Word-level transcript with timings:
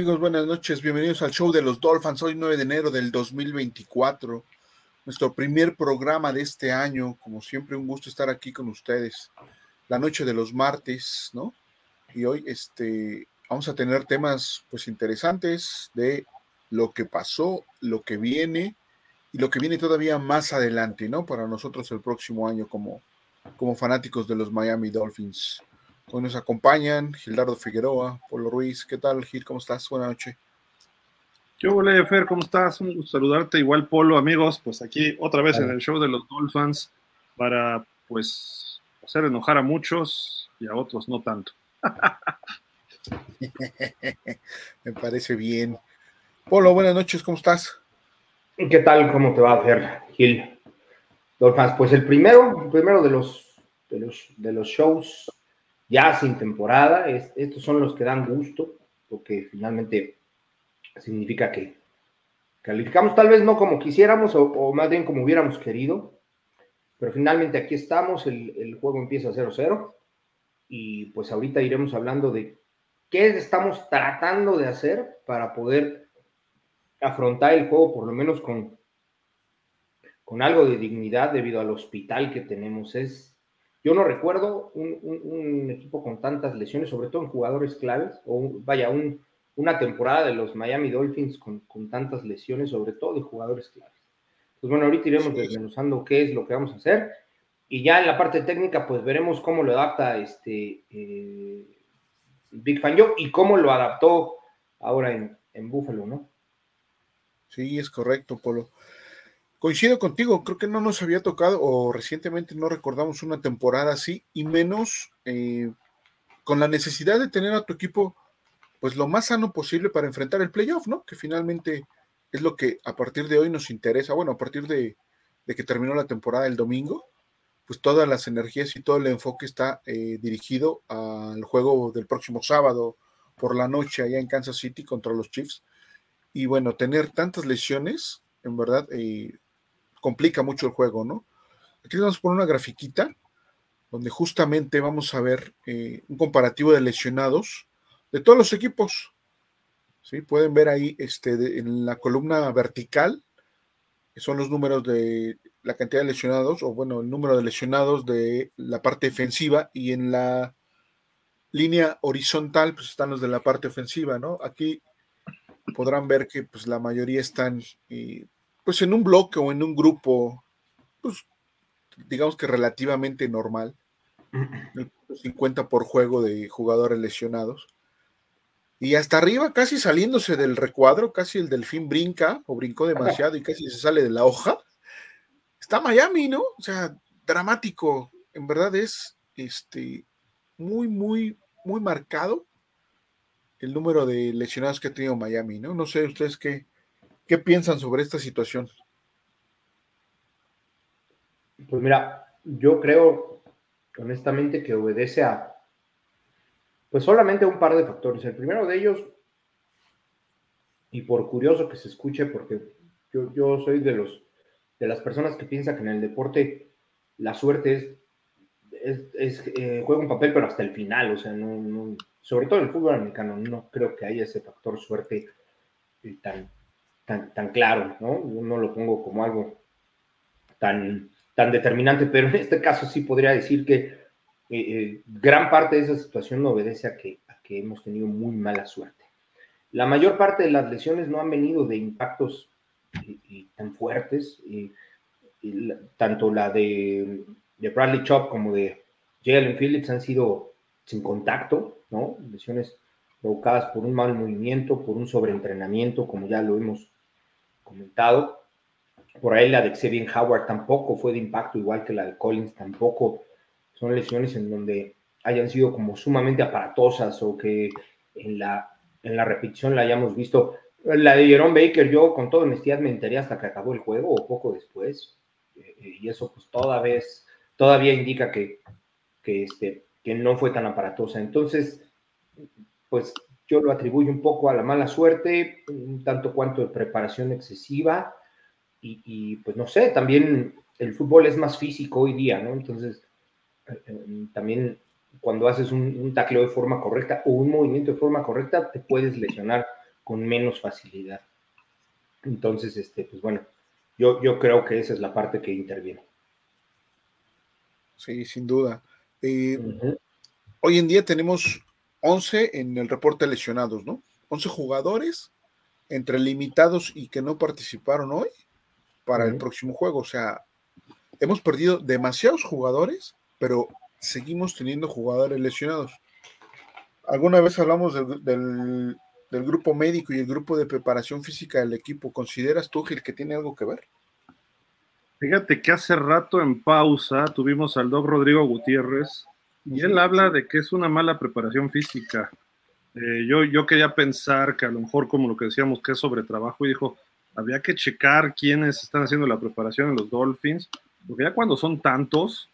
¿Qué 0.00 0.04
tal 0.04 0.14
amigos? 0.14 0.30
Buenas 0.30 0.46
noches. 0.46 0.80
Bienvenidos 0.80 1.20
al 1.20 1.30
show 1.30 1.52
de 1.52 1.60
los 1.60 1.78
Dolphins. 1.78 2.22
Hoy 2.22 2.34
9 2.34 2.56
de 2.56 2.62
enero 2.62 2.90
del 2.90 3.12
2024. 3.12 4.42
Nuestro 5.04 5.34
primer 5.34 5.76
programa 5.76 6.32
de 6.32 6.40
este 6.40 6.72
año. 6.72 7.18
Como 7.20 7.42
siempre, 7.42 7.76
un 7.76 7.86
gusto 7.86 8.08
estar 8.08 8.30
aquí 8.30 8.50
con 8.50 8.70
ustedes. 8.70 9.30
La 9.88 9.98
noche 9.98 10.24
de 10.24 10.32
los 10.32 10.54
martes, 10.54 11.28
¿no? 11.34 11.52
Y 12.14 12.24
hoy 12.24 12.42
este, 12.46 13.28
vamos 13.50 13.68
a 13.68 13.74
tener 13.74 14.06
temas 14.06 14.64
pues 14.70 14.88
interesantes 14.88 15.90
de 15.92 16.24
lo 16.70 16.92
que 16.92 17.04
pasó, 17.04 17.66
lo 17.82 18.00
que 18.00 18.16
viene 18.16 18.76
y 19.32 19.38
lo 19.38 19.50
que 19.50 19.58
viene 19.58 19.76
todavía 19.76 20.18
más 20.18 20.54
adelante, 20.54 21.10
¿no? 21.10 21.26
Para 21.26 21.46
nosotros 21.46 21.90
el 21.90 22.00
próximo 22.00 22.48
año 22.48 22.66
como, 22.66 23.02
como 23.58 23.76
fanáticos 23.76 24.26
de 24.26 24.36
los 24.36 24.50
Miami 24.50 24.88
Dolphins. 24.88 25.62
Hoy 26.12 26.22
nos 26.22 26.34
acompañan 26.34 27.14
Gildardo 27.14 27.54
Figueroa, 27.54 28.18
Polo 28.28 28.50
Ruiz. 28.50 28.84
¿Qué 28.84 28.98
tal, 28.98 29.24
Gil? 29.24 29.44
¿Cómo 29.44 29.60
estás? 29.60 29.88
Buenas 29.88 30.08
noches. 30.08 30.36
Yo, 31.56 31.76
hola, 31.76 32.04
Fer, 32.04 32.26
¿cómo 32.26 32.42
estás? 32.42 32.80
Un 32.80 32.96
gusto 32.96 33.12
saludarte. 33.12 33.60
Igual, 33.60 33.86
Polo, 33.86 34.18
amigos, 34.18 34.60
pues 34.64 34.82
aquí 34.82 35.16
otra 35.20 35.40
vez 35.40 35.58
en 35.58 35.70
el 35.70 35.78
show 35.78 36.00
de 36.00 36.08
los 36.08 36.26
Dolphins 36.28 36.90
para, 37.36 37.86
pues, 38.08 38.82
hacer 39.04 39.26
enojar 39.26 39.58
a 39.58 39.62
muchos 39.62 40.50
y 40.58 40.66
a 40.66 40.74
otros 40.74 41.08
no 41.08 41.22
tanto. 41.22 41.52
Me 44.84 44.92
parece 44.92 45.36
bien. 45.36 45.78
Polo, 46.48 46.74
buenas 46.74 46.96
noches, 46.96 47.22
¿cómo 47.22 47.36
estás? 47.36 47.78
¿Qué 48.56 48.80
tal? 48.80 49.12
¿Cómo 49.12 49.32
te 49.32 49.42
va 49.42 49.52
a 49.52 49.60
hacer, 49.60 50.00
Gil? 50.14 50.58
Dolphins, 51.38 51.74
pues 51.78 51.92
el 51.92 52.04
primero, 52.04 52.64
el 52.64 52.70
primero 52.70 53.00
de 53.00 53.10
los, 53.10 53.46
de 53.88 54.00
los, 54.00 54.26
de 54.36 54.52
los 54.52 54.66
shows 54.66 55.30
ya 55.90 56.14
sin 56.14 56.38
temporada. 56.38 57.10
estos 57.10 57.62
son 57.62 57.80
los 57.80 57.94
que 57.94 58.04
dan 58.04 58.26
gusto, 58.26 58.78
porque 59.08 59.48
finalmente 59.50 60.18
significa 60.96 61.50
que 61.52 61.76
calificamos 62.62 63.14
tal 63.14 63.28
vez 63.28 63.42
no 63.42 63.56
como 63.56 63.78
quisiéramos 63.78 64.34
o, 64.34 64.72
más 64.72 64.88
bien 64.88 65.04
como 65.04 65.24
hubiéramos 65.24 65.58
querido, 65.58 66.18
pero 66.96 67.12
finalmente 67.12 67.58
aquí 67.58 67.74
estamos, 67.74 68.26
el, 68.26 68.78
juego 68.80 68.98
empieza 68.98 69.30
0-0 69.30 69.94
y 70.68 71.06
pues 71.06 71.32
ahorita 71.32 71.60
iremos 71.60 71.92
hablando 71.92 72.30
de 72.30 72.58
qué 73.10 73.26
estamos 73.28 73.88
tratando 73.90 74.56
de 74.56 74.68
hacer 74.68 75.18
para 75.26 75.52
poder 75.52 76.08
afrontar 77.00 77.54
el 77.54 77.68
juego 77.68 77.92
por 77.92 78.06
lo 78.06 78.12
menos 78.12 78.40
con, 78.40 78.78
con 80.22 80.42
algo 80.42 80.66
de 80.66 80.76
dignidad 80.76 81.32
debido 81.32 81.60
al 81.60 81.70
hospital 81.70 82.32
que 82.32 82.42
tenemos. 82.42 82.94
Es, 82.94 83.29
yo 83.82 83.94
no 83.94 84.04
recuerdo 84.04 84.72
un, 84.74 85.70
equipo 85.70 86.02
con 86.02 86.20
tantas 86.20 86.54
lesiones, 86.54 86.90
sobre 86.90 87.08
todo 87.08 87.22
en 87.22 87.28
jugadores 87.28 87.76
claves, 87.76 88.20
o 88.26 88.50
vaya, 88.60 88.90
una 89.54 89.78
temporada 89.78 90.26
de 90.26 90.34
los 90.34 90.54
Miami 90.54 90.90
Dolphins 90.90 91.38
con, 91.38 91.90
tantas 91.90 92.24
lesiones, 92.24 92.70
sobre 92.70 92.92
todo 92.92 93.14
de 93.14 93.22
jugadores 93.22 93.70
claves. 93.70 93.94
Pues 94.60 94.70
bueno, 94.70 94.84
ahorita 94.84 95.08
iremos 95.08 95.34
desmenuzando 95.34 96.04
qué 96.04 96.22
es 96.22 96.34
lo 96.34 96.46
que 96.46 96.54
vamos 96.54 96.72
a 96.72 96.76
hacer. 96.76 97.10
Y 97.68 97.82
ya 97.82 98.00
en 98.00 98.06
la 98.06 98.18
parte 98.18 98.42
técnica, 98.42 98.86
pues 98.86 99.02
veremos 99.02 99.40
cómo 99.40 99.62
lo 99.62 99.72
adapta 99.72 100.18
este 100.18 100.84
eh, 100.90 101.64
Big 102.50 102.80
Fan 102.80 102.98
Joe 102.98 103.14
y 103.16 103.30
cómo 103.30 103.56
lo 103.56 103.70
adaptó 103.70 104.34
ahora 104.80 105.12
en, 105.12 105.38
en 105.54 105.70
Buffalo, 105.70 106.06
¿no? 106.06 106.28
Sí, 107.48 107.78
es 107.78 107.88
correcto, 107.88 108.38
Polo. 108.38 108.70
Coincido 109.60 109.98
contigo, 109.98 110.42
creo 110.42 110.56
que 110.56 110.66
no 110.66 110.80
nos 110.80 111.02
había 111.02 111.22
tocado 111.22 111.60
o 111.60 111.92
recientemente 111.92 112.54
no 112.54 112.70
recordamos 112.70 113.22
una 113.22 113.42
temporada 113.42 113.92
así 113.92 114.24
y 114.32 114.44
menos 114.44 115.12
eh, 115.26 115.70
con 116.44 116.60
la 116.60 116.66
necesidad 116.66 117.20
de 117.20 117.28
tener 117.28 117.52
a 117.52 117.66
tu 117.66 117.74
equipo 117.74 118.16
pues 118.80 118.96
lo 118.96 119.06
más 119.06 119.26
sano 119.26 119.52
posible 119.52 119.90
para 119.90 120.06
enfrentar 120.06 120.40
el 120.40 120.50
playoff, 120.50 120.86
¿no? 120.86 121.04
Que 121.04 121.14
finalmente 121.14 121.86
es 122.32 122.40
lo 122.40 122.56
que 122.56 122.78
a 122.86 122.96
partir 122.96 123.28
de 123.28 123.38
hoy 123.38 123.50
nos 123.50 123.68
interesa, 123.68 124.14
bueno, 124.14 124.32
a 124.32 124.38
partir 124.38 124.66
de, 124.66 124.96
que 125.46 125.64
terminó 125.64 125.94
la 125.94 126.06
temporada 126.06 126.46
el 126.46 126.56
domingo, 126.56 127.04
pues 127.66 127.82
todas 127.82 128.08
las 128.08 128.28
energías 128.28 128.74
y 128.76 128.82
todo 128.82 128.96
el 128.96 129.08
enfoque 129.08 129.44
está 129.44 129.82
eh, 129.84 130.16
dirigido 130.22 130.84
al 130.88 131.44
juego 131.44 131.92
del 131.92 132.06
próximo 132.06 132.42
sábado 132.42 132.96
por 133.36 133.54
la 133.54 133.68
noche 133.68 134.04
allá 134.04 134.18
en 134.18 134.26
Kansas 134.26 134.56
City 134.56 134.84
contra 134.84 135.12
los 135.12 135.30
Chiefs. 135.30 135.64
Y 136.32 136.46
bueno, 136.46 136.76
tener 136.76 137.10
tantas 137.10 137.44
lesiones, 137.44 138.22
en 138.42 138.56
verdad, 138.56 138.88
eh, 138.90 139.34
complica 140.00 140.42
mucho 140.42 140.66
el 140.66 140.72
juego, 140.72 141.04
¿no? 141.04 141.24
Aquí 141.84 141.96
vamos 141.96 142.18
a 142.18 142.20
poner 142.20 142.36
una 142.36 142.46
grafiquita 142.46 143.14
donde 143.90 144.10
justamente 144.10 144.80
vamos 144.80 145.14
a 145.14 145.20
ver 145.20 145.54
eh, 145.66 146.04
un 146.08 146.16
comparativo 146.16 146.72
de 146.72 146.80
lesionados 146.80 147.66
de 148.12 148.20
todos 148.20 148.38
los 148.38 148.52
equipos. 148.52 149.12
¿sí? 150.02 150.22
Pueden 150.22 150.54
ver 150.54 150.68
ahí 150.68 150.94
este, 150.98 151.58
en 151.58 151.84
la 151.84 151.96
columna 151.96 152.50
vertical, 152.52 153.24
que 154.14 154.20
son 154.20 154.36
los 154.36 154.48
números 154.48 154.82
de 154.84 155.38
la 155.62 155.76
cantidad 155.76 156.02
de 156.02 156.08
lesionados, 156.08 156.62
o 156.62 156.72
bueno, 156.72 157.00
el 157.00 157.10
número 157.10 157.36
de 157.36 157.42
lesionados 157.42 158.06
de 158.06 158.52
la 158.56 158.80
parte 158.80 159.08
defensiva, 159.08 159.70
y 159.74 159.92
en 159.92 160.10
la 160.10 160.54
línea 161.52 161.98
horizontal, 162.02 162.74
pues 162.74 162.90
están 162.90 163.10
los 163.10 163.20
de 163.20 163.28
la 163.28 163.40
parte 163.40 163.68
ofensiva, 163.68 164.18
¿no? 164.18 164.38
Aquí 164.42 164.82
podrán 165.74 166.08
ver 166.08 166.26
que 166.28 166.44
pues 166.44 166.66
la 166.66 166.78
mayoría 166.78 167.20
están 167.20 167.62
eh, 167.88 168.26
pues 168.64 168.82
en 168.82 168.92
un 168.92 169.02
bloque 169.04 169.38
o 169.38 169.52
en 169.52 169.62
un 169.62 169.74
grupo, 169.74 170.44
pues 171.00 171.26
digamos 171.96 172.36
que 172.36 172.46
relativamente 172.46 173.28
normal, 173.28 173.76
50 175.22 175.68
por 175.68 175.84
juego 175.84 176.22
de 176.22 176.48
jugadores 176.48 176.98
lesionados. 176.98 177.66
Y 178.78 178.94
hasta 178.94 179.18
arriba, 179.18 179.52
casi 179.52 179.78
saliéndose 179.78 180.36
del 180.36 180.56
recuadro, 180.56 181.12
casi 181.12 181.38
el 181.38 181.50
delfín 181.50 181.88
brinca 181.88 182.42
o 182.46 182.56
brincó 182.56 182.86
demasiado 182.86 183.36
y 183.36 183.42
casi 183.42 183.68
se 183.68 183.78
sale 183.78 184.02
de 184.02 184.10
la 184.10 184.24
hoja. 184.24 184.58
Está 185.60 185.80
Miami, 185.80 186.28
¿no? 186.28 186.40
O 186.40 186.62
sea, 186.62 186.96
dramático. 187.26 188.10
En 188.32 188.46
verdad 188.46 188.74
es 188.74 189.18
este, 189.36 190.06
muy, 190.56 190.88
muy, 190.88 191.38
muy 191.64 191.80
marcado 191.80 192.46
el 193.58 193.74
número 193.74 194.06
de 194.06 194.32
lesionados 194.32 194.80
que 194.80 194.88
ha 194.88 194.94
tenido 194.94 195.14
Miami, 195.14 195.60
¿no? 195.60 195.74
No 195.74 195.84
sé 195.84 196.04
ustedes 196.04 196.38
qué, 196.38 196.66
¿Qué 197.30 197.38
piensan 197.38 197.78
sobre 197.78 198.02
esta 198.02 198.18
situación? 198.18 198.68
Pues 201.68 201.80
mira, 201.80 202.26
yo 202.42 202.80
creo 202.80 203.44
honestamente 203.98 204.64
que 204.64 204.74
obedece 204.74 205.22
a 205.22 205.54
pues 206.88 207.04
solamente 207.04 207.46
un 207.46 207.60
par 207.60 207.76
de 207.76 207.86
factores. 207.86 208.24
El 208.24 208.34
primero 208.34 208.66
de 208.66 208.76
ellos, 208.76 209.04
y 210.90 211.02
por 211.02 211.30
curioso 211.30 211.68
que 211.68 211.76
se 211.76 211.86
escuche, 211.86 212.26
porque 212.26 212.62
yo, 213.12 213.60
soy 213.60 213.78
de 213.78 213.92
los 213.92 214.24
de 214.80 214.88
las 214.88 214.98
personas 214.98 215.36
que 215.36 215.46
piensan 215.46 215.76
que 215.76 215.82
en 215.82 215.88
el 215.88 216.00
deporte 216.00 216.72
la 217.18 217.34
suerte 217.34 218.00
es, 218.72 219.46
eh, 219.56 219.84
juega 219.86 220.02
un 220.02 220.08
papel, 220.08 220.32
pero 220.32 220.48
hasta 220.48 220.64
el 220.64 220.72
final, 220.72 221.12
o 221.12 221.16
sea, 221.16 221.32
no, 221.32 221.96
sobre 222.20 222.48
todo 222.48 222.58
en 222.58 222.66
el 222.66 222.72
fútbol 222.72 222.94
americano, 222.94 223.36
no 223.36 223.70
creo 223.70 223.94
que 223.94 224.06
haya 224.06 224.24
ese 224.24 224.40
factor 224.40 224.80
suerte 224.80 225.26
eh, 226.02 226.18
tan, 226.20 226.50
tan, 227.34 227.48
claro, 227.48 227.96
¿no? 228.00 228.20
Yo 228.32 228.42
no 228.42 228.56
lo 228.56 228.72
pongo 228.72 229.02
como 229.02 229.24
algo 229.24 229.60
tan, 230.58 231.10
tan 231.34 231.50
determinante, 231.50 232.06
pero 232.06 232.28
en 232.28 232.36
este 232.36 232.60
caso 232.60 232.86
sí 232.86 233.02
podría 233.02 233.32
decir 233.32 233.64
que 233.64 233.74
eh, 233.76 233.98
eh, 234.50 235.02
gran 235.06 235.50
parte 235.50 235.76
de 235.76 235.82
esa 235.82 235.96
situación 235.96 236.44
obedece 236.46 236.86
a 236.86 236.96
que, 236.96 237.20
que 237.42 237.58
hemos 237.58 237.82
tenido 237.82 238.06
muy 238.06 238.34
mala 238.34 238.66
suerte. 238.66 239.04
La 239.72 239.86
mayor 239.86 240.16
parte 240.16 240.44
de 240.44 240.50
las 240.50 240.70
lesiones 240.70 241.08
no 241.08 241.20
han 241.20 241.30
venido 241.30 241.66
de 241.66 241.76
impactos 241.76 242.48
tan 243.54 243.74
fuertes, 243.74 244.40
y, 244.44 244.72
tanto 245.96 246.32
la 246.32 246.50
de, 246.50 247.24
de, 247.56 247.68
Bradley 247.70 248.02
Chop 248.04 248.28
como 248.28 248.52
de 248.52 248.84
Jalen 249.24 249.56
Phillips 249.56 249.88
han 249.88 250.00
sido 250.00 250.52
sin 250.84 251.02
contacto, 251.02 251.84
¿no? 251.88 252.18
Lesiones 252.30 252.76
provocadas 253.22 253.66
por 253.66 253.84
un 253.86 253.94
mal 253.94 254.14
movimiento, 254.14 254.84
por 254.84 254.96
un 254.96 255.06
sobreentrenamiento, 255.06 256.06
como 256.06 256.26
ya 256.26 256.42
lo 256.42 256.56
hemos 256.58 256.90
comentado. 257.70 258.40
Por 259.20 259.34
ahí 259.34 259.48
la 259.48 259.62
de 259.62 259.74
Xavier 259.74 260.06
Howard 260.14 260.46
tampoco 260.46 260.96
fue 260.96 261.12
de 261.12 261.18
impacto, 261.18 261.58
igual 261.58 261.84
que 261.84 261.92
la 261.92 262.04
de 262.04 262.18
Collins 262.18 262.54
tampoco. 262.54 263.22
Son 263.72 263.94
lesiones 263.94 264.34
en 264.36 264.50
donde 264.50 264.96
hayan 265.24 265.48
sido 265.48 265.72
como 265.72 265.96
sumamente 265.96 266.42
aparatosas 266.42 267.22
o 267.22 267.36
que 267.36 267.70
en 268.14 268.38
la, 268.38 268.70
en 269.02 269.16
la 269.16 269.24
repetición 269.24 269.74
la 269.74 269.82
hayamos 269.82 270.16
visto. 270.16 270.56
La 270.84 271.14
de 271.14 271.26
Jerome 271.26 271.66
Baker, 271.66 271.90
yo 271.90 272.14
con 272.14 272.30
toda 272.30 272.44
honestidad 272.44 272.80
me 272.80 272.90
enteré 272.90 273.18
hasta 273.18 273.38
que 273.38 273.46
acabó 273.46 273.72
el 273.72 273.80
juego 273.80 274.14
o 274.14 274.26
poco 274.26 274.52
después. 274.52 275.18
Eh, 275.56 275.98
y 276.00 276.08
eso 276.08 276.32
pues 276.32 276.48
todavía, 276.50 277.00
todavía 277.56 277.92
indica 277.92 278.30
que, 278.32 278.60
que, 279.22 279.44
este, 279.44 279.86
que 280.02 280.14
no 280.14 280.36
fue 280.36 280.50
tan 280.50 280.66
aparatosa. 280.66 281.20
Entonces, 281.20 281.82
pues 282.88 283.14
yo 283.50 283.60
lo 283.60 283.72
atribuyo 283.72 284.10
un 284.10 284.22
poco 284.22 284.48
a 284.48 284.54
la 284.54 284.62
mala 284.62 284.86
suerte, 284.86 285.64
un 285.68 286.04
tanto 286.04 286.32
cuanto 286.32 286.62
de 286.62 286.68
preparación 286.68 287.32
excesiva 287.32 288.14
y, 288.80 289.36
pues 289.36 289.56
no 289.56 289.66
sé, 289.66 289.90
también 289.90 290.54
el 290.78 290.94
fútbol 290.94 291.26
es 291.26 291.36
más 291.36 291.58
físico 291.58 292.00
hoy 292.00 292.14
día, 292.14 292.40
¿no? 292.40 292.52
Entonces, 292.52 293.02
eh, 293.66 293.82
eh, 293.86 294.26
también 294.32 294.78
cuando 295.20 295.48
haces 295.48 295.72
un, 295.72 295.98
un 296.00 296.14
tacleo 296.14 296.42
de 296.42 296.48
forma 296.48 296.80
correcta 296.80 297.22
o 297.26 297.32
un 297.32 297.50
movimiento 297.50 297.92
de 297.92 297.98
forma 297.98 298.22
correcta, 298.22 298.70
te 298.70 298.78
puedes 298.78 299.18
lesionar 299.18 299.66
con 300.04 300.26
menos 300.26 300.60
facilidad. 300.60 301.20
Entonces, 302.22 302.76
este, 302.76 303.04
pues 303.04 303.20
bueno, 303.20 303.40
yo, 303.98 304.22
yo 304.22 304.38
creo 304.38 304.64
que 304.64 304.78
esa 304.78 304.94
es 304.94 305.00
la 305.00 305.12
parte 305.12 305.42
que 305.42 305.52
interviene. 305.52 306.00
Sí, 307.96 308.24
sin 308.24 308.46
duda. 308.46 308.80
Eh, 309.20 309.58
hoy 310.60 310.78
en 310.78 310.88
día 310.88 311.04
tenemos 311.04 311.60
11 312.00 312.50
en 312.60 312.78
el 312.78 312.88
reporte 312.88 313.24
de 313.24 313.32
lesionados, 313.32 313.84
¿no? 313.84 314.02
11 314.28 314.48
jugadores 314.48 315.32
entre 315.88 316.18
limitados 316.18 316.92
y 316.94 317.08
que 317.08 317.20
no 317.20 317.36
participaron 317.36 318.12
hoy 318.12 318.28
para 319.04 319.26
el 319.26 319.36
próximo 319.36 319.74
juego. 319.74 319.98
O 319.98 320.04
sea, 320.04 320.44
hemos 321.18 321.40
perdido 321.40 321.78
demasiados 321.78 322.44
jugadores, 322.44 323.14
pero 323.38 323.68
seguimos 323.98 324.54
teniendo 324.54 324.88
jugadores 324.88 325.38
lesionados. 325.40 325.92
Alguna 327.06 327.40
vez 327.40 327.58
hablamos 327.58 327.94
del, 328.24 328.96
grupo 329.30 329.74
médico 329.74 330.12
y 330.12 330.20
el 330.20 330.26
grupo 330.26 330.56
de 330.56 330.66
preparación 330.66 331.24
física 331.24 331.58
del 331.58 331.72
equipo. 331.72 332.12
¿Consideras 332.12 332.70
tú, 332.70 332.84
Gil, 332.84 333.02
que 333.02 333.12
tiene 333.12 333.34
algo 333.34 333.54
que 333.54 333.64
ver? 333.64 333.80
Fíjate 335.18 335.60
que 335.60 335.72
hace 335.72 335.96
rato 335.96 336.40
en 336.40 336.62
pausa 336.62 337.24
tuvimos 337.26 337.76
al 337.76 337.90
doc 337.90 338.06
Rodrigo 338.06 338.46
Gutiérrez 338.46 339.26
y 339.64 339.80
él 339.80 339.98
habla 339.98 340.30
de 340.30 340.46
que 340.46 340.58
es 340.58 340.72
una 340.72 340.88
mala 340.88 341.18
preparación 341.18 341.70
física. 341.70 342.30
Eh, 342.94 343.26
yo, 343.28 343.44
yo 343.44 343.66
quería 343.66 343.94
pensar 343.94 344.56
que 344.56 344.66
a 344.66 344.70
lo 344.70 344.80
mejor, 344.80 345.08
como 345.08 345.28
lo 345.28 345.36
que 345.36 345.46
decíamos, 345.46 345.80
que 345.80 345.92
es 345.92 345.98
sobre 345.98 346.22
trabajo, 346.22 346.64
y 346.64 346.68
dijo, 346.68 346.96
habría 347.34 347.60
que 347.60 347.74
checar 347.74 348.34
quiénes 348.34 348.82
están 348.82 349.02
haciendo 349.02 349.26
la 349.26 349.38
preparación 349.38 349.90
en 349.90 349.96
los 349.96 350.10
Dolphins, 350.10 350.68
porque 351.06 351.24
ya 351.24 351.32
cuando 351.32 351.56
son 351.56 351.80
tantos, 351.80 352.48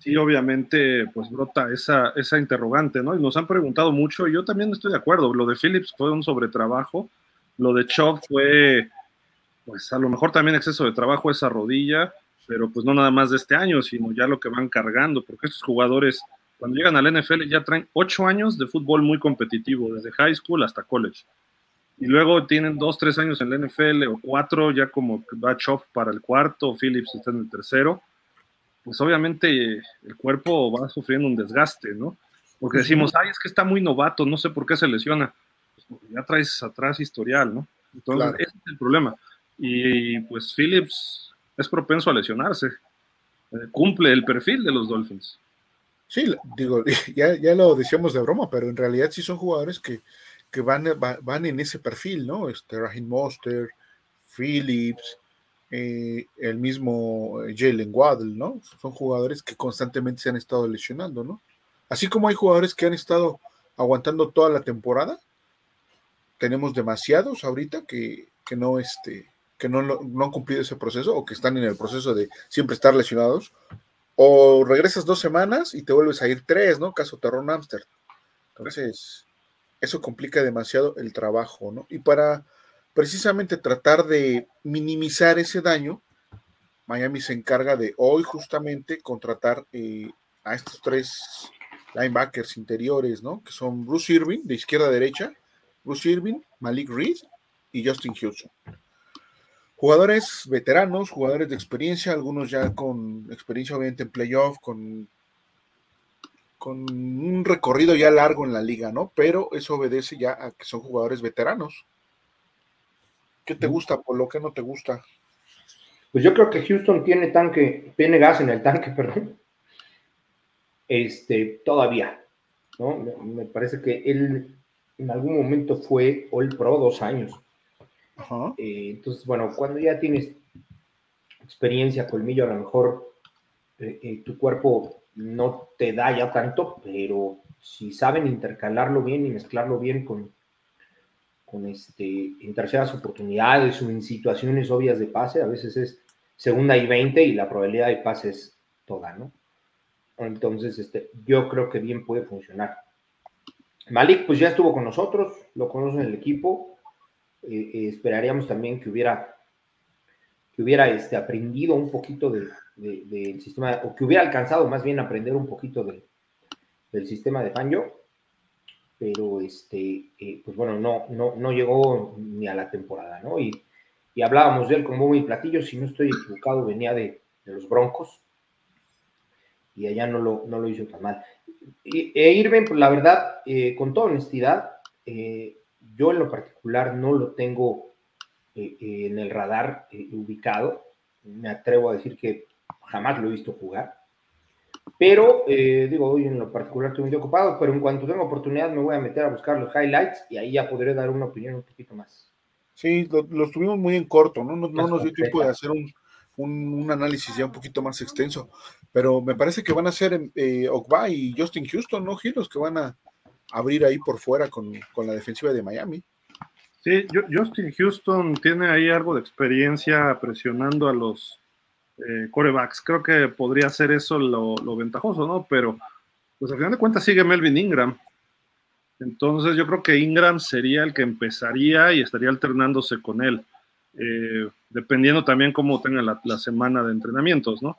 sí, 0.00 0.16
obviamente, 0.16 1.06
pues 1.12 1.30
brota 1.30 1.70
esa, 1.72 2.12
esa 2.16 2.38
interrogante, 2.38 3.02
¿no? 3.02 3.14
Y 3.14 3.20
nos 3.20 3.36
han 3.36 3.46
preguntado 3.46 3.92
mucho, 3.92 4.26
y 4.26 4.32
yo 4.32 4.44
también 4.44 4.70
estoy 4.72 4.92
de 4.92 4.98
acuerdo, 4.98 5.34
lo 5.34 5.46
de 5.46 5.56
Phillips 5.56 5.92
fue 5.96 6.10
un 6.10 6.22
sobretrabajo, 6.22 7.10
lo 7.58 7.72
de 7.72 7.86
Chop 7.86 8.20
fue 8.28 8.88
pues 9.66 9.92
a 9.92 9.98
lo 9.98 10.08
mejor 10.08 10.30
también 10.30 10.54
exceso 10.54 10.84
de 10.84 10.92
trabajo 10.92 11.30
esa 11.30 11.48
rodilla, 11.48 12.14
pero 12.46 12.70
pues 12.70 12.86
no 12.86 12.94
nada 12.94 13.10
más 13.10 13.30
de 13.30 13.36
este 13.36 13.56
año, 13.56 13.82
sino 13.82 14.12
ya 14.12 14.28
lo 14.28 14.38
que 14.38 14.48
van 14.48 14.68
cargando, 14.68 15.22
porque 15.22 15.48
estos 15.48 15.62
jugadores 15.62 16.22
cuando 16.58 16.76
llegan 16.76 16.96
al 16.96 17.12
NFL 17.12 17.42
ya 17.48 17.62
traen 17.62 17.88
ocho 17.92 18.26
años 18.26 18.56
de 18.58 18.66
fútbol 18.66 19.02
muy 19.02 19.18
competitivo, 19.18 19.94
desde 19.94 20.12
high 20.12 20.34
school 20.34 20.62
hasta 20.62 20.82
college. 20.82 21.24
Y 21.98 22.06
luego 22.06 22.46
tienen 22.46 22.76
dos, 22.78 22.98
tres 22.98 23.18
años 23.18 23.40
en 23.40 23.50
la 23.50 23.58
NFL 23.58 24.06
o 24.08 24.20
cuatro, 24.20 24.70
ya 24.70 24.88
como 24.88 25.24
va 25.42 25.56
Chop 25.56 25.84
para 25.92 26.10
el 26.10 26.20
cuarto, 26.20 26.76
Phillips 26.76 27.14
está 27.14 27.30
en 27.30 27.38
el 27.38 27.50
tercero. 27.50 28.02
Pues 28.84 29.00
obviamente 29.00 29.82
el 30.02 30.16
cuerpo 30.16 30.70
va 30.70 30.88
sufriendo 30.88 31.26
un 31.26 31.36
desgaste, 31.36 31.94
¿no? 31.94 32.16
Porque 32.60 32.78
decimos, 32.78 33.12
ay, 33.14 33.30
es 33.30 33.38
que 33.38 33.48
está 33.48 33.64
muy 33.64 33.80
novato, 33.80 34.24
no 34.24 34.36
sé 34.36 34.50
por 34.50 34.66
qué 34.66 34.76
se 34.76 34.86
lesiona. 34.86 35.34
Pues 35.88 36.00
ya 36.10 36.22
traes 36.22 36.62
atrás 36.62 37.00
historial, 37.00 37.54
¿no? 37.54 37.66
Entonces, 37.94 38.34
ese 38.38 38.56
es 38.56 38.62
el 38.66 38.78
problema. 38.78 39.14
Y 39.58 40.20
pues 40.20 40.54
Phillips 40.54 41.32
es 41.56 41.68
propenso 41.68 42.10
a 42.10 42.14
lesionarse. 42.14 42.68
Eh, 43.52 43.68
cumple 43.70 44.12
el 44.12 44.24
perfil 44.24 44.64
de 44.64 44.72
los 44.72 44.88
Dolphins. 44.88 45.38
Sí, 46.08 46.34
digo, 46.56 46.84
ya, 47.14 47.34
ya 47.36 47.54
lo 47.54 47.74
decíamos 47.74 48.12
de 48.12 48.20
broma, 48.20 48.48
pero 48.50 48.68
en 48.68 48.76
realidad 48.76 49.10
sí 49.10 49.22
son 49.22 49.36
jugadores 49.36 49.80
que, 49.80 50.02
van, 50.62 50.86
van 50.98 51.46
en 51.46 51.60
ese 51.60 51.78
perfil, 51.78 52.26
¿no? 52.26 52.48
Este, 52.48 52.78
Raheem 52.78 53.06
Monster, 53.06 53.68
Phillips, 54.36 55.18
eh, 55.70 56.26
el 56.38 56.58
mismo 56.58 57.40
Jalen 57.54 57.90
Waddle, 57.92 58.34
¿no? 58.34 58.60
Son 58.80 58.92
jugadores 58.92 59.42
que 59.42 59.56
constantemente 59.56 60.22
se 60.22 60.28
han 60.28 60.36
estado 60.36 60.66
lesionando, 60.68 61.24
¿no? 61.24 61.42
Así 61.88 62.08
como 62.08 62.28
hay 62.28 62.34
jugadores 62.34 62.74
que 62.74 62.86
han 62.86 62.94
estado 62.94 63.40
aguantando 63.76 64.30
toda 64.30 64.48
la 64.48 64.62
temporada, 64.62 65.20
tenemos 66.38 66.72
demasiados 66.72 67.44
ahorita 67.44 67.84
que, 67.84 68.28
que 68.44 68.56
no, 68.56 68.78
este, 68.78 69.30
que 69.58 69.68
no, 69.68 69.82
no 69.82 70.24
han 70.24 70.30
cumplido 70.30 70.62
ese 70.62 70.76
proceso 70.76 71.14
o 71.14 71.24
que 71.24 71.34
están 71.34 71.56
en 71.56 71.64
el 71.64 71.76
proceso 71.76 72.14
de 72.14 72.28
siempre 72.48 72.74
estar 72.74 72.94
lesionados, 72.94 73.52
o 74.16 74.64
regresas 74.64 75.04
dos 75.04 75.20
semanas 75.20 75.74
y 75.74 75.82
te 75.82 75.92
vuelves 75.92 76.22
a 76.22 76.28
ir 76.28 76.44
tres, 76.46 76.80
¿no? 76.80 76.92
Caso 76.92 77.18
Terrón 77.18 77.50
Amsterdam. 77.50 77.88
Entonces, 78.48 79.26
eso 79.80 80.00
complica 80.00 80.42
demasiado 80.42 80.96
el 80.96 81.12
trabajo, 81.12 81.70
¿no? 81.70 81.86
Y 81.90 81.98
para 81.98 82.46
precisamente 82.94 83.58
tratar 83.58 84.06
de 84.06 84.48
minimizar 84.64 85.38
ese 85.38 85.60
daño, 85.60 86.02
Miami 86.86 87.20
se 87.20 87.34
encarga 87.34 87.76
de 87.76 87.94
hoy 87.98 88.22
justamente 88.22 89.00
contratar 89.02 89.66
eh, 89.72 90.10
a 90.44 90.54
estos 90.54 90.80
tres 90.80 91.50
linebackers 91.94 92.56
interiores, 92.56 93.22
¿no? 93.22 93.42
Que 93.44 93.52
son 93.52 93.84
Bruce 93.84 94.12
Irving, 94.12 94.44
de 94.44 94.54
izquierda 94.54 94.86
a 94.86 94.90
derecha, 94.90 95.32
Bruce 95.84 96.08
Irving, 96.08 96.40
Malik 96.58 96.88
Reed 96.88 97.16
y 97.72 97.86
Justin 97.86 98.14
Houston. 98.14 98.50
Jugadores 99.76 100.44
veteranos, 100.48 101.10
jugadores 101.10 101.48
de 101.48 101.54
experiencia, 101.54 102.12
algunos 102.12 102.50
ya 102.50 102.74
con 102.74 103.26
experiencia 103.30 103.76
obviamente 103.76 104.04
en 104.04 104.10
playoff, 104.10 104.58
con, 104.58 105.06
con 106.56 106.90
un 106.90 107.44
recorrido 107.44 107.94
ya 107.94 108.10
largo 108.10 108.46
en 108.46 108.54
la 108.54 108.62
liga, 108.62 108.90
¿no? 108.90 109.12
Pero 109.14 109.50
eso 109.52 109.74
obedece 109.74 110.16
ya 110.18 110.32
a 110.32 110.50
que 110.52 110.64
son 110.64 110.80
jugadores 110.80 111.20
veteranos. 111.20 111.86
¿Qué 113.44 113.54
te 113.54 113.66
gusta, 113.66 114.00
Polo? 114.00 114.28
¿Qué 114.28 114.40
no 114.40 114.52
te 114.52 114.62
gusta? 114.62 115.04
Pues 116.10 116.24
yo 116.24 116.32
creo 116.32 116.48
que 116.48 116.66
Houston 116.66 117.04
tiene 117.04 117.28
tanque, 117.28 117.92
tiene 117.96 118.18
gas 118.18 118.40
en 118.40 118.48
el 118.48 118.62
tanque, 118.62 118.90
perdón. 118.96 119.38
Este, 120.88 121.60
todavía, 121.64 122.24
¿no? 122.78 122.96
Me 122.96 123.44
parece 123.44 123.82
que 123.82 123.98
él 124.06 124.56
en 124.98 125.10
algún 125.10 125.36
momento 125.36 125.76
fue 125.76 126.28
All 126.30 126.48
Pro 126.56 126.78
dos 126.78 127.02
años. 127.02 127.38
Eh, 128.56 128.90
entonces, 128.90 129.26
bueno, 129.26 129.52
cuando 129.54 129.78
ya 129.78 129.98
tienes 129.98 130.32
experiencia, 131.42 132.06
colmillo, 132.06 132.44
a 132.44 132.48
lo 132.48 132.54
mejor 132.56 133.14
eh, 133.78 133.98
eh, 134.02 134.22
tu 134.24 134.38
cuerpo 134.38 135.04
no 135.14 135.68
te 135.78 135.92
da 135.92 136.16
ya 136.16 136.30
tanto, 136.30 136.80
pero 136.82 137.38
si 137.60 137.92
saben 137.92 138.26
intercalarlo 138.26 139.02
bien 139.02 139.26
y 139.26 139.30
mezclarlo 139.30 139.78
bien 139.78 140.04
con, 140.04 140.32
con 141.44 141.66
este, 141.66 142.32
en 142.40 142.54
terceras 142.54 142.94
oportunidades 142.94 143.80
o 143.82 143.90
en 143.90 144.02
situaciones 144.02 144.70
obvias 144.70 144.98
de 144.98 145.06
pase, 145.06 145.42
a 145.42 145.46
veces 145.46 145.76
es 145.76 146.02
segunda 146.36 146.76
y 146.76 146.86
20 146.86 147.22
y 147.22 147.32
la 147.32 147.48
probabilidad 147.48 147.88
de 147.88 147.96
pase 147.96 148.30
es 148.30 148.58
toda, 148.84 149.14
¿no? 149.14 149.32
Entonces, 150.18 150.78
este, 150.78 151.10
yo 151.24 151.48
creo 151.48 151.68
que 151.68 151.78
bien 151.78 152.04
puede 152.06 152.22
funcionar. 152.22 152.76
Malik, 153.90 154.26
pues 154.26 154.38
ya 154.38 154.48
estuvo 154.48 154.72
con 154.72 154.84
nosotros, 154.84 155.32
lo 155.54 155.68
conocen 155.68 156.00
el 156.00 156.14
equipo, 156.14 156.75
eh, 157.48 157.70
eh, 157.74 157.88
esperaríamos 157.88 158.46
también 158.46 158.80
que 158.80 158.88
hubiera, 158.88 159.36
que 160.52 160.62
hubiera 160.62 160.88
este, 160.88 161.16
aprendido 161.16 161.74
un 161.74 161.90
poquito 161.90 162.30
del 162.30 163.40
sistema, 163.40 163.80
o 163.84 163.94
que 163.94 164.04
hubiera 164.04 164.22
alcanzado 164.22 164.68
más 164.68 164.82
bien 164.82 164.98
aprender 165.00 165.34
un 165.34 165.46
poquito 165.46 165.84
del 165.84 167.06
sistema 167.06 167.42
de 167.42 167.50
Fangio, 167.50 168.02
pero 168.98 169.40
este, 169.40 170.10
eh, 170.18 170.42
pues 170.44 170.56
bueno, 170.56 170.78
no, 170.78 171.06
no, 171.10 171.34
no 171.36 171.52
llegó 171.52 172.14
ni 172.18 172.48
a 172.48 172.54
la 172.54 172.70
temporada, 172.70 173.20
¿no? 173.22 173.38
Y, 173.38 173.50
y 174.14 174.22
hablábamos 174.22 174.68
de 174.68 174.76
él 174.76 174.84
como 174.84 175.06
muy 175.08 175.22
platillo, 175.22 175.62
si 175.62 175.76
no 175.76 175.86
estoy 175.86 176.08
equivocado, 176.08 176.64
venía 176.64 176.94
de, 176.94 177.22
los 177.44 177.68
Broncos, 177.68 178.20
y 179.76 179.86
allá 179.86 180.06
no 180.06 180.18
lo, 180.18 180.44
no 180.48 180.58
lo 180.58 180.68
hizo 180.68 180.86
tan 180.86 181.02
mal. 181.02 181.22
e 181.84 182.32
Irving, 182.32 182.64
pues 182.66 182.80
la 182.80 182.88
verdad, 182.88 183.36
con 183.76 183.94
toda 183.94 184.06
honestidad, 184.06 184.76
eh, 185.04 185.58
yo 185.94 186.10
en 186.10 186.18
lo 186.18 186.30
particular 186.30 186.94
no 186.94 187.12
lo 187.12 187.32
tengo 187.32 187.94
eh, 188.54 188.76
eh, 188.80 189.06
en 189.06 189.18
el 189.18 189.30
radar 189.30 189.86
eh, 189.90 190.08
ubicado. 190.12 190.82
Me 191.22 191.48
atrevo 191.48 191.90
a 191.90 191.94
decir 191.94 192.16
que 192.16 192.48
jamás 192.86 193.20
lo 193.20 193.28
he 193.28 193.32
visto 193.32 193.52
jugar. 193.52 193.94
Pero, 194.98 195.44
digo, 195.46 196.08
hoy 196.08 196.26
en 196.26 196.38
lo 196.38 196.50
particular 196.52 196.90
estoy 196.90 197.04
muy 197.04 197.14
ocupado, 197.16 197.58
pero 197.58 197.72
en 197.72 197.80
cuanto 197.80 198.06
tenga 198.06 198.22
oportunidad 198.22 198.70
me 198.70 198.80
voy 198.80 198.94
a 198.94 199.00
meter 199.00 199.24
a 199.24 199.30
buscar 199.30 199.58
los 199.58 199.74
highlights 199.74 200.24
y 200.30 200.38
ahí 200.38 200.52
ya 200.52 200.70
podré 200.70 200.94
dar 200.94 201.10
una 201.10 201.26
opinión 201.26 201.56
un 201.56 201.64
poquito 201.64 201.94
más. 201.94 202.32
Sí, 202.72 203.06
lo, 203.10 203.50
tuvimos 203.50 203.76
muy 203.76 203.96
en 203.96 204.04
corto, 204.04 204.44
no, 204.44 204.54
no, 204.54 204.68
nos 204.68 205.02
dio 205.02 205.12
tiempo 205.12 205.42
de 205.42 205.48
hacer 205.48 205.70
un, 205.70 205.90
un, 206.36 206.90
análisis 206.90 207.36
ya 207.36 207.46
un 207.46 207.52
poquito 207.52 207.82
más 207.82 208.00
extenso, 208.00 208.48
pero 208.92 209.20
me 209.20 209.34
parece 209.34 209.62
que 209.62 209.72
van 209.72 209.86
a 209.86 209.92
ser 209.92 210.30
eh, 210.34 210.68
Ogba 210.68 211.08
y 211.08 211.34
Justin 211.36 211.66
Houston, 211.66 212.04
¿no, 212.04 212.16
Gil? 212.16 212.34
Los 212.36 212.48
que 212.48 212.58
van 212.58 212.78
a, 212.78 212.98
abrir 213.52 213.84
ahí 213.84 213.98
por 213.98 214.18
fuera 214.18 214.48
con, 214.48 214.72
la 214.72 215.12
defensiva 215.12 215.52
de 215.52 215.62
Miami. 215.62 216.02
Sí, 216.80 217.06
Justin 217.32 217.72
Houston 217.72 218.34
tiene 218.34 218.68
ahí 218.68 218.90
algo 218.90 219.14
de 219.14 219.20
experiencia 219.20 220.18
presionando 220.20 220.88
a 220.88 220.92
los 220.92 221.40
eh, 221.98 222.28
corebacks. 222.30 222.80
Creo 222.80 223.02
que 223.02 223.28
podría 223.28 223.68
ser 223.70 223.90
eso 223.90 224.18
lo, 224.18 224.76
ventajoso, 224.76 225.26
¿no? 225.26 225.46
Pero, 225.48 225.78
pues 226.38 226.52
al 226.52 226.58
final 226.58 226.72
de 226.72 226.78
cuentas 226.78 227.04
sigue 227.04 227.24
Melvin 227.24 227.56
Ingram. 227.56 227.98
Entonces 229.00 229.56
yo 229.56 229.66
creo 229.66 229.82
que 229.82 229.98
Ingram 229.98 230.40
sería 230.40 230.82
el 230.82 230.94
que 230.94 231.02
empezaría 231.02 231.92
y 231.92 232.00
estaría 232.00 232.28
alternándose 232.28 233.00
con 233.02 233.22
él, 233.22 233.44
eh, 233.98 234.48
dependiendo 234.70 235.24
también 235.24 235.52
cómo 235.52 235.80
tenga 235.82 236.02
la, 236.02 236.38
semana 236.38 236.82
de 236.82 236.92
entrenamientos, 236.92 237.62
¿no? 237.62 237.78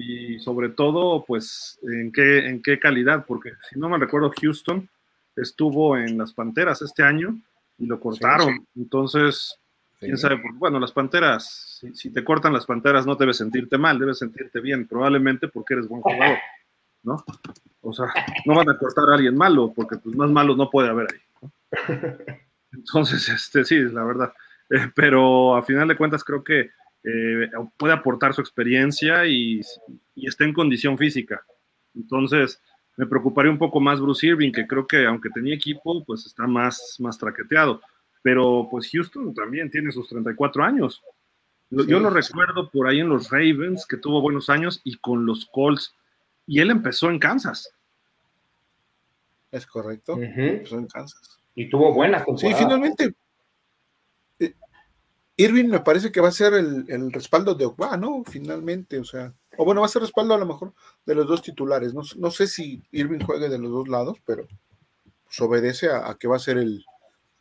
Y 0.00 0.38
sobre 0.38 0.70
todo, 0.70 1.24
pues, 1.26 1.78
en 1.82 2.10
qué, 2.10 2.46
en 2.46 2.62
qué 2.62 2.78
calidad, 2.78 3.26
porque 3.26 3.52
si 3.68 3.78
no 3.78 3.88
me 3.88 3.98
recuerdo, 3.98 4.32
Houston 4.40 4.88
estuvo 5.36 5.96
en 5.96 6.16
las 6.16 6.32
Panteras 6.32 6.80
este 6.80 7.02
año 7.02 7.38
y 7.78 7.84
lo 7.84 8.00
cortaron. 8.00 8.66
Entonces, 8.74 9.58
quién 9.98 10.16
sabe, 10.16 10.40
bueno, 10.54 10.80
las 10.80 10.92
Panteras, 10.92 11.82
si, 11.92 12.10
te 12.10 12.24
cortan 12.24 12.54
las 12.54 12.64
Panteras 12.64 13.04
no 13.04 13.14
debes 13.14 13.36
sentirte 13.36 13.76
mal, 13.76 13.98
debes 13.98 14.18
sentirte 14.18 14.60
bien, 14.60 14.86
probablemente 14.88 15.48
porque 15.48 15.74
eres 15.74 15.86
buen 15.86 16.00
jugador, 16.00 16.38
¿no? 17.02 17.22
O 17.82 17.92
sea, 17.92 18.06
no 18.46 18.54
van 18.54 18.70
a 18.70 18.78
cortar 18.78 19.04
a 19.10 19.14
alguien 19.16 19.36
malo, 19.36 19.70
porque 19.74 19.98
pues 19.98 20.16
más 20.16 20.30
malos 20.30 20.56
no 20.56 20.70
puede 20.70 20.88
haber 20.88 21.08
ahí. 21.12 21.50
Entonces, 22.72 23.28
este, 23.28 23.64
sí, 23.66 23.78
la 23.80 24.04
verdad. 24.04 24.32
Eh, 24.70 24.90
pero 24.94 25.56
a 25.56 25.62
final 25.62 25.88
de 25.88 25.96
cuentas 25.96 26.24
creo 26.24 26.42
que 26.42 26.70
eh, 27.04 27.50
puede 27.76 27.94
aportar 27.94 28.34
su 28.34 28.40
experiencia 28.40 29.26
y, 29.26 29.60
y, 30.14 30.26
está 30.26 30.44
en 30.44 30.52
condición 30.52 30.98
física. 30.98 31.44
Entonces, 31.94 32.60
me 32.96 33.06
preocuparía 33.06 33.50
un 33.50 33.58
poco 33.58 33.80
más 33.80 34.00
Bruce 34.00 34.26
Irving, 34.26 34.52
que 34.52 34.66
creo 34.66 34.86
que 34.86 35.06
aunque 35.06 35.30
tenía 35.30 35.54
equipo, 35.54 36.04
pues 36.04 36.26
está 36.26 36.46
más, 36.46 36.96
más 36.98 37.16
traqueteado. 37.18 37.80
Pero 38.22 38.68
pues 38.70 38.90
Houston 38.92 39.32
también 39.32 39.70
tiene 39.70 39.90
sus 39.90 40.08
34 40.08 40.62
años. 40.62 41.02
Yo 41.70 42.00
lo 42.00 42.10
recuerdo 42.10 42.68
por 42.68 42.88
ahí 42.88 43.00
en 43.00 43.08
los 43.08 43.30
Ravens, 43.30 43.86
que 43.86 43.96
tuvo 43.96 44.20
buenos 44.20 44.50
años, 44.50 44.80
y 44.84 44.96
con 44.96 45.24
los 45.24 45.46
Colts. 45.46 45.94
Y 46.46 46.60
él 46.60 46.70
empezó 46.70 47.08
en 47.10 47.18
Kansas. 47.18 47.72
Es 49.52 49.66
correcto. 49.66 50.20
Empezó 50.20 50.78
en 50.78 50.88
Kansas. 50.88 51.38
Y 51.54 51.68
tuvo 51.70 51.94
buenas 51.94 52.24
Sí, 52.36 52.52
finalmente. 52.54 53.14
Irving 55.42 55.68
me 55.68 55.80
parece 55.80 56.12
que 56.12 56.20
va 56.20 56.28
a 56.28 56.32
ser 56.32 56.54
el, 56.54 57.12
respaldo 57.12 57.54
de 57.54 57.66
Ogba, 57.66 57.96
¿no? 57.96 58.22
Finalmente, 58.24 58.98
o 58.98 59.04
sea 59.04 59.32
o 59.60 59.64
bueno, 59.66 59.82
va 59.82 59.88
a 59.88 59.90
ser 59.90 60.00
respaldo 60.00 60.32
a 60.32 60.38
lo 60.38 60.46
mejor 60.46 60.72
de 61.04 61.14
los 61.14 61.26
dos 61.26 61.42
titulares. 61.42 61.92
No, 61.92 62.30
sé 62.30 62.46
si 62.46 62.82
Irving 62.92 63.20
juegue 63.20 63.50
de 63.50 63.58
los 63.58 63.70
dos 63.70 63.88
lados, 63.88 64.16
pero 64.24 64.46
pues 65.24 65.38
obedece 65.40 65.90
a, 65.90 66.16
que 66.18 66.28
va 66.28 66.36
a 66.36 66.40
ser 66.40 66.56
el 66.56 66.84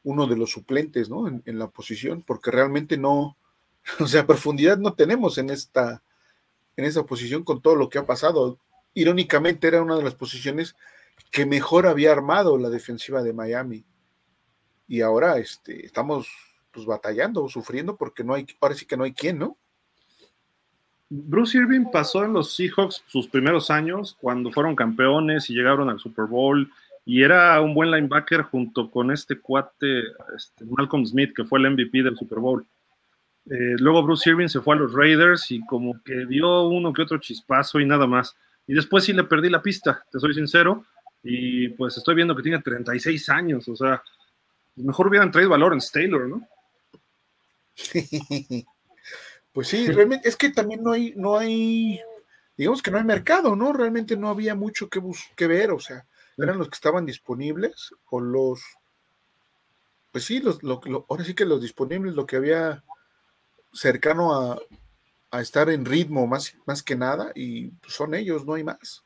uno 0.04 0.28
de 0.28 0.36
los 0.36 0.52
suplentes, 0.52 1.10
¿no? 1.10 1.30
En, 1.30 1.60
la 1.60 1.70
posición, 1.70 2.22
porque 2.22 2.52
realmente 2.52 2.98
no, 2.98 3.38
o 4.02 4.06
sea, 4.06 4.28
profundidad 4.28 4.78
no 4.78 4.96
tenemos 4.96 5.38
en 5.38 5.50
esta, 5.50 6.04
en 6.76 6.84
esa 6.84 7.06
posición 7.06 7.46
con 7.46 7.62
todo 7.62 7.76
lo 7.76 7.88
que 7.88 8.00
ha 8.00 8.06
pasado. 8.06 8.60
Irónicamente 8.94 9.68
era 9.68 9.82
una 9.82 9.96
de 9.96 10.04
las 10.04 10.16
posiciones 10.16 10.76
que 11.32 11.46
mejor 11.46 11.88
había 11.88 12.12
armado 12.12 12.58
la 12.58 12.70
defensiva 12.70 13.24
de 13.24 13.32
Miami. 13.32 13.86
Y 14.90 15.00
ahora 15.00 15.38
este, 15.38 15.86
estamos 15.86 16.28
pues 16.72 16.86
batallando, 16.86 17.48
sufriendo, 17.50 17.96
porque 17.96 18.24
no 18.24 18.34
hay, 18.34 18.46
sí 18.76 18.86
que 18.86 18.98
no 18.98 19.04
hay 19.04 19.14
quien, 19.14 19.40
¿no? 19.40 19.58
Bruce 21.10 21.58
Irving 21.58 21.86
pasó 21.92 22.24
en 22.24 22.34
los 22.34 22.56
Seahawks 22.56 23.04
sus 23.08 23.28
primeros 23.28 23.72
años 23.72 24.16
cuando 24.22 24.52
fueron 24.52 24.76
campeones 24.76 25.50
y 25.50 25.56
llegaron 25.56 25.90
al 25.90 26.00
Super 26.00 26.26
Bowl 26.26 26.72
y 27.04 27.24
era 27.24 27.60
un 27.62 27.74
buen 27.74 27.90
linebacker 27.90 28.44
junto 28.44 28.92
con 28.92 29.12
este 29.12 29.40
cuate 29.40 30.02
este, 30.36 30.66
Malcolm 30.66 31.06
Smith 31.06 31.34
que 31.36 31.44
fue 31.44 31.60
el 31.60 31.72
MVP 31.72 32.04
del 32.04 32.16
Super 32.16 32.38
Bowl. 32.38 32.64
Eh, 33.50 33.76
luego 33.80 34.04
Bruce 34.04 34.30
Irving 34.30 34.50
se 34.50 34.62
fue 34.62 34.76
a 34.76 34.80
los 34.80 34.94
Raiders 34.94 35.50
y 35.50 35.66
como 35.66 36.00
que 36.04 36.28
dio 36.28 36.68
uno 36.68 36.94
que 36.94 37.02
otro 37.02 37.18
chispazo 37.18 37.80
y 37.80 37.86
nada 37.88 38.06
más. 38.06 38.36
Y 38.68 38.76
después 38.76 39.04
sí 39.04 39.14
le 39.14 39.24
perdí 39.24 39.50
la 39.50 39.64
pista, 39.64 40.06
te 40.12 40.20
soy 40.20 40.36
sincero, 40.36 40.86
y 41.24 41.70
pues 41.70 41.98
estoy 41.98 42.14
viendo 42.14 42.36
que 42.36 42.44
tiene 42.44 42.62
36 42.62 43.30
años, 43.30 43.68
o 43.68 43.76
sea, 43.76 44.02
mejor 44.76 45.08
hubieran 45.08 45.32
traído 45.32 45.54
a 45.54 45.58
Lawrence 45.58 45.90
Taylor, 45.92 46.28
¿no? 46.28 46.48
Pues 49.52 49.68
sí, 49.68 49.88
realmente 49.88 50.30
es 50.30 50.36
que 50.36 50.52
también 50.52 50.84
no 50.84 50.92
hay, 50.92 51.14
no 51.16 51.38
hay, 51.38 52.00
digamos 52.56 52.82
que 52.82 52.92
no 52.92 52.98
hay 53.00 53.04
mercado, 53.04 53.56
¿no? 53.56 53.74
Realmente 53.74 54.16
no 54.16 54.30
había 54.30 54.54
mucho 54.54 54.90
que, 54.90 55.02
que 55.36 55.48
ver, 55.48 55.72
o 55.72 55.80
sea, 55.80 56.06
eran 56.38 56.58
los 56.58 56.70
que 56.70 56.76
estaban 56.76 57.06
disponibles 57.06 57.94
o 58.12 58.22
los, 58.22 58.62
pues 60.12 60.24
sí, 60.24 60.40
los, 60.40 60.60
ahora 61.10 61.24
sí 61.24 61.34
que 61.34 61.46
los 61.46 61.62
disponibles, 61.62 62.16
lo 62.16 62.26
que 62.26 62.38
había 62.38 62.84
cercano 63.74 64.34
a, 64.34 64.60
estar 65.42 65.70
en 65.70 65.86
ritmo 65.86 66.26
más, 66.26 66.56
más 66.66 66.82
que 66.82 66.96
nada, 66.96 67.32
y 67.36 67.68
pues 67.68 67.94
son 67.94 68.16
ellos, 68.16 68.46
no 68.46 68.54
hay 68.56 68.64
más. 68.64 69.04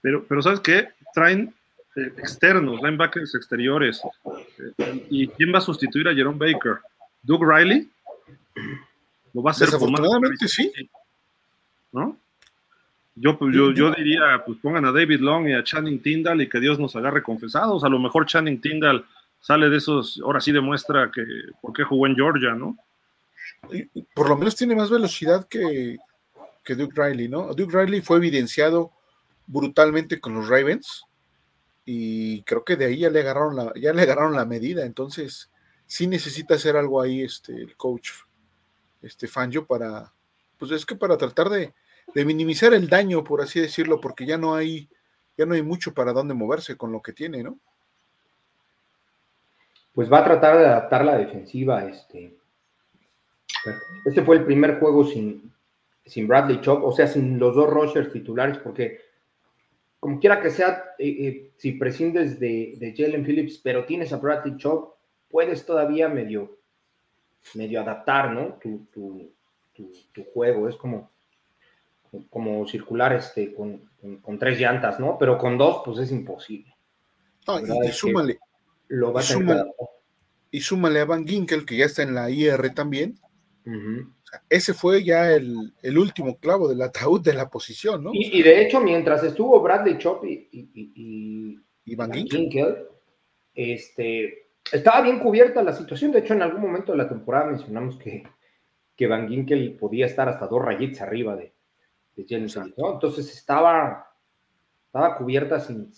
Pero, 0.00 0.24
pero 0.28 0.42
¿sabes 0.42 0.60
qué? 0.60 0.90
Traen 1.12 1.52
eh, 1.96 2.12
externos, 2.18 2.80
linebackers 2.80 3.34
exteriores. 3.34 4.00
Eh, 4.78 5.06
¿Y 5.10 5.26
quién 5.28 5.52
va 5.52 5.58
a 5.58 5.62
sustituir 5.62 6.06
a 6.06 6.14
Jerome 6.14 6.38
Baker? 6.38 6.78
¿Doug 7.22 7.44
Riley? 7.44 7.88
Lo 9.34 9.42
va 9.42 9.50
a 9.50 9.52
hacer 9.52 9.66
Desafortunadamente 9.66 10.48
sí. 10.48 10.72
¿No? 11.92 12.16
Yo, 13.14 13.36
pues, 13.36 13.54
yo, 13.54 13.72
yo 13.72 13.92
diría, 13.92 14.42
pues 14.46 14.58
pongan 14.58 14.84
a 14.84 14.92
David 14.92 15.20
Long 15.20 15.48
y 15.48 15.52
a 15.52 15.64
Channing 15.64 16.00
Tyndall 16.00 16.40
y 16.40 16.48
que 16.48 16.60
Dios 16.60 16.78
nos 16.78 16.94
agarre 16.94 17.22
confesados. 17.22 17.82
A 17.82 17.88
lo 17.88 17.98
mejor 17.98 18.26
Channing 18.26 18.60
Tyndall 18.60 19.04
sale 19.40 19.68
de 19.68 19.76
esos, 19.76 20.20
ahora 20.24 20.40
sí 20.40 20.52
demuestra 20.52 21.10
que 21.12 21.24
por 21.60 21.72
qué 21.72 21.84
jugó 21.84 22.06
en 22.06 22.14
Georgia, 22.14 22.54
¿no? 22.54 22.76
Por 24.14 24.28
lo 24.28 24.36
menos 24.36 24.54
tiene 24.54 24.76
más 24.76 24.90
velocidad 24.90 25.48
que, 25.48 25.96
que 26.64 26.74
Duke 26.74 26.94
Riley, 27.00 27.28
¿no? 27.28 27.54
Duke 27.54 27.76
Riley 27.76 28.00
fue 28.02 28.18
evidenciado 28.18 28.92
brutalmente 29.46 30.20
con 30.20 30.34
los 30.34 30.48
Ravens 30.48 31.04
y 31.84 32.42
creo 32.42 32.64
que 32.64 32.76
de 32.76 32.84
ahí 32.84 32.98
ya 32.98 33.10
le 33.10 33.20
agarraron 33.20 33.56
la, 33.56 33.72
ya 33.74 33.92
le 33.92 34.02
agarraron 34.02 34.34
la 34.34 34.44
medida, 34.44 34.84
entonces 34.84 35.50
sí 35.88 36.06
necesita 36.06 36.54
hacer 36.54 36.76
algo 36.76 37.00
ahí 37.00 37.22
este, 37.22 37.52
el 37.56 37.74
coach 37.74 38.10
este 39.02 39.26
Fangio 39.26 39.66
para, 39.66 40.12
pues 40.58 40.70
es 40.70 40.86
que 40.86 40.94
para 40.94 41.16
tratar 41.16 41.48
de, 41.48 41.74
minimizar 42.14 42.72
el 42.74 42.88
daño, 42.88 43.24
por 43.24 43.40
así 43.40 43.60
decirlo, 43.60 44.00
porque 44.00 44.26
ya 44.26 44.38
no 44.38 44.54
hay, 44.54 44.88
ya 45.36 45.46
no 45.46 45.54
hay 45.54 45.62
mucho 45.62 45.94
para 45.94 46.12
dónde 46.12 46.34
moverse 46.34 46.76
con 46.76 46.92
lo 46.92 47.00
que 47.00 47.12
tiene, 47.12 47.42
¿no? 47.42 47.58
Pues 49.94 50.12
va 50.12 50.18
a 50.18 50.24
tratar 50.24 50.58
de 50.58 50.66
adaptar 50.66 51.04
la 51.04 51.18
defensiva, 51.18 51.84
este. 51.84 52.36
Este 54.04 54.22
fue 54.22 54.36
el 54.36 54.44
primer 54.44 54.78
juego 54.78 55.04
sin, 55.04 55.52
sin 56.04 56.26
Bradley 56.26 56.60
Chop, 56.60 56.84
o 56.84 56.92
sea, 56.92 57.06
sin 57.06 57.38
los 57.38 57.54
dos 57.54 57.68
rushers 57.68 58.12
titulares, 58.12 58.58
porque 58.58 59.00
como 60.00 60.18
quiera 60.18 60.40
que 60.40 60.50
sea, 60.50 60.94
eh, 60.98 61.08
eh, 61.08 61.50
si 61.56 61.72
prescindes 61.72 62.38
de, 62.40 62.74
de 62.78 62.94
Jalen 62.96 63.24
Phillips, 63.24 63.58
pero 63.58 63.84
tienes 63.84 64.12
a 64.12 64.16
Bradley 64.16 64.56
Chop, 64.56 64.97
puedes 65.28 65.64
todavía 65.64 66.08
medio 66.08 66.58
medio 67.54 67.80
adaptar, 67.80 68.32
¿no? 68.32 68.58
Tu, 68.60 68.86
tu, 68.92 69.32
tu, 70.12 70.24
juego. 70.32 70.68
Es 70.68 70.76
como, 70.76 71.10
como 72.30 72.66
circular 72.66 73.12
este, 73.14 73.54
con, 73.54 73.88
con, 74.22 74.38
tres 74.38 74.58
llantas, 74.58 74.98
¿no? 75.00 75.16
Pero 75.18 75.38
con 75.38 75.56
dos, 75.56 75.82
pues 75.84 75.98
es 75.98 76.10
imposible. 76.10 76.74
y, 77.84 77.92
súmale. 77.92 78.38
Lo 78.88 79.16
a 79.16 79.22
súmale, 79.22 79.64
y 80.50 80.60
súmale 80.60 81.00
a 81.00 81.04
Van 81.04 81.26
Ginkel, 81.26 81.66
que 81.66 81.76
ya 81.76 81.86
está 81.86 82.02
en 82.02 82.14
la 82.14 82.30
IR 82.30 82.74
también. 82.74 83.18
ese 84.48 84.72
fue 84.72 85.04
ya 85.04 85.30
el, 85.32 85.74
el, 85.82 85.98
último 85.98 86.38
clavo 86.38 86.68
del 86.68 86.80
ataúd 86.80 87.20
de 87.20 87.34
la 87.34 87.48
posición, 87.50 88.02
¿no? 88.02 88.10
Y, 88.14 88.42
de 88.42 88.62
hecho, 88.62 88.80
mientras 88.80 89.22
estuvo 89.22 89.60
Bradley 89.60 89.98
Chop 89.98 90.24
y, 90.24 90.48
y, 90.50 91.60
y 91.84 91.94
Van 91.94 92.12
Ginkel, 92.12 92.86
este, 93.54 94.47
estaba 94.72 95.00
bien 95.02 95.18
cubierta 95.18 95.62
la 95.62 95.72
situación. 95.72 96.12
De 96.12 96.20
hecho, 96.20 96.34
en 96.34 96.42
algún 96.42 96.60
momento 96.60 96.92
de 96.92 96.98
la 96.98 97.08
temporada 97.08 97.46
mencionamos 97.46 97.96
que, 97.96 98.24
que 98.96 99.06
Van 99.06 99.28
Ginkel 99.28 99.76
podía 99.76 100.06
estar 100.06 100.28
hasta 100.28 100.46
dos 100.46 100.62
rayitas 100.64 101.02
arriba 101.02 101.36
de, 101.36 101.54
de 102.16 102.48
¿no? 102.76 102.94
Entonces 102.94 103.32
estaba, 103.32 104.10
estaba 104.86 105.16
cubierta 105.16 105.60
sin, 105.60 105.92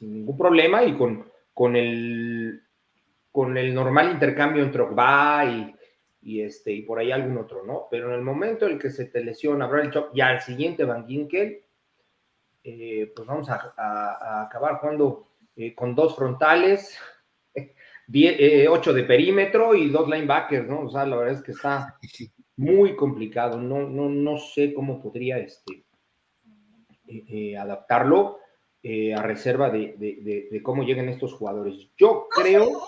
ningún 0.00 0.36
problema 0.36 0.84
y 0.84 0.96
con, 0.96 1.26
con, 1.52 1.74
el, 1.74 2.62
con 3.32 3.56
el 3.56 3.74
normal 3.74 4.12
intercambio 4.12 4.62
entre 4.62 4.82
Ogba 4.82 5.44
y, 6.22 6.40
este, 6.40 6.72
y 6.72 6.82
por 6.82 6.98
ahí 6.98 7.10
algún 7.10 7.38
otro, 7.38 7.64
¿no? 7.64 7.86
Pero 7.90 8.08
en 8.08 8.14
el 8.14 8.22
momento 8.22 8.66
en 8.66 8.72
el 8.72 8.78
que 8.78 8.90
se 8.90 9.06
te 9.06 9.24
lesiona 9.24 9.68
Chop 9.90 10.14
y 10.14 10.20
al 10.20 10.40
siguiente 10.40 10.84
Van 10.84 11.06
Ginkel, 11.06 11.64
eh, 12.62 13.12
pues 13.14 13.26
vamos 13.26 13.48
a, 13.48 14.44
acabar 14.44 14.76
jugando 14.76 15.26
eh, 15.56 15.74
con 15.74 15.94
dos 15.94 16.14
frontales 16.14 16.98
8 18.10 18.90
eh, 18.90 18.94
de 18.94 19.04
perímetro 19.04 19.74
y 19.74 19.90
dos 19.90 20.08
linebackers, 20.08 20.66
¿no? 20.66 20.80
O 20.80 20.90
sea, 20.90 21.04
la 21.04 21.16
verdad 21.16 21.34
es 21.34 21.42
que 21.42 21.52
está 21.52 21.98
muy 22.56 22.96
complicado. 22.96 23.60
No, 23.60 23.86
no, 23.88 24.08
no 24.08 24.38
sé 24.38 24.72
cómo 24.72 25.02
podría 25.02 25.38
este, 25.38 25.84
eh, 27.06 27.24
eh, 27.28 27.56
adaptarlo 27.56 28.38
a 29.14 29.22
reserva 29.22 29.68
de, 29.68 30.60
cómo 30.62 30.82
lleguen 30.82 31.10
estos 31.10 31.34
jugadores. 31.34 31.90
Yo 31.98 32.26
creo 32.30 32.80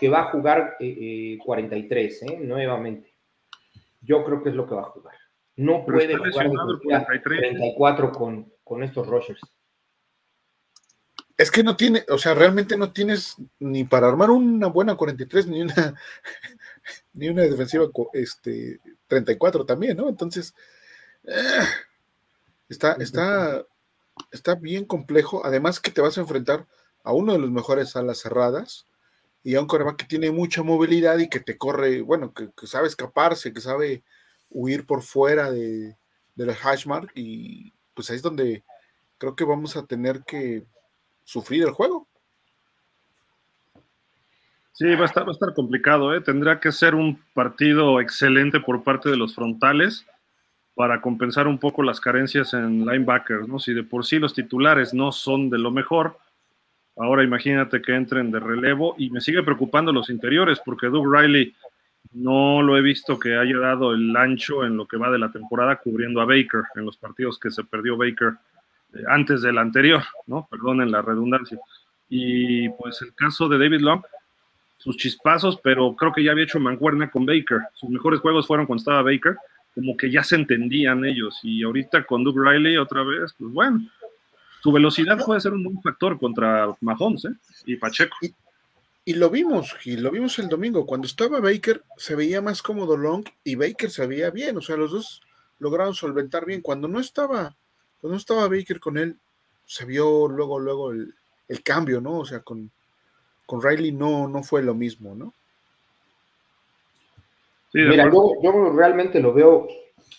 que 0.00 0.08
va 0.08 0.22
a 0.22 0.30
jugar 0.32 0.76
43, 0.78 2.22
Nuevamente. 2.40 3.14
Yo 4.00 4.24
creo 4.24 4.42
que 4.42 4.48
es 4.48 4.56
lo 4.56 4.66
que 4.66 4.74
va 4.74 4.82
a 4.82 4.90
jugar. 4.90 5.14
No 5.56 5.84
puede 5.84 6.16
jugar 6.16 7.06
34 7.22 8.10
con, 8.10 8.52
con 8.64 8.82
estos 8.82 9.06
Rogers. 9.06 9.40
Es 11.36 11.50
que 11.50 11.64
no 11.64 11.76
tiene, 11.76 12.04
o 12.08 12.18
sea, 12.18 12.34
realmente 12.34 12.76
no 12.76 12.92
tienes 12.92 13.36
ni 13.58 13.84
para 13.84 14.08
armar 14.08 14.30
una 14.30 14.68
buena 14.68 14.96
43 14.96 15.46
ni 15.48 15.62
una 15.62 15.94
ni 17.12 17.28
una 17.28 17.42
defensiva 17.42 17.86
este 18.12 18.80
34 19.08 19.66
también, 19.66 19.96
¿no? 19.96 20.08
Entonces, 20.08 20.54
eh, 21.24 21.64
Está, 22.68 22.94
está, 22.94 23.66
está 24.32 24.54
bien 24.54 24.84
complejo. 24.84 25.44
Además 25.44 25.80
que 25.80 25.90
te 25.90 26.00
vas 26.00 26.16
a 26.18 26.22
enfrentar 26.22 26.66
a 27.02 27.12
uno 27.12 27.32
de 27.32 27.38
los 27.38 27.50
mejores 27.50 27.94
alas 27.96 28.18
cerradas 28.18 28.86
y 29.42 29.54
a 29.54 29.60
un 29.60 29.66
coreback 29.66 29.96
que 29.96 30.06
tiene 30.06 30.30
mucha 30.30 30.62
movilidad 30.62 31.18
y 31.18 31.28
que 31.28 31.40
te 31.40 31.58
corre, 31.58 32.00
bueno, 32.02 32.32
que, 32.32 32.50
sabe 32.66 32.88
escaparse, 32.88 33.52
que 33.52 33.60
sabe 33.60 34.02
huir 34.50 34.86
por 34.86 35.02
fuera 35.02 35.50
de, 35.50 35.96
de 36.34 36.46
la 36.46 36.54
hashmark 36.54 37.10
y 37.14 37.74
pues 37.94 38.10
ahí 38.10 38.16
es 38.16 38.22
donde 38.22 38.64
creo 39.18 39.36
que 39.36 39.44
vamos 39.44 39.76
a 39.76 39.86
tener 39.86 40.24
que 40.24 40.64
sufrir 41.24 41.64
el 41.64 41.70
juego. 41.70 42.06
Sí, 44.72 44.92
va 44.96 45.02
a 45.02 45.06
estar, 45.06 45.24
va 45.24 45.28
a 45.28 45.32
estar 45.32 45.54
complicado, 45.54 46.14
¿eh? 46.14 46.20
Tendrá 46.20 46.58
que 46.58 46.72
ser 46.72 46.94
un 46.94 47.20
partido 47.32 48.00
excelente 48.00 48.58
por 48.60 48.82
parte 48.82 49.08
de 49.08 49.16
los 49.16 49.34
frontales 49.34 50.04
para 50.74 51.00
compensar 51.00 51.46
un 51.46 51.58
poco 51.58 51.82
las 51.82 52.00
carencias 52.00 52.52
en 52.54 52.84
linebackers, 52.84 53.46
¿no? 53.46 53.58
Si 53.60 53.72
de 53.72 53.84
por 53.84 54.04
sí 54.04 54.18
los 54.18 54.34
titulares 54.34 54.92
no 54.92 55.12
son 55.12 55.48
de 55.48 55.58
lo 55.58 55.70
mejor, 55.70 56.18
ahora 56.96 57.22
imagínate 57.22 57.80
que 57.80 57.94
entren 57.94 58.32
de 58.32 58.40
relevo 58.40 58.96
y 58.98 59.10
me 59.10 59.20
sigue 59.20 59.44
preocupando 59.44 59.92
los 59.92 60.10
interiores 60.10 60.60
porque 60.64 60.88
Doug 60.88 61.06
Riley 61.06 61.54
no 62.12 62.60
lo 62.62 62.76
he 62.76 62.82
visto 62.82 63.18
que 63.18 63.36
haya 63.36 63.58
dado 63.58 63.92
el 63.92 64.16
ancho 64.16 64.64
en 64.64 64.76
lo 64.76 64.86
que 64.86 64.96
va 64.96 65.10
de 65.10 65.18
la 65.18 65.30
temporada 65.30 65.76
cubriendo 65.76 66.20
a 66.20 66.24
Baker 66.24 66.62
en 66.74 66.84
los 66.84 66.96
partidos 66.96 67.38
que 67.38 67.50
se 67.50 67.62
perdió 67.62 67.96
Baker 67.96 68.34
antes 69.08 69.42
del 69.42 69.58
anterior, 69.58 70.02
¿no? 70.26 70.46
Perdonen 70.50 70.90
la 70.90 71.02
redundancia. 71.02 71.58
Y 72.08 72.68
pues 72.70 73.00
el 73.02 73.14
caso 73.14 73.48
de 73.48 73.58
David 73.58 73.80
Long, 73.80 74.02
sus 74.78 74.96
chispazos, 74.96 75.58
pero 75.62 75.94
creo 75.96 76.12
que 76.12 76.22
ya 76.22 76.32
había 76.32 76.44
hecho 76.44 76.60
mancuerna 76.60 77.10
con 77.10 77.24
Baker. 77.24 77.60
Sus 77.74 77.90
mejores 77.90 78.20
juegos 78.20 78.46
fueron 78.46 78.66
cuando 78.66 78.80
estaba 78.80 79.02
Baker, 79.02 79.36
como 79.74 79.96
que 79.96 80.10
ya 80.10 80.22
se 80.22 80.36
entendían 80.36 81.04
ellos. 81.04 81.40
Y 81.42 81.62
ahorita 81.62 82.04
con 82.04 82.22
Doug 82.22 82.38
Riley 82.38 82.76
otra 82.76 83.02
vez, 83.02 83.34
pues 83.38 83.52
bueno, 83.52 83.80
su 84.62 84.72
velocidad 84.72 85.22
puede 85.24 85.40
ser 85.40 85.52
un 85.52 85.64
buen 85.64 85.82
factor 85.82 86.18
contra 86.18 86.74
Mahomes 86.80 87.24
¿eh? 87.26 87.34
y 87.66 87.76
Pacheco. 87.76 88.16
Y, 89.04 89.12
lo 89.12 89.28
vimos, 89.28 89.74
y 89.84 89.98
lo 89.98 90.10
vimos 90.10 90.38
el 90.38 90.48
domingo. 90.48 90.86
Cuando 90.86 91.06
estaba 91.06 91.40
Baker, 91.40 91.82
se 91.98 92.14
veía 92.14 92.40
más 92.40 92.62
cómodo 92.62 92.96
Long 92.96 93.24
y 93.42 93.56
Baker 93.56 93.90
se 93.90 94.06
veía 94.06 94.30
bien. 94.30 94.56
O 94.56 94.62
sea, 94.62 94.76
los 94.76 94.92
dos 94.92 95.20
lograron 95.58 95.94
solventar 95.94 96.46
bien. 96.46 96.62
Cuando 96.62 96.88
no 96.88 96.98
estaba, 96.98 97.54
cuando 98.04 98.18
estaba 98.18 98.48
Baker 98.48 98.80
con 98.80 98.98
él, 98.98 99.16
se 99.64 99.86
vio 99.86 100.28
luego, 100.28 100.58
luego 100.58 100.90
el, 100.90 101.14
el 101.48 101.62
cambio, 101.62 102.02
¿no? 102.02 102.18
O 102.18 102.24
sea, 102.26 102.40
con, 102.40 102.70
con 103.46 103.62
Riley 103.62 103.92
no, 103.92 104.28
no 104.28 104.42
fue 104.42 104.62
lo 104.62 104.74
mismo, 104.74 105.14
¿no? 105.14 105.32
Mira, 107.72 108.10
yo, 108.12 108.72
realmente 108.76 109.20
lo 109.20 109.32
veo, 109.32 109.68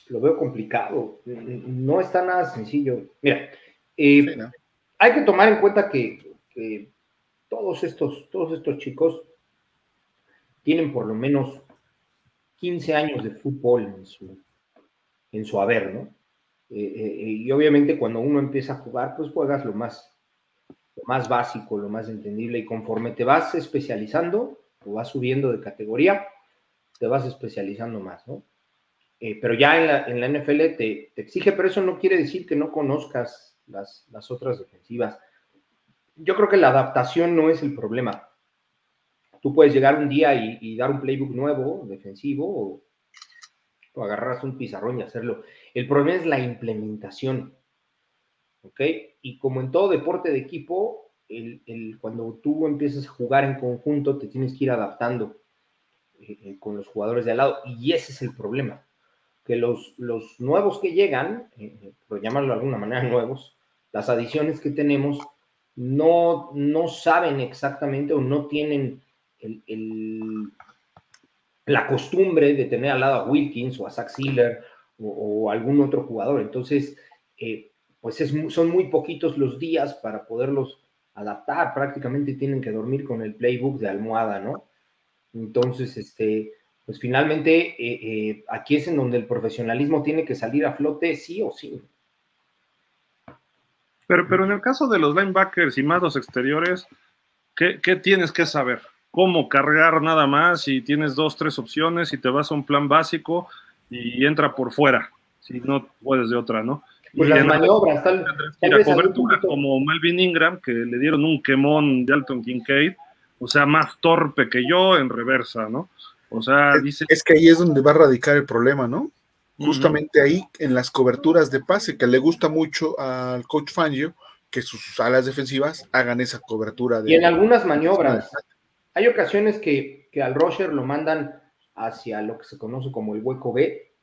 lo 0.07 0.19
veo 0.19 0.35
complicado. 0.35 1.19
No 1.25 2.01
está 2.01 2.25
nada 2.25 2.45
sencillo. 2.45 3.03
Mira, 3.21 3.51
eh, 3.95 4.35
hay 4.97 5.13
que 5.13 5.21
tomar 5.21 5.49
en 5.49 5.59
cuenta 5.61 5.87
que, 5.87 6.89
todos, 7.47 7.83
estos, 7.83 8.27
todos 8.31 8.57
estos 8.57 8.79
chicos 8.79 9.21
tienen 10.63 10.91
por 10.91 11.05
lo 11.05 11.13
menos 11.13 11.61
15 12.55 12.95
años 12.95 13.23
de 13.23 13.29
fútbol 13.29 13.83
en 13.83 14.05
su, 14.07 14.39
en 15.31 15.45
su 15.45 15.61
haber, 15.61 15.93
¿no? 15.93 16.14
Eh, 16.69 16.93
eh, 16.95 17.21
y 17.27 17.51
obviamente 17.51 17.97
cuando 17.97 18.19
uno 18.19 18.39
empieza 18.39 18.73
a 18.73 18.77
jugar, 18.77 19.15
pues 19.15 19.31
juegas 19.31 19.65
lo 19.65 19.73
más, 19.73 20.15
más 21.05 21.29
básico, 21.29 21.77
lo 21.77 21.89
más 21.89 22.09
entendible, 22.09 22.59
y 22.59 22.65
conforme 22.65 23.11
te 23.11 23.23
vas 23.23 23.53
especializando 23.55 24.61
o 24.85 24.93
vas 24.93 25.09
subiendo 25.09 25.51
de 25.51 25.61
categoría, 25.61 26.27
te 26.99 27.07
vas 27.07 27.25
especializando 27.25 27.99
más, 27.99 28.27
¿no? 28.27 28.43
Eh, 29.19 29.39
pero 29.41 29.53
ya 29.53 30.05
en 30.07 30.19
la, 30.19 30.27
NFL 30.27 30.75
te, 30.75 31.13
exige, 31.15 31.53
pero 31.53 31.67
eso 31.67 31.81
no 31.81 31.97
quiere 31.97 32.17
decir 32.17 32.45
que 32.45 32.55
no 32.55 32.71
conozcas 32.71 33.57
las, 33.67 34.07
otras 34.29 34.59
defensivas. 34.59 35.17
Yo 36.15 36.35
creo 36.35 36.49
que 36.49 36.57
la 36.57 36.69
adaptación 36.69 37.35
no 37.35 37.49
es 37.49 37.61
el 37.63 37.73
problema. 37.73 38.29
Tú 39.41 39.53
puedes 39.53 39.73
llegar 39.73 39.97
un 39.97 40.09
día 40.09 40.33
y, 40.33 40.75
dar 40.75 40.91
un 40.91 41.01
playbook 41.01 41.31
nuevo, 41.31 41.85
defensivo, 41.87 42.45
o, 42.45 42.83
o 43.93 44.03
agarrar 44.03 44.43
un 44.43 44.57
pizarrón 44.57 44.99
y 44.99 45.03
hacerlo. 45.03 45.43
El 45.75 45.87
problema 45.87 46.17
es 46.17 46.25
la 46.25 46.39
implementación. 46.39 47.53
¿ok? 48.63 48.81
Y 49.21 49.37
como 49.37 49.61
en 49.61 49.71
todo 49.71 49.89
deporte 49.89 50.31
de 50.31 50.39
equipo, 50.39 51.11
cuando 51.99 52.39
tú 52.41 52.65
empiezas 52.65 53.05
a 53.05 53.09
jugar 53.09 53.43
en 53.43 53.59
conjunto, 53.59 54.17
te 54.17 54.27
tienes 54.27 54.57
que 54.57 54.63
ir 54.63 54.71
adaptando 54.71 55.37
eh, 56.19 56.37
eh, 56.43 56.57
con 56.59 56.77
los 56.77 56.87
jugadores 56.87 57.25
de 57.25 57.31
al 57.31 57.37
lado. 57.37 57.57
Y 57.65 57.91
ese 57.91 58.13
es 58.13 58.21
el 58.21 58.33
problema, 58.33 58.85
que 59.43 59.57
los, 59.57 59.93
los 59.97 60.39
nuevos 60.39 60.79
que 60.79 60.93
llegan, 60.93 61.49
eh, 61.57 61.91
por 62.07 62.21
llamarlo 62.21 62.49
de 62.49 62.53
alguna 62.55 62.77
manera 62.77 63.03
nuevos, 63.09 63.57
las 63.91 64.09
adiciones 64.09 64.61
que 64.61 64.71
tenemos, 64.71 65.19
no, 65.75 66.51
no 66.53 66.87
saben 66.87 67.41
exactamente 67.41 68.13
o 68.13 68.21
no 68.21 68.47
tienen 68.47 69.01
la 71.65 71.87
costumbre 71.87 72.53
de 72.53 72.65
tener 72.65 72.91
al 72.91 73.01
lado 73.01 73.15
a 73.15 73.25
Wilkins 73.25 73.77
o 73.79 73.85
a 73.85 73.91
Zach 73.91 74.07
Sealer 74.07 74.63
o, 74.99 75.51
algún 75.51 75.81
otro 75.81 76.03
jugador. 76.03 76.41
Entonces, 76.41 76.97
pues 78.01 78.17
son 78.49 78.69
muy 78.69 78.89
poquitos 78.89 79.37
los 79.37 79.59
días 79.59 79.95
para 79.95 80.25
poderlos 80.25 80.79
adaptar, 81.15 81.73
prácticamente 81.73 82.33
tienen 82.33 82.61
que 82.61 82.71
dormir 82.71 83.05
con 83.05 83.21
el 83.21 83.35
playbook 83.35 83.79
de 83.79 83.89
almohada, 83.89 84.39
¿no? 84.39 84.65
Entonces, 85.33 85.97
este, 85.97 86.51
pues 86.85 86.99
finalmente 86.99 87.75
eh, 87.81 87.99
eh, 88.29 88.45
aquí 88.49 88.75
es 88.75 88.87
en 88.87 88.97
donde 88.97 89.17
el 89.17 89.25
profesionalismo 89.25 90.03
tiene 90.03 90.25
que 90.25 90.35
salir 90.35 90.65
a 90.65 90.73
flote 90.73 91.15
sí 91.15 91.41
o 91.41 91.51
sí. 91.51 91.81
Pero, 94.07 94.27
pero 94.27 94.45
en 94.45 94.51
el 94.51 94.61
caso 94.61 94.87
de 94.87 94.99
los 94.99 95.15
linebackers 95.15 95.77
y 95.77 95.83
más 95.83 96.01
los 96.01 96.15
exteriores, 96.15 96.87
¿qué, 97.55 97.79
¿qué, 97.81 97.95
tienes 97.95 98.31
que 98.31 98.45
saber? 98.45 98.81
¿Cómo 99.09 99.49
cargar 99.49 100.01
nada 100.01 100.27
más? 100.27 100.61
Si 100.61 100.81
tienes 100.81 101.15
dos, 101.15 101.37
tres 101.37 101.57
opciones 101.57 102.13
y 102.13 102.17
te 102.17 102.29
vas 102.29 102.51
a 102.51 102.55
un 102.55 102.65
plan 102.65 102.87
básico 102.87 103.47
y 103.89 104.25
entra 104.25 104.55
por 104.55 104.71
fuera, 104.73 105.11
si 105.39 105.59
no 105.59 105.87
puedes 106.01 106.29
de 106.29 106.35
otra, 106.35 106.63
¿no? 106.63 106.83
Pues 107.15 107.29
las 107.29 107.45
maniobras, 107.45 108.03
tal, 108.03 108.25
tal 108.59 108.83
cobertura 108.83 109.39
como 109.39 109.79
Melvin 109.79 110.19
Ingram, 110.19 110.59
que 110.59 110.73
le 110.73 110.99
dieron 110.99 111.23
un 111.23 111.41
quemón 111.41 112.05
de 112.05 112.13
Alton 112.13 112.43
Kincaid, 112.43 112.93
o 113.39 113.47
sea, 113.47 113.65
más 113.65 113.97
torpe 114.01 114.49
que 114.49 114.67
yo 114.67 114.97
en 114.97 115.09
reversa, 115.09 115.69
¿no? 115.69 115.89
O 116.29 116.41
sea, 116.41 116.77
dice... 116.83 117.05
Es 117.07 117.23
que 117.23 117.33
ahí 117.33 117.47
es 117.47 117.57
donde 117.57 117.81
va 117.81 117.91
a 117.91 117.95
radicar 117.95 118.35
el 118.35 118.45
problema, 118.45 118.87
¿no? 118.87 119.11
Justamente 119.57 120.21
ahí, 120.21 120.43
en 120.59 120.73
las 120.73 120.91
coberturas 120.91 121.49
de 121.49 121.61
pase, 121.61 121.97
que 121.97 122.07
le 122.07 122.17
gusta 122.17 122.49
mucho 122.49 122.99
al 122.99 123.47
coach 123.47 123.71
Fangio 123.71 124.13
que 124.49 124.61
sus 124.61 124.99
alas 124.99 125.25
defensivas 125.25 125.87
hagan 125.91 126.19
esa 126.21 126.39
cobertura. 126.39 127.01
De, 127.01 127.11
y 127.11 127.15
en 127.15 127.25
algunas 127.25 127.65
maniobras, 127.65 128.29
hay 128.93 129.07
ocasiones 129.07 129.59
que, 129.59 130.09
que 130.11 130.21
al 130.21 130.35
Roger 130.35 130.73
lo 130.73 130.83
mandan 130.83 131.41
hacia 131.75 132.21
lo 132.21 132.37
que 132.37 132.45
se 132.45 132.57
conoce 132.57 132.91
como 132.91 133.15
el 133.15 133.21
hueco 133.23 133.53
B, 133.53 133.93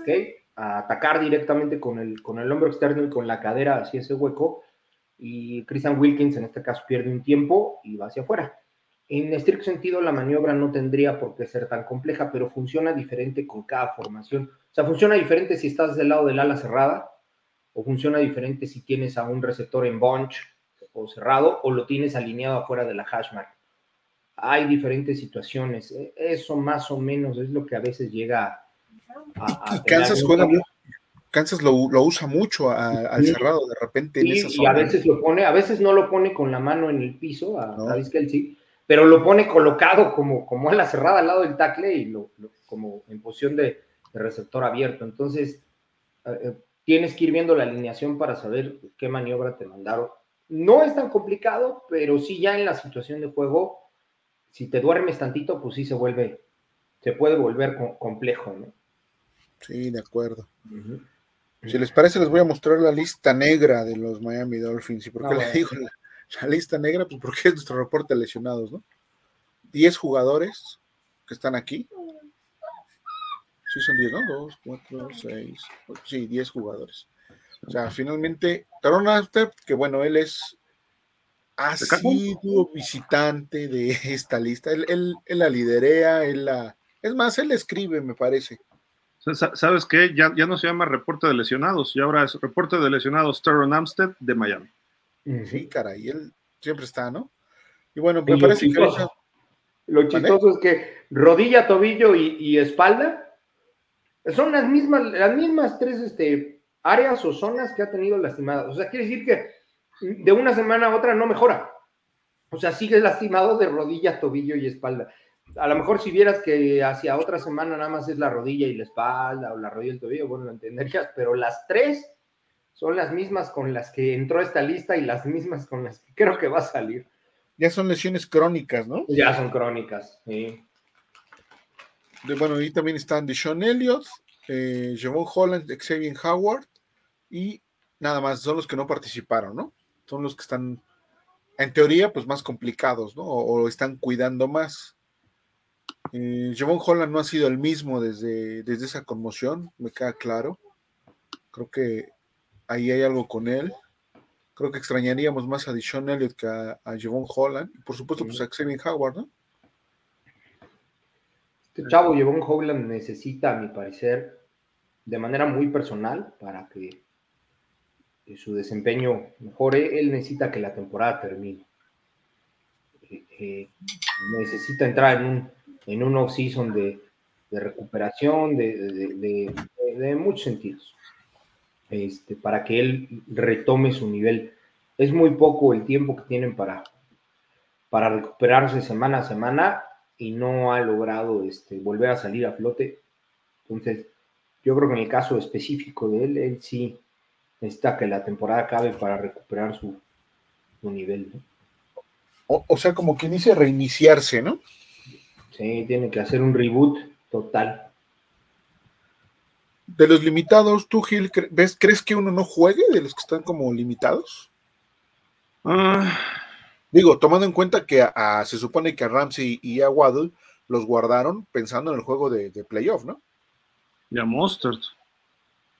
¿ok? 0.00 0.08
a 0.56 0.78
atacar 0.78 1.20
directamente 1.20 1.80
con 1.80 1.98
el, 1.98 2.22
con 2.22 2.38
el 2.38 2.50
hombro 2.52 2.68
externo 2.68 3.02
y 3.02 3.08
con 3.08 3.26
la 3.26 3.40
cadera 3.40 3.78
hacia 3.78 4.00
ese 4.00 4.14
hueco. 4.14 4.62
Y 5.16 5.64
Christian 5.64 5.98
Wilkins 5.98 6.36
en 6.36 6.44
este 6.44 6.62
caso 6.62 6.82
pierde 6.86 7.10
un 7.10 7.22
tiempo 7.22 7.80
y 7.84 7.96
va 7.96 8.06
hacia 8.06 8.22
afuera. 8.22 8.58
En 9.08 9.32
estricto 9.32 9.64
sentido, 9.64 10.00
la 10.00 10.12
maniobra 10.12 10.52
no 10.52 10.70
tendría 10.70 11.18
por 11.18 11.34
qué 11.34 11.46
ser 11.46 11.68
tan 11.68 11.84
compleja, 11.84 12.30
pero 12.30 12.50
funciona 12.50 12.92
diferente 12.92 13.46
con 13.46 13.64
cada 13.64 13.94
formación. 13.94 14.50
O 14.52 14.74
sea, 14.74 14.84
funciona 14.84 15.16
diferente 15.16 15.56
si 15.56 15.66
estás 15.66 15.96
del 15.96 16.10
lado 16.10 16.26
del 16.26 16.38
ala 16.38 16.56
cerrada, 16.56 17.10
o 17.72 17.82
funciona 17.82 18.18
diferente 18.18 18.66
si 18.66 18.84
tienes 18.84 19.18
a 19.18 19.24
un 19.24 19.42
receptor 19.42 19.86
en 19.86 19.98
bunch 19.98 20.36
o 20.92 21.08
cerrado, 21.08 21.60
o 21.62 21.70
lo 21.70 21.86
tienes 21.86 22.14
alineado 22.14 22.58
afuera 22.58 22.84
de 22.84 22.94
la 22.94 23.04
hashmark. 23.04 23.48
Hay 24.42 24.66
diferentes 24.66 25.18
situaciones. 25.18 25.90
E, 25.92 26.14
eso 26.16 26.56
más 26.56 26.90
o 26.90 26.98
menos 26.98 27.38
es 27.38 27.50
lo 27.50 27.66
que 27.66 27.76
a 27.76 27.80
veces 27.80 28.10
llega 28.10 28.66
y 28.92 29.82
Kansas 29.86 30.22
juega 30.22 30.48
Kansas 31.30 31.62
lo, 31.62 31.72
usa 31.74 32.26
mucho 32.26 32.70
al 32.70 33.24
cerrado 33.24 33.66
de 33.68 33.76
repente. 33.80 34.20
y 34.24 34.66
a 34.66 34.72
veces 34.72 35.06
lo 35.06 35.20
pone, 35.20 35.44
a 35.44 35.52
veces 35.52 35.80
no 35.80 35.92
lo 35.92 36.10
pone 36.10 36.34
con 36.34 36.50
la 36.50 36.58
mano 36.58 36.90
en 36.90 37.02
el 37.02 37.18
piso, 37.18 37.60
a 37.60 37.76
no. 37.76 38.10
Kelsey, 38.10 38.58
pero 38.84 39.04
lo 39.04 39.22
pone 39.22 39.46
colocado 39.46 40.12
como, 40.12 40.44
como 40.44 40.72
en 40.72 40.76
la 40.76 40.86
cerrada 40.86 41.20
al 41.20 41.28
lado 41.28 41.42
del 41.42 41.56
tackle 41.56 41.94
y 41.94 42.06
lo, 42.06 42.32
como 42.66 43.04
en 43.06 43.20
posición 43.20 43.54
de, 43.54 43.80
receptor 44.12 44.64
abierto. 44.64 45.04
Entonces, 45.04 45.62
eh, 46.24 46.38
eh, 46.42 46.56
tienes 46.82 47.14
que 47.14 47.24
ir 47.24 47.30
viendo 47.30 47.54
la 47.54 47.62
alineación 47.62 48.18
para 48.18 48.34
saber 48.34 48.80
qué 48.98 49.08
maniobra 49.08 49.56
te 49.56 49.66
mandaron. 49.66 50.08
No 50.48 50.82
es 50.82 50.96
tan 50.96 51.10
complicado, 51.10 51.84
pero 51.88 52.18
sí 52.18 52.40
ya 52.40 52.58
en 52.58 52.64
la 52.64 52.74
situación 52.74 53.20
de 53.20 53.28
juego, 53.28 53.79
si 54.50 54.66
te 54.68 54.80
duermes 54.80 55.18
tantito, 55.18 55.60
pues 55.62 55.74
sí 55.74 55.84
se 55.84 55.94
vuelve, 55.94 56.40
se 57.00 57.12
puede 57.12 57.36
volver 57.36 57.76
complejo, 57.98 58.52
¿no? 58.52 58.72
Sí, 59.60 59.90
de 59.90 60.00
acuerdo. 60.00 60.48
Si 61.62 61.78
les 61.78 61.92
parece, 61.92 62.18
les 62.18 62.28
voy 62.28 62.40
a 62.40 62.44
mostrar 62.44 62.78
la 62.78 62.92
lista 62.92 63.34
negra 63.34 63.84
de 63.84 63.96
los 63.96 64.20
Miami 64.22 64.58
Dolphins. 64.58 65.06
¿Y 65.06 65.10
por 65.10 65.28
qué 65.28 65.34
le 65.34 65.52
digo 65.52 65.70
la, 66.40 66.48
lista 66.48 66.78
negra? 66.78 67.06
Pues 67.06 67.20
porque 67.20 67.48
es 67.48 67.54
nuestro 67.54 67.76
reporte 67.76 68.14
de 68.14 68.20
lesionados, 68.20 68.72
¿no? 68.72 68.82
Diez 69.62 69.96
jugadores 69.96 70.80
que 71.28 71.34
están 71.34 71.54
aquí. 71.54 71.88
Sí, 73.72 73.80
son 73.80 73.96
diez, 73.98 74.10
¿no? 74.10 74.20
Dos, 74.26 74.58
cuatro, 74.64 75.08
seis. 75.14 75.62
Sí, 76.04 76.26
diez 76.26 76.50
jugadores. 76.50 77.06
O 77.66 77.70
sea, 77.70 77.90
finalmente, 77.90 78.66
Taron 78.82 79.06
que 79.64 79.74
bueno, 79.74 80.02
él 80.02 80.16
es 80.16 80.56
asiduo 81.60 82.70
visitante 82.72 83.68
de 83.68 83.90
esta 84.04 84.40
lista. 84.40 84.70
Él, 84.72 84.86
él, 84.88 85.38
la 85.38 85.48
liderea, 85.48 86.24
él 86.24 86.46
la. 86.46 86.76
Es 87.02 87.14
más, 87.14 87.38
él 87.38 87.52
escribe, 87.52 88.00
me 88.00 88.14
parece. 88.14 88.58
¿Sabes 89.18 89.84
qué? 89.84 90.14
Ya, 90.14 90.32
ya 90.34 90.46
no 90.46 90.56
se 90.56 90.66
llama 90.66 90.86
reporte 90.86 91.26
de 91.26 91.34
lesionados, 91.34 91.94
y 91.94 92.00
ahora 92.00 92.24
es 92.24 92.34
reporte 92.40 92.78
de 92.78 92.88
lesionados 92.88 93.42
Teron 93.42 93.74
Amstead 93.74 94.10
de 94.18 94.34
Miami. 94.34 94.70
Sí, 95.44 95.68
caray, 95.68 96.08
él 96.08 96.32
siempre 96.60 96.86
está, 96.86 97.10
¿no? 97.10 97.30
Y 97.94 98.00
bueno, 98.00 98.22
me 98.22 98.38
parece 98.38 98.70
que. 98.70 99.06
Lo 99.86 100.08
chistoso 100.08 100.50
es 100.50 100.58
que 100.58 100.94
rodilla, 101.10 101.66
tobillo 101.66 102.14
y, 102.14 102.56
espalda 102.56 103.26
son 104.34 104.52
las 104.52 104.68
mismas, 104.68 105.02
las 105.12 105.34
mismas 105.34 105.78
tres 105.78 105.98
este, 106.00 106.62
áreas 106.82 107.24
o 107.24 107.32
zonas 107.32 107.72
que 107.74 107.82
ha 107.82 107.90
tenido 107.90 108.16
lastimadas. 108.16 108.68
O 108.68 108.74
sea, 108.74 108.88
quiere 108.88 109.06
decir 109.06 109.24
que 109.24 109.50
de 110.00 110.32
una 110.32 110.54
semana 110.54 110.86
a 110.86 110.96
otra 110.96 111.14
no 111.14 111.26
mejora. 111.26 111.70
O 112.50 112.58
sea, 112.58 112.72
sigue 112.72 113.00
lastimado 113.00 113.58
de 113.58 113.66
rodilla, 113.66 114.20
tobillo 114.20 114.56
y 114.56 114.66
espalda. 114.66 115.12
A 115.56 115.66
lo 115.68 115.76
mejor 115.76 116.00
si 116.00 116.10
vieras 116.10 116.40
que 116.40 116.82
hacia 116.82 117.16
otra 117.16 117.38
semana 117.38 117.76
nada 117.76 117.90
más 117.90 118.08
es 118.08 118.18
la 118.18 118.30
rodilla 118.30 118.66
y 118.66 118.74
la 118.74 118.84
espalda 118.84 119.52
o 119.52 119.58
la 119.58 119.70
rodilla 119.70 119.92
y 119.92 119.94
el 119.94 120.00
tobillo, 120.00 120.28
bueno, 120.28 120.44
lo 120.44 120.50
entenderías, 120.52 121.10
pero 121.14 121.34
las 121.34 121.66
tres 121.66 122.04
son 122.72 122.96
las 122.96 123.12
mismas 123.12 123.50
con 123.50 123.74
las 123.74 123.90
que 123.90 124.14
entró 124.14 124.40
esta 124.40 124.62
lista 124.62 124.96
y 124.96 125.02
las 125.02 125.26
mismas 125.26 125.66
con 125.66 125.84
las 125.84 126.00
que 126.00 126.14
creo 126.14 126.38
que 126.38 126.48
va 126.48 126.58
a 126.58 126.62
salir. 126.62 127.06
Ya 127.56 127.68
son 127.68 127.88
lesiones 127.88 128.26
crónicas, 128.26 128.86
¿no? 128.86 129.04
Ya 129.08 129.34
son 129.34 129.50
crónicas, 129.50 130.20
sí. 130.24 130.64
bueno, 132.38 132.56
ahí 132.56 132.70
también 132.70 132.96
están 132.96 133.26
Deshaun 133.26 133.62
Elliott, 133.62 134.06
eh, 134.48 134.96
Javon 134.98 135.26
Holland, 135.32 135.70
Xavier 135.78 136.16
Howard 136.24 136.64
y 137.28 137.60
nada 137.98 138.20
más, 138.20 138.40
son 138.40 138.56
los 138.56 138.66
que 138.66 138.76
no 138.76 138.86
participaron, 138.86 139.54
¿no? 139.54 139.72
Son 140.10 140.24
los 140.24 140.34
que 140.34 140.42
están, 140.42 140.82
en 141.56 141.72
teoría, 141.72 142.12
pues 142.12 142.26
más 142.26 142.42
complicados, 142.42 143.16
¿no? 143.16 143.22
O, 143.22 143.68
están 143.68 143.96
cuidando 143.96 144.48
más. 144.48 144.96
Eh, 146.12 146.52
Javon 146.56 146.80
Holland 146.84 147.12
no 147.12 147.20
ha 147.20 147.24
sido 147.24 147.46
el 147.46 147.58
mismo 147.58 148.00
desde, 148.00 148.64
desde 148.64 148.86
esa 148.86 149.04
conmoción, 149.04 149.70
me 149.78 149.92
queda 149.92 150.12
claro. 150.14 150.58
Creo 151.52 151.70
que 151.70 152.08
ahí 152.66 152.90
hay 152.90 153.02
algo 153.02 153.28
con 153.28 153.46
él. 153.46 153.72
Creo 154.54 154.72
que 154.72 154.78
extrañaríamos 154.78 155.46
más 155.46 155.68
a 155.68 155.72
Dishon 155.72 156.10
Elliott 156.10 156.34
que 156.34 156.48
a, 156.48 156.80
Javon 156.84 157.26
Holland. 157.28 157.70
Y 157.72 157.78
por 157.82 157.94
supuesto, 157.94 158.26
pues 158.26 158.40
a 158.40 158.48
Xavier 158.48 158.80
Howard, 158.84 159.16
¿no? 159.16 159.30
Este 161.62 161.84
chavo, 161.88 162.14
Javon 162.18 162.42
Holland, 162.44 162.88
necesita, 162.88 163.56
a 163.56 163.60
mi 163.60 163.68
parecer, 163.68 164.40
de 165.04 165.18
manera 165.18 165.46
muy 165.46 165.68
personal, 165.68 166.34
para 166.40 166.68
que, 166.68 167.04
su 168.36 168.54
desempeño 168.54 169.26
mejore, 169.40 169.98
él 169.98 170.12
necesita 170.12 170.50
que 170.50 170.60
la 170.60 170.72
temporada 170.72 171.20
termine. 171.20 171.66
Eh, 173.10 173.24
eh, 173.38 173.70
necesita 174.38 174.86
entrar 174.86 175.20
en 175.20 175.26
un, 175.26 175.50
en 175.86 176.02
un 176.02 176.16
off-season 176.16 176.72
de, 176.72 177.00
recuperación 177.50 178.56
de, 178.56 179.52
de 179.96 180.14
muchos 180.14 180.44
sentidos 180.44 180.94
este, 181.90 182.36
para 182.36 182.64
que 182.64 182.80
él 182.80 183.22
retome 183.26 183.92
su 183.92 184.08
nivel. 184.08 184.52
Es 184.96 185.12
muy 185.12 185.30
poco 185.30 185.74
el 185.74 185.84
tiempo 185.84 186.16
que 186.16 186.22
tienen 186.22 186.54
para, 186.54 186.84
para 187.88 188.08
recuperarse 188.08 188.80
semana 188.80 189.18
a 189.18 189.24
semana 189.24 189.82
y 190.16 190.30
no 190.30 190.72
ha 190.72 190.80
logrado 190.80 191.42
este, 191.42 191.78
volver 191.78 192.10
a 192.10 192.16
salir 192.16 192.46
a 192.46 192.52
flote. 192.52 193.00
Entonces, 193.68 194.06
yo 194.62 194.76
creo 194.76 194.88
que 194.88 194.94
en 194.94 195.02
el 195.02 195.08
caso 195.08 195.38
específico 195.38 196.08
de 196.08 196.24
él, 196.24 196.38
él 196.38 196.62
sí 196.62 196.98
necesita 197.60 197.96
que 197.96 198.06
la 198.06 198.24
temporada 198.24 198.62
acabe 198.62 198.92
para 198.92 199.16
recuperar 199.16 199.78
su, 199.78 200.00
nivel. 200.82 201.32
O, 202.46 202.64
o, 202.66 202.76
sea, 202.76 202.94
como 202.94 203.16
quien 203.16 203.32
dice 203.32 203.54
reiniciarse, 203.54 204.42
¿no? 204.42 204.60
Sí, 205.50 205.84
tiene 205.86 206.10
que 206.10 206.20
hacer 206.20 206.42
un 206.42 206.54
reboot 206.54 206.98
total 207.30 207.90
de 209.96 210.08
los 210.08 210.22
limitados, 210.22 210.88
tú, 210.88 211.02
Gil, 211.02 211.30
¿ves, 211.50 211.76
¿crees 211.78 212.02
que 212.02 212.14
uno 212.14 212.30
no 212.30 212.44
juegue 212.44 212.82
de 212.92 213.02
los 213.02 213.14
que 213.14 213.20
están 213.20 213.42
como 213.42 213.72
limitados? 213.72 214.50
Ah. 215.64 216.16
Digo, 216.90 217.18
tomando 217.18 217.46
en 217.46 217.52
cuenta 217.52 217.86
que 217.86 218.06
se 218.44 218.58
supone 218.58 218.94
que 218.94 219.04
a 219.04 219.08
Ramsey 219.08 219.58
y 219.62 219.80
a 219.80 219.90
Waddle 219.90 220.32
los 220.68 220.86
guardaron 220.86 221.46
pensando 221.52 221.92
en 221.92 221.98
el 221.98 222.04
juego 222.04 222.30
de, 222.30 222.64
playoff, 222.64 223.04
¿no? 223.04 223.20
Y 224.10 224.18
a 224.18 224.24
Mostert. 224.24 224.80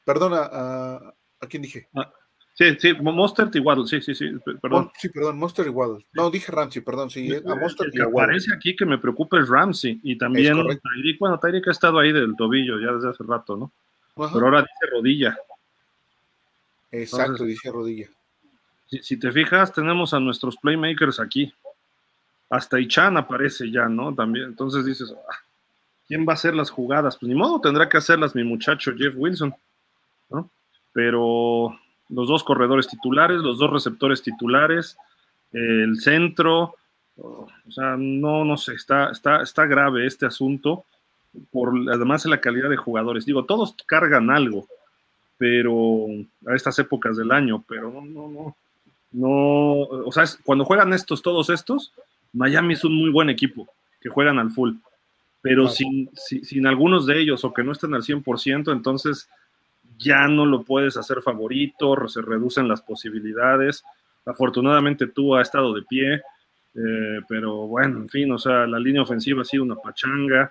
Perdona, 0.05 0.49
a, 0.53 1.15
quién 1.47 1.63
dije? 1.63 1.89
Ah, 1.95 2.13
sí, 2.55 2.77
sí, 2.79 2.95
Mostert 2.95 3.55
y 3.57 3.61
Waddle, 3.61 3.87
sí, 3.87 4.01
sí, 4.01 4.15
sí, 4.15 4.31
perdón. 4.61 4.91
Sí, 4.99 5.09
perdón, 5.09 5.39
Mostert 5.39 5.69
y 5.69 5.71
Waddle. 5.71 6.07
No, 6.13 6.31
dije 6.31 6.53
Ramsey, 6.53 6.83
perdón, 6.83 7.11
sí, 7.11 7.29
a 7.35 7.55
Mostert 7.55 7.95
y 7.95 8.01
a 8.01 8.07
Waddle. 8.07 8.33
Parece 8.33 8.55
aquí 8.55 8.77
que 8.77 8.87
me 8.87 8.99
preocupa 8.99 9.39
es 9.39 9.49
Ramsey 9.49 10.01
y 10.03 10.17
también 10.19 10.55
Tyreek, 10.55 11.19
bueno, 11.19 11.39
Tyreek 11.39 11.69
ha 11.69 11.73
estado 11.73 11.99
ahí 11.99 12.13
del 12.13 12.37
tobillo 12.37 12.79
ya 12.79 12.93
desde 12.93 13.11
hace 13.11 13.25
rato, 13.25 13.57
¿no? 13.57 13.73
Pero 14.15 14.47
ahora 14.47 14.61
dice 14.61 14.93
rodilla. 14.93 15.37
Exacto, 16.91 17.45
dice 17.45 17.71
rodilla. 17.71 18.09
Si, 19.01 19.17
te 19.17 19.31
fijas, 19.31 19.73
tenemos 19.73 20.13
a 20.15 20.21
nuestros 20.21 20.57
playmakers 20.57 21.21
aquí. 21.21 21.53
Hasta 22.49 22.81
Ichan 22.81 23.17
aparece 23.17 23.71
ya, 23.71 23.89
¿no? 23.89 24.13
También. 24.13 24.47
Entonces 24.47 24.85
dices, 24.85 25.15
ah, 25.31 25.37
¿quién 26.09 26.27
va 26.27 26.33
a 26.33 26.35
hacer 26.35 26.55
las 26.55 26.71
jugadas? 26.71 27.17
Pues 27.17 27.29
ni 27.29 27.37
modo, 27.37 27.61
tendrá 27.61 27.89
que 27.89 27.99
hacerlas 27.99 28.35
mi 28.35 28.43
muchacho 28.43 28.93
Jeff 28.97 29.15
Wilson, 29.17 29.55
¿no? 30.31 30.51
Pero 30.93 31.79
los 32.09 32.29
dos 32.29 32.45
corredores 32.45 32.89
titulares, 32.89 33.41
los 33.41 33.59
dos 33.59 33.71
receptores 33.71 34.23
titulares, 34.23 34.97
el 35.53 36.01
centro, 36.01 36.75
o 37.17 37.49
sea, 37.69 37.97
no, 37.97 38.45
no 38.45 38.57
sé, 38.57 38.75
está, 38.75 39.11
está, 39.11 39.43
está 39.43 39.67
grave 39.67 40.07
este 40.07 40.27
asunto 40.27 40.85
por 41.53 41.73
además 41.93 42.25
de 42.25 42.31
la 42.31 42.41
calidad 42.41 42.69
de 42.69 42.77
jugadores. 42.77 43.27
Digo, 43.27 43.45
todos 43.45 43.77
cargan 43.87 44.31
algo, 44.31 44.67
pero 45.39 46.07
a 46.47 46.55
estas 46.55 46.79
épocas 46.79 47.17
del 47.17 47.31
año, 47.31 47.65
pero 47.67 47.91
no, 47.91 48.03
no, 48.03 48.29
no, 48.29 48.57
no, 49.13 49.83
o 49.83 50.13
sea, 50.13 50.25
cuando 50.45 50.65
juegan 50.65 50.93
estos, 50.93 51.23
todos 51.23 51.51
estos, 51.51 51.93
Miami 52.33 52.75
es 52.75 52.85
un 52.85 52.95
muy 52.95 53.11
buen 53.11 53.31
equipo, 53.31 53.69
que 54.01 54.09
juegan 54.09 54.39
al 54.39 54.51
full, 54.51 54.75
pero 55.41 55.69
sin, 55.69 56.11
sin, 56.15 56.67
algunos 56.67 57.07
de 57.07 57.21
ellos 57.21 57.45
o 57.45 57.53
que 57.53 57.65
no 57.65 57.73
estén 57.73 57.95
al 57.95 58.03
100%, 58.03 58.73
entonces 58.73 59.29
ya 60.01 60.27
no 60.29 60.47
lo 60.47 60.63
puedes 60.63 60.97
hacer 60.97 61.21
favorito, 61.21 62.09
se 62.09 62.23
reducen 62.23 62.67
las 62.67 62.81
posibilidades. 62.81 63.85
Afortunadamente 64.25 65.07
tú 65.07 65.35
ha 65.35 65.43
estado 65.43 65.75
de 65.75 65.83
pie, 65.83 66.23
eh, 66.75 67.21
pero 67.29 67.67
bueno, 67.67 67.99
en 67.99 68.09
fin, 68.09 68.33
o 68.33 68.39
sea, 68.39 68.67
la 68.67 68.79
línea 68.79 69.03
ofensiva 69.03 69.43
ha 69.43 69.45
sido 69.45 69.63
una 69.63 69.77
pachanga. 69.77 70.51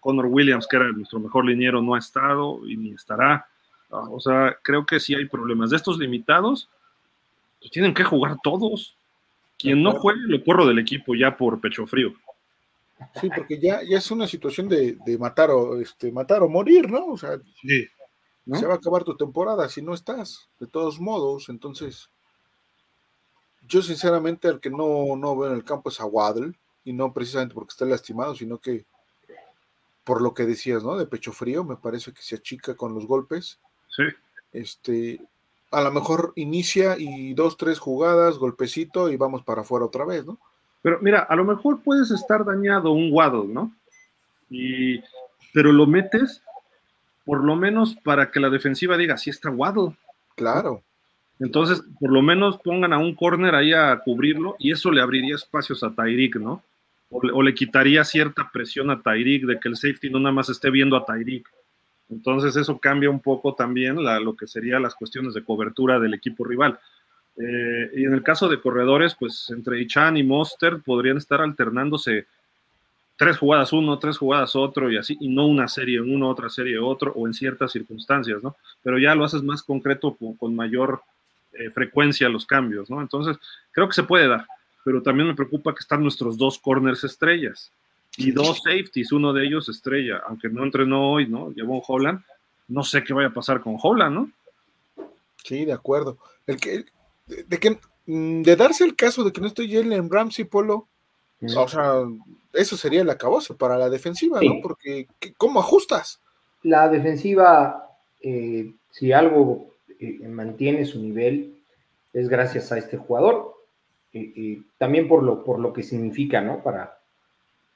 Connor 0.00 0.26
Williams, 0.26 0.66
que 0.66 0.76
era 0.76 0.90
nuestro 0.92 1.18
mejor 1.18 1.44
liniero, 1.44 1.82
no 1.82 1.94
ha 1.94 1.98
estado 1.98 2.66
y 2.66 2.76
ni 2.76 2.92
estará. 2.92 3.46
Ah, 3.90 4.08
o 4.10 4.20
sea, 4.20 4.56
creo 4.62 4.86
que 4.86 5.00
sí 5.00 5.14
hay 5.14 5.26
problemas. 5.26 5.70
De 5.70 5.76
estos 5.76 5.98
limitados, 5.98 6.68
pues 7.58 7.70
tienen 7.70 7.94
que 7.94 8.04
jugar 8.04 8.36
todos. 8.42 8.96
Quien 9.58 9.82
no 9.82 9.92
juegue, 9.92 10.20
lo 10.26 10.42
corro 10.44 10.66
del 10.66 10.78
equipo 10.78 11.14
ya 11.14 11.36
por 11.36 11.60
pecho 11.60 11.86
frío. 11.86 12.12
Sí, 13.20 13.28
porque 13.34 13.58
ya, 13.58 13.80
ya 13.82 13.98
es 13.98 14.10
una 14.10 14.26
situación 14.26 14.68
de, 14.68 14.96
matar, 15.18 15.50
o, 15.50 15.80
este, 15.80 16.12
matar 16.12 16.42
o 16.42 16.48
morir, 16.48 16.90
¿no? 16.90 17.06
O 17.06 17.16
sea, 17.16 17.38
se 18.52 18.66
va 18.66 18.74
a 18.74 18.76
acabar 18.76 19.04
tu 19.04 19.16
temporada 19.16 19.68
si 19.68 19.80
no 19.80 19.94
estás, 19.94 20.48
de 20.60 20.66
todos 20.66 21.00
modos. 21.00 21.48
Entonces, 21.48 22.10
yo 23.66 23.82
sinceramente 23.82 24.48
el 24.48 24.60
que 24.60 24.70
no, 24.70 25.16
no 25.16 25.36
veo 25.36 25.50
en 25.50 25.56
el 25.56 25.64
campo 25.64 25.88
es 25.88 26.00
a 26.00 26.04
Waddle, 26.04 26.54
y 26.84 26.92
no 26.92 27.12
precisamente 27.12 27.54
porque 27.54 27.72
esté 27.72 27.86
lastimado, 27.86 28.34
sino 28.34 28.58
que 28.58 28.84
por 30.04 30.20
lo 30.20 30.34
que 30.34 30.44
decías, 30.44 30.84
¿no? 30.84 30.96
De 30.96 31.06
pecho 31.06 31.32
frío, 31.32 31.64
me 31.64 31.76
parece 31.76 32.12
que 32.12 32.20
se 32.20 32.36
achica 32.36 32.76
con 32.76 32.94
los 32.94 33.06
golpes. 33.06 33.58
Sí. 33.88 34.02
Este, 34.52 35.20
a 35.70 35.80
lo 35.80 35.90
mejor 35.90 36.34
inicia 36.36 36.96
y 36.98 37.32
dos, 37.32 37.56
tres 37.56 37.78
jugadas, 37.78 38.36
golpecito 38.36 39.08
y 39.10 39.16
vamos 39.16 39.42
para 39.42 39.62
afuera 39.62 39.86
otra 39.86 40.04
vez, 40.04 40.26
¿no? 40.26 40.38
Pero 40.82 40.98
mira, 41.00 41.20
a 41.20 41.34
lo 41.34 41.44
mejor 41.44 41.82
puedes 41.82 42.10
estar 42.10 42.44
dañado 42.44 42.92
un 42.92 43.10
Waddle, 43.10 43.48
¿no? 43.48 43.72
Y, 44.50 45.00
pero 45.54 45.72
lo 45.72 45.86
metes 45.86 46.42
por 47.24 47.44
lo 47.44 47.56
menos 47.56 47.96
para 47.96 48.30
que 48.30 48.40
la 48.40 48.50
defensiva 48.50 48.96
diga, 48.96 49.16
sí 49.16 49.30
está 49.30 49.50
Waddle. 49.50 49.96
Claro. 50.36 50.82
Entonces, 51.40 51.82
por 51.98 52.12
lo 52.12 52.22
menos 52.22 52.58
pongan 52.58 52.92
a 52.92 52.98
un 52.98 53.14
corner 53.14 53.54
ahí 53.54 53.72
a 53.72 53.98
cubrirlo 53.98 54.56
y 54.58 54.72
eso 54.72 54.90
le 54.90 55.00
abriría 55.00 55.34
espacios 55.34 55.82
a 55.82 55.94
Tyreek, 55.94 56.36
¿no? 56.36 56.62
o, 57.14 57.42
le 57.42 57.54
quitaría 57.54 58.02
cierta 58.04 58.50
presión 58.52 58.90
a 58.90 59.00
Tyreek 59.00 59.44
de 59.44 59.60
que 59.60 59.68
el 59.68 59.76
safety 59.76 60.10
no 60.10 60.18
nada 60.18 60.32
más 60.32 60.48
esté 60.48 60.70
viendo 60.70 60.96
a 60.96 61.04
Tyreek. 61.04 61.48
Entonces 62.10 62.56
eso 62.56 62.78
cambia 62.78 63.08
un 63.08 63.20
poco 63.20 63.54
también 63.54 63.96
lo 64.02 64.36
que 64.36 64.46
serían 64.46 64.82
las 64.82 64.94
cuestiones 64.94 65.34
de 65.34 65.44
cobertura 65.44 65.98
del 65.98 66.14
equipo 66.14 66.44
rival. 66.44 66.78
Eh, 67.36 67.90
y 67.96 68.04
en 68.04 68.12
el 68.12 68.22
caso 68.22 68.48
de 68.48 68.60
corredores, 68.60 69.16
pues 69.18 69.50
entre 69.50 69.80
Ichan 69.80 70.16
y 70.16 70.22
Monster 70.22 70.80
podrían 70.84 71.16
estar 71.16 71.40
alternándose 71.40 72.26
tres 73.16 73.38
jugadas 73.38 73.72
uno, 73.72 73.98
tres 73.98 74.18
jugadas 74.18 74.56
otro 74.56 74.90
y 74.90 74.96
así, 74.96 75.16
y 75.20 75.28
no 75.28 75.46
una 75.46 75.68
serie 75.68 76.00
uno, 76.00 76.28
otra 76.28 76.48
serie 76.48 76.78
otro, 76.78 77.12
o 77.12 77.26
en 77.26 77.34
ciertas 77.34 77.72
circunstancias, 77.72 78.42
¿no? 78.42 78.56
Pero 78.82 78.98
ya 78.98 79.14
lo 79.14 79.24
haces 79.24 79.42
más 79.42 79.62
concreto 79.62 80.16
con, 80.38 80.54
mayor 80.54 81.02
eh, 81.52 81.70
frecuencia 81.70 82.28
los 82.28 82.46
cambios, 82.46 82.90
¿no? 82.90 83.00
Entonces, 83.00 83.36
creo 83.70 83.88
que 83.88 83.94
se 83.94 84.02
puede 84.02 84.28
dar, 84.28 84.46
pero 84.84 85.02
también 85.02 85.28
me 85.28 85.34
preocupa 85.34 85.74
que 85.74 85.80
están 85.80 86.02
nuestros 86.02 86.36
dos 86.36 86.58
corners 86.58 87.04
estrellas 87.04 87.70
y 88.16 88.30
dos 88.32 88.62
safeties, 88.62 89.12
uno 89.12 89.32
de 89.32 89.44
ellos 89.44 89.68
estrella, 89.68 90.22
aunque 90.26 90.48
no 90.48 90.64
entrenó 90.64 91.12
hoy, 91.12 91.26
¿no? 91.26 91.50
Llevó 91.52 91.74
un 91.74 91.82
Holland, 91.86 92.22
no 92.68 92.82
sé 92.82 93.02
qué 93.02 93.12
vaya 93.12 93.28
a 93.28 93.34
pasar 93.34 93.60
con 93.60 93.76
Holland, 93.80 94.14
¿no? 94.14 94.30
Sí, 95.44 95.64
de 95.64 95.72
acuerdo. 95.72 96.18
El 96.46 96.58
que, 96.58 96.84
de, 97.26 97.58
que, 97.58 97.78
mm, 98.06 98.42
de 98.42 98.56
darse 98.56 98.84
el 98.84 98.96
caso 98.96 99.24
de 99.24 99.32
que 99.32 99.40
no 99.40 99.46
estoy 99.46 99.70
Jalen 99.72 100.10
Ramsey, 100.10 100.44
Polo, 100.44 100.88
o 101.42 101.68
sea, 101.68 101.92
eso 102.52 102.76
sería 102.76 103.02
el 103.02 103.10
acabose 103.10 103.54
para 103.54 103.76
la 103.76 103.90
defensiva, 103.90 104.40
¿no? 104.42 104.60
Porque, 104.62 105.06
¿cómo 105.36 105.60
ajustas? 105.60 106.20
La 106.62 106.88
defensiva, 106.88 107.90
eh, 108.22 108.72
si 108.90 109.12
algo 109.12 109.74
eh, 109.98 110.26
mantiene 110.28 110.84
su 110.84 111.00
nivel, 111.00 111.58
es 112.12 112.28
gracias 112.28 112.72
a 112.72 112.78
este 112.78 112.96
jugador. 112.96 113.54
Eh, 114.12 114.62
también 114.78 115.08
por 115.08 115.22
lo, 115.22 115.42
por 115.44 115.58
lo 115.58 115.72
que 115.72 115.82
significa, 115.82 116.40
¿no? 116.40 116.62
Para, 116.62 116.98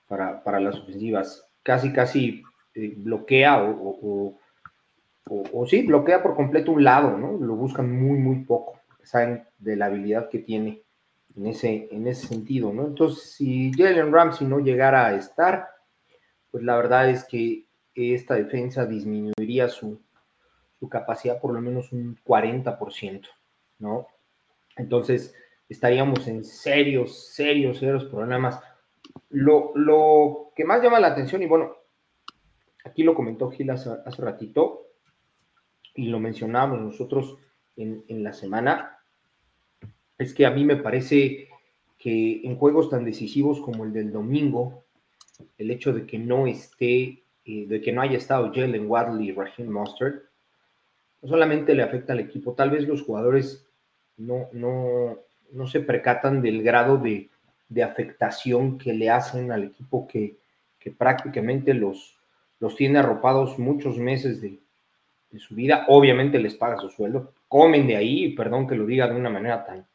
para, 0.06 0.60
las 0.60 0.76
ofensivas. 0.76 1.44
Casi, 1.62 1.92
casi 1.92 2.42
bloquea 2.74 3.62
o, 3.62 4.38
o, 5.28 5.66
sí, 5.66 5.82
bloquea 5.82 6.22
por 6.22 6.34
completo 6.34 6.72
un 6.72 6.84
lado, 6.84 7.18
¿no? 7.18 7.32
Lo 7.44 7.54
buscan 7.56 7.92
muy, 7.92 8.18
muy 8.18 8.44
poco. 8.44 8.80
Saben 9.02 9.44
de 9.58 9.76
la 9.76 9.86
habilidad 9.86 10.28
que 10.28 10.38
tiene 10.38 10.82
en 11.38 11.46
ese, 11.46 11.88
en 11.92 12.06
ese 12.08 12.26
sentido, 12.26 12.72
¿no? 12.72 12.86
Entonces, 12.86 13.32
si 13.32 13.70
Jalen 13.72 14.12
Ramsey 14.12 14.46
no 14.46 14.58
llegara 14.58 15.06
a 15.06 15.14
estar, 15.14 15.68
pues 16.50 16.64
la 16.64 16.76
verdad 16.76 17.08
es 17.08 17.24
que 17.24 17.66
esta 17.94 18.34
defensa 18.34 18.86
disminuiría 18.86 19.68
su, 19.68 20.00
capacidad 20.90 21.40
por 21.40 21.52
lo 21.52 21.60
menos 21.60 21.92
un 21.92 22.16
40%, 22.24 23.28
¿no? 23.78 24.06
Entonces, 24.76 25.34
estaríamos 25.68 26.26
en 26.26 26.44
serios, 26.44 27.28
serios, 27.34 27.78
serios 27.78 28.04
problemas. 28.06 28.60
Lo, 29.28 29.72
lo, 29.76 30.52
que 30.56 30.64
más 30.64 30.82
llama 30.82 31.00
la 31.00 31.08
atención, 31.08 31.42
y 31.42 31.46
bueno, 31.46 31.72
aquí 32.84 33.02
lo 33.02 33.14
comentó 33.14 33.50
Gil 33.50 33.70
hace, 33.70 33.96
ratito, 34.18 34.86
y 35.94 36.06
lo 36.08 36.18
mencionábamos 36.18 36.80
nosotros 36.80 37.36
en, 37.76 38.04
en 38.08 38.22
la 38.22 38.32
semana, 38.32 38.97
es 40.18 40.34
que 40.34 40.44
a 40.44 40.50
mí 40.50 40.64
me 40.64 40.76
parece 40.76 41.48
que 41.98 42.40
en 42.44 42.56
juegos 42.56 42.90
tan 42.90 43.04
decisivos 43.04 43.60
como 43.60 43.84
el 43.84 43.92
del 43.92 44.12
domingo, 44.12 44.84
el 45.56 45.70
hecho 45.70 45.92
de 45.92 46.06
que 46.06 46.18
no 46.18 46.46
esté, 46.46 47.22
eh, 47.44 47.66
de 47.66 47.80
que 47.80 47.92
no 47.92 48.02
haya 48.02 48.18
estado 48.18 48.52
Jalen 48.52 48.88
Wadley 48.88 49.28
y 49.28 49.32
Raheem 49.32 49.70
Mustard, 49.70 50.14
no 51.22 51.28
solamente 51.28 51.74
le 51.74 51.82
afecta 51.82 52.12
al 52.12 52.20
equipo, 52.20 52.54
tal 52.54 52.70
vez 52.70 52.86
los 52.86 53.02
jugadores 53.02 53.66
no, 54.16 54.48
no, 54.52 55.18
no 55.52 55.66
se 55.66 55.80
percatan 55.80 56.42
del 56.42 56.62
grado 56.62 56.98
de, 56.98 57.30
afectación 57.82 58.78
que 58.78 58.94
le 58.94 59.10
hacen 59.10 59.52
al 59.52 59.64
equipo 59.64 60.08
que, 60.08 60.36
prácticamente 60.96 61.74
los, 61.74 62.16
los 62.60 62.74
tiene 62.76 62.98
arropados 62.98 63.58
muchos 63.58 63.98
meses 63.98 64.40
de, 64.40 64.58
de 65.30 65.38
su 65.38 65.54
vida. 65.54 65.84
Obviamente 65.88 66.38
les 66.38 66.54
paga 66.54 66.78
su 66.78 66.88
sueldo, 66.88 67.34
comen 67.46 67.86
de 67.86 67.96
ahí, 67.96 68.34
perdón 68.34 68.66
que 68.66 68.74
lo 68.74 68.86
diga 68.86 69.06
de 69.06 69.16
una 69.16 69.28
manera 69.28 69.66
tan, 69.66 69.86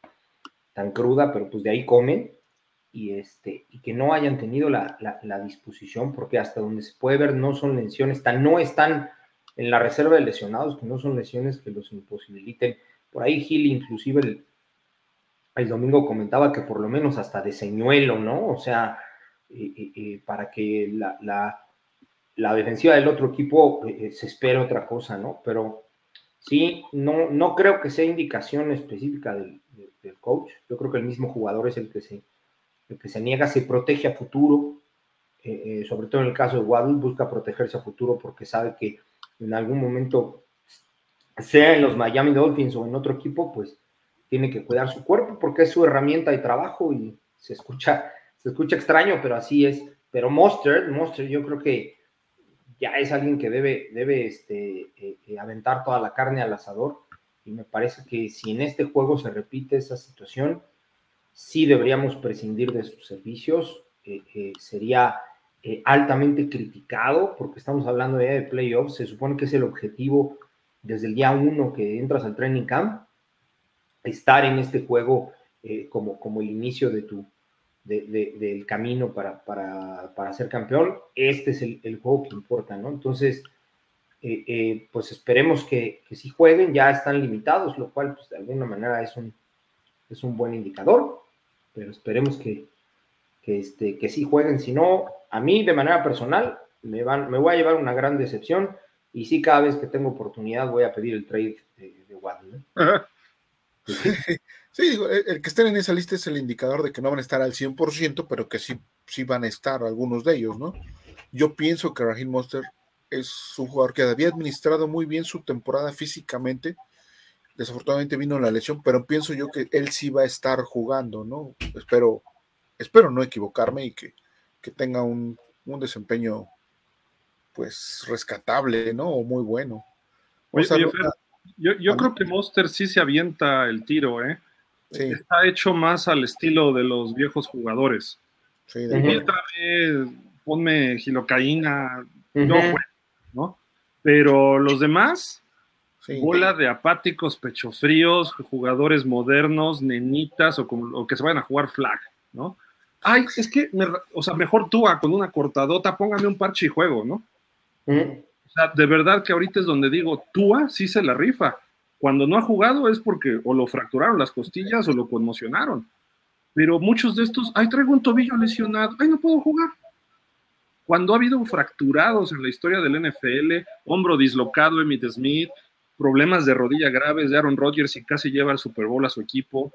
tan 0.74 0.92
cruda, 0.92 1.32
pero 1.32 1.48
pues 1.48 1.62
de 1.62 1.70
ahí 1.70 1.86
comen 1.86 2.32
y, 2.92 3.12
este, 3.14 3.66
y 3.70 3.80
que 3.80 3.94
no 3.94 4.12
hayan 4.12 4.38
tenido 4.38 4.68
la, 4.68 4.98
disposición, 5.44 6.12
porque 6.12 6.38
hasta 6.38 6.60
donde 6.60 6.82
se 6.82 6.94
puede 6.98 7.16
ver 7.16 7.34
no 7.34 7.54
son 7.54 7.76
lesiones, 7.76 8.22
tan, 8.22 8.42
no 8.42 8.58
están 8.58 9.10
en 9.56 9.70
la 9.70 9.78
reserva 9.78 10.16
de 10.16 10.22
lesionados, 10.22 10.78
que 10.78 10.86
no 10.86 10.98
son 10.98 11.16
lesiones 11.16 11.60
que 11.60 11.70
los 11.70 11.92
imposibiliten. 11.92 12.76
Por 13.10 13.22
ahí 13.22 13.40
Gil 13.40 13.66
inclusive 13.66 14.20
el, 14.20 14.46
el 15.56 15.68
domingo 15.68 16.06
comentaba 16.06 16.52
que 16.52 16.62
por 16.62 16.80
lo 16.80 16.88
menos 16.88 17.16
hasta 17.18 17.40
de 17.40 17.52
señuelo, 17.52 18.18
¿no? 18.18 18.48
O 18.48 18.58
sea, 18.58 18.98
eh, 19.48 19.72
eh, 19.76 19.92
eh, 19.94 20.22
para 20.24 20.50
que 20.50 20.90
la, 20.92 21.16
la, 22.36 22.54
defensiva 22.54 22.94
del 22.94 23.08
otro 23.08 23.28
equipo 23.28 23.82
se 23.86 24.26
espere 24.26 24.58
otra 24.58 24.86
cosa, 24.86 25.16
¿no? 25.16 25.40
Pero 25.44 25.88
sí, 26.38 26.84
no, 26.92 27.30
no 27.30 27.54
creo 27.54 27.80
que 27.80 27.90
sea 27.90 28.04
indicación 28.04 28.72
específica 28.72 29.34
del, 29.34 29.62
del 30.02 30.18
coach. 30.18 30.50
Yo 30.68 30.76
creo 30.76 30.90
que 30.90 30.98
el 30.98 31.04
mismo 31.04 31.32
jugador 31.32 31.68
es 31.68 31.76
el 31.76 31.90
que 31.90 32.00
se, 32.00 32.22
el 32.88 32.98
que 32.98 33.08
se 33.08 33.20
niega, 33.20 33.46
se 33.46 33.62
protege 33.62 34.08
a 34.08 34.14
futuro, 34.14 34.82
eh, 35.42 35.80
eh, 35.82 35.84
sobre 35.86 36.08
todo 36.08 36.22
en 36.22 36.28
el 36.28 36.34
caso 36.34 36.56
de 36.56 36.62
Waddle, 36.62 36.94
busca 36.94 37.28
protegerse 37.28 37.76
a 37.76 37.82
futuro 37.82 38.18
porque 38.18 38.46
sabe 38.46 38.74
que 38.78 38.98
en 39.40 39.54
algún 39.54 39.80
momento, 39.80 40.44
sea 41.38 41.76
en 41.76 41.82
los 41.82 41.96
Miami 41.96 42.32
Dolphins 42.32 42.76
o 42.76 42.86
en 42.86 42.94
otro 42.94 43.14
equipo, 43.14 43.52
pues 43.52 43.76
tiene 44.28 44.50
que 44.50 44.64
cuidar 44.64 44.88
su 44.88 45.04
cuerpo 45.04 45.38
porque 45.38 45.62
es 45.62 45.70
su 45.70 45.84
herramienta 45.84 46.30
de 46.30 46.38
trabajo 46.38 46.92
y 46.92 47.18
se 47.36 47.52
escucha, 47.52 48.12
se 48.38 48.50
escucha 48.50 48.76
extraño, 48.76 49.20
pero 49.22 49.36
así 49.36 49.66
es. 49.66 49.82
Pero 50.10 50.30
Monster, 50.30 50.90
Monster, 50.90 51.28
yo 51.28 51.44
creo 51.44 51.58
que 51.58 51.98
ya 52.78 52.98
es 52.98 53.12
alguien 53.12 53.38
que 53.38 53.50
debe, 53.50 53.88
debe 53.92 54.26
este, 54.26 54.92
eh, 54.96 55.38
aventar 55.38 55.84
toda 55.84 56.00
la 56.00 56.14
carne 56.14 56.42
al 56.42 56.52
asador 56.52 57.03
y 57.44 57.52
me 57.52 57.64
parece 57.64 58.04
que 58.06 58.28
si 58.30 58.52
en 58.52 58.62
este 58.62 58.84
juego 58.84 59.18
se 59.18 59.30
repite 59.30 59.76
esa 59.76 59.96
situación, 59.96 60.62
sí 61.32 61.66
deberíamos 61.66 62.16
prescindir 62.16 62.72
de 62.72 62.84
sus 62.84 63.06
servicios. 63.06 63.84
Eh, 64.04 64.22
eh, 64.34 64.52
sería 64.58 65.16
eh, 65.62 65.82
altamente 65.84 66.48
criticado 66.48 67.36
porque 67.36 67.58
estamos 67.58 67.86
hablando 67.86 68.20
ya 68.20 68.32
de 68.32 68.42
playoffs. 68.42 68.94
Se 68.94 69.06
supone 69.06 69.36
que 69.36 69.44
es 69.44 69.52
el 69.52 69.64
objetivo 69.64 70.38
desde 70.82 71.06
el 71.06 71.14
día 71.14 71.32
uno 71.32 71.72
que 71.72 71.98
entras 71.98 72.24
al 72.24 72.36
training 72.36 72.64
camp, 72.64 73.06
estar 74.02 74.44
en 74.44 74.58
este 74.58 74.84
juego 74.84 75.32
como, 75.88 76.20
como 76.20 76.42
el 76.42 76.50
inicio 76.50 76.90
de 76.90 77.00
tu, 77.00 77.24
del 77.84 78.66
camino 78.66 79.14
para, 79.14 79.42
para, 79.42 80.32
ser 80.34 80.50
campeón. 80.50 80.98
Este 81.14 81.52
es 81.52 81.62
el 81.62 82.00
juego 82.02 82.24
que 82.24 82.34
importa, 82.34 82.76
¿no? 82.76 82.90
Entonces, 82.90 83.42
eh, 84.26 84.42
eh, 84.46 84.88
pues 84.90 85.12
esperemos 85.12 85.64
que, 85.64 86.02
que 86.08 86.16
si 86.16 86.30
jueguen, 86.30 86.72
ya 86.72 86.90
están 86.90 87.20
limitados, 87.20 87.76
lo 87.76 87.90
cual 87.90 88.14
pues, 88.14 88.30
de 88.30 88.38
alguna 88.38 88.64
manera 88.64 89.02
es 89.02 89.14
un, 89.18 89.34
es 90.08 90.24
un 90.24 90.34
buen 90.34 90.54
indicador, 90.54 91.20
pero 91.74 91.90
esperemos 91.90 92.38
que, 92.38 92.64
que, 93.42 93.58
este, 93.58 93.98
que 93.98 94.08
sí 94.08 94.24
jueguen, 94.24 94.60
si 94.60 94.72
no, 94.72 95.08
a 95.30 95.40
mí 95.40 95.62
de 95.62 95.74
manera 95.74 96.02
personal 96.02 96.58
me, 96.80 97.04
van, 97.04 97.30
me 97.30 97.36
voy 97.36 97.52
a 97.52 97.58
llevar 97.58 97.74
una 97.74 97.92
gran 97.92 98.16
decepción 98.16 98.74
y 99.12 99.26
sí 99.26 99.42
cada 99.42 99.60
vez 99.60 99.76
que 99.76 99.88
tengo 99.88 100.08
oportunidad 100.08 100.70
voy 100.70 100.84
a 100.84 100.94
pedir 100.94 101.12
el 101.12 101.26
trade 101.26 101.58
de, 101.76 102.06
de 102.08 103.02
Sí, 104.72 104.98
el 105.26 105.42
que 105.42 105.48
estén 105.50 105.66
en 105.66 105.76
esa 105.76 105.92
lista 105.92 106.14
es 106.14 106.26
el 106.26 106.38
indicador 106.38 106.82
de 106.82 106.92
que 106.92 107.02
no 107.02 107.10
van 107.10 107.18
a 107.18 107.22
estar 107.22 107.42
al 107.42 107.52
100%, 107.52 108.24
pero 108.26 108.48
que 108.48 108.58
sí, 108.58 108.80
sí 109.06 109.24
van 109.24 109.44
a 109.44 109.48
estar 109.48 109.82
algunos 109.82 110.24
de 110.24 110.36
ellos, 110.36 110.58
¿no? 110.58 110.72
Yo 111.30 111.54
pienso 111.54 111.92
que 111.92 112.04
Raheem 112.04 112.30
Monster 112.30 112.62
es 113.18 113.58
un 113.58 113.66
jugador 113.66 113.92
que 113.92 114.02
había 114.02 114.28
administrado 114.28 114.88
muy 114.88 115.06
bien 115.06 115.24
su 115.24 115.42
temporada 115.42 115.92
físicamente. 115.92 116.76
Desafortunadamente 117.54 118.16
vino 118.16 118.38
la 118.38 118.50
lesión, 118.50 118.82
pero 118.82 119.06
pienso 119.06 119.32
yo 119.34 119.48
que 119.48 119.68
él 119.72 119.90
sí 119.90 120.10
va 120.10 120.22
a 120.22 120.26
estar 120.26 120.60
jugando, 120.62 121.24
¿no? 121.24 121.54
Espero, 121.74 122.22
espero 122.78 123.10
no 123.10 123.22
equivocarme 123.22 123.86
y 123.86 123.92
que, 123.92 124.14
tenga 124.76 125.02
un, 125.02 125.38
desempeño 125.64 126.46
pues 127.52 128.04
rescatable, 128.08 128.92
¿no? 128.92 129.08
O 129.10 129.22
muy 129.22 129.42
bueno. 129.42 129.84
yo, 131.56 131.96
creo 131.96 132.14
que 132.14 132.24
Monster 132.24 132.68
sí 132.68 132.86
se 132.86 133.00
avienta 133.00 133.66
el 133.66 133.84
tiro, 133.84 134.24
¿eh? 134.24 134.40
Está 134.90 135.46
hecho 135.46 135.74
más 135.74 136.08
al 136.08 136.24
estilo 136.24 136.72
de 136.72 136.84
los 136.84 137.14
viejos 137.14 137.46
jugadores. 137.46 138.18
Sí, 138.66 138.86
de 138.86 140.08
ponme 140.44 140.98
gilocaína, 140.98 142.06
no 142.34 142.56
¿no? 143.34 143.58
Pero 144.02 144.58
los 144.58 144.80
demás, 144.80 145.42
bola 146.20 146.52
de 146.52 146.68
apáticos, 146.68 147.36
pechofríos, 147.36 148.32
jugadores 148.32 149.04
modernos, 149.04 149.82
nenitas 149.82 150.58
o, 150.58 150.66
como, 150.66 151.06
que 151.06 151.16
se 151.16 151.22
vayan 151.22 151.38
a 151.38 151.42
jugar 151.42 151.68
flag, 151.68 152.00
¿no? 152.32 152.56
Ay, 153.00 153.26
es 153.36 153.50
que, 153.50 153.70
o 154.14 154.22
sea, 154.22 154.34
mejor 154.34 154.70
tú 154.70 154.84
con 155.00 155.12
una 155.12 155.30
cortadota, 155.30 155.96
póngame 155.96 156.26
un 156.26 156.38
parche 156.38 156.66
y 156.66 156.70
juego, 156.70 157.04
¿no? 157.04 157.22
O 157.86 158.50
sea, 158.54 158.72
de 158.74 158.86
verdad 158.86 159.22
que 159.22 159.32
ahorita 159.32 159.60
es 159.60 159.66
donde 159.66 159.90
digo, 159.90 160.24
Tua 160.32 160.68
sí 160.68 160.88
se 160.88 161.02
la 161.02 161.12
rifa. 161.12 161.56
Cuando 161.98 162.26
no 162.26 162.36
ha 162.36 162.42
jugado 162.42 162.88
es 162.88 162.98
porque 163.00 163.40
o 163.44 163.54
lo 163.54 163.66
fracturaron 163.66 164.18
las 164.18 164.30
costillas 164.30 164.86
o 164.88 164.92
lo 164.92 165.08
conmocionaron. 165.08 165.86
Pero 166.54 166.78
muchos 166.78 167.16
de 167.16 167.24
estos, 167.24 167.50
ay, 167.54 167.68
traigo 167.68 167.92
un 167.92 168.02
tobillo 168.02 168.36
lesionado, 168.36 168.96
ay, 169.00 169.08
no 169.08 169.18
puedo 169.18 169.40
jugar. 169.40 169.70
Cuando 170.86 171.12
ha 171.12 171.16
habido 171.16 171.42
fracturados 171.44 172.32
en 172.32 172.42
la 172.42 172.48
historia 172.48 172.80
del 172.80 173.00
NFL, 173.00 173.66
hombro 173.86 174.16
dislocado, 174.16 174.80
Emmitt 174.80 175.04
Smith, 175.08 175.50
problemas 175.96 176.44
de 176.44 176.54
rodilla 176.54 176.90
graves 176.90 177.30
de 177.30 177.38
Aaron 177.38 177.56
Rodgers 177.56 177.96
y 177.96 178.04
casi 178.04 178.30
lleva 178.30 178.52
al 178.52 178.58
Super 178.58 178.86
Bowl 178.86 179.04
a 179.04 179.10
su 179.10 179.20
equipo, 179.20 179.72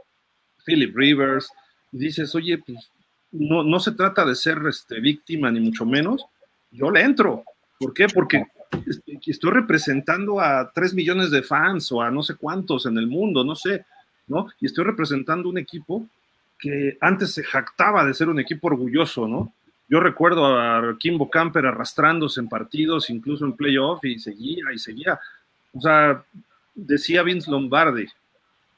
Philip 0.65 0.95
Rivers, 0.95 1.49
dices, 1.91 2.35
oye, 2.35 2.57
pues 2.59 2.91
no, 3.31 3.63
no 3.63 3.79
se 3.79 3.93
trata 3.93 4.25
de 4.25 4.35
ser 4.35 4.59
este, 4.67 4.99
víctima 4.99 5.49
ni 5.51 5.59
mucho 5.59 5.85
menos, 5.85 6.25
yo 6.71 6.91
le 6.91 7.01
entro. 7.01 7.43
¿Por 7.79 7.93
qué? 7.93 8.07
Porque 8.07 8.43
estoy 9.25 9.51
representando 9.51 10.39
a 10.39 10.71
tres 10.73 10.93
millones 10.93 11.31
de 11.31 11.41
fans 11.41 11.91
o 11.91 12.01
a 12.01 12.11
no 12.11 12.21
sé 12.21 12.35
cuántos 12.35 12.85
en 12.85 12.97
el 12.97 13.07
mundo, 13.07 13.43
no 13.43 13.55
sé, 13.55 13.85
¿no? 14.27 14.47
Y 14.59 14.65
estoy 14.67 14.85
representando 14.85 15.49
un 15.49 15.57
equipo 15.57 16.05
que 16.57 16.97
antes 16.99 17.31
se 17.31 17.43
jactaba 17.43 18.05
de 18.05 18.13
ser 18.13 18.29
un 18.29 18.39
equipo 18.39 18.67
orgulloso, 18.67 19.27
¿no? 19.27 19.53
Yo 19.89 19.99
recuerdo 19.99 20.59
a 20.59 20.95
Kimbo 20.99 21.29
Camper 21.29 21.65
arrastrándose 21.65 22.39
en 22.39 22.47
partidos, 22.47 23.09
incluso 23.09 23.45
en 23.45 23.53
playoff, 23.53 24.05
y 24.05 24.19
seguía 24.19 24.63
y 24.73 24.77
seguía. 24.77 25.19
O 25.73 25.81
sea, 25.81 26.23
decía 26.75 27.23
Vince 27.23 27.49
Lombardi, 27.49 28.07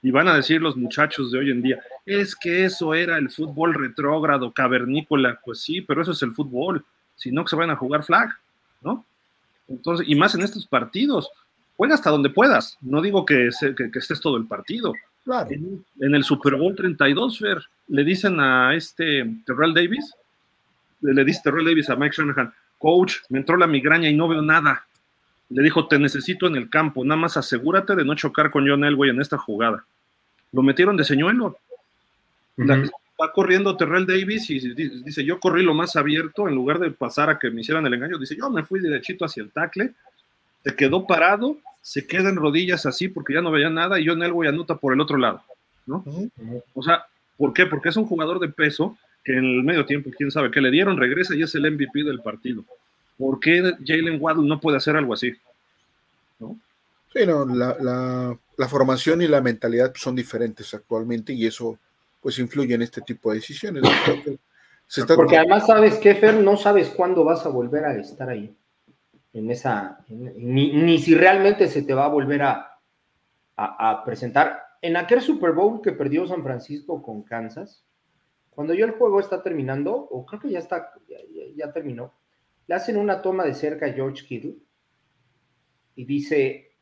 y 0.01 0.09
van 0.09 0.27
a 0.27 0.35
decir 0.35 0.61
los 0.61 0.75
muchachos 0.75 1.31
de 1.31 1.39
hoy 1.39 1.51
en 1.51 1.61
día, 1.61 1.79
es 2.05 2.35
que 2.35 2.65
eso 2.65 2.93
era 2.93 3.17
el 3.17 3.29
fútbol 3.29 3.73
retrógrado, 3.73 4.51
cavernícola. 4.51 5.39
Pues 5.43 5.61
sí, 5.61 5.81
pero 5.81 6.01
eso 6.01 6.11
es 6.11 6.21
el 6.23 6.31
fútbol. 6.31 6.83
Si 7.15 7.31
no, 7.31 7.43
que 7.43 7.49
se 7.49 7.55
van 7.55 7.69
a 7.69 7.75
jugar 7.75 8.03
flag, 8.03 8.29
¿no? 8.81 9.05
Entonces, 9.67 10.07
y 10.09 10.15
más 10.15 10.33
en 10.33 10.41
estos 10.41 10.65
partidos, 10.65 11.29
juega 11.77 11.93
hasta 11.93 12.09
donde 12.09 12.29
puedas. 12.29 12.77
No 12.81 13.01
digo 13.01 13.25
que, 13.25 13.47
estés 13.47 14.19
todo 14.19 14.37
el 14.37 14.47
partido. 14.47 14.93
Claro. 15.23 15.49
En, 15.51 16.15
el 16.15 16.23
Super 16.23 16.55
Bowl 16.55 16.75
32, 16.75 17.37
Fer, 17.37 17.59
le 17.89 18.03
dicen 18.03 18.39
a 18.39 18.73
este 18.75 19.23
Terrell 19.45 19.75
Davis, 19.75 20.15
le 21.01 21.25
dice 21.25 21.41
Terrell 21.43 21.65
Davis 21.65 21.89
a 21.89 21.95
Mike 21.95 22.15
Shanahan, 22.17 22.53
coach, 22.77 23.15
me 23.29 23.39
entró 23.39 23.57
la 23.57 23.67
migraña 23.67 24.09
y 24.09 24.15
no 24.15 24.27
veo 24.27 24.41
nada. 24.41 24.85
Le 25.49 25.63
dijo, 25.63 25.87
te 25.87 25.99
necesito 25.99 26.47
en 26.47 26.55
el 26.55 26.69
campo, 26.69 27.03
nada 27.03 27.19
más 27.19 27.37
asegúrate 27.37 27.95
de 27.95 28.05
no 28.05 28.15
chocar 28.15 28.51
con 28.51 28.67
John 28.67 28.83
Elway 28.83 29.09
en 29.09 29.21
esta 29.21 29.37
jugada. 29.37 29.83
Lo 30.51 30.61
metieron 30.61 30.97
de 30.97 31.03
señuelo. 31.03 31.57
va 33.21 33.31
corriendo 33.33 33.77
Terrell 33.77 34.05
Davis 34.05 34.49
y 34.49 34.59
dice, 34.73 35.23
yo 35.23 35.39
corrí 35.39 35.63
lo 35.63 35.73
más 35.73 35.95
abierto 35.95 36.47
en 36.47 36.55
lugar 36.55 36.79
de 36.79 36.91
pasar 36.91 37.29
a 37.29 37.37
que 37.37 37.51
me 37.51 37.61
hicieran 37.61 37.85
el 37.85 37.93
engaño. 37.93 38.17
Dice, 38.17 38.35
yo 38.35 38.49
me 38.49 38.63
fui 38.63 38.79
derechito 38.79 39.25
hacia 39.25 39.43
el 39.43 39.51
tackle, 39.51 39.93
se 40.63 40.75
quedó 40.75 41.05
parado, 41.05 41.57
se 41.81 42.07
queda 42.07 42.29
en 42.29 42.35
rodillas 42.35 42.85
así 42.85 43.07
porque 43.07 43.33
ya 43.33 43.41
no 43.41 43.51
veía 43.51 43.69
nada 43.69 43.99
y 43.99 44.07
John 44.07 44.23
Elway 44.23 44.49
anota 44.49 44.75
por 44.75 44.93
el 44.93 45.01
otro 45.01 45.17
lado. 45.17 45.43
¿no? 45.85 46.03
O 46.73 46.83
sea, 46.83 47.05
¿por 47.37 47.53
qué? 47.53 47.65
Porque 47.65 47.89
es 47.89 47.97
un 47.97 48.05
jugador 48.05 48.39
de 48.39 48.49
peso 48.49 48.97
que 49.23 49.33
en 49.33 49.45
el 49.45 49.63
medio 49.63 49.85
tiempo, 49.85 50.09
quién 50.17 50.31
sabe, 50.31 50.51
que 50.51 50.61
le 50.61 50.71
dieron, 50.71 50.97
regresa 50.97 51.35
y 51.35 51.43
es 51.43 51.53
el 51.55 51.71
MVP 51.71 52.03
del 52.03 52.21
partido. 52.21 52.63
¿Por 53.17 53.39
qué 53.39 53.73
Jalen 53.85 54.17
Waddle 54.19 54.47
no 54.47 54.59
puede 54.59 54.77
hacer 54.77 54.95
algo 54.95 55.13
así? 55.13 55.33
¿No? 56.39 56.57
Sí, 57.13 57.25
no, 57.25 57.45
la, 57.45 58.67
formación 58.67 59.21
y 59.21 59.27
la 59.27 59.41
mentalidad 59.41 59.93
son 59.95 60.15
diferentes 60.15 60.73
actualmente 60.73 61.33
y 61.33 61.45
eso 61.45 61.77
pues 62.21 62.39
influye 62.39 62.73
en 62.73 62.83
este 62.83 63.01
tipo 63.01 63.29
de 63.29 63.37
decisiones. 63.37 63.83
Porque 65.15 65.37
además 65.37 65.67
sabes 65.67 65.97
que 65.97 66.15
Fer, 66.15 66.35
no 66.35 66.57
sabes 66.57 66.89
cuándo 66.89 67.23
vas 67.23 67.45
a 67.45 67.49
volver 67.49 67.85
a 67.85 67.95
estar 67.95 68.29
ahí. 68.29 68.55
En 69.33 69.49
esa, 69.49 69.99
ni, 70.09 70.99
si 70.99 71.15
realmente 71.15 71.67
se 71.67 71.83
te 71.83 71.93
va 71.93 72.05
a 72.05 72.09
volver 72.09 72.43
a, 72.43 72.79
a, 73.55 74.03
presentar. 74.03 74.61
En 74.81 74.97
aquel 74.97 75.21
Super 75.21 75.51
Bowl 75.51 75.81
que 75.81 75.91
perdió 75.91 76.27
San 76.27 76.43
Francisco 76.43 77.01
con 77.01 77.23
Kansas, 77.23 77.83
cuando 78.61 78.75
yo 78.75 78.85
el 78.85 78.91
juego 78.91 79.19
está 79.19 79.41
terminando, 79.41 79.91
o 79.91 80.23
creo 80.23 80.39
que 80.39 80.51
ya 80.51 80.59
está, 80.59 80.93
ya, 81.55 81.73
terminó, 81.73 82.13
le 82.67 82.75
hacen 82.75 82.95
una 82.95 83.19
toma 83.19 83.43
de 83.43 83.55
cerca 83.55 83.87
a 83.87 83.91
George 83.91 84.23
Kittle 84.23 84.53
y 85.95 86.05
dice, 86.05 86.75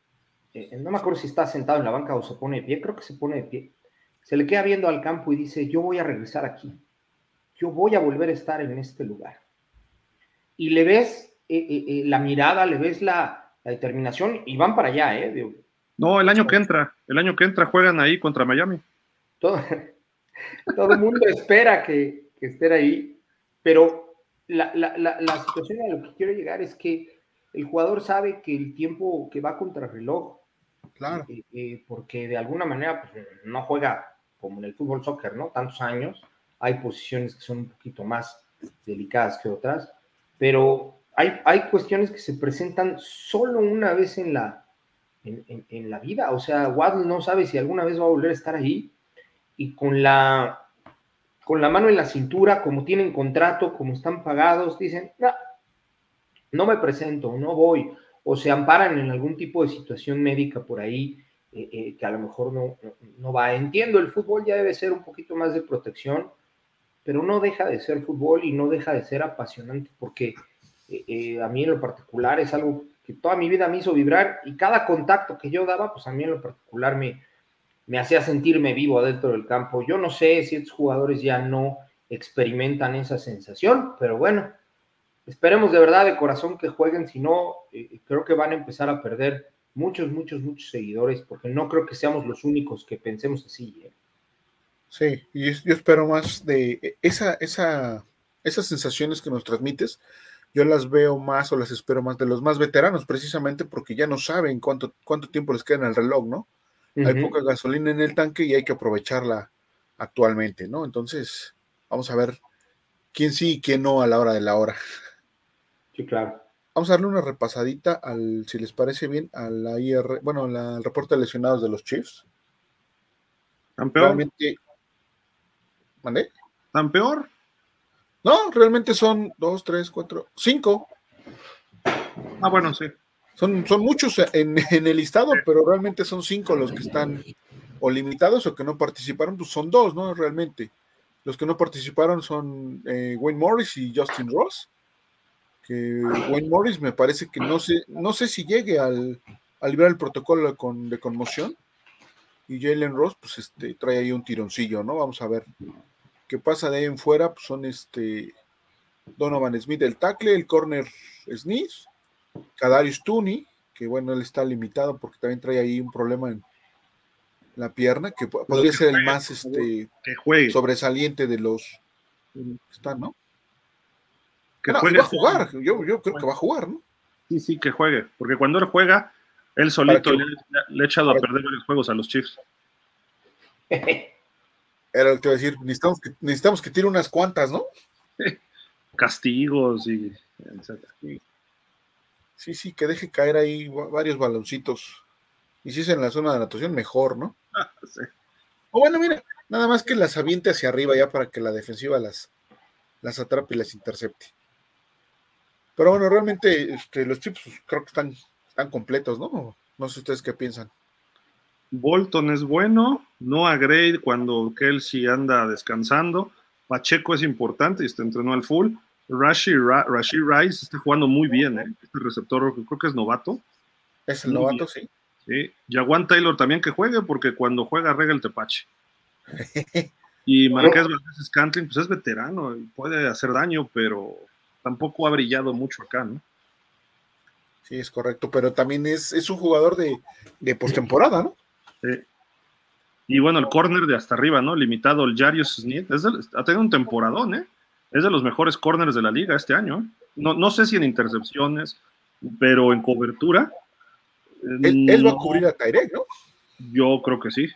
eh, 0.52 0.76
no 0.78 0.90
me 0.90 0.98
acuerdo 0.98 1.18
si 1.18 1.28
está 1.28 1.46
sentado 1.46 1.78
en 1.78 1.86
la 1.86 1.90
banca 1.90 2.14
o 2.14 2.22
se 2.22 2.34
pone 2.34 2.60
de 2.60 2.66
pie, 2.66 2.82
creo 2.82 2.96
que 2.96 3.02
se 3.02 3.14
pone 3.14 3.36
de 3.36 3.44
pie, 3.44 3.72
se 4.20 4.36
le 4.36 4.46
queda 4.46 4.62
viendo 4.62 4.88
al 4.88 5.00
campo 5.00 5.32
y 5.32 5.36
dice, 5.36 5.70
yo 5.70 5.80
voy 5.80 5.96
a 5.96 6.04
regresar 6.04 6.44
aquí, 6.44 6.78
yo 7.54 7.70
voy 7.70 7.94
a 7.94 8.00
volver 8.00 8.28
a 8.28 8.32
estar 8.32 8.60
en 8.60 8.76
este 8.76 9.02
lugar. 9.02 9.40
Y 10.58 10.68
le 10.68 10.84
ves 10.84 11.34
eh, 11.48 11.66
eh, 11.66 12.02
la 12.04 12.18
mirada, 12.18 12.66
le 12.66 12.76
ves 12.76 13.00
la, 13.00 13.54
determinación 13.64 14.42
y 14.44 14.58
van 14.58 14.76
para 14.76 14.88
allá, 14.88 15.18
¿eh? 15.18 15.50
no, 15.96 16.20
el 16.20 16.28
año 16.28 16.46
que 16.46 16.56
entra, 16.56 16.94
el 17.06 17.16
año 17.16 17.34
que 17.34 17.44
entra 17.44 17.64
juegan 17.64 18.00
ahí 18.00 18.20
contra 18.20 18.44
Miami. 18.44 18.82
Todo, 19.38 19.62
todo 20.76 20.92
el 20.92 20.98
mundo 20.98 21.26
espera 21.26 21.82
que, 21.82 22.30
que 22.38 22.46
estén 22.46 22.72
ahí, 22.72 23.20
pero 23.62 24.14
la, 24.48 24.72
la, 24.74 24.96
la, 24.96 25.44
situación 25.44 25.82
a 25.82 25.94
lo 25.94 26.02
que 26.02 26.14
quiero 26.16 26.32
llegar 26.32 26.60
es 26.60 26.74
que 26.74 27.22
el 27.52 27.64
jugador 27.64 28.00
sabe 28.00 28.42
que 28.42 28.56
el 28.56 28.74
tiempo 28.74 29.28
que 29.30 29.40
va 29.40 29.58
contra 29.58 29.86
el 29.86 29.92
reloj, 29.92 30.38
claro. 30.94 31.24
Eh, 31.28 31.42
eh, 31.52 31.84
porque 31.86 32.28
de 32.28 32.36
alguna 32.36 32.64
manera 32.64 33.02
pues, 33.02 33.26
no 33.44 33.62
juega 33.62 34.16
como 34.40 34.58
en 34.58 34.64
el 34.64 34.74
fútbol 34.74 35.04
soccer, 35.04 35.36
¿no? 35.36 35.48
Tantos 35.48 35.80
años, 35.80 36.22
hay 36.58 36.74
posiciones 36.74 37.34
que 37.34 37.42
son 37.42 37.58
un 37.58 37.68
poquito 37.68 38.04
más 38.04 38.44
delicadas 38.84 39.38
que 39.42 39.48
otras, 39.48 39.92
pero 40.38 41.00
hay, 41.14 41.40
hay 41.44 41.68
cuestiones 41.70 42.10
que 42.10 42.18
se 42.18 42.34
presentan 42.34 42.96
solo 42.98 43.60
una 43.60 43.94
vez 43.94 44.18
en 44.18 44.34
la, 44.34 44.66
en, 45.24 45.44
en, 45.68 45.90
la 45.90 45.98
vida, 45.98 46.30
o 46.30 46.38
sea, 46.38 46.68
Waddle 46.68 47.06
no 47.06 47.20
sabe 47.20 47.46
si 47.46 47.58
alguna 47.58 47.84
vez 47.84 48.00
va 48.00 48.04
a 48.04 48.08
volver 48.08 48.30
a 48.30 48.34
estar 48.34 48.54
ahí, 48.54 48.92
y 49.60 49.74
con 49.74 50.02
la, 50.02 50.68
con 51.44 51.60
la 51.60 51.68
mano 51.68 51.90
en 51.90 51.96
la 51.96 52.06
cintura, 52.06 52.62
como 52.62 52.82
tienen 52.82 53.12
contrato, 53.12 53.74
como 53.74 53.92
están 53.92 54.24
pagados, 54.24 54.78
dicen, 54.78 55.12
no, 55.18 55.28
no 56.52 56.64
me 56.64 56.78
presento, 56.78 57.36
no 57.36 57.54
voy, 57.54 57.90
o 58.24 58.36
se 58.36 58.50
amparan 58.50 58.98
en 58.98 59.10
algún 59.10 59.36
tipo 59.36 59.62
de 59.62 59.68
situación 59.68 60.22
médica 60.22 60.64
por 60.64 60.80
ahí 60.80 61.18
eh, 61.52 61.68
eh, 61.70 61.96
que 61.98 62.06
a 62.06 62.10
lo 62.10 62.20
mejor 62.20 62.54
no, 62.54 62.78
no, 63.18 63.34
va. 63.34 63.52
Entiendo, 63.52 63.98
el 63.98 64.12
fútbol 64.12 64.46
ya 64.46 64.56
debe 64.56 64.72
ser 64.72 64.92
un 64.92 65.04
poquito 65.04 65.36
más 65.36 65.52
de 65.52 65.60
protección, 65.60 66.30
pero 67.02 67.22
no 67.22 67.38
deja 67.38 67.66
de 67.66 67.80
ser 67.80 68.00
fútbol 68.00 68.44
y 68.44 68.52
no 68.52 68.66
deja 68.66 68.94
de 68.94 69.04
ser 69.04 69.22
apasionante, 69.22 69.90
porque 69.98 70.34
eh, 70.88 71.38
a 71.42 71.48
mí 71.48 71.64
en 71.64 71.72
lo 71.72 71.80
particular 71.82 72.40
es 72.40 72.54
algo 72.54 72.84
que 73.04 73.12
toda 73.12 73.36
mi 73.36 73.50
vida 73.50 73.68
me 73.68 73.76
hizo 73.76 73.92
vibrar 73.92 74.40
y 74.46 74.56
cada 74.56 74.86
contacto 74.86 75.36
que 75.36 75.50
yo 75.50 75.66
daba, 75.66 75.92
pues 75.92 76.06
a 76.06 76.12
mí 76.12 76.24
en 76.24 76.30
lo 76.30 76.40
particular 76.40 76.96
me, 76.96 77.20
me 77.90 77.98
hacía 77.98 78.22
sentirme 78.22 78.72
vivo 78.72 79.00
adentro 79.00 79.30
del 79.30 79.48
campo. 79.48 79.84
Yo 79.84 79.98
no 79.98 80.10
sé 80.10 80.44
si 80.44 80.54
estos 80.54 80.70
jugadores 80.70 81.22
ya 81.22 81.40
no 81.40 81.78
experimentan 82.08 82.94
esa 82.94 83.18
sensación, 83.18 83.96
pero 83.98 84.16
bueno, 84.16 84.48
esperemos 85.26 85.72
de 85.72 85.80
verdad 85.80 86.04
de 86.04 86.16
corazón 86.16 86.56
que 86.56 86.68
jueguen, 86.68 87.08
si 87.08 87.18
no, 87.18 87.52
eh, 87.72 88.00
creo 88.04 88.24
que 88.24 88.34
van 88.34 88.52
a 88.52 88.54
empezar 88.54 88.88
a 88.88 89.02
perder 89.02 89.48
muchos, 89.74 90.08
muchos, 90.12 90.40
muchos 90.40 90.70
seguidores, 90.70 91.22
porque 91.22 91.48
no 91.48 91.68
creo 91.68 91.84
que 91.84 91.96
seamos 91.96 92.24
los 92.26 92.44
únicos 92.44 92.86
que 92.86 92.96
pensemos 92.96 93.44
así. 93.44 93.82
¿eh? 93.84 93.92
Sí, 94.88 95.28
y 95.32 95.52
yo 95.52 95.74
espero 95.74 96.06
más 96.06 96.46
de 96.46 96.96
esa, 97.02 97.34
esa, 97.40 98.06
esas 98.44 98.66
sensaciones 98.66 99.20
que 99.20 99.30
nos 99.30 99.42
transmites, 99.42 99.98
yo 100.54 100.64
las 100.64 100.88
veo 100.88 101.18
más 101.18 101.50
o 101.50 101.56
las 101.56 101.72
espero 101.72 102.02
más 102.02 102.16
de 102.18 102.26
los 102.26 102.40
más 102.40 102.56
veteranos, 102.56 103.04
precisamente 103.04 103.64
porque 103.64 103.96
ya 103.96 104.06
no 104.06 104.16
saben 104.16 104.60
cuánto, 104.60 104.94
cuánto 105.02 105.28
tiempo 105.28 105.52
les 105.52 105.64
queda 105.64 105.78
en 105.78 105.84
el 105.86 105.96
reloj, 105.96 106.24
¿no? 106.28 106.46
Hay 106.96 107.22
poca 107.22 107.42
gasolina 107.42 107.90
en 107.90 108.00
el 108.00 108.14
tanque 108.14 108.44
y 108.44 108.54
hay 108.54 108.64
que 108.64 108.72
aprovecharla 108.72 109.50
actualmente, 109.98 110.68
¿no? 110.68 110.84
Entonces, 110.84 111.54
vamos 111.88 112.10
a 112.10 112.16
ver 112.16 112.40
quién 113.12 113.32
sí 113.32 113.54
y 113.54 113.60
quién 113.60 113.82
no 113.82 114.02
a 114.02 114.06
la 114.06 114.18
hora 114.18 114.32
de 114.32 114.40
la 114.40 114.56
hora. 114.56 114.76
Sí, 115.94 116.06
claro. 116.06 116.42
Vamos 116.74 116.90
a 116.90 116.94
darle 116.94 117.06
una 117.06 117.20
repasadita 117.20 117.94
al, 117.94 118.46
si 118.46 118.58
les 118.58 118.72
parece 118.72 119.08
bien, 119.08 119.28
a 119.32 119.50
la 119.50 119.78
IR, 119.80 120.20
bueno, 120.22 120.44
al 120.44 120.84
reporte 120.84 121.14
de 121.14 121.22
lesionados 121.22 121.62
de 121.62 121.68
los 121.68 121.84
Chiefs. 121.84 122.26
¿Tan 123.74 123.90
peor? 123.90 124.06
Realmente, 124.06 124.56
¿Mandé? 126.02 126.30
¿Tan 126.72 126.90
peor? 126.90 127.28
No, 128.22 128.50
realmente 128.50 128.94
son 128.94 129.32
dos, 129.36 129.64
tres, 129.64 129.90
cuatro, 129.90 130.28
cinco. 130.36 130.88
Ah, 131.84 132.48
bueno, 132.50 132.72
sí. 132.74 132.86
Son, 133.40 133.66
son 133.66 133.80
muchos 133.80 134.20
en, 134.34 134.58
el 134.70 134.96
listado, 134.98 135.32
pero 135.46 135.64
realmente 135.64 136.04
son 136.04 136.22
cinco 136.22 136.54
los 136.54 136.72
que 136.72 136.82
están 136.82 137.24
o 137.80 137.88
limitados 137.90 138.46
o 138.46 138.54
que 138.54 138.64
no 138.64 138.76
participaron, 138.76 139.38
pues 139.38 139.48
son 139.48 139.70
dos, 139.70 139.94
¿no? 139.94 140.12
Realmente. 140.12 140.70
Los 141.24 141.38
que 141.38 141.46
no 141.46 141.56
participaron 141.56 142.20
son 142.20 142.82
eh, 142.84 143.16
Wayne 143.18 143.38
Morris 143.38 143.78
y 143.78 143.94
Justin 143.96 144.28
Ross. 144.30 144.68
Que 145.62 146.02
Wayne 146.04 146.50
Morris 146.50 146.82
me 146.82 146.92
parece 146.92 147.30
que 147.32 147.40
no 147.40 147.58
sé, 147.58 147.82
no 147.88 148.12
sé 148.12 148.28
si 148.28 148.44
llegue 148.44 148.78
al, 148.78 149.18
al 149.62 149.70
librar 149.70 149.88
el 149.88 149.96
protocolo 149.96 150.54
con, 150.54 150.90
de 150.90 151.00
conmoción. 151.00 151.56
Y 152.46 152.60
Jalen 152.60 152.94
Ross, 152.94 153.16
pues 153.18 153.38
este, 153.38 153.72
trae 153.72 154.00
ahí 154.00 154.12
un 154.12 154.22
tironcillo, 154.22 154.84
¿no? 154.84 154.96
Vamos 154.96 155.22
a 155.22 155.28
ver 155.28 155.46
qué 156.28 156.38
pasa 156.38 156.68
de 156.68 156.76
ahí 156.76 156.84
en 156.84 156.98
fuera. 156.98 157.32
Pues 157.32 157.46
son 157.46 157.64
este 157.64 158.34
Donovan 159.16 159.58
Smith, 159.58 159.80
el 159.80 159.96
tackle, 159.96 160.34
el 160.34 160.46
corner 160.46 160.86
Smith, 161.34 161.70
Kadarius 162.56 163.02
Tooney, 163.02 163.46
que 163.74 163.86
bueno, 163.86 164.12
él 164.12 164.22
está 164.22 164.44
limitado 164.44 164.98
porque 164.98 165.18
también 165.18 165.40
trae 165.40 165.58
ahí 165.58 165.80
un 165.80 165.90
problema 165.90 166.30
en 166.30 166.42
la 167.56 167.72
pierna, 167.72 168.10
que 168.10 168.26
podría 168.26 168.72
ser 168.72 168.94
el 168.94 169.04
más 169.04 169.30
este, 169.30 169.88
sobresaliente 170.50 171.26
de 171.26 171.38
los 171.38 171.80
que 172.34 172.40
están, 172.70 173.00
¿no? 173.00 173.14
Que 174.62 174.72
juegue. 174.72 174.98
Va 174.98 175.04
a 175.04 175.06
jugar, 175.06 175.50
yo, 175.52 175.84
yo 175.84 176.02
creo 176.02 176.16
que 176.16 176.26
va 176.26 176.32
a 176.32 176.36
jugar, 176.36 176.68
¿no? 176.68 176.82
Sí, 177.28 177.40
sí, 177.40 177.58
que 177.58 177.70
juegue, 177.70 178.06
porque 178.18 178.36
cuando 178.36 178.58
él 178.58 178.66
juega, 178.66 179.12
él 179.56 179.70
solito 179.70 180.12
le, 180.12 180.24
ha 180.82 180.86
echado 180.86 181.10
a 181.10 181.14
perder 181.14 181.42
varios 181.42 181.64
juegos 181.64 181.88
a 181.88 181.94
los 181.94 182.08
Chiefs. 182.08 182.38
Era 183.70 185.10
lo 185.10 185.14
que 185.16 185.20
te 185.20 185.28
iba 185.28 185.34
a 185.34 185.38
decir, 185.38 185.56
necesitamos 185.60 186.00
que, 186.00 186.10
necesitamos 186.20 186.62
que 186.62 186.70
tire 186.70 186.86
unas 186.86 187.08
cuantas, 187.08 187.50
¿no? 187.50 187.64
Castigos 188.96 189.86
y 189.86 190.12
Sí, 192.40 192.54
sí, 192.54 192.72
que 192.72 192.86
deje 192.86 193.10
caer 193.10 193.36
ahí 193.36 193.68
varios 193.68 194.16
baloncitos. 194.16 195.04
Y 195.62 195.72
si 195.72 195.82
es 195.82 195.90
en 195.90 196.00
la 196.00 196.10
zona 196.10 196.32
de 196.32 196.38
natación, 196.38 196.74
mejor, 196.74 197.18
¿no? 197.18 197.36
O 198.72 198.78
bueno, 198.78 199.00
mira, 199.00 199.22
nada 199.48 199.66
más 199.66 199.82
que 199.82 199.96
las 199.96 200.16
aviente 200.16 200.48
hacia 200.48 200.68
arriba 200.68 200.96
ya 200.96 201.10
para 201.10 201.26
que 201.26 201.40
la 201.40 201.50
defensiva 201.50 201.98
las, 201.98 202.30
las 203.02 203.18
atrape 203.18 203.56
y 203.56 203.58
las 203.58 203.74
intercepte. 203.74 204.26
Pero 205.74 205.90
bueno, 205.90 206.08
realmente 206.08 206.72
este, 206.72 207.04
los 207.04 207.18
chips 207.18 207.40
pues, 207.44 207.56
creo 207.66 207.82
que 207.82 207.88
están, 207.88 208.14
están 208.48 208.70
completos, 208.70 209.18
¿no? 209.18 209.56
No 209.76 209.88
sé 209.88 209.98
ustedes 209.98 210.22
qué 210.22 210.32
piensan. 210.32 210.70
Bolton 211.72 212.30
es 212.30 212.44
bueno, 212.44 213.04
no 213.18 213.44
Gray 213.58 213.98
cuando 213.98 214.54
Kelsey 214.56 215.08
anda 215.08 215.48
descansando. 215.48 216.30
Pacheco 216.68 217.14
es 217.14 217.22
importante 217.22 217.82
y 217.82 217.86
está 217.86 218.02
entrenó 218.02 218.32
al 218.32 218.44
full. 218.44 218.76
Rashi, 219.10 219.52
Rice 220.20 220.64
está 220.64 220.78
jugando 220.78 221.08
muy 221.08 221.28
bien, 221.28 221.58
¿eh? 221.58 221.64
Este 221.82 221.98
receptor 221.98 222.54
creo 222.64 222.78
que 222.78 222.86
es 222.86 222.94
novato. 222.94 223.40
Es 224.06 224.24
el 224.24 224.32
novato, 224.32 224.66
sí. 224.68 224.88
Sí. 225.26 225.52
Jaguan 225.68 226.06
Taylor 226.06 226.36
también 226.36 226.60
que 226.60 226.70
juegue, 226.70 227.02
porque 227.02 227.34
cuando 227.34 227.64
juega 227.64 227.92
rega 227.92 228.14
el 228.14 228.20
tepache. 228.20 228.66
y 230.24 230.48
Marqués 230.50 230.84
Valdés 230.84 231.26
Scantling, 231.26 231.66
pues 231.66 231.78
es 231.78 231.88
veterano 231.88 232.56
y 232.56 232.62
puede 232.74 233.08
hacer 233.08 233.32
daño, 233.32 233.68
pero 233.72 234.16
tampoco 234.62 235.06
ha 235.06 235.10
brillado 235.10 235.52
mucho 235.52 235.82
acá, 235.82 236.04
¿no? 236.04 236.20
Sí, 237.64 237.76
es 237.76 237.90
correcto, 237.90 238.30
pero 238.30 238.52
también 238.52 238.86
es, 238.86 239.12
es 239.12 239.28
un 239.30 239.36
jugador 239.36 239.76
de, 239.76 240.00
de 240.40 240.54
postemporada, 240.54 241.22
¿no? 241.22 241.36
Sí. 241.82 242.00
Y 243.08 243.18
bueno, 243.18 243.40
el 243.40 243.48
corner 243.48 243.86
de 243.86 243.96
hasta 243.96 244.14
arriba, 244.14 244.40
¿no? 244.40 244.54
Limitado, 244.54 245.04
el 245.04 245.16
Jarius 245.16 245.56
Smith, 245.56 245.90
ha 245.90 246.44
tenido 246.44 246.60
un 246.60 246.70
temporadón, 246.70 247.34
¿eh? 247.34 247.46
Es 247.90 248.02
de 248.02 248.10
los 248.10 248.22
mejores 248.22 248.56
corners 248.56 248.94
de 248.94 249.02
la 249.02 249.10
liga 249.10 249.36
este 249.36 249.54
año. 249.54 249.78
¿eh? 249.78 250.04
No, 250.16 250.34
no 250.34 250.50
sé 250.50 250.66
si 250.66 250.76
en 250.76 250.84
intercepciones, 250.84 251.80
pero 252.38 252.72
en 252.72 252.82
cobertura. 252.82 253.52
Él, 254.42 255.06
va 255.06 255.10
a 255.10 255.16
cubrir 255.16 255.46
a 255.46 255.52
Tyrek, 255.52 255.92
¿no? 255.92 256.04
Yo 256.72 257.00
creo 257.02 257.20
que 257.20 257.30
sí. 257.30 257.48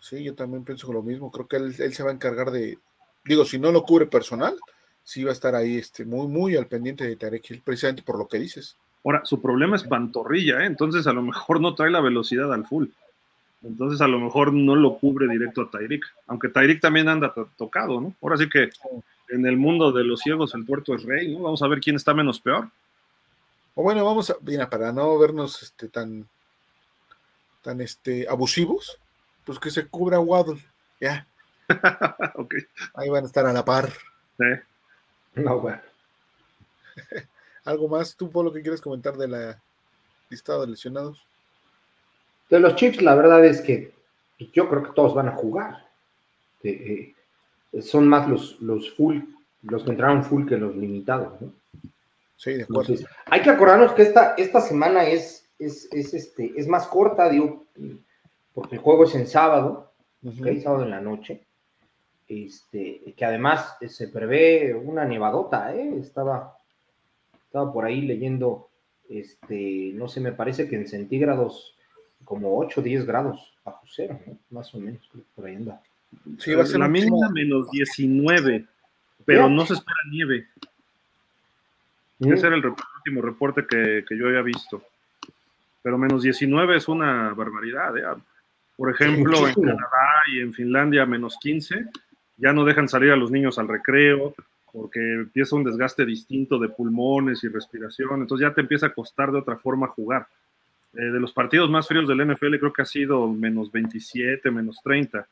Sí, 0.00 0.22
yo 0.22 0.34
también 0.34 0.64
pienso 0.64 0.92
lo 0.92 1.02
mismo. 1.02 1.30
Creo 1.30 1.46
que 1.46 1.56
él, 1.56 1.74
se 1.74 2.02
va 2.02 2.10
a 2.10 2.14
encargar 2.14 2.50
de. 2.50 2.78
Digo, 3.24 3.44
si 3.44 3.58
no 3.58 3.70
lo 3.70 3.84
cubre 3.84 4.06
personal, 4.06 4.56
sí 5.04 5.24
va 5.24 5.30
a 5.30 5.32
estar 5.32 5.54
ahí 5.54 5.78
este, 5.78 6.04
muy, 6.04 6.26
muy 6.26 6.56
al 6.56 6.66
pendiente 6.66 7.04
de 7.04 7.16
Tarek 7.16 7.50
Hill, 7.50 7.62
precisamente 7.64 8.02
por 8.02 8.18
lo 8.18 8.26
que 8.26 8.38
dices. 8.38 8.76
Ahora, 9.04 9.24
su 9.24 9.40
problema 9.40 9.76
es 9.76 9.84
pantorrilla, 9.84 10.62
¿eh? 10.62 10.66
entonces 10.66 11.06
a 11.06 11.12
lo 11.12 11.22
mejor 11.22 11.60
no 11.60 11.74
trae 11.74 11.90
la 11.90 12.00
velocidad 12.00 12.52
al 12.52 12.66
full. 12.66 12.86
Entonces 13.62 14.00
a 14.00 14.08
lo 14.08 14.18
mejor 14.18 14.52
no 14.52 14.74
lo 14.74 14.98
cubre 14.98 15.28
directo 15.28 15.62
a 15.62 15.70
Tyreek, 15.70 16.04
aunque 16.26 16.48
Tyreek 16.48 16.80
también 16.80 17.08
anda 17.08 17.32
tocado, 17.56 18.00
¿no? 18.00 18.14
Ahora 18.20 18.36
sí 18.36 18.48
que 18.48 18.70
en 19.28 19.46
el 19.46 19.56
mundo 19.56 19.92
de 19.92 20.04
los 20.04 20.20
ciegos 20.20 20.54
el 20.54 20.64
puerto 20.64 20.94
es 20.94 21.04
rey, 21.04 21.32
¿no? 21.32 21.42
Vamos 21.42 21.62
a 21.62 21.68
ver 21.68 21.80
quién 21.80 21.96
está 21.96 22.12
menos 22.12 22.40
peor. 22.40 22.68
O 23.74 23.82
bueno, 23.82 24.04
vamos 24.04 24.30
a, 24.30 24.36
mira, 24.42 24.68
para 24.68 24.92
no 24.92 25.18
vernos 25.18 25.62
este, 25.62 25.88
tan, 25.88 26.28
tan 27.62 27.80
este, 27.80 28.28
abusivos, 28.28 28.98
pues 29.44 29.58
que 29.58 29.70
se 29.70 29.86
cubra 29.86 30.20
Waddle, 30.20 30.60
ya. 31.00 31.26
Ahí 32.94 33.08
van 33.08 33.24
a 33.24 33.26
estar 33.26 33.46
a 33.46 33.52
la 33.52 33.64
par. 33.64 33.90
Sí. 34.38 34.44
No, 35.36 35.60
bueno. 35.60 35.80
¿Algo 37.64 37.88
más 37.88 38.16
tú, 38.16 38.30
por 38.30 38.44
lo 38.44 38.52
que 38.52 38.60
quieres 38.60 38.80
comentar 38.80 39.16
de 39.16 39.28
la 39.28 39.62
lista 40.28 40.58
de 40.58 40.66
lesionados? 40.66 41.24
De 42.52 42.60
los 42.60 42.76
Chiefs, 42.76 43.00
la 43.00 43.14
verdad 43.14 43.42
es 43.46 43.62
que 43.62 43.92
yo 44.52 44.68
creo 44.68 44.82
que 44.82 44.90
todos 44.90 45.14
van 45.14 45.26
a 45.26 45.36
jugar. 45.36 45.86
Eh, 46.62 47.14
son 47.80 48.06
más 48.06 48.28
los, 48.28 48.60
los 48.60 48.90
full, 48.92 49.20
los 49.62 49.82
que 49.82 49.90
entraron 49.92 50.22
full 50.22 50.46
que 50.46 50.58
los 50.58 50.76
limitados, 50.76 51.40
¿no? 51.40 51.50
Sí, 52.36 52.52
de 52.52 52.64
acuerdo. 52.64 52.94
hay 53.24 53.40
que 53.40 53.48
acordarnos 53.48 53.92
que 53.92 54.02
esta, 54.02 54.34
esta 54.34 54.60
semana 54.60 55.06
es, 55.06 55.46
es, 55.58 55.88
este, 55.92 56.52
es 56.54 56.68
más 56.68 56.88
corta, 56.88 57.30
digo, 57.30 57.64
porque 58.52 58.76
el 58.76 58.82
juego 58.82 59.04
es 59.04 59.14
en 59.14 59.26
sábado, 59.26 59.90
sábado 60.62 60.84
en 60.84 60.90
la 60.90 61.00
noche. 61.00 61.40
Este, 62.28 63.14
que 63.16 63.24
además 63.24 63.78
se 63.88 64.08
prevé 64.08 64.74
una 64.74 65.06
nevadota, 65.06 65.74
¿eh? 65.74 65.96
Estaba, 65.98 66.58
estaba 67.46 67.72
por 67.72 67.86
ahí 67.86 68.02
leyendo, 68.02 68.68
este, 69.08 69.92
no 69.94 70.06
sé, 70.06 70.20
me 70.20 70.32
parece 70.32 70.68
que 70.68 70.76
en 70.76 70.86
centígrados 70.86 71.76
como 72.24 72.58
8 72.58 72.80
o 72.80 72.84
10 72.84 73.06
grados 73.06 73.52
bajo 73.64 73.82
cero, 73.86 74.18
más 74.50 74.74
o 74.74 74.80
menos, 74.80 75.00
por 75.34 75.46
ahí 75.46 75.56
anda. 75.56 75.80
Sí, 76.38 76.54
va 76.54 76.62
a 76.62 76.66
ser 76.66 76.80
la 76.80 76.88
mínima 76.88 77.30
menos 77.30 77.70
19, 77.70 78.66
pero 79.24 79.48
no 79.48 79.64
se 79.64 79.74
espera 79.74 79.96
nieve. 80.10 80.46
Mm. 82.18 82.32
Ese 82.32 82.46
era 82.46 82.56
el 82.56 82.64
último 82.64 83.22
reporte 83.22 83.66
que, 83.66 84.04
yo 84.16 84.28
había 84.28 84.42
visto. 84.42 84.82
Pero 85.82 85.98
menos 85.98 86.22
19 86.22 86.76
es 86.76 86.88
una 86.88 87.34
barbaridad. 87.34 87.96
¿eh? 87.96 88.04
Por 88.76 88.90
ejemplo, 88.90 89.48
en 89.48 89.54
Canadá 89.54 90.22
y 90.32 90.40
en 90.40 90.52
Finlandia, 90.52 91.06
menos 91.06 91.36
15, 91.40 91.86
ya 92.36 92.52
no 92.52 92.64
dejan 92.64 92.88
salir 92.88 93.10
a 93.10 93.16
los 93.16 93.30
niños 93.30 93.58
al 93.58 93.68
recreo 93.68 94.34
porque 94.72 95.00
empieza 95.00 95.54
un 95.54 95.64
desgaste 95.64 96.06
distinto 96.06 96.58
de 96.58 96.70
pulmones 96.70 97.44
y 97.44 97.48
respiración. 97.48 98.22
Entonces 98.22 98.48
ya 98.48 98.54
te 98.54 98.62
empieza 98.62 98.86
a 98.86 98.94
costar 98.94 99.30
de 99.30 99.38
otra 99.38 99.56
forma 99.56 99.86
jugar. 99.88 100.26
Eh, 100.94 101.04
de 101.04 101.20
los 101.20 101.32
partidos 101.32 101.70
más 101.70 101.88
fríos 101.88 102.06
del 102.06 102.26
NFL 102.26 102.56
creo 102.58 102.72
que 102.72 102.82
ha 102.82 102.86
sido 102.86 103.26
menos 103.28 103.72
27, 103.72 104.50
menos 104.50 104.78
30 104.82 105.26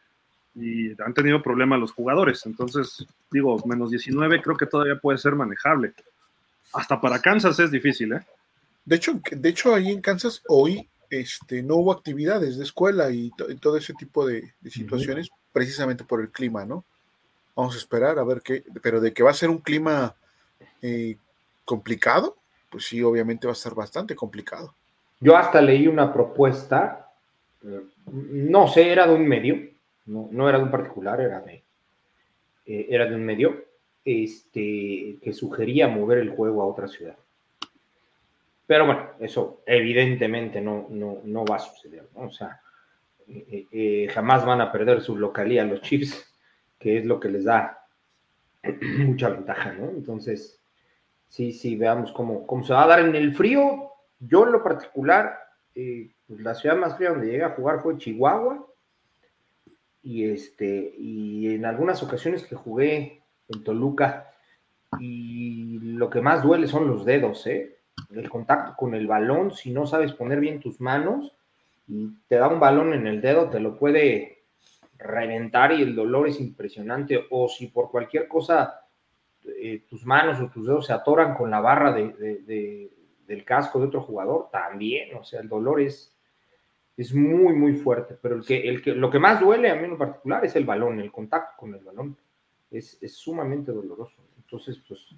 y 0.55 0.91
han 1.03 1.15
tenido 1.15 1.43
problemas 1.43 1.79
los 1.79 1.93
jugadores. 1.93 2.45
Entonces, 2.47 3.07
digo, 3.31 3.63
menos 3.67 3.91
19 3.91 4.43
creo 4.43 4.57
que 4.57 4.67
todavía 4.67 4.97
puede 4.97 5.19
ser 5.19 5.35
manejable. 5.35 5.93
Hasta 6.73 7.01
para 7.01 7.21
Kansas 7.21 7.59
es 7.59 7.71
difícil, 7.71 8.13
¿eh? 8.15 8.27
De 8.85 8.97
hecho, 8.97 9.21
de 9.31 9.49
hecho 9.49 9.75
ahí 9.75 9.91
en 9.91 10.01
Kansas 10.01 10.43
hoy 10.49 10.89
este, 11.11 11.63
no 11.63 11.77
hubo 11.77 11.93
actividades 11.93 12.57
de 12.57 12.65
escuela 12.65 13.11
y, 13.11 13.31
todo 13.61 13.77
ese 13.77 13.93
tipo 13.95 14.27
de, 14.27 14.55
situaciones 14.69 15.29
precisamente 15.53 16.05
por 16.05 16.21
el 16.21 16.31
clima, 16.31 16.65
¿no? 16.65 16.85
Vamos 17.55 17.75
a 17.75 17.79
esperar 17.79 18.19
a 18.19 18.25
ver 18.25 18.41
qué, 18.43 18.65
pero 18.81 19.01
de 19.01 19.13
que 19.13 19.23
va 19.23 19.31
a 19.31 19.35
ser 19.35 19.51
un 19.51 19.59
clima 19.59 20.15
eh, 20.81 21.17
complicado, 21.65 22.37
pues 22.71 22.85
sí, 22.85 23.03
obviamente 23.03 23.47
va 23.47 23.53
a 23.53 23.57
ser 23.57 23.75
bastante 23.75 24.15
complicado. 24.15 24.75
Yo 25.21 25.37
hasta 25.37 25.61
leí 25.61 25.87
una 25.87 26.13
propuesta, 26.13 27.13
eh, 27.63 27.83
no 28.11 28.67
sé, 28.69 28.91
era 28.91 29.07
de 29.07 29.15
un 29.15 29.29
medio, 29.29 29.57
no, 30.07 30.49
era 30.49 30.59
de 30.59 30.65
un 30.65 30.71
particular, 30.71 31.21
era 31.21 31.41
de, 31.41 31.63
eh, 32.67 32.87
era 32.89 33.07
de 33.07 33.15
un 33.15 33.25
medio, 33.25 33.65
este, 34.03 35.19
que 35.23 35.33
sugería 35.35 35.89
mover 35.89 36.19
el 36.19 36.31
juego 36.31 36.63
a 36.63 36.67
otra 36.67 36.89
ciudad. 36.89 37.17
Pero 38.67 38.87
bueno, 38.87 39.11
eso 39.21 39.63
evidentemente 39.67 40.61
no, 40.61 40.87
no, 40.89 41.45
va 41.45 41.57
a 41.57 41.59
suceder, 41.59 42.09
O 42.15 42.31
sea, 42.31 42.61
eh, 43.29 44.09
jamás 44.13 44.47
van 44.47 44.61
a 44.61 44.73
perder 44.73 45.03
su 45.03 45.17
localía 45.17 45.65
los 45.65 45.83
Chiefs, 45.83 46.33
que 46.79 46.99
es 46.99 47.05
lo 47.05 47.21
que 47.21 47.29
les 47.29 47.45
da 47.45 47.85
mucha 48.99 49.29
ventaja, 49.29 49.73
¿no? 49.73 49.91
Entonces, 49.91 50.61
sí, 51.29 51.53
sí, 51.53 51.77
veamos 51.77 52.13
cómo, 52.13 52.47
cómo 52.47 52.65
se 52.65 52.73
va 52.73 52.85
a 52.85 52.89
dar 52.89 53.01
en 53.01 53.15
el 53.15 53.35
frío, 53.35 53.90
yo 54.21 54.45
en 54.45 54.53
lo 54.53 54.63
particular, 54.63 55.39
eh, 55.75 56.11
pues, 56.29 56.41
la 56.41 56.55
ciudad 56.55 56.77
más 56.77 56.97
fría 56.97 57.11
donde 57.11 57.27
llegué 57.27 57.45
a 57.45 57.51
jugar 57.51 57.81
fue 57.81 57.99
Chihuahua. 57.99 58.67
Y, 60.03 60.31
este, 60.31 60.95
y 60.97 61.55
en 61.55 61.67
algunas 61.67 62.03
ocasiones 62.03 62.45
que 62.45 62.55
jugué 62.55 63.23
en 63.49 63.65
Toluca, 63.65 64.31
y 64.99 65.79
lo 65.81 66.09
que 66.09 66.21
más 66.21 66.43
duele 66.43 66.67
son 66.67 66.89
los 66.89 67.05
dedos, 67.05 67.47
¿eh? 67.47 67.77
el 68.11 68.29
contacto 68.29 68.75
con 68.77 68.95
el 68.95 69.07
balón, 69.07 69.53
si 69.53 69.71
no 69.71 69.87
sabes 69.87 70.13
poner 70.13 70.41
bien 70.41 70.61
tus 70.61 70.81
manos 70.81 71.33
y 71.87 72.09
te 72.29 72.37
da 72.37 72.49
un 72.49 72.61
balón 72.61 72.95
en 72.95 73.07
el 73.07 73.21
dedo, 73.21 73.51
te 73.51 73.61
lo 73.61 73.79
puede 73.79 74.45
reventar 74.99 75.73
y 75.73 75.83
el 75.83 75.95
dolor 75.95 76.29
es 76.29 76.41
impresionante. 76.41 77.27
O 77.31 77.49
si 77.49 77.67
por 77.69 77.91
cualquier 77.91 78.29
cosa 78.29 78.81
eh, 79.45 79.85
tus 79.89 80.05
manos 80.05 80.41
o 80.41 80.49
tus 80.49 80.67
dedos 80.67 80.87
se 80.87 80.93
atoran 80.93 81.35
con 81.35 81.51
la 81.51 81.61
barra 81.61 81.93
de, 81.93 82.91
del 83.31 83.45
casco 83.45 83.79
de 83.79 83.87
otro 83.87 84.01
jugador, 84.03 84.49
también, 84.51 85.17
o 85.17 85.23
sea, 85.23 85.41
el 85.41 85.49
dolor 85.49 85.81
es, 85.81 86.13
es 86.97 87.15
muy, 87.15 87.55
muy 87.55 87.75
fuerte, 87.75 88.19
pero 88.21 88.35
el 88.35 88.45
que, 88.45 88.69
el 88.69 88.83
que, 88.83 88.93
lo 88.93 89.09
que 89.09 89.21
más 89.21 89.39
duele 89.39 89.71
a 89.71 89.77
mí 89.77 89.85
en 89.85 89.97
particular 89.97 90.45
es 90.45 90.57
el 90.57 90.65
balón, 90.65 90.99
el 90.99 91.13
contacto 91.13 91.55
con 91.57 91.73
el 91.73 91.85
balón, 91.85 92.17
es, 92.73 92.99
sumamente 93.07 93.71
doloroso. 93.71 94.21
Entonces, 94.37 94.83
pues, 94.89 95.15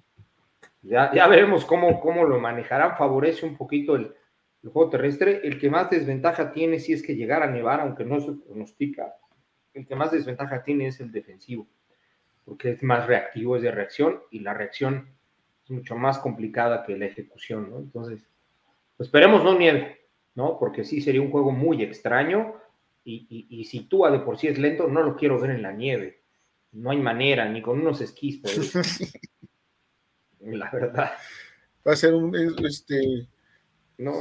ya, 0.83 1.11
ya 1.11 1.27
veremos 1.27 1.65
cómo, 1.65 1.99
cómo 1.99 2.23
lo 2.23 2.39
manejarán, 2.39 2.95
favorece 2.97 3.47
un 3.47 3.57
poquito 3.57 3.95
el, 3.95 4.13
el 4.61 4.69
juego 4.69 4.91
terrestre, 4.91 5.41
el 5.43 5.57
que 5.59 5.71
más 5.71 5.89
desventaja 5.89 6.51
tiene 6.51 6.79
si 6.79 6.93
es 6.93 7.01
que 7.01 7.15
llegara 7.15 7.45
a 7.45 7.51
nevar, 7.51 7.79
aunque 7.79 8.05
no 8.05 8.19
se 8.21 8.33
pronostica, 8.33 9.15
el 9.73 9.87
que 9.87 9.95
más 9.95 10.11
desventaja 10.11 10.63
tiene 10.63 10.85
es 10.85 10.99
el 10.99 11.11
defensivo, 11.11 11.67
porque 12.45 12.73
es 12.73 12.83
más 12.83 13.07
reactivo, 13.07 13.55
es 13.55 13.63
de 13.63 13.71
reacción, 13.71 14.21
y 14.29 14.41
la 14.41 14.53
reacción 14.53 15.09
es 15.63 15.71
mucho 15.71 15.95
más 15.95 16.19
complicada 16.19 16.83
que 16.83 16.97
la 16.97 17.05
ejecución, 17.05 17.69
¿no? 17.69 17.77
Entonces, 17.79 18.27
pues 18.97 19.07
esperemos 19.07 19.43
no 19.43 19.57
nieve, 19.57 20.07
¿no? 20.35 20.57
Porque 20.59 20.83
sí 20.83 21.01
sería 21.01 21.21
un 21.21 21.31
juego 21.31 21.51
muy 21.51 21.81
extraño. 21.81 22.55
y, 23.05 23.65
si 23.65 23.81
Tua 23.81 24.11
de 24.11 24.19
por 24.19 24.37
sí 24.37 24.47
es 24.47 24.57
lento, 24.57 24.87
no 24.87 25.03
lo 25.03 25.15
quiero 25.15 25.39
ver 25.39 25.51
en 25.51 25.61
la 25.61 25.71
nieve. 25.71 26.21
No 26.71 26.91
hay 26.91 26.97
manera, 26.97 27.47
ni 27.47 27.61
con 27.61 27.79
unos 27.79 28.01
esquís. 28.01 28.41
la 30.39 30.69
verdad. 30.71 31.11
Va 31.87 31.93
a 31.93 31.95
ser 31.95 32.13
un, 32.13 32.35
este, 32.65 33.27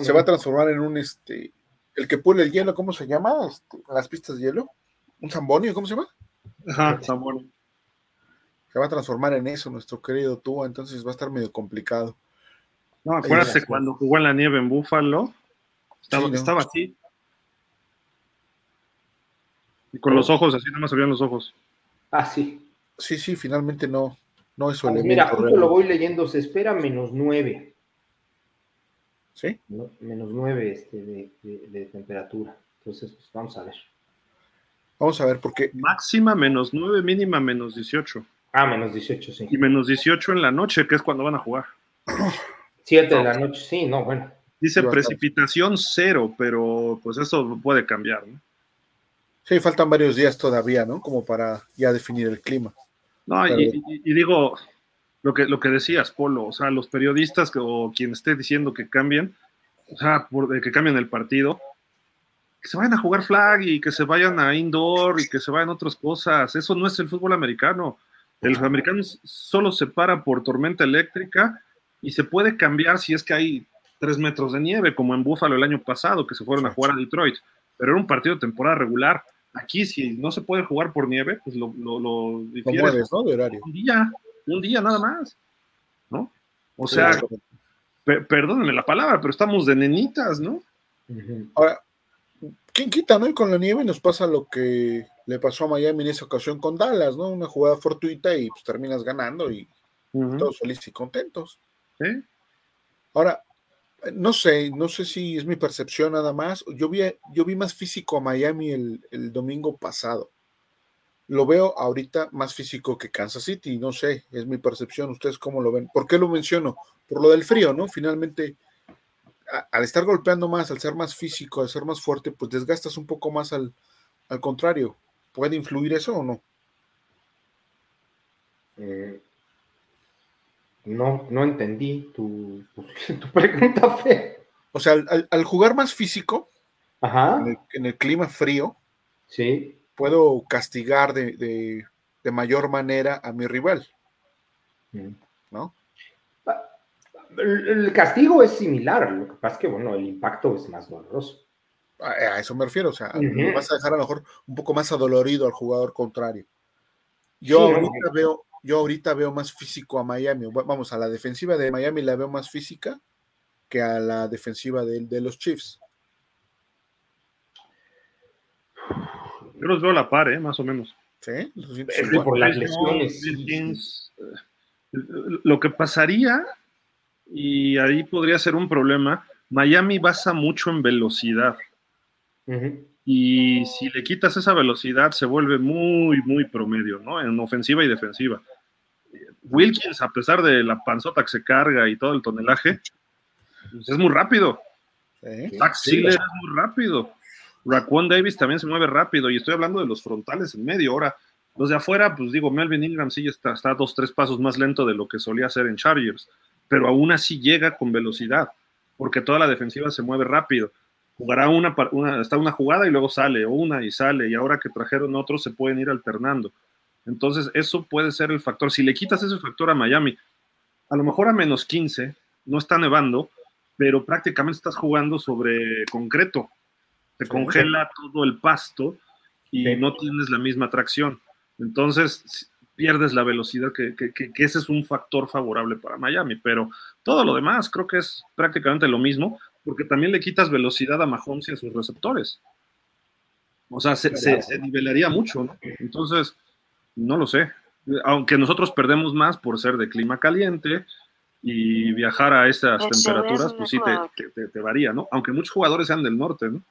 se 0.03 0.13
va 0.13 0.21
a 0.21 0.25
transformar 0.25 0.69
en 0.71 0.81
un, 0.81 0.97
este, 0.99 1.53
el 1.95 2.09
que 2.09 2.19
pule 2.19 2.43
el 2.43 2.53
hielo, 2.53 2.75
¿cómo 2.75 2.93
se 2.93 3.07
llama? 3.07 3.47
Este, 3.49 3.79
las 3.89 4.09
pistas 4.09 4.39
de 4.39 4.47
hielo. 4.47 4.69
¿Un 5.21 5.31
zambonio? 5.31 5.73
¿Cómo 5.73 5.87
se 5.87 5.95
llama? 5.95 6.09
Ajá, 6.67 7.01
zambonio. 7.03 7.47
Se 8.73 8.79
va 8.79 8.87
a 8.87 8.89
transformar 8.89 9.35
en 9.35 9.47
eso 9.47 9.69
nuestro 9.71 10.01
querido 10.01 10.39
Tua, 10.39 10.67
entonces 10.67 11.05
va 11.05 11.09
a 11.09 11.13
estar 11.13 11.31
medio 11.31 11.53
complicado. 11.53 12.17
No, 13.05 13.17
acuérdate 13.17 13.67
cuando 13.67 13.95
jugó 13.95 14.17
en 14.17 14.23
la 14.23 14.33
nieve 14.33 14.59
en 14.59 14.69
Búfalo, 14.69 15.35
estaba, 16.01 16.29
estaba 16.29 16.61
así. 16.63 16.97
Y 19.93 19.99
con 19.99 20.15
los 20.15 20.31
ojos, 20.31 20.55
así 20.55 20.67
nada 20.69 20.81
más 20.81 20.93
abrían 20.93 21.11
los 21.11 21.21
ojos. 21.21 21.55
Ah, 22.11 22.25
sí. 22.25 22.67
Sí, 22.97 23.19
sí, 23.19 23.37
finalmente 23.37 23.87
no, 23.87 24.17
no 24.57 24.71
es 24.71 24.79
su 24.79 24.89
ah, 24.89 24.93
Mira, 24.93 25.29
justo 25.29 25.57
lo 25.57 25.69
voy 25.69 25.85
leyendo, 25.85 26.27
se 26.27 26.39
espera 26.39 26.73
menos 26.73 27.13
nueve. 27.13 27.75
¿Sí? 29.35 29.59
menos 30.01 30.31
nueve 30.31 30.73
este, 30.73 31.33
de, 31.43 31.87
temperatura. 31.87 32.57
Entonces, 32.79 33.11
pues 33.11 33.29
vamos 33.33 33.57
a 33.59 33.65
ver. 33.65 33.75
Vamos 34.99 35.21
a 35.21 35.27
ver, 35.27 35.41
porque. 35.41 35.71
Máxima 35.75 36.35
menos 36.35 36.73
nueve, 36.73 37.03
mínima 37.03 37.41
menos 37.41 37.75
dieciocho. 37.75 38.25
Ah, 38.53 38.67
menos 38.67 38.93
dieciocho, 38.93 39.33
sí. 39.33 39.47
Y 39.51 39.57
menos 39.57 39.87
dieciocho 39.87 40.33
en 40.33 40.43
la 40.43 40.51
noche, 40.51 40.87
que 40.87 40.95
es 40.95 41.03
cuando 41.03 41.25
van 41.25 41.35
a 41.35 41.39
jugar. 41.39 41.65
Siete 42.85 43.15
de 43.15 43.25
la 43.25 43.35
noche, 43.35 43.61
sí, 43.61 43.87
no, 43.87 44.05
bueno. 44.05 44.31
Dice 44.61 44.83
precipitación 44.83 45.77
cero, 45.77 46.35
pero 46.39 47.01
pues 47.03 47.19
eso 47.19 47.59
puede 47.63 47.85
cambiar, 47.85 48.27
¿no? 48.27 48.41
Sí, 49.43 49.59
faltan 49.59 49.91
varios 49.91 50.15
días 50.15 50.39
todavía, 50.39 50.85
¿no? 50.85 51.01
Como 51.01 51.25
para 51.25 51.63
ya 51.75 51.93
definir 51.93 52.29
el 52.29 52.41
clima. 52.41 52.73
No, 53.27 53.47
y, 53.47 53.83
digo, 54.05 54.57
lo 55.23 55.35
que, 55.35 55.47
lo 55.47 55.59
que 55.59 55.69
decías, 55.69 56.13
Polo, 56.13 56.45
o 56.45 56.53
sea, 56.53 56.71
los 56.71 56.87
periodistas 56.87 57.51
que, 57.51 57.59
o 57.61 57.93
quien 57.95 58.13
esté 58.13 58.37
diciendo 58.37 58.73
que 58.73 58.89
cambien, 58.89 59.35
o 59.89 59.97
sea, 59.97 60.29
que 60.63 60.71
cambien 60.71 60.97
el 60.97 61.09
partido, 61.09 61.61
que 62.61 62.69
se 62.69 62.77
vayan 62.77 62.95
a 62.95 62.99
jugar 62.99 63.23
flag 63.23 63.63
y 63.63 63.81
que 63.81 63.91
se 63.91 64.05
vayan 64.05 64.39
a 64.39 64.55
indoor 64.55 65.21
y 65.21 65.29
que 65.29 65.41
se 65.41 65.51
vayan 65.51 65.71
a 65.71 65.73
otras 65.73 65.97
cosas. 65.97 66.55
Eso 66.55 66.75
no 66.77 66.87
es 66.87 66.97
el 67.01 67.09
fútbol 67.09 67.33
americano. 67.33 67.99
El 68.43 68.57
americano 68.57 69.03
solo 69.03 69.71
se 69.71 69.87
para 69.87 70.25
por 70.25 70.43
tormenta 70.43 70.85
eléctrica 70.85 71.63
y 72.01 72.11
se 72.11 72.25
puede 72.25 72.57
cambiar 72.57 72.99
si 72.99 73.15
es 73.15 73.23
que 73.23 73.35
hay 73.35 73.67
tres 74.01 74.19
metros 74.19 74.53
de 74.53 74.61
nieve, 74.61 74.95
como 74.97 75.15
en 75.15 75.23
Buffalo 75.23 75.55
el 75.55 75.63
año 75.63 75.81
pasado, 75.81 76.27
que 76.27 76.35
se 76.35 76.45
fueron 76.45 76.67
a 76.67 76.71
jugar 76.71 76.93
a 76.93 76.97
Detroit. 76.97 77.37
Pero 77.77 77.93
era 77.93 78.01
un 78.01 78.07
partido 78.07 78.35
de 78.35 78.41
temporada 78.41 78.75
regular. 78.75 79.23
Aquí, 79.55 79.87
si 79.87 80.11
no 80.11 80.33
se 80.33 80.41
puede 80.41 80.65
jugar 80.65 80.93
por 80.93 81.09
nieve, 81.09 81.39
pues 81.45 81.55
lo, 81.55 81.73
lo, 81.79 82.01
lo 82.01 82.45
difieres, 82.53 83.09
¿no? 83.13 83.23
De 83.23 83.35
horario. 83.35 83.61
Un 83.65 83.73
día, 83.73 84.13
un 84.47 84.61
día 84.61 84.81
nada 84.81 84.99
más, 84.99 85.37
¿no? 86.11 86.33
O 86.77 86.89
sea, 86.89 87.13
perdónenme 88.05 88.73
la 88.73 88.85
palabra, 88.85 89.21
pero 89.21 89.31
estamos 89.31 89.67
de 89.67 89.77
nenitas, 89.77 90.41
¿no? 90.41 90.63
Ahora, 91.55 91.79
¿quién 92.73 92.91
quita, 92.91 93.21
no? 93.21 93.29
Y 93.29 93.35
con 93.35 93.53
la 93.53 93.59
nieve 93.59 93.85
nos 93.85 94.01
pasa 94.01 94.27
lo 94.27 94.49
que 94.49 95.07
le 95.27 95.39
pasó 95.39 95.65
a 95.65 95.69
Miami 95.69 96.05
en 96.05 96.11
esa 96.11 96.25
ocasión 96.25 96.59
con 96.59 96.77
Dallas, 96.77 97.17
¿no? 97.17 97.29
Una 97.29 97.47
jugada 97.47 97.77
fortuita 97.77 98.37
y 98.37 98.49
pues 98.49 98.65
terminas 98.65 99.05
ganando 99.05 99.51
y 99.51 99.69
todos 100.13 100.59
felices 100.59 100.89
y 100.89 100.93
contentos. 100.93 101.59
Ahora, 103.15 103.43
no 104.13 104.33
sé, 104.33 104.71
no 104.71 104.89
sé 104.89 105.05
si 105.05 105.37
es 105.37 105.45
mi 105.45 105.57
percepción 105.57 106.13
nada 106.13 106.33
más. 106.33 106.65
Yo 106.75 106.89
vi, 106.89 107.03
yo 107.33 107.45
vi 107.45 107.55
más 107.55 107.75
físico 107.75 108.17
a 108.17 108.21
Miami 108.21 108.73
el, 108.73 109.33
domingo 109.33 109.77
pasado. 109.77 110.31
Lo 111.29 111.47
veo 111.47 111.79
ahorita 111.79 112.29
más 112.33 112.55
físico 112.55 112.99
que 112.99 113.11
Kansas 113.11 113.45
City, 113.45 113.79
no 113.79 113.93
sé, 113.93 114.25
es 114.33 114.45
mi 114.45 114.59
percepción. 114.59 115.11
¿Ustedes 115.11 115.39
cómo 115.39 115.63
lo 115.63 115.73
ven? 115.73 115.89
¿Por 115.93 116.07
qué 116.07 116.19
lo 116.19 116.29
menciono? 116.29 116.77
Por 117.09 117.23
lo 117.23 117.31
del 117.31 117.45
frío, 117.45 117.73
¿no? 117.73 117.87
Finalmente, 117.87 118.57
al 119.71 119.85
estar 119.85 120.05
golpeando 120.05 120.49
más, 120.49 120.71
al 120.71 120.81
ser 120.81 120.95
más 120.95 121.15
físico, 121.15 121.63
al 121.63 121.69
ser 121.69 121.85
más 121.85 122.01
fuerte, 122.01 122.33
pues 122.33 122.51
desgastas 122.51 122.97
un 122.97 123.07
poco 123.07 123.31
más 123.31 123.53
al, 123.53 123.73
al 124.29 124.41
contrario. 124.41 124.97
¿Puede 125.33 125.57
influir 125.57 125.95
eso 125.95 126.17
o 126.17 126.23
no? 126.23 126.43
Eh, 128.79 129.21
no, 130.85 131.27
no 131.31 131.45
entendí 131.45 132.13
tu, 132.15 132.65
pregunta, 133.33 133.97
Fe. 133.99 134.39
O 134.73 134.81
sea, 134.81 134.95
al, 135.31 135.45
jugar 135.45 135.75
más 135.75 135.95
físico, 135.95 136.51
En, 137.03 137.87
el, 137.87 137.97
clima 137.97 138.29
frío, 138.29 138.77
sí. 139.27 139.79
puedo 139.95 140.45
castigar 140.49 141.13
de, 141.13 141.85
mayor 142.25 142.69
manera 142.69 143.21
a 143.23 143.33
mi 143.33 143.47
rival. 143.47 143.87
Mm. 144.93 145.11
¿No? 145.51 145.75
El, 147.39 147.93
castigo 147.93 148.43
es 148.43 148.53
similar, 148.53 149.13
lo 149.13 149.27
que 149.27 149.35
pasa 149.35 149.55
es 149.57 149.61
que, 149.61 149.69
bueno, 149.69 149.95
el 149.95 150.07
impacto 150.07 150.57
es 150.57 150.69
más 150.69 150.89
doloroso. 150.89 151.45
A, 152.03 152.41
eso 152.41 152.55
me 152.55 152.65
refiero, 152.65 152.91
o 152.91 152.93
sea, 152.93 153.13
vas 153.55 153.71
a 153.71 153.77
dejar 153.77 153.93
a 153.93 153.97
lo 153.97 154.03
mejor 154.03 154.25
un 154.47 154.55
poco 154.55 154.75
más 154.75 154.91
adolorido 154.93 155.47
al 155.47 155.53
jugador 155.53 155.93
contrario. 155.93 156.47
Yo 157.41 157.61
ahorita 157.61 158.11
veo, 158.13 158.47
yo 158.63 158.79
ahorita 158.79 159.15
veo 159.15 159.33
más 159.33 159.53
físico 159.53 159.99
a 159.99 160.05
Miami. 160.05 160.47
Vamos, 160.53 160.93
a 160.93 160.99
la 160.99 161.09
defensiva 161.09 161.57
de 161.57 161.73
Miami 161.73 162.03
la 162.03 162.17
veo 162.17 162.29
más 162.29 162.51
física 162.51 163.01
que 163.69 163.83
a 163.83 163.99
la 163.99 164.29
defensiva 164.29 164.85
de, 164.85 165.21
los 165.21 165.39
Chiefs. 165.39 165.81
Yo 169.55 169.67
los 169.67 169.81
veo 169.81 169.91
a 169.91 169.95
la 169.95 170.09
par, 170.09 170.29
¿eh? 170.29 170.39
más 170.39 170.61
o 170.61 170.65
menos. 170.65 170.95
Sí, 171.21 171.53
por 172.25 172.39
las 172.39 172.57
lesiones. 172.57 174.13
Lo 174.93 175.59
que 175.59 175.71
pasaría, 175.71 176.45
y 177.27 177.79
ahí 177.79 178.05
podría 178.05 178.39
ser 178.39 178.55
un 178.55 178.69
problema, 178.69 179.27
Miami 179.49 179.99
basa 179.99 180.33
mucho 180.33 180.71
en 180.71 180.83
velocidad. 180.83 181.57
Y 183.05 183.65
si 183.67 183.91
le 183.91 184.03
quitas 184.03 184.37
esa 184.37 184.55
velocidad, 184.55 185.11
se 185.13 185.27
vuelve 185.27 185.59
muy, 185.59 186.23
muy 186.23 186.45
promedio, 186.47 186.99
¿no? 187.01 187.21
En 187.21 187.39
ofensiva 187.41 187.85
y 187.85 187.89
defensiva. 187.89 188.41
Wilkins, 189.43 190.01
a 190.01 190.09
pesar 190.09 190.43
de 190.43 190.63
la 190.63 190.83
panzota 190.85 191.23
que 191.23 191.29
se 191.29 191.45
carga 191.45 191.89
y 191.89 191.97
todo 191.97 192.15
el 192.15 192.23
tonelaje, 192.23 192.81
pues 193.73 193.89
es 193.89 193.99
muy 193.99 194.11
rápido. 194.11 194.61
Sí, 195.21 195.57
Zach 195.59 195.75
es 195.87 196.19
muy 196.19 196.57
rápido. 196.57 197.13
Raquan 197.65 198.09
Davis 198.09 198.37
también 198.37 198.59
se 198.59 198.67
mueve 198.67 198.87
rápido. 198.87 199.31
Y 199.31 199.37
estoy 199.37 199.55
hablando 199.55 199.81
de 199.81 199.87
los 199.87 200.03
frontales 200.03 200.55
en 200.55 200.65
medio. 200.65 200.93
Ahora, 200.93 201.17
los 201.57 201.69
de 201.69 201.77
afuera, 201.77 202.15
pues 202.15 202.33
digo, 202.33 202.51
Melvin 202.51 202.85
Ingram 202.85 203.11
sí 203.11 203.27
está, 203.27 203.53
está 203.53 203.75
dos, 203.75 203.95
tres 203.95 204.13
pasos 204.13 204.41
más 204.41 204.59
lento 204.59 204.87
de 204.87 204.95
lo 204.95 205.07
que 205.07 205.19
solía 205.19 205.47
hacer 205.47 205.67
en 205.67 205.77
Chargers. 205.77 206.29
Pero 206.69 206.89
aún 206.89 207.13
así 207.13 207.41
llega 207.41 207.77
con 207.77 207.93
velocidad, 207.93 208.49
porque 208.97 209.21
toda 209.21 209.39
la 209.39 209.49
defensiva 209.49 209.91
se 209.91 210.03
mueve 210.03 210.25
rápido 210.25 210.73
jugará 211.17 211.49
una, 211.49 211.75
una, 211.93 212.21
está 212.21 212.37
una 212.37 212.53
jugada 212.53 212.87
y 212.87 212.91
luego 212.91 213.09
sale, 213.09 213.47
una 213.47 213.85
y 213.85 213.91
sale, 213.91 214.29
y 214.29 214.35
ahora 214.35 214.59
que 214.59 214.69
trajeron 214.69 215.15
otros 215.15 215.43
se 215.43 215.51
pueden 215.51 215.79
ir 215.79 215.91
alternando. 215.91 216.53
Entonces, 217.05 217.51
eso 217.55 217.85
puede 217.85 218.13
ser 218.13 218.31
el 218.31 218.41
factor. 218.41 218.71
Si 218.71 218.83
le 218.83 218.95
quitas 218.95 219.23
ese 219.23 219.39
factor 219.39 219.71
a 219.71 219.75
Miami, 219.75 220.17
a 220.89 220.97
lo 220.97 221.05
mejor 221.05 221.29
a 221.29 221.33
menos 221.33 221.65
15, 221.65 222.15
no 222.47 222.59
está 222.59 222.79
nevando, 222.79 223.31
pero 223.77 224.05
prácticamente 224.05 224.57
estás 224.57 224.77
jugando 224.77 225.19
sobre 225.19 225.85
concreto. 225.91 226.51
Se 227.19 227.27
congela 227.27 227.91
todo 228.13 228.25
el 228.25 228.39
pasto 228.39 228.97
y 229.51 229.77
no 229.77 229.95
tienes 229.95 230.31
la 230.31 230.39
misma 230.39 230.71
tracción. 230.71 231.21
Entonces, 231.59 232.51
pierdes 232.75 233.13
la 233.13 233.23
velocidad, 233.23 233.73
que, 233.73 233.95
que, 233.95 234.13
que, 234.13 234.45
ese 234.45 234.59
es 234.59 234.69
un 234.69 234.85
factor 234.85 235.29
favorable 235.29 235.77
para 235.77 235.99
Miami, 235.99 236.37
pero 236.37 236.71
todo 237.03 237.25
lo 237.25 237.35
demás 237.35 237.71
creo 237.71 237.87
que 237.87 237.99
es 237.99 238.25
prácticamente 238.35 238.89
lo 238.89 238.99
mismo 238.99 239.39
porque 239.65 239.85
también 239.85 240.13
le 240.13 240.21
quitas 240.21 240.51
velocidad 240.51 241.01
a 241.03 241.07
Mahomes 241.07 241.49
y 241.49 241.53
a 241.53 241.57
sus 241.57 241.73
receptores. 241.73 242.41
O 243.71 243.81
sea, 243.81 243.97
se, 243.97 244.11
nivelaría 244.61 245.09
mucho, 245.09 245.45
¿no? 245.45 245.57
Entonces, 245.79 246.37
no 246.95 247.17
lo 247.17 247.27
sé. 247.27 247.51
Aunque 248.05 248.37
nosotros 248.37 248.71
perdemos 248.73 249.15
más 249.15 249.39
por 249.39 249.59
ser 249.59 249.77
de 249.77 249.89
clima 249.89 250.21
caliente 250.21 250.85
y 251.41 251.93
viajar 251.93 252.35
a 252.35 252.49
esas 252.49 252.87
temperaturas, 252.89 253.55
pues 253.55 253.71
sí 253.71 253.79
te, 254.25 254.47
te, 254.49 254.61
varía, 254.61 254.93
¿no? 254.93 255.09
Aunque 255.11 255.33
muchos 255.33 255.51
jugadores 255.51 255.87
sean 255.87 256.03
del 256.03 256.19
norte, 256.19 256.51
¿no? 256.51 256.63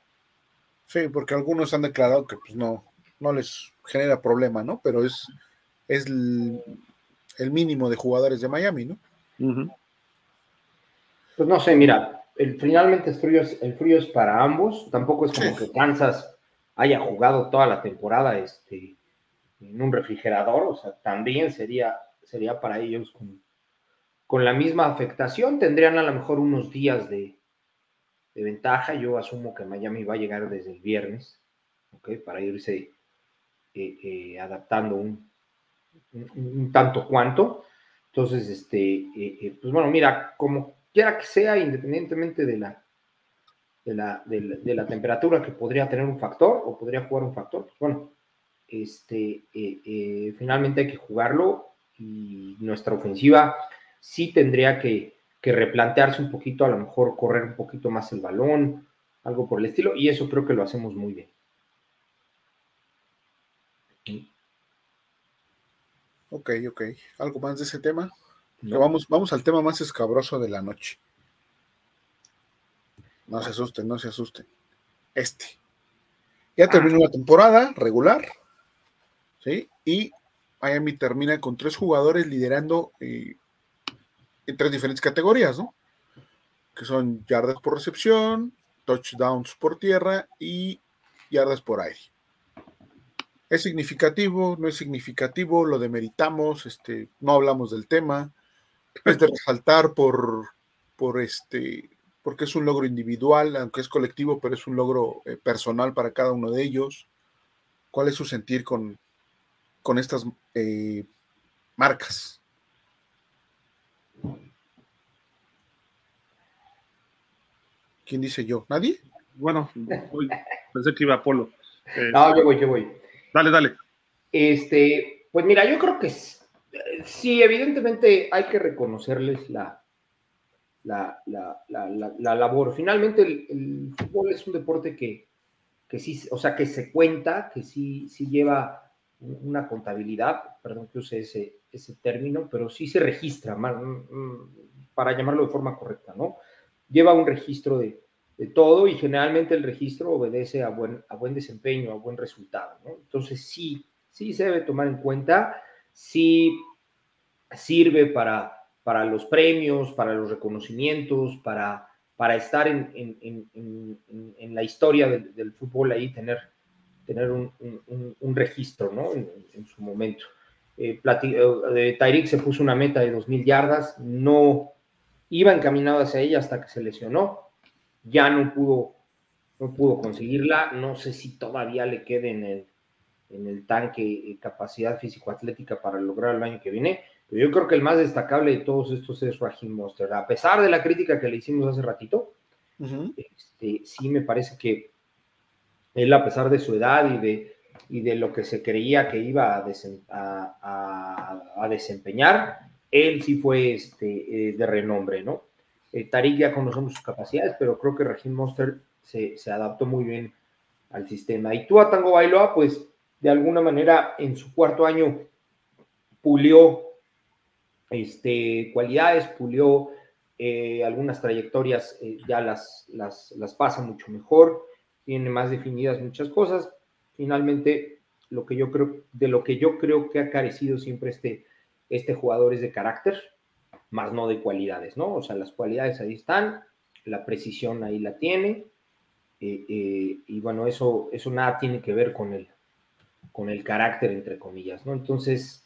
Sí, 0.85 1.07
porque 1.11 1.33
algunos 1.33 1.73
han 1.73 1.81
declarado 1.81 2.27
que 2.27 2.37
pues 2.37 2.55
no, 2.55 2.85
no 3.19 3.33
les 3.33 3.73
genera 3.85 4.21
problema, 4.21 4.63
¿no? 4.63 4.79
Pero 4.83 5.03
es, 5.03 5.25
es 5.87 6.05
el, 6.05 6.61
mínimo 7.51 7.89
de 7.89 7.95
jugadores 7.95 8.41
de 8.41 8.47
Miami, 8.47 8.85
¿no? 8.85 8.97
Pues 11.35 11.49
no 11.49 11.59
sé, 11.59 11.75
mira, 11.75 12.20
el, 12.35 12.59
finalmente 12.59 13.09
el 13.09 13.15
frío, 13.17 13.41
es, 13.41 13.61
el 13.61 13.73
frío 13.75 13.97
es 13.97 14.07
para 14.07 14.43
ambos. 14.43 14.89
Tampoco 14.91 15.25
es 15.25 15.33
como 15.33 15.55
que 15.55 15.71
Kansas 15.71 16.37
haya 16.75 16.99
jugado 16.99 17.49
toda 17.49 17.67
la 17.67 17.81
temporada 17.81 18.37
este, 18.37 18.97
en 19.59 19.81
un 19.81 19.91
refrigerador. 19.91 20.63
O 20.63 20.75
sea, 20.75 20.93
también 21.01 21.51
sería, 21.51 21.97
sería 22.23 22.59
para 22.59 22.79
ellos 22.79 23.11
con, 23.11 23.41
con 24.25 24.45
la 24.45 24.53
misma 24.53 24.87
afectación. 24.87 25.59
Tendrían 25.59 25.97
a 25.97 26.03
lo 26.03 26.13
mejor 26.13 26.39
unos 26.39 26.71
días 26.71 27.09
de, 27.09 27.35
de, 28.33 28.43
ventaja. 28.43 28.93
Yo 28.93 29.17
asumo 29.17 29.53
que 29.53 29.65
Miami 29.65 30.03
va 30.03 30.15
a 30.15 30.17
llegar 30.17 30.49
desde 30.49 30.71
el 30.71 30.79
viernes. 30.79 31.39
para 32.25 32.41
irse 32.41 32.91
eh, 33.73 33.97
eh, 34.03 34.39
adaptando 34.39 34.95
un, 34.95 35.29
un, 36.13 36.71
tanto 36.71 37.07
cuanto. 37.07 37.65
Entonces, 38.07 38.49
este, 38.49 39.05
pues 39.61 39.71
bueno, 39.71 39.89
mira, 39.89 40.33
como 40.35 40.80
quiera 40.93 41.17
que 41.17 41.25
sea, 41.25 41.57
independientemente 41.57 42.45
de 42.45 42.57
la, 42.57 42.83
de 43.85 43.93
la, 43.93 44.23
de 44.25 44.75
la, 44.75 44.85
temperatura 44.85 45.41
que 45.41 45.51
podría 45.51 45.89
tener 45.89 46.05
un 46.05 46.19
factor 46.19 46.61
o 46.65 46.77
podría 46.77 47.05
jugar 47.05 47.23
un 47.23 47.33
factor, 47.33 47.65
pues 47.65 47.79
bueno, 47.79 48.13
este, 48.67 49.45
finalmente 50.37 50.81
hay 50.81 50.87
que 50.87 50.97
jugarlo 50.97 51.75
y 51.97 52.57
nuestra 52.59 52.93
ofensiva 52.93 53.55
sí 53.99 54.33
tendría 54.33 54.79
que, 54.79 55.17
que 55.41 55.51
replantearse 55.51 56.21
un 56.21 56.31
poquito, 56.31 56.65
a 56.65 56.69
lo 56.69 56.77
mejor 56.77 57.15
correr 57.15 57.43
un 57.43 57.55
poquito 57.55 57.89
más 57.89 58.11
el 58.13 58.21
balón, 58.21 58.87
algo 59.23 59.47
por 59.47 59.59
el 59.59 59.67
estilo, 59.67 59.95
y 59.95 60.09
eso 60.09 60.29
creo 60.29 60.45
que 60.45 60.53
lo 60.53 60.63
hacemos 60.63 60.93
muy 60.93 61.13
bien. 61.13 61.29
Ok, 66.29 66.49
ok. 66.69 66.81
¿Algo 67.19 67.39
más 67.41 67.57
de 67.57 67.65
ese 67.65 67.79
tema? 67.79 68.09
Vamos, 68.61 69.07
vamos 69.07 69.33
al 69.33 69.43
tema 69.43 69.61
más 69.61 69.81
escabroso 69.81 70.39
de 70.39 70.49
la 70.49 70.61
noche. 70.61 70.99
No 73.27 73.41
se 73.41 73.49
asusten, 73.49 73.87
no 73.87 73.97
se 73.97 74.09
asusten. 74.09 74.45
Este. 75.15 75.45
Ya 76.57 76.67
terminó 76.67 76.99
la 76.99 77.09
temporada 77.09 77.73
regular. 77.75 78.27
¿Sí? 79.39 79.69
Y 79.85 80.11
Miami 80.61 80.93
termina 80.93 81.41
con 81.41 81.57
tres 81.57 81.75
jugadores 81.75 82.27
liderando 82.27 82.91
eh, 82.99 83.35
en 84.45 84.57
tres 84.57 84.71
diferentes 84.71 85.01
categorías, 85.01 85.57
¿no? 85.57 85.73
Que 86.75 86.85
son 86.85 87.25
yardas 87.25 87.55
por 87.61 87.73
recepción, 87.73 88.53
touchdowns 88.85 89.55
por 89.55 89.79
tierra 89.79 90.27
y 90.37 90.79
yardas 91.31 91.61
por 91.61 91.81
aire. 91.81 91.99
¿Es 93.49 93.63
significativo? 93.63 94.55
¿No 94.59 94.67
es 94.67 94.75
significativo? 94.75 95.65
¿Lo 95.65 95.79
demeritamos? 95.79 96.65
Este, 96.65 97.09
no 97.19 97.33
hablamos 97.33 97.71
del 97.71 97.87
tema. 97.87 98.31
Es 99.05 99.17
de 99.17 99.27
resaltar 99.27 99.93
por, 99.93 100.49
por 100.95 101.21
este, 101.21 101.89
porque 102.21 102.43
es 102.43 102.55
un 102.55 102.65
logro 102.65 102.85
individual, 102.85 103.55
aunque 103.55 103.81
es 103.81 103.89
colectivo, 103.89 104.39
pero 104.39 104.55
es 104.55 104.67
un 104.67 104.75
logro 104.75 105.21
eh, 105.25 105.37
personal 105.37 105.93
para 105.93 106.11
cada 106.11 106.31
uno 106.31 106.51
de 106.51 106.63
ellos. 106.63 107.07
¿Cuál 107.89 108.07
es 108.07 108.15
su 108.15 108.25
sentir 108.25 108.63
con, 108.63 108.97
con 109.81 109.97
estas 109.97 110.25
eh, 110.53 111.05
marcas? 111.75 112.41
¿Quién 118.05 118.21
dice 118.21 118.45
yo? 118.45 118.65
¿Nadie? 118.69 118.99
Bueno, 119.35 119.71
pensé 120.73 120.93
que 120.93 121.03
iba 121.03 121.15
Apolo. 121.15 121.49
Eh, 121.95 122.11
no, 122.13 122.35
yo 122.35 122.43
voy, 122.43 122.59
yo 122.59 122.67
voy. 122.67 122.91
Dale, 123.33 123.49
dale. 123.49 123.75
Este, 124.31 125.27
pues 125.31 125.45
mira, 125.45 125.69
yo 125.69 125.79
creo 125.79 125.97
que 125.97 126.07
sí, 127.05 127.41
evidentemente 127.41 128.29
hay 128.31 128.45
que 128.45 128.59
reconocerles 128.59 129.49
la, 129.49 129.81
la, 130.83 132.35
labor. 132.35 132.73
Finalmente, 132.73 133.21
el, 133.21 133.93
fútbol 133.97 134.31
es 134.31 134.45
un 134.47 134.53
deporte 134.53 134.95
que, 134.95 135.27
que 135.87 135.99
sí, 135.99 136.27
o 136.31 136.37
sea, 136.37 136.55
que 136.55 136.65
se 136.65 136.91
cuenta, 136.91 137.51
que 137.53 137.63
sí, 137.63 138.07
sí 138.09 138.27
lleva 138.27 138.91
una 139.19 139.67
contabilidad, 139.67 140.41
perdón 140.61 140.87
que 140.87 140.99
use 140.99 141.19
ese, 141.19 141.61
ese 141.71 141.95
término, 141.95 142.49
pero 142.49 142.69
sí 142.69 142.87
se 142.87 142.99
registra, 142.99 143.57
para 144.93 145.17
llamarlo 145.17 145.45
de 145.45 145.51
forma 145.51 145.77
correcta, 145.77 146.13
¿no? 146.17 146.37
Lleva 146.89 147.13
un 147.13 147.25
registro 147.25 147.77
de, 147.77 147.99
todo 148.55 148.87
y 148.87 148.95
generalmente 148.95 149.53
el 149.53 149.61
registro 149.61 150.13
obedece 150.13 150.63
a 150.63 150.69
buen, 150.69 151.03
a 151.09 151.15
buen 151.15 151.35
desempeño, 151.35 151.91
a 151.91 151.95
buen 151.95 152.17
resultado. 152.17 152.79
Entonces 152.85 153.45
sí, 153.45 153.85
sí 154.09 154.33
se 154.33 154.45
debe 154.45 154.61
tomar 154.61 154.87
en 154.87 154.97
cuenta, 154.97 155.61
sí 156.01 156.59
sirve 157.51 158.07
para, 158.07 158.65
para 158.83 159.05
los 159.05 159.25
premios, 159.25 159.93
para 159.93 160.15
los 160.15 160.31
reconocimientos, 160.31 161.37
para, 161.43 161.87
para 162.15 162.35
estar 162.35 162.67
en, 162.67 162.91
en, 162.95 164.55
la 164.55 164.63
historia 164.63 165.07
del, 165.07 165.53
fútbol 165.53 165.91
ahí, 165.91 166.11
tener, 166.11 166.39
tener 167.05 167.29
un, 167.31 167.53
un, 168.19 168.35
registro, 168.35 168.91
¿no? 168.91 169.13
En, 169.13 169.65
su 169.65 169.83
momento. 169.83 170.25
Eh, 170.75 170.99
eh 171.03 172.27
se 172.27 172.37
puso 172.39 172.63
una 172.63 172.75
meta 172.75 173.01
de 173.01 173.15
2.000 173.15 173.45
yardas, 173.45 173.99
no 173.99 174.71
iba 175.29 175.53
encaminado 175.53 175.99
hacia 175.99 176.19
ella 176.19 176.39
hasta 176.39 176.61
que 176.61 176.67
se 176.67 176.81
lesionó, 176.81 177.51
ya 178.03 178.29
no 178.29 178.53
pudo, 178.53 178.95
no 179.59 179.73
pudo 179.73 179.99
conseguirla, 179.99 180.71
no 180.71 180.95
sé 180.95 181.13
si 181.13 181.37
todavía 181.37 181.85
le 181.85 182.03
quede 182.03 182.31
en 182.31 182.43
el, 182.43 182.70
en 183.31 183.47
el 183.47 183.65
tanque 183.65 184.01
eh, 184.01 184.37
capacidad 184.39 184.99
físico-atlética 184.99 185.81
para 185.81 185.99
lograr 185.99 186.35
el 186.35 186.43
año 186.43 186.59
que 186.61 186.71
viene, 186.71 187.01
pero 187.29 187.45
yo 187.45 187.51
creo 187.51 187.67
que 187.67 187.75
el 187.75 187.81
más 187.81 187.97
destacable 187.97 188.51
de 188.51 188.65
todos 188.65 188.91
estos 188.91 189.23
es 189.23 189.39
Raheem 189.39 189.73
Monster. 189.73 190.11
A 190.13 190.27
pesar 190.27 190.61
de 190.61 190.69
la 190.69 190.83
crítica 190.83 191.19
que 191.19 191.29
le 191.29 191.37
hicimos 191.37 191.67
hace 191.67 191.81
ratito, 191.81 192.33
este, 193.15 193.81
sí 193.85 194.09
me 194.09 194.21
parece 194.21 194.57
que 194.57 194.91
él, 195.93 196.11
a 196.13 196.23
pesar 196.23 196.49
de 196.49 196.59
su 196.59 196.75
edad 196.75 197.13
y 197.13 197.17
de, 197.19 197.55
y 197.89 198.01
de 198.01 198.15
lo 198.15 198.33
que 198.33 198.43
se 198.43 198.63
creía 198.63 199.09
que 199.09 199.19
iba 199.19 199.57
a, 199.57 199.63
desempeñar, 201.69 202.59
él 202.89 203.21
sí 203.21 203.37
fue 203.37 203.73
este, 203.73 204.49
eh, 204.49 204.53
de 204.53 204.65
renombre, 204.65 205.23
¿no? 205.23 205.43
Eh, 205.93 206.09
Tarik 206.09 206.37
ya 206.37 206.53
conocemos 206.53 206.93
sus 206.93 207.03
capacidades, 207.03 207.55
pero 207.59 207.77
creo 207.77 207.95
que 207.95 208.03
Regime 208.03 208.35
Monster 208.35 208.81
se, 209.03 209.35
adaptó 209.51 209.85
muy 209.85 210.03
bien 210.03 210.33
al 210.89 211.07
sistema. 211.07 211.53
Y 211.53 211.67
tú 211.67 211.79
a 211.79 211.89
Tango 211.89 212.11
Bailoa, 212.11 212.53
pues 212.53 212.87
de 213.21 213.29
alguna 213.29 213.61
manera 213.61 214.15
en 214.17 214.35
su 214.35 214.53
cuarto 214.53 214.85
año 214.85 215.21
pulió 216.21 216.81
este, 217.91 218.71
cualidades, 218.73 219.27
pulió 219.27 219.89
eh, 220.37 220.83
algunas 220.83 221.21
trayectorias, 221.21 221.99
eh, 222.01 222.17
ya 222.27 222.41
las, 222.41 222.87
las, 222.89 223.31
las, 223.37 223.53
pasa 223.53 223.83
mucho 223.83 224.11
mejor, 224.11 224.65
tiene 225.05 225.29
más 225.29 225.51
definidas 225.51 226.01
muchas 226.01 226.29
cosas. 226.29 226.73
Finalmente, 227.15 227.99
lo 228.29 228.45
que 228.45 228.55
yo 228.55 228.71
creo, 228.71 229.03
de 229.11 229.27
lo 229.27 229.43
que 229.43 229.57
yo 229.57 229.77
creo 229.77 230.09
que 230.09 230.19
ha 230.19 230.31
carecido 230.31 230.79
siempre 230.79 231.11
este, 231.11 231.45
este 231.89 232.15
jugador 232.15 232.55
es 232.55 232.61
de 232.61 232.71
carácter, 232.71 233.21
más 233.91 234.11
no 234.13 234.27
de 234.27 234.41
cualidades, 234.41 234.97
¿no? 234.97 235.13
O 235.13 235.21
sea, 235.21 235.35
las 235.35 235.51
cualidades 235.51 236.01
ahí 236.01 236.13
están, 236.13 236.63
la 237.05 237.23
precisión 237.25 237.83
ahí 237.83 237.99
la 237.99 238.17
tiene, 238.17 238.65
eh, 239.39 240.19
y 240.25 240.39
bueno, 240.39 240.65
eso, 240.65 241.09
eso 241.11 241.29
nada 241.29 241.59
tiene 241.59 241.81
que 241.81 241.93
ver 241.93 242.13
con 242.13 242.33
el, 242.33 242.47
con 243.31 243.49
el 243.49 243.63
carácter, 243.63 244.11
entre 244.11 244.37
comillas, 244.37 244.85
¿no? 244.85 244.93
Entonces, 244.93 245.65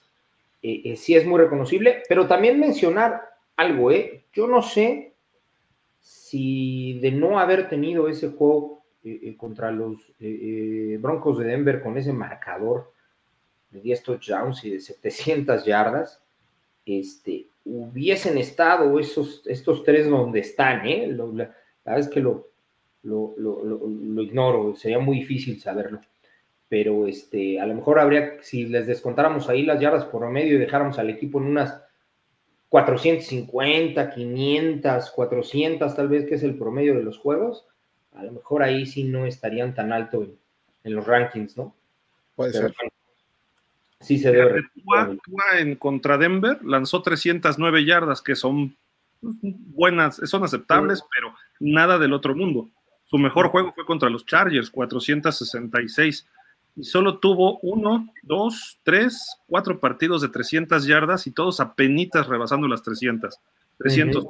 eh, 0.62 0.96
sí 0.96 1.16
es 1.16 1.26
muy 1.26 1.40
reconocible, 1.40 2.04
pero 2.08 2.28
también 2.28 2.60
mencionar 2.60 3.22
algo, 3.56 3.92
¿eh? 3.92 4.24
Yo 4.34 4.48
no 4.48 4.62
sé 4.62 5.14
si 6.02 7.00
de 7.00 7.12
no 7.12 7.40
haber 7.40 7.70
tenido 7.70 8.08
ese 8.08 8.30
juego 8.30 8.84
contra 9.38 9.72
los 9.72 9.98
Broncos 11.00 11.38
de 11.38 11.46
Denver 11.46 11.82
con 11.82 11.96
ese 11.98 12.12
marcador 12.12 12.92
de 13.76 13.82
10 13.82 14.04
touchdowns 14.04 14.64
y 14.66 14.72
de 14.72 14.80
700 14.80 15.66
yardas, 15.66 16.22
este, 16.86 17.48
hubiesen 17.66 18.38
estado 18.38 19.00
esos, 19.00 19.46
estos 19.48 19.84
tres 19.84 20.08
donde 20.10 20.40
están, 20.40 20.86
¿eh? 20.88 21.08
la, 21.08 21.26
verdad 21.26 22.00
es 22.00 22.08
que 22.08 22.20
lo, 22.20 22.50
lo, 23.04 24.22
ignoro, 24.22 24.76
sería 24.76 25.00
muy 25.00 25.20
difícil 25.20 25.60
saberlo. 25.60 26.00
Pero 26.68 27.08
este, 27.08 27.60
a 27.60 27.68
lo 27.68 27.76
mejor 27.76 28.00
habría, 28.00 28.38
si 28.42 28.66
les 28.66 28.88
descontáramos 28.88 29.50
ahí 29.50 29.64
las 29.64 29.80
yardas 29.80 30.06
por 30.06 30.28
medio 30.30 30.56
y 30.56 30.60
dejáramos 30.60 30.98
al 30.98 31.10
equipo 31.10 31.40
en 31.40 31.46
unas 31.46 31.82
450, 32.70 34.10
500, 34.10 35.12
400 35.12 35.96
tal 35.96 36.08
vez, 36.08 36.28
que 36.28 36.36
es 36.36 36.44
el 36.44 36.58
promedio 36.58 36.96
de 36.96 37.04
los 37.04 37.18
juegos, 37.18 37.66
a 38.14 38.24
lo 38.24 38.32
mejor 38.32 38.64
ahí 38.64 38.86
sí 38.86 39.04
no 39.04 39.26
estarían 39.26 39.74
tan 39.74 39.94
alto 39.94 40.24
en, 40.84 40.94
los 40.94 41.06
rankings, 41.06 41.58
¿no? 41.58 41.76
Puede 42.36 42.54
ser. 42.54 42.74
Sí 44.00 44.20
se 44.20 44.32
debe. 44.32 44.62
en 45.58 45.76
contra 45.76 46.18
Denver 46.18 46.64
lanzó 46.64 47.02
309 47.02 47.86
yardas, 47.86 48.22
que 48.22 48.36
son 48.36 48.76
buenas, 49.22 50.18
son 50.26 50.44
aceptables, 50.44 51.04
pero 51.14 51.34
nada 51.60 51.98
del 51.98 52.14
otro 52.14 52.36
mundo. 52.36 52.70
Su 53.06 53.18
mejor 53.18 53.50
juego 53.50 53.72
fue 53.74 53.86
contra 53.86 54.10
los 54.10 54.26
Chargers, 54.26 54.70
466. 54.70 56.28
Y 56.76 56.84
solo 56.84 57.20
tuvo 57.20 57.60
uno, 57.60 58.10
dos, 58.24 58.80
tres, 58.84 59.38
cuatro 59.48 59.80
partidos 59.80 60.22
de 60.22 60.30
300 60.30 60.86
yardas 60.86 61.26
y 61.28 61.32
todos 61.32 61.60
apenas 61.60 62.28
rebasando 62.28 62.68
las 62.68 62.84
300. 62.84 63.40
308, 63.78 64.30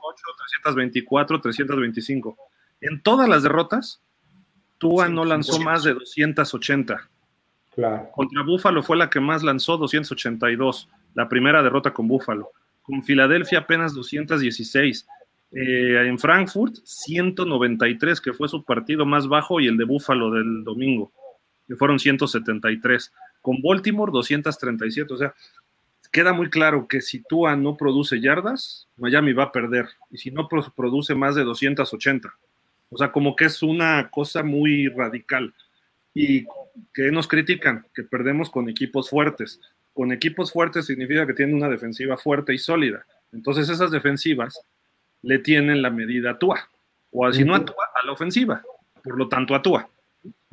324, 0.64 1.42
325. 1.42 2.38
En 2.82 3.02
todas 3.02 3.28
las 3.28 3.44
derrotas, 3.44 4.02
Tua 4.78 5.08
no 5.08 5.26
lanzó 5.26 5.60
más 5.60 5.84
de 5.84 5.94
280. 5.94 7.10
Contra 8.12 8.44
Búfalo 8.44 8.84
fue 8.84 8.98
la 8.98 9.10
que 9.10 9.20
más 9.20 9.44
lanzó, 9.44 9.78
282. 9.78 10.90
La 11.14 11.28
primera 11.28 11.62
derrota 11.64 11.94
con 11.94 12.08
Búfalo. 12.08 12.52
Con 12.82 13.04
Filadelfia 13.04 13.60
apenas 13.60 13.94
216. 13.94 15.08
Eh, 15.52 16.08
en 16.08 16.20
Frankfurt, 16.20 16.76
193, 16.84 18.22
que 18.22 18.34
fue 18.34 18.48
su 18.48 18.64
partido 18.64 19.06
más 19.06 19.28
bajo, 19.28 19.60
y 19.60 19.68
el 19.68 19.78
de 19.78 19.86
Búfalo 19.86 20.32
del 20.32 20.64
domingo. 20.64 21.12
Que 21.68 21.76
fueron 21.76 22.00
173. 22.00 23.12
Con 23.42 23.62
Baltimore, 23.62 24.12
237. 24.12 25.14
O 25.14 25.18
sea, 25.18 25.34
queda 26.12 26.34
muy 26.34 26.50
claro 26.50 26.88
que 26.88 27.02
si 27.02 27.22
Tua 27.22 27.56
no 27.56 27.78
produce 27.78 28.20
yardas, 28.22 28.88
Miami 28.98 29.34
va 29.34 29.44
a 29.44 29.52
perder. 29.52 29.88
Y 30.10 30.18
si 30.18 30.32
no 30.32 30.48
produce 30.48 31.16
más 31.16 31.36
de 31.36 31.44
280. 31.44 32.34
O 32.90 32.98
sea, 32.98 33.12
como 33.12 33.36
que 33.36 33.46
es 33.46 33.62
una 33.62 34.10
cosa 34.10 34.44
muy 34.44 34.88
radical. 34.88 35.54
Y 36.14 36.46
que 36.94 37.12
nos 37.12 37.28
critican, 37.28 37.86
que 37.94 38.04
perdemos 38.04 38.50
con 38.50 38.70
equipos 38.70 39.10
fuertes. 39.10 39.60
Con 39.94 40.12
equipos 40.12 40.52
fuertes 40.52 40.86
significa 40.86 41.26
que 41.26 41.34
tienen 41.34 41.56
una 41.56 41.70
defensiva 41.70 42.18
fuerte 42.18 42.54
y 42.54 42.58
sólida. 42.58 43.06
Entonces 43.32 43.70
esas 43.70 43.92
defensivas 43.92 44.60
le 45.22 45.40
tienen 45.40 45.82
la 45.82 45.90
medida 45.90 46.32
a 46.32 46.40
Tua. 46.40 46.70
O 47.12 47.32
si 47.32 47.44
no 47.44 47.56
a 47.56 47.66
Tua, 47.66 47.86
a 47.94 48.06
la 48.06 48.12
ofensiva. 48.12 48.62
Por 49.04 49.18
lo 49.18 49.28
tanto, 49.28 49.56
a 49.56 49.62
Tua. 49.62 49.90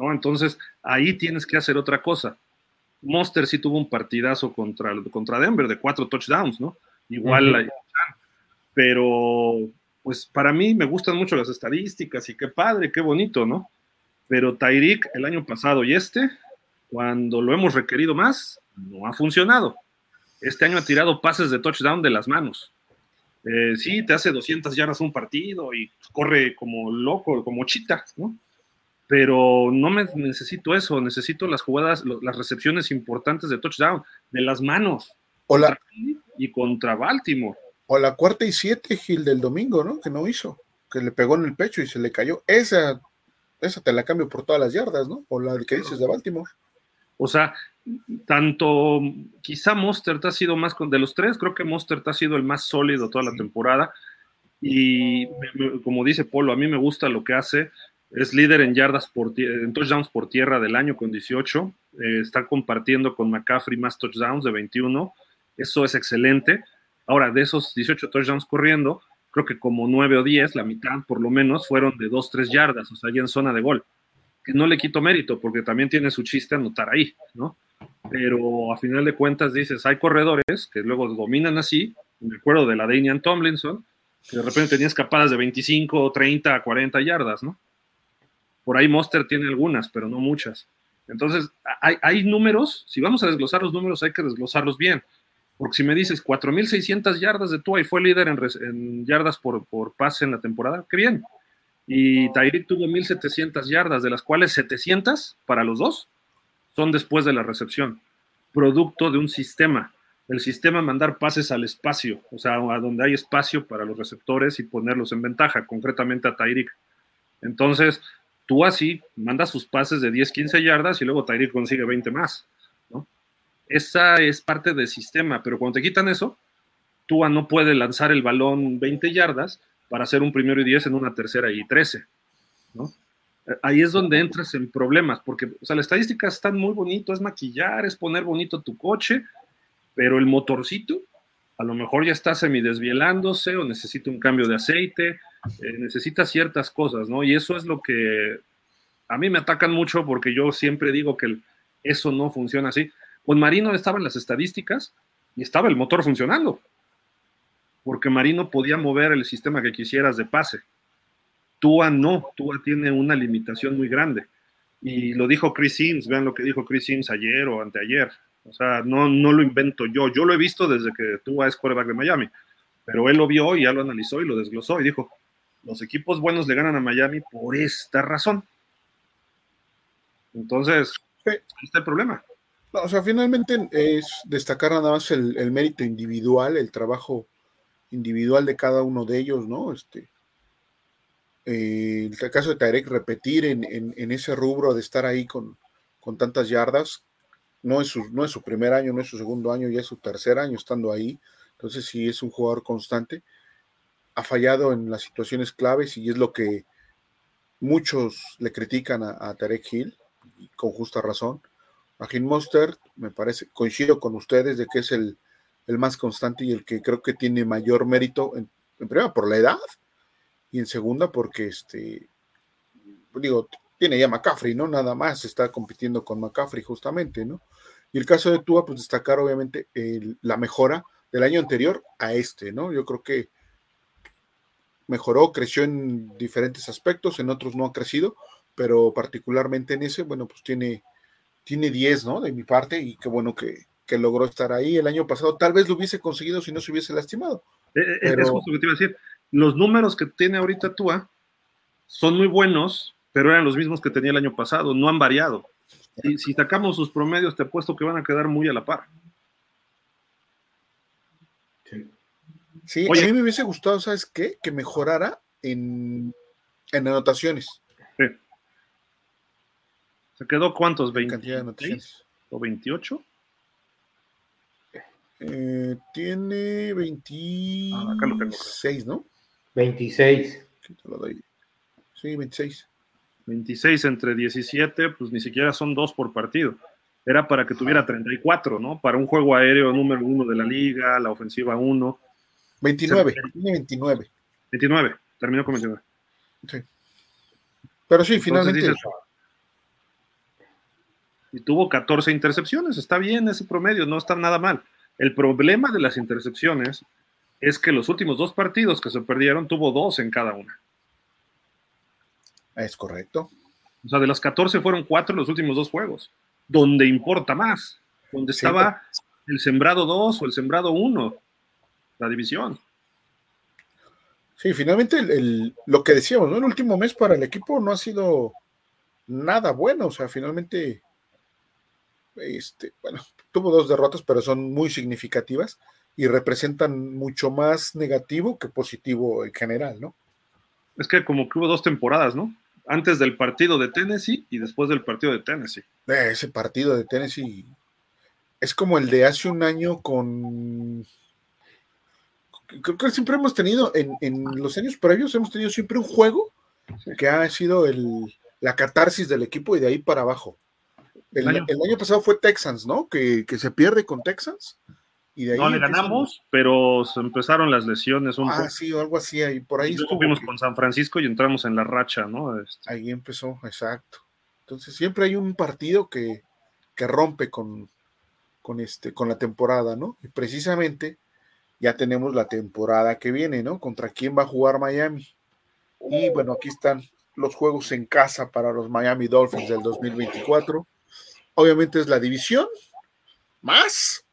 ¿No? 0.03 0.13
Entonces 0.13 0.59
ahí 0.83 1.15
tienes 1.15 1.47
que 1.47 1.57
hacer 1.57 1.77
otra 1.77 2.03
cosa. 2.03 2.37
Monster 3.01 3.47
sí 3.47 3.59
tuvo 3.59 3.79
un 3.79 3.89
partidazo 3.89 4.53
contra, 4.53 4.93
contra 5.11 5.39
Denver 5.39 5.69
de 5.69 5.79
cuatro 5.79 6.09
touchdowns, 6.09 6.61
¿no? 6.61 6.77
Igual, 7.09 7.71
pero 8.75 9.69
pues 10.03 10.27
para 10.27 10.53
mí 10.53 10.75
me 10.75 10.85
gustan 10.85 11.17
mucho 11.17 11.37
las 11.37 11.49
estadísticas 11.49 12.29
y 12.29 12.37
qué 12.37 12.49
padre, 12.49 12.91
qué 12.91 13.01
bonito, 13.01 13.47
¿no? 13.47 13.71
Pero 14.29 14.57
Tyreek 14.57 15.11
el 15.15 15.25
año 15.25 15.45
pasado 15.45 15.85
y 15.85 15.95
este, 15.95 16.31
cuando 16.89 17.41
lo 17.41 17.53
hemos 17.53 17.75
requerido 17.75 18.15
más, 18.15 18.61
no 18.77 19.07
ha 19.07 19.13
funcionado. 19.13 19.77
Este 20.41 20.65
año 20.65 20.79
ha 20.79 20.85
tirado 20.85 21.21
pases 21.21 21.51
de 21.51 21.59
touchdown 21.59 22.03
de 22.03 22.11
las 22.11 22.27
manos. 22.27 22.73
Eh, 23.45 23.77
sí, 23.77 24.05
te 24.07 24.15
hace 24.15 24.31
200 24.31 24.75
yardas 24.75 25.01
un 25.01 25.13
partido 25.13 25.75
y 25.75 25.91
corre 26.13 26.55
como 26.55 26.91
loco, 26.91 27.45
como 27.45 27.65
chita, 27.65 28.05
¿no? 28.17 28.37
Pero 29.13 29.69
no 29.71 29.91
me 29.91 30.07
necesito 30.15 30.75
eso, 30.75 30.99
necesito 31.03 31.47
las 31.47 31.61
jugadas, 31.61 32.03
las 32.23 32.35
recepciones 32.35 32.91
importantes 32.91 33.51
de 33.51 33.59
touchdown, 33.59 34.03
de 34.31 34.41
las 34.41 34.63
manos. 34.63 35.13
y 36.39 36.51
contra 36.51 36.95
Baltimore. 36.95 37.59
O 37.85 37.99
la 37.99 38.15
cuarta 38.15 38.47
y 38.47 38.53
siete, 38.53 38.97
Gil, 38.97 39.23
del 39.23 39.39
domingo, 39.39 39.85
¿no? 39.85 40.01
Que 40.01 40.09
no 40.09 40.27
hizo, 40.27 40.63
que 40.91 41.03
le 41.03 41.13
pegó 41.13 41.35
en 41.35 41.45
el 41.45 41.55
pecho 41.55 41.83
y 41.83 41.87
se 41.87 41.99
le 41.99 42.11
cayó. 42.11 42.43
Esa, 42.47 43.03
esa 43.61 43.83
te 43.83 43.93
la 43.93 44.03
cambio 44.03 44.31
por 44.31 44.47
todas 44.47 44.63
las 44.63 44.73
yardas, 44.73 45.07
¿no? 45.07 45.27
O 45.29 45.39
la 45.39 45.59
que 45.59 45.77
dices 45.77 45.99
de 45.99 46.09
Baltimore. 46.09 46.51
O 47.19 47.27
sea, 47.27 47.53
tanto, 48.25 49.03
quizá 49.43 49.75
Mostert 49.75 50.25
ha 50.25 50.31
sido 50.31 50.57
más, 50.57 50.75
de 50.89 50.99
los 50.99 51.13
tres, 51.13 51.37
creo 51.37 51.55
que 51.55 51.65
Mostert 51.65 52.09
ha 52.09 52.15
sido 52.15 52.37
el 52.37 52.45
más 52.45 52.65
sólido 52.65 53.11
toda 53.11 53.27
la 53.27 53.37
temporada. 53.37 53.93
Y 54.59 55.27
como 55.85 56.03
dice 56.03 56.25
Polo, 56.25 56.55
a 56.55 56.57
mí 56.57 56.67
me 56.67 56.79
gusta 56.79 57.11
lo 57.11 57.23
que 57.25 57.35
hace. 57.35 57.71
Es 58.15 58.35
líder 58.35 58.61
en 58.61 58.75
yardas 58.75 59.09
por 59.09 59.33
en 59.37 59.73
touchdowns 59.73 60.09
por 60.09 60.29
tierra 60.29 60.61
del 60.61 60.77
año 60.77 60.97
con 60.97 61.11
18. 61.11 61.73
Eh, 61.93 62.21
está 62.21 62.45
compartiendo 62.45 63.15
con 63.15 63.31
McCaffrey 63.31 63.79
más 63.79 63.99
touchdowns 63.99 64.45
de 64.45 64.51
21. 64.51 65.15
Eso 65.57 65.85
es 65.85 65.95
excelente. 65.95 66.63
Ahora, 67.07 67.31
de 67.31 67.41
esos 67.41 67.75
18 67.75 68.11
touchdowns 68.11 68.45
corriendo, 68.45 69.01
creo 69.31 69.47
que 69.47 69.59
como 69.59 69.89
9 69.89 70.19
o 70.19 70.23
10, 70.23 70.55
la 70.55 70.63
mitad 70.65 71.01
por 71.07 71.21
lo 71.21 71.31
menos, 71.31 71.67
fueron 71.67 71.97
de 71.99 72.11
2-3 72.11 72.53
yardas, 72.53 72.93
o 72.93 72.97
sea, 72.97 73.11
ahí 73.11 73.19
en 73.19 73.29
zona 73.29 73.53
de 73.53 73.63
gol. 73.63 73.85
Que 74.45 74.53
no 74.53 74.67
le 74.67 74.77
quito 74.77 75.01
mérito, 75.01 75.41
porque 75.41 75.63
también 75.63 75.89
tiene 75.89 76.11
su 76.11 76.23
chiste 76.23 76.55
anotar 76.55 76.91
ahí, 76.91 77.15
¿no? 77.35 77.57
Pero 78.11 78.73
a 78.73 78.77
final 78.77 79.05
de 79.05 79.15
cuentas 79.15 79.55
dices, 79.55 79.87
hay 79.87 79.97
corredores 79.97 80.69
que 80.73 80.81
luego 80.81 81.09
dominan 81.09 81.59
así, 81.59 81.95
me 82.21 82.37
acuerdo 82.37 82.67
de 82.67 82.77
la 82.77 82.87
Danian 82.87 83.23
Tomlinson, 83.23 83.85
que 84.29 84.37
de 84.37 84.43
repente 84.43 84.71
tenía 84.71 84.87
escapadas 84.87 85.31
de 85.31 85.37
25, 85.37 86.13
30, 86.13 86.63
40 86.63 87.01
yardas, 87.01 87.43
¿no? 87.43 87.59
Por 88.65 88.77
ahí 88.77 88.89
Monster 88.89 89.27
tiene 89.27 89.49
algunas, 89.49 89.89
pero 89.89 90.09
no 90.09 90.19
muchas. 90.19 90.69
Entonces, 91.09 91.51
hay, 91.81 91.97
hay 92.01 92.25
números, 92.25 92.85
si 92.89 93.01
vamos 93.01 93.23
a 93.23 93.27
desglosar 93.27 93.63
los 93.63 93.73
números, 93.73 94.03
hay 94.03 94.13
que 94.13 94.23
desglosarlos 94.23 94.79
bien 94.79 95.03
porque 95.63 95.77
si 95.77 95.85
me 95.85 95.95
dices 95.95 96.25
4.600 96.25 97.21
yardas 97.21 97.53
de 97.53 97.61
Tua 97.61 97.81
y 97.81 97.85
fue 97.85 98.01
líder 98.01 98.27
en, 98.27 99.07
yardas 99.07 99.39
por, 99.39 99.65
por, 99.67 99.95
pase 99.95 100.25
en 100.25 100.33
la 100.33 100.41
temporada, 100.41 100.85
qué 100.91 100.97
bien. 100.97 101.23
Y 101.87 102.33
Tyreek 102.33 102.67
tuvo 102.67 102.87
1.700 102.87 103.69
yardas, 103.69 104.03
de 104.03 104.11
las 104.11 104.23
cuales 104.23 104.53
700 104.55 105.37
para 105.47 105.63
los 105.63 105.79
dos 105.79 106.09
son 106.75 106.91
después 106.91 107.25
de 107.25 107.33
la 107.33 107.45
recepción, 107.45 108.01
producto 108.53 109.13
de 109.13 109.19
un 109.19 109.29
sistema. 109.29 109.93
El 110.27 110.41
sistema 110.41 110.83
mandar 110.83 111.19
pases 111.19 111.53
al 111.53 111.63
espacio, 111.63 112.21
o 112.33 112.39
sea, 112.39 112.55
a 112.55 112.81
donde 112.81 113.05
hay 113.05 113.15
espacio 113.15 113.65
para 113.65 113.85
los 113.85 113.97
receptores 113.97 114.59
y 114.59 114.65
ponerlos 114.65 115.13
en 115.13 115.23
ventaja, 115.23 115.65
concretamente 115.65 116.27
a 116.27 116.35
Tyreek. 116.35 116.75
Entonces, 117.41 118.01
tú 118.53 118.67
así 118.67 119.01
mandas 119.17 119.49
sus 119.49 119.65
pases 119.65 120.03
de 120.03 120.11
10, 120.11 120.31
15 120.31 120.63
yardas 120.63 121.01
y 121.01 121.07
luego 121.07 121.25
Tyreek 121.25 121.53
consigue 121.53 121.87
20 121.87 122.11
más 122.11 122.47
esa 123.73 124.17
es 124.17 124.43
parte 124.43 124.75
del 124.75 124.87
sistema, 124.87 125.43
pero 125.43 125.59
cuando 125.59 125.75
te 125.75 125.83
quitan 125.83 126.09
eso, 126.09 126.39
Tua 127.07 127.31
no 127.31 127.49
puede 127.49 127.75
lanzar 127.75 128.13
el 128.13 128.23
balón 128.23 128.79
20 128.79 129.13
yardas 129.13 129.61
para 129.89 130.05
hacer 130.05 130.23
un 130.23 130.33
primero 130.33 130.61
y 130.61 130.65
10 130.65 130.87
en 130.87 130.95
una 130.95 131.15
tercera 131.15 131.51
y 131.51 131.67
13, 131.67 132.05
¿no? 132.75 132.93
Ahí 133.63 133.81
es 133.81 133.91
donde 133.93 134.21
entras 134.21 134.55
en 134.55 134.71
problemas, 134.71 135.21
porque, 135.25 135.47
o 135.47 135.65
sea, 135.65 135.75
las 135.75 135.87
estadísticas 135.87 136.35
están 136.35 136.57
muy 136.57 136.75
bonito, 136.75 137.13
es 137.13 137.21
maquillar, 137.21 137.85
es 137.85 137.97
poner 137.97 138.25
bonito 138.25 138.61
tu 138.61 138.77
coche, 138.77 139.25
pero 139.95 140.19
el 140.19 140.27
motorcito, 140.27 141.01
a 141.59 141.65
lo 141.65 141.75
mejor 141.75 142.05
ya 142.07 142.13
está 142.13 142.35
semidesvielándose 142.35 143.57
o 143.57 143.65
necesita 143.65 144.11
un 144.11 144.21
cambio 144.21 144.47
de 144.47 144.57
aceite, 144.57 145.19
eh, 145.45 145.77
necesita 145.79 146.25
ciertas 146.25 146.71
cosas, 146.71 147.09
¿no? 147.09 147.23
Y 147.25 147.35
eso 147.35 147.57
es 147.57 147.65
lo 147.65 147.81
que 147.81 148.39
a 149.09 149.19
mí 149.19 149.29
me 149.29 149.39
atacan 149.39 149.73
mucho 149.73 150.07
porque 150.07 150.35
yo 150.35 150.53
siempre 150.53 150.93
digo 150.93 151.17
que 151.17 151.39
eso 151.83 152.13
no 152.13 152.31
funciona 152.31 152.69
así. 152.69 152.91
Con 153.25 153.39
Marino 153.39 153.75
estaban 153.75 154.05
las 154.05 154.17
estadísticas 154.17 154.95
y 155.37 155.43
estaba 155.43 155.69
el 155.69 155.77
motor 155.77 156.03
funcionando, 156.03 156.61
porque 157.85 158.11
Marino 158.11 158.51
podía 158.51 158.77
mover 158.77 159.13
el 159.13 159.25
sistema 159.25 159.63
que 159.63 159.73
quisieras 159.73 160.17
de 160.17 160.25
pase. 160.25 160.61
Tua 161.59 161.91
no, 161.91 162.31
Tua 162.37 162.61
tiene 162.65 162.91
una 162.91 163.15
limitación 163.15 163.77
muy 163.77 163.89
grande. 163.89 164.27
Y 164.81 165.15
lo 165.15 165.29
dijo 165.29 165.55
Chris 165.55 165.77
Sims, 165.77 166.09
vean 166.09 166.25
lo 166.25 166.35
que 166.35 166.43
dijo 166.43 166.65
Chris 166.65 166.87
Sims 166.87 167.11
ayer 167.11 167.47
o 167.47 167.63
anteayer. 167.63 168.11
O 168.45 168.53
sea, 168.53 168.83
no, 168.85 169.09
no 169.09 169.33
lo 169.33 169.43
invento 169.43 169.87
yo, 169.87 170.13
yo 170.13 170.25
lo 170.25 170.35
he 170.35 170.37
visto 170.37 170.67
desde 170.67 170.93
que 170.97 171.19
Tua 171.25 171.47
es 171.47 171.57
quarterback 171.57 171.87
de 171.87 171.95
Miami, 171.95 172.29
pero 172.85 173.09
él 173.09 173.17
lo 173.17 173.29
vio 173.29 173.57
y 173.57 173.63
ya 173.63 173.73
lo 173.73 173.83
analizó 173.83 174.21
y 174.21 174.27
lo 174.27 174.37
desglosó 174.37 174.81
y 174.81 174.85
dijo, 174.85 175.11
los 175.63 175.83
equipos 175.83 176.21
buenos 176.21 176.47
le 176.47 176.55
ganan 176.55 176.77
a 176.77 176.81
Miami 176.81 177.21
por 177.21 177.57
esta 177.57 178.03
razón. 178.03 178.45
Entonces, 180.35 180.93
ahí 181.27 181.39
está 181.63 181.79
el 181.79 181.85
problema. 181.85 182.25
No, 182.73 182.83
o 182.83 182.89
sea, 182.89 183.03
finalmente 183.03 183.69
es 183.71 184.07
destacar 184.25 184.73
nada 184.73 184.91
más 184.93 185.11
el, 185.11 185.51
mérito 185.51 185.85
individual, 185.85 186.57
el 186.57 186.71
trabajo 186.73 187.27
individual 187.91 188.47
de 188.47 188.57
cada 188.57 188.83
uno 188.83 189.05
de 189.05 189.19
ellos, 189.19 189.47
¿no? 189.47 189.73
Este, 189.73 190.09
eh, 191.45 192.09
el 192.11 192.31
caso 192.31 192.51
de 192.51 192.57
Tarek 192.57 192.87
repetir 192.87 193.45
en, 193.45 194.13
ese 194.13 194.35
rubro 194.35 194.73
de 194.73 194.81
estar 194.81 195.05
ahí 195.05 195.27
con, 195.27 195.59
tantas 196.17 196.49
yardas, 196.49 197.05
no 197.63 197.81
es, 197.81 197.89
su, 197.89 198.09
no 198.11 198.25
es 198.25 198.31
su 198.31 198.43
primer 198.43 198.73
año, 198.73 198.93
no 198.93 199.03
es 199.03 199.09
su 199.09 199.19
segundo 199.19 199.53
año, 199.53 199.69
ya 199.69 199.81
es 199.81 199.87
su 199.87 199.99
tercer 199.99 200.39
año 200.39 200.57
estando 200.57 200.91
ahí, 200.91 201.21
entonces 201.53 201.85
sí 201.85 202.09
es 202.09 202.23
un 202.23 202.31
jugador 202.31 202.63
constante, 202.63 203.23
ha 204.15 204.23
fallado 204.23 204.73
en 204.73 204.91
las 204.91 205.03
situaciones 205.03 205.53
claves 205.53 205.97
y 205.97 206.11
es 206.11 206.19
lo 206.19 206.33
que 206.33 206.67
muchos 207.61 208.37
le 208.39 208.53
critican 208.53 209.03
a, 209.03 209.17
a 209.19 209.35
Tarek 209.35 209.73
Hill, 209.73 209.97
con 210.57 210.73
justa 210.73 211.01
razón, 211.01 211.43
Agin 212.03 212.25
Monster, 212.25 212.77
me 212.97 213.11
parece, 213.11 213.49
coincido 213.53 214.01
con 214.01 214.17
ustedes 214.17 214.59
de 214.59 214.67
que 214.71 214.81
es 214.81 214.91
el, 214.91 215.19
más 215.67 215.97
constante 215.97 216.45
y 216.45 216.53
el 216.53 216.65
que 216.65 216.83
creo 216.83 217.01
que 217.01 217.15
tiene 217.15 217.45
mayor 217.45 217.87
mérito, 217.87 218.37
en, 218.37 218.51
primera 218.77 219.15
por 219.15 219.29
la 219.29 219.37
edad 219.37 219.59
y 220.51 220.59
en 220.59 220.67
segunda 220.67 221.13
porque, 221.13 221.47
este, 221.47 222.09
digo, 223.15 223.49
tiene 223.79 223.99
ya 223.99 224.09
McCaffrey, 224.09 224.55
¿no? 224.55 224.67
Nada 224.67 224.97
más 224.97 225.25
está 225.25 225.53
compitiendo 225.53 226.05
con 226.05 226.21
McCaffrey 226.21 226.63
justamente, 226.63 227.25
¿no? 227.25 227.41
Y 227.93 227.99
el 227.99 228.07
caso 228.07 228.31
de 228.31 228.41
Tua, 228.41 228.67
pues 228.67 228.81
destacar 228.81 229.21
obviamente 229.21 229.69
la 230.23 230.37
mejora 230.37 230.85
del 231.13 231.23
año 231.23 231.41
anterior 231.41 231.85
a 231.99 232.13
este, 232.15 232.53
¿no? 232.53 232.73
Yo 232.73 232.85
creo 232.85 233.03
que 233.03 233.31
mejoró, 234.87 235.33
creció 235.33 235.63
en 235.63 236.17
diferentes 236.19 236.69
aspectos, 236.69 237.21
en 237.21 237.31
otros 237.31 237.55
no 237.55 237.67
ha 237.67 237.73
crecido, 237.73 238.17
pero 238.55 238.93
particularmente 238.93 239.75
en 239.75 239.83
ese, 239.83 240.03
bueno, 240.03 240.27
pues 240.27 240.43
tiene 240.43 240.83
tiene 241.45 241.71
10, 241.71 242.05
¿no? 242.07 242.21
De 242.21 242.33
mi 242.33 242.45
parte, 242.45 242.81
y 242.81 242.97
qué 242.97 243.09
bueno 243.09 243.35
que, 243.35 243.67
logró 243.99 244.25
estar 244.25 244.55
ahí 244.55 244.79
el 244.79 244.87
año 244.87 245.07
pasado. 245.07 245.37
Tal 245.37 245.53
vez 245.53 245.69
lo 245.69 245.75
hubiese 245.75 246.01
conseguido 246.01 246.41
si 246.41 246.51
no 246.51 246.63
se 246.63 246.73
hubiese 246.73 246.95
lastimado. 246.95 247.45
Eh, 247.75 247.81
eh, 248.01 248.17
es 248.19 248.31
justo 248.31 248.51
lo 248.51 248.55
que 248.55 248.59
te 248.59 248.67
iba 248.67 248.73
a 248.73 248.79
decir. 248.79 248.97
Los 249.31 249.55
números 249.55 249.97
que 249.97 250.07
tiene 250.07 250.39
ahorita 250.39 250.75
Tua 250.75 251.11
son 251.87 252.17
muy 252.17 252.27
buenos, 252.27 252.97
pero 253.13 253.31
eran 253.31 253.45
los 253.45 253.55
mismos 253.55 253.83
que 253.83 253.91
tenía 253.91 254.13
el 254.13 254.17
año 254.17 254.35
pasado, 254.35 254.73
no 254.73 254.89
han 254.89 254.99
variado. 254.99 255.47
Y 256.03 256.17
si 256.17 256.33
sacamos 256.33 256.77
sus 256.77 256.91
promedios, 256.91 257.37
te 257.37 257.43
apuesto 257.43 257.77
que 257.77 257.85
van 257.85 257.99
a 257.99 258.03
quedar 258.03 258.29
muy 258.29 258.49
a 258.49 258.55
la 258.55 258.65
par. 258.65 258.87
Sí, 261.65 261.91
a 262.65 263.07
mí 263.07 263.13
me 263.13 263.23
hubiese 263.23 263.43
gustado, 263.43 263.81
¿sabes 263.81 264.07
qué? 264.07 264.39
Que 264.43 264.53
mejorara 264.53 265.21
en, 265.43 266.15
en 266.73 266.89
anotaciones. 266.89 267.49
¿Se 270.15 270.27
quedó 270.27 270.55
cuántos? 270.55 270.93
¿20 270.93 271.09
cantidad 271.09 271.39
de 271.39 271.45
noticias. 271.45 272.05
¿O 272.31 272.39
28? 272.39 273.03
Eh, 275.21 275.77
tiene 275.95 276.75
26, 276.75 277.75
ah, 277.75 278.85
¿no? 278.87 279.05
26. 279.55 280.47
Sí, 281.95 282.17
26. 282.17 282.69
26 283.27 283.85
entre 283.85 284.15
17, 284.15 284.91
pues 284.91 285.13
ni 285.13 285.21
siquiera 285.21 285.53
son 285.53 285.75
dos 285.75 285.93
por 285.93 286.13
partido. 286.13 286.57
Era 287.05 287.27
para 287.27 287.47
que 287.47 287.55
tuviera 287.55 287.85
34, 287.85 288.59
¿no? 288.59 288.81
Para 288.81 288.99
un 288.99 289.07
juego 289.07 289.35
aéreo 289.35 289.73
número 289.73 290.05
uno 290.05 290.25
de 290.25 290.37
la 290.37 290.45
liga, 290.45 290.99
la 290.99 291.11
ofensiva 291.11 291.57
1. 291.57 291.99
29, 292.63 293.15
tiene 293.33 293.53
29. 293.53 294.11
29, 294.53 294.97
terminó 295.19 295.45
con 295.45 295.55
29. 295.55 295.83
Sí. 296.49 296.63
Pero 297.89 298.05
sí, 298.05 298.21
finalmente. 298.21 298.73
y 301.33 301.41
tuvo 301.41 301.69
14 301.69 302.11
intercepciones, 302.11 302.79
está 302.79 302.99
bien 302.99 303.29
ese 303.29 303.45
promedio, 303.45 303.85
no 303.85 303.99
está 303.99 304.15
nada 304.15 304.39
mal. 304.39 304.63
El 304.97 305.15
problema 305.15 305.71
de 305.73 305.81
las 305.81 305.97
intercepciones 305.97 306.85
es 307.41 307.59
que 307.59 307.73
los 307.73 307.89
últimos 307.89 308.17
dos 308.17 308.33
partidos 308.33 308.81
que 308.81 308.91
se 308.91 309.01
perdieron 309.01 309.49
tuvo 309.49 309.73
dos 309.73 309.99
en 309.99 310.11
cada 310.11 310.33
una. 310.33 310.61
Es 312.55 312.77
correcto. 312.77 313.31
O 313.85 313.89
sea, 313.89 313.99
de 313.99 314.07
las 314.07 314.21
14 314.21 314.61
fueron 314.61 314.85
cuatro 314.85 315.15
en 315.15 315.19
los 315.19 315.29
últimos 315.29 315.57
dos 315.57 315.69
juegos, 315.69 316.13
donde 316.47 316.87
importa 316.87 317.35
más, 317.35 317.81
donde 318.13 318.33
estaba 318.33 318.83
el 319.27 319.41
sembrado 319.41 319.87
2 319.87 320.23
o 320.23 320.25
el 320.25 320.33
sembrado 320.33 320.71
1, 320.71 321.17
la 321.99 322.09
división. 322.09 322.59
Sí, 324.37 324.53
finalmente 324.55 324.99
lo 325.67 325.85
que 325.85 325.95
decíamos, 325.95 326.29
¿no? 326.29 326.37
El 326.37 326.45
último 326.45 326.77
mes 326.77 326.95
para 326.95 327.15
el 327.15 327.23
equipo 327.23 327.61
no 327.61 327.71
ha 327.71 327.77
sido 327.77 328.33
nada 329.07 329.53
bueno, 329.53 329.87
o 329.87 329.91
sea, 329.91 330.09
finalmente, 330.09 330.83
este, 332.17 332.73
bueno, 332.83 333.01
tuvo 333.31 333.53
dos 333.53 333.69
derrotas, 333.69 334.03
pero 334.03 334.21
son 334.21 334.53
muy 334.53 334.69
significativas 334.69 335.59
y 335.97 336.07
representan 336.07 336.95
mucho 336.95 337.31
más 337.31 337.77
negativo 337.77 338.39
que 338.39 338.49
positivo 338.49 339.25
en 339.25 339.33
general, 339.33 339.81
¿no? 339.81 339.95
Es 340.79 340.89
que 340.89 341.05
como 341.05 341.29
que 341.29 341.39
hubo 341.39 341.47
dos 341.47 341.63
temporadas, 341.63 342.17
¿no? 342.17 342.35
Antes 342.67 342.99
del 342.99 343.17
partido 343.17 343.59
de 343.59 343.69
Tennessee 343.69 344.27
y 344.31 344.39
después 344.39 344.69
del 344.69 344.83
partido 344.83 345.13
de 345.13 345.19
Tennessee. 345.21 345.65
Ese 345.87 346.29
partido 346.29 346.77
de 346.77 346.85
Tennessee 346.85 347.45
es 348.41 348.55
como 348.55 348.79
el 348.79 348.89
de 348.89 349.05
hace 349.05 349.29
un 349.29 349.43
año 349.43 349.83
con... 349.83 350.87
Creo 352.61 352.77
que 352.77 352.91
siempre 352.91 353.15
hemos 353.15 353.35
tenido, 353.35 353.73
en, 353.75 354.25
los 354.37 354.59
años 354.59 354.77
previos, 354.77 355.15
hemos 355.15 355.31
tenido 355.31 355.51
siempre 355.51 355.79
un 355.79 355.85
juego 355.85 356.33
que 356.99 357.09
ha 357.09 357.29
sido 357.31 357.67
el, 357.67 358.15
la 358.41 358.57
catarsis 358.57 359.09
del 359.09 359.23
equipo 359.23 359.57
y 359.57 359.61
de 359.61 359.69
ahí 359.69 359.79
para 359.79 360.03
abajo. 360.03 360.39
El, 361.13 361.29
año, 361.29 361.47
pasado 361.79 362.01
fue 362.01 362.19
Texans, 362.19 362.67
¿no? 362.67 362.89
Que, 362.89 363.27
que, 363.27 363.39
se 363.39 363.51
pierde 363.51 363.85
con 363.85 364.03
Texans 364.03 364.59
no 365.15 365.51
le 365.51 365.59
ganamos, 365.59 366.23
pero 366.31 366.85
se 366.85 367.01
empezaron 367.01 367.51
las 367.51 367.67
lesiones 367.67 368.19
un 368.19 368.31
ah, 368.31 368.49
sí, 368.49 368.73
o 368.73 368.81
algo 368.81 368.97
así, 368.97 369.23
ahí 369.23 369.41
por 369.41 369.61
ahí. 369.61 369.77
fuimos 369.77 370.21
con 370.21 370.39
San 370.39 370.57
Francisco 370.57 371.01
y 371.01 371.07
entramos 371.07 371.45
en 371.45 371.55
la 371.55 371.65
racha, 371.65 372.07
¿no? 372.07 372.41
Este. 372.41 372.73
Ahí 372.73 372.91
empezó, 372.91 373.39
exacto. 373.45 373.99
Entonces 374.41 374.75
siempre 374.75 375.05
hay 375.05 375.17
un 375.17 375.35
partido 375.35 375.89
que, 375.89 376.23
que 376.75 376.87
rompe 376.87 377.29
con, 377.29 377.69
con, 378.41 378.61
este, 378.61 378.95
con 378.95 379.09
la 379.09 379.19
temporada, 379.19 379.77
¿no? 379.77 379.99
Y 380.03 380.09
precisamente 380.09 380.99
ya 381.63 381.77
tenemos 381.77 382.13
la 382.13 382.27
temporada 382.27 382.99
que 382.99 383.13
viene, 383.13 383.41
¿no? 383.41 383.61
¿Contra 383.61 383.89
quién 383.89 384.19
va 384.19 384.25
a 384.25 384.27
jugar 384.27 384.59
Miami? 384.59 385.07
Y 385.89 386.11
bueno, 386.11 386.33
aquí 386.33 386.49
están 386.49 386.83
los 387.15 387.37
juegos 387.37 387.71
en 387.71 387.87
casa 387.87 388.33
para 388.33 388.53
los 388.53 388.69
Miami 388.69 389.07
Dolphins 389.07 389.49
del 389.49 389.63
2024. 389.63 390.67
Obviamente 391.35 391.79
es 391.79 391.87
la 391.87 392.01
división, 392.01 392.49
más 393.43 394.05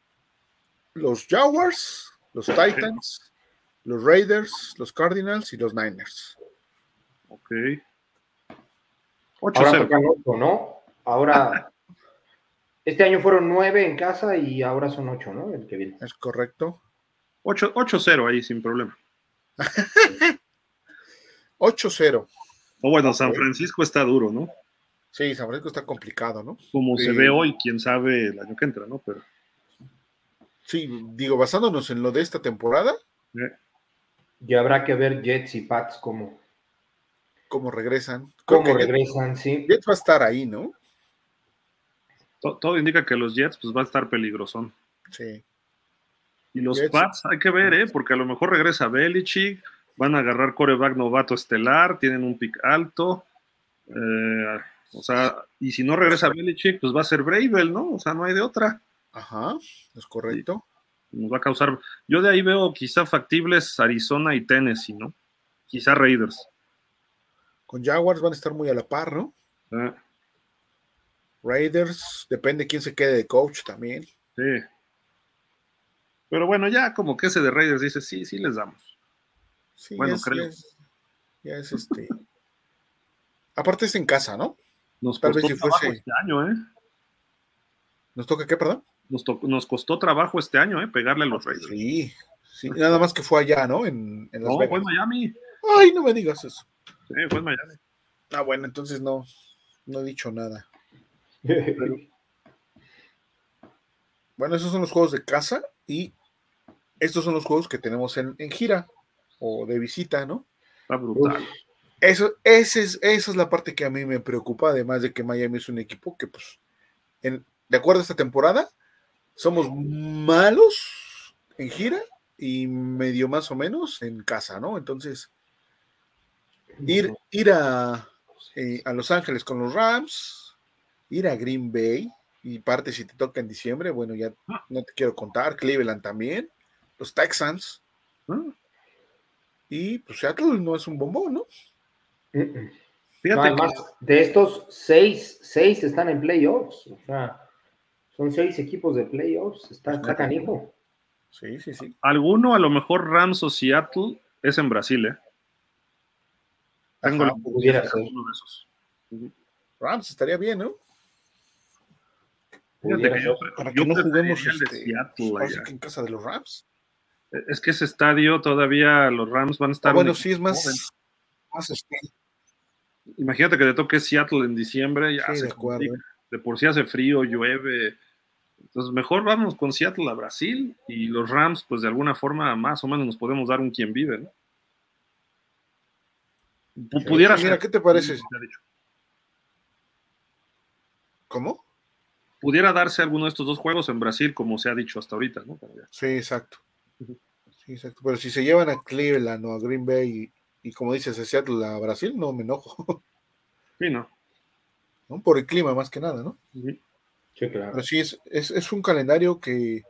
los 0.94 1.26
Jaguars, 1.26 2.12
los 2.34 2.46
Titans, 2.46 3.32
los 3.82 4.04
Raiders, 4.04 4.76
los 4.78 4.92
Cardinals 4.92 5.52
y 5.52 5.56
los 5.56 5.74
Niners. 5.74 6.38
Ok. 7.30 7.50
8 9.40 9.66
ahora 9.66 9.88
¿no? 10.38 10.82
Ahora, 11.04 11.72
este 12.84 13.02
año 13.02 13.18
fueron 13.18 13.48
9 13.48 13.86
en 13.86 13.96
casa 13.96 14.36
y 14.36 14.62
ahora 14.62 14.88
son 14.88 15.08
8, 15.08 15.34
¿no? 15.34 15.52
El 15.52 15.66
que 15.66 15.76
viene. 15.76 15.98
Es 16.00 16.14
correcto. 16.14 16.80
8-0 17.42 18.28
ahí 18.28 18.42
sin 18.42 18.62
problema. 18.62 18.96
8-0. 21.58 22.26
O 22.82 22.90
bueno, 22.90 23.12
San 23.12 23.34
Francisco 23.34 23.82
está 23.82 24.02
duro, 24.04 24.30
¿no? 24.32 24.48
Sí, 25.10 25.34
San 25.34 25.46
Francisco 25.46 25.68
está 25.68 25.84
complicado, 25.84 26.42
¿no? 26.42 26.56
Como 26.72 26.96
se 26.96 27.12
ve 27.12 27.28
hoy, 27.28 27.56
quién 27.62 27.78
sabe 27.78 28.28
el 28.28 28.40
año 28.40 28.56
que 28.56 28.64
entra, 28.64 28.86
¿no? 28.86 28.98
Pero. 29.04 29.20
Sí, 30.62 30.88
digo, 31.14 31.36
basándonos 31.36 31.90
en 31.90 32.02
lo 32.02 32.12
de 32.12 32.20
esta 32.20 32.40
temporada. 32.40 32.94
Y 34.46 34.54
habrá 34.54 34.84
que 34.84 34.94
ver 34.94 35.22
Jets 35.22 35.56
y 35.56 35.62
Pats 35.62 35.98
cómo, 36.00 36.40
cómo 37.48 37.70
regresan. 37.70 38.32
Cómo 38.44 38.72
regresan, 38.72 39.36
sí. 39.36 39.66
Jets 39.68 39.86
va 39.86 39.92
a 39.92 39.94
estar 39.94 40.22
ahí, 40.22 40.46
¿no? 40.46 40.72
Todo, 42.40 42.78
indica 42.78 43.04
que 43.04 43.16
los 43.16 43.34
Jets 43.34 43.58
pues 43.60 43.74
va 43.76 43.82
a 43.82 43.84
estar 43.84 44.08
peligrosón. 44.08 44.72
Sí. 45.10 45.44
Y 46.52 46.60
los 46.60 46.80
Pats 46.90 47.22
hay 47.26 47.38
que 47.38 47.50
ver, 47.50 47.74
¿eh? 47.74 47.86
Porque 47.86 48.14
a 48.14 48.16
lo 48.16 48.26
mejor 48.26 48.50
regresa 48.50 48.88
Belichick, 48.88 49.62
van 49.96 50.14
a 50.14 50.18
agarrar 50.18 50.54
coreback 50.54 50.96
novato 50.96 51.34
estelar, 51.34 51.98
tienen 51.98 52.24
un 52.24 52.38
pick 52.38 52.58
alto. 52.64 53.24
Eh, 53.86 54.58
o 54.92 55.02
sea, 55.02 55.36
y 55.60 55.72
si 55.72 55.84
no 55.84 55.96
regresa 55.96 56.28
Belichick, 56.28 56.80
pues 56.80 56.94
va 56.94 57.02
a 57.02 57.04
ser 57.04 57.22
Bravel, 57.22 57.72
¿no? 57.72 57.92
O 57.92 57.98
sea, 57.98 58.14
no 58.14 58.24
hay 58.24 58.34
de 58.34 58.40
otra. 58.40 58.80
Ajá, 59.12 59.56
es 59.94 60.06
correcto. 60.06 60.64
Nos 61.12 61.32
va 61.32 61.38
a 61.38 61.40
causar. 61.40 61.78
Yo 62.06 62.22
de 62.22 62.30
ahí 62.30 62.42
veo 62.42 62.72
quizá 62.72 63.06
factibles 63.06 63.78
Arizona 63.78 64.34
y 64.34 64.46
Tennessee, 64.46 64.94
¿no? 64.94 65.14
Quizá 65.66 65.94
Raiders. 65.94 66.48
Con 67.66 67.84
Jaguars 67.84 68.20
van 68.20 68.32
a 68.32 68.36
estar 68.36 68.52
muy 68.52 68.68
a 68.68 68.74
la 68.74 68.86
par, 68.86 69.12
¿no? 69.12 69.34
Ah. 69.72 69.94
Raiders, 71.42 72.26
depende 72.28 72.66
quién 72.66 72.82
se 72.82 72.94
quede 72.94 73.16
de 73.16 73.26
coach 73.26 73.62
también. 73.64 74.04
Sí. 74.36 74.42
Pero 76.30 76.46
bueno, 76.46 76.68
ya 76.68 76.94
como 76.94 77.16
que 77.16 77.26
ese 77.26 77.40
de 77.40 77.50
Raiders 77.50 77.82
dice, 77.82 78.00
sí, 78.00 78.24
sí 78.24 78.38
les 78.38 78.54
damos. 78.54 78.96
Sí, 79.74 79.96
bueno, 79.96 80.16
creo. 80.18 80.48
Ya 81.42 81.56
es, 81.56 81.72
este. 81.72 82.08
Aparte 83.56 83.86
es 83.86 83.94
en 83.96 84.06
casa, 84.06 84.36
¿no? 84.36 84.56
Nos 85.00 85.20
Tal 85.20 85.32
vez 85.32 85.44
si 85.44 85.54
fuese... 85.54 85.88
este 85.88 86.10
año, 86.22 86.48
¿eh? 86.48 86.54
¿Nos 88.14 88.26
toca 88.26 88.46
qué, 88.46 88.56
perdón? 88.56 88.84
Nos, 89.08 89.66
costó 89.66 89.98
trabajo 89.98 90.38
este 90.38 90.58
año, 90.58 90.80
¿eh? 90.80 90.86
Pegarle 90.86 91.24
a 91.24 91.26
los 91.26 91.44
Raiders. 91.44 91.66
Sí, 91.66 92.12
sí, 92.44 92.70
nada 92.70 92.98
más 93.00 93.12
que 93.12 93.22
fue 93.22 93.40
allá, 93.40 93.66
¿no? 93.66 93.84
En, 93.84 94.30
en 94.32 94.42
no, 94.42 94.54
fue 94.54 94.66
en 94.66 94.82
Miami. 94.84 95.34
Ay, 95.78 95.92
no 95.92 96.04
me 96.04 96.14
digas 96.14 96.44
eso. 96.44 96.64
Sí, 97.08 97.14
fue 97.28 97.40
en 97.40 97.44
Miami. 97.44 97.74
Ah, 98.30 98.42
bueno, 98.42 98.66
entonces 98.66 99.00
no, 99.00 99.26
no 99.86 100.00
he 100.00 100.04
dicho 100.04 100.30
nada. 100.30 100.68
bueno, 104.36 104.54
esos 104.54 104.70
son 104.70 104.82
los 104.82 104.92
juegos 104.92 105.10
de 105.10 105.24
casa 105.24 105.64
y 105.86 106.14
estos 107.00 107.24
son 107.24 107.34
los 107.34 107.44
juegos 107.44 107.68
que 107.68 107.78
tenemos 107.78 108.16
en, 108.16 108.36
gira 108.50 108.86
o 109.38 109.66
de 109.66 109.78
visita, 109.78 110.26
¿no? 110.26 110.46
Está 110.82 110.96
brutal. 110.96 111.46
Eso, 112.00 112.34
ese 112.44 112.82
es, 112.82 112.98
esa 113.02 113.30
es 113.30 113.36
la 113.36 113.50
parte 113.50 113.74
que 113.74 113.84
a 113.84 113.90
mí 113.90 114.06
me 114.06 114.20
preocupa, 114.20 114.70
además 114.70 115.02
de 115.02 115.12
que 115.12 115.24
Miami 115.24 115.58
es 115.58 115.68
un 115.68 115.78
equipo 115.78 116.16
que, 116.16 116.26
pues, 116.26 116.58
en, 117.22 117.44
de 117.68 117.76
acuerdo 117.76 118.00
a 118.00 118.02
esta 118.02 118.14
temporada, 118.14 118.70
somos 119.34 119.70
malos 119.70 121.34
en 121.58 121.70
gira 121.70 122.00
y 122.38 122.66
medio 122.66 123.28
más 123.28 123.50
o 123.50 123.54
menos 123.54 124.00
en 124.02 124.22
casa, 124.22 124.60
¿no? 124.60 124.78
Entonces, 124.78 125.30
ir, 126.86 127.12
ir 127.30 127.50
a, 127.52 128.08
eh, 128.56 128.82
a 128.84 128.92
Los 128.92 129.10
Ángeles 129.10 129.44
con 129.44 129.58
los 129.58 129.74
Rams, 129.74 130.56
ir 131.10 131.28
a 131.28 131.36
Green 131.36 131.70
Bay, 131.70 132.10
y 132.42 132.58
parte 132.60 132.92
si 132.92 133.04
te 133.04 133.14
toca 133.14 133.40
en 133.40 133.48
diciembre, 133.48 133.90
bueno, 133.90 134.14
ya 134.14 134.32
no 134.68 134.82
te 134.82 134.92
quiero 134.94 135.14
contar, 135.14 135.56
Cleveland 135.56 136.02
también, 136.02 136.50
los 137.00 137.14
Texans, 137.14 137.82
y 139.68 139.98
pues 140.00 140.20
Seattle 140.20 140.60
no 140.60 140.76
es 140.76 140.86
un 140.86 140.98
bombón, 140.98 141.34
¿no? 141.34 141.46
Fíjate 143.22 143.56
de 144.00 144.20
estos 144.20 144.66
seis, 144.68 145.38
seis 145.42 145.82
están 145.82 146.10
en 146.10 146.20
playoffs, 146.20 146.86
o 146.86 146.98
sea, 147.06 147.40
son 148.10 148.30
seis 148.30 148.58
equipos 148.58 148.94
de 148.96 149.06
playoffs, 149.06 149.70
está, 149.70 149.94
está 149.94 150.14
canijo. 150.14 150.74
Sí, 151.30 151.58
sí, 151.60 151.72
sí. 151.72 151.96
Alguno, 152.02 152.54
a 152.54 152.58
lo 152.58 152.68
mejor 152.68 153.08
Rams 153.08 153.42
o 153.42 153.50
Seattle, 153.50 154.20
es 154.42 154.58
en 154.58 154.68
Brasil, 154.68 155.06
¿eh? 155.06 155.16
Tengo 157.00 157.24
Ajá, 157.24 157.34
pudiera 157.42 157.82
ser. 157.88 158.02
uno 158.02 158.24
de 158.24 158.32
esos. 158.32 158.68
Rams 159.78 160.10
estaría 160.10 160.36
bien, 160.36 160.58
¿no? 160.58 160.74
Fíjate 162.82 163.12
que 163.12 163.22
yo, 163.22 163.36
para 163.56 163.72
que 163.72 163.84
no 163.84 164.02
juguemos 164.02 164.44
este, 164.44 164.84
Seattle, 164.84 165.32
en 165.68 165.78
casa 165.78 166.02
de 166.02 166.10
los 166.10 166.22
Rams. 166.22 166.66
Es 167.48 167.60
que 167.60 167.70
ese 167.70 167.84
estadio 167.84 168.40
todavía 168.40 169.10
los 169.10 169.28
Rams 169.28 169.58
van 169.58 169.70
a 169.70 169.72
estar. 169.72 169.90
Ah, 169.90 169.94
bueno, 169.94 170.14
sí 170.14 170.32
es 170.32 170.40
más, 170.40 170.92
más 171.52 171.70
este, 171.70 171.96
imagínate 173.16 173.56
que 173.56 173.64
te 173.64 173.74
toque 173.74 174.00
Seattle 174.00 174.44
en 174.44 174.54
diciembre, 174.54 175.16
ya 175.16 175.34
se 175.34 175.46
de, 175.46 175.92
de 176.30 176.38
por 176.38 176.58
sí 176.58 176.66
hace 176.66 176.84
frío, 176.84 177.24
llueve. 177.24 177.96
Entonces, 178.60 178.92
mejor 178.92 179.24
vamos 179.24 179.54
con 179.56 179.72
Seattle 179.72 180.10
a 180.10 180.14
Brasil 180.14 180.76
y 180.88 181.06
los 181.06 181.30
Rams, 181.30 181.64
pues 181.68 181.82
de 181.82 181.88
alguna 181.88 182.14
forma 182.14 182.54
más 182.56 182.84
o 182.84 182.88
menos 182.88 183.06
nos 183.06 183.16
podemos 183.16 183.48
dar 183.48 183.60
un 183.60 183.70
quien 183.70 183.92
vive, 183.92 184.18
¿no? 184.18 184.32
pudiera 187.06 187.36
Mira, 187.36 187.58
¿qué 187.58 187.68
te 187.68 187.80
parece? 187.80 188.18
¿Cómo? 191.28 191.64
Pudiera 192.40 192.72
darse 192.72 193.02
alguno 193.02 193.24
de 193.24 193.30
estos 193.30 193.46
dos 193.46 193.58
juegos 193.58 193.88
en 193.88 194.00
Brasil, 194.00 194.32
como 194.34 194.56
se 194.58 194.70
ha 194.70 194.74
dicho 194.74 194.98
hasta 194.98 195.14
ahorita, 195.14 195.42
¿no? 195.46 195.58
Sí, 195.90 196.06
exacto. 196.06 196.58
Sí, 197.06 197.72
exacto. 197.72 198.00
Pero 198.04 198.16
si 198.16 198.30
se 198.30 198.44
llevan 198.44 198.68
a 198.70 198.82
Cleveland 198.82 199.44
o 199.44 199.52
a 199.52 199.60
Green 199.60 199.84
Bay 199.84 200.32
y, 200.62 200.72
como 200.72 200.92
dices, 200.92 201.18
a 201.18 201.24
Seattle 201.24 201.64
a 201.64 201.78
Brasil, 201.78 202.14
no 202.16 202.32
me 202.32 202.42
enojo. 202.42 203.04
Sí, 203.78 203.88
no. 203.88 204.10
¿No? 205.08 205.22
Por 205.22 205.38
el 205.38 205.46
clima, 205.46 205.74
más 205.74 205.88
que 205.88 206.00
nada, 206.00 206.22
¿no? 206.22 206.36
Sí, 206.52 207.48
claro. 207.48 207.70
Pero 207.72 207.82
sí, 207.82 207.98
es, 207.98 208.20
es 208.26 208.72
un 208.72 208.82
calendario 208.82 209.40
que 209.40 209.84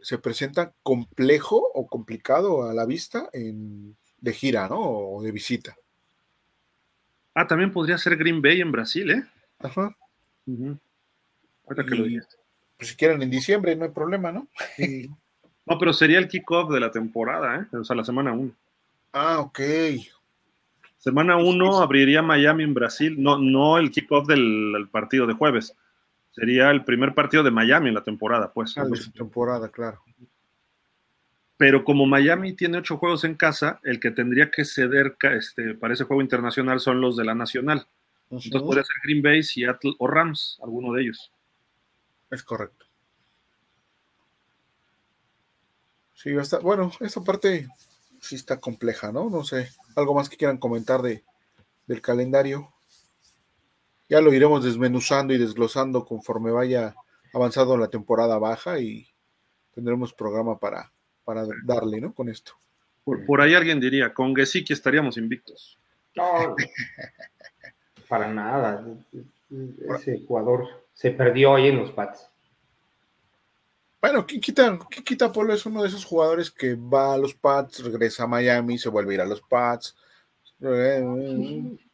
se 0.00 0.18
presenta 0.18 0.72
complejo 0.82 1.56
o 1.74 1.86
complicado 1.88 2.68
a 2.68 2.74
la 2.74 2.86
vista 2.86 3.28
en, 3.32 3.96
de 4.20 4.32
gira, 4.32 4.68
¿no? 4.68 4.80
O 4.80 5.22
de 5.22 5.32
visita. 5.32 5.76
Ah, 7.34 7.46
también 7.46 7.72
podría 7.72 7.98
ser 7.98 8.16
Green 8.16 8.42
Bay 8.42 8.60
en 8.60 8.72
Brasil, 8.72 9.10
¿eh? 9.10 9.22
Ajá. 9.58 9.96
Ahorita 10.46 11.84
que 11.84 11.94
lo 11.94 12.22
Pues 12.76 12.90
si 12.90 12.96
quieren 12.96 13.22
en 13.22 13.30
diciembre, 13.30 13.76
no 13.76 13.84
hay 13.84 13.90
problema, 13.90 14.32
¿no? 14.32 14.48
no, 15.68 15.78
pero 15.78 15.92
sería 15.92 16.18
el 16.18 16.28
kickoff 16.28 16.70
de 16.70 16.80
la 16.80 16.90
temporada, 16.90 17.56
¿eh? 17.56 17.76
O 17.76 17.84
sea, 17.84 17.96
la 17.96 18.04
semana 18.04 18.32
1. 18.32 18.50
Ah, 19.12 19.40
ok. 19.40 19.60
Semana 20.98 21.36
1 21.36 21.80
abriría 21.80 22.22
Miami 22.22 22.64
en 22.64 22.74
Brasil, 22.74 23.16
no, 23.18 23.38
no 23.38 23.78
el 23.78 23.90
kickoff 23.90 24.26
del 24.26 24.88
partido 24.90 25.26
de 25.26 25.34
jueves. 25.34 25.74
Sería 26.32 26.70
el 26.70 26.84
primer 26.84 27.14
partido 27.14 27.42
de 27.42 27.50
Miami 27.50 27.88
en 27.88 27.94
la 27.94 28.02
temporada, 28.02 28.52
pues. 28.52 28.76
Ah, 28.76 28.84
de 28.84 28.98
temporada, 29.12 29.68
claro 29.70 30.00
pero 31.58 31.84
como 31.84 32.06
Miami 32.06 32.54
tiene 32.54 32.78
ocho 32.78 32.96
juegos 32.96 33.24
en 33.24 33.34
casa, 33.34 33.80
el 33.82 33.98
que 33.98 34.12
tendría 34.12 34.50
que 34.50 34.64
ceder 34.64 35.16
este, 35.22 35.74
para 35.74 35.92
ese 35.92 36.04
juego 36.04 36.22
internacional 36.22 36.78
son 36.78 37.00
los 37.00 37.16
de 37.16 37.24
la 37.24 37.34
nacional. 37.34 37.86
Entonces 38.30 38.62
podría 38.62 38.84
ser 38.84 38.96
Green 39.02 39.22
Bay, 39.22 39.42
Seattle 39.42 39.94
o 39.98 40.06
Rams, 40.06 40.58
alguno 40.62 40.92
de 40.92 41.02
ellos. 41.02 41.32
Es 42.30 42.44
correcto. 42.44 42.86
Sí, 46.18 46.30
está, 46.36 46.58
bueno, 46.58 46.90
esta 46.98 47.20
parte 47.20 47.68
sí 48.20 48.34
está 48.34 48.58
compleja, 48.58 49.12
¿no? 49.12 49.30
No 49.30 49.44
sé, 49.44 49.68
algo 49.94 50.14
más 50.14 50.28
que 50.28 50.36
quieran 50.36 50.58
comentar 50.58 51.00
de, 51.00 51.22
del 51.86 52.02
calendario. 52.02 52.72
Ya 54.08 54.20
lo 54.20 54.34
iremos 54.34 54.64
desmenuzando 54.64 55.32
y 55.32 55.38
desglosando 55.38 56.04
conforme 56.04 56.50
vaya 56.50 56.96
avanzando 57.32 57.76
la 57.76 57.86
temporada 57.86 58.36
baja 58.36 58.80
y 58.80 59.06
tendremos 59.72 60.12
programa 60.12 60.58
para, 60.58 60.90
para 61.24 61.46
darle, 61.64 62.00
¿no? 62.00 62.12
Con 62.12 62.28
esto. 62.28 62.52
Por, 63.04 63.40
ahí 63.40 63.54
alguien 63.54 63.78
diría, 63.78 64.12
con 64.12 64.34
Gesicki 64.34 64.72
estaríamos 64.72 65.18
invictos. 65.18 65.78
No, 66.16 66.56
para 68.08 68.26
nada. 68.26 68.84
Ese 69.94 70.24
jugador 70.26 70.66
se 70.94 71.12
perdió 71.12 71.52
hoy 71.52 71.68
en 71.68 71.78
los 71.78 71.92
Pats. 71.92 72.28
Bueno, 74.00 74.24
¿quién 74.26 74.40
quita, 74.40 74.78
quita 75.04 75.32
Polo? 75.32 75.52
Es 75.52 75.66
uno 75.66 75.82
de 75.82 75.88
esos 75.88 76.04
jugadores 76.04 76.50
que 76.50 76.76
va 76.76 77.14
a 77.14 77.18
los 77.18 77.34
Pats, 77.34 77.82
regresa 77.82 78.24
a 78.24 78.28
Miami, 78.28 78.78
se 78.78 78.88
vuelve 78.88 79.12
a 79.12 79.14
ir 79.14 79.20
a 79.22 79.26
los 79.26 79.40
Pats. 79.40 79.96
Eh, 80.60 81.00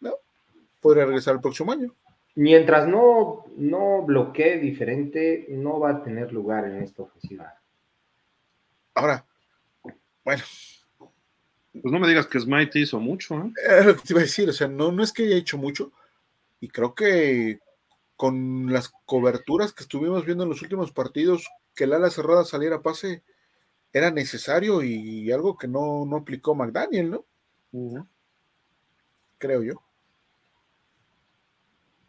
no, 0.01 0.15
podría 0.81 1.07
regresar 1.07 1.35
el 1.35 1.41
próximo 1.41 1.73
año. 1.73 1.95
Mientras 2.35 2.87
no, 2.87 3.47
no 3.57 4.03
bloquee 4.03 4.59
diferente, 4.59 5.47
no 5.49 5.81
va 5.81 5.91
a 5.91 6.03
tener 6.03 6.33
lugar 6.33 6.67
en 6.67 6.83
esta 6.83 7.03
ofensiva. 7.03 7.55
Ahora, 8.95 9.25
bueno. 10.25 10.43
Pues 11.73 11.93
no 11.93 11.99
me 11.99 12.07
digas 12.07 12.27
que 12.27 12.39
Smite 12.39 12.79
hizo 12.79 13.01
mucho, 13.01 13.35
¿eh? 13.35 13.53
Es 13.81 13.87
lo 13.87 13.97
que 13.97 14.03
te 14.03 14.13
iba 14.13 14.21
a 14.21 14.25
decir, 14.25 14.49
o 14.49 14.53
sea, 14.53 14.69
no, 14.69 14.93
no 14.93 15.03
es 15.03 15.13
que 15.13 15.25
haya 15.25 15.37
hecho 15.37 15.59
mucho, 15.59 15.91
y 16.61 16.69
creo 16.69 16.95
que 16.95 17.59
con 18.17 18.73
las 18.73 18.93
coberturas 19.05 19.73
que 19.73 19.83
estuvimos 19.83 20.25
viendo 20.25 20.45
en 20.45 20.51
los 20.51 20.63
últimos 20.63 20.93
partidos, 20.93 21.49
que 21.75 21.85
el 21.85 21.93
ala 21.93 22.11
cerrada 22.11 22.45
saliera 22.45 22.77
a 22.77 22.83
pase 22.83 23.22
era 23.93 24.11
necesario 24.11 24.83
y 24.83 25.31
algo 25.31 25.57
que 25.57 25.68
no, 25.68 26.05
no 26.05 26.16
aplicó 26.16 26.55
McDaniel, 26.55 27.11
¿no? 27.11 27.27
Creo 29.39 29.62
yo. 29.62 29.83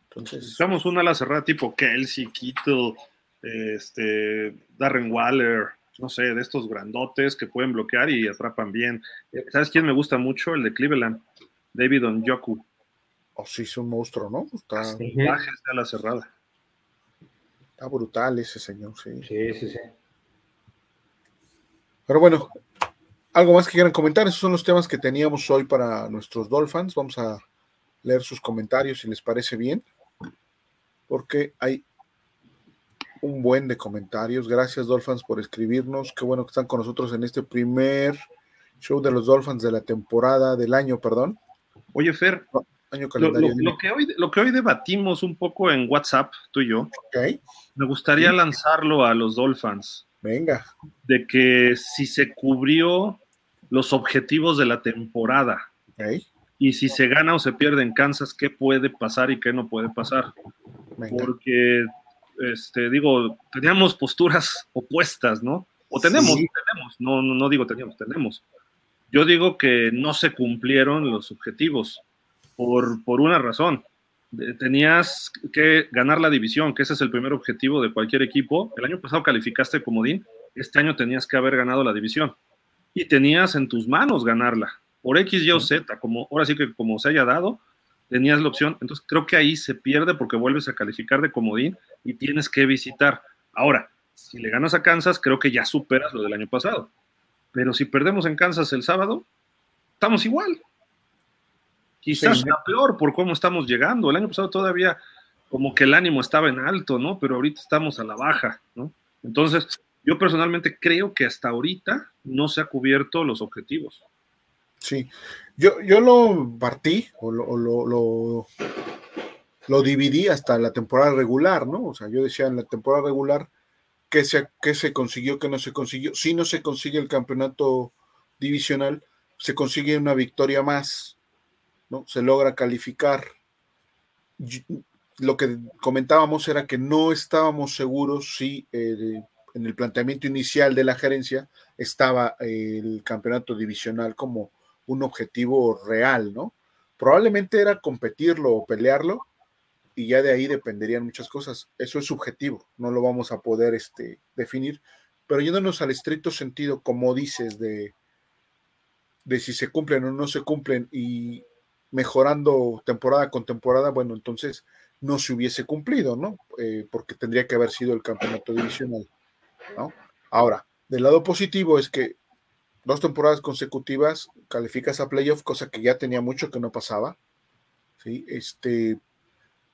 Entonces. 0.09 0.51
Estamos 0.51 0.85
una 0.85 1.01
ala 1.01 1.13
cerrada 1.13 1.43
tipo 1.43 1.75
Kelsey, 1.75 2.27
Kittle, 2.27 2.95
este, 3.41 4.55
Darren 4.77 5.11
Waller, 5.11 5.69
no 5.99 6.09
sé, 6.09 6.23
de 6.23 6.41
estos 6.41 6.67
grandotes 6.67 7.35
que 7.35 7.47
pueden 7.47 7.73
bloquear 7.73 8.09
y 8.09 8.27
atrapan 8.27 8.71
bien. 8.71 9.03
Eh, 9.31 9.45
¿Sabes 9.51 9.69
quién 9.69 9.85
me 9.85 9.93
gusta 9.93 10.17
mucho? 10.17 10.53
El 10.53 10.63
de 10.63 10.73
Cleveland, 10.73 11.21
David 11.73 12.05
Onyoku. 12.05 12.65
Oh, 13.33 13.45
sí, 13.45 13.63
es 13.63 13.77
un 13.77 13.89
monstruo, 13.89 14.29
¿no? 14.29 14.47
Está, 14.53 14.81
a 14.81 15.73
la 15.73 15.85
cerrada. 15.85 16.33
Está 17.75 17.89
brutal 17.89 18.39
ese 18.39 18.57
señor, 18.57 18.93
sí. 18.97 19.21
Sí, 19.27 19.53
sí, 19.53 19.69
sí. 19.69 19.79
Pero 22.07 22.21
bueno, 22.21 22.47
algo 23.33 23.53
más 23.53 23.65
que 23.67 23.73
quieran 23.73 23.91
comentar. 23.91 24.25
Esos 24.25 24.39
son 24.39 24.53
los 24.53 24.63
temas 24.63 24.87
que 24.87 24.97
teníamos 24.97 25.49
hoy 25.49 25.65
para 25.65 26.09
nuestros 26.09 26.47
Dolphins. 26.47 26.95
Vamos 26.95 27.17
a 27.17 27.37
leer 28.01 28.21
sus 28.21 28.39
comentarios 28.39 29.01
si 29.01 29.09
les 29.09 29.21
parece 29.21 29.57
bien. 29.57 29.83
Porque 31.05 31.53
hay 31.59 31.83
un 33.21 33.41
buen 33.41 33.67
de 33.67 33.75
comentarios. 33.75 34.47
Gracias, 34.47 34.87
Dolphins, 34.87 35.23
por 35.23 35.41
escribirnos. 35.41 36.13
Qué 36.15 36.23
bueno 36.23 36.45
que 36.45 36.51
están 36.51 36.67
con 36.67 36.79
nosotros 36.79 37.11
en 37.11 37.25
este 37.25 37.43
primer 37.43 38.17
show 38.79 39.01
de 39.01 39.11
los 39.11 39.25
Dolphins 39.25 39.63
de 39.63 39.71
la 39.73 39.81
temporada, 39.81 40.55
del 40.55 40.73
año, 40.73 41.01
perdón. 41.01 41.37
Oye, 41.91 42.13
Fer, 42.13 42.47
año 42.95 43.09
lo, 43.13 43.77
que 43.77 43.91
hoy, 43.91 44.07
lo 44.17 44.31
que 44.31 44.39
hoy 44.39 44.51
debatimos 44.51 45.23
un 45.23 45.35
poco 45.35 45.71
en 45.71 45.87
WhatsApp, 45.89 46.33
tú 46.51 46.61
y 46.61 46.69
yo, 46.69 46.89
me 47.75 47.85
gustaría 47.85 48.31
lanzarlo 48.31 49.05
a 49.05 49.13
los 49.13 49.35
Dolphins. 49.35 50.07
Venga. 50.21 50.65
De 51.03 51.27
que 51.27 51.75
si 51.75 52.05
se 52.05 52.33
cubrió 52.33 53.19
los 53.69 53.93
objetivos 53.93 54.57
de 54.57 54.65
la 54.65 54.81
temporada. 54.81 55.71
Y 56.57 56.73
si 56.73 56.89
se 56.89 57.07
gana 57.07 57.35
o 57.35 57.39
se 57.39 57.53
pierde 57.53 57.81
en 57.83 57.93
Kansas, 57.93 58.33
¿qué 58.33 58.49
puede 58.49 58.89
pasar 58.89 59.31
y 59.31 59.39
qué 59.39 59.51
no 59.53 59.67
puede 59.67 59.89
pasar? 59.89 60.33
Porque 61.19 61.85
este, 62.39 62.89
digo, 62.89 63.37
teníamos 63.51 63.95
posturas 63.95 64.67
opuestas, 64.73 65.43
¿no? 65.43 65.67
O 65.89 65.99
tenemos, 65.99 66.35
tenemos, 66.35 66.95
no, 66.99 67.21
no, 67.21 67.49
digo 67.49 67.65
teníamos, 67.65 67.95
tenemos. 67.97 68.43
Yo 69.11 69.23
digo 69.23 69.57
que 69.57 69.91
no 69.93 70.13
se 70.13 70.31
cumplieron 70.31 71.09
los 71.11 71.31
objetivos 71.31 72.01
por, 72.55 73.03
por 73.03 73.21
una 73.21 73.39
razón. 73.39 73.83
Tenías 74.59 75.31
que 75.53 75.87
ganar 75.91 76.19
la 76.19 76.29
división, 76.29 76.73
que 76.73 76.83
ese 76.83 76.93
es 76.93 77.01
el 77.01 77.11
primer 77.11 77.33
objetivo 77.33 77.81
de 77.81 77.93
cualquier 77.93 78.21
equipo. 78.21 78.73
El 78.77 78.85
año 78.85 78.99
pasado 78.99 79.23
calificaste 79.23 79.81
como 79.81 80.03
Dean, 80.03 80.25
este 80.55 80.79
año 80.79 80.95
tenías 80.95 81.27
que 81.27 81.37
haber 81.37 81.55
ganado 81.55 81.83
la 81.83 81.93
división. 81.93 82.35
Y 82.93 83.05
tenías 83.05 83.55
en 83.55 83.67
tus 83.67 83.87
manos 83.87 84.23
ganarla, 84.23 84.79
por 85.01 85.17
X, 85.17 85.43
Y 85.43 85.51
o 85.51 85.59
Z, 85.59 85.99
como, 85.99 86.27
ahora 86.31 86.45
sí 86.45 86.55
que 86.55 86.73
como 86.73 86.97
se 86.97 87.09
haya 87.09 87.25
dado, 87.25 87.59
tenías 88.09 88.41
la 88.41 88.47
opción. 88.47 88.77
Entonces 88.81 89.05
creo 89.07 89.25
que 89.25 89.35
ahí 89.35 89.55
se 89.55 89.75
pierde 89.75 90.15
porque 90.15 90.37
vuelves 90.37 90.67
a 90.67 90.73
calificar 90.73 91.21
de 91.21 91.31
comodín 91.31 91.77
y 92.03 92.13
tienes 92.13 92.49
que 92.49 92.65
visitar. 92.65 93.21
Ahora, 93.53 93.89
si 94.13 94.39
le 94.39 94.49
ganas 94.49 94.73
a 94.73 94.81
Kansas, 94.81 95.19
creo 95.19 95.39
que 95.39 95.51
ya 95.51 95.65
superas 95.65 96.13
lo 96.13 96.23
del 96.23 96.33
año 96.33 96.47
pasado. 96.47 96.89
Pero 97.51 97.73
si 97.73 97.85
perdemos 97.85 98.25
en 98.25 98.35
Kansas 98.35 98.71
el 98.73 98.83
sábado, 98.83 99.25
estamos 99.93 100.25
igual. 100.25 100.61
Quizás 102.05 102.37
está 102.37 102.63
peor 102.63 102.97
por 102.97 103.13
cómo 103.13 103.33
estamos 103.33 103.65
llegando. 103.65 104.11
El 104.11 104.17
año 104.17 104.27
pasado 104.27 104.47
todavía 104.51 104.95
como 105.49 105.73
que 105.73 105.85
el 105.85 105.95
ánimo 105.95 106.21
estaba 106.21 106.49
en 106.49 106.59
alto, 106.59 106.99
¿no? 106.99 107.17
Pero 107.17 107.33
ahorita 107.33 107.59
estamos 107.59 107.99
a 107.99 108.03
la 108.03 108.15
baja, 108.15 108.61
¿no? 108.75 108.93
Entonces, 109.23 109.67
yo 110.03 110.19
personalmente 110.19 110.77
creo 110.79 111.15
que 111.15 111.25
hasta 111.25 111.49
ahorita 111.49 112.11
no 112.23 112.47
se 112.47 112.61
ha 112.61 112.65
cubierto 112.65 113.23
los 113.23 113.41
objetivos. 113.41 114.03
Sí, 114.77 115.09
yo, 115.57 115.81
yo 115.81 115.99
lo 115.99 116.59
partí 116.59 117.07
o 117.21 117.31
lo, 117.31 117.57
lo, 117.57 118.45
lo, 119.67 119.81
dividí 119.81 120.27
hasta 120.27 120.59
la 120.59 120.71
temporada 120.71 121.15
regular, 121.15 121.65
¿no? 121.65 121.85
O 121.85 121.95
sea, 121.95 122.07
yo 122.07 122.21
decía 122.21 122.45
en 122.45 122.57
la 122.57 122.65
temporada 122.65 123.05
regular 123.05 123.49
que 124.09 124.25
se, 124.25 124.49
que 124.61 124.75
se 124.75 124.93
consiguió, 124.93 125.39
que 125.39 125.49
no 125.49 125.57
se 125.57 125.73
consiguió. 125.73 126.13
Si 126.13 126.35
no 126.35 126.45
se 126.45 126.61
consigue 126.61 126.99
el 126.99 127.07
campeonato 127.07 127.93
divisional, 128.37 129.03
se 129.39 129.55
consigue 129.55 129.97
una 129.97 130.13
victoria 130.13 130.61
más, 130.61 131.14
¿no? 131.89 132.05
Se 132.07 132.21
logra 132.21 132.55
calificar. 132.55 133.25
Lo 135.19 135.37
que 135.37 135.59
comentábamos 135.81 136.47
era 136.47 136.67
que 136.67 136.77
no 136.77 137.11
estábamos 137.11 137.75
seguros 137.75 138.35
si 138.35 138.67
eh, 138.71 139.21
en 139.53 139.65
el 139.65 139.75
planteamiento 139.75 140.27
inicial 140.27 140.75
de 140.75 140.83
la 140.83 140.95
gerencia 140.95 141.49
estaba 141.77 142.35
el 142.39 143.01
campeonato 143.03 143.55
divisional 143.55 144.15
como 144.15 144.51
un 144.87 145.01
objetivo 145.03 145.79
real, 145.85 146.33
¿no? 146.33 146.53
Probablemente 146.97 147.59
era 147.59 147.79
competirlo 147.79 148.53
o 148.53 148.65
pelearlo 148.65 149.27
y 149.95 150.07
ya 150.07 150.21
de 150.21 150.31
ahí 150.31 150.47
dependerían 150.47 151.03
muchas 151.03 151.29
cosas. 151.29 151.69
Eso 151.77 151.99
es 151.99 152.05
subjetivo, 152.05 152.67
no 152.77 152.91
lo 152.91 153.01
vamos 153.01 153.31
a 153.31 153.39
poder 153.39 153.73
este, 153.73 154.19
definir, 154.35 154.81
pero 155.25 155.41
yéndonos 155.41 155.81
al 155.81 155.91
estricto 155.91 156.31
sentido, 156.31 156.81
como 156.81 157.13
dices, 157.15 157.57
de, 157.57 157.95
de 159.23 159.39
si 159.39 159.53
se 159.53 159.69
cumplen 159.69 160.03
o 160.03 160.11
no 160.11 160.27
se 160.27 160.41
cumplen 160.41 160.87
y 160.91 161.43
mejorando 161.95 162.83
temporada 162.85 163.29
con 163.29 163.45
temporada, 163.45 163.89
bueno, 163.89 164.15
entonces 164.15 164.65
no 164.99 165.17
se 165.17 165.31
hubiese 165.31 165.63
cumplido, 165.63 166.17
¿no? 166.17 166.37
Eh, 166.57 166.85
porque 166.91 167.15
tendría 167.15 167.47
que 167.47 167.55
haber 167.55 167.71
sido 167.71 167.93
el 167.93 168.03
campeonato 168.03 168.53
divisional, 168.53 169.07
¿no? 169.77 169.93
Ahora, 170.29 170.67
del 170.89 171.03
lado 171.03 171.23
positivo 171.23 171.79
es 171.79 171.89
que 171.89 172.17
dos 172.83 172.99
temporadas 172.99 173.39
consecutivas 173.39 174.27
calificas 174.49 174.99
a 174.99 175.07
playoff, 175.07 175.41
cosa 175.43 175.69
que 175.69 175.81
ya 175.81 175.97
tenía 175.97 176.19
mucho 176.19 176.51
que 176.51 176.59
no 176.59 176.69
pasaba, 176.69 177.17
¿sí? 178.03 178.25
Este, 178.27 178.99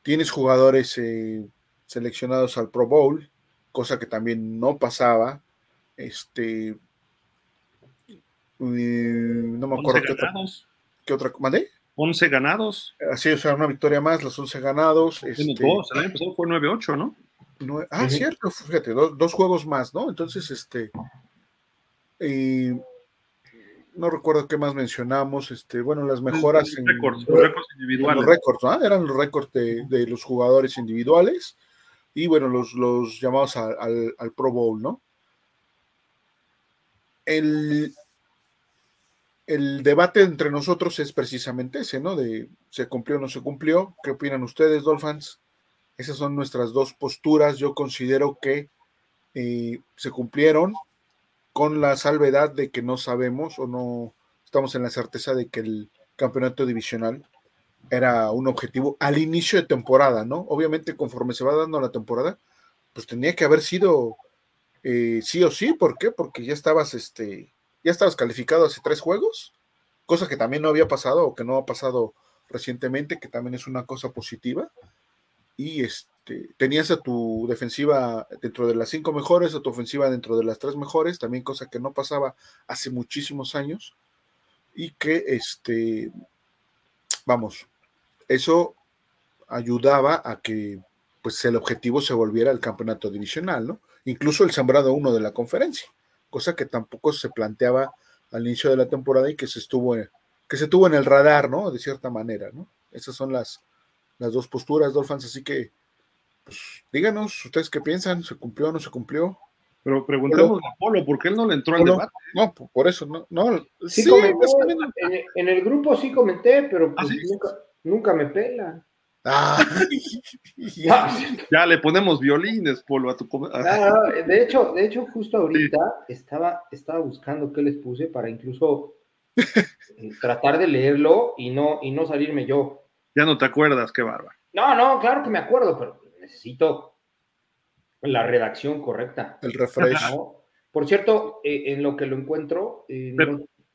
tienes 0.04 0.30
jugadores 0.30 0.96
eh, 1.00 1.44
seleccionados 1.88 2.56
al 2.60 2.70
Pro 2.70 2.86
Bowl, 2.86 3.32
cosa 3.72 3.98
que 3.98 4.06
también 4.06 4.60
no 4.60 4.78
pasaba, 4.78 5.42
este, 5.98 6.78
eh, 8.08 8.18
no 8.60 9.68
me 9.68 9.80
acuerdo 9.80 10.02
qué 10.06 10.14
otra, 10.14 10.32
qué 11.04 11.14
otra, 11.16 11.34
¿mandé? 11.40 11.68
11 12.04 12.30
ganados. 12.30 12.96
Así, 13.12 13.30
o 13.30 13.38
sea, 13.38 13.54
una 13.54 13.68
victoria 13.68 14.02
más, 14.02 14.24
los 14.24 14.38
11 14.38 14.60
ganados. 14.60 15.24
Este, 15.24 15.44
el 15.44 16.00
año 16.00 16.12
pasado 16.12 16.36
fue 16.36 16.48
9-8, 16.48 16.98
¿no? 16.98 17.16
ah, 17.92 18.10
cierto, 18.10 18.50
fíjate, 18.50 18.92
dos, 18.92 19.34
juegos 19.34 19.68
más, 19.68 19.94
¿no? 19.94 20.10
Entonces, 20.10 20.50
este. 20.50 20.90
no 23.94 24.10
recuerdo 24.10 24.48
qué 24.48 24.58
más 24.58 24.74
mencionamos, 24.74 25.52
este, 25.52 25.82
bueno, 25.82 26.04
las 26.08 26.24
mejoras 26.24 26.76
en 26.76 26.88
récords, 26.88 27.24
los 27.28 27.40
récords 27.40 27.68
individuales. 27.76 28.24
Los 28.24 28.26
récords, 28.26 28.64
¿no? 28.64 28.84
Eran 28.84 29.06
los 29.06 29.16
récords 29.16 29.52
de, 29.52 30.08
los 30.08 30.24
jugadores 30.24 30.80
individuales 30.80 31.56
y 32.16 32.26
bueno, 32.26 32.48
los, 32.48 32.74
los 32.74 33.22
llamados 33.22 33.56
al, 33.58 34.16
al 34.18 34.32
Pro 34.32 34.52
Bowl, 34.52 34.82
¿no? 34.82 35.02
El, 37.26 37.94
el 39.48 39.84
debate 39.84 40.22
entre 40.22 40.52
nosotros 40.52 41.00
es 41.00 41.14
precisamente 41.14 41.80
ese, 41.80 42.00
¿no? 42.00 42.16
De 42.16 42.50
se 42.70 42.88
cumplió 42.88 43.18
o 43.18 43.22
no 43.22 43.28
se 43.28 43.42
cumplió. 43.42 43.96
¿Qué 44.04 44.12
opinan 44.12 44.44
ustedes, 44.44 44.84
Dolphins? 44.84 45.40
Esas 45.98 46.18
son 46.18 46.36
nuestras 46.36 46.72
dos 46.74 46.94
posturas. 46.94 47.58
Yo 47.58 47.74
considero 47.74 48.38
que 48.42 48.70
eh, 49.34 49.80
se 49.96 50.12
cumplieron 50.12 50.74
con 51.54 51.82
la 51.82 51.98
salvedad 51.98 52.52
de 52.52 52.72
que 52.72 52.82
no 52.82 52.98
sabemos 52.98 53.60
o 53.60 53.68
no 53.68 54.14
estamos 54.46 54.76
en 54.76 54.84
la 54.84 54.90
certeza 54.90 55.34
de 55.34 55.50
que 55.50 55.62
el 55.62 55.90
campeonato 56.16 56.66
divisional 56.66 57.26
era 57.90 58.32
un 58.32 58.48
objetivo 58.48 58.96
al 59.00 59.18
inicio 59.18 59.60
de 59.60 59.68
temporada, 59.68 60.24
¿no? 60.24 60.46
Obviamente 60.50 60.96
conforme 60.96 61.34
se 61.34 61.44
va 61.44 61.56
dando 61.56 61.82
la 61.82 61.92
temporada, 61.92 62.40
pues 62.94 63.08
tenía 63.08 63.36
que 63.36 63.44
haber 63.44 63.62
sido 63.62 64.18
eh, 64.84 65.22
sí 65.24 65.44
o 65.44 65.52
sí. 65.52 65.74
¿Por 65.74 65.98
qué? 65.98 66.12
Porque 66.12 66.46
ya 66.46 66.54
estabas, 66.54 66.94
este, 66.94 67.54
ya 67.84 67.92
estabas 67.92 68.16
calificado 68.16 68.66
hace 68.66 68.82
tres 68.84 69.00
juegos, 69.00 69.54
cosa 70.06 70.28
que 70.28 70.38
también 70.38 70.62
no 70.62 70.70
había 70.70 70.88
pasado 70.88 71.26
o 71.26 71.36
que 71.36 71.44
no 71.44 71.58
ha 71.58 71.66
pasado 71.66 72.14
recientemente, 72.50 73.20
que 73.20 73.28
también 73.28 73.56
es 73.56 73.68
una 73.68 73.86
cosa 73.86 74.12
positiva. 74.12 74.72
Y 75.58 75.84
este, 75.84 76.50
tenías 76.58 76.92
a 76.92 76.98
tu 76.98 77.46
defensiva 77.48 78.28
dentro 78.42 78.68
de 78.68 78.76
las 78.76 78.90
cinco 78.90 79.14
mejores, 79.14 79.56
a 79.56 79.62
tu 79.62 79.70
ofensiva 79.70 80.10
dentro 80.10 80.38
de 80.38 80.44
las 80.44 80.60
tres 80.60 80.76
mejores, 80.76 81.20
también 81.20 81.44
cosa 81.44 81.68
que 81.68 81.80
no 81.80 81.94
pasaba 81.94 82.36
hace 82.68 82.90
muchísimos 82.90 83.56
años. 83.56 83.96
Y 84.74 84.92
que, 84.92 85.24
este, 85.28 86.12
vamos, 87.26 87.68
eso 88.28 88.76
ayudaba 89.48 90.22
a 90.24 90.40
que 90.40 90.80
pues 91.22 91.44
el 91.46 91.56
objetivo 91.56 92.02
se 92.02 92.14
volviera 92.14 92.52
el 92.52 92.60
campeonato 92.60 93.12
divisional, 93.12 93.68
¿no? 93.68 93.80
Incluso 94.06 94.44
el 94.44 94.52
sembrado 94.52 94.94
uno 94.94 95.14
de 95.14 95.20
la 95.20 95.34
conferencia 95.34 95.88
cosa 96.32 96.56
que 96.56 96.66
tampoco 96.66 97.14
se 97.14 97.30
planteaba 97.30 97.94
al 98.32 98.48
inicio 98.48 98.72
de 98.72 98.78
la 98.78 98.88
temporada 98.88 99.30
y 99.30 99.36
que 99.36 99.46
se 99.46 99.60
estuvo 99.60 99.96
que 100.50 100.58
se 100.58 100.68
tuvo 100.68 100.88
en 100.88 100.96
el 100.96 101.06
radar, 101.06 101.50
¿no? 101.50 101.70
De 101.70 101.78
cierta 101.78 102.10
manera, 102.10 102.50
¿no? 102.52 102.68
Esas 102.92 103.16
son 103.16 103.32
las, 103.32 103.64
las 104.18 104.34
dos 104.34 104.48
posturas, 104.48 104.94
Dolphins, 104.94 105.26
así 105.26 105.44
que 105.44 105.72
pues, 106.44 106.58
díganos, 106.92 107.46
ustedes 107.46 107.70
qué 107.70 107.80
piensan, 107.80 108.24
¿se 108.24 108.36
cumplió 108.36 108.70
o 108.70 108.72
no 108.72 108.80
se 108.80 108.90
cumplió? 108.90 109.38
Pero 109.84 110.06
preguntemos 110.06 110.60
a 110.60 110.76
Polo, 110.78 111.06
¿por 111.06 111.18
qué 111.18 111.30
él 111.30 111.36
no 111.36 111.48
le 111.48 111.56
entró 111.56 111.76
al 111.76 111.84
debate? 111.84 112.12
No, 112.36 112.54
por 112.54 112.88
eso, 112.88 113.06
no. 113.06 113.26
no 113.30 113.66
sí, 113.88 114.08
comenté, 114.08 115.26
en, 115.36 115.48
el 115.48 115.62
grupo 115.64 115.96
sí 115.96 116.12
comenté, 116.12 116.64
pero 116.64 116.94
pues 116.94 117.10
¿Ah, 117.10 117.16
nunca, 117.30 117.60
nunca 117.84 118.14
me 118.14 118.28
pela. 118.28 118.86
Ah. 119.24 119.64
ya 121.52 121.66
le 121.66 121.78
ponemos 121.78 122.20
violines, 122.20 122.82
Polo, 122.84 123.10
a 123.10 123.18
tu 123.18 123.30
ah, 123.54 124.12
De 124.26 124.44
hecho, 124.44 124.74
de 124.74 124.86
hecho, 124.86 125.06
justo 125.14 125.38
ahorita 125.38 125.78
estaba, 126.08 126.64
estaba 126.72 127.00
buscando 127.00 127.54
qué 127.54 127.62
les 127.62 127.78
puse 127.78 128.08
para 128.08 128.30
incluso 128.30 128.96
eh, 129.36 129.44
tratar 130.22 130.58
de 130.58 130.68
leerlo 130.68 131.36
y 131.38 131.52
no, 131.52 131.80
y 131.82 131.92
no 131.92 132.06
salirme 132.06 132.46
yo. 132.46 132.88
Ya 133.16 133.26
no 133.26 133.38
te 133.38 133.46
acuerdas, 133.46 133.92
qué 133.92 134.02
bárbaro. 134.02 134.36
No, 134.54 134.76
no, 134.76 135.00
claro 135.00 135.24
que 135.24 135.30
me 135.30 135.40
acuerdo, 135.40 135.78
pero 135.78 136.02
necesito 136.20 136.98
la 138.02 138.26
redacción 138.26 138.82
correcta. 138.82 139.38
El 139.42 139.54
refresh. 139.54 140.00
Por 140.72 140.88
cierto, 140.88 141.42
eh, 141.44 141.74
en 141.74 141.84
lo 141.84 141.96
que 141.96 142.06
lo 142.06 142.16
encuentro, 142.16 142.86
eh, 142.88 143.16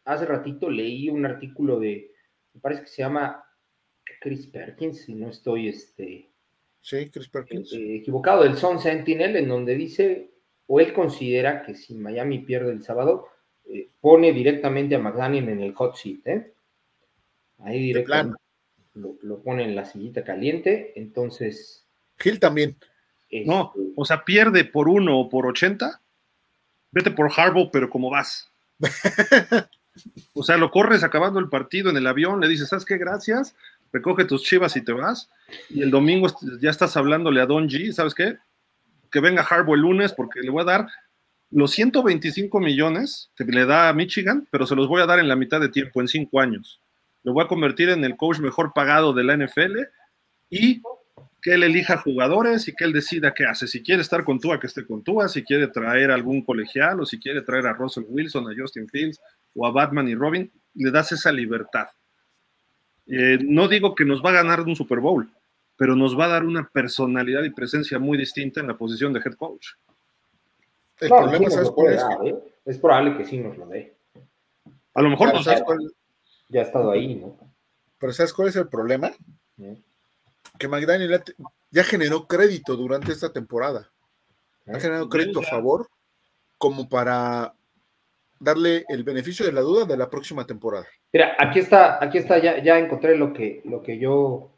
hace 0.04 0.24
ratito 0.24 0.70
leí 0.70 1.10
un 1.10 1.26
artículo 1.26 1.78
de, 1.78 2.10
me 2.54 2.60
parece 2.60 2.82
que 2.82 2.88
se 2.88 3.02
llama 3.02 3.45
Chris 4.20 4.46
Perkins, 4.46 5.02
si 5.02 5.14
no 5.14 5.28
estoy 5.28 5.68
este, 5.68 6.28
sí, 6.80 7.10
Chris 7.10 7.28
Perkins. 7.28 7.72
Eh, 7.72 7.96
equivocado, 7.96 8.42
del 8.42 8.56
Sun 8.56 8.80
Sentinel, 8.80 9.36
en 9.36 9.48
donde 9.48 9.74
dice, 9.74 10.30
o 10.66 10.80
él 10.80 10.92
considera 10.92 11.62
que 11.62 11.74
si 11.74 11.94
Miami 11.94 12.40
pierde 12.40 12.72
el 12.72 12.82
sábado, 12.82 13.28
eh, 13.66 13.88
pone 14.00 14.32
directamente 14.32 14.94
a 14.94 14.98
McDaniel 14.98 15.48
en 15.48 15.60
el 15.60 15.74
hot 15.74 15.96
seat. 15.96 16.26
¿eh? 16.26 16.52
Ahí 17.60 17.80
directamente 17.80 18.38
lo, 18.94 19.16
lo, 19.22 19.42
pone 19.42 19.64
en 19.64 19.76
la 19.76 19.84
sillita 19.84 20.24
caliente, 20.24 20.92
entonces... 20.96 21.84
Gil 22.18 22.40
también. 22.40 22.76
no, 23.44 23.72
este, 23.76 23.92
o 23.96 24.04
sea, 24.04 24.24
pierde 24.24 24.64
por 24.64 24.88
uno 24.88 25.20
o 25.20 25.28
por 25.28 25.46
80, 25.46 26.00
vete 26.90 27.10
por 27.10 27.30
Harbaugh, 27.30 27.70
pero 27.70 27.90
como 27.90 28.10
vas. 28.10 28.50
O 30.34 30.42
sea, 30.42 30.56
lo 30.56 30.70
corres 30.70 31.02
acabando 31.02 31.40
el 31.40 31.48
partido 31.48 31.90
en 31.90 31.96
el 31.96 32.06
avión, 32.06 32.40
le 32.40 32.48
dices, 32.48 32.68
¿sabes 32.68 32.84
qué? 32.84 32.98
Gracias, 32.98 33.54
recoge 33.96 34.24
tus 34.24 34.42
chivas 34.42 34.76
y 34.76 34.84
te 34.84 34.92
vas. 34.92 35.30
Y 35.68 35.82
el 35.82 35.90
domingo 35.90 36.28
ya 36.60 36.70
estás 36.70 36.96
hablándole 36.96 37.40
a 37.40 37.46
Don 37.46 37.68
G, 37.68 37.92
¿sabes 37.92 38.14
qué? 38.14 38.36
Que 39.10 39.20
venga 39.20 39.42
Harbaugh 39.42 39.74
el 39.74 39.80
lunes 39.80 40.12
porque 40.12 40.40
le 40.40 40.50
voy 40.50 40.62
a 40.62 40.64
dar 40.64 40.86
los 41.50 41.70
125 41.72 42.60
millones 42.60 43.30
que 43.36 43.44
le 43.44 43.66
da 43.66 43.88
a 43.88 43.92
Michigan, 43.92 44.46
pero 44.50 44.66
se 44.66 44.74
los 44.74 44.88
voy 44.88 45.00
a 45.02 45.06
dar 45.06 45.18
en 45.18 45.28
la 45.28 45.36
mitad 45.36 45.60
de 45.60 45.68
tiempo, 45.68 46.00
en 46.00 46.08
cinco 46.08 46.40
años. 46.40 46.80
Lo 47.22 47.32
voy 47.32 47.44
a 47.44 47.48
convertir 47.48 47.88
en 47.88 48.04
el 48.04 48.16
coach 48.16 48.38
mejor 48.38 48.72
pagado 48.74 49.12
de 49.12 49.24
la 49.24 49.36
NFL 49.36 49.78
y 50.50 50.82
que 51.40 51.54
él 51.54 51.62
elija 51.62 51.96
jugadores 51.98 52.66
y 52.68 52.74
que 52.74 52.84
él 52.84 52.92
decida 52.92 53.32
qué 53.32 53.46
hace. 53.46 53.68
Si 53.68 53.82
quiere 53.82 54.02
estar 54.02 54.24
con 54.24 54.40
Tua, 54.40 54.58
que 54.58 54.66
esté 54.66 54.84
con 54.84 55.02
Tua, 55.02 55.28
si 55.28 55.44
quiere 55.44 55.68
traer 55.68 56.10
algún 56.10 56.42
colegial 56.42 57.00
o 57.00 57.06
si 57.06 57.18
quiere 57.18 57.42
traer 57.42 57.66
a 57.68 57.72
Russell 57.72 58.04
Wilson, 58.08 58.50
a 58.50 58.54
Justin 58.56 58.88
Fields 58.88 59.20
o 59.54 59.66
a 59.66 59.70
Batman 59.70 60.08
y 60.08 60.14
Robin, 60.14 60.50
le 60.74 60.90
das 60.90 61.12
esa 61.12 61.32
libertad. 61.32 61.86
Eh, 63.06 63.38
no 63.40 63.68
digo 63.68 63.94
que 63.94 64.04
nos 64.04 64.24
va 64.24 64.30
a 64.30 64.34
ganar 64.34 64.60
un 64.60 64.74
Super 64.74 65.00
Bowl, 65.00 65.30
pero 65.76 65.94
nos 65.94 66.18
va 66.18 66.24
a 66.24 66.28
dar 66.28 66.44
una 66.44 66.68
personalidad 66.68 67.44
y 67.44 67.50
presencia 67.50 67.98
muy 67.98 68.18
distinta 68.18 68.60
en 68.60 68.66
la 68.66 68.76
posición 68.76 69.12
de 69.12 69.20
head 69.20 69.34
coach. 69.34 69.68
El 70.98 71.08
problema 71.08 71.46
es, 71.46 71.56
¿eh? 72.24 72.34
es 72.64 72.78
probable 72.78 73.16
que 73.16 73.24
sí 73.24 73.38
nos 73.38 73.56
lo 73.56 73.66
dé. 73.66 73.94
A 74.94 75.02
lo 75.02 75.10
mejor 75.10 75.32
ya 76.48 76.60
ha 76.60 76.62
estado 76.62 76.90
ahí, 76.90 77.16
¿no? 77.16 77.36
Pero 77.98 78.12
¿sabes 78.12 78.32
cuál 78.32 78.48
es 78.48 78.56
el 78.56 78.68
problema? 78.68 79.12
Que 80.58 80.68
McDaniel 80.68 81.22
ya 81.70 81.84
generó 81.84 82.26
crédito 82.26 82.76
durante 82.76 83.12
esta 83.12 83.32
temporada. 83.32 83.90
Ha 84.66 84.80
generado 84.80 85.08
crédito 85.08 85.40
a 85.40 85.44
favor 85.44 85.88
como 86.58 86.88
para 86.88 87.54
darle 88.38 88.84
el 88.88 89.04
beneficio 89.04 89.46
de 89.46 89.52
la 89.52 89.60
duda 89.60 89.84
de 89.84 89.96
la 89.96 90.10
próxima 90.10 90.46
temporada. 90.46 90.86
Mira, 91.12 91.36
aquí 91.38 91.60
está, 91.60 92.02
aquí 92.02 92.18
está, 92.18 92.38
ya, 92.38 92.78
encontré 92.78 93.16
lo 93.16 93.32
que, 93.32 93.62
lo 93.64 93.82
que 93.82 93.98
yo 93.98 94.52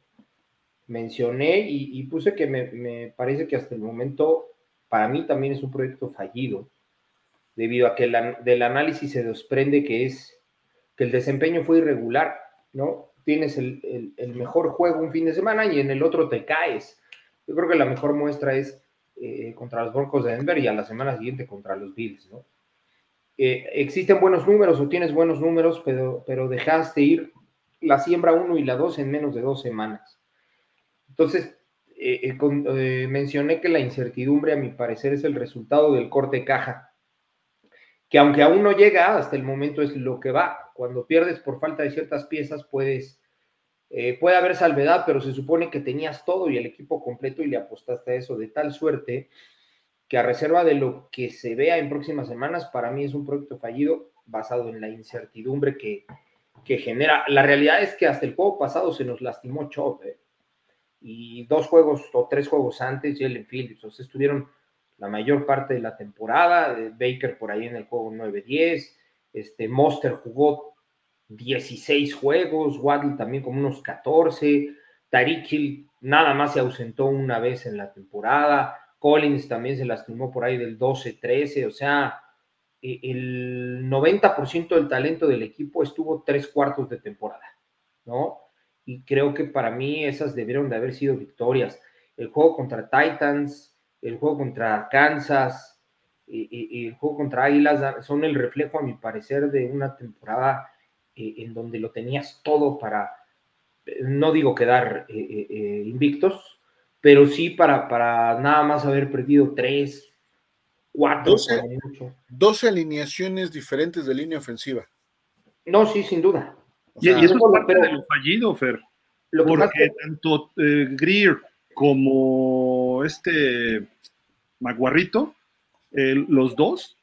mencioné 0.86 1.66
y, 1.68 2.02
puse 2.04 2.34
que 2.34 2.46
me, 2.46 3.12
parece 3.16 3.46
que 3.46 3.56
hasta 3.56 3.74
el 3.74 3.80
momento 3.80 4.46
para 4.88 5.08
mí 5.08 5.26
también 5.26 5.52
es 5.52 5.62
un 5.62 5.70
proyecto 5.70 6.08
fallido, 6.08 6.70
debido 7.54 7.86
a 7.86 7.94
que 7.94 8.10
del 8.42 8.62
análisis 8.62 9.12
se 9.12 9.22
desprende 9.22 9.84
que 9.84 10.06
es 10.06 10.38
que 10.96 11.04
el 11.04 11.12
desempeño 11.12 11.62
fue 11.64 11.78
irregular, 11.78 12.40
¿no? 12.72 13.12
Tienes 13.24 13.58
el, 13.58 14.14
mejor 14.34 14.70
juego 14.70 15.00
un 15.00 15.12
fin 15.12 15.26
de 15.26 15.34
semana 15.34 15.66
y 15.66 15.78
en 15.78 15.90
el 15.90 16.02
otro 16.02 16.28
te 16.28 16.44
caes. 16.44 16.98
Yo 17.46 17.54
creo 17.54 17.68
que 17.68 17.76
la 17.76 17.84
mejor 17.84 18.14
muestra 18.14 18.54
es 18.54 18.82
eh, 19.16 19.54
contra 19.54 19.84
los 19.84 19.92
Broncos 19.92 20.24
de 20.24 20.32
Denver 20.32 20.56
y 20.58 20.66
a 20.66 20.72
la 20.72 20.84
semana 20.84 21.16
siguiente 21.16 21.46
contra 21.46 21.76
los 21.76 21.94
Bills, 21.94 22.30
¿no? 22.30 22.44
Eh, 23.40 23.70
existen 23.74 24.20
buenos 24.20 24.48
números 24.48 24.80
o 24.80 24.88
tienes 24.88 25.14
buenos 25.14 25.40
números, 25.40 25.80
pero, 25.84 26.24
pero 26.26 26.48
dejaste 26.48 27.00
ir 27.02 27.32
la 27.80 28.00
siembra 28.00 28.32
1 28.32 28.58
y 28.58 28.64
la 28.64 28.74
2 28.74 28.98
en 28.98 29.12
menos 29.12 29.32
de 29.36 29.42
dos 29.42 29.62
semanas. 29.62 30.20
Entonces, 31.08 31.56
eh, 31.96 32.20
eh, 32.24 33.06
mencioné 33.08 33.60
que 33.60 33.68
la 33.68 33.78
incertidumbre, 33.78 34.52
a 34.52 34.56
mi 34.56 34.70
parecer, 34.70 35.12
es 35.12 35.22
el 35.22 35.36
resultado 35.36 35.94
del 35.94 36.10
corte 36.10 36.44
caja, 36.44 36.92
que 38.08 38.18
aunque 38.18 38.42
aún 38.42 38.64
no 38.64 38.72
llega, 38.72 39.16
hasta 39.16 39.36
el 39.36 39.44
momento 39.44 39.82
es 39.82 39.96
lo 39.96 40.18
que 40.18 40.32
va. 40.32 40.72
Cuando 40.74 41.06
pierdes 41.06 41.38
por 41.38 41.60
falta 41.60 41.84
de 41.84 41.92
ciertas 41.92 42.26
piezas, 42.26 42.64
puedes, 42.64 43.20
puede 44.18 44.36
haber 44.36 44.56
salvedad, 44.56 45.04
pero 45.06 45.20
se 45.20 45.32
supone 45.32 45.70
que 45.70 45.80
tenías 45.80 46.24
todo 46.24 46.50
y 46.50 46.56
el 46.56 46.66
equipo 46.66 47.02
completo 47.04 47.42
y 47.42 47.48
le 47.48 47.56
apostaste 47.56 48.12
a 48.12 48.14
eso 48.14 48.36
de 48.36 48.48
tal 48.48 48.72
suerte 48.72 49.28
que 50.08 50.18
a 50.18 50.22
reserva 50.22 50.64
de 50.64 50.74
lo 50.74 51.08
que 51.12 51.30
se 51.30 51.54
vea 51.54 51.78
en 51.78 51.90
próximas 51.90 52.28
semanas, 52.28 52.66
para 52.72 52.90
mí 52.90 53.04
es 53.04 53.14
un 53.14 53.26
proyecto 53.26 53.58
fallido 53.58 54.10
basado 54.26 54.68
en 54.68 54.80
la 54.80 54.88
incertidumbre 54.88 55.76
que, 55.76 56.06
que 56.64 56.78
genera. 56.78 57.24
La 57.28 57.42
realidad 57.42 57.82
es 57.82 57.94
que 57.94 58.06
hasta 58.06 58.26
el 58.26 58.34
juego 58.34 58.58
pasado 58.58 58.92
se 58.92 59.04
nos 59.04 59.20
lastimó 59.20 59.68
Chop, 59.68 60.04
¿eh? 60.04 60.18
y 61.00 61.46
dos 61.46 61.66
juegos 61.66 62.10
o 62.12 62.26
tres 62.28 62.48
juegos 62.48 62.80
antes, 62.80 63.18
Jalen 63.18 63.46
Phillips, 63.46 63.84
o 63.84 63.90
sea, 63.90 64.04
estuvieron 64.04 64.48
la 64.98 65.08
mayor 65.08 65.46
parte 65.46 65.74
de 65.74 65.80
la 65.80 65.96
temporada, 65.96 66.78
eh, 66.78 66.90
Baker 66.90 67.38
por 67.38 67.52
ahí 67.52 67.66
en 67.66 67.76
el 67.76 67.84
juego 67.84 68.10
9-10, 68.10 68.96
este, 69.32 69.68
Monster 69.68 70.14
jugó 70.14 70.74
16 71.28 72.14
juegos, 72.14 72.78
Waddle 72.78 73.16
también 73.16 73.42
como 73.42 73.60
unos 73.60 73.82
14, 73.82 74.74
Tariq 75.10 75.52
Hill 75.52 75.88
nada 76.00 76.34
más 76.34 76.54
se 76.54 76.60
ausentó 76.60 77.06
una 77.06 77.38
vez 77.38 77.66
en 77.66 77.76
la 77.76 77.92
temporada, 77.92 78.76
Collins 78.98 79.48
también 79.48 79.76
se 79.76 79.84
lastimó 79.84 80.30
por 80.30 80.44
ahí 80.44 80.56
del 80.56 80.78
12-13, 80.78 81.66
o 81.66 81.70
sea, 81.70 82.20
e, 82.82 83.00
el 83.02 83.88
90% 83.88 84.74
del 84.74 84.88
talento 84.88 85.26
del 85.26 85.42
equipo 85.42 85.82
estuvo 85.82 86.22
tres 86.24 86.48
cuartos 86.48 86.88
de 86.88 86.98
temporada, 86.98 87.56
¿no? 88.04 88.38
Y 88.84 89.02
creo 89.02 89.34
que 89.34 89.44
para 89.44 89.70
mí 89.70 90.04
esas 90.04 90.34
debieron 90.34 90.68
de 90.68 90.76
haber 90.76 90.94
sido 90.94 91.16
victorias. 91.16 91.80
El 92.16 92.28
juego 92.28 92.56
contra 92.56 92.88
Titans, 92.88 93.76
el 94.00 94.16
juego 94.16 94.38
contra 94.38 94.88
Kansas 94.90 95.80
y, 96.26 96.86
el 96.86 96.94
juego 96.94 97.18
contra 97.18 97.44
Águilas 97.44 98.04
son 98.04 98.24
el 98.24 98.34
reflejo, 98.34 98.78
a 98.78 98.82
mi 98.82 98.94
parecer, 98.94 99.50
de 99.50 99.66
una 99.66 99.96
temporada 99.96 100.70
en 101.14 101.52
donde 101.52 101.80
lo 101.80 101.90
tenías 101.90 102.40
todo 102.44 102.78
para, 102.78 103.10
no 104.02 104.32
digo 104.32 104.54
quedar 104.54 105.06
invictos, 105.08 106.57
pero 107.00 107.26
sí 107.26 107.50
para, 107.50 107.88
para 107.88 108.40
nada 108.40 108.62
más 108.62 108.84
haber 108.84 109.10
perdido 109.10 109.54
tres, 109.54 110.12
cuatro. 110.92 111.36
12, 112.28 112.68
alineaciones 112.68 113.52
diferentes 113.52 114.06
de 114.06 114.14
línea 114.14 114.38
ofensiva. 114.38 114.86
No, 115.64 115.86
sí, 115.86 116.02
sin 116.02 116.20
duda. 116.20 116.56
y, 117.00 117.10
eso 117.10 117.34
es 117.34 117.42
parte 117.52 117.74
de 117.74 117.92
lo 117.92 118.04
fallido, 118.04 118.54
Fer. 118.54 118.80
porque 119.46 119.90
tanto 120.02 120.50
eh, 120.56 120.88
Greer 120.90 121.38
como 121.74 123.04
este 123.04 123.88
Maguarrito, 124.60 125.34
los 125.92 126.56
dos, 126.56 126.97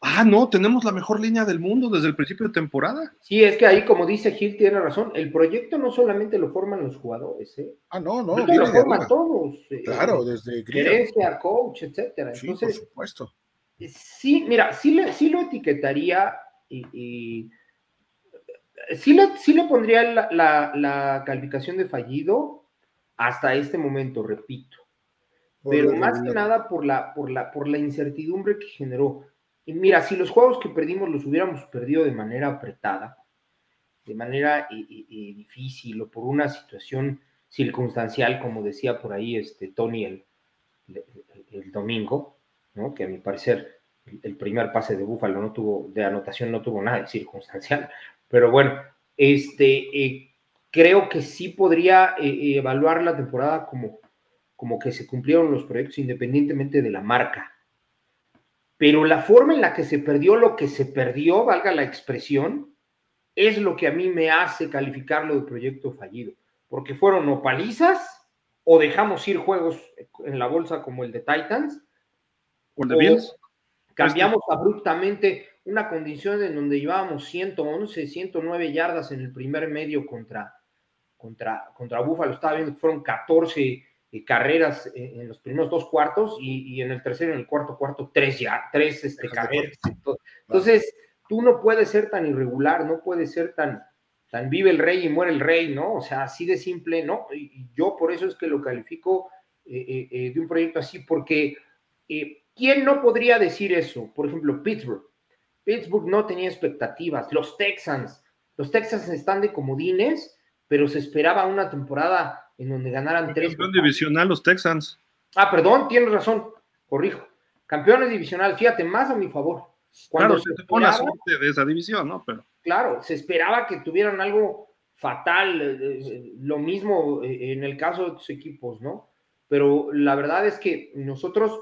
ah, 0.00 0.24
no, 0.24 0.48
tenemos 0.48 0.84
la 0.84 0.92
mejor 0.92 1.20
línea 1.20 1.44
del 1.44 1.60
mundo 1.60 1.88
desde 1.88 2.08
el 2.08 2.16
principio 2.16 2.46
de 2.46 2.52
temporada. 2.52 3.12
Sí, 3.20 3.42
es 3.42 3.56
que 3.56 3.66
ahí, 3.66 3.84
como 3.84 4.06
dice 4.06 4.32
Gil, 4.32 4.56
tiene 4.56 4.80
razón. 4.80 5.12
El 5.14 5.30
proyecto 5.30 5.78
no 5.78 5.90
solamente 5.90 6.38
lo 6.38 6.50
forman 6.50 6.82
los 6.82 6.96
jugadores, 6.96 7.58
¿eh? 7.58 7.74
Ah, 7.90 8.00
no, 8.00 8.22
no. 8.22 8.38
Lo 8.38 8.66
forman 8.66 9.06
todos. 9.06 9.56
Eh, 9.70 9.82
claro, 9.84 10.24
desde 10.24 10.64
Gerencia, 10.64 11.38
coach, 11.38 11.82
etcétera. 11.82 12.34
Sí, 12.34 12.48
por 12.48 12.72
supuesto. 12.72 13.34
Sí, 13.88 14.44
mira, 14.46 14.72
sí, 14.72 14.92
le, 14.92 15.12
sí 15.12 15.30
lo 15.30 15.40
etiquetaría 15.40 16.36
y, 16.68 17.50
sí, 18.94 19.14
le, 19.14 19.36
sí 19.38 19.54
le 19.54 19.64
pondría 19.64 20.02
la, 20.30 20.72
la, 20.74 21.22
calificación 21.24 21.78
de 21.78 21.88
fallido 21.88 22.68
hasta 23.16 23.54
este 23.54 23.78
momento, 23.78 24.22
repito. 24.22 24.76
Pero 25.68 25.94
más 25.94 26.22
que 26.22 26.30
nada 26.30 26.68
por 26.68 26.84
la, 26.86 27.12
por, 27.12 27.30
la, 27.30 27.50
por 27.50 27.68
la 27.68 27.78
incertidumbre 27.78 28.58
que 28.58 28.66
generó 28.66 29.26
mira, 29.66 30.02
si 30.02 30.16
los 30.16 30.30
juegos 30.30 30.58
que 30.58 30.68
perdimos 30.68 31.08
los 31.08 31.24
hubiéramos 31.24 31.64
perdido 31.66 32.04
de 32.04 32.12
manera 32.12 32.48
apretada, 32.48 33.18
de 34.04 34.14
manera 34.14 34.66
difícil 34.70 36.00
o 36.00 36.10
por 36.10 36.24
una 36.24 36.48
situación 36.48 37.20
circunstancial, 37.48 38.40
como 38.40 38.62
decía 38.62 39.00
por 39.00 39.12
ahí 39.12 39.36
este 39.36 39.68
Tony 39.68 40.04
el, 40.04 40.24
el, 41.50 41.70
domingo, 41.70 42.38
¿no? 42.74 42.94
que 42.94 43.04
a 43.04 43.08
mi 43.08 43.18
parecer 43.18 43.82
el, 44.22 44.36
primer 44.36 44.72
pase 44.72 44.96
de 44.96 45.04
Búfalo 45.04 45.40
no 45.40 45.52
tuvo, 45.52 45.90
de 45.92 46.04
anotación 46.04 46.50
no 46.50 46.62
tuvo 46.62 46.82
nada 46.82 47.02
de 47.02 47.06
circunstancial, 47.06 47.90
pero 48.28 48.50
bueno, 48.50 48.80
este, 49.16 50.04
eh, 50.04 50.34
creo 50.70 51.08
que 51.08 51.22
sí 51.22 51.50
podría 51.50 52.14
eh, 52.18 52.56
evaluar 52.56 53.02
la 53.02 53.16
temporada 53.16 53.66
como, 53.66 53.98
como 54.56 54.78
que 54.78 54.92
se 54.92 55.06
cumplieron 55.06 55.50
los 55.50 55.64
proyectos 55.64 55.98
independientemente 55.98 56.82
de 56.82 56.90
la 56.90 57.02
marca 57.02 57.52
pero 58.80 59.04
la 59.04 59.20
forma 59.20 59.52
en 59.52 59.60
la 59.60 59.74
que 59.74 59.84
se 59.84 59.98
perdió 59.98 60.36
lo 60.36 60.56
que 60.56 60.66
se 60.66 60.86
perdió, 60.86 61.44
valga 61.44 61.70
la 61.70 61.82
expresión, 61.82 62.74
es 63.34 63.58
lo 63.58 63.76
que 63.76 63.86
a 63.86 63.92
mí 63.92 64.08
me 64.08 64.30
hace 64.30 64.70
calificarlo 64.70 65.34
de 65.34 65.46
proyecto 65.46 65.92
fallido, 65.92 66.32
porque 66.66 66.94
fueron 66.94 67.28
o 67.28 67.42
palizas 67.42 68.26
o 68.64 68.78
dejamos 68.78 69.28
ir 69.28 69.36
juegos 69.36 69.78
en 70.24 70.38
la 70.38 70.46
bolsa 70.46 70.80
como 70.80 71.04
el 71.04 71.12
de 71.12 71.18
Titans, 71.18 71.84
o, 72.74 72.86
de 72.86 73.20
cambiamos 73.92 74.40
abruptamente 74.48 75.46
una 75.64 75.90
condición 75.90 76.42
en 76.42 76.54
donde 76.54 76.80
llevábamos 76.80 77.26
111, 77.26 78.06
109 78.06 78.72
yardas 78.72 79.12
en 79.12 79.20
el 79.20 79.30
primer 79.30 79.68
medio 79.68 80.06
contra, 80.06 80.54
contra, 81.18 81.70
contra 81.74 82.00
Búfalo, 82.00 82.32
estaba 82.32 82.54
viendo 82.54 82.72
que 82.72 82.80
fueron 82.80 83.02
14 83.02 83.89
carreras 84.26 84.90
en, 84.94 85.28
los 85.28 85.38
primeros 85.38 85.70
dos 85.70 85.88
cuartos 85.88 86.36
y, 86.40 86.80
en 86.82 86.90
el 86.90 87.02
tercero 87.02 87.30
y 87.30 87.34
en 87.34 87.40
el 87.40 87.46
cuarto 87.46 87.78
cuarto 87.78 88.10
tres 88.12 88.38
ya, 88.40 88.64
tres 88.72 89.04
este, 89.04 89.28
carreras. 89.28 89.78
Entonces, 90.48 90.94
tú 91.28 91.42
no 91.42 91.60
puedes 91.60 91.88
ser 91.88 92.10
tan 92.10 92.26
irregular, 92.26 92.84
no 92.84 93.02
puedes 93.02 93.32
ser 93.32 93.54
tan, 93.54 93.82
tan 94.30 94.50
vive 94.50 94.70
el 94.70 94.78
rey 94.78 95.06
y 95.06 95.08
muere 95.08 95.32
el 95.32 95.40
rey, 95.40 95.74
¿no? 95.74 95.94
O 95.94 96.00
sea, 96.02 96.24
así 96.24 96.44
de 96.44 96.56
simple, 96.56 97.04
¿no? 97.04 97.26
Y 97.32 97.68
yo 97.74 97.96
por 97.96 98.12
eso 98.12 98.26
es 98.26 98.34
que 98.34 98.48
lo 98.48 98.60
califico 98.60 99.30
eh, 99.64 99.84
eh, 99.86 100.08
eh, 100.10 100.32
de 100.34 100.40
un 100.40 100.48
proyecto 100.48 100.80
así, 100.80 100.98
porque 101.00 101.56
¿quién 102.56 102.84
no 102.84 103.00
podría 103.00 103.38
decir 103.38 103.72
eso? 103.72 104.12
Por 104.12 104.26
ejemplo, 104.26 104.62
Pittsburgh. 104.62 105.04
Pittsburgh 105.62 106.08
no 106.08 106.26
tenía 106.26 106.48
expectativas. 106.48 107.32
Los 107.32 107.56
Texans, 107.56 108.24
los 108.56 108.72
Texans 108.72 109.08
están 109.08 109.40
de 109.40 109.52
comodines, 109.52 110.36
pero 110.66 110.88
se 110.88 110.98
esperaba 110.98 111.46
una 111.46 111.70
temporada 111.70 112.49
en 112.60 112.68
donde 112.68 112.90
ganaran 112.90 113.32
tres. 113.32 113.48
Campeón 113.48 113.72
divisional 113.72 114.28
los 114.28 114.42
Texans. 114.42 115.00
Ah, 115.34 115.50
perdón, 115.50 115.88
tienes 115.88 116.12
razón, 116.12 116.50
corrijo. 116.86 117.26
Campeones 117.66 118.10
divisional, 118.10 118.56
fíjate, 118.56 118.84
más 118.84 119.10
a 119.10 119.16
mi 119.16 119.28
favor. 119.28 119.64
Cuando 120.10 120.34
claro, 120.34 120.56
se, 120.56 120.64
pone 120.64 120.86
la 120.86 120.92
suerte 120.92 121.38
de 121.40 121.48
esa 121.48 121.64
división, 121.64 122.08
¿no? 122.08 122.22
Pero... 122.24 122.44
Claro, 122.60 123.02
se 123.02 123.14
esperaba 123.14 123.66
que 123.66 123.78
tuvieran 123.78 124.20
algo 124.20 124.74
fatal, 124.94 125.60
eh, 125.60 126.00
eh, 126.00 126.32
lo 126.40 126.58
mismo 126.58 127.22
eh, 127.22 127.52
en 127.52 127.64
el 127.64 127.78
caso 127.78 128.04
de 128.04 128.10
tus 128.12 128.28
equipos, 128.28 128.80
¿no? 128.82 129.08
Pero 129.48 129.90
la 129.92 130.14
verdad 130.14 130.46
es 130.46 130.58
que 130.58 130.92
nosotros 130.94 131.58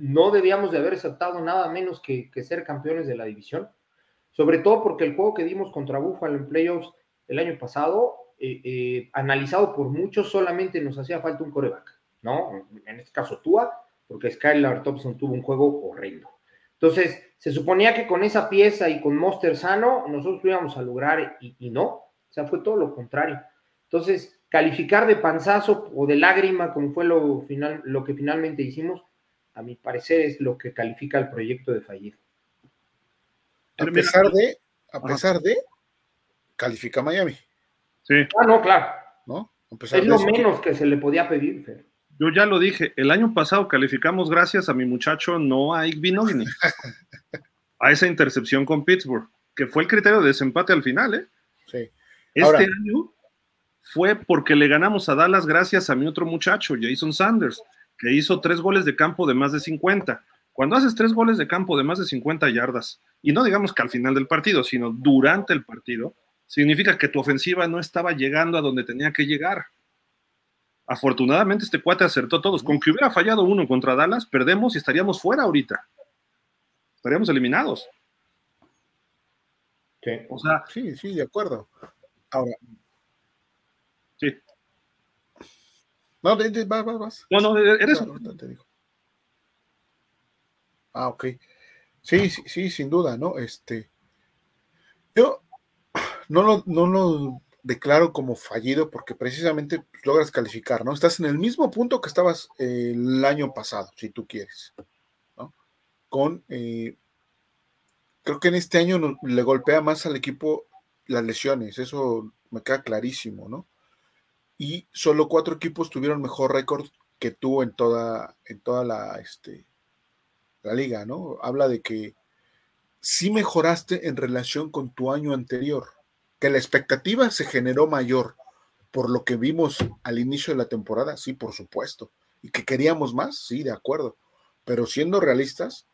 no 0.00 0.30
debíamos 0.30 0.70
de 0.70 0.78
haber 0.78 0.94
aceptado 0.94 1.40
nada 1.40 1.68
menos 1.70 2.00
que, 2.00 2.30
que 2.30 2.44
ser 2.44 2.62
campeones 2.62 3.08
de 3.08 3.16
la 3.16 3.24
división, 3.24 3.68
sobre 4.30 4.58
todo 4.58 4.82
porque 4.82 5.04
el 5.04 5.16
juego 5.16 5.34
que 5.34 5.44
dimos 5.44 5.72
contra 5.72 5.98
Buffalo 5.98 6.36
en 6.36 6.48
playoffs 6.48 6.92
el 7.26 7.40
año 7.40 7.58
pasado 7.58 8.21
eh, 8.44 8.60
eh, 8.64 9.10
analizado 9.12 9.72
por 9.72 9.88
muchos, 9.88 10.28
solamente 10.28 10.80
nos 10.80 10.98
hacía 10.98 11.20
falta 11.20 11.44
un 11.44 11.52
coreback, 11.52 11.96
¿no? 12.22 12.66
En 12.84 12.98
este 12.98 13.12
caso 13.12 13.38
Tua, 13.38 13.86
porque 14.08 14.32
Skylar 14.32 14.82
Thompson 14.82 15.16
tuvo 15.16 15.32
un 15.32 15.42
juego 15.42 15.88
horrendo. 15.88 16.28
Entonces, 16.72 17.22
se 17.38 17.52
suponía 17.52 17.94
que 17.94 18.08
con 18.08 18.24
esa 18.24 18.50
pieza 18.50 18.88
y 18.88 19.00
con 19.00 19.16
Monster 19.16 19.56
sano, 19.56 20.08
nosotros 20.08 20.42
lo 20.42 20.50
íbamos 20.50 20.76
a 20.76 20.82
lograr 20.82 21.36
y, 21.40 21.70
no, 21.70 21.84
o 21.84 22.12
sea, 22.30 22.44
fue 22.44 22.64
todo 22.64 22.74
lo 22.74 22.96
contrario. 22.96 23.40
Entonces, 23.84 24.40
calificar 24.48 25.06
de 25.06 25.14
panzazo 25.14 25.92
o 25.94 26.04
de 26.04 26.16
lágrima, 26.16 26.74
como 26.74 26.92
fue 26.92 27.04
lo, 27.04 27.42
final, 27.42 27.80
lo 27.84 28.02
que 28.02 28.14
finalmente 28.14 28.62
hicimos, 28.62 29.04
a 29.54 29.62
mi 29.62 29.76
parecer 29.76 30.20
es 30.20 30.40
lo 30.40 30.58
que 30.58 30.74
califica 30.74 31.20
el 31.20 31.30
proyecto 31.30 31.70
de 31.70 31.80
fallido. 31.80 32.18
A 33.78 33.84
pesar 33.84 34.32
de, 34.32 34.58
a 34.92 35.00
pesar 35.00 35.38
de, 35.38 35.58
califica 36.56 37.02
Miami. 37.02 37.36
Sí. 38.02 38.14
Ah, 38.40 38.46
no, 38.46 38.60
claro. 38.60 38.86
¿No? 39.26 39.52
es 39.80 40.06
lo 40.06 40.18
menos 40.20 40.60
que 40.60 40.74
se 40.74 40.86
le 40.86 40.96
podía 40.96 41.28
pedir, 41.28 41.64
Fer. 41.64 41.86
Yo 42.18 42.28
ya 42.30 42.46
lo 42.46 42.58
dije, 42.58 42.92
el 42.96 43.10
año 43.10 43.32
pasado 43.32 43.68
calificamos 43.68 44.30
gracias 44.30 44.68
a 44.68 44.74
mi 44.74 44.84
muchacho 44.84 45.38
Noah 45.38 45.86
Igvinogni, 45.86 46.44
a 47.80 47.90
esa 47.90 48.06
intercepción 48.06 48.66
con 48.66 48.84
Pittsburgh, 48.84 49.28
que 49.56 49.66
fue 49.66 49.82
el 49.82 49.88
criterio 49.88 50.20
de 50.20 50.28
desempate 50.28 50.72
al 50.72 50.82
final, 50.82 51.14
¿eh? 51.14 51.26
Sí. 51.66 51.90
Este 52.34 52.64
año 52.64 53.12
fue 53.80 54.14
porque 54.14 54.54
le 54.54 54.68
ganamos 54.68 55.08
a 55.08 55.14
Dallas 55.14 55.46
gracias 55.46 55.90
a 55.90 55.94
mi 55.94 56.06
otro 56.06 56.26
muchacho, 56.26 56.74
Jason 56.80 57.12
Sanders, 57.12 57.62
que 57.98 58.12
hizo 58.12 58.40
tres 58.40 58.60
goles 58.60 58.84
de 58.84 58.96
campo 58.96 59.26
de 59.26 59.34
más 59.34 59.52
de 59.52 59.60
50. 59.60 60.24
Cuando 60.52 60.76
haces 60.76 60.94
tres 60.94 61.12
goles 61.12 61.38
de 61.38 61.48
campo 61.48 61.78
de 61.78 61.84
más 61.84 61.98
de 61.98 62.04
50 62.04 62.50
yardas, 62.50 63.00
y 63.22 63.32
no 63.32 63.42
digamos 63.42 63.72
que 63.72 63.82
al 63.82 63.90
final 63.90 64.14
del 64.14 64.26
partido, 64.26 64.64
sino 64.64 64.90
durante 64.90 65.52
el 65.52 65.64
partido, 65.64 66.14
significa 66.52 66.98
que 66.98 67.08
tu 67.08 67.18
ofensiva 67.18 67.66
no 67.66 67.78
estaba 67.78 68.12
llegando 68.12 68.58
a 68.58 68.60
donde 68.60 68.84
tenía 68.84 69.10
que 69.10 69.24
llegar. 69.24 69.68
Afortunadamente 70.86 71.64
este 71.64 71.80
cuate 71.80 72.04
acertó 72.04 72.42
todos. 72.42 72.62
Con 72.62 72.78
que 72.78 72.90
hubiera 72.90 73.10
fallado 73.10 73.42
uno 73.42 73.66
contra 73.66 73.94
Dallas, 73.94 74.26
perdemos 74.26 74.74
y 74.74 74.78
estaríamos 74.78 75.22
fuera 75.22 75.44
ahorita. 75.44 75.88
Estaríamos 76.94 77.30
eliminados. 77.30 77.88
Sí. 80.02 80.10
O 80.28 80.38
sea, 80.38 80.62
sí, 80.68 80.94
sí, 80.94 81.14
de 81.14 81.22
acuerdo. 81.22 81.70
Ahora. 82.30 82.52
Sí. 84.18 84.36
No, 86.20 86.36
vas, 86.36 86.84
vas, 86.84 86.98
vas. 86.98 87.26
No, 87.30 87.40
no, 87.40 87.56
eres. 87.56 87.98
Ah, 90.92 91.08
ok. 91.08 91.28
Sí, 92.02 92.28
sí, 92.28 92.42
sí, 92.44 92.68
sin 92.68 92.90
duda, 92.90 93.16
¿no? 93.16 93.38
Este. 93.38 93.88
Yo 95.14 95.42
no 96.32 96.42
lo, 96.42 96.62
no 96.64 96.86
lo 96.86 97.42
declaro 97.62 98.14
como 98.14 98.36
fallido 98.36 98.90
porque 98.90 99.14
precisamente 99.14 99.84
logras 100.02 100.30
calificar, 100.30 100.82
¿no? 100.82 100.94
Estás 100.94 101.20
en 101.20 101.26
el 101.26 101.36
mismo 101.36 101.70
punto 101.70 102.00
que 102.00 102.08
estabas 102.08 102.48
eh, 102.58 102.92
el 102.94 103.22
año 103.26 103.52
pasado, 103.52 103.90
si 103.96 104.08
tú 104.08 104.26
quieres, 104.26 104.72
¿no? 105.36 105.52
Con, 106.08 106.42
eh, 106.48 106.96
creo 108.22 108.40
que 108.40 108.48
en 108.48 108.54
este 108.54 108.78
año 108.78 109.18
le 109.22 109.42
golpea 109.42 109.82
más 109.82 110.06
al 110.06 110.16
equipo 110.16 110.64
las 111.06 111.22
lesiones, 111.22 111.78
eso 111.78 112.32
me 112.50 112.62
queda 112.62 112.82
clarísimo, 112.82 113.50
¿no? 113.50 113.66
Y 114.56 114.86
solo 114.90 115.28
cuatro 115.28 115.56
equipos 115.56 115.90
tuvieron 115.90 116.22
mejor 116.22 116.54
récord 116.54 116.86
que 117.18 117.30
tú 117.30 117.60
en 117.60 117.72
toda, 117.74 118.36
en 118.46 118.60
toda 118.60 118.84
la, 118.84 119.20
este, 119.20 119.66
la 120.62 120.72
liga, 120.72 121.04
¿no? 121.04 121.36
Habla 121.42 121.68
de 121.68 121.82
que 121.82 122.14
sí 123.00 123.30
mejoraste 123.30 124.08
en 124.08 124.16
relación 124.16 124.70
con 124.70 124.94
tu 124.94 125.12
año 125.12 125.34
anterior, 125.34 125.88
que 126.42 126.50
la 126.50 126.58
expectativa 126.58 127.30
se 127.30 127.44
generó 127.44 127.86
mayor 127.86 128.34
por 128.90 129.08
lo 129.08 129.24
que 129.24 129.36
vimos 129.36 129.78
al 130.02 130.18
inicio 130.18 130.52
de 130.52 130.58
la 130.58 130.68
temporada, 130.68 131.16
sí, 131.16 131.34
por 131.34 131.52
supuesto. 131.52 132.10
Y 132.42 132.50
que 132.50 132.64
queríamos 132.64 133.14
más, 133.14 133.46
sí, 133.46 133.62
de 133.62 133.70
acuerdo. 133.70 134.16
Pero 134.64 134.86
siendo 134.86 135.20
realistas, 135.20 135.86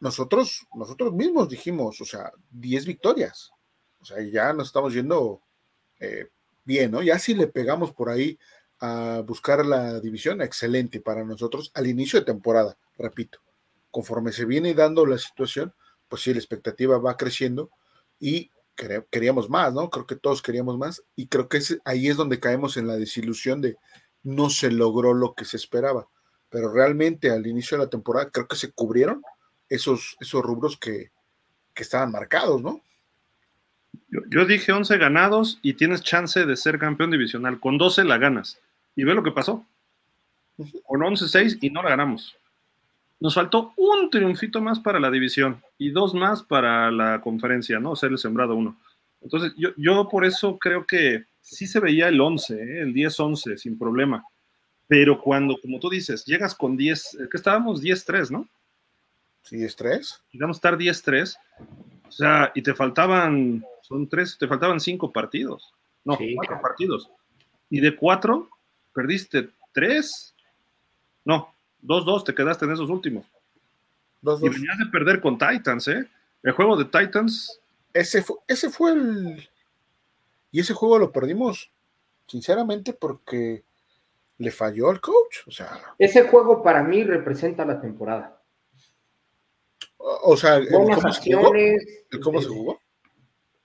nosotros, 0.00 0.66
nosotros 0.74 1.12
mismos 1.12 1.48
dijimos, 1.48 2.00
o 2.00 2.04
sea, 2.04 2.32
10 2.50 2.86
victorias. 2.86 3.52
O 4.00 4.04
sea, 4.04 4.20
ya 4.22 4.52
nos 4.52 4.66
estamos 4.66 4.92
yendo 4.92 5.40
eh, 6.00 6.30
bien, 6.64 6.90
¿no? 6.90 7.00
Ya 7.00 7.20
si 7.20 7.32
le 7.32 7.46
pegamos 7.46 7.92
por 7.92 8.10
ahí 8.10 8.40
a 8.80 9.22
buscar 9.24 9.64
la 9.64 10.00
división, 10.00 10.42
excelente 10.42 11.00
para 11.00 11.22
nosotros 11.22 11.70
al 11.74 11.86
inicio 11.86 12.18
de 12.18 12.26
temporada, 12.26 12.76
repito. 12.96 13.38
Conforme 13.92 14.32
se 14.32 14.46
viene 14.46 14.74
dando 14.74 15.06
la 15.06 15.16
situación, 15.16 15.72
pues 16.08 16.22
sí, 16.22 16.32
la 16.32 16.40
expectativa 16.40 16.98
va 16.98 17.16
creciendo 17.16 17.70
y 18.18 18.50
queríamos 19.10 19.50
más, 19.50 19.74
¿no? 19.74 19.90
Creo 19.90 20.06
que 20.06 20.16
todos 20.16 20.42
queríamos 20.42 20.78
más 20.78 21.02
y 21.16 21.26
creo 21.26 21.48
que 21.48 21.60
ahí 21.84 22.08
es 22.08 22.16
donde 22.16 22.40
caemos 22.40 22.76
en 22.76 22.86
la 22.86 22.96
desilusión 22.96 23.60
de 23.60 23.76
no 24.22 24.50
se 24.50 24.70
logró 24.70 25.14
lo 25.14 25.34
que 25.34 25.44
se 25.44 25.56
esperaba, 25.56 26.08
pero 26.50 26.72
realmente 26.72 27.30
al 27.30 27.46
inicio 27.46 27.76
de 27.76 27.84
la 27.84 27.90
temporada 27.90 28.30
creo 28.30 28.46
que 28.46 28.56
se 28.56 28.72
cubrieron 28.72 29.22
esos, 29.68 30.16
esos 30.20 30.42
rubros 30.42 30.78
que, 30.78 31.10
estaban 31.74 32.10
marcados, 32.10 32.60
¿no? 32.60 32.80
Yo, 34.08 34.44
dije 34.46 34.72
11 34.72 34.98
ganados 34.98 35.60
y 35.62 35.74
tienes 35.74 36.02
chance 36.02 36.44
de 36.44 36.56
ser 36.56 36.76
campeón 36.76 37.12
divisional. 37.12 37.60
Con 37.60 37.78
12 37.78 38.02
la 38.02 38.18
ganas. 38.18 38.58
Y 38.96 39.04
ve 39.04 39.14
lo 39.14 39.22
que 39.22 39.30
pasó. 39.30 39.64
Con 40.56 41.02
11-6 41.02 41.58
y 41.60 41.70
no 41.70 41.84
la 41.84 41.90
ganamos. 41.90 42.36
Nos 43.20 43.34
faltó 43.34 43.72
un 43.76 44.10
triunfito 44.10 44.60
más 44.60 44.78
para 44.78 45.00
la 45.00 45.10
división 45.10 45.62
y 45.76 45.90
dos 45.90 46.14
más 46.14 46.42
para 46.42 46.90
la 46.90 47.20
conferencia, 47.20 47.80
¿no? 47.80 47.96
Ser 47.96 48.12
el 48.12 48.18
sembrado 48.18 48.54
uno. 48.54 48.76
Entonces, 49.20 49.52
yo, 49.56 49.70
yo 49.76 50.08
por 50.08 50.24
eso 50.24 50.58
creo 50.58 50.86
que 50.86 51.24
sí 51.40 51.66
se 51.66 51.80
veía 51.80 52.08
el 52.08 52.20
11, 52.20 52.54
¿eh? 52.54 52.80
el 52.82 52.94
10-11, 52.94 53.56
sin 53.56 53.78
problema. 53.78 54.24
Pero 54.86 55.20
cuando, 55.20 55.58
como 55.60 55.80
tú 55.80 55.90
dices, 55.90 56.24
llegas 56.24 56.54
con 56.54 56.76
10, 56.76 57.14
eh, 57.14 57.28
que 57.30 57.36
estábamos 57.36 57.82
10-3, 57.82 58.30
¿no? 58.30 58.48
Sí, 59.42 59.56
10-3. 59.56 60.20
Llegamos 60.32 60.56
a 60.56 60.58
estar 60.58 60.78
10-3. 60.78 61.36
O 62.08 62.10
sea, 62.10 62.52
y 62.54 62.62
te 62.62 62.74
faltaban, 62.74 63.64
son 63.82 64.08
tres, 64.08 64.36
te 64.38 64.48
faltaban 64.48 64.80
cinco 64.80 65.12
partidos. 65.12 65.72
No, 66.04 66.18
cuatro 66.36 66.60
partidos. 66.60 67.10
Y 67.68 67.80
de 67.80 67.94
cuatro, 67.94 68.48
perdiste 68.94 69.50
tres. 69.72 70.34
No, 71.24 71.54
2-2 71.82 72.24
te 72.24 72.34
quedaste 72.34 72.64
en 72.64 72.72
esos 72.72 72.90
últimos. 72.90 73.26
Y 74.22 74.48
venías 74.48 74.78
de 74.78 74.86
perder 74.90 75.20
con 75.20 75.38
Titans, 75.38 75.88
¿eh? 75.88 76.08
El 76.42 76.52
juego 76.52 76.76
de 76.76 76.84
Titans. 76.84 77.60
Ese 77.92 78.22
fue, 78.22 78.36
ese 78.46 78.70
fue 78.70 78.92
el. 78.92 79.48
Y 80.50 80.60
ese 80.60 80.74
juego 80.74 80.98
lo 80.98 81.12
perdimos, 81.12 81.70
sinceramente, 82.26 82.92
porque 82.92 83.62
le 84.38 84.50
falló 84.50 84.90
al 84.90 85.00
coach. 85.00 85.46
O 85.46 85.50
sea. 85.50 85.94
Ese 85.98 86.22
juego 86.24 86.62
para 86.62 86.82
mí 86.82 87.04
representa 87.04 87.64
la 87.64 87.80
temporada. 87.80 88.40
O, 89.98 90.36
sea, 90.36 90.56
el 90.56 90.68
cómo, 90.68 91.12
se 91.12 91.32
jugó, 91.32 91.54
el 91.54 92.20
cómo 92.22 92.40
se 92.40 92.48
jugó. 92.48 92.80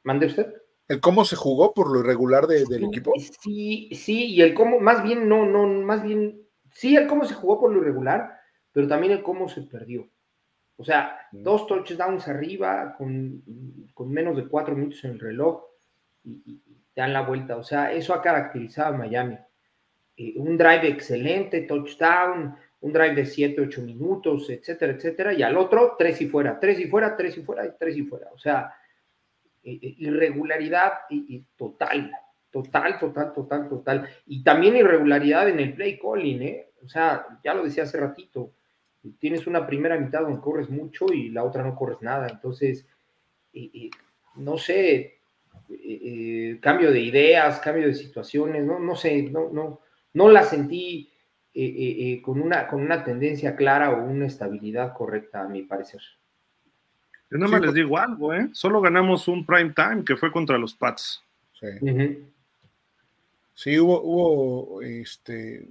¿Mande 0.04 0.26
usted? 0.26 0.54
El 0.88 1.00
cómo 1.00 1.26
se 1.26 1.36
jugó 1.36 1.74
por 1.74 1.92
lo 1.92 2.02
irregular 2.02 2.48
del 2.48 2.84
equipo. 2.84 3.14
Sí, 3.42 3.90
sí, 3.94 4.26
y 4.26 4.42
el 4.42 4.54
cómo, 4.54 4.80
más 4.80 5.04
bien, 5.04 5.30
no, 5.30 5.46
no, 5.46 5.66
más 5.66 6.04
bien 6.04 6.43
sí 6.74 6.96
el 6.96 7.08
cómo 7.08 7.26
se 7.26 7.34
jugó 7.34 7.60
por 7.60 7.72
lo 7.72 7.82
irregular, 7.82 8.40
pero 8.72 8.88
también 8.88 9.14
el 9.14 9.24
cómo 9.24 9.48
se 9.48 9.62
perdió. 9.62 10.10
O 10.76 10.84
sea, 10.84 11.28
mm. 11.32 11.44
dos 11.44 11.68
touchdowns 11.68 12.28
arriba 12.28 12.96
con, 12.98 13.44
menos 14.06 14.36
de 14.36 14.48
cuatro 14.48 14.76
minutos 14.76 15.04
en 15.06 15.12
el 15.12 15.20
reloj 15.20 15.64
y, 16.24 16.62
dan 16.96 17.14
la 17.14 17.22
vuelta. 17.22 17.58
O 17.58 17.64
sea, 17.64 17.92
eso 17.92 18.14
ha 18.14 18.22
caracterizado 18.22 18.94
a 18.94 18.98
Miami. 18.98 19.38
Eh, 20.18 20.34
un 20.38 20.58
drive 20.58 20.88
excelente, 20.88 21.62
touchdown, 21.62 22.56
un 22.82 22.94
drive 22.94 23.16
de 23.16 23.26
siete, 23.26 23.62
ocho 23.62 23.82
minutos, 23.82 24.50
etcétera, 24.50 24.94
etcétera, 24.94 25.34
y 25.34 25.42
al 25.42 25.58
otro 25.58 25.96
tres 25.98 26.22
y 26.22 26.28
fuera, 26.28 26.60
tres 26.60 26.80
y 26.80 26.86
fuera, 26.86 27.16
tres 27.16 27.38
y 27.38 27.42
fuera, 27.42 27.78
tres 27.78 27.98
y 27.98 28.04
fuera. 28.04 28.30
O 28.34 28.38
sea, 28.38 28.74
eh, 29.64 29.80
eh, 29.82 29.96
irregularidad 30.00 30.92
y, 31.10 31.46
total. 31.56 32.12
Total, 32.54 33.00
total, 33.00 33.34
total, 33.34 33.68
total. 33.68 34.10
Y 34.28 34.44
también 34.44 34.76
irregularidad 34.76 35.50
en 35.50 35.60
el 35.60 35.74
play 35.74 35.98
calling, 35.98 36.44
¿eh? 36.44 36.68
O 36.86 36.88
sea, 36.88 37.26
ya 37.44 37.56
lo 37.56 37.64
decía 37.64 37.82
hace 37.82 38.00
ratito, 38.00 38.52
tienes 39.18 39.48
una 39.48 39.66
primera 39.66 39.98
mitad 39.98 40.22
donde 40.22 40.40
corres 40.40 40.70
mucho 40.70 41.08
y 41.12 41.30
la 41.30 41.44
otra 41.44 41.64
no 41.64 41.74
corres 41.74 42.00
nada. 42.02 42.28
Entonces, 42.30 42.86
no 44.36 44.60
sé, 44.60 45.00
eh, 45.00 45.20
eh, 45.72 46.60
cambio 46.62 46.92
de 46.92 47.02
ideas, 47.02 47.60
cambio 47.60 47.88
de 47.88 47.96
situaciones, 47.96 48.64
no, 48.64 48.78
no 48.78 48.96
sé, 48.96 49.24
no, 49.24 49.50
no, 49.50 49.80
no 50.14 50.30
la 50.30 50.44
sentí 50.44 51.12
eh, 51.56 52.22
con, 52.22 52.40
una, 52.40 52.68
con 52.68 52.84
una 52.84 53.04
tendencia 53.04 53.56
clara 53.56 53.90
o 53.90 54.04
una 54.04 54.28
estabilidad 54.28 54.94
correcta, 54.94 55.42
a 55.42 55.48
mi 55.48 55.64
parecer. 55.64 56.02
Yo 57.32 57.40
nada 57.40 57.52
más 57.52 57.62
les 57.62 57.74
digo 57.74 57.98
algo, 57.98 58.32
¿eh? 58.32 58.50
Solo 58.52 58.80
ganamos 58.80 59.28
un 59.28 59.44
prime 59.44 59.74
time 59.74 60.04
que 60.06 60.16
fue 60.16 60.32
contra 60.32 60.60
los 60.60 60.76
Pats. 60.76 61.24
Sí. 61.60 62.28
Sí, 63.56 63.80
hubo, 63.80 64.82
este, 64.82 65.68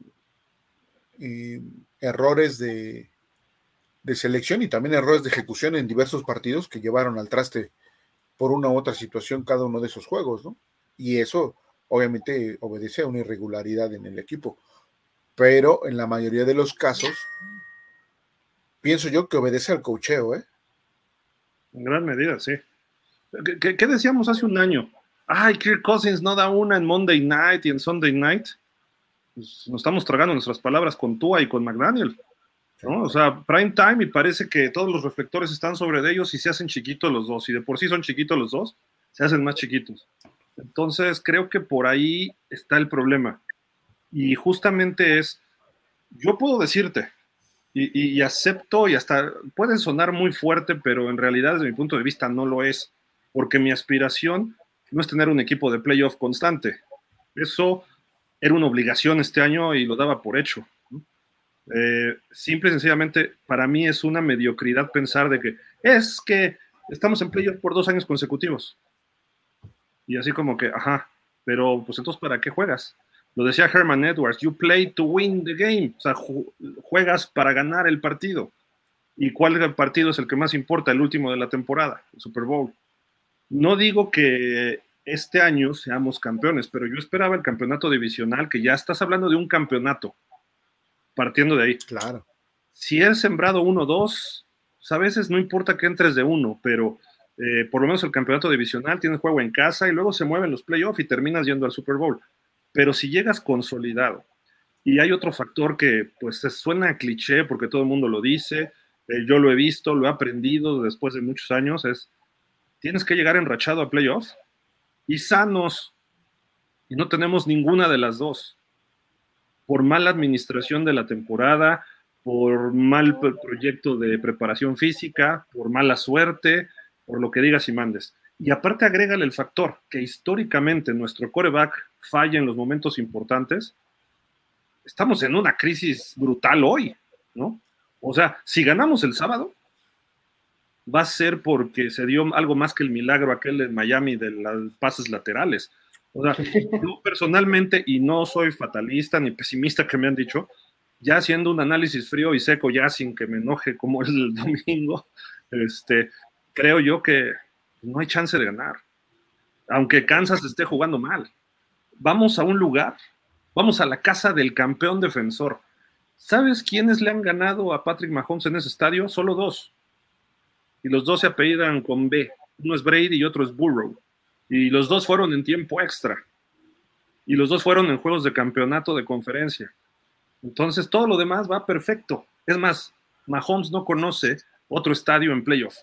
errores 2.00 2.58
de, 2.58 3.10
selección 4.14 4.62
y 4.62 4.68
también 4.68 4.94
errores 4.94 5.22
de 5.22 5.30
ejecución 5.30 5.76
en 5.76 5.86
diversos 5.86 6.22
partidos 6.24 6.68
que 6.68 6.80
llevaron 6.80 7.18
al 7.18 7.28
traste 7.28 7.70
por 8.36 8.52
una 8.52 8.68
u 8.68 8.76
otra 8.76 8.94
situación 8.94 9.44
cada 9.44 9.64
uno 9.64 9.80
de 9.80 9.86
esos 9.86 10.06
juegos, 10.06 10.44
¿no? 10.44 10.56
Y 10.96 11.18
eso 11.18 11.54
obviamente 11.88 12.56
obedece 12.60 13.02
a 13.02 13.06
una 13.06 13.20
irregularidad 13.20 13.92
en 13.94 14.06
el 14.06 14.18
equipo. 14.18 14.58
Pero 15.34 15.86
en 15.86 15.96
la 15.96 16.06
mayoría 16.06 16.44
de 16.44 16.54
los 16.54 16.74
casos, 16.74 17.16
pienso 18.80 19.08
yo 19.08 19.28
que 19.28 19.36
obedece 19.36 19.72
al 19.72 19.82
cocheo, 19.82 20.34
¿eh? 20.34 20.44
En 21.72 21.84
gran 21.84 22.04
medida, 22.04 22.38
sí. 22.38 22.52
qué 23.60 23.86
decíamos 23.86 24.28
hace 24.28 24.44
un 24.44 24.58
año? 24.58 24.90
Ay, 25.26 25.54
Kirk 25.56 25.82
Cousins 25.82 26.22
no 26.22 26.34
da 26.34 26.50
una 26.50 26.76
en 26.76 26.84
Monday 26.84 27.20
Night 27.20 27.66
y 27.66 27.70
en 27.70 27.80
Sunday 27.80 28.12
Night. 28.12 28.46
Pues, 29.34 29.64
nos 29.68 29.80
estamos 29.80 30.04
tragando 30.04 30.34
nuestras 30.34 30.58
palabras 30.58 30.96
con 30.96 31.18
Tua 31.18 31.40
y 31.40 31.48
con 31.48 31.64
McDaniel. 31.64 32.16
¿no? 32.82 33.02
O 33.02 33.08
sea, 33.08 33.42
prime 33.46 33.70
time 33.70 34.04
y 34.04 34.06
parece 34.06 34.48
que 34.48 34.68
todos 34.68 34.90
los 34.90 35.02
reflectores 35.02 35.50
están 35.52 35.76
sobre 35.76 35.98
ellos 36.10 36.34
y 36.34 36.38
se 36.38 36.50
hacen 36.50 36.66
chiquitos 36.66 37.10
los 37.12 37.28
dos. 37.28 37.48
Y 37.48 37.52
de 37.52 37.62
por 37.62 37.78
sí 37.78 37.88
son 37.88 38.02
chiquitos 38.02 38.36
los 38.36 38.50
dos, 38.50 38.76
se 39.12 39.24
hacen 39.24 39.44
más 39.44 39.54
chiquitos. 39.54 40.06
Entonces, 40.56 41.20
creo 41.22 41.48
que 41.48 41.60
por 41.60 41.86
ahí 41.86 42.34
está 42.50 42.76
el 42.76 42.88
problema. 42.88 43.40
Y 44.10 44.34
justamente 44.34 45.18
es, 45.18 45.40
yo 46.10 46.36
puedo 46.36 46.58
decirte, 46.58 47.10
y, 47.74 48.16
y, 48.16 48.20
acepto, 48.20 48.86
y 48.86 48.94
hasta 48.94 49.32
puede 49.56 49.78
sonar 49.78 50.12
muy 50.12 50.32
fuerte, 50.32 50.74
pero 50.74 51.08
en 51.08 51.16
realidad 51.16 51.54
desde 51.54 51.66
mi 51.66 51.72
punto 51.72 51.96
de 51.96 52.02
vista 52.02 52.28
no 52.28 52.44
lo 52.44 52.62
es, 52.62 52.92
porque 53.32 53.58
mi 53.58 53.70
aspiración 53.70 54.56
no 54.92 55.00
es 55.00 55.08
tener 55.08 55.28
un 55.28 55.40
equipo 55.40 55.70
de 55.72 55.80
playoff 55.80 56.16
constante. 56.16 56.80
Eso 57.34 57.84
era 58.40 58.54
una 58.54 58.66
obligación 58.66 59.20
este 59.20 59.40
año 59.40 59.74
y 59.74 59.86
lo 59.86 59.96
daba 59.96 60.22
por 60.22 60.38
hecho. 60.38 60.66
Eh, 61.74 62.16
simple 62.30 62.70
y 62.70 62.72
sencillamente, 62.72 63.34
para 63.46 63.66
mí 63.66 63.86
es 63.86 64.04
una 64.04 64.20
mediocridad 64.20 64.90
pensar 64.90 65.28
de 65.28 65.40
que 65.40 65.56
es 65.82 66.20
que 66.24 66.58
estamos 66.90 67.22
en 67.22 67.30
playoff 67.30 67.56
por 67.58 67.74
dos 67.74 67.88
años 67.88 68.04
consecutivos. 68.04 68.76
Y 70.06 70.16
así 70.16 70.32
como 70.32 70.56
que, 70.56 70.66
ajá, 70.66 71.08
pero 71.44 71.82
pues 71.86 71.98
entonces, 71.98 72.20
¿para 72.20 72.40
qué 72.40 72.50
juegas? 72.50 72.96
Lo 73.34 73.44
decía 73.44 73.70
Herman 73.72 74.04
Edwards, 74.04 74.38
you 74.40 74.54
play 74.56 74.90
to 74.90 75.04
win 75.04 75.44
the 75.44 75.54
game, 75.54 75.94
o 75.96 76.00
sea, 76.00 76.14
juegas 76.82 77.26
para 77.26 77.52
ganar 77.52 77.88
el 77.88 78.00
partido. 78.00 78.52
¿Y 79.16 79.30
cuál 79.32 79.74
partido 79.74 80.10
es 80.10 80.18
el 80.18 80.26
que 80.26 80.36
más 80.36 80.54
importa? 80.54 80.90
El 80.90 81.00
último 81.00 81.30
de 81.30 81.36
la 81.36 81.48
temporada, 81.48 82.02
el 82.12 82.20
Super 82.20 82.44
Bowl. 82.44 82.72
No 83.52 83.76
digo 83.76 84.10
que 84.10 84.80
este 85.04 85.42
año 85.42 85.74
seamos 85.74 86.18
campeones, 86.18 86.68
pero 86.68 86.86
yo 86.86 86.94
esperaba 86.94 87.36
el 87.36 87.42
campeonato 87.42 87.90
divisional, 87.90 88.48
que 88.48 88.62
ya 88.62 88.72
estás 88.72 89.02
hablando 89.02 89.28
de 89.28 89.36
un 89.36 89.46
campeonato, 89.46 90.16
partiendo 91.14 91.54
de 91.56 91.64
ahí. 91.64 91.78
Claro. 91.78 92.26
Si 92.72 93.02
es 93.02 93.20
sembrado 93.20 93.62
1-2, 93.62 94.46
pues, 94.78 94.92
a 94.92 94.96
veces 94.96 95.28
no 95.28 95.38
importa 95.38 95.76
que 95.76 95.84
entres 95.84 96.14
de 96.14 96.22
uno, 96.22 96.60
pero 96.62 96.98
eh, 97.36 97.66
por 97.70 97.82
lo 97.82 97.88
menos 97.88 98.02
el 98.04 98.10
campeonato 98.10 98.48
divisional 98.48 98.98
tiene 98.98 99.18
juego 99.18 99.42
en 99.42 99.52
casa 99.52 99.86
y 99.86 99.92
luego 99.92 100.14
se 100.14 100.24
mueven 100.24 100.50
los 100.50 100.62
playoffs 100.62 101.00
y 101.00 101.04
terminas 101.04 101.44
yendo 101.44 101.66
al 101.66 101.72
Super 101.72 101.96
Bowl. 101.96 102.20
Pero 102.72 102.94
si 102.94 103.10
llegas 103.10 103.38
consolidado, 103.38 104.24
y 104.82 104.98
hay 104.98 105.12
otro 105.12 105.30
factor 105.30 105.76
que 105.76 106.10
pues 106.18 106.40
suena 106.40 106.96
cliché 106.96 107.44
porque 107.44 107.68
todo 107.68 107.82
el 107.82 107.88
mundo 107.88 108.08
lo 108.08 108.22
dice, 108.22 108.72
eh, 109.08 109.26
yo 109.28 109.38
lo 109.38 109.52
he 109.52 109.54
visto, 109.54 109.94
lo 109.94 110.06
he 110.06 110.10
aprendido 110.10 110.82
después 110.82 111.12
de 111.12 111.20
muchos 111.20 111.50
años, 111.50 111.84
es 111.84 112.08
tienes 112.82 113.04
que 113.04 113.14
llegar 113.14 113.36
enrachado 113.36 113.80
a 113.80 113.88
playoffs 113.88 114.36
y 115.06 115.18
sanos. 115.18 115.94
Y 116.88 116.96
no 116.96 117.08
tenemos 117.08 117.46
ninguna 117.46 117.88
de 117.88 117.96
las 117.96 118.18
dos. 118.18 118.58
Por 119.64 119.84
mala 119.84 120.10
administración 120.10 120.84
de 120.84 120.92
la 120.92 121.06
temporada, 121.06 121.86
por 122.24 122.74
mal 122.74 123.18
proyecto 123.20 123.96
de 123.96 124.18
preparación 124.18 124.76
física, 124.76 125.46
por 125.52 125.70
mala 125.70 125.96
suerte, 125.96 126.68
por 127.06 127.20
lo 127.20 127.30
que 127.30 127.40
digas 127.40 127.68
y 127.68 127.72
mandes. 127.72 128.14
Y 128.38 128.50
aparte 128.50 128.84
agrégale 128.84 129.24
el 129.24 129.32
factor 129.32 129.80
que 129.88 130.02
históricamente 130.02 130.92
nuestro 130.92 131.30
coreback 131.30 131.72
falla 132.10 132.40
en 132.40 132.46
los 132.46 132.56
momentos 132.56 132.98
importantes. 132.98 133.76
Estamos 134.84 135.22
en 135.22 135.36
una 135.36 135.56
crisis 135.56 136.14
brutal 136.16 136.64
hoy, 136.64 136.96
¿no? 137.34 137.60
O 138.00 138.12
sea, 138.12 138.38
si 138.44 138.64
ganamos 138.64 139.04
el 139.04 139.14
sábado, 139.14 139.54
va 140.92 141.00
a 141.00 141.06
ser 141.06 141.42
porque 141.42 141.90
se 141.90 142.06
dio 142.06 142.34
algo 142.34 142.54
más 142.54 142.74
que 142.74 142.82
el 142.82 142.90
milagro 142.90 143.32
aquel 143.32 143.60
en 143.60 143.74
Miami 143.74 144.16
de 144.16 144.30
las 144.30 144.56
pases 144.78 145.08
laterales. 145.08 145.70
O 146.12 146.22
sea, 146.22 146.36
yo 146.36 147.00
personalmente, 147.02 147.82
y 147.86 148.00
no 148.00 148.26
soy 148.26 148.52
fatalista 148.52 149.18
ni 149.20 149.30
pesimista 149.30 149.86
que 149.86 149.96
me 149.96 150.08
han 150.08 150.14
dicho, 150.14 150.48
ya 151.00 151.16
haciendo 151.16 151.50
un 151.50 151.60
análisis 151.60 152.08
frío 152.08 152.34
y 152.34 152.40
seco, 152.40 152.70
ya 152.70 152.88
sin 152.88 153.14
que 153.14 153.26
me 153.26 153.38
enoje 153.38 153.76
como 153.76 154.02
el 154.02 154.34
domingo, 154.66 155.06
este, 155.50 156.10
creo 156.52 156.80
yo 156.80 157.02
que 157.02 157.32
no 157.82 158.00
hay 158.00 158.06
chance 158.06 158.38
de 158.38 158.44
ganar. 158.44 158.76
Aunque 159.68 160.04
Kansas 160.04 160.44
esté 160.44 160.64
jugando 160.64 160.98
mal. 160.98 161.32
Vamos 161.98 162.38
a 162.38 162.44
un 162.44 162.58
lugar, 162.58 162.96
vamos 163.54 163.80
a 163.80 163.86
la 163.86 164.00
casa 164.00 164.32
del 164.32 164.54
campeón 164.54 165.00
defensor. 165.00 165.60
¿Sabes 166.16 166.62
quiénes 166.62 167.00
le 167.00 167.10
han 167.10 167.22
ganado 167.22 167.72
a 167.72 167.84
Patrick 167.84 168.10
Mahomes 168.10 168.46
en 168.46 168.56
ese 168.56 168.68
estadio? 168.68 169.08
Solo 169.08 169.34
dos 169.34 169.72
y 170.82 170.88
los 170.88 171.04
dos 171.04 171.20
se 171.20 171.26
apellidan 171.26 171.80
con 171.80 172.08
B. 172.08 172.30
Uno 172.58 172.74
es 172.74 172.82
Brady 172.82 173.16
y 173.16 173.24
otro 173.24 173.44
es 173.44 173.54
Burrow. 173.54 173.96
Y 174.48 174.70
los 174.70 174.88
dos 174.88 175.06
fueron 175.06 175.32
en 175.32 175.44
tiempo 175.44 175.80
extra. 175.80 176.16
Y 177.24 177.36
los 177.36 177.48
dos 177.48 177.62
fueron 177.62 177.86
en 177.86 177.98
juegos 177.98 178.24
de 178.24 178.32
campeonato 178.32 178.94
de 178.94 179.04
conferencia. 179.04 179.72
Entonces 180.42 180.90
todo 180.90 181.06
lo 181.06 181.16
demás 181.16 181.50
va 181.50 181.64
perfecto. 181.64 182.26
Es 182.46 182.58
más, 182.58 182.92
Mahomes 183.26 183.70
no 183.70 183.84
conoce 183.84 184.38
otro 184.68 184.92
estadio 184.92 185.32
en 185.32 185.44
playoff 185.44 185.76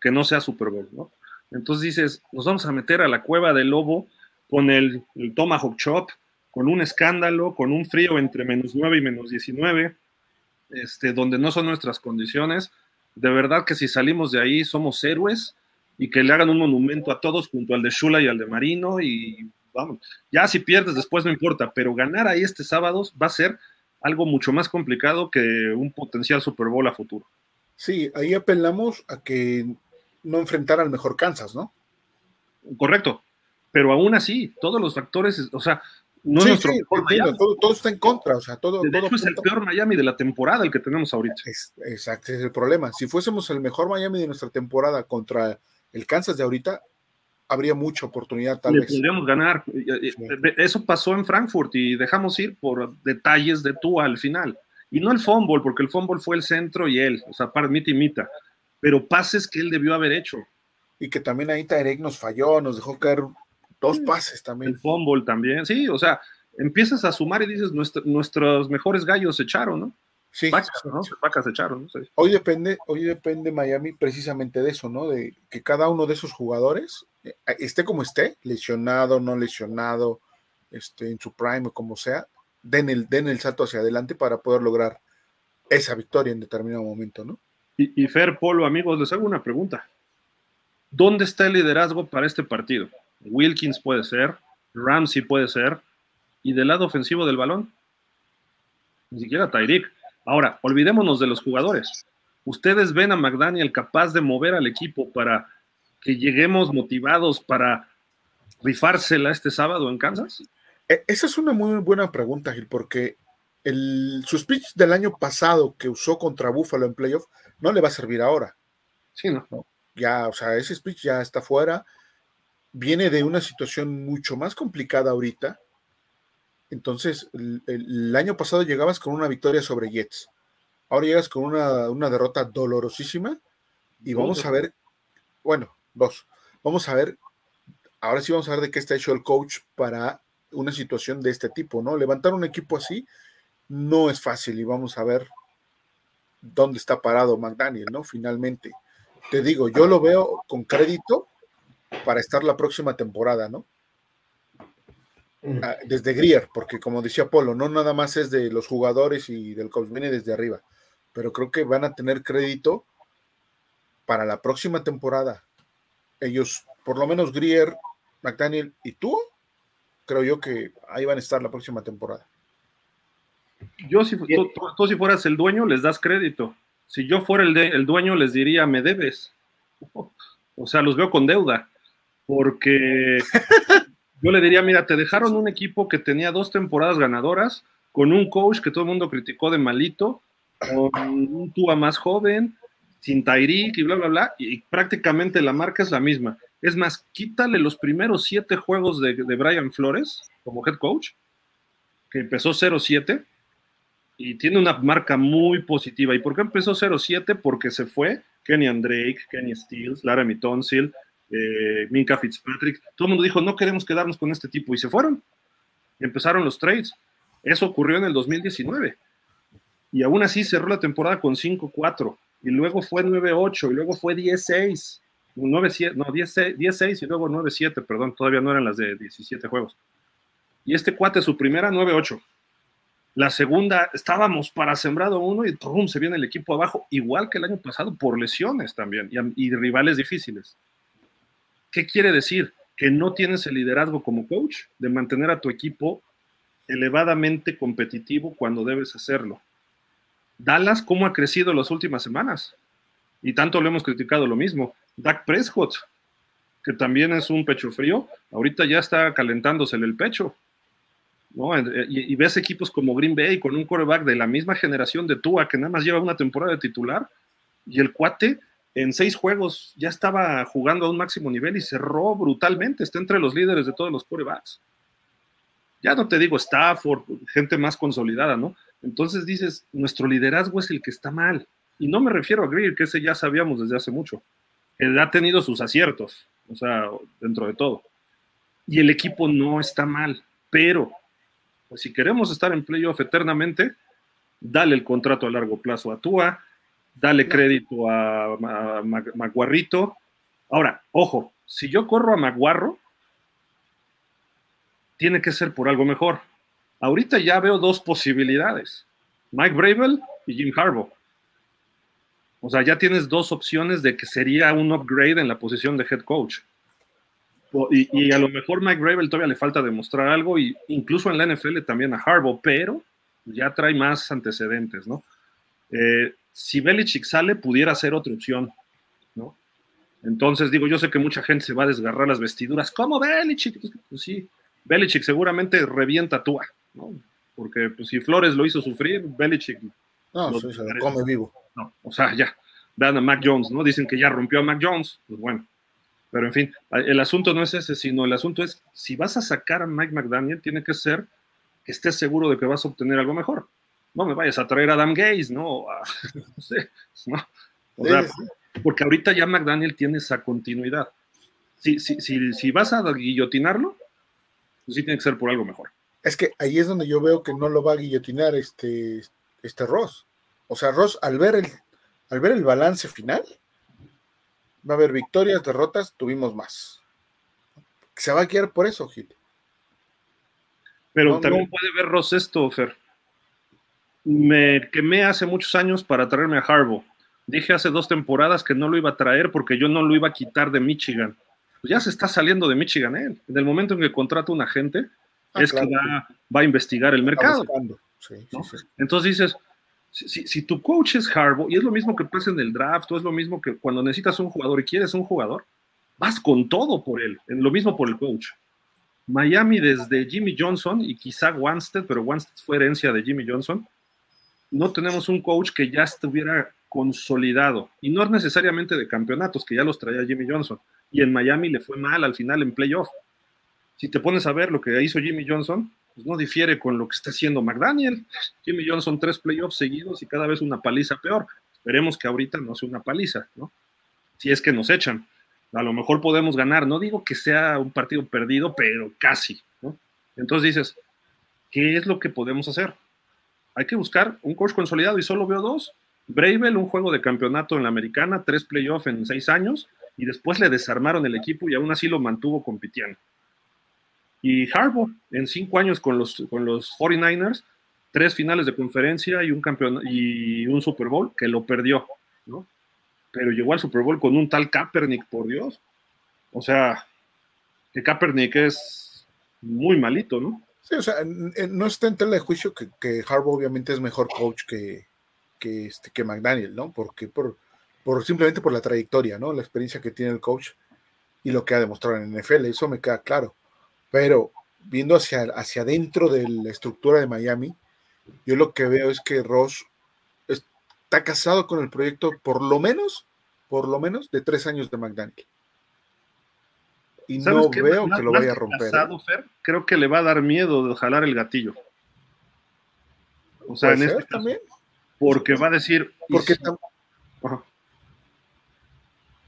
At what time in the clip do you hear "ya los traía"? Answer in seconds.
419.56-420.06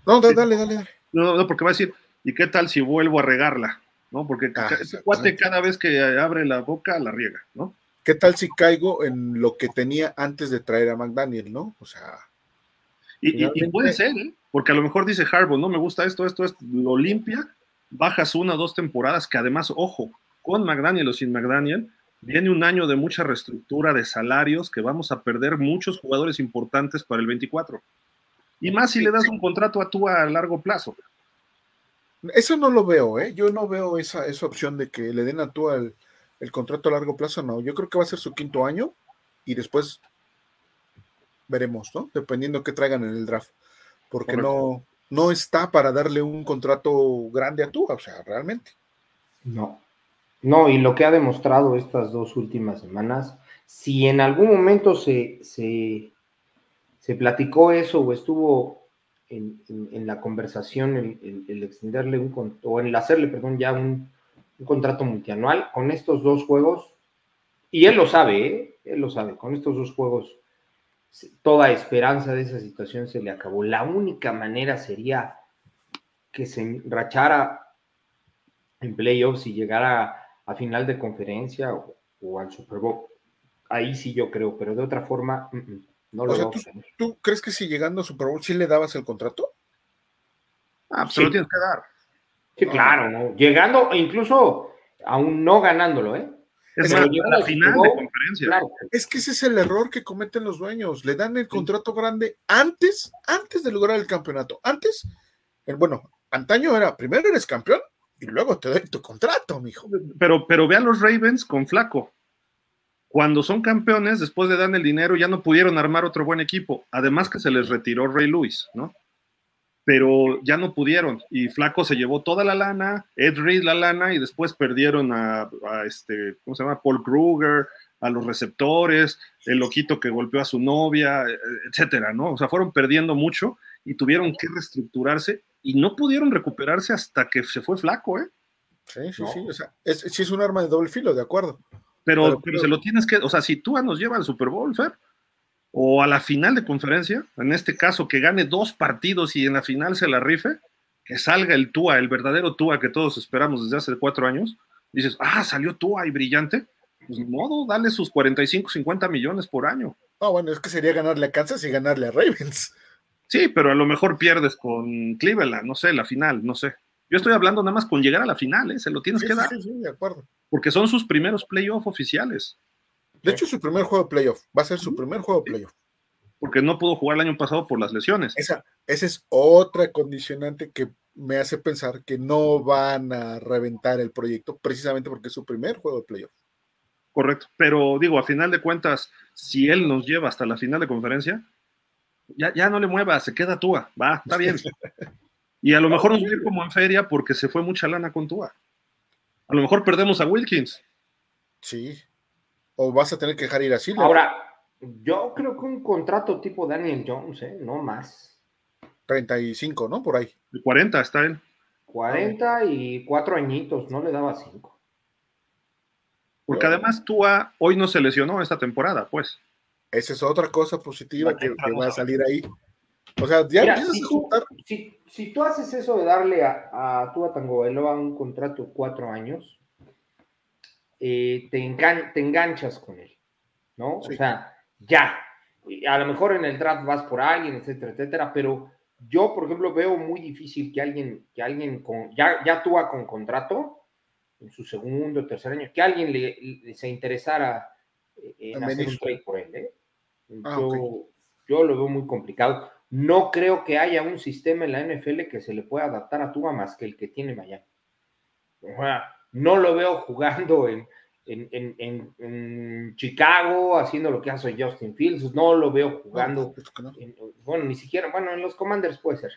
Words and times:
No, 0.07 0.21
dale, 0.21 0.35
dale, 0.35 0.57
dale. 0.57 0.89
No, 1.13 1.37
no, 1.37 1.47
porque 1.47 1.65
va 1.65 1.71
a 1.71 1.73
decir, 1.73 1.95
¿y 2.25 2.35
qué 2.35 2.47
tal 2.47 2.69
si 2.69 2.81
vuelvo 2.81 3.21
a 3.21 3.23
regarla? 3.23 3.81
¿No? 4.11 4.27
Porque 4.27 4.53
ah, 4.57 4.71
cuate 5.05 5.37
cada 5.37 5.61
vez 5.61 5.77
que 5.79 6.01
abre 6.01 6.45
la 6.45 6.61
boca 6.61 6.99
la 6.99 7.11
riega, 7.11 7.43
¿no? 7.55 7.75
¿Qué 8.05 8.15
tal 8.15 8.37
si 8.37 8.49
caigo 8.49 9.05
en 9.05 9.41
lo 9.41 9.57
que 9.57 9.69
tenía 9.69 10.15
antes 10.17 10.51
de 10.51 10.61
traer 10.61 10.91
a 10.91 10.97
McDaniel, 10.97 11.53
no? 11.53 11.75
O 11.81 11.87
sea. 11.87 12.19
Y, 13.21 13.67
puede 13.71 13.93
ser, 13.93 14.17
¿eh? 14.17 14.33
Porque 14.53 14.73
a 14.73 14.75
lo 14.75 14.83
mejor 14.83 15.05
dice 15.05 15.27
Harbaugh, 15.31 15.59
no 15.59 15.69
me 15.69 15.79
gusta 15.79 16.05
esto, 16.05 16.25
esto, 16.25 16.45
esto, 16.45 16.59
lo 16.73 16.97
limpia, 16.97 17.47
bajas 17.91 18.35
una 18.35 18.55
o 18.55 18.57
dos 18.57 18.75
temporadas, 18.75 19.27
que 19.27 19.39
además, 19.39 19.73
ojo, 19.75 20.11
con 20.43 20.65
McDaniel 20.65 21.09
o 21.09 21.13
sin 21.13 21.33
McDaniel, 21.33 21.91
viene 22.21 22.51
un 22.51 22.65
año 22.65 22.87
de 22.87 22.97
mucha 22.97 23.23
reestructura 23.23 23.93
de 23.93 24.05
salarios 24.05 24.71
que 24.71 24.81
vamos 24.81 25.13
a 25.13 25.23
perder 25.23 25.59
muchos 25.59 25.99
jugadores 26.01 26.41
importantes 26.41 27.05
para 27.05 27.21
el 27.21 27.27
24. 27.27 27.83
Y 28.61 28.71
más 28.71 28.93
si 28.93 29.01
le 29.01 29.11
das 29.11 29.29
un 29.29 29.39
contrato 29.39 29.81
a 29.81 29.91
tú 29.91 30.09
a 30.09 30.25
largo 30.27 30.61
plazo. 30.61 30.97
Eso 32.35 32.57
no 32.57 32.71
lo 32.71 32.85
veo, 32.85 33.19
¿eh? 33.19 33.35
Yo 33.35 33.51
no 33.51 33.69
veo 33.69 33.99
esa, 33.99 34.27
esa 34.27 34.47
opción 34.47 34.77
de 34.77 34.89
que 34.91 35.03
le 35.13 35.25
den 35.25 35.41
a 35.41 35.51
tú 35.51 35.71
el, 35.71 35.95
el 36.41 36.51
contrato 36.51 36.89
a 36.89 36.93
largo 36.93 37.17
plazo, 37.17 37.43
no. 37.43 37.61
Yo 37.61 37.75
creo 37.75 37.89
que 37.89 37.99
va 37.99 38.05
a 38.05 38.09
ser 38.09 38.19
su 38.19 38.35
quinto 38.35 38.65
año 38.65 38.93
y 39.45 39.55
después 39.55 40.01
veremos, 41.49 41.91
¿no? 41.95 42.11
Dependiendo 42.13 42.65
qué 42.65 42.73
traigan 42.73 43.05
en 43.05 43.11
el 43.11 43.27
draft. 43.27 43.51
Porque 44.11 44.37
no, 44.37 44.85
no 45.11 45.31
está 45.31 45.71
para 45.71 45.93
darle 45.93 46.23
un 46.23 46.45
contrato 46.45 47.31
grande 47.31 47.63
a 47.63 47.71
tú, 47.71 47.87
o 47.89 47.99
sea, 47.99 48.23
realmente. 48.25 48.73
No. 49.45 49.81
No, 50.43 50.69
y 50.69 50.79
lo 50.79 50.95
que 50.95 51.05
ha 51.05 51.11
demostrado 51.11 51.77
estas 51.77 52.13
dos 52.13 52.37
últimas 52.37 52.81
semanas, 52.81 53.37
si 53.65 54.07
en 54.07 54.21
algún 54.21 54.49
momento 54.49 54.95
se, 54.95 55.41
se 55.43 56.13
se 57.07 57.15
platicó 57.15 57.71
eso 57.71 58.01
o 58.01 58.13
estuvo 58.13 58.89
en, 59.29 59.61
la 60.09 60.21
conversación 60.21 60.97
el, 61.47 61.63
extenderle 61.63 62.19
un 62.19 62.59
o 62.65 62.81
el 62.81 62.93
hacerle, 62.97 63.29
perdón, 63.29 63.59
ya 63.59 63.73
un, 63.73 64.11
contrato 64.65 65.05
multianual 65.05 65.69
con 65.73 65.93
estos 65.93 66.25
dos 66.25 66.45
juegos, 66.47 66.91
y 67.71 67.85
él 67.85 67.95
lo 67.95 68.09
sabe, 68.09 68.47
¿eh? 68.47 68.75
él 68.85 68.99
lo 68.99 69.09
sabe, 69.09 69.37
con 69.37 69.55
estos 69.55 69.77
dos 69.77 69.95
juegos 69.95 70.35
toda 71.43 71.71
esperanza 71.71 72.35
de 72.35 72.43
esa 72.43 72.61
situación 72.61 73.09
se 73.09 73.23
le 73.23 73.31
acabó. 73.31 73.63
La 73.63 73.83
única 73.83 74.33
manera 74.33 74.77
sería 74.77 75.37
que 76.31 76.47
se 76.47 76.83
rachara 76.85 77.75
en 78.81 78.95
playoffs 78.95 79.47
y 79.47 79.55
llegara 79.55 80.23
a 80.45 80.55
final 80.55 80.87
de 80.87 80.99
conferencia 80.99 81.75
o, 81.75 82.39
al 82.39 82.53
Super 82.53 82.79
Bowl. 82.79 83.07
Ahí 83.69 83.95
sí 83.95 84.13
yo 84.13 84.31
creo, 84.31 84.57
pero 84.57 84.75
de 84.75 84.83
otra 84.83 85.07
forma, 85.07 85.51
o 86.17 86.35
sea, 86.35 86.51
¿tú, 86.97 87.19
crees 87.21 87.43
que 87.43 87.51
si 87.51 87.67
llegando 87.67 88.01
a 88.01 88.05
Super 88.05 88.29
Bowl 88.29 88.43
sí 88.43 88.55
le 88.55 88.67
dabas 88.67 88.95
el 88.95 89.05
contrato? 89.05 89.55
Ah, 90.91 91.05
pues 91.05 91.17
lo 91.19 91.31
tienes 91.31 91.49
que 91.49 91.59
dar. 91.59 91.83
Sí, 92.57 92.67
claro, 92.67 93.35
llegando, 93.35 93.95
incluso 93.95 94.73
aún 95.05 95.45
no 95.45 95.61
ganándolo, 95.61 96.17
¿eh? 96.17 96.31
Es 96.77 96.93
la 96.93 97.43
final 97.43 97.73
de 97.73 97.91
conferencia. 97.95 98.61
Es 98.91 99.07
que 99.07 99.19
ese 99.19 99.31
es 99.31 99.43
el 99.43 99.57
error 99.57 99.89
que 99.89 100.05
cometen 100.05 100.45
los 100.45 100.59
dueños. 100.59 101.07
Le 101.07 101.15
dan 101.15 101.37
el 101.39 101.49
contrato 101.49 101.95
grande 101.95 102.39
antes, 102.47 103.11
antes 103.27 103.63
de 103.63 103.73
lograr 103.73 103.99
el 103.99 104.07
campeonato. 104.07 104.61
Antes, 104.63 105.09
bueno, 105.79 106.03
antaño 106.31 106.77
era, 106.77 106.95
primero 106.95 107.29
eres 107.29 107.47
campeón 107.47 107.81
y 108.21 108.27
luego 108.27 108.59
te 108.59 108.69
doy 108.69 108.81
tu 108.83 109.01
contrato, 109.01 109.59
mijo. 109.61 109.89
Pero, 110.19 110.47
pero 110.47 110.69
ve 110.69 110.77
a 110.77 110.81
los 110.81 111.01
Ravens 111.01 111.47
con 111.47 111.67
flaco. 111.67 112.13
Cuando 113.09 113.43
son 113.43 113.63
campeones, 113.63 114.21
después 114.21 114.51
de 114.51 114.59
dar 114.59 114.75
el 114.75 114.83
dinero, 114.83 115.17
ya 115.17 115.29
no 115.29 115.43
pudieron 115.43 115.79
armar 115.79 116.05
otro 116.05 116.27
buen 116.27 116.41
equipo. 116.41 116.85
Además 116.91 117.31
que 117.31 117.39
se 117.39 117.51
les 117.51 117.71
retiró 117.71 118.07
Ray 118.07 118.27
Lewis, 118.27 118.69
¿no? 118.75 118.93
Pero 119.87 120.43
ya 120.43 120.59
no 120.59 120.75
pudieron. 120.75 121.23
Y 121.31 121.49
Flaco 121.49 121.85
se 121.85 121.95
llevó 121.95 122.23
toda 122.23 122.43
la 122.43 122.57
lana, 122.57 123.07
Ed 123.15 123.39
Reed 123.39 123.63
la 123.63 123.73
lana, 123.73 124.13
y 124.13 124.19
después 124.19 124.53
perdieron 124.53 125.13
a, 125.13 125.49
este, 125.87 126.37
¿cómo 126.45 126.55
se 126.57 126.65
llama? 126.65 126.83
Paul 126.83 127.05
Kruger, 127.05 127.69
a 128.01 128.11
los 128.11 128.27
receptores, 128.27 129.19
el 129.47 129.59
loquito 129.59 130.01
que 130.01 130.11
golpeó 130.11 130.41
a 130.41 130.45
su 130.45 130.59
novia, 130.59 131.25
etcétera, 131.71 132.13
¿no? 132.13 132.33
O 132.33 132.37
sea, 132.37 132.49
fueron 132.49 132.73
perdiendo 132.73 133.15
mucho 133.15 133.59
y 133.85 133.95
tuvieron 133.95 134.35
que 134.37 134.49
reestructurarse 134.53 135.45
y 135.63 135.81
no 135.81 135.95
pudieron 135.95 136.33
recuperarse 136.33 136.93
hasta 136.93 137.29
que 137.29 137.45
se 137.45 137.63
fue 137.63 137.79
Flaco, 137.79 138.19
¿eh? 138.19 138.29
Sí, 138.87 139.13
sí, 139.13 139.23
sí. 139.33 139.47
O 139.49 139.53
sea, 139.53 139.73
es, 139.85 140.01
sí 140.01 140.23
es 140.23 140.31
un 140.33 140.43
arma 140.43 140.63
de 140.63 140.69
doble 140.69 140.89
filo, 140.89 141.15
de 141.15 141.23
acuerdo. 141.23 141.61
Pero, 142.05 142.41
se 142.61 142.69
lo 142.69 142.81
tienes 142.81 143.05
que, 143.07 143.17
o 143.17 143.29
sea, 143.29 143.41
si 143.41 143.57
tú 143.57 143.73
nos 143.83 143.99
lleva 143.99 144.17
al 144.17 144.25
Super 144.25 144.49
Bowl, 144.49 144.75
Fer, 144.75 144.93
o 145.79 146.03
a 146.03 146.07
la 146.07 146.21
final 146.21 146.55
de 146.55 146.65
conferencia, 146.65 147.23
en 147.37 147.53
este 147.53 147.77
caso 147.77 148.09
que 148.09 148.19
gane 148.19 148.47
dos 148.47 148.73
partidos 148.73 149.37
y 149.37 149.45
en 149.45 149.53
la 149.53 149.63
final 149.63 149.95
se 149.95 150.09
la 150.09 150.21
rife, 150.21 150.59
que 151.05 151.19
salga 151.19 151.55
el 151.55 151.71
Tua, 151.71 151.99
el 151.99 152.09
verdadero 152.09 152.55
Tua 152.55 152.81
que 152.81 152.89
todos 152.89 153.19
esperamos 153.19 153.63
desde 153.63 153.77
hace 153.77 153.99
cuatro 153.99 154.27
años, 154.27 154.57
dices, 154.91 155.19
ah, 155.21 155.45
salió 155.45 155.77
Tua 155.77 156.07
y 156.07 156.11
brillante, 156.11 156.65
pues 157.07 157.19
ni 157.19 157.27
modo, 157.27 157.67
dale 157.67 157.91
sus 157.91 158.09
45, 158.09 158.71
50 158.71 159.07
millones 159.11 159.47
por 159.49 159.67
año. 159.67 159.95
Ah, 160.19 160.31
bueno, 160.31 160.51
es 160.51 160.61
que 160.61 160.71
sería 160.71 160.95
ganarle 160.95 161.27
a 161.27 161.31
Kansas 161.31 161.63
y 161.63 161.69
ganarle 161.69 162.07
a 162.07 162.11
Ravens. 162.11 162.73
Sí, 163.27 163.49
pero 163.49 163.71
a 163.71 163.75
lo 163.75 163.85
mejor 163.85 164.17
pierdes 164.17 164.57
con 164.57 165.17
Cleveland, 165.17 165.67
no 165.67 165.75
sé, 165.75 165.93
la 165.93 166.07
final, 166.07 166.43
no 166.43 166.55
sé. 166.55 166.73
Yo 167.11 167.19
estoy 167.19 167.35
hablando 167.35 167.63
nada 167.63 167.75
más 167.75 167.85
con 167.85 168.01
llegar 168.01 168.23
a 168.23 168.27
la 168.27 168.35
final, 168.35 168.71
¿eh? 168.71 168.79
se 168.79 168.91
lo 168.91 169.03
tienes 169.03 169.23
que 169.23 169.35
dar. 169.35 169.51
Sí, 169.51 169.61
sí, 169.61 169.73
de 169.75 169.91
acuerdo 169.91 170.25
porque 170.49 170.71
son 170.71 170.89
sus 170.89 171.05
primeros 171.05 171.45
playoffs 171.45 171.87
oficiales. 171.87 172.59
De 173.27 173.33
hecho, 173.33 173.47
su 173.47 173.61
primer 173.61 173.85
juego 173.85 174.05
de 174.05 174.09
playoff. 174.11 174.43
Va 174.57 174.63
a 174.63 174.67
ser 174.67 174.79
su 174.79 174.95
primer 174.95 175.21
juego 175.21 175.43
de 175.43 175.51
playoff. 175.51 175.73
Porque 176.39 176.63
no 176.63 176.79
pudo 176.79 176.97
jugar 176.97 177.17
el 177.17 177.29
año 177.29 177.37
pasado 177.37 177.67
por 177.67 177.81
las 177.81 177.93
lesiones. 177.93 178.35
Esa, 178.37 178.65
esa 178.87 179.07
es 179.07 179.25
otra 179.29 179.91
condicionante 179.93 180.71
que 180.71 180.91
me 181.15 181.37
hace 181.37 181.59
pensar 181.59 182.05
que 182.05 182.19
no 182.19 182.63
van 182.63 183.13
a 183.13 183.39
reventar 183.41 184.01
el 184.01 184.13
proyecto 184.13 184.59
precisamente 184.59 185.09
porque 185.09 185.29
es 185.29 185.35
su 185.35 185.45
primer 185.45 185.79
juego 185.79 186.01
de 186.01 186.05
playoff. 186.05 186.33
Correcto. 187.11 187.47
Pero 187.57 187.99
digo, 187.99 188.19
a 188.19 188.23
final 188.23 188.51
de 188.51 188.61
cuentas, 188.61 189.11
si 189.33 189.71
él 189.71 189.89
nos 189.89 190.07
lleva 190.07 190.29
hasta 190.29 190.45
la 190.45 190.59
final 190.59 190.81
de 190.81 190.87
conferencia, 190.87 191.43
ya, 192.29 192.53
ya 192.53 192.69
no 192.69 192.79
le 192.79 192.87
mueva, 192.87 193.19
se 193.21 193.35
queda 193.35 193.59
Tua. 193.59 193.91
Va, 194.01 194.17
está 194.17 194.37
bien. 194.37 194.57
y 195.63 195.73
a 195.73 195.81
lo 195.81 195.89
mejor 195.89 196.13
nos 196.13 196.23
va 196.23 196.29
a 196.29 196.33
ir 196.33 196.43
como 196.43 196.63
en 196.63 196.71
feria 196.71 197.09
porque 197.09 197.33
se 197.33 197.49
fue 197.49 197.63
mucha 197.63 197.89
lana 197.89 198.13
con 198.13 198.29
Tua. 198.29 198.55
A 199.49 199.55
lo 199.55 199.63
mejor 199.63 199.85
perdemos 199.85 200.21
a 200.21 200.27
Wilkins. 200.27 200.83
Sí. 201.63 201.99
O 202.77 202.93
vas 202.93 203.13
a 203.13 203.19
tener 203.19 203.37
que 203.37 203.45
dejar 203.45 203.63
ir 203.63 203.75
así. 203.75 203.95
Ahora, 203.97 204.35
yo 204.81 205.33
creo 205.35 205.59
que 205.59 205.65
un 205.65 205.83
contrato 205.83 206.41
tipo 206.41 206.67
Daniel 206.67 207.05
Jones, 207.07 207.43
¿eh? 207.43 207.59
no 207.61 207.83
más. 207.83 208.39
35, 209.07 209.89
¿no? 209.89 210.03
Por 210.03 210.17
ahí. 210.17 210.29
40 210.63 211.01
está 211.01 211.21
él. 211.25 211.41
40 211.87 212.65
y 212.65 213.05
cuatro 213.05 213.37
añitos, 213.37 213.91
no 213.91 214.03
le 214.03 214.13
daba 214.13 214.35
5. 214.35 214.79
Porque 216.45 216.67
además 216.67 217.05
Tua 217.05 217.55
hoy 217.59 217.77
no 217.77 217.89
se 217.89 218.01
lesionó 218.01 218.41
esta 218.43 218.59
temporada, 218.59 219.09
pues. 219.09 219.41
Esa 219.91 220.13
es 220.13 220.23
otra 220.23 220.49
cosa 220.49 220.79
positiva 220.79 221.37
que, 221.37 221.49
va 221.49 221.87
a 221.87 221.91
salir 221.91 222.21
ahí. 222.23 222.43
O 223.23 223.27
sea, 223.27 223.47
ya 223.49 223.63
empiezas 223.63 224.03
a 224.03 224.07
juntar 224.07 224.45
si 225.09 225.33
tú 225.33 225.43
haces 225.43 225.73
eso 225.73 225.97
de 225.97 226.05
darle 226.05 226.45
a, 226.45 226.69
a 226.73 227.13
Tua 227.15 227.33
Tagovailoa 227.33 227.95
un 227.95 228.17
contrato 228.17 228.65
de 228.65 228.73
cuatro 228.73 229.11
años, 229.11 229.59
eh, 231.01 231.49
te, 231.51 231.77
te, 232.15 232.21
enganchas 232.21 232.79
con 232.79 232.99
él, 232.99 233.17
¿no? 233.77 233.99
O 233.99 234.03
sea, 234.03 234.57
ya. 234.79 235.19
A 235.89 235.99
lo 235.99 236.07
mejor 236.07 236.37
en 236.37 236.45
el 236.45 236.59
draft 236.59 236.87
vas 236.87 237.03
por 237.05 237.21
alguien, 237.21 237.57
etcétera, 237.57 237.93
etcétera, 237.93 238.33
pero 238.33 238.71
yo, 238.99 239.35
por 239.35 239.45
ejemplo, 239.45 239.75
veo 239.75 239.97
muy 239.97 240.21
difícil 240.21 240.73
que 240.73 240.81
alguien, 240.81 241.27
que 241.35 241.43
alguien 241.43 241.83
con, 241.83 242.15
ya, 242.15 242.45
ya 242.45 242.63
Tua 242.63 242.89
con 242.89 243.05
contrato, 243.05 243.83
en 244.41 244.51
su 244.51 244.65
segundo 244.65 245.21
o 245.21 245.27
tercer 245.27 245.53
año, 245.53 245.71
que 245.75 245.83
alguien 245.83 246.13
le, 246.13 246.75
se 246.75 246.89
interesara 246.89 247.69
en 248.17 248.63
hacer 248.63 248.87
un 248.87 248.99
trade 248.99 249.23
por 249.25 249.39
él, 249.39 249.55
¿eh? 249.55 249.75
Ah, 250.45 250.57
yo, 250.59 251.09
yo 251.49 251.65
lo 251.65 251.77
veo 251.77 251.89
muy 251.89 252.07
complicado. 252.07 252.71
No 252.91 253.31
creo 253.31 253.65
que 253.65 253.79
haya 253.79 254.03
un 254.03 254.19
sistema 254.19 254.65
en 254.65 254.73
la 254.73 254.83
NFL 254.83 255.29
que 255.31 255.41
se 255.41 255.55
le 255.55 255.63
pueda 255.63 255.87
adaptar 255.87 256.23
a 256.23 256.33
Tua 256.33 256.53
más 256.53 256.77
que 256.77 256.85
el 256.85 256.97
que 256.97 257.09
tiene 257.09 257.35
Miami. 257.35 257.65
No 259.37 259.57
lo 259.57 259.75
veo 259.75 259.99
jugando 259.99 260.67
en, 260.69 260.87
Chicago, 262.97 263.79
haciendo 263.79 264.11
lo 264.11 264.23
que 264.23 264.31
hace 264.31 264.57
Justin 264.59 264.95
Fields, 264.95 265.35
no 265.35 265.55
lo 265.55 265.71
veo 265.73 266.01
jugando, 266.03 266.55
bueno, 267.45 267.65
ni 267.65 267.75
siquiera, 267.75 268.11
bueno, 268.11 268.33
en 268.33 268.41
los 268.41 268.55
Commanders 268.55 268.99
puede 268.99 269.19
ser, 269.19 269.33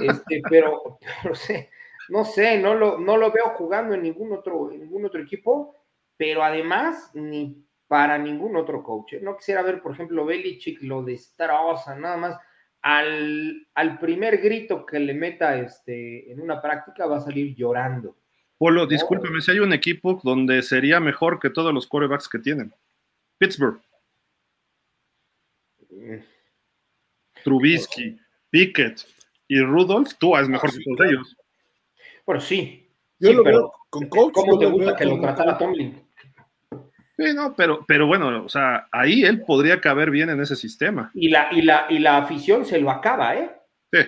este, 0.00 0.40
pero, 0.48 0.98
no 1.24 1.34
sé, 1.34 1.70
no 2.08 2.24
sé, 2.24 2.58
no 2.58 2.74
lo, 2.74 2.98
no 2.98 3.16
lo 3.16 3.30
veo 3.32 3.50
jugando 3.56 3.94
en 3.94 4.02
ningún 4.02 4.32
otro, 4.32 4.70
en 4.72 4.80
ningún 4.80 5.04
otro 5.04 5.20
equipo, 5.20 5.74
pero 6.16 6.42
además 6.42 7.10
ni 7.14 7.66
para 7.86 8.16
ningún 8.16 8.56
otro 8.56 8.82
coach. 8.82 9.14
¿eh? 9.14 9.20
No 9.20 9.36
quisiera 9.36 9.62
ver, 9.62 9.82
por 9.82 9.92
ejemplo, 9.92 10.24
Belichick 10.24 10.82
lo 10.82 11.02
destroza, 11.02 11.94
nada 11.96 12.16
más. 12.16 12.38
Al, 12.80 13.66
al, 13.74 13.98
primer 13.98 14.38
grito 14.38 14.84
que 14.84 14.98
le 14.98 15.14
meta 15.14 15.56
este, 15.56 16.30
en 16.30 16.40
una 16.40 16.60
práctica 16.60 17.06
va 17.06 17.16
a 17.16 17.20
salir 17.20 17.54
llorando. 17.54 18.16
Polo, 18.58 18.86
discúlpeme, 18.86 19.40
si 19.40 19.50
hay 19.50 19.58
un 19.58 19.72
equipo 19.72 20.20
donde 20.22 20.62
sería 20.62 21.00
mejor 21.00 21.40
que 21.40 21.50
todos 21.50 21.74
los 21.74 21.86
quarterbacks 21.86 22.28
que 22.28 22.38
tienen. 22.38 22.72
Pittsburgh. 23.38 23.80
Mm. 25.90 26.18
Trubisky, 27.42 28.18
Pickett 28.50 29.06
y 29.48 29.60
Rudolph, 29.60 30.12
tú 30.18 30.36
es 30.36 30.48
mejor 30.48 30.70
que 30.72 30.78
todos 30.82 31.08
ellos. 31.08 31.36
Bueno, 32.24 32.40
sí. 32.40 32.88
Yo 33.18 33.32
lo 33.32 33.44
veo 33.44 33.72
con 33.90 34.08
coach. 34.08 34.32
¿Cómo 34.32 34.58
te 34.58 34.66
gusta 34.66 34.96
que 34.96 35.04
lo 35.04 35.20
tratara 35.20 35.58
Tomlin? 35.58 36.02
Sí, 37.16 37.32
no, 37.34 37.54
pero, 37.54 37.84
pero 37.86 38.06
bueno, 38.06 38.44
o 38.44 38.48
sea, 38.48 38.88
ahí 38.90 39.22
él 39.22 39.42
podría 39.42 39.80
caber 39.80 40.10
bien 40.10 40.30
en 40.30 40.40
ese 40.40 40.56
sistema. 40.56 41.10
Y 41.14 41.28
la, 41.28 41.48
y 41.52 41.62
la, 41.62 41.86
y 41.88 41.98
la 41.98 42.18
afición 42.18 42.64
se 42.64 42.80
lo 42.80 42.90
acaba, 42.90 43.36
¿eh? 43.36 43.50
Sí. 43.92 44.00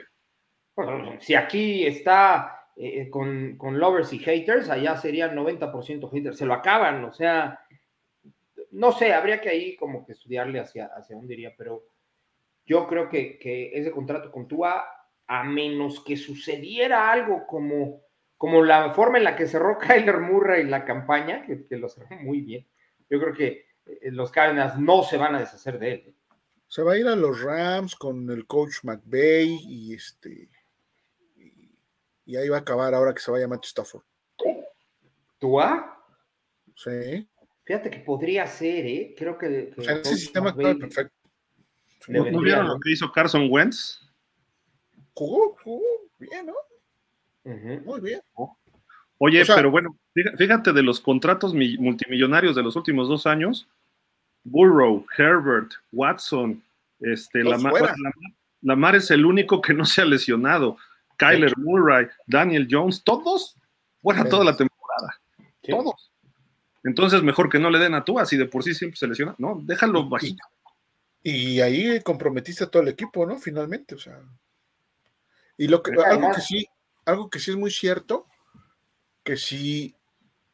Bueno, 0.75 1.17
si 1.21 1.35
aquí 1.35 1.87
está 1.87 2.56
eh, 2.79 3.09
con, 3.09 3.57
con, 3.57 3.79
lovers 3.79 4.13
y 4.13 4.19
haters, 4.19 4.69
allá 4.69 4.97
serían 4.97 5.35
90% 5.35 6.11
haters, 6.11 6.37
se 6.37 6.45
lo 6.45 6.53
acaban, 6.53 7.05
o 7.05 7.13
sea, 7.13 7.61
no 8.73 8.93
sé, 8.93 9.15
habría 9.15 9.41
que 9.41 9.49
ahí 9.49 9.77
como 9.77 10.05
que 10.05 10.13
estudiarle 10.13 10.61
hacia, 10.61 10.87
hacia 10.87 11.17
dónde 11.17 11.33
iría, 11.33 11.55
pero 11.57 11.87
yo 12.67 12.87
creo 12.87 13.09
que, 13.09 13.39
que 13.39 13.71
ese 13.73 13.91
contrato 13.91 14.31
con 14.31 14.47
Tua, 14.47 14.85
a 15.27 15.45
menos 15.45 16.05
que 16.05 16.19
sucediera 16.19 17.11
algo 17.11 17.47
como, 17.47 18.03
como 18.37 18.63
la 18.63 18.93
forma 18.93 19.19
en 19.19 19.25
la 19.25 19.37
que 19.37 19.47
cerró 19.47 19.79
Kyler 19.81 20.21
Murray 20.21 20.65
la 20.65 20.85
campaña, 20.85 21.47
que, 21.47 21.67
que 21.67 21.79
lo 21.79 21.89
cerró 21.89 22.17
muy 22.21 22.43
bien, 22.43 22.67
yo 23.09 23.19
creo 23.19 23.33
que 23.33 23.67
eh, 23.87 24.11
los 24.11 24.31
Cardinals 24.31 24.79
no 24.79 25.03
se 25.03 25.17
van 25.17 25.35
a 25.35 25.41
deshacer 25.41 25.79
de 25.79 25.93
él. 25.93 26.05
¿eh? 26.09 26.15
Se 26.69 26.83
va 26.83 26.93
a 26.93 26.99
ir 26.99 27.07
a 27.07 27.17
los 27.17 27.41
Rams 27.41 27.95
con 27.95 28.29
el 28.31 28.47
coach 28.47 28.83
McVay 28.83 29.61
y 29.63 29.95
este 29.95 30.51
y, 32.27 32.37
ahí 32.37 32.49
va 32.49 32.59
a 32.59 32.61
acabar 32.61 32.95
ahora 32.95 33.15
que 33.15 33.21
se 33.21 33.31
vaya 33.31 33.49
Matt 33.49 33.65
Stafford. 33.65 34.03
¿Tua? 35.39 36.05
Sí. 36.75 37.27
Fíjate 37.65 37.91
que 37.91 37.99
podría 38.01 38.47
ser, 38.47 38.87
¿eh? 38.87 39.15
Creo 39.17 39.39
que. 39.39 39.73
o 39.77 39.83
sea, 39.83 39.97
ese 39.97 40.17
sistema 40.17 40.51
está 40.51 40.75
perfecto. 40.75 41.15
¿No, 42.09 42.41
vieron 42.41 42.69
lo 42.69 42.79
que 42.79 42.93
hizo 42.93 43.11
Carson 43.11 43.49
Wentz? 43.51 44.01
Jugó, 45.15 45.57
jugó 45.63 45.83
bien, 46.19 46.47
¿no? 46.47 46.55
Muy 47.85 48.01
bien. 48.01 48.21
Oye, 49.19 49.45
pero 49.47 49.71
bueno, 49.71 49.97
fíjate 50.37 50.73
de 50.73 50.83
los 50.83 51.01
contratos 51.01 51.55
multimillonarios 51.55 52.55
de 52.55 52.63
los 52.63 52.77
últimos 52.77 53.09
dos 53.09 53.27
años. 53.27 53.67
Burrow, 54.45 55.05
Herbert, 55.17 55.73
Watson, 55.93 56.63
este, 57.01 57.43
Lamar, 58.63 58.95
es 58.95 59.11
el 59.11 59.25
único 59.25 59.61
que 59.61 59.75
no 59.75 59.85
se 59.85 60.03
ha 60.03 60.05
lesionado. 60.05 60.77
Kyler 61.17 61.57
Murray, 61.57 62.07
Daniel 62.27 62.69
Jones, 62.71 63.03
todos 63.03 63.57
fuera 64.03 64.25
toda 64.29 64.45
la 64.45 64.57
temporada. 64.57 65.21
Todos. 65.63 66.13
Entonces, 66.85 67.23
mejor 67.23 67.49
que 67.49 67.59
no 67.59 67.71
le 67.71 67.79
den 67.79 67.95
a 67.95 68.05
tú, 68.05 68.19
así 68.19 68.37
de 68.37 68.47
por 68.47 68.63
sí 68.63 68.73
siempre 68.73 68.97
se 68.97 69.09
lesiona. 69.09 69.35
No, 69.39 69.59
déjalo 69.63 70.09
bajito. 70.09 70.45
Y 71.23 71.61
ahí 71.61 72.01
comprometiste 72.03 72.65
a 72.65 72.67
todo 72.69 72.83
el 72.83 72.89
equipo, 72.89 73.27
¿no? 73.27 73.39
Finalmente, 73.39 73.97
o 73.97 73.99
sea. 73.99 74.21
Y 75.57 75.67
lo 75.67 75.83
que, 75.83 75.91
algo 76.01 76.31
que 76.33 76.41
sí, 76.41 76.69
algo 77.05 77.29
que 77.29 77.41
sí 77.41 77.51
es 77.51 77.57
muy 77.57 77.73
cierto, 77.73 78.27
que 79.25 79.37
si 79.37 79.97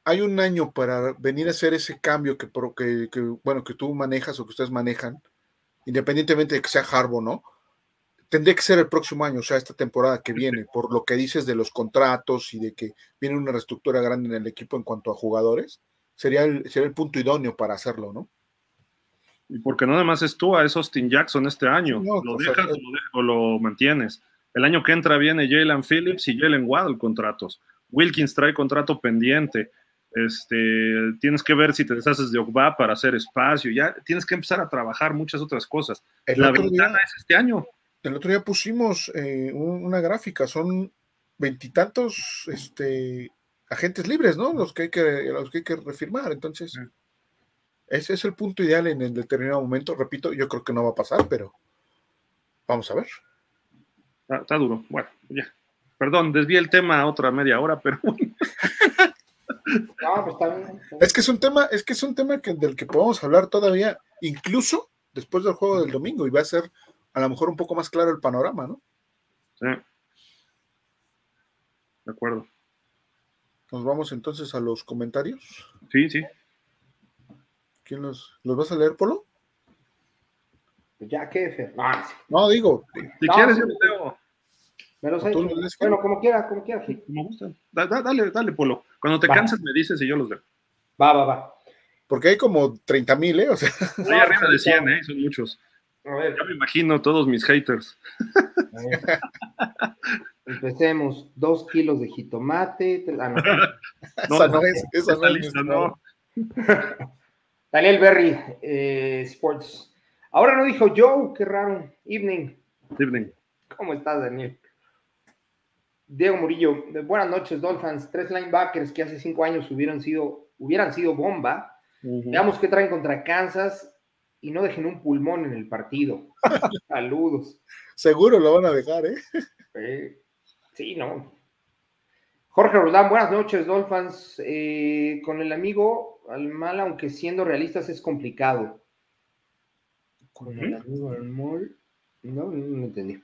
hay 0.04 0.22
un 0.22 0.40
año 0.40 0.72
para 0.72 1.12
venir 1.18 1.48
a 1.48 1.50
hacer 1.50 1.74
ese 1.74 2.00
cambio 2.00 2.38
que, 2.38 2.50
que, 2.76 3.10
que, 3.10 3.20
bueno, 3.44 3.62
que 3.62 3.74
tú 3.74 3.94
manejas 3.94 4.40
o 4.40 4.46
que 4.46 4.50
ustedes 4.50 4.70
manejan, 4.70 5.22
independientemente 5.84 6.54
de 6.54 6.62
que 6.62 6.68
sea 6.68 6.82
Harbo, 6.90 7.20
¿no? 7.20 7.42
Tendría 8.32 8.54
que 8.54 8.62
ser 8.62 8.78
el 8.78 8.88
próximo 8.88 9.26
año, 9.26 9.40
o 9.40 9.42
sea, 9.42 9.58
esta 9.58 9.74
temporada 9.74 10.22
que 10.22 10.32
viene, 10.32 10.64
por 10.72 10.90
lo 10.90 11.04
que 11.04 11.16
dices 11.16 11.44
de 11.44 11.54
los 11.54 11.70
contratos 11.70 12.54
y 12.54 12.60
de 12.60 12.72
que 12.72 12.94
viene 13.20 13.36
una 13.36 13.52
reestructura 13.52 14.00
grande 14.00 14.30
en 14.30 14.36
el 14.36 14.46
equipo 14.46 14.78
en 14.78 14.84
cuanto 14.84 15.10
a 15.10 15.14
jugadores, 15.14 15.82
sería 16.14 16.44
el, 16.44 16.66
sería 16.70 16.88
el 16.88 16.94
punto 16.94 17.20
idóneo 17.20 17.54
para 17.54 17.74
hacerlo, 17.74 18.10
¿no? 18.10 18.30
Y 19.50 19.58
porque 19.58 19.86
no 19.86 19.96
además 19.96 20.22
es 20.22 20.38
tú, 20.38 20.56
es 20.56 20.74
Austin 20.74 21.10
Jackson 21.10 21.46
este 21.46 21.68
año. 21.68 22.02
lo 22.02 22.36
dejas 22.38 22.68
o, 23.12 23.20
lo, 23.20 23.58
mantienes. 23.58 24.22
El 24.54 24.64
año 24.64 24.82
que 24.82 24.92
entra 24.92 25.18
viene 25.18 25.46
Jalen 25.46 25.82
Phillips 25.82 26.26
y 26.28 26.38
Jalen 26.38 26.64
Waddle 26.66 26.96
contratos. 26.96 27.60
Wilkins 27.90 28.32
trae 28.32 28.54
contrato 28.54 28.98
pendiente. 28.98 29.72
Este, 30.10 31.12
tienes 31.20 31.42
que 31.42 31.52
ver 31.52 31.74
si 31.74 31.84
te 31.84 31.94
deshaces 31.94 32.32
de 32.32 32.38
Ogba 32.38 32.78
para 32.78 32.94
hacer 32.94 33.14
espacio. 33.14 33.70
Ya 33.70 33.94
tienes 34.06 34.24
que 34.24 34.36
empezar 34.36 34.58
a 34.58 34.70
trabajar 34.70 35.12
muchas 35.12 35.42
otras 35.42 35.66
cosas. 35.66 36.02
La 36.34 36.50
ventana 36.50 36.98
es 37.04 37.12
este 37.18 37.36
año. 37.36 37.66
El 38.02 38.14
otro 38.16 38.30
día 38.30 38.44
pusimos 38.44 39.10
eh, 39.14 39.52
una 39.52 40.00
gráfica. 40.00 40.46
Son 40.46 40.92
veintitantos 41.38 42.44
este, 42.52 43.30
agentes 43.68 44.06
libres, 44.06 44.36
¿no? 44.36 44.52
Los 44.52 44.72
que 44.72 44.82
hay 44.82 44.88
que, 44.90 45.22
los 45.32 45.50
que, 45.50 45.58
hay 45.58 45.64
que 45.64 45.76
refirmar. 45.76 46.32
Entonces. 46.32 46.78
Ese 47.92 48.14
es 48.14 48.24
el 48.24 48.32
punto 48.32 48.62
ideal 48.62 48.86
en 48.86 49.02
el 49.02 49.12
determinado 49.12 49.60
momento. 49.60 49.94
Repito, 49.94 50.32
yo 50.32 50.48
creo 50.48 50.64
que 50.64 50.72
no 50.72 50.82
va 50.82 50.90
a 50.90 50.94
pasar, 50.94 51.28
pero 51.28 51.52
vamos 52.66 52.90
a 52.90 52.94
ver. 52.94 53.06
Está, 54.28 54.56
duro. 54.56 54.82
Bueno, 54.88 55.10
ya. 55.28 55.52
Perdón, 55.98 56.32
desvié 56.32 56.58
el 56.58 56.70
tema 56.70 57.00
a 57.00 57.06
otra 57.06 57.30
media 57.30 57.60
hora, 57.60 57.78
pero 57.78 58.00
No, 59.66 60.24
pues 60.24 60.32
está 60.32 60.56
bien. 60.56 60.80
Es 61.00 61.12
que 61.12 61.20
es 61.20 61.28
un 61.28 61.38
tema, 61.38 61.66
es 61.66 61.84
que 61.84 61.92
es 61.92 62.02
un 62.02 62.14
tema 62.14 62.40
que, 62.40 62.54
del 62.54 62.76
que 62.76 62.86
podemos 62.86 63.22
hablar 63.22 63.48
todavía, 63.48 63.98
incluso 64.22 64.90
después 65.12 65.44
del 65.44 65.52
juego 65.52 65.82
del 65.82 65.90
domingo, 65.90 66.26
y 66.26 66.30
va 66.30 66.40
a 66.40 66.46
ser 66.46 66.72
a 67.14 67.20
lo 67.20 67.28
mejor 67.28 67.48
un 67.48 67.56
poco 67.56 67.74
más 67.74 67.90
claro 67.90 68.10
el 68.10 68.20
panorama, 68.20 68.66
¿no? 68.66 68.80
Sí. 69.54 69.66
De 72.04 72.12
acuerdo. 72.12 72.46
Nos 73.70 73.84
vamos 73.84 74.12
entonces 74.12 74.54
a 74.54 74.60
los 74.60 74.84
comentarios. 74.84 75.42
Sí, 75.90 76.10
sí. 76.10 76.22
¿Quién 77.84 78.02
los, 78.02 78.38
los 78.42 78.56
vas 78.56 78.72
a 78.72 78.76
leer, 78.76 78.96
Polo? 78.96 79.24
Pues 80.98 81.10
ya, 81.10 81.28
¿qué? 81.28 81.72
No, 81.76 81.84
no 82.28 82.48
digo. 82.48 82.84
Si 83.20 83.26
quieres, 83.26 83.56
yo 83.56 83.64
leo. 83.64 84.18
Me 85.00 85.10
los 85.10 85.24
he 85.24 85.32
Bueno, 85.80 86.00
como 86.00 86.20
quiera, 86.20 86.48
como 86.48 86.62
quiera. 86.62 86.84
Me 87.08 87.24
gusta. 87.24 87.50
dale, 87.72 88.30
dale, 88.30 88.52
Polo. 88.52 88.84
Cuando 89.00 89.18
te 89.18 89.26
canses 89.26 89.60
me 89.60 89.72
dices 89.72 90.00
y 90.00 90.06
yo 90.06 90.16
los 90.16 90.28
veo. 90.28 90.40
Va, 91.00 91.12
va, 91.12 91.24
va. 91.24 91.54
Porque 92.06 92.28
hay 92.28 92.36
como 92.36 92.78
30 92.84 93.16
mil, 93.16 93.40
¿eh? 93.40 93.48
O 93.48 93.56
sea. 93.56 93.70
Hay 93.98 94.20
arriba 94.20 94.48
de 94.48 94.58
100, 94.58 94.88
¿eh? 94.90 95.02
Son 95.02 95.20
muchos. 95.20 95.58
A 96.04 96.14
ver. 96.14 96.36
Ya 96.36 96.44
me 96.44 96.54
imagino 96.54 97.00
todos 97.00 97.26
mis 97.26 97.44
haters. 97.44 97.98
Empecemos. 100.46 101.30
Dos 101.36 101.66
kilos 101.68 102.00
de 102.00 102.08
jitomate. 102.08 103.04
Ah, 103.20 103.28
no. 103.28 103.36
no, 104.28 104.36
esa 104.36 104.48
no 104.48 104.62
es. 104.62 104.84
Esa 104.92 105.16
no 105.16 105.26
es. 105.28 105.54
No. 105.54 106.00
Daniel 107.72 107.98
Berry, 108.00 108.38
eh, 108.60 109.22
Sports. 109.26 109.94
Ahora 110.30 110.56
no 110.56 110.64
dijo 110.64 110.92
Joe, 110.94 111.32
qué 111.36 111.44
raro. 111.44 111.90
Evening. 112.04 112.54
Evening. 112.98 113.30
¿Cómo 113.76 113.94
estás, 113.94 114.20
Daniel? 114.20 114.58
Diego 116.06 116.36
Murillo, 116.36 116.84
buenas 117.04 117.30
noches, 117.30 117.60
Dolphins. 117.60 118.10
Tres 118.10 118.30
linebackers 118.30 118.92
que 118.92 119.02
hace 119.02 119.18
cinco 119.18 119.44
años 119.44 119.70
hubieran 119.70 120.02
sido, 120.02 120.48
hubieran 120.58 120.92
sido 120.92 121.14
bomba. 121.14 121.78
Veamos 122.02 122.58
qué 122.58 122.68
traen 122.68 122.90
contra 122.90 123.24
Kansas 123.24 123.91
y 124.42 124.50
no 124.50 124.62
dejen 124.62 124.84
un 124.86 125.00
pulmón 125.00 125.46
en 125.46 125.54
el 125.54 125.68
partido. 125.68 126.26
Saludos. 126.88 127.62
Seguro 127.94 128.38
lo 128.38 128.54
van 128.54 128.66
a 128.66 128.72
dejar, 128.72 129.06
¿eh? 129.06 129.14
eh 129.74 130.18
sí, 130.74 130.96
no. 130.96 131.32
Jorge 132.48 132.76
Roldán, 132.76 133.08
buenas 133.08 133.30
noches, 133.30 133.66
Dolphins. 133.66 134.42
Eh, 134.44 135.22
con 135.24 135.40
el 135.40 135.52
amigo 135.52 136.20
al 136.28 136.48
mal, 136.48 136.80
aunque 136.80 137.08
siendo 137.08 137.44
realistas 137.44 137.88
es 137.88 138.02
complicado. 138.02 138.84
Con 140.32 140.58
el 140.58 140.74
amigo 140.74 141.12
al 141.12 141.22
mal, 141.22 141.76
no, 142.22 142.50
no 142.50 142.66
lo 142.78 142.84
entendí. 142.84 143.22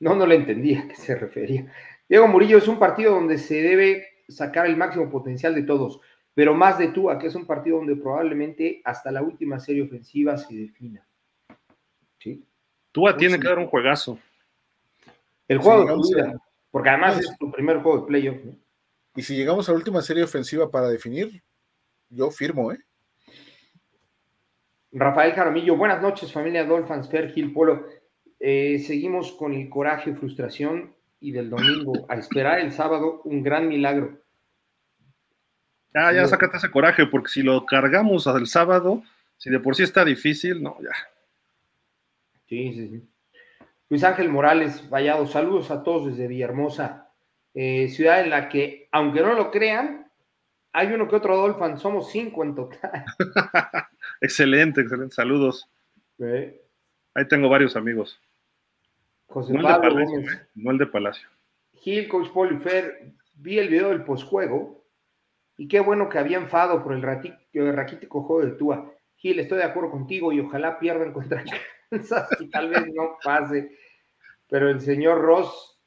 No, 0.00 0.14
no 0.16 0.26
le 0.26 0.36
entendí 0.36 0.74
a 0.74 0.88
qué 0.88 0.96
se 0.96 1.14
refería. 1.14 1.70
Diego 2.08 2.26
Murillo 2.26 2.58
es 2.58 2.68
un 2.68 2.78
partido 2.78 3.12
donde 3.12 3.36
se 3.38 3.60
debe 3.60 4.06
sacar 4.28 4.66
el 4.66 4.76
máximo 4.76 5.10
potencial 5.10 5.54
de 5.54 5.62
todos, 5.62 6.00
pero 6.34 6.54
más 6.54 6.78
de 6.78 6.88
Tua, 6.88 7.18
que 7.18 7.28
es 7.28 7.34
un 7.34 7.46
partido 7.46 7.78
donde 7.78 7.96
probablemente 7.96 8.82
hasta 8.84 9.10
la 9.10 9.22
última 9.22 9.60
serie 9.60 9.82
ofensiva 9.82 10.36
se 10.36 10.54
defina. 10.54 11.06
¿Sí? 12.18 12.44
Tua 12.92 13.16
tiene 13.16 13.38
que 13.38 13.48
dar 13.48 13.58
un 13.58 13.66
juegazo. 13.66 14.18
El 15.46 15.58
juego 15.58 15.84
de 15.84 16.16
vida, 16.16 16.40
porque 16.70 16.88
además 16.88 17.18
es 17.20 17.36
tu 17.38 17.50
primer 17.52 17.78
juego 17.78 18.00
de 18.00 18.06
playoff. 18.06 18.44
¿no? 18.44 18.56
Y 19.14 19.22
si 19.22 19.36
llegamos 19.36 19.68
a 19.68 19.72
la 19.72 19.78
última 19.78 20.02
serie 20.02 20.24
ofensiva 20.24 20.70
para 20.70 20.88
definir, 20.88 21.42
yo 22.08 22.30
firmo, 22.30 22.72
¿eh? 22.72 22.78
Rafael 24.90 25.32
Jaramillo, 25.32 25.76
buenas 25.76 26.00
noches, 26.00 26.32
familia 26.32 26.64
Dolphins, 26.64 27.08
Fer 27.08 27.32
Gil 27.32 27.52
Polo. 27.52 27.86
Eh, 28.38 28.78
seguimos 28.78 29.32
con 29.32 29.52
el 29.52 29.68
coraje, 29.68 30.14
frustración 30.14 30.94
y 31.20 31.32
del 31.32 31.50
domingo 31.50 32.06
a 32.08 32.14
esperar 32.14 32.60
el 32.60 32.72
sábado 32.72 33.20
un 33.24 33.42
gran 33.42 33.68
milagro. 33.68 34.23
Ya, 35.94 36.12
ya, 36.12 36.26
sácate 36.26 36.56
ese 36.56 36.72
coraje, 36.72 37.06
porque 37.06 37.28
si 37.28 37.42
lo 37.42 37.64
cargamos 37.64 38.26
al 38.26 38.48
sábado, 38.48 39.04
si 39.36 39.48
de 39.48 39.60
por 39.60 39.76
sí 39.76 39.84
está 39.84 40.04
difícil, 40.04 40.60
no, 40.60 40.76
ya. 40.82 40.90
Sí, 42.48 42.72
sí, 42.74 42.88
sí. 42.88 43.08
Luis 43.88 44.02
Ángel 44.02 44.28
Morales, 44.28 44.90
Vallado, 44.90 45.24
saludos 45.26 45.70
a 45.70 45.84
todos 45.84 46.06
desde 46.06 46.26
Villahermosa, 46.26 47.12
eh, 47.54 47.88
ciudad 47.88 48.22
en 48.22 48.30
la 48.30 48.48
que, 48.48 48.88
aunque 48.90 49.20
no 49.20 49.34
lo 49.34 49.52
crean, 49.52 50.10
hay 50.72 50.88
uno 50.88 51.06
que 51.06 51.14
otro 51.14 51.36
Dolphin, 51.36 51.78
somos 51.78 52.10
cinco 52.10 52.42
en 52.42 52.56
total. 52.56 53.04
excelente, 54.20 54.80
excelente, 54.80 55.14
saludos. 55.14 55.68
Ahí 56.18 57.28
tengo 57.28 57.48
varios 57.48 57.76
amigos. 57.76 58.20
José 59.26 59.54
Pablo 59.54 59.68
el 59.68 59.74
de 59.74 59.88
Palacio, 59.88 60.18
¿eh? 60.18 60.46
no 60.56 60.70
el 60.72 60.78
de 60.78 60.86
Palacio. 60.86 61.28
Gil, 61.74 62.08
Coach 62.08 62.30
Polifer, 62.30 63.12
vi 63.36 63.60
el 63.60 63.68
video 63.68 63.90
del 63.90 64.02
posjuego 64.02 64.83
y 65.56 65.68
qué 65.68 65.80
bueno 65.80 66.08
que 66.08 66.18
había 66.18 66.38
enfado 66.38 66.82
por 66.82 66.92
el, 66.92 67.02
raquítico 67.02 68.22
juego 68.22 68.44
de 68.44 68.52
Tua. 68.52 68.92
Gil, 69.16 69.38
estoy 69.38 69.58
de 69.58 69.64
acuerdo 69.64 69.90
contigo 69.90 70.32
y 70.32 70.40
ojalá 70.40 70.78
pierdan 70.78 71.12
contra 71.12 71.44
Kansas 71.90 72.28
y 72.40 72.48
tal 72.48 72.68
vez 72.70 72.84
no 72.92 73.16
pase. 73.22 73.70
Pero 74.48 74.68
el 74.68 74.80
señor 74.80 75.20
Ross. 75.20 75.78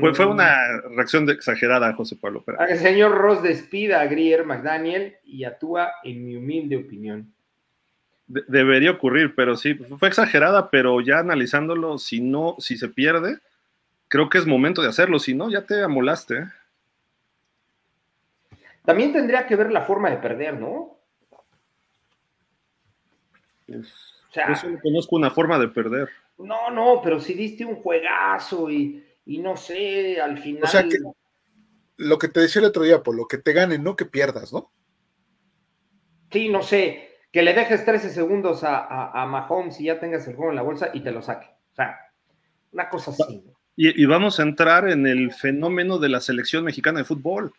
Fue, 0.00 0.14
fue 0.14 0.26
una 0.26 0.80
reacción 0.94 1.28
exagerada, 1.28 1.92
José 1.92 2.16
Pablo. 2.16 2.44
El 2.66 2.78
señor 2.78 3.12
Ross 3.12 3.42
despida 3.42 4.00
a 4.00 4.06
Grier 4.06 4.44
McDaniel 4.44 5.16
y 5.22 5.44
actúa 5.44 5.92
en 6.02 6.24
mi 6.24 6.36
humilde 6.36 6.76
opinión. 6.78 7.34
debería 8.26 8.92
ocurrir, 8.92 9.34
pero 9.34 9.54
sí, 9.54 9.74
fue 9.74 10.08
exagerada, 10.08 10.70
pero 10.70 11.00
ya 11.02 11.18
analizándolo, 11.18 11.98
si 11.98 12.20
no, 12.20 12.56
si 12.58 12.78
se 12.78 12.88
pierde, 12.88 13.38
creo 14.08 14.30
que 14.30 14.38
es 14.38 14.46
momento 14.46 14.80
de 14.80 14.88
hacerlo, 14.88 15.18
si 15.18 15.34
no, 15.34 15.50
ya 15.50 15.66
te 15.66 15.82
amolaste. 15.82 16.46
También 18.86 19.12
tendría 19.12 19.46
que 19.46 19.56
ver 19.56 19.72
la 19.72 19.82
forma 19.82 20.08
de 20.10 20.16
perder, 20.16 20.58
¿no? 20.58 21.00
Pues, 23.66 23.92
yo 24.32 24.54
solo 24.54 24.78
conozco 24.80 25.16
una 25.16 25.30
forma 25.30 25.58
de 25.58 25.68
perder. 25.68 26.08
No, 26.38 26.70
no, 26.70 27.00
pero 27.02 27.18
si 27.18 27.34
diste 27.34 27.64
un 27.64 27.76
juegazo 27.76 28.70
y, 28.70 29.04
no 29.26 29.56
sé, 29.56 30.20
al 30.20 30.38
final. 30.38 30.62
O 30.62 30.66
sea, 30.68 30.84
que 30.84 30.98
lo 31.96 32.18
que 32.18 32.28
te 32.28 32.40
decía 32.40 32.60
el 32.60 32.68
otro 32.68 32.84
día, 32.84 33.02
por 33.02 33.16
lo 33.16 33.26
que 33.26 33.38
te 33.38 33.52
ganen, 33.52 33.82
no 33.82 33.96
que 33.96 34.04
pierdas, 34.04 34.52
¿no? 34.52 34.70
Sí, 36.30 36.48
no 36.48 36.62
sé, 36.62 37.18
que 37.32 37.42
le 37.42 37.54
dejes 37.54 37.84
13 37.84 38.10
segundos 38.10 38.62
a, 38.62 39.10
a, 39.10 39.26
Mahomes 39.26 39.80
y 39.80 39.84
ya 39.84 39.98
tengas 39.98 40.28
el 40.28 40.36
juego 40.36 40.50
en 40.50 40.56
la 40.56 40.62
bolsa 40.62 40.90
y 40.92 41.00
te 41.00 41.10
lo 41.10 41.22
saque. 41.22 41.46
O 41.72 41.74
sea, 41.74 41.98
una 42.72 42.88
cosa 42.88 43.10
así. 43.10 43.42
Y, 43.74 44.02
y 44.02 44.06
vamos 44.06 44.38
a 44.38 44.42
entrar 44.42 44.88
en 44.88 45.06
el 45.06 45.32
fenómeno 45.32 45.98
de 45.98 46.08
la 46.08 46.20
selección 46.20 46.64
mexicana 46.64 47.00
de 47.00 47.04
fútbol. 47.04 47.52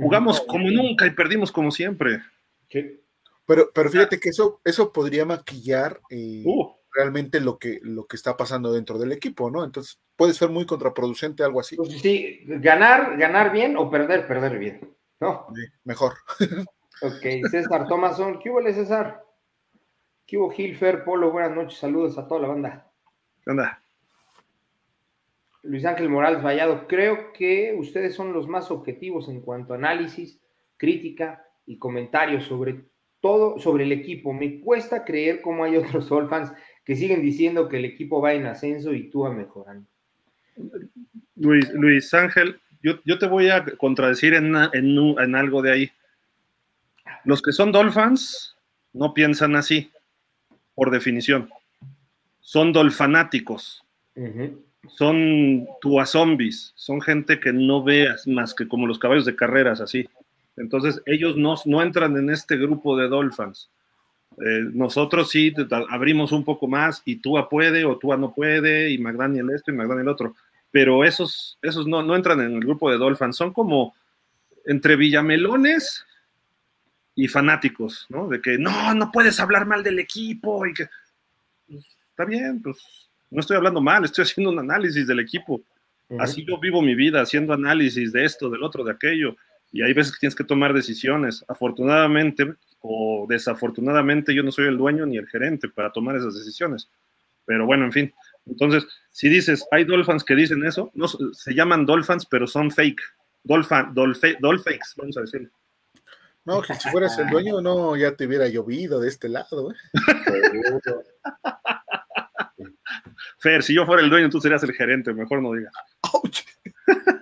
Jugamos 0.00 0.40
como 0.42 0.70
nunca 0.70 1.06
y 1.06 1.10
perdimos 1.10 1.52
como 1.52 1.70
siempre. 1.70 2.20
Pero, 3.46 3.70
pero 3.74 3.90
fíjate 3.90 4.20
que 4.20 4.30
eso, 4.30 4.60
eso 4.64 4.92
podría 4.92 5.24
maquillar 5.24 6.00
eh, 6.08 6.42
uh. 6.46 6.72
realmente 6.94 7.40
lo 7.40 7.58
que, 7.58 7.80
lo 7.82 8.06
que 8.06 8.16
está 8.16 8.36
pasando 8.36 8.72
dentro 8.72 8.98
del 8.98 9.12
equipo, 9.12 9.50
¿no? 9.50 9.64
Entonces 9.64 10.00
puede 10.16 10.34
ser 10.34 10.50
muy 10.50 10.66
contraproducente 10.66 11.42
algo 11.42 11.60
así. 11.60 11.76
Pues 11.76 12.00
sí, 12.00 12.40
ganar, 12.46 13.16
ganar 13.18 13.50
bien 13.52 13.76
o 13.76 13.90
perder, 13.90 14.26
perder 14.26 14.58
bien, 14.58 14.96
¿no? 15.20 15.46
mejor. 15.84 16.14
ok, 17.02 17.50
César 17.50 17.88
Thomason, 17.88 18.38
¿qué 18.38 18.50
hubo, 18.50 18.62
César? 18.62 19.24
¿Qué 20.26 20.38
hubo, 20.38 20.50
Gilfer, 20.50 21.04
Polo? 21.04 21.32
Buenas 21.32 21.56
noches, 21.56 21.78
saludos 21.78 22.16
a 22.18 22.28
toda 22.28 22.42
la 22.42 22.48
banda. 22.48 22.92
¿Qué 23.44 23.50
onda? 23.50 23.82
Luis 25.62 25.84
Ángel 25.84 26.08
Morales 26.08 26.42
Vallado, 26.42 26.86
creo 26.88 27.32
que 27.32 27.74
ustedes 27.76 28.14
son 28.14 28.32
los 28.32 28.48
más 28.48 28.70
objetivos 28.70 29.28
en 29.28 29.40
cuanto 29.40 29.72
a 29.72 29.76
análisis, 29.76 30.40
crítica 30.76 31.44
y 31.66 31.78
comentarios 31.78 32.44
sobre 32.44 32.84
todo, 33.20 33.58
sobre 33.58 33.84
el 33.84 33.92
equipo. 33.92 34.32
Me 34.32 34.60
cuesta 34.60 35.04
creer 35.04 35.42
cómo 35.42 35.64
hay 35.64 35.76
otros 35.76 36.08
fans 36.28 36.52
que 36.84 36.96
siguen 36.96 37.22
diciendo 37.22 37.68
que 37.68 37.78
el 37.78 37.84
equipo 37.84 38.20
va 38.20 38.32
en 38.32 38.46
ascenso 38.46 38.94
y 38.94 39.10
tú 39.10 39.26
a 39.26 39.32
mejorando. 39.32 39.86
Luis, 41.36 41.70
Luis 41.72 42.12
Ángel, 42.14 42.60
yo, 42.82 43.18
te 43.18 43.26
voy 43.26 43.50
a 43.50 43.64
contradecir 43.76 44.34
en, 44.34 44.54
en, 44.72 45.34
algo 45.34 45.60
de 45.60 45.72
ahí. 45.72 45.92
Los 47.24 47.42
que 47.42 47.52
son 47.52 47.72
Dolphins 47.72 48.56
no 48.92 49.12
piensan 49.12 49.54
así, 49.56 49.90
por 50.74 50.90
definición. 50.90 51.50
Son 52.40 52.72
dolfanáticos 52.72 53.84
son 54.88 55.66
tua 55.80 56.06
zombies, 56.06 56.72
son 56.74 57.00
gente 57.00 57.38
que 57.38 57.52
no 57.52 57.82
veas 57.82 58.26
más 58.26 58.54
que 58.54 58.68
como 58.68 58.86
los 58.86 58.98
caballos 58.98 59.24
de 59.24 59.36
carreras, 59.36 59.80
así. 59.80 60.08
Entonces, 60.56 61.02
ellos 61.06 61.36
no, 61.36 61.54
no 61.66 61.82
entran 61.82 62.16
en 62.16 62.30
este 62.30 62.56
grupo 62.56 62.96
de 62.96 63.08
Dolphins. 63.08 63.70
Eh, 64.38 64.64
nosotros 64.72 65.30
sí 65.30 65.52
abrimos 65.90 66.32
un 66.32 66.44
poco 66.44 66.66
más 66.66 67.02
y 67.04 67.16
Tua 67.16 67.48
puede 67.48 67.84
o 67.84 67.98
Tua 67.98 68.16
no 68.16 68.32
puede 68.32 68.90
y 68.90 68.98
McDaniel 68.98 69.50
esto 69.50 69.70
y 69.70 69.74
McDaniel 69.74 70.08
otro, 70.08 70.36
pero 70.70 71.04
esos, 71.04 71.58
esos 71.60 71.86
no, 71.86 72.02
no 72.02 72.14
entran 72.14 72.40
en 72.40 72.54
el 72.54 72.60
grupo 72.60 72.90
de 72.90 72.96
Dolphins, 72.96 73.36
son 73.36 73.52
como 73.52 73.94
entre 74.64 74.96
villamelones 74.96 76.06
y 77.14 77.28
fanáticos, 77.28 78.06
¿no? 78.08 78.28
De 78.28 78.40
que 78.40 78.56
no, 78.56 78.94
no 78.94 79.10
puedes 79.10 79.40
hablar 79.40 79.66
mal 79.66 79.82
del 79.82 79.98
equipo 79.98 80.64
y 80.64 80.72
que 80.72 80.88
está 81.68 82.24
bien, 82.24 82.62
pues 82.62 83.09
no 83.30 83.40
estoy 83.40 83.56
hablando 83.56 83.80
mal, 83.80 84.04
estoy 84.04 84.22
haciendo 84.24 84.50
un 84.50 84.58
análisis 84.58 85.06
del 85.06 85.20
equipo. 85.20 85.62
Así 86.18 86.44
yo 86.44 86.58
vivo 86.58 86.82
mi 86.82 86.96
vida, 86.96 87.20
haciendo 87.20 87.52
análisis 87.52 88.12
de 88.12 88.24
esto, 88.24 88.50
del 88.50 88.64
otro, 88.64 88.82
de 88.82 88.90
aquello. 88.90 89.36
Y 89.70 89.82
hay 89.82 89.92
veces 89.92 90.12
que 90.12 90.18
tienes 90.18 90.34
que 90.34 90.42
tomar 90.42 90.74
decisiones. 90.74 91.44
Afortunadamente 91.46 92.54
o 92.80 93.26
desafortunadamente 93.28 94.34
yo 94.34 94.42
no 94.42 94.50
soy 94.50 94.66
el 94.66 94.76
dueño 94.76 95.06
ni 95.06 95.18
el 95.18 95.28
gerente 95.28 95.68
para 95.68 95.92
tomar 95.92 96.16
esas 96.16 96.34
decisiones. 96.34 96.88
Pero 97.44 97.66
bueno, 97.66 97.84
en 97.84 97.92
fin. 97.92 98.14
Entonces, 98.46 98.86
si 99.10 99.28
dices, 99.28 99.66
hay 99.70 99.84
Dolphins 99.84 100.24
que 100.24 100.34
dicen 100.34 100.64
eso, 100.64 100.90
no, 100.94 101.06
se 101.08 101.54
llaman 101.54 101.86
Dolphins, 101.86 102.26
pero 102.26 102.46
son 102.46 102.70
fake. 102.70 103.00
Dolphin, 103.42 103.94
dolfe, 103.94 104.36
Dolfakes, 104.40 104.94
vamos 104.96 105.16
a 105.16 105.22
decir. 105.22 105.50
No, 106.44 106.60
que 106.62 106.74
si 106.74 106.88
fueras 106.90 107.18
el 107.18 107.28
dueño, 107.28 107.60
no, 107.60 107.96
ya 107.96 108.14
te 108.16 108.26
hubiera 108.26 108.48
llovido 108.48 109.00
de 109.00 109.08
este 109.08 109.28
lado. 109.28 109.72
¿eh? 109.72 109.74
Fer, 113.38 113.62
si 113.62 113.74
yo 113.74 113.86
fuera 113.86 114.02
el 114.02 114.10
dueño, 114.10 114.28
tú 114.28 114.40
serías 114.40 114.62
el 114.62 114.72
gerente, 114.72 115.12
mejor 115.12 115.42
no 115.42 115.52
digas. 115.52 115.72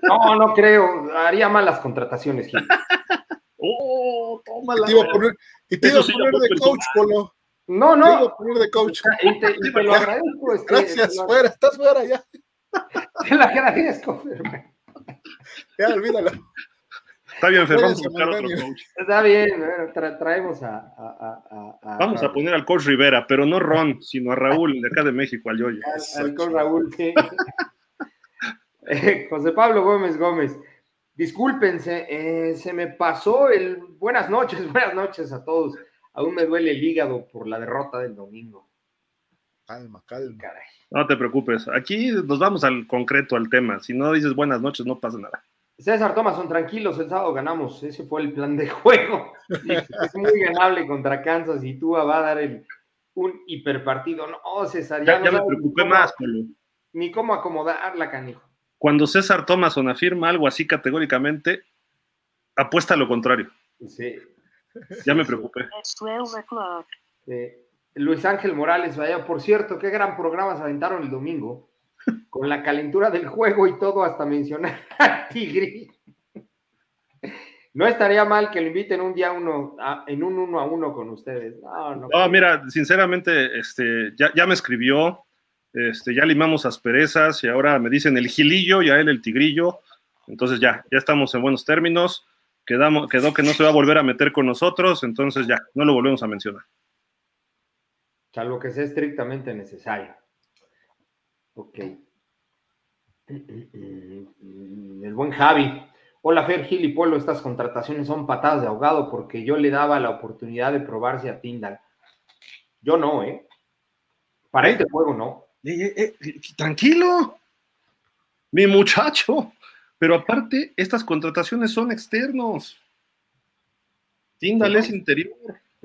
No, 0.02 0.36
no 0.36 0.54
creo, 0.54 1.10
haría 1.16 1.48
malas 1.48 1.80
contrataciones, 1.80 2.48
Gil. 2.48 2.66
Oh, 3.60 4.40
tómala. 4.44 4.82
Y 4.82 4.84
te 4.86 4.92
iba 4.92 5.02
a 5.02 5.12
poner, 5.12 5.36
y 5.68 5.78
te 5.78 5.88
iba 5.88 5.98
a 5.98 6.04
poner 6.04 6.32
de 6.48 6.58
coach, 6.60 6.84
Polo. 6.94 7.34
No, 7.66 7.96
no. 7.96 8.04
Te 8.04 8.10
iba 8.10 8.32
a 8.32 8.36
poner 8.36 8.58
de 8.58 8.70
coach. 8.70 9.00
Y 9.20 9.40
te, 9.40 9.50
y 9.50 9.72
te 9.72 9.82
lo 9.82 9.94
agradezco. 9.94 10.54
Este, 10.54 10.74
Gracias, 10.74 11.16
fuera, 11.26 11.48
estás 11.48 11.76
fuera 11.76 12.04
ya. 12.04 12.24
Te 13.28 13.34
lo 13.34 13.42
agradezco, 13.42 14.20
Fer. 14.20 14.42
Ya, 15.78 15.88
olvídalo. 15.88 16.30
Está 17.38 17.50
bien, 17.50 17.68
Fer, 17.68 17.76
vamos 17.80 18.04
a 18.04 18.08
buscar 18.08 18.28
otro 18.30 18.48
coach. 18.48 18.82
Está 18.96 19.22
bien, 19.22 19.64
traemos 20.18 20.60
a, 20.60 20.92
a, 20.98 21.78
a, 21.82 21.96
Vamos 21.98 22.20
a 22.20 22.32
poner 22.32 22.52
al 22.52 22.64
coach 22.64 22.84
Rivera, 22.84 23.28
pero 23.28 23.46
no 23.46 23.60
Ron, 23.60 24.02
sino 24.02 24.32
a 24.32 24.34
Raúl, 24.34 24.80
de 24.80 24.88
acá 24.88 25.04
de 25.04 25.12
México, 25.12 25.48
al 25.48 25.56
Yoyo. 25.56 25.80
Al, 26.16 26.34
coach 26.34 26.50
Raúl, 26.50 26.92
sí. 26.96 27.14
Eh, 28.90 29.26
José 29.28 29.52
Pablo 29.52 29.84
Gómez 29.84 30.16
Gómez. 30.16 30.58
Discúlpense, 31.14 32.06
eh, 32.08 32.56
se 32.56 32.72
me 32.72 32.86
pasó 32.86 33.50
el. 33.50 33.76
Buenas 33.98 34.30
noches, 34.30 34.60
buenas 34.72 34.94
noches 34.94 35.30
a 35.30 35.44
todos. 35.44 35.76
Aún 36.14 36.34
me 36.34 36.46
duele 36.46 36.70
el 36.70 36.82
hígado 36.82 37.28
por 37.28 37.46
la 37.46 37.60
derrota 37.60 37.98
del 37.98 38.16
domingo. 38.16 38.68
Calma, 39.66 40.02
calma. 40.06 40.38
Caray. 40.40 40.66
No 40.90 41.06
te 41.06 41.16
preocupes. 41.16 41.68
Aquí 41.68 42.10
nos 42.10 42.38
vamos 42.38 42.64
al 42.64 42.86
concreto, 42.86 43.36
al 43.36 43.50
tema. 43.50 43.78
Si 43.78 43.92
no 43.92 44.10
dices 44.12 44.34
buenas 44.34 44.62
noches, 44.62 44.86
no 44.86 44.98
pasa 44.98 45.18
nada. 45.18 45.44
César 45.78 46.12
son 46.14 46.48
tranquilos, 46.48 46.98
el 46.98 47.08
sábado 47.08 47.32
ganamos. 47.32 47.82
Ese 47.84 48.04
fue 48.04 48.22
el 48.22 48.32
plan 48.32 48.56
de 48.56 48.68
juego. 48.68 49.32
es 49.48 50.14
muy 50.14 50.40
ganable 50.40 50.86
contra 50.86 51.22
Kansas 51.22 51.62
y 51.62 51.78
tú 51.78 51.90
va 51.90 52.18
a 52.18 52.20
dar 52.20 52.38
el, 52.38 52.66
un 53.14 53.40
hiperpartido. 53.46 54.26
No, 54.26 54.66
César, 54.66 55.04
ya, 55.04 55.22
ya, 55.22 55.30
me 55.30 55.40
preocupé 55.44 55.84
más, 55.84 56.12
Polo. 56.18 56.44
Ni 56.92 57.12
cómo 57.12 57.32
acomodarla, 57.32 58.10
canijo. 58.10 58.42
Cuando 58.76 59.06
César 59.06 59.46
Thomason 59.46 59.88
afirma 59.88 60.28
algo 60.28 60.48
así 60.48 60.66
categóricamente, 60.66 61.62
apuesta 62.56 62.94
a 62.94 62.96
lo 62.96 63.06
contrario. 63.06 63.48
Sí. 63.86 64.16
Ya 65.06 65.14
me 65.14 65.24
preocupé. 65.24 65.68
Luis 67.94 68.24
Ángel 68.24 68.54
Morales, 68.54 68.96
vaya, 68.96 69.24
por 69.24 69.40
cierto, 69.40 69.78
qué 69.78 69.90
gran 69.90 70.16
programa 70.16 70.56
se 70.56 70.62
aventaron 70.62 71.02
el 71.02 71.10
domingo 71.10 71.67
con 72.30 72.48
la 72.48 72.62
calentura 72.62 73.10
del 73.10 73.26
juego 73.26 73.66
y 73.66 73.78
todo, 73.78 74.04
hasta 74.04 74.24
mencionar 74.24 74.80
a 74.98 75.28
Tigri. 75.28 75.90
No 77.74 77.86
estaría 77.86 78.24
mal 78.24 78.50
que 78.50 78.60
lo 78.60 78.68
inviten 78.68 79.00
un 79.00 79.14
día 79.14 79.30
uno 79.30 79.76
en 80.06 80.22
un 80.22 80.38
uno 80.38 80.58
a 80.58 80.64
uno 80.64 80.92
con 80.92 81.10
ustedes. 81.10 81.60
No, 81.62 81.94
no. 81.94 82.28
mira, 82.28 82.68
sinceramente, 82.68 83.58
este, 83.58 84.12
ya, 84.16 84.46
me 84.46 84.54
escribió 84.54 85.24
este, 85.72 86.14
ya 86.14 86.24
limamos 86.24 86.66
asperezas 86.66 87.44
y 87.44 87.48
ahora 87.48 87.78
me 87.78 87.90
dicen 87.90 88.16
el 88.16 88.28
gilillo 88.28 88.82
y 88.82 88.90
a 88.90 88.98
él 88.98 89.08
el 89.08 89.22
tigrillo. 89.22 89.80
Entonces 90.26 90.60
ya, 90.60 90.84
ya 90.90 90.98
estamos 90.98 91.34
en 91.34 91.42
buenos 91.42 91.64
términos. 91.64 92.26
Quedamos, 92.66 93.08
quedó 93.08 93.32
que 93.32 93.42
no 93.42 93.52
se 93.52 93.62
va 93.62 93.70
a 93.70 93.72
volver 93.72 93.96
a 93.98 94.02
meter 94.02 94.32
con 94.32 94.44
nosotros, 94.44 95.02
entonces 95.02 95.46
ya, 95.46 95.58
no 95.74 95.84
lo 95.84 95.94
volvemos 95.94 96.22
a 96.22 96.26
mencionar. 96.26 96.64
Salvo 98.34 98.58
que 98.58 98.70
sea 98.70 98.84
estrictamente 98.84 99.54
necesario. 99.54 100.14
Ok. 101.58 101.78
El 103.26 104.28
buen 105.12 105.32
Javi. 105.32 105.82
Hola 106.22 106.46
Fer 106.46 106.64
Gil 106.66 106.84
y 106.84 106.92
Polo, 106.92 107.16
estas 107.16 107.40
contrataciones 107.40 108.06
son 108.06 108.28
patadas 108.28 108.60
de 108.60 108.68
ahogado 108.68 109.10
porque 109.10 109.42
yo 109.42 109.56
le 109.56 109.70
daba 109.70 109.98
la 109.98 110.10
oportunidad 110.10 110.72
de 110.72 110.78
probarse 110.78 111.28
a 111.28 111.40
Tindal. 111.40 111.80
Yo 112.80 112.96
no, 112.96 113.24
¿eh? 113.24 113.48
Para 114.52 114.68
este 114.68 114.84
juego 114.88 115.12
no. 115.14 115.46
Eh, 115.64 115.92
eh, 115.96 116.14
eh, 116.20 116.40
tranquilo, 116.56 117.40
mi 118.52 118.68
muchacho. 118.68 119.52
Pero 119.98 120.14
aparte, 120.14 120.74
estas 120.76 121.02
contrataciones 121.02 121.72
son 121.72 121.90
externos. 121.90 122.80
Tindal 124.38 124.76
es 124.76 124.90
interior. 124.90 125.34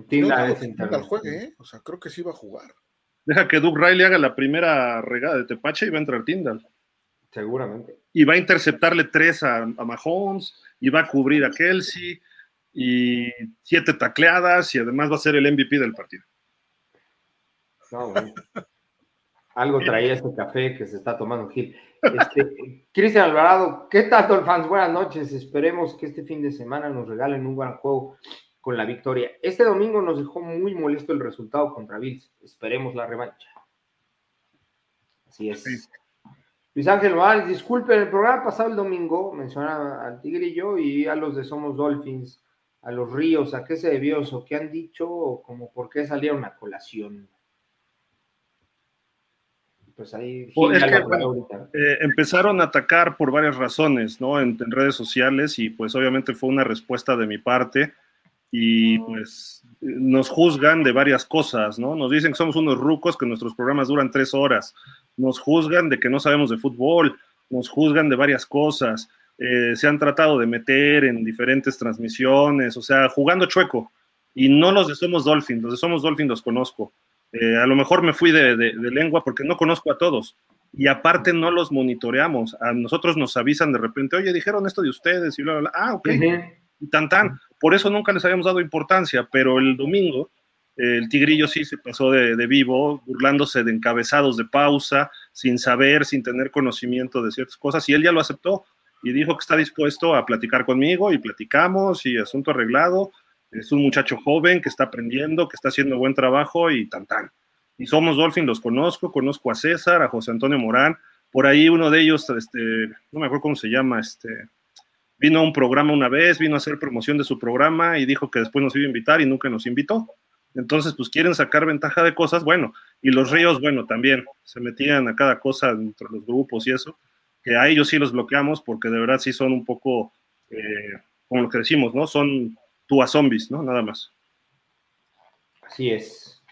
Tindal 0.07 0.51
es 0.51 0.61
interior. 0.61 1.01
juegue, 1.01 1.45
¿eh? 1.45 1.53
O 1.57 1.65
sea, 1.65 1.79
creo 1.79 1.99
que 1.99 2.11
sí 2.11 2.21
va 2.21 2.29
a 2.29 2.35
jugar. 2.35 2.75
Deja 3.25 3.47
que 3.47 3.59
Doug 3.59 3.77
Riley 3.77 4.05
haga 4.05 4.17
la 4.17 4.35
primera 4.35 5.01
regada 5.01 5.37
de 5.37 5.45
Tepache 5.45 5.85
y 5.85 5.89
va 5.89 5.97
a 5.97 6.01
entrar 6.01 6.25
Tindal. 6.25 6.65
Seguramente. 7.31 7.97
Y 8.11 8.25
va 8.25 8.33
a 8.33 8.37
interceptarle 8.37 9.05
tres 9.05 9.41
a, 9.43 9.65
Mahomes, 9.65 10.53
y 10.79 10.89
va 10.89 11.01
a 11.01 11.07
cubrir 11.07 11.43
a 11.45 11.49
Kelsey, 11.49 12.21
y 12.73 13.31
siete 13.61 13.93
tacleadas, 13.93 14.73
y 14.75 14.79
además 14.79 15.11
va 15.11 15.15
a 15.15 15.19
ser 15.19 15.35
el 15.35 15.51
MVP 15.51 15.79
del 15.79 15.93
partido. 15.93 16.23
Algo 19.55 19.79
traía 19.79 20.13
ese 20.13 20.35
café 20.35 20.75
que 20.75 20.87
se 20.87 20.97
está 20.97 21.17
tomando 21.17 21.49
Gil. 21.49 21.75
Este, 22.01 22.87
Cristian 22.93 23.25
Alvarado, 23.25 23.87
¿qué 23.89 24.03
tal, 24.03 24.43
fans? 24.45 24.67
Buenas 24.67 24.91
noches. 24.91 25.31
Esperemos 25.31 25.95
que 25.95 26.07
este 26.07 26.23
fin 26.23 26.41
de 26.41 26.51
semana 26.51 26.89
nos 26.89 27.07
regalen 27.07 27.45
un 27.45 27.55
buen 27.55 27.73
juego 27.73 28.17
con 28.63 28.77
la 28.77 28.85
victoria. 28.85 29.29
Este 29.41 29.65
domingo 29.65 30.01
nos 30.01 30.17
dejó 30.17 30.39
muy 30.39 30.73
molesto 30.73 31.11
el 31.11 31.19
resultado 31.19 31.73
contra 31.73 31.99
Bills. 31.99 32.31
Esperemos 32.41 32.95
la 32.95 33.05
revancha. 33.05 33.49
Así 35.27 35.49
es. 35.49 35.89
Luis 36.73 36.87
Ángel 36.87 37.13
Morales, 37.13 37.49
disculpen, 37.49 37.99
el 37.99 38.09
programa 38.09 38.45
pasado 38.45 38.69
el 38.69 38.77
domingo 38.77 39.33
mencionaba 39.33 40.07
al 40.07 40.21
Tigrillo 40.21 40.77
y 40.77 41.07
a 41.07 41.15
los 41.15 41.35
de 41.35 41.43
Somos 41.43 41.75
Dolphins, 41.75 42.41
a 42.83 42.91
los 42.93 43.11
Ríos, 43.11 43.53
¿a 43.53 43.65
qué 43.65 43.75
se 43.75 43.89
debió 43.89 44.21
eso? 44.21 44.45
¿Qué 44.45 44.55
han 44.55 44.71
dicho 44.71 45.11
o 45.11 45.43
como 45.43 45.69
por 45.73 45.89
qué 45.89 46.07
salieron 46.07 46.45
a 46.45 46.55
colación? 46.55 47.27
Pues 49.93 50.13
ahí 50.13 50.53
pues 50.55 50.81
eh, 50.81 51.97
empezaron 51.99 52.61
a 52.61 52.63
atacar 52.63 53.17
por 53.17 53.29
varias 53.29 53.57
razones, 53.57 54.21
¿no? 54.21 54.39
En, 54.39 54.57
redes 54.57 54.95
sociales 54.95 55.59
y 55.59 55.69
pues 55.69 55.93
obviamente 55.95 56.33
fue 56.33 56.47
una 56.47 56.63
respuesta 56.63 57.17
de 57.17 57.27
mi 57.27 57.39
parte 57.39 57.93
y 58.55 58.99
pues 58.99 59.63
nos 59.81 60.29
juzgan 60.29 60.83
de 60.83 60.91
varias 60.91 61.25
cosas, 61.25 61.79
¿no? 61.79 61.95
Nos 61.95 62.11
dicen 62.11 62.33
que 62.33 62.37
somos 62.37 62.55
unos 62.55 62.77
rucos, 62.77 63.17
que 63.17 63.25
nuestros 63.25 63.55
programas 63.55 63.87
duran 63.87 64.11
tres 64.11 64.35
horas, 64.35 64.75
nos 65.17 65.39
juzgan 65.39 65.89
de 65.89 65.99
que 65.99 66.07
no 66.07 66.19
sabemos 66.19 66.51
de 66.51 66.57
fútbol, 66.57 67.17
nos 67.49 67.67
juzgan 67.67 68.09
de 68.09 68.15
varias 68.15 68.45
cosas, 68.45 69.09
eh, 69.39 69.75
se 69.75 69.87
han 69.87 69.97
tratado 69.97 70.37
de 70.37 70.45
meter 70.45 71.03
en 71.05 71.23
diferentes 71.23 71.79
transmisiones, 71.79 72.77
o 72.77 72.83
sea, 72.83 73.09
jugando 73.09 73.47
chueco. 73.47 73.91
Y 74.35 74.49
no 74.49 74.71
los 74.71 74.87
de 74.87 74.93
Somos 74.93 75.25
Dolphin, 75.25 75.59
los 75.59 75.71
de 75.71 75.77
Somos 75.77 76.03
Dolphin 76.03 76.27
los 76.27 76.43
conozco. 76.43 76.93
Eh, 77.31 77.57
a 77.57 77.65
lo 77.65 77.75
mejor 77.75 78.03
me 78.03 78.13
fui 78.13 78.31
de, 78.31 78.55
lengua 78.75 79.23
porque 79.23 79.43
no 79.43 79.57
conozco 79.57 79.91
a 79.91 79.97
todos. 79.97 80.37
Y 80.73 80.85
aparte 80.85 81.33
no 81.33 81.49
los 81.49 81.71
monitoreamos. 81.71 82.55
A 82.61 82.71
nosotros 82.71 83.17
nos 83.17 83.35
avisan 83.35 83.73
de 83.73 83.79
repente, 83.79 84.15
oye, 84.15 84.31
dijeron 84.31 84.67
esto 84.67 84.83
de 84.83 84.89
ustedes 84.89 85.39
y 85.39 85.41
bla, 85.41 85.53
bla, 85.53 85.61
bla. 85.61 85.71
Ah, 85.73 85.93
ok. 85.95 86.09
Y 86.79 86.87
tan, 86.87 87.09
tan. 87.09 87.39
Por 87.63 87.73
eso 87.73 87.89
nunca 87.89 88.11
les 88.11 88.25
habíamos 88.25 88.45
dado 88.45 88.59
importancia, 88.59 89.25
pero 89.31 89.57
el 89.57 89.77
domingo 89.77 90.29
el 90.75 91.07
tigrillo 91.07 91.47
sí 91.47 91.65
se 91.65 91.77
pasó 91.77 92.09
de, 92.11 92.47
vivo, 92.47 93.03
burlándose 93.05 93.63
de 93.63 93.71
encabezados 93.71 94.37
de 94.37 94.45
pausa, 94.45 95.11
sin 95.31 95.59
saber, 95.59 96.05
sin 96.05 96.23
tener 96.23 96.49
conocimiento 96.51 97.21
de 97.21 97.31
ciertas 97.31 97.57
cosas, 97.57 97.87
y 97.87 97.93
él 97.93 98.03
ya 98.03 98.11
lo 98.11 98.19
aceptó 98.19 98.65
y 99.03 99.11
dijo 99.11 99.37
que 99.37 99.43
está 99.43 99.55
dispuesto 99.55 100.15
a 100.15 100.25
platicar 100.25 100.65
conmigo 100.65 101.13
y 101.13 101.19
platicamos 101.19 102.05
y 102.05 102.17
asunto 102.17 102.51
arreglado. 102.51 103.11
Es 103.51 103.71
un 103.71 103.83
muchacho 103.83 104.17
joven 104.17 104.61
que 104.61 104.69
está 104.69 104.85
aprendiendo, 104.85 105.47
que 105.47 105.55
está 105.55 105.69
haciendo 105.69 105.97
buen 105.97 106.15
trabajo 106.15 106.71
y 106.71 106.87
tan 106.89 107.05
tan. 107.05 107.31
Y 107.77 107.85
somos 107.85 108.17
Dolphin, 108.17 108.45
los 108.45 108.61
conozco, 108.61 109.11
conozco 109.11 109.51
a 109.51 109.55
César, 109.55 110.01
a 110.01 110.07
José 110.07 110.31
Antonio 110.31 110.57
Morán, 110.57 110.97
por 111.31 111.47
ahí 111.47 111.69
uno 111.69 111.89
de 111.89 112.01
ellos, 112.01 112.29
este, 112.29 112.59
no 113.11 113.19
me 113.19 113.25
acuerdo 113.25 113.41
cómo 113.41 113.55
se 113.55 113.67
llama, 113.67 113.99
este, 113.99 114.29
vino 115.23 115.39
a 115.39 115.41
un 115.41 115.53
programa 115.53 115.93
una 115.93 116.09
vez, 116.09 116.37
vino 116.37 116.55
a 116.55 116.57
hacer 116.57 116.77
promoción 116.77 117.17
de 117.17 117.23
su 117.23 117.39
programa 117.39 117.97
y 117.97 118.05
dijo 118.05 118.29
que 118.29 118.39
después 118.39 118.61
nos 118.61 118.75
iba 118.75 118.83
a 118.83 118.87
invitar 118.87 119.21
y 119.21 119.25
nunca 119.25 119.47
nos 119.47 119.65
invitó. 119.65 120.05
Entonces, 120.53 120.93
pues 120.97 121.09
quieren 121.09 121.33
sacar 121.33 121.65
ventaja 121.65 122.03
de 122.03 122.13
cosas, 122.13 122.43
bueno, 122.43 122.73
y 123.01 123.09
los 123.09 123.31
ríos, 123.31 123.61
bueno, 123.61 123.85
también 123.85 124.25
se 124.43 124.59
metían 124.59 125.07
a 125.07 125.15
cada 125.15 125.39
cosa 125.39 125.69
entre 125.69 126.09
los 126.11 126.25
grupos 126.25 126.67
y 126.67 126.71
eso, 126.71 126.99
que 127.41 127.55
a 127.55 127.69
ellos 127.69 127.87
sí 127.87 127.97
los 127.97 128.11
bloqueamos 128.11 128.61
porque 128.61 128.89
de 128.89 128.99
verdad 128.99 129.17
sí 129.17 129.31
son 129.31 129.53
un 129.53 129.63
poco, 129.63 130.11
eh, 130.49 130.99
como 131.29 131.43
lo 131.43 131.49
que 131.49 131.59
decimos, 131.59 131.95
¿no? 131.95 132.05
Son 132.05 132.57
tú 132.85 132.99
zombies, 133.07 133.49
¿no? 133.49 133.63
Nada 133.63 133.81
más. 133.81 134.11
Así 135.61 135.89
es. 135.89 136.43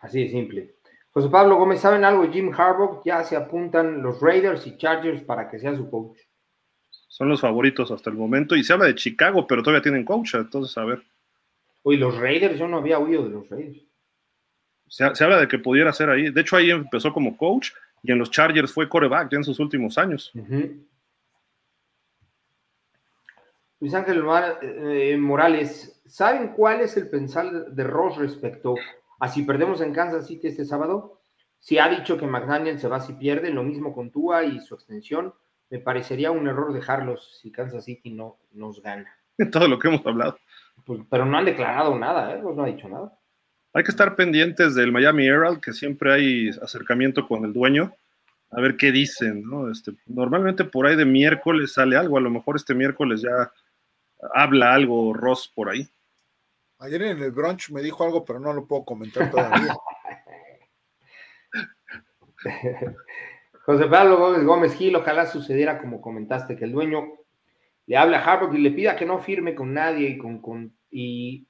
Así 0.00 0.24
de 0.24 0.30
simple. 0.30 0.74
José 1.12 1.28
Pablo 1.28 1.58
Gómez, 1.58 1.80
¿saben 1.80 2.04
algo 2.04 2.28
Jim 2.28 2.52
Harbaugh? 2.52 3.02
Ya 3.04 3.22
se 3.22 3.36
apuntan 3.36 4.02
los 4.02 4.20
Raiders 4.20 4.66
y 4.66 4.76
Chargers 4.76 5.22
para 5.22 5.48
que 5.48 5.60
sea 5.60 5.76
su 5.76 5.88
coach. 5.88 6.18
Son 7.10 7.28
los 7.28 7.40
favoritos 7.40 7.90
hasta 7.90 8.08
el 8.08 8.14
momento 8.14 8.54
y 8.54 8.62
se 8.62 8.72
habla 8.72 8.86
de 8.86 8.94
Chicago, 8.94 9.44
pero 9.44 9.64
todavía 9.64 9.82
tienen 9.82 10.04
coach, 10.04 10.36
entonces 10.36 10.78
a 10.78 10.84
ver. 10.84 11.02
Uy, 11.82 11.96
los 11.96 12.16
Raiders, 12.16 12.56
yo 12.56 12.68
no 12.68 12.76
había 12.76 13.00
oído 13.00 13.24
de 13.24 13.30
los 13.30 13.48
Raiders. 13.48 13.82
Se, 14.86 15.24
habla 15.24 15.40
de 15.40 15.48
que 15.48 15.58
pudiera 15.58 15.92
ser 15.92 16.08
ahí. 16.08 16.30
De 16.30 16.40
hecho, 16.40 16.54
ahí 16.54 16.70
empezó 16.70 17.12
como 17.12 17.36
coach 17.36 17.72
y 18.04 18.12
en 18.12 18.18
los 18.18 18.30
Chargers 18.30 18.72
fue 18.72 18.88
coreback 18.88 19.32
ya 19.32 19.38
en 19.38 19.44
sus 19.44 19.58
últimos 19.58 19.98
años. 19.98 20.30
Luis 23.80 23.92
Ángel 23.92 24.22
eh, 24.62 25.16
Morales, 25.16 26.00
¿saben 26.06 26.52
cuál 26.52 26.80
es 26.80 26.96
el 26.96 27.08
pensar 27.08 27.72
de 27.72 27.84
Ross 27.84 28.18
respecto 28.18 28.76
a 29.18 29.26
si 29.26 29.42
perdemos 29.42 29.80
en 29.80 29.92
Kansas 29.92 30.28
City 30.28 30.46
este 30.46 30.64
sábado? 30.64 31.20
Si 31.58 31.76
ha 31.78 31.88
dicho 31.88 32.16
que 32.16 32.28
McDaniel 32.28 32.78
se 32.78 32.86
va 32.86 33.00
si 33.00 33.14
pierde, 33.14 33.50
lo 33.50 33.64
mismo 33.64 33.92
con 33.92 34.12
Tua 34.12 34.44
y 34.44 34.60
su 34.60 34.76
extensión, 34.76 35.34
me 35.70 35.78
parecería 35.78 36.30
un 36.30 36.48
error 36.48 36.72
dejarlos 36.72 37.38
si 37.40 37.50
Kansas 37.50 37.84
City 37.84 38.10
no 38.10 38.38
nos 38.52 38.82
gana. 38.82 39.16
Todo 39.52 39.68
lo 39.68 39.78
que 39.78 39.88
hemos 39.88 40.04
hablado. 40.04 40.38
Pues, 40.84 41.00
pero 41.08 41.24
no 41.24 41.38
han 41.38 41.44
declarado 41.44 41.96
nada, 41.98 42.34
¿eh? 42.34 42.42
no 42.42 42.62
ha 42.62 42.66
dicho 42.66 42.88
nada. 42.88 43.16
Hay 43.72 43.84
que 43.84 43.92
estar 43.92 44.16
pendientes 44.16 44.74
del 44.74 44.90
Miami 44.90 45.26
Herald, 45.26 45.60
que 45.60 45.72
siempre 45.72 46.12
hay 46.12 46.50
acercamiento 46.60 47.28
con 47.28 47.44
el 47.44 47.52
dueño, 47.52 47.94
a 48.50 48.60
ver 48.60 48.76
qué 48.76 48.90
dicen, 48.90 49.48
¿no? 49.48 49.70
Este, 49.70 49.92
normalmente 50.06 50.64
por 50.64 50.86
ahí 50.88 50.96
de 50.96 51.04
miércoles 51.04 51.74
sale 51.74 51.96
algo, 51.96 52.18
a 52.18 52.20
lo 52.20 52.30
mejor 52.30 52.56
este 52.56 52.74
miércoles 52.74 53.22
ya 53.22 53.52
habla 54.34 54.74
algo 54.74 55.14
Ross 55.14 55.50
por 55.54 55.70
ahí. 55.70 55.88
Ayer 56.80 57.02
en 57.02 57.22
el 57.22 57.30
brunch 57.30 57.70
me 57.70 57.80
dijo 57.80 58.02
algo, 58.04 58.24
pero 58.24 58.40
no 58.40 58.52
lo 58.52 58.66
puedo 58.66 58.84
comentar 58.84 59.30
todavía. 59.30 59.76
José 63.70 63.86
Pablo 63.86 64.18
Gómez 64.18 64.44
Gómez 64.44 64.74
Gil, 64.74 64.96
ojalá 64.96 65.26
sucediera 65.26 65.78
como 65.78 66.00
comentaste, 66.00 66.56
que 66.56 66.64
el 66.64 66.72
dueño 66.72 67.12
le 67.86 67.96
habla 67.96 68.18
a 68.18 68.24
Harvard 68.24 68.52
y 68.52 68.58
le 68.58 68.72
pida 68.72 68.96
que 68.96 69.06
no 69.06 69.20
firme 69.20 69.54
con 69.54 69.72
nadie 69.72 70.08
y, 70.08 70.18
con, 70.18 70.74
y, 70.90 71.46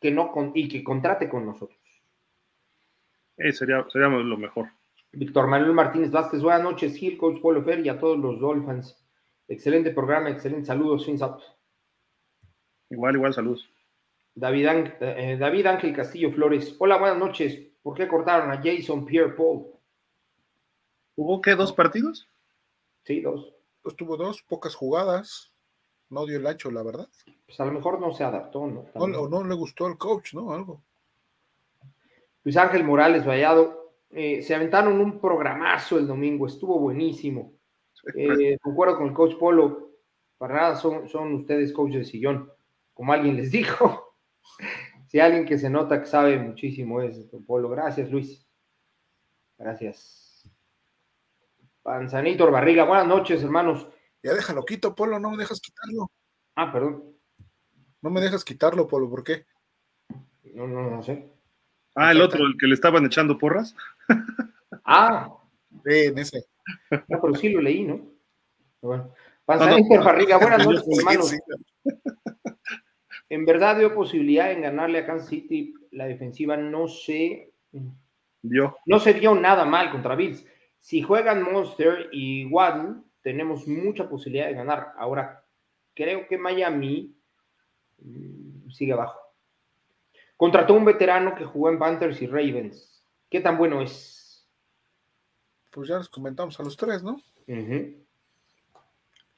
que 0.00 0.10
no 0.10 0.32
y 0.54 0.66
que 0.66 0.82
contrate 0.82 1.28
con 1.28 1.44
nosotros. 1.44 1.78
sería, 3.36 3.84
sería 3.90 4.08
lo 4.08 4.38
mejor. 4.38 4.70
Víctor 5.12 5.46
Manuel 5.46 5.74
Martínez 5.74 6.10
Vázquez, 6.10 6.40
buenas 6.40 6.62
noches, 6.62 6.96
Gil, 6.96 7.18
Coach 7.18 7.42
Polo 7.42 7.62
Fer 7.62 7.84
y 7.84 7.90
a 7.90 7.98
todos 7.98 8.18
los 8.18 8.40
Dolphins. 8.40 8.96
Excelente 9.46 9.90
programa, 9.90 10.30
excelente 10.30 10.64
saludos, 10.64 11.04
fins 11.04 11.22
Igual, 12.88 13.16
igual, 13.16 13.34
saludos. 13.34 13.68
David, 14.34 14.68
eh, 15.00 15.36
David 15.38 15.66
Ángel 15.66 15.94
Castillo 15.94 16.32
Flores, 16.32 16.76
hola, 16.78 16.96
buenas 16.96 17.18
noches. 17.18 17.60
¿Por 17.82 17.94
qué 17.94 18.08
cortaron 18.08 18.50
a 18.50 18.62
Jason 18.64 19.04
Pierre 19.04 19.34
Paul? 19.34 19.71
¿Hubo 21.16 21.40
qué, 21.40 21.54
dos 21.54 21.72
partidos? 21.72 22.28
Sí, 23.04 23.20
dos. 23.20 23.54
Pues 23.82 23.96
tuvo 23.96 24.16
dos, 24.16 24.42
pocas 24.42 24.74
jugadas 24.74 25.52
no 26.12 26.26
dio 26.26 26.36
el 26.36 26.46
ancho, 26.46 26.70
la 26.70 26.82
verdad. 26.82 27.08
Pues 27.46 27.58
a 27.58 27.64
lo 27.64 27.72
mejor 27.72 27.98
no 27.98 28.12
se 28.12 28.22
adaptó, 28.22 28.66
¿no? 28.66 28.84
O 28.94 29.08
no, 29.08 29.44
le 29.44 29.54
gustó 29.54 29.86
al 29.86 29.96
coach, 29.96 30.34
¿no? 30.34 30.52
Algo. 30.52 30.82
Luis 32.44 32.56
Ángel 32.58 32.84
Morales 32.84 33.26
Vallado, 33.26 33.94
eh, 34.10 34.42
se 34.42 34.54
aventaron 34.54 35.00
un 35.00 35.20
programazo 35.20 35.98
el 35.98 36.06
domingo, 36.06 36.46
estuvo 36.46 36.78
buenísimo. 36.78 37.54
Eh, 38.14 38.58
concuerdo 38.60 38.98
con 38.98 39.06
el 39.06 39.14
coach 39.14 39.36
Polo, 39.38 39.92
para 40.36 40.54
nada 40.54 40.76
son, 40.76 41.08
son 41.08 41.32
ustedes 41.34 41.72
coach 41.72 41.92
de 41.92 42.04
sillón, 42.04 42.52
como 42.92 43.12
alguien 43.12 43.36
les 43.36 43.50
dijo. 43.50 44.14
si 45.06 45.18
alguien 45.18 45.46
que 45.46 45.56
se 45.56 45.70
nota 45.70 45.98
que 45.98 46.06
sabe 46.06 46.38
muchísimo 46.38 47.00
es 47.00 47.26
Polo. 47.46 47.70
Gracias, 47.70 48.10
Luis. 48.10 48.46
Gracias. 49.56 50.21
Panzanito 51.82 52.50
Barriga, 52.50 52.84
buenas 52.84 53.06
noches, 53.06 53.42
hermanos. 53.42 53.88
Ya 54.22 54.34
déjalo 54.34 54.64
quito, 54.64 54.94
Polo, 54.94 55.18
no 55.18 55.30
me 55.30 55.36
dejas 55.36 55.60
quitarlo. 55.60 56.10
Ah, 56.54 56.72
perdón. 56.72 57.16
No 58.00 58.10
me 58.10 58.20
dejas 58.20 58.44
quitarlo, 58.44 58.86
Polo, 58.86 59.10
¿por 59.10 59.24
qué? 59.24 59.46
No, 60.54 60.66
no, 60.68 60.90
no 60.90 61.02
sé. 61.02 61.28
Ah, 61.94 62.12
el 62.12 62.20
otro, 62.22 62.44
el 62.46 62.56
que 62.58 62.66
le 62.66 62.74
estaban 62.74 63.04
echando 63.06 63.38
porras. 63.38 63.74
Ah. 64.84 65.32
Sí, 65.84 66.06
en 66.06 66.18
ese. 66.18 66.44
No, 67.06 67.20
pero 67.20 67.34
sí 67.34 67.50
lo 67.50 67.60
leí, 67.60 67.84
¿no? 67.84 68.00
Bueno. 68.80 69.12
Panzanito 69.44 70.02
Barriga, 70.02 70.38
buenas 70.38 70.66
noches, 70.66 70.98
hermanos. 70.98 71.32
En 73.28 73.44
verdad 73.44 73.76
dio 73.78 73.94
posibilidad 73.94 74.50
en 74.50 74.62
ganarle 74.62 74.98
a 74.98 75.06
Kansas 75.06 75.28
City. 75.28 75.72
La 75.92 76.06
defensiva 76.06 76.56
no 76.56 76.88
se 76.88 77.52
Vio. 78.42 78.76
no 78.86 78.98
se 78.98 79.12
vio 79.12 79.34
nada 79.36 79.64
mal 79.64 79.92
contra 79.92 80.16
Bills. 80.16 80.44
Si 80.82 81.00
juegan 81.00 81.44
Monster 81.44 82.08
y 82.10 82.44
Waddle, 82.46 83.02
tenemos 83.22 83.68
mucha 83.68 84.08
posibilidad 84.08 84.48
de 84.48 84.54
ganar. 84.54 84.92
Ahora, 84.98 85.44
creo 85.94 86.26
que 86.26 86.36
Miami 86.36 87.14
mm, 87.98 88.68
sigue 88.68 88.92
abajo. 88.92 89.16
Contrató 90.36 90.74
un 90.74 90.84
veterano 90.84 91.36
que 91.36 91.44
jugó 91.44 91.70
en 91.70 91.78
Panthers 91.78 92.20
y 92.20 92.26
Ravens. 92.26 93.00
¿Qué 93.30 93.40
tan 93.40 93.56
bueno 93.56 93.80
es? 93.80 94.44
Pues 95.70 95.88
ya 95.88 95.98
les 95.98 96.08
comentamos 96.08 96.58
a 96.58 96.64
los 96.64 96.76
tres, 96.76 97.04
¿no? 97.04 97.22
Sí, 97.46 97.96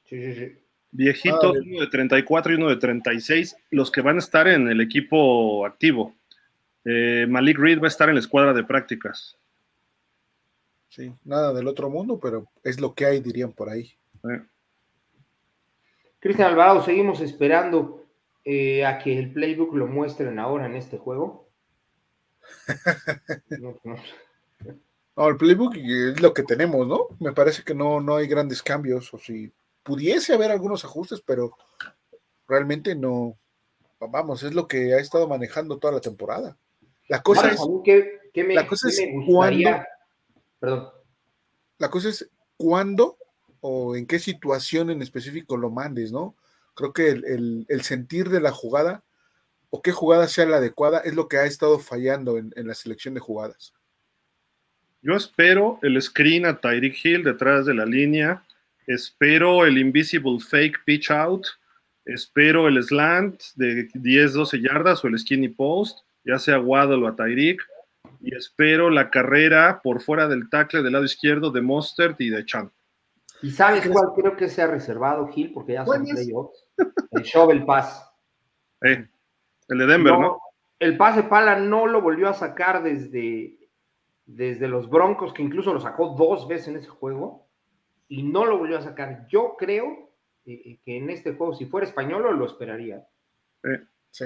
sí, 0.05 0.33
sí. 0.33 0.57
Viejitos, 0.89 1.55
Ah, 1.55 1.61
uno 1.63 1.81
de 1.81 1.87
34 1.87 2.53
y 2.53 2.55
uno 2.55 2.69
de 2.69 2.77
36, 2.77 3.55
los 3.69 3.91
que 3.91 4.01
van 4.01 4.15
a 4.15 4.19
estar 4.19 4.47
en 4.47 4.67
el 4.67 4.81
equipo 4.81 5.63
activo. 5.63 6.15
Eh, 6.85 7.27
Malik 7.29 7.59
Reed 7.59 7.79
va 7.79 7.85
a 7.85 7.89
estar 7.89 8.09
en 8.09 8.15
la 8.15 8.21
escuadra 8.21 8.51
de 8.51 8.63
prácticas. 8.63 9.37
Sí, 10.89 11.13
nada 11.23 11.53
del 11.53 11.67
otro 11.67 11.89
mundo, 11.89 12.19
pero 12.19 12.47
es 12.63 12.79
lo 12.79 12.93
que 12.93 13.05
hay, 13.05 13.19
dirían 13.19 13.51
por 13.51 13.69
ahí. 13.69 13.97
Eh, 14.23 14.41
Cristian 16.19 16.49
Alvarado, 16.49 16.83
seguimos 16.83 17.21
esperando 17.21 18.05
eh, 18.43 18.85
a 18.85 18.99
que 18.99 19.17
el 19.17 19.31
playbook 19.33 19.73
lo 19.75 19.87
muestren 19.87 20.39
ahora 20.39 20.65
en 20.65 20.75
este 20.75 20.97
juego. 20.97 21.49
No, 23.59 23.79
no. 23.83 23.95
No, 25.15 25.29
el 25.29 25.37
playbook 25.37 25.75
es 25.77 26.21
lo 26.21 26.33
que 26.33 26.43
tenemos, 26.43 26.87
¿no? 26.87 27.07
Me 27.19 27.31
parece 27.31 27.63
que 27.63 27.73
no, 27.73 28.01
no 28.01 28.17
hay 28.17 28.27
grandes 28.27 28.61
cambios, 28.61 29.13
o 29.13 29.17
si 29.17 29.51
pudiese 29.81 30.33
haber 30.33 30.51
algunos 30.51 30.83
ajustes, 30.83 31.21
pero 31.25 31.55
realmente 32.47 32.95
no. 32.95 33.37
Vamos, 33.99 34.43
es 34.43 34.53
lo 34.53 34.67
que 34.67 34.93
ha 34.93 34.99
estado 34.99 35.27
manejando 35.27 35.77
toda 35.77 35.93
la 35.93 36.01
temporada. 36.01 36.57
La 37.07 37.21
cosa 37.21 37.41
Ahora, 37.41 37.53
es, 37.53 37.61
a 37.61 37.65
mí, 37.65 37.81
¿qué, 37.83 38.19
qué 38.33 38.43
me, 38.43 38.55
la 38.55 38.67
cosa 38.67 38.89
qué 38.89 39.03
es 39.03 39.09
me 39.09 39.25
gustaría? 39.25 39.87
Perdón. 40.59 40.89
la 41.77 41.89
cosa 41.89 42.09
es 42.09 42.29
cuándo 42.57 43.17
o 43.61 43.95
en 43.95 44.05
qué 44.07 44.19
situación 44.19 44.89
en 44.89 45.01
específico 45.01 45.57
lo 45.57 45.69
mandes, 45.69 46.11
¿no? 46.11 46.35
Creo 46.73 46.93
que 46.93 47.09
el, 47.09 47.25
el- 47.25 47.65
el 47.69 47.81
sentir 47.83 48.29
de 48.29 48.39
la 48.41 48.51
jugada 48.51 49.03
o 49.69 49.81
qué 49.81 49.91
jugada 49.91 50.27
sea 50.27 50.45
la 50.45 50.57
adecuada 50.57 50.99
es 50.99 51.15
lo 51.15 51.27
que 51.27 51.37
ha 51.37 51.45
estado 51.45 51.79
fallando 51.79 52.37
en, 52.37 52.53
en 52.55 52.67
la 52.67 52.73
selección 52.73 53.13
de 53.13 53.19
jugadas. 53.19 53.73
Yo 55.01 55.13
espero 55.15 55.79
el 55.83 56.01
screen 56.01 56.45
a 56.45 56.59
Tyreek 56.59 57.03
Hill 57.03 57.23
detrás 57.23 57.65
de 57.65 57.73
la 57.73 57.85
línea. 57.85 58.43
Espero 58.87 59.65
el 59.65 59.77
invisible 59.77 60.39
fake 60.39 60.83
pitch 60.85 61.11
out. 61.11 61.45
Espero 62.05 62.67
el 62.67 62.81
slant 62.83 63.41
de 63.55 63.87
10-12 63.89 64.61
yardas 64.61 65.03
o 65.03 65.07
el 65.07 65.17
skinny 65.19 65.49
post, 65.49 65.99
ya 66.23 66.37
sea 66.39 66.59
Waddle 66.59 67.03
o 67.03 67.07
a 67.07 67.15
Tyreek. 67.15 67.61
Y 68.25 68.35
espero 68.35 68.89
la 68.89 69.11
carrera 69.11 69.81
por 69.83 70.01
fuera 70.01 70.27
del 70.27 70.49
tackle 70.49 70.81
del 70.81 70.93
lado 70.93 71.05
izquierdo 71.05 71.51
de 71.51 71.61
Mostert 71.61 72.19
y 72.19 72.31
de 72.31 72.43
Chan. 72.43 72.71
¿Y 73.43 73.51
sabes 73.51 73.87
cuál 73.87 74.07
creo 74.15 74.35
que 74.35 74.49
se 74.49 74.63
ha 74.63 74.67
reservado 74.67 75.27
Gil? 75.27 75.53
Porque 75.53 75.73
ya 75.73 75.85
son 75.85 76.03
playoffs. 76.03 76.65
El 77.11 77.21
shovel 77.21 77.65
pass. 77.65 78.09
Eh, 78.81 79.07
el 79.67 79.77
de 79.77 79.85
Denver, 79.85 80.17
¿no? 80.17 80.39
El 80.79 80.97
pase 80.97 81.21
pala 81.23 81.59
no 81.59 81.85
lo 81.85 82.01
volvió 82.01 82.27
a 82.27 82.33
sacar 82.33 82.81
desde, 82.81 83.59
desde 84.25 84.67
los 84.67 84.89
Broncos, 84.89 85.31
que 85.31 85.43
incluso 85.43 85.71
lo 85.71 85.79
sacó 85.79 86.15
dos 86.17 86.47
veces 86.47 86.69
en 86.69 86.77
ese 86.77 86.89
juego, 86.89 87.47
y 88.07 88.23
no 88.23 88.45
lo 88.45 88.57
volvió 88.57 88.79
a 88.79 88.81
sacar. 88.81 89.27
Yo 89.29 89.55
creo 89.55 90.09
eh, 90.47 90.79
que 90.83 90.97
en 90.97 91.11
este 91.11 91.35
juego, 91.35 91.53
si 91.53 91.67
fuera 91.67 91.85
español, 91.85 92.37
lo 92.37 92.45
esperaría. 92.45 93.05
Sí. 94.09 94.25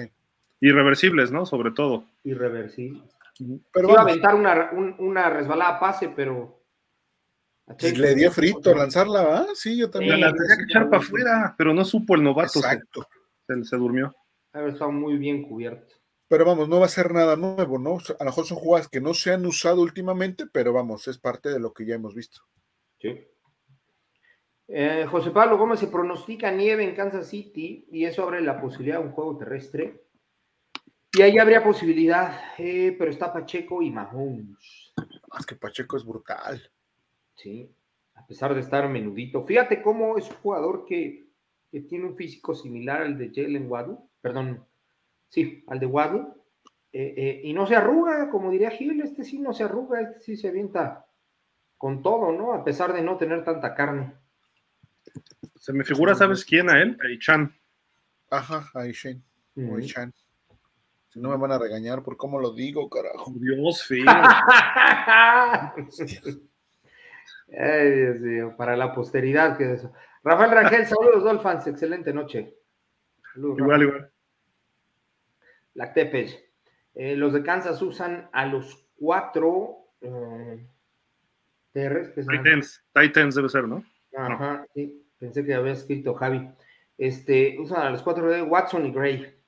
Irreversibles, 0.62 1.34
¿no? 1.34 1.46
Sobre 1.46 1.72
todo. 1.72 2.06
Irreversible. 2.24 3.04
Pero 3.72 3.90
Iba 3.90 3.94
a 4.02 4.04
vamos, 4.04 4.12
aventar 4.12 4.36
una, 4.36 4.70
un- 4.74 4.96
una 5.00 5.30
resbalada 5.30 5.78
a 5.78 5.80
pase, 5.80 6.10
pero. 6.10 6.62
pues, 7.66 7.98
le 7.98 8.16
dio 8.16 8.32
frito 8.32 8.74
lanzarla, 8.76 9.40
¿ah? 9.40 9.48
Sí, 9.56 9.78
yo 9.78 9.90
también. 9.90 10.20
la 10.20 10.34
tenía 10.34 10.58
que 10.58 10.64
echar 10.64 10.90
para 10.90 11.02
afuera, 11.02 11.56
pero 11.58 11.74
no 11.74 11.86
supo 11.86 12.16
el 12.16 12.24
novato. 12.24 12.50
Se, 12.50 12.60
Exacto. 12.60 13.08
se- 13.48 13.64
se 13.64 13.78
durmió. 13.78 14.14
Haber 14.52 14.70
estado 14.74 14.92
muy 14.92 15.18
bien 15.18 15.44
cubierto. 15.48 15.96
Pero 16.28 16.46
vamos, 16.46 16.68
no 16.70 16.80
va 16.80 16.86
a 16.86 16.90
ser 16.90 17.12
nada 17.14 17.36
nuevo, 17.36 17.80
¿no? 17.80 17.98
A 18.20 18.24
lo 18.24 18.26
mejor 18.26 18.46
son 18.46 18.58
jugadas 18.58 18.88
que 18.88 19.02
no 19.02 19.14
se 19.14 19.32
han 19.32 19.46
usado 19.46 19.82
últimamente, 19.82 20.46
pero 20.52 20.74
vamos, 20.74 21.08
es 21.08 21.18
parte 21.18 21.50
de 21.50 21.60
lo 21.60 21.74
que 21.74 21.86
ya 21.86 21.96
hemos 21.96 22.14
visto. 22.14 22.42
Sí. 23.00 23.26
Eh, 24.68 25.08
José 25.10 25.32
Pablo 25.32 25.58
Gómez 25.58 25.80
se 25.80 25.88
pronostica 25.88 26.52
nieve 26.52 26.84
en 26.84 26.94
Kansas 26.96 27.28
City 27.28 27.88
y 27.92 28.06
eso 28.06 28.22
abre 28.24 28.42
la 28.42 28.62
posibilidad 28.62 29.00
de 29.00 29.06
un 29.06 29.12
juego 29.14 29.38
terrestre. 29.38 30.04
Y 31.12 31.22
ahí 31.22 31.40
habría 31.40 31.64
posibilidad, 31.64 32.40
eh, 32.58 32.96
pero 32.98 33.10
está 33.10 33.34
Pacheco 33.34 33.82
y 33.82 33.90
Mahomes. 33.90 34.94
Es 35.40 35.46
que 35.46 35.56
Pacheco 35.56 35.98
es 35.98 36.06
brutal. 36.06 36.62
Sí, 37.36 37.72
a 38.16 38.26
pesar 38.28 38.54
de 38.54 38.62
estar 38.62 38.88
menudito. 38.90 39.44
Fíjate 39.46 39.82
cómo 39.82 40.18
es 40.18 40.30
un 40.30 40.36
jugador 40.38 40.86
que, 40.86 41.28
que 41.72 41.82
tiene 41.82 42.06
un 42.06 42.16
físico 42.16 42.54
similar 42.54 43.02
al 43.02 43.18
de 43.18 43.32
Jalen 43.34 43.70
Waddle, 43.70 43.98
perdón, 44.22 44.66
sí, 45.30 45.64
al 45.68 45.80
de 45.80 45.86
Waddle, 45.88 46.26
eh, 46.92 47.14
eh, 47.18 47.42
y 47.44 47.54
no 47.54 47.66
se 47.66 47.76
arruga, 47.76 48.30
como 48.30 48.52
diría 48.52 48.72
Gil, 48.72 49.02
este 49.02 49.24
sí 49.24 49.40
no 49.40 49.54
se 49.54 49.64
arruga, 49.64 50.02
este 50.02 50.20
sí 50.22 50.38
se 50.38 50.50
avienta 50.50 51.06
con 51.78 52.04
todo, 52.04 52.32
¿no? 52.32 52.54
A 52.54 52.64
pesar 52.64 52.94
de 52.94 53.02
no 53.02 53.18
tener 53.18 53.44
tanta 53.44 53.74
carne. 53.74 54.14
Se 55.60 55.72
me 55.72 55.84
figura, 55.84 56.14
¿sabes 56.14 56.44
quién 56.44 56.70
a 56.70 56.82
él? 56.82 56.98
A 57.00 57.20
Chan. 57.20 57.56
Ajá, 58.30 58.70
ahí 58.76 58.92
Shane, 58.92 59.24
o 59.56 59.62
Ujú. 59.62 59.82
Si 61.10 61.20
no 61.20 61.30
me 61.30 61.38
van 61.38 61.52
a 61.52 61.58
regañar 61.60 62.04
por 62.04 62.18
cómo 62.18 62.40
lo 62.40 62.54
digo, 62.54 62.88
carajo. 62.90 63.34
Dios, 63.36 63.84
feo. 63.84 64.06
Ay, 67.58 67.92
Dios 67.92 68.20
mío, 68.20 68.54
para 68.56 68.78
la 68.78 68.94
posteridad 68.94 69.58
que 69.58 69.64
es 69.74 69.80
eso. 69.80 69.92
Rafael 70.24 70.52
Rangel, 70.52 70.86
saludos 70.86 71.24
Dolphins, 71.24 71.66
excelente 71.68 72.14
noche. 72.14 72.56
Saludos, 73.34 73.58
igual, 73.60 73.82
igual. 73.84 74.12
Lactepes. 75.74 76.44
Eh, 76.96 77.16
los 77.16 77.34
de 77.34 77.42
Kansas 77.44 77.82
usan 77.82 78.30
a 78.34 78.46
los 78.46 78.88
cuatro 78.96 79.78
eh, 80.02 80.68
TRs, 81.72 82.10
que 82.10 82.24
son- 82.24 82.38
Titans. 82.38 82.84
Titans 82.94 83.36
debe 83.36 83.50
ser, 83.50 83.68
¿no? 83.68 83.84
Ajá, 84.16 84.66
sí, 84.74 85.08
pensé 85.18 85.44
que 85.46 85.54
había 85.54 85.74
escrito 85.74 86.14
Javi. 86.16 86.50
Este, 86.98 87.58
usan 87.60 87.82
a 87.88 87.90
los 87.90 88.04
cuatro 88.04 88.30
de 88.30 88.42
Watson 88.42 88.86
y 88.86 88.92
Gray. 88.92 89.39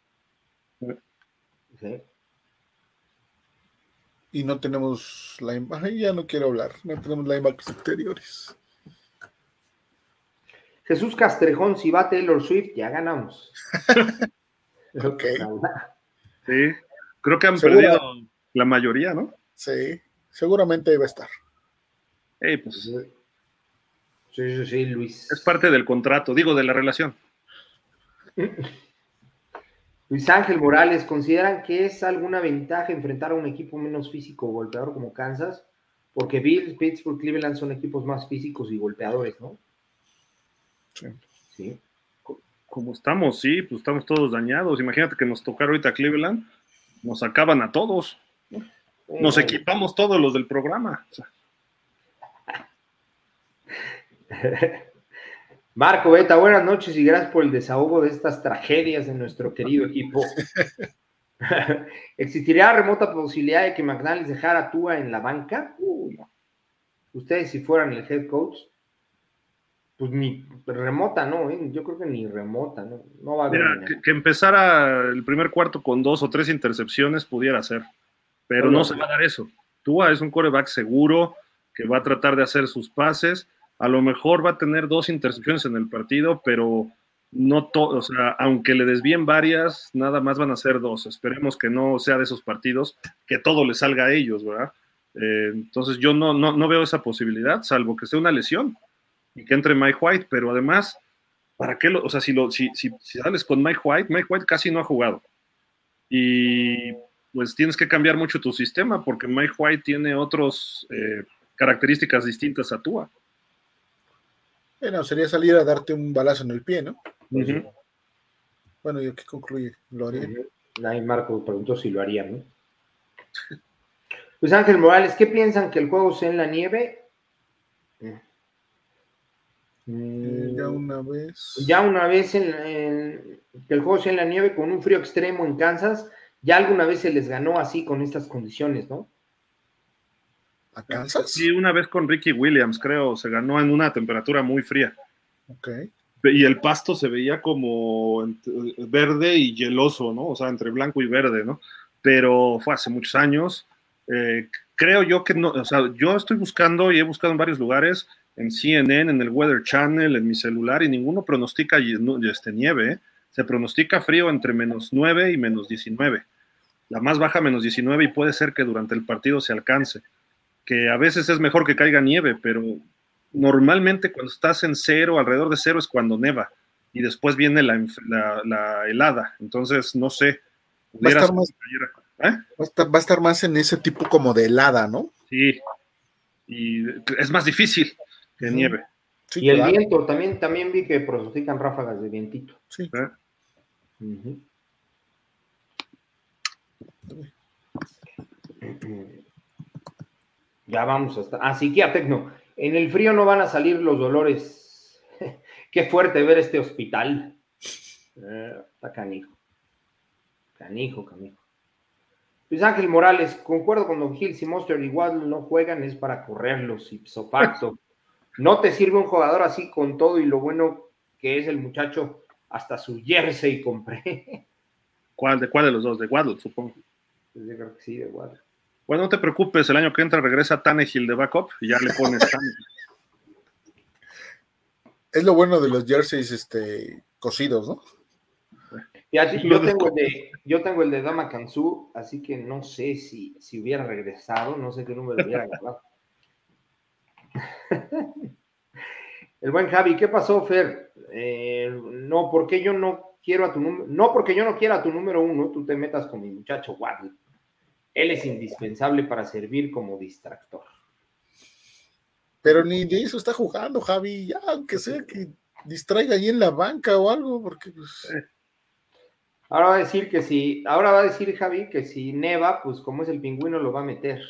Y 4.31 4.43
no 4.43 4.59
tenemos 4.59 5.37
linebackers, 5.41 5.99
ya 5.99 6.13
no 6.13 6.25
quiero 6.25 6.47
hablar, 6.47 6.71
no 6.83 6.99
tenemos 7.01 7.27
linebackers 7.27 7.69
exteriores. 7.69 8.57
Jesús 10.85 11.15
Castrejón, 11.15 11.77
si 11.77 11.91
va 11.91 12.09
Taylor 12.09 12.41
Swift, 12.41 12.71
ya 12.75 12.89
ganamos. 12.89 13.51
Ok. 14.93 15.23
Sí. 16.45 16.69
Creo 17.21 17.39
que 17.39 17.47
han 17.47 17.57
perdido 17.57 17.97
la 18.51 18.65
mayoría, 18.65 19.13
¿no? 19.13 19.33
Sí, 19.53 20.01
seguramente 20.29 20.93
iba 20.93 21.03
a 21.03 21.07
estar. 21.07 21.29
Pues 22.37 22.91
Sí, 24.31 24.57
sí, 24.57 24.65
sí, 24.65 24.85
Luis. 24.87 25.31
es 25.31 25.39
parte 25.41 25.69
del 25.71 25.85
contrato, 25.85 26.33
digo, 26.33 26.55
de 26.55 26.63
la 26.63 26.73
relación. 26.73 27.15
Luis 30.11 30.29
Ángel 30.29 30.59
Morales, 30.59 31.05
¿consideran 31.05 31.63
que 31.63 31.85
es 31.85 32.03
alguna 32.03 32.41
ventaja 32.41 32.91
enfrentar 32.91 33.31
a 33.31 33.35
un 33.35 33.45
equipo 33.47 33.77
menos 33.77 34.11
físico 34.11 34.49
o 34.49 34.51
golpeador 34.51 34.93
como 34.93 35.13
Kansas? 35.13 35.65
Porque 36.13 36.41
Bills, 36.41 36.77
Pittsburgh, 36.77 37.17
Cleveland 37.17 37.55
son 37.55 37.71
equipos 37.71 38.03
más 38.03 38.27
físicos 38.27 38.69
y 38.73 38.77
golpeadores, 38.77 39.39
¿no? 39.39 39.57
Sí. 40.95 41.07
Sí. 41.51 41.79
Como 42.65 42.91
estamos, 42.91 43.39
sí, 43.39 43.61
pues 43.61 43.79
estamos 43.79 44.05
todos 44.05 44.33
dañados. 44.33 44.81
Imagínate 44.81 45.15
que 45.15 45.25
nos 45.25 45.41
tocara 45.41 45.71
ahorita 45.71 45.93
Cleveland, 45.93 46.45
nos 47.03 47.23
acaban 47.23 47.61
a 47.61 47.71
todos. 47.71 48.19
Nos 49.07 49.37
Eh, 49.37 49.41
equipamos 49.43 49.95
todos 49.95 50.19
los 50.19 50.33
del 50.33 50.45
programa. 50.45 51.07
O 51.09 51.15
sea, 51.15 51.27
Marco 55.73 56.11
Beta, 56.11 56.35
buenas 56.35 56.65
noches 56.65 56.97
y 56.97 57.03
gracias 57.03 57.31
por 57.31 57.43
el 57.43 57.51
desahogo 57.51 58.01
de 58.01 58.09
estas 58.09 58.43
tragedias 58.43 59.07
de 59.07 59.13
nuestro 59.13 59.53
querido 59.53 59.85
equipo. 59.85 60.21
¿Existiría 62.17 62.73
remota 62.73 63.13
posibilidad 63.13 63.63
de 63.63 63.73
que 63.73 63.81
McDonald's 63.81 64.27
dejara 64.27 64.59
a 64.59 64.71
Tua 64.71 64.97
en 64.97 65.11
la 65.11 65.19
banca? 65.19 65.75
Uh, 65.79 66.11
no. 66.11 66.29
ustedes 67.13 67.51
si 67.51 67.61
fueran 67.61 67.93
el 67.93 68.05
head 68.09 68.27
coach, 68.27 68.57
pues 69.95 70.11
ni 70.11 70.43
remota, 70.65 71.25
¿no? 71.25 71.49
¿Eh? 71.49 71.69
Yo 71.71 71.83
creo 71.83 71.99
que 71.99 72.05
ni 72.05 72.27
remota, 72.27 72.83
¿no? 72.83 73.03
No 73.21 73.37
va 73.37 73.45
a 73.45 73.47
haber. 73.47 73.61
Mira, 73.61 73.85
que, 74.03 74.11
empezara 74.11 75.07
el 75.09 75.23
primer 75.23 75.51
cuarto 75.51 75.81
con 75.81 76.03
dos 76.03 76.21
o 76.21 76.29
tres 76.29 76.49
intercepciones 76.49 77.23
pudiera 77.23 77.61
ser, 77.63 77.83
pero 78.47 78.71
no, 78.71 78.83
se 78.83 78.95
va 78.95 79.05
a 79.05 79.09
dar 79.09 79.21
eso. 79.21 79.47
Tua 79.83 80.11
es 80.11 80.19
un 80.19 80.31
coreback 80.31 80.67
seguro 80.67 81.35
que 81.73 81.87
va 81.87 81.99
a 81.99 82.03
tratar 82.03 82.35
de 82.35 82.43
hacer 82.43 82.67
sus 82.67 82.89
pases. 82.89 83.47
A 83.81 83.87
lo 83.87 84.01
mejor 84.03 84.45
va 84.45 84.51
a 84.51 84.57
tener 84.59 84.87
dos 84.87 85.09
intercepciones 85.09 85.65
en 85.65 85.75
el 85.75 85.89
partido, 85.89 86.43
pero 86.45 86.87
no 87.31 87.65
todo, 87.65 87.97
o 87.97 88.01
sea, 88.03 88.29
aunque 88.37 88.75
le 88.75 88.85
desvíen 88.85 89.25
varias, 89.25 89.89
nada 89.93 90.21
más 90.21 90.37
van 90.37 90.51
a 90.51 90.55
ser 90.55 90.79
dos. 90.79 91.07
Esperemos 91.07 91.57
que 91.57 91.69
no 91.69 91.97
sea 91.97 92.17
de 92.17 92.23
esos 92.23 92.43
partidos, 92.43 92.95
que 93.25 93.39
todo 93.39 93.65
le 93.65 93.73
salga 93.73 94.05
a 94.05 94.13
ellos, 94.13 94.45
¿verdad? 94.45 94.71
Eh, 95.15 95.51
entonces 95.53 95.97
yo 95.97 96.13
no, 96.13 96.31
no, 96.31 96.67
veo 96.67 96.83
esa 96.83 97.01
posibilidad, 97.01 97.63
salvo 97.63 97.95
que 97.95 98.05
sea 98.05 98.19
una 98.19 98.31
lesión 98.31 98.77
y 99.33 99.45
que 99.45 99.55
entre 99.55 99.73
Mike 99.73 99.97
White, 99.99 100.27
pero 100.29 100.51
además, 100.51 100.95
¿para 101.57 101.79
qué 101.79 101.89
lo, 101.89 102.03
o 102.03 102.09
sea, 102.09 102.21
si, 102.21 102.33
lo, 102.33 102.51
si, 102.51 102.69
si, 102.75 102.91
sales 102.99 103.43
con 103.43 103.63
Mike 103.63 103.79
White, 103.83 104.13
Mike 104.13 104.27
White 104.29 104.45
casi 104.45 104.69
no 104.69 104.79
ha 104.79 104.83
jugado. 104.83 105.23
Y 106.07 106.93
pues 107.33 107.55
tienes 107.55 107.75
que 107.75 107.87
cambiar 107.87 108.15
mucho 108.15 108.39
tu 108.39 108.51
sistema 108.51 109.03
porque 109.03 109.27
Mike 109.27 109.53
White 109.57 109.83
tiene 109.83 110.13
otras 110.13 110.85
eh, 110.91 111.23
características 111.55 112.25
distintas 112.25 112.71
a 112.71 112.79
Tua. 112.81 113.09
Bueno, 114.81 115.03
sería 115.03 115.29
salir 115.29 115.53
a 115.55 115.63
darte 115.63 115.93
un 115.93 116.11
balazo 116.11 116.43
en 116.43 116.51
el 116.51 116.63
pie, 116.63 116.81
¿no? 116.81 116.99
Bueno, 118.81 118.99
¿y 118.99 119.13
qué 119.13 119.23
concluye? 119.25 119.73
¿Lo 119.91 120.07
harían? 120.07 120.35
Nadie 120.81 121.01
Marco 121.03 121.45
preguntó 121.45 121.75
si 121.75 121.91
lo 121.91 122.01
harían, 122.01 122.31
¿no? 122.31 122.43
Pues 124.39 124.53
Ángel 124.53 124.79
Morales, 124.79 125.13
¿qué 125.13 125.27
piensan 125.27 125.69
que 125.69 125.77
el 125.77 125.87
juego 125.87 126.11
sea 126.15 126.31
en 126.31 126.37
la 126.37 126.47
nieve? 126.47 127.05
Eh, 129.85 130.53
ya 130.57 130.67
una 130.67 131.01
vez. 131.01 131.63
Ya 131.67 131.81
una 131.81 132.07
vez 132.07 132.33
en, 132.33 133.39
que 133.67 133.73
el 133.75 133.81
juego 133.81 134.01
sea 134.01 134.11
en 134.11 134.17
la 134.17 134.25
nieve 134.25 134.55
con 134.55 134.71
un 134.71 134.81
frío 134.81 134.97
extremo 134.97 135.45
en 135.45 135.57
Kansas, 135.57 136.09
ya 136.41 136.57
alguna 136.57 136.85
vez 136.85 137.01
se 137.01 137.11
les 137.11 137.29
ganó 137.29 137.59
así 137.59 137.85
con 137.85 138.01
estas 138.01 138.25
condiciones, 138.25 138.89
¿no? 138.89 139.07
¿A 140.73 140.83
Kansas? 140.83 141.31
Sí, 141.31 141.51
una 141.51 141.71
vez 141.71 141.87
con 141.87 142.07
Ricky 142.07 142.31
Williams, 142.31 142.79
creo, 142.79 143.15
se 143.15 143.29
ganó 143.29 143.59
en 143.59 143.71
una 143.71 143.91
temperatura 143.91 144.41
muy 144.41 144.61
fría. 144.61 144.95
Ok. 145.47 145.69
Y 146.23 146.45
el 146.45 146.59
pasto 146.59 146.95
se 146.95 147.07
veía 147.07 147.41
como 147.41 148.27
verde 148.77 149.35
y 149.35 149.55
hieloso, 149.55 150.13
¿no? 150.13 150.27
O 150.27 150.35
sea, 150.35 150.49
entre 150.49 150.69
blanco 150.69 151.01
y 151.01 151.07
verde, 151.07 151.43
¿no? 151.43 151.59
Pero 152.01 152.59
fue 152.63 152.75
hace 152.75 152.89
muchos 152.89 153.15
años. 153.15 153.67
Eh, 154.07 154.47
creo 154.75 155.03
yo 155.03 155.23
que 155.23 155.33
no, 155.33 155.49
o 155.49 155.65
sea, 155.65 155.91
yo 155.95 156.15
estoy 156.15 156.37
buscando 156.37 156.91
y 156.91 156.99
he 156.99 157.03
buscado 157.03 157.31
en 157.31 157.37
varios 157.37 157.59
lugares, 157.59 158.07
en 158.35 158.51
CNN, 158.51 159.11
en 159.11 159.21
el 159.21 159.29
Weather 159.29 159.63
Channel, 159.63 160.15
en 160.15 160.27
mi 160.27 160.35
celular, 160.35 160.83
y 160.83 160.89
ninguno 160.89 161.23
pronostica 161.25 161.77
este, 161.77 162.51
nieve. 162.51 162.93
¿eh? 162.93 162.99
Se 163.31 163.43
pronostica 163.43 164.01
frío 164.01 164.29
entre 164.29 164.53
menos 164.53 164.89
9 164.91 165.31
y 165.31 165.37
menos 165.37 165.67
19. 165.67 166.23
La 166.89 166.99
más 166.99 167.17
baja 167.17 167.41
menos 167.41 167.63
19 167.63 168.03
y 168.03 168.07
puede 168.09 168.33
ser 168.33 168.53
que 168.53 168.63
durante 168.63 168.93
el 168.93 169.05
partido 169.05 169.41
se 169.41 169.53
alcance. 169.53 170.01
Que 170.65 170.89
a 170.89 170.97
veces 170.97 171.27
es 171.29 171.39
mejor 171.39 171.65
que 171.65 171.75
caiga 171.75 172.01
nieve, 172.01 172.37
pero 172.41 172.61
normalmente 173.33 174.11
cuando 174.11 174.31
estás 174.31 174.63
en 174.63 174.75
cero, 174.75 175.19
alrededor 175.19 175.49
de 175.49 175.57
cero 175.57 175.79
es 175.79 175.87
cuando 175.87 176.17
neva 176.17 176.51
y 176.93 177.01
después 177.01 177.35
viene 177.35 177.63
la, 177.63 178.83
helada. 178.87 179.35
Entonces, 179.39 179.95
no 179.95 180.09
sé. 180.09 180.41
Va 180.93 181.09
a, 181.09 181.13
estar 181.13 181.33
más, 181.33 181.49
¿eh? 181.49 182.37
va, 182.59 182.97
a 182.97 182.99
estar, 182.99 183.21
más, 183.21 183.43
en 183.43 183.55
ese 183.55 183.77
tipo 183.77 184.07
como 184.09 184.33
de 184.33 184.45
helada, 184.45 184.87
¿no? 184.87 185.09
Sí. 185.29 185.57
Y 186.47 186.85
es 187.17 187.29
más 187.31 187.45
difícil 187.45 187.95
que 188.37 188.51
nieve. 188.51 188.83
y 189.35 189.49
el 189.49 189.63
viento, 189.63 190.05
también, 190.05 190.37
también 190.39 190.73
vi 190.73 190.85
que 190.85 190.99
pronostican 190.99 191.59
ráfagas 191.59 192.01
de 192.01 192.09
vientito. 192.09 192.59
Sí. 192.67 192.91
Ya 200.71 200.85
vamos 200.85 201.17
hasta. 201.17 201.37
Ah, 201.41 201.53
psiquiatra, 201.53 202.01
no. 202.03 202.31
En 202.55 202.77
el 202.77 202.89
frío 202.89 203.11
no 203.11 203.25
van 203.25 203.41
a 203.41 203.47
salir 203.47 203.75
los 203.81 203.99
dolores. 203.99 205.03
Qué 205.71 205.89
fuerte 205.89 206.23
ver 206.23 206.37
este 206.37 206.59
hospital. 206.59 207.35
Eh, 208.15 208.53
está 208.73 208.93
canijo. 208.93 209.37
Canijo, 210.53 211.03
canijo. 211.03 211.41
Luis 212.49 212.63
Ángel 212.63 212.87
Morales, 212.87 213.35
concuerdo 213.43 213.85
con 213.85 213.99
Don 213.99 214.15
Gil, 214.15 214.33
si 214.33 214.45
Monster 214.45 214.81
y 214.81 214.87
Waddle 214.87 215.25
no 215.25 215.41
juegan 215.41 215.83
es 215.83 215.95
para 215.95 216.25
correrlos, 216.25 216.91
ipso 216.93 217.29
facto. 217.29 217.77
No 218.37 218.61
te 218.61 218.71
sirve 218.71 218.97
un 218.97 219.07
jugador 219.07 219.41
así 219.41 219.69
con 219.71 219.97
todo 219.97 220.19
y 220.19 220.25
lo 220.25 220.39
bueno 220.39 220.85
que 221.17 221.37
es 221.37 221.47
el 221.47 221.57
muchacho, 221.57 222.23
hasta 222.49 222.77
su 222.77 223.01
jersey 223.03 223.61
compré. 223.61 224.47
¿Cuál, 225.15 225.39
¿De 225.39 225.49
cuál 225.49 225.65
de 225.65 225.71
los 225.71 225.83
dos? 225.83 225.99
De 225.99 226.07
Waddle, 226.07 226.39
supongo. 226.39 226.75
Pues 227.33 227.45
yo 227.45 227.55
creo 227.55 227.75
que 227.75 227.81
sí, 227.81 227.97
de 227.97 228.07
Waddle. 228.07 228.39
Bueno, 228.91 229.05
no 229.05 229.09
te 229.09 229.19
preocupes, 229.19 229.69
el 229.69 229.77
año 229.77 229.93
que 229.93 230.01
entra 230.01 230.19
regresa 230.19 230.61
Tannehill 230.61 231.07
de 231.07 231.15
backup 231.15 231.51
y 231.61 231.69
ya 231.69 231.79
le 231.79 231.93
pones 231.93 232.29
Tannehill. 232.29 232.65
Es 235.13 235.23
lo 235.23 235.33
bueno 235.33 235.61
de 235.61 235.69
los 235.69 235.85
jerseys 235.85 236.29
este, 236.31 237.01
cosidos, 237.17 237.69
¿no? 237.69 237.81
yo, 239.13 239.61
tengo 239.61 239.87
el 239.87 239.95
de, 239.95 240.31
yo 240.43 240.61
tengo 240.61 240.83
el 240.83 240.91
de 240.91 241.01
Dama 241.01 241.29
Kansu, 241.29 241.89
así 241.93 242.21
que 242.21 242.35
no 242.35 242.63
sé 242.63 242.97
si, 242.97 243.37
si 243.39 243.61
hubiera 243.61 243.85
regresado, 243.85 244.57
no 244.57 244.73
sé 244.73 244.83
qué 244.83 244.93
número 244.93 245.23
hubiera 245.23 245.43
agarrado. 245.43 245.79
el 249.39 249.51
buen 249.51 249.69
Javi, 249.69 249.95
¿qué 249.95 250.09
pasó, 250.09 250.45
Fer? 250.45 250.91
Eh, 251.13 251.73
no, 251.81 252.29
porque 252.29 252.61
yo 252.61 252.73
no 252.73 253.15
quiero 253.23 253.45
a 253.45 253.53
tu 253.53 253.61
número, 253.61 253.85
no 253.87 254.11
porque 254.11 254.35
yo 254.35 254.43
no 254.43 254.57
quiera 254.57 254.75
a 254.75 254.83
tu 254.83 254.91
número 254.91 255.21
uno, 255.21 255.49
tú 255.49 255.65
te 255.65 255.77
metas 255.77 256.07
con 256.07 256.19
mi 256.19 256.29
muchacho 256.29 256.73
Waddle. 256.73 257.11
Él 257.93 258.11
es 258.11 258.25
indispensable 258.25 259.03
para 259.03 259.25
servir 259.25 259.71
como 259.71 259.97
distractor. 259.97 260.63
Pero 262.41 262.63
ni 262.63 262.85
de 262.85 263.03
eso 263.03 263.17
está 263.17 263.33
jugando, 263.33 263.81
Javi, 263.81 264.27
ya, 264.27 264.39
aunque 264.47 264.79
sea 264.79 265.05
que 265.05 265.27
distraiga 265.65 266.15
ahí 266.15 266.29
en 266.29 266.39
la 266.39 266.49
banca 266.49 266.97
o 266.97 267.09
algo, 267.09 267.41
porque 267.41 267.71
pues... 267.71 268.07
Ahora 269.49 269.67
va 269.67 269.75
a 269.75 269.79
decir 269.79 270.09
que 270.09 270.21
si, 270.21 270.63
ahora 270.65 270.91
va 270.91 270.99
a 271.01 271.03
decir 271.03 271.35
Javi 271.35 271.69
que 271.69 271.83
si 271.85 272.13
neva, 272.13 272.63
pues 272.63 272.79
como 272.79 273.03
es 273.03 273.09
el 273.09 273.19
pingüino, 273.19 273.59
lo 273.59 273.73
va 273.73 273.81
a 273.81 273.85
meter. 273.85 274.21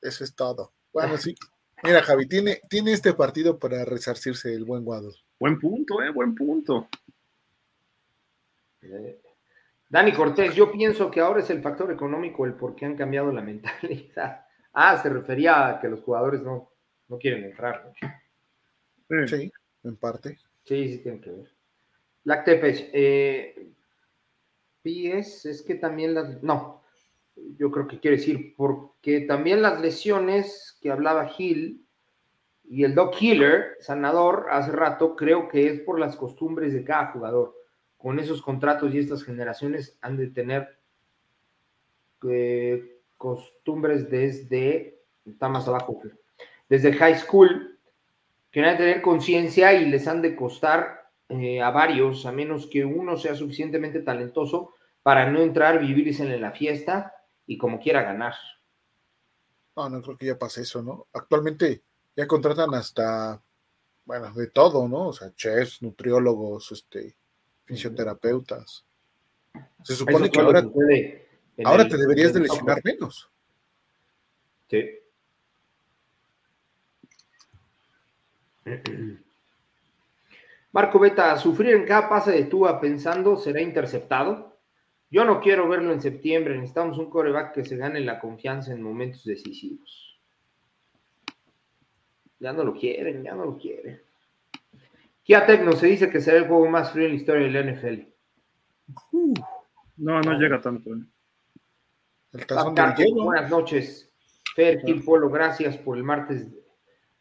Eso 0.00 0.24
es 0.24 0.34
todo. 0.34 0.72
Bueno, 0.92 1.18
sí. 1.18 1.34
Mira, 1.82 2.02
Javi, 2.02 2.26
tiene, 2.26 2.62
tiene 2.68 2.92
este 2.92 3.12
partido 3.12 3.58
para 3.58 3.84
resarcirse 3.84 4.54
el 4.54 4.64
buen 4.64 4.84
Guado. 4.84 5.12
Buen 5.38 5.60
punto, 5.60 6.02
eh, 6.02 6.10
buen 6.10 6.34
punto. 6.34 6.88
Eh, 8.80 9.20
Dani 9.88 10.12
Cortés, 10.12 10.54
yo 10.54 10.72
pienso 10.72 11.10
que 11.10 11.20
ahora 11.20 11.40
es 11.40 11.50
el 11.50 11.62
factor 11.62 11.92
económico 11.92 12.44
el 12.44 12.54
por 12.54 12.74
qué 12.74 12.86
han 12.86 12.96
cambiado 12.96 13.32
la 13.32 13.42
mentalidad. 13.42 14.46
Ah, 14.72 15.00
se 15.00 15.08
refería 15.08 15.68
a 15.68 15.80
que 15.80 15.88
los 15.88 16.00
jugadores 16.00 16.42
no, 16.42 16.70
no 17.08 17.18
quieren 17.18 17.44
entrar. 17.44 17.92
Sí, 19.26 19.52
en 19.84 19.96
parte. 19.96 20.38
Sí, 20.64 20.88
sí, 20.88 20.98
tienen 20.98 21.20
que 21.20 21.30
ver. 21.30 21.54
Lactepes, 22.24 22.88
eh, 22.92 23.70
PS, 24.82 25.50
es 25.50 25.62
que 25.62 25.74
también 25.76 26.14
las. 26.14 26.42
No, 26.42 26.82
yo 27.36 27.70
creo 27.70 27.86
que 27.86 28.00
quiere 28.00 28.16
decir, 28.16 28.54
porque 28.56 29.20
también 29.20 29.62
las 29.62 29.80
lesiones 29.80 30.78
que 30.80 30.90
hablaba 30.90 31.28
Gil 31.28 31.86
y 32.64 32.84
el 32.84 32.94
Doc 32.94 33.14
Killer, 33.16 33.76
sanador, 33.80 34.46
hace 34.50 34.72
rato, 34.72 35.14
creo 35.16 35.48
que 35.48 35.68
es 35.68 35.80
por 35.80 36.00
las 36.00 36.16
costumbres 36.16 36.72
de 36.72 36.82
cada 36.82 37.12
jugador 37.12 37.54
con 38.04 38.18
esos 38.18 38.42
contratos 38.42 38.92
y 38.92 38.98
estas 38.98 39.24
generaciones 39.24 39.96
han 40.02 40.18
de 40.18 40.26
tener 40.26 40.78
eh, 42.28 43.00
costumbres 43.16 44.10
desde, 44.10 45.00
está 45.24 45.48
más 45.48 45.66
abajo, 45.68 46.02
desde 46.68 46.92
high 46.92 47.16
school, 47.16 47.78
que 48.50 48.60
van 48.60 48.74
a 48.74 48.76
tener 48.76 49.00
conciencia 49.00 49.72
y 49.72 49.88
les 49.88 50.06
han 50.06 50.20
de 50.20 50.36
costar 50.36 51.10
eh, 51.30 51.62
a 51.62 51.70
varios, 51.70 52.26
a 52.26 52.32
menos 52.32 52.66
que 52.66 52.84
uno 52.84 53.16
sea 53.16 53.34
suficientemente 53.34 54.02
talentoso 54.02 54.74
para 55.02 55.30
no 55.30 55.40
entrar, 55.40 55.80
vivirse 55.80 56.24
en 56.24 56.42
la 56.42 56.52
fiesta 56.52 57.14
y 57.46 57.56
como 57.56 57.80
quiera 57.80 58.02
ganar. 58.02 58.34
No, 59.76 59.88
no 59.88 60.02
creo 60.02 60.18
que 60.18 60.26
ya 60.26 60.38
pase 60.38 60.60
eso, 60.60 60.82
¿no? 60.82 61.06
Actualmente 61.10 61.82
ya 62.14 62.26
contratan 62.26 62.74
hasta, 62.74 63.42
bueno, 64.04 64.30
de 64.34 64.48
todo, 64.48 64.86
¿no? 64.88 65.08
O 65.08 65.12
sea, 65.14 65.34
chefs, 65.34 65.80
nutriólogos, 65.80 66.70
este, 66.70 67.16
fisioterapeutas. 67.64 68.84
Se 69.82 69.94
supone 69.94 70.30
que 70.30 70.40
ahora, 70.40 70.62
ahora 71.64 71.88
te 71.88 71.96
deberías 71.96 72.32
de 72.32 72.40
lesionar 72.40 72.80
menos. 72.84 73.30
Sí. 74.68 74.98
Marco 80.72 80.98
Beta, 80.98 81.38
sufrir 81.38 81.74
en 81.74 81.84
cada 81.84 82.08
pase 82.08 82.32
de 82.32 82.44
Tua 82.44 82.80
pensando 82.80 83.36
será 83.36 83.60
interceptado. 83.60 84.58
Yo 85.10 85.24
no 85.24 85.40
quiero 85.40 85.68
verlo 85.68 85.92
en 85.92 86.00
septiembre. 86.00 86.56
Necesitamos 86.56 86.98
un 86.98 87.08
coreback 87.10 87.54
que 87.54 87.64
se 87.64 87.76
gane 87.76 88.00
la 88.00 88.18
confianza 88.18 88.72
en 88.72 88.82
momentos 88.82 89.24
decisivos. 89.24 90.18
Ya 92.40 92.52
no 92.52 92.64
lo 92.64 92.74
quieren, 92.74 93.22
ya 93.22 93.34
no 93.34 93.44
lo 93.44 93.56
quieren. 93.56 94.02
Kia 95.24 95.46
Tecno 95.46 95.72
se 95.72 95.86
dice 95.86 96.10
que 96.10 96.20
será 96.20 96.36
el 96.36 96.46
juego 96.46 96.68
más 96.68 96.92
frío 96.92 97.06
en 97.06 97.12
la 97.12 97.16
historia 97.16 97.48
del 97.48 97.74
NFL. 97.74 98.02
no, 99.96 100.20
no 100.20 100.38
llega 100.38 100.60
tanto. 100.60 100.90
¿eh? 100.94 101.00
buenas 103.12 103.50
noches. 103.50 104.12
Fer, 104.54 104.82
Gil 104.82 105.02
Polo, 105.02 105.30
gracias 105.30 105.76
por 105.78 105.96
el 105.96 106.04
martes 106.04 106.46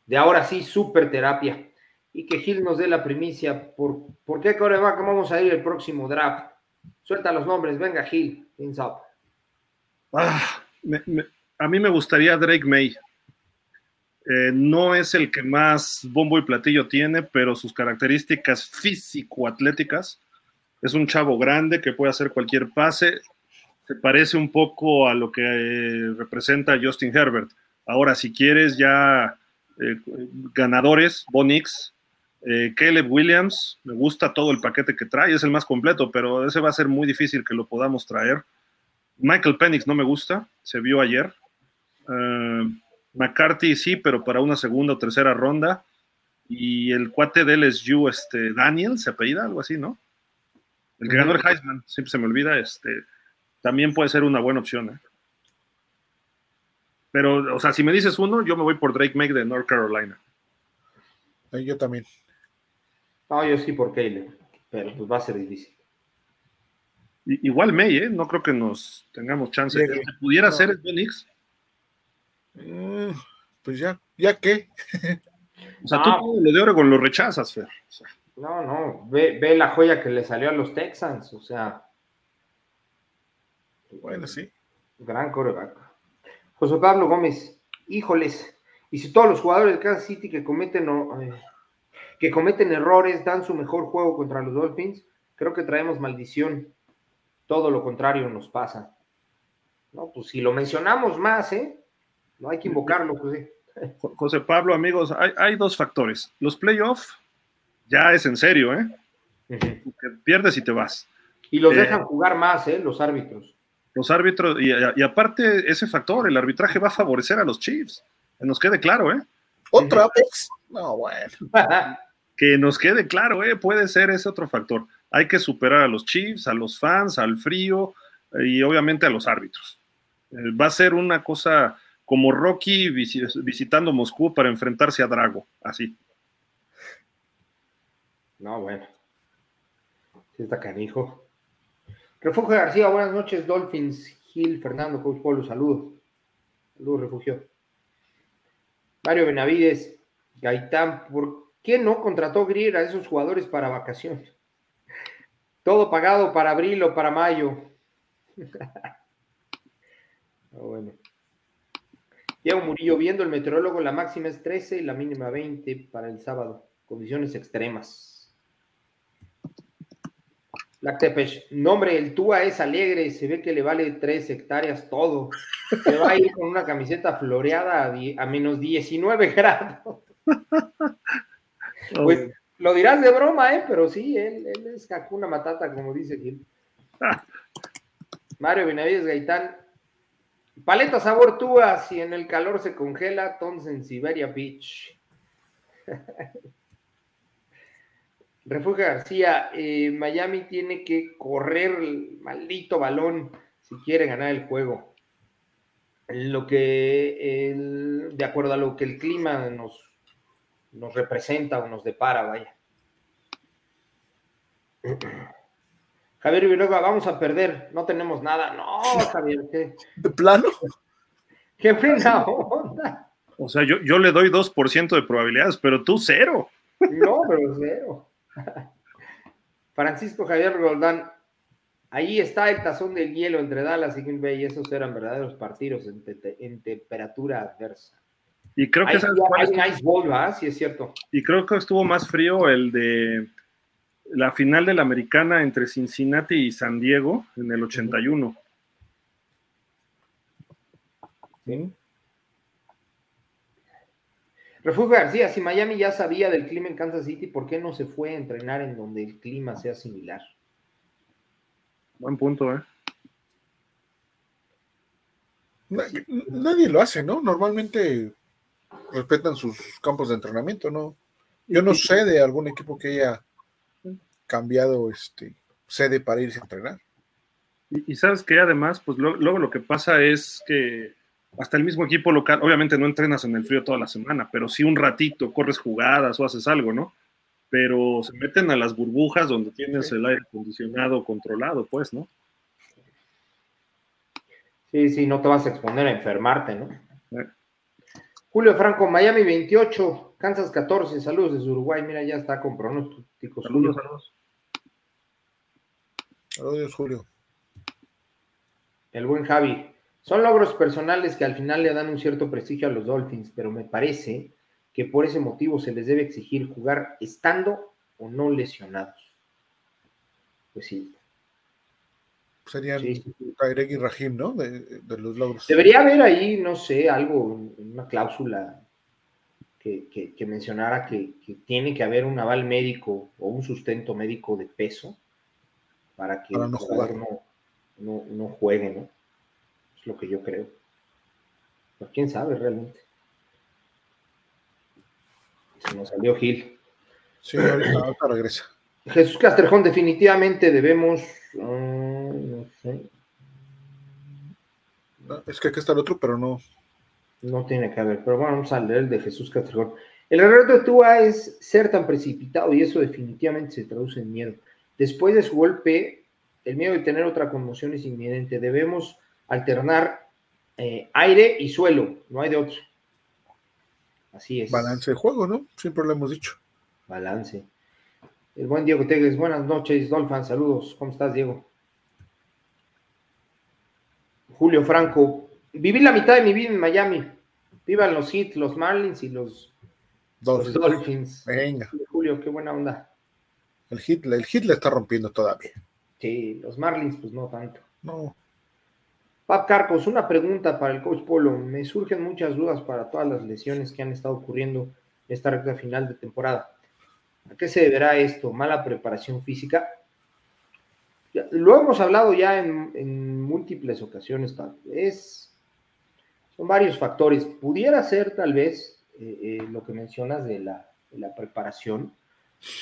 de 0.05 0.17
ahora 0.17 0.43
sí, 0.43 0.63
super 0.63 1.09
terapia. 1.09 1.69
Y 2.11 2.27
que 2.27 2.39
Gil 2.39 2.63
nos 2.63 2.77
dé 2.77 2.87
la 2.87 3.03
primicia. 3.03 3.73
¿Por, 3.73 4.05
¿por 4.25 4.41
qué 4.41 4.57
coreback 4.57 4.99
vamos 4.99 5.31
a 5.31 5.41
ir 5.41 5.53
el 5.53 5.63
próximo 5.63 6.07
draft? 6.07 6.51
Suelta 7.01 7.31
los 7.31 7.45
nombres, 7.45 7.79
venga 7.79 8.03
Gil, 8.03 8.49
ah, 10.13 10.63
a 11.57 11.67
mí 11.67 11.79
me 11.79 11.89
gustaría 11.89 12.37
Drake 12.37 12.65
May. 12.65 12.93
Eh, 14.25 14.51
no 14.53 14.95
es 14.95 15.13
el 15.15 15.31
que 15.31 15.43
más 15.43 16.07
bombo 16.09 16.37
y 16.37 16.43
platillo 16.43 16.87
tiene, 16.87 17.23
pero 17.23 17.55
sus 17.55 17.73
características 17.73 18.69
físico-atléticas. 18.69 20.21
Es 20.81 20.93
un 20.93 21.07
chavo 21.07 21.37
grande 21.37 21.81
que 21.81 21.93
puede 21.93 22.11
hacer 22.11 22.31
cualquier 22.31 22.69
pase. 22.69 23.19
Se 23.85 23.95
parece 23.95 24.37
un 24.37 24.51
poco 24.51 25.09
a 25.09 25.13
lo 25.13 25.31
que 25.31 25.41
eh, 25.41 26.13
representa 26.17 26.79
Justin 26.81 27.15
Herbert. 27.15 27.51
Ahora, 27.85 28.15
si 28.15 28.31
quieres 28.31 28.77
ya 28.77 29.37
eh, 29.79 29.97
ganadores, 30.53 31.25
Bonix, 31.31 31.93
Caleb 32.75 33.09
Williams, 33.09 33.79
me 33.85 33.93
gusta 33.93 34.33
todo 34.33 34.51
el 34.51 34.59
paquete 34.59 34.97
que 34.97 35.05
trae, 35.05 35.33
es 35.33 35.43
el 35.43 35.49
más 35.49 35.63
completo, 35.63 36.11
pero 36.11 36.45
ese 36.45 36.59
va 36.59 36.71
a 36.71 36.73
ser 36.73 36.89
muy 36.89 37.07
difícil 37.07 37.41
que 37.45 37.55
lo 37.55 37.65
podamos 37.65 38.05
traer. 38.05 38.43
Michael 39.17 39.55
Penix 39.55 39.87
no 39.87 39.95
me 39.95 40.03
gusta, 40.03 40.45
se 40.61 40.81
vio 40.81 40.99
ayer. 40.99 41.33
McCarthy 43.13 43.75
sí, 43.75 43.95
pero 43.95 44.23
para 44.23 44.41
una 44.41 44.55
segunda 44.55 44.93
o 44.93 44.97
tercera 44.97 45.33
ronda. 45.33 45.85
Y 46.47 46.91
el 46.91 47.11
cuate 47.11 47.45
de 47.45 47.57
LSU, 47.57 48.09
este, 48.09 48.53
Daniel, 48.53 48.97
se 48.99 49.11
apellida, 49.11 49.45
algo 49.45 49.61
así, 49.61 49.77
¿no? 49.77 49.97
El 50.99 51.09
que 51.09 51.17
ganó 51.17 51.33
el 51.33 51.45
Heisman, 51.45 51.83
siempre 51.85 52.11
se 52.11 52.17
me 52.17 52.25
olvida, 52.25 52.57
este, 52.59 52.89
también 53.61 53.93
puede 53.93 54.09
ser 54.09 54.23
una 54.23 54.39
buena 54.39 54.59
opción. 54.59 54.89
¿eh? 54.89 54.99
Pero, 57.11 57.55
o 57.55 57.59
sea, 57.59 57.73
si 57.73 57.83
me 57.83 57.91
dices 57.91 58.19
uno, 58.19 58.45
yo 58.45 58.55
me 58.55 58.63
voy 58.63 58.75
por 58.75 58.93
Drake 58.93 59.15
May 59.15 59.29
de 59.29 59.45
North 59.45 59.67
Carolina. 59.67 60.19
Yo 61.51 61.77
también. 61.77 62.05
No, 63.29 63.47
yo 63.47 63.57
sí 63.57 63.73
por 63.73 63.93
Caleb, 63.93 64.29
pero 64.69 64.95
pues 64.95 65.11
va 65.11 65.17
a 65.17 65.21
ser 65.21 65.37
difícil. 65.37 65.75
igual 67.25 67.73
May, 67.73 67.97
¿eh? 67.97 68.09
No 68.09 68.27
creo 68.27 68.41
que 68.41 68.53
nos 68.53 69.07
tengamos 69.11 69.51
chance. 69.51 69.77
de 69.77 69.87
que 69.87 70.01
pudiera 70.19 70.51
ser 70.51 70.79
es 70.83 71.27
Mm, 72.55 73.11
pues 73.61 73.79
ya, 73.79 73.99
¿ya 74.17 74.39
qué? 74.39 74.69
o 75.83 75.87
sea, 75.87 76.01
tú 76.03 76.39
lo 76.41 76.51
de 76.51 76.61
Oregon 76.61 76.89
lo 76.89 76.97
rechazas, 76.97 77.53
Fer. 77.53 77.67
No, 78.35 78.63
no, 78.63 79.07
ve, 79.09 79.37
ve, 79.39 79.55
la 79.55 79.69
joya 79.69 80.01
que 80.01 80.09
le 80.09 80.23
salió 80.23 80.49
a 80.49 80.53
los 80.53 80.73
Texans, 80.73 81.33
o 81.33 81.41
sea. 81.41 81.85
Bueno, 84.01 84.25
sí. 84.25 84.51
Gran 84.97 85.31
coreback. 85.31 85.77
José 86.55 86.77
Pablo 86.77 87.07
Gómez, 87.07 87.59
híjoles, 87.87 88.57
y 88.89 88.99
si 88.99 89.11
todos 89.11 89.29
los 89.29 89.41
jugadores 89.41 89.75
de 89.75 89.79
Kansas 89.81 90.05
City 90.05 90.29
que 90.29 90.43
cometen, 90.43 90.87
eh, 91.21 91.33
que 92.19 92.31
cometen 92.31 92.71
errores 92.71 93.25
dan 93.25 93.43
su 93.43 93.53
mejor 93.53 93.85
juego 93.85 94.15
contra 94.15 94.41
los 94.41 94.53
Dolphins, 94.53 95.05
creo 95.35 95.53
que 95.53 95.63
traemos 95.63 95.99
maldición. 95.99 96.73
Todo 97.45 97.69
lo 97.69 97.83
contrario 97.83 98.29
nos 98.29 98.47
pasa. 98.49 98.95
No, 99.91 100.11
pues 100.13 100.27
si 100.27 100.41
lo 100.41 100.53
mencionamos 100.53 101.19
más, 101.19 101.51
¿eh? 101.53 101.82
No 102.43 102.49
hay 102.49 102.59
que 102.59 102.67
invocarlo, 102.67 103.15
José. 103.15 103.53
José 104.17 104.41
Pablo, 104.41 104.73
amigos, 104.73 105.13
hay, 105.37 105.55
dos 105.55 105.77
factores. 105.77 106.29
Los 106.41 106.57
playoffs 106.57 107.17
ya 107.87 108.11
es 108.11 108.25
en 108.25 108.35
serio, 108.35 108.73
¿eh? 108.73 108.85
pierdes 110.25 110.57
y 110.57 110.61
te 110.61 110.73
vas. 110.73 111.07
Y 111.51 111.59
los 111.59 111.73
dejan 111.73 112.01
eh, 112.01 112.03
jugar 112.03 112.35
más, 112.35 112.67
¿eh? 112.67 112.79
Los 112.79 112.99
árbitros. 112.99 113.55
Los 113.93 114.11
árbitros, 114.11 114.57
y, 114.59 115.01
aparte 115.01 115.71
ese 115.71 115.87
factor, 115.87 116.27
el 116.27 116.35
arbitraje 116.35 116.79
va 116.79 116.89
a 116.89 116.91
favorecer 116.91 117.39
a 117.39 117.45
los 117.45 117.61
Chiefs. 117.61 118.03
Que 118.37 118.45
nos 118.45 118.59
quede 118.59 118.77
claro, 118.81 119.13
¿eh? 119.13 119.21
¿Otra 119.71 120.09
vez? 120.13 120.49
No, 120.67 120.97
bueno. 120.97 121.31
que 122.35 122.57
nos 122.57 122.77
quede 122.77 123.07
claro, 123.07 123.41
¿eh? 123.45 123.55
Puede 123.55 123.87
ser 123.87 124.09
ese 124.09 124.27
otro 124.27 124.49
factor. 124.49 124.85
Hay 125.11 125.29
que 125.29 125.39
superar 125.39 125.83
a 125.83 125.87
los 125.87 126.03
Chiefs, 126.03 126.49
a 126.49 126.53
los 126.53 126.77
fans, 126.77 127.17
al 127.17 127.37
frío 127.37 127.93
y 128.33 128.61
obviamente 128.63 129.05
a 129.05 129.09
los 129.09 129.29
árbitros. 129.29 129.79
Eh, 130.31 130.51
va 130.59 130.65
a 130.65 130.71
ser 130.71 130.93
una 130.93 131.23
cosa 131.23 131.77
como 132.13 132.31
Rocky 132.31 132.91
visitando 132.91 133.91
Moscú 133.91 134.35
para 134.35 134.47
enfrentarse 134.47 135.01
a 135.01 135.07
Drago, 135.07 135.47
así. 135.63 135.97
No, 138.37 138.61
bueno. 138.61 138.85
Sí 140.37 140.43
está 140.43 140.59
canijo. 140.59 141.27
Refugio 142.21 142.51
García, 142.51 142.87
buenas 142.89 143.11
noches, 143.11 143.47
Dolphins, 143.47 144.05
Gil, 144.25 144.61
Fernando, 144.61 145.01
Coach 145.01 145.23
Polo, 145.23 145.43
saludos. 145.43 145.91
Saludos, 146.77 147.01
Refugio. 147.01 147.47
Mario 149.03 149.25
Benavides, 149.25 149.99
Gaitán, 150.35 151.07
¿por 151.07 151.53
qué 151.63 151.79
no 151.79 151.99
contrató 151.99 152.45
Grier 152.45 152.77
a 152.77 152.83
esos 152.83 153.07
jugadores 153.07 153.47
para 153.47 153.69
vacaciones? 153.69 154.31
Todo 155.63 155.89
pagado 155.89 156.31
para 156.31 156.51
abril 156.51 156.83
o 156.83 156.93
para 156.93 157.09
mayo. 157.09 157.71
bueno. 160.51 160.91
Diego 162.43 162.61
Murillo, 162.61 162.97
viendo 162.97 163.23
el 163.23 163.29
meteorólogo, 163.29 163.79
la 163.79 163.93
máxima 163.93 164.27
es 164.27 164.43
13 164.43 164.79
y 164.79 164.81
la 164.81 164.93
mínima 164.93 165.29
20 165.29 165.87
para 165.91 166.09
el 166.09 166.19
sábado. 166.19 166.67
Condiciones 166.85 167.33
extremas. 167.35 168.35
Lactepesh, 170.81 171.47
nombre, 171.51 171.97
el 171.97 172.13
Tua 172.13 172.43
es 172.43 172.59
alegre, 172.59 173.09
se 173.11 173.27
ve 173.27 173.41
que 173.41 173.53
le 173.53 173.61
vale 173.61 173.89
3 173.91 174.29
hectáreas 174.29 174.89
todo. 174.89 175.29
Se 175.81 175.95
va 175.95 176.09
a 176.09 176.17
ir 176.17 176.33
con 176.33 176.49
una 176.49 176.65
camiseta 176.65 177.15
floreada 177.15 177.85
a, 177.85 178.25
menos 178.25 178.59
19 178.59 179.27
grados. 179.33 180.03
Pues 181.95 182.29
lo 182.57 182.73
dirás 182.73 183.01
de 183.01 183.11
broma, 183.11 183.55
¿eh? 183.55 183.63
Pero 183.65 183.87
sí, 183.87 184.17
él, 184.17 184.45
él 184.47 184.67
es 184.75 184.91
Hakuna 184.91 185.27
Matata, 185.27 185.73
como 185.73 185.93
dice 185.93 186.17
Gil. 186.17 186.45
Mario 188.39 188.65
Benavides 188.65 189.05
Gaitán, 189.05 189.55
Paleta 190.65 190.99
sabor 190.99 191.39
túa, 191.39 191.77
si 191.79 191.99
en 191.99 192.13
el 192.13 192.27
calor 192.27 192.59
se 192.59 192.75
congela, 192.75 193.39
tons 193.39 193.65
en 193.65 193.83
Siberia 193.83 194.27
Beach. 194.27 194.99
Refugio 198.45 198.85
García, 198.85 199.49
eh, 199.53 199.89
Miami 199.91 200.41
tiene 200.41 200.83
que 200.83 201.17
correr 201.17 201.71
el 201.81 202.19
maldito 202.21 202.77
balón 202.77 203.31
si 203.61 203.75
quiere 203.83 204.05
ganar 204.05 204.29
el 204.29 204.45
juego. 204.45 204.93
Lo 206.07 206.45
que, 206.45 207.55
de 208.13 208.25
acuerdo 208.25 208.53
a 208.53 208.57
lo 208.57 208.75
que 208.75 208.83
el 208.83 208.97
clima 208.99 209.49
nos, 209.49 209.89
nos 210.73 210.93
representa 210.93 211.59
o 211.59 211.67
nos 211.67 211.83
depara, 211.83 212.23
vaya. 212.23 212.55
Javier 216.23 216.47
Viroga, 216.47 216.79
vamos 216.79 217.05
a 217.05 217.19
perder, 217.19 217.69
no 217.73 217.85
tenemos 217.85 218.23
nada. 218.23 218.53
No, 218.53 218.81
Javier, 219.11 219.41
¿qué? 219.51 219.75
¿De 219.97 220.09
plano? 220.09 220.47
Qué 221.57 221.73
pena 221.73 222.23
onda. 222.23 223.11
O 223.37 223.49
sea, 223.49 223.63
yo, 223.63 223.81
yo 223.83 223.99
le 223.99 224.13
doy 224.13 224.29
2% 224.29 224.95
de 224.95 225.01
probabilidades, 225.01 225.57
pero 225.57 225.83
tú 225.83 225.97
cero. 225.97 226.47
No, 226.79 227.23
pero 227.27 227.55
cero. 227.59 228.09
Francisco 229.73 230.25
Javier 230.25 230.53
Roldán, 230.53 231.11
ahí 231.89 232.21
está 232.21 232.49
el 232.49 232.63
tazón 232.63 232.93
del 232.93 233.13
hielo 233.13 233.39
entre 233.39 233.63
Dallas 233.63 233.97
y 233.97 234.01
Green 234.01 234.21
Bay, 234.21 234.45
esos 234.45 234.71
eran 234.71 234.93
verdaderos 234.93 235.33
partidos 235.33 235.87
en, 235.87 236.61
temperatura 236.61 237.41
adversa. 237.41 238.01
Y 238.55 238.71
creo 238.71 238.85
que 238.85 238.93
hay, 238.93 239.49
nice 239.49 239.83
ball, 239.83 240.09
Sí, 240.39 240.47
es 240.47 240.57
cierto. 240.57 240.93
Y 241.11 241.21
creo 241.21 241.45
que 241.45 241.57
estuvo 241.57 241.83
más 241.83 242.07
frío 242.07 242.47
el 242.47 242.71
de 242.71 243.27
la 244.13 244.31
final 244.31 244.65
de 244.65 244.73
la 244.73 244.83
americana 244.83 245.41
entre 245.41 245.67
Cincinnati 245.67 246.35
y 246.35 246.51
San 246.51 246.79
Diego 246.79 247.25
en 247.35 247.51
el 247.51 247.63
81. 247.63 248.35
¿Sí? 251.45 251.73
Refugio 254.63 254.89
García, 254.89 255.27
si 255.29 255.41
Miami 255.41 255.77
ya 255.77 255.91
sabía 255.91 256.29
del 256.29 256.47
clima 256.47 256.69
en 256.69 256.75
Kansas 256.75 257.05
City, 257.05 257.27
¿por 257.27 257.47
qué 257.47 257.59
no 257.59 257.73
se 257.73 257.85
fue 257.85 258.11
a 258.11 258.17
entrenar 258.17 258.61
en 258.61 258.77
donde 258.77 259.03
el 259.03 259.19
clima 259.19 259.57
sea 259.57 259.75
similar? 259.75 260.21
Buen 261.99 262.15
punto, 262.15 262.53
¿eh? 262.53 262.61
Nadie 265.69 266.69
lo 266.69 266.79
hace, 266.79 267.03
¿no? 267.03 267.19
Normalmente 267.19 268.13
respetan 268.91 269.35
sus 269.35 269.57
campos 269.81 270.09
de 270.09 270.15
entrenamiento, 270.15 270.69
¿no? 270.69 270.95
Yo 271.47 271.61
no 271.61 271.73
sé 271.73 272.05
de 272.05 272.21
algún 272.21 272.47
equipo 272.47 272.77
que 272.77 272.89
haya 272.89 273.25
cambiado 274.33 274.89
este, 274.89 275.35
sede 275.67 275.99
para 275.99 276.19
irse 276.19 276.39
a 276.39 276.41
entrenar. 276.41 276.79
Y, 277.69 277.95
sabes 277.95 278.23
que 278.23 278.39
además, 278.39 278.79
pues 278.79 278.97
luego 278.97 279.37
lo 279.37 279.51
que 279.51 279.59
pasa 279.59 280.01
es 280.01 280.41
que 280.47 280.93
hasta 281.37 281.57
el 281.57 281.63
mismo 281.63 281.85
equipo 281.85 282.11
local, 282.11 282.39
obviamente 282.41 282.79
no 282.79 282.87
entrenas 282.87 283.23
en 283.25 283.35
el 283.35 283.45
frío 283.45 283.63
toda 283.63 283.77
la 283.77 283.85
semana, 283.85 284.29
pero 284.31 284.49
sí 284.49 284.63
un 284.63 284.75
ratito, 284.75 285.31
corres 285.31 285.59
jugadas 285.59 286.19
o 286.19 286.25
haces 286.25 286.47
algo, 286.47 286.73
¿no? 286.73 286.93
Pero 287.49 288.01
se 288.01 288.17
meten 288.17 288.49
a 288.49 288.55
las 288.55 288.75
burbujas 288.75 289.27
donde 289.27 289.51
tienes 289.51 289.91
el 289.91 290.03
aire 290.07 290.21
acondicionado 290.27 291.03
controlado, 291.03 291.67
pues, 291.67 291.93
¿no? 291.93 292.07
Sí, 294.71 294.89
sí, 294.89 295.05
no 295.05 295.21
te 295.21 295.27
vas 295.27 295.45
a 295.45 295.49
exponer 295.49 295.85
a 295.85 295.91
enfermarte, 295.91 296.55
¿no? 296.55 296.69
Julio 298.29 298.55
Franco, 298.55 298.89
Miami 298.89 299.21
28, 299.23 300.15
Kansas 300.17 300.49
14, 300.49 300.99
saludos 301.01 301.33
desde 301.33 301.51
Uruguay, 301.51 301.83
mira, 301.83 302.01
ya 302.01 302.15
está 302.15 302.41
con 302.41 302.57
pronósticos. 302.57 303.43
Saludos, 303.43 303.75
saludos. 303.75 304.13
Saludos, 306.35 306.73
Julio. 306.73 307.05
El 308.91 309.05
buen 309.05 309.23
Javi. 309.23 309.69
Son 310.01 310.23
logros 310.23 310.55
personales 310.55 311.15
que 311.15 311.25
al 311.25 311.35
final 311.35 311.61
le 311.61 311.73
dan 311.73 311.89
un 311.89 311.99
cierto 311.99 312.31
prestigio 312.31 312.67
a 312.67 312.71
los 312.71 312.85
Dolphins, 312.85 313.31
pero 313.35 313.51
me 313.51 313.65
parece 313.65 314.33
que 314.73 314.85
por 314.85 315.05
ese 315.05 315.19
motivo 315.19 315.59
se 315.59 315.71
les 315.73 315.85
debe 315.85 316.01
exigir 316.01 316.47
jugar 316.47 316.97
estando 316.99 317.75
o 317.97 318.09
no 318.09 318.31
lesionados. 318.31 319.15
Pues 320.53 320.65
sí, 320.65 320.95
Serían 322.47 322.81
Kairek 323.37 323.71
y 323.71 323.77
Rahim, 323.77 324.17
¿no? 324.17 324.33
De, 324.33 324.81
los 324.97 325.15
logros. 325.15 325.47
Debería 325.47 325.81
haber 325.81 326.01
ahí, 326.01 326.37
no 326.37 326.55
sé, 326.55 326.89
algo, 326.89 327.53
una 327.57 327.87
cláusula 327.87 328.59
que, 329.59 330.25
mencionara 330.27 330.85
que, 330.87 331.13
tiene 331.45 331.73
que 331.73 331.83
haber 331.83 332.05
un 332.05 332.19
aval 332.19 332.43
médico 332.43 333.13
o 333.17 333.27
un 333.27 333.43
sustento 333.43 333.95
médico 333.95 334.35
de 334.35 334.47
peso 334.47 334.97
para 335.95 336.23
que 336.23 336.35
no 336.35 336.57
jugar. 336.57 336.93
No, 337.77 338.03
no, 338.07 338.27
juegue, 338.39 338.69
¿no? 338.69 338.89
Es 339.77 339.87
lo 339.87 339.97
que 339.97 340.07
yo 340.07 340.21
creo. 340.21 340.47
Pero 341.79 341.91
quién 341.93 342.09
sabe 342.09 342.35
realmente. 342.35 342.79
Se 345.59 345.75
nos 345.75 345.89
salió 345.89 346.15
Gil. 346.15 346.57
Sí, 347.21 347.37
ahorita, 347.37 348.07
regresa. 348.07 348.43
Jesús 348.85 349.17
Castrejón, 349.17 349.63
definitivamente 349.63 350.51
debemos. 350.51 351.01
no 351.33 352.45
sé. 352.61 352.89
es 355.27 355.39
que 355.39 355.47
aquí 355.47 355.59
está 355.59 355.71
el 355.71 355.79
otro, 355.79 355.97
pero 355.97 356.17
no. 356.17 356.39
No 357.21 357.45
tiene 357.45 357.73
que 357.73 357.79
haber, 357.79 358.03
pero 358.03 358.17
bueno, 358.17 358.33
vamos 358.33 358.51
a 358.51 358.59
leer 358.59 358.79
el 358.79 358.89
de 358.89 358.99
Jesús 358.99 359.29
Castrejón. 359.29 359.73
El 360.09 360.19
error 360.19 360.45
de 360.45 360.59
Tua 360.59 360.99
es 360.99 361.37
ser 361.39 361.71
tan 361.71 361.87
precipitado 361.87 362.53
y 362.53 362.61
eso 362.61 362.81
definitivamente 362.81 363.51
se 363.51 363.63
traduce 363.63 364.01
en 364.01 364.11
miedo. 364.11 364.33
Después 364.77 365.15
de 365.15 365.23
su 365.23 365.35
golpe, 365.35 366.05
el 366.45 366.55
miedo 366.55 366.73
de 366.73 366.79
tener 366.79 367.03
otra 367.03 367.29
conmoción 367.29 367.73
es 367.73 367.85
inminente. 367.85 368.39
Debemos 368.39 368.97
alternar 369.27 370.07
eh, 370.57 370.89
aire 370.93 371.37
y 371.39 371.49
suelo, 371.49 372.03
no 372.09 372.21
hay 372.21 372.29
de 372.29 372.37
otro. 372.37 372.55
Así 374.11 374.41
es. 374.41 374.51
Balance 374.51 374.91
de 374.91 374.95
juego, 374.95 375.25
¿no? 375.25 375.47
Siempre 375.57 375.83
lo 375.83 375.93
hemos 375.93 376.11
dicho. 376.11 376.39
Balance. 376.87 377.45
El 378.35 378.47
buen 378.47 378.65
Diego 378.65 378.85
Tegues, 378.85 379.17
buenas 379.17 379.45
noches, 379.45 379.89
Dolphin, 379.89 380.23
saludos. 380.23 380.75
¿Cómo 380.77 380.91
estás, 380.91 381.13
Diego? 381.13 381.45
Julio 384.35 384.63
Franco, 384.63 385.29
viví 385.53 385.79
la 385.79 385.91
mitad 385.91 386.15
de 386.15 386.21
mi 386.21 386.33
vida 386.33 386.49
en 386.49 386.59
Miami. 386.59 387.11
Vivan 387.65 387.93
los 387.93 388.11
Heat, 388.11 388.35
los 388.35 388.57
Marlins 388.57 389.03
y 389.03 389.09
los 389.09 389.53
Dolphins. 390.19 391.23
Venga. 391.25 391.69
Julio, 391.89 392.19
qué 392.19 392.29
buena 392.29 392.51
onda. 392.51 392.92
El 393.73 393.79
Heat, 393.79 394.05
el 394.05 394.47
le 394.47 394.53
está 394.53 394.69
rompiendo 394.69 395.11
todavía. 395.11 395.51
Sí, 395.99 396.35
los 396.35 396.57
Marlins, 396.57 396.97
pues 396.97 397.13
no 397.13 397.27
tanto. 397.27 397.59
No. 397.81 398.15
Pap 399.25 399.47
Carcos, 399.47 399.87
una 399.87 400.07
pregunta 400.07 400.59
para 400.59 400.75
el 400.75 400.83
coach 400.83 401.03
Polo. 401.05 401.37
Me 401.37 401.63
surgen 401.63 402.03
muchas 402.03 402.35
dudas 402.35 402.61
para 402.61 402.91
todas 402.91 403.07
las 403.07 403.23
lesiones 403.23 403.71
que 403.71 403.81
han 403.81 403.91
estado 403.91 404.15
ocurriendo 404.15 404.63
en 405.07 405.13
esta 405.13 405.29
recta 405.29 405.55
final 405.55 405.87
de 405.87 405.95
temporada. 405.95 406.51
¿A 407.31 407.35
qué 407.35 407.47
se 407.47 407.61
deberá 407.61 407.95
esto? 407.97 408.33
¿Mala 408.33 408.63
preparación 408.63 409.23
física? 409.23 409.67
Lo 411.31 411.59
hemos 411.59 411.79
hablado 411.79 412.13
ya 412.13 412.39
en, 412.39 413.21
múltiples 413.21 413.81
ocasiones, 413.81 414.35
tal 414.35 414.57
vez. 414.65 415.31
Son 416.35 416.47
varios 416.47 416.77
factores. 416.77 417.25
Pudiera 417.25 417.81
ser 417.83 418.15
tal 418.15 418.33
vez 418.33 418.83
eh, 418.99 419.19
eh, 419.21 419.47
lo 419.49 419.63
que 419.63 419.73
mencionas 419.73 420.25
de 420.25 420.39
la, 420.39 420.67
preparación. 421.15 421.93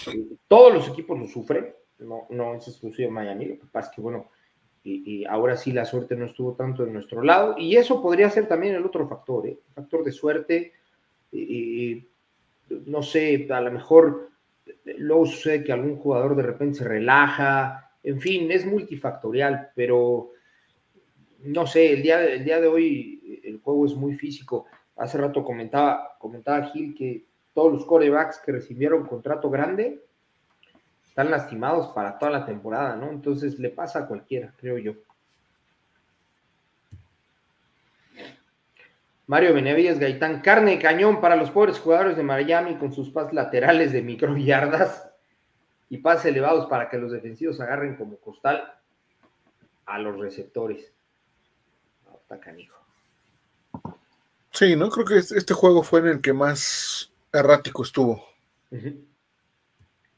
Eh, 0.08 0.38
todos 0.48 0.74
los 0.74 0.88
equipos 0.90 1.20
lo 1.20 1.28
sufren, 1.28 1.74
no, 2.00 2.28
no 2.30 2.56
es 2.56 2.68
exclusivo 2.68 3.12
Miami. 3.12 3.46
Lo 3.46 3.60
que 3.60 3.68
pasa 3.72 3.90
es 3.90 3.96
que, 3.96 4.02
bueno, 4.02 4.30
y, 4.84 5.26
ahora 5.26 5.56
sí 5.58 5.72
la 5.72 5.86
suerte 5.86 6.16
no 6.16 6.26
estuvo 6.26 6.54
tanto 6.54 6.86
de 6.86 6.92
nuestro 6.92 7.22
lado. 7.22 7.56
Y 7.58 7.76
eso 7.76 8.02
podría 8.02 8.30
ser 8.30 8.48
también 8.48 8.76
el 8.76 8.86
otro 8.86 9.08
factor, 9.08 9.48
el 9.48 9.60
factor 9.74 10.04
de 10.04 10.12
suerte. 10.12 10.74
no 12.86 13.04
sé, 13.04 13.48
a 13.50 13.62
lo 13.62 13.72
mejor 13.72 14.32
luego 14.86 15.26
sucede 15.26 15.64
que 15.64 15.74
algún 15.74 15.98
jugador 15.98 16.36
de 16.36 16.44
repente 16.44 16.80
se 16.80 16.84
relaja, 16.84 17.92
en 18.04 18.20
fin, 18.20 18.52
es 18.52 18.66
multifactorial, 18.66 19.72
pero 19.76 20.32
no 21.40 21.68
sé, 21.68 21.94
el 21.94 22.04
día, 22.04 22.24
el 22.24 22.44
día 22.44 22.60
de 22.60 22.68
hoy 22.68 23.42
el 23.44 23.60
juego 23.60 23.86
es 23.86 23.96
muy 23.96 24.16
físico. 24.16 24.66
Hace 24.96 25.18
rato 25.18 25.44
comentaba, 25.44 26.16
comentaba 26.20 26.68
Gil 26.68 26.96
que 26.96 27.26
todos 27.54 27.74
los 27.74 27.86
corebacks 27.86 28.40
que 28.40 28.52
recibieron 28.52 29.06
contrato 29.06 29.50
grande 29.50 30.04
están 31.08 31.30
lastimados 31.30 31.88
para 31.90 32.18
toda 32.18 32.32
la 32.32 32.46
temporada, 32.46 32.96
¿no? 32.96 33.10
Entonces 33.10 33.60
le 33.60 33.70
pasa 33.70 34.00
a 34.00 34.08
cualquiera, 34.08 34.54
creo 34.58 34.78
yo. 34.78 34.94
Mario 39.28 39.54
Benavides 39.54 40.00
Gaitán, 40.00 40.42
carne 40.42 40.80
cañón 40.80 41.22
para 41.22 41.36
los 41.36 41.52
pobres 41.52 41.80
jugadores 41.80 42.18
de 42.18 42.24
Miami 42.24 42.76
con 42.76 42.94
sus 42.94 43.10
pases 43.12 43.34
laterales 43.34 43.92
de 43.92 44.02
microyardas 44.02 45.10
y 45.90 45.98
pases 45.98 46.26
elevados 46.26 46.68
para 46.68 46.90
que 46.90 46.98
los 46.98 47.12
defensivos 47.12 47.60
agarren 47.60 47.96
como 47.96 48.18
costal 48.18 48.74
a 49.86 50.00
los 50.00 50.18
receptores. 50.20 50.94
No, 52.06 52.18
está 52.18 52.40
canijo. 52.40 52.78
Sí, 54.52 54.76
¿no? 54.76 54.90
Creo 54.90 55.06
que 55.06 55.18
este 55.18 55.54
juego 55.54 55.84
fue 55.84 56.00
en 56.02 56.08
el 56.08 56.22
que 56.22 56.34
más 56.34 57.11
errático 57.32 57.84
estuvo. 57.84 58.24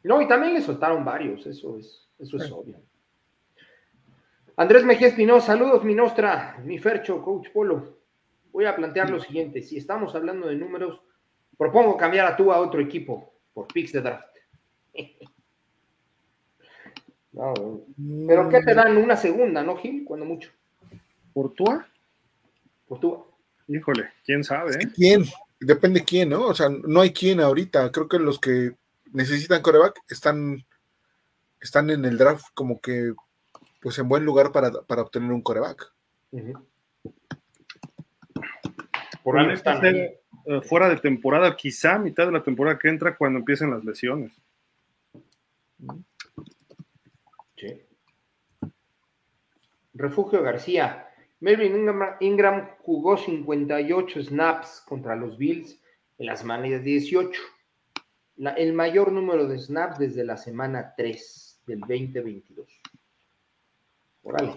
No, 0.04 0.22
y 0.22 0.28
también 0.28 0.54
le 0.54 0.62
soltaron 0.62 1.04
varios, 1.04 1.46
eso 1.46 1.78
es, 1.78 2.08
eso 2.20 2.38
es 2.38 2.52
obvio. 2.52 2.80
Andrés 4.56 4.84
Mejía 4.84 5.08
Espinosa, 5.08 5.48
saludos, 5.48 5.84
mi 5.84 5.96
nostra, 5.96 6.60
mi 6.64 6.78
Fercho, 6.78 7.24
Coach 7.24 7.50
Polo 7.52 8.04
voy 8.54 8.66
a 8.66 8.76
plantear 8.76 9.10
lo 9.10 9.20
siguiente. 9.20 9.62
Si 9.62 9.78
estamos 9.78 10.16
hablando 10.16 10.48
de 10.48 10.56
números, 10.56 11.02
propongo 11.58 11.98
cambiar 11.98 12.28
a 12.28 12.38
tú 12.38 12.54
a 12.54 12.60
otro 12.60 12.80
equipo 12.80 13.34
por 13.54 13.68
picks 13.68 13.92
de 13.92 14.02
draft. 14.02 14.38
pero 18.28 18.48
¿qué 18.48 18.62
te 18.62 18.76
dan? 18.76 18.96
Una 18.96 19.18
segunda, 19.18 19.64
¿no, 19.64 19.76
Gil? 19.76 20.06
Cuando 20.06 20.26
mucho. 20.26 20.52
¿Por 21.34 21.52
Tua? 21.54 21.86
Por 22.88 23.00
Tua. 23.00 23.26
Híjole, 23.68 24.12
quién 24.24 24.44
sabe. 24.44 24.76
¿eh? 24.76 24.88
¿Quién? 24.96 25.24
Depende 25.66 26.04
quién, 26.04 26.30
¿no? 26.30 26.48
O 26.48 26.54
sea, 26.54 26.70
no 26.70 27.02
hay 27.02 27.14
quién 27.14 27.40
ahorita. 27.40 27.92
Creo 27.92 28.08
que 28.08 28.20
los 28.20 28.40
que 28.40 28.76
necesitan 29.12 29.62
coreback 29.62 30.02
están, 30.10 30.66
están 31.62 31.90
en 31.90 32.04
el 32.06 32.18
draft 32.18 32.46
como 32.54 32.82
que 32.82 33.14
pues 33.82 33.98
en 34.00 34.08
buen 34.08 34.26
lugar 34.26 34.52
para, 34.52 34.70
obtener 35.02 35.32
un 35.32 35.42
coreback. 35.42 35.92
Por 39.24 39.40
eh, 40.46 40.62
fuera 40.62 40.90
de 40.90 40.98
temporada, 40.98 41.56
quizá 41.56 41.98
mitad 41.98 42.26
de 42.26 42.34
la 42.34 42.44
temporada 42.44 42.78
que 42.78 42.90
entra 42.90 43.16
cuando 43.16 43.40
empiecen 43.40 43.72
las 43.72 43.84
lesiones. 43.84 44.34
Sí. 47.56 47.82
Refugio 49.94 50.42
García. 50.42 51.13
Melvin 51.44 51.88
Ingram, 52.22 52.70
jugó 52.82 53.18
58 53.18 54.24
snaps 54.24 54.82
contra 54.88 55.16
los 55.16 55.38
Bills 55.38 55.80
en 56.18 56.26
la 56.26 56.36
semana 56.36 56.80
18. 56.80 57.42
el 58.58 58.74
mayor 58.74 59.12
número 59.12 59.48
de 59.48 59.60
snaps 59.60 60.00
desde 60.00 60.24
la 60.24 60.38
semana 60.38 60.94
3 60.96 61.62
del 61.68 61.80
2022. 61.82 62.82
Órale 64.24 64.54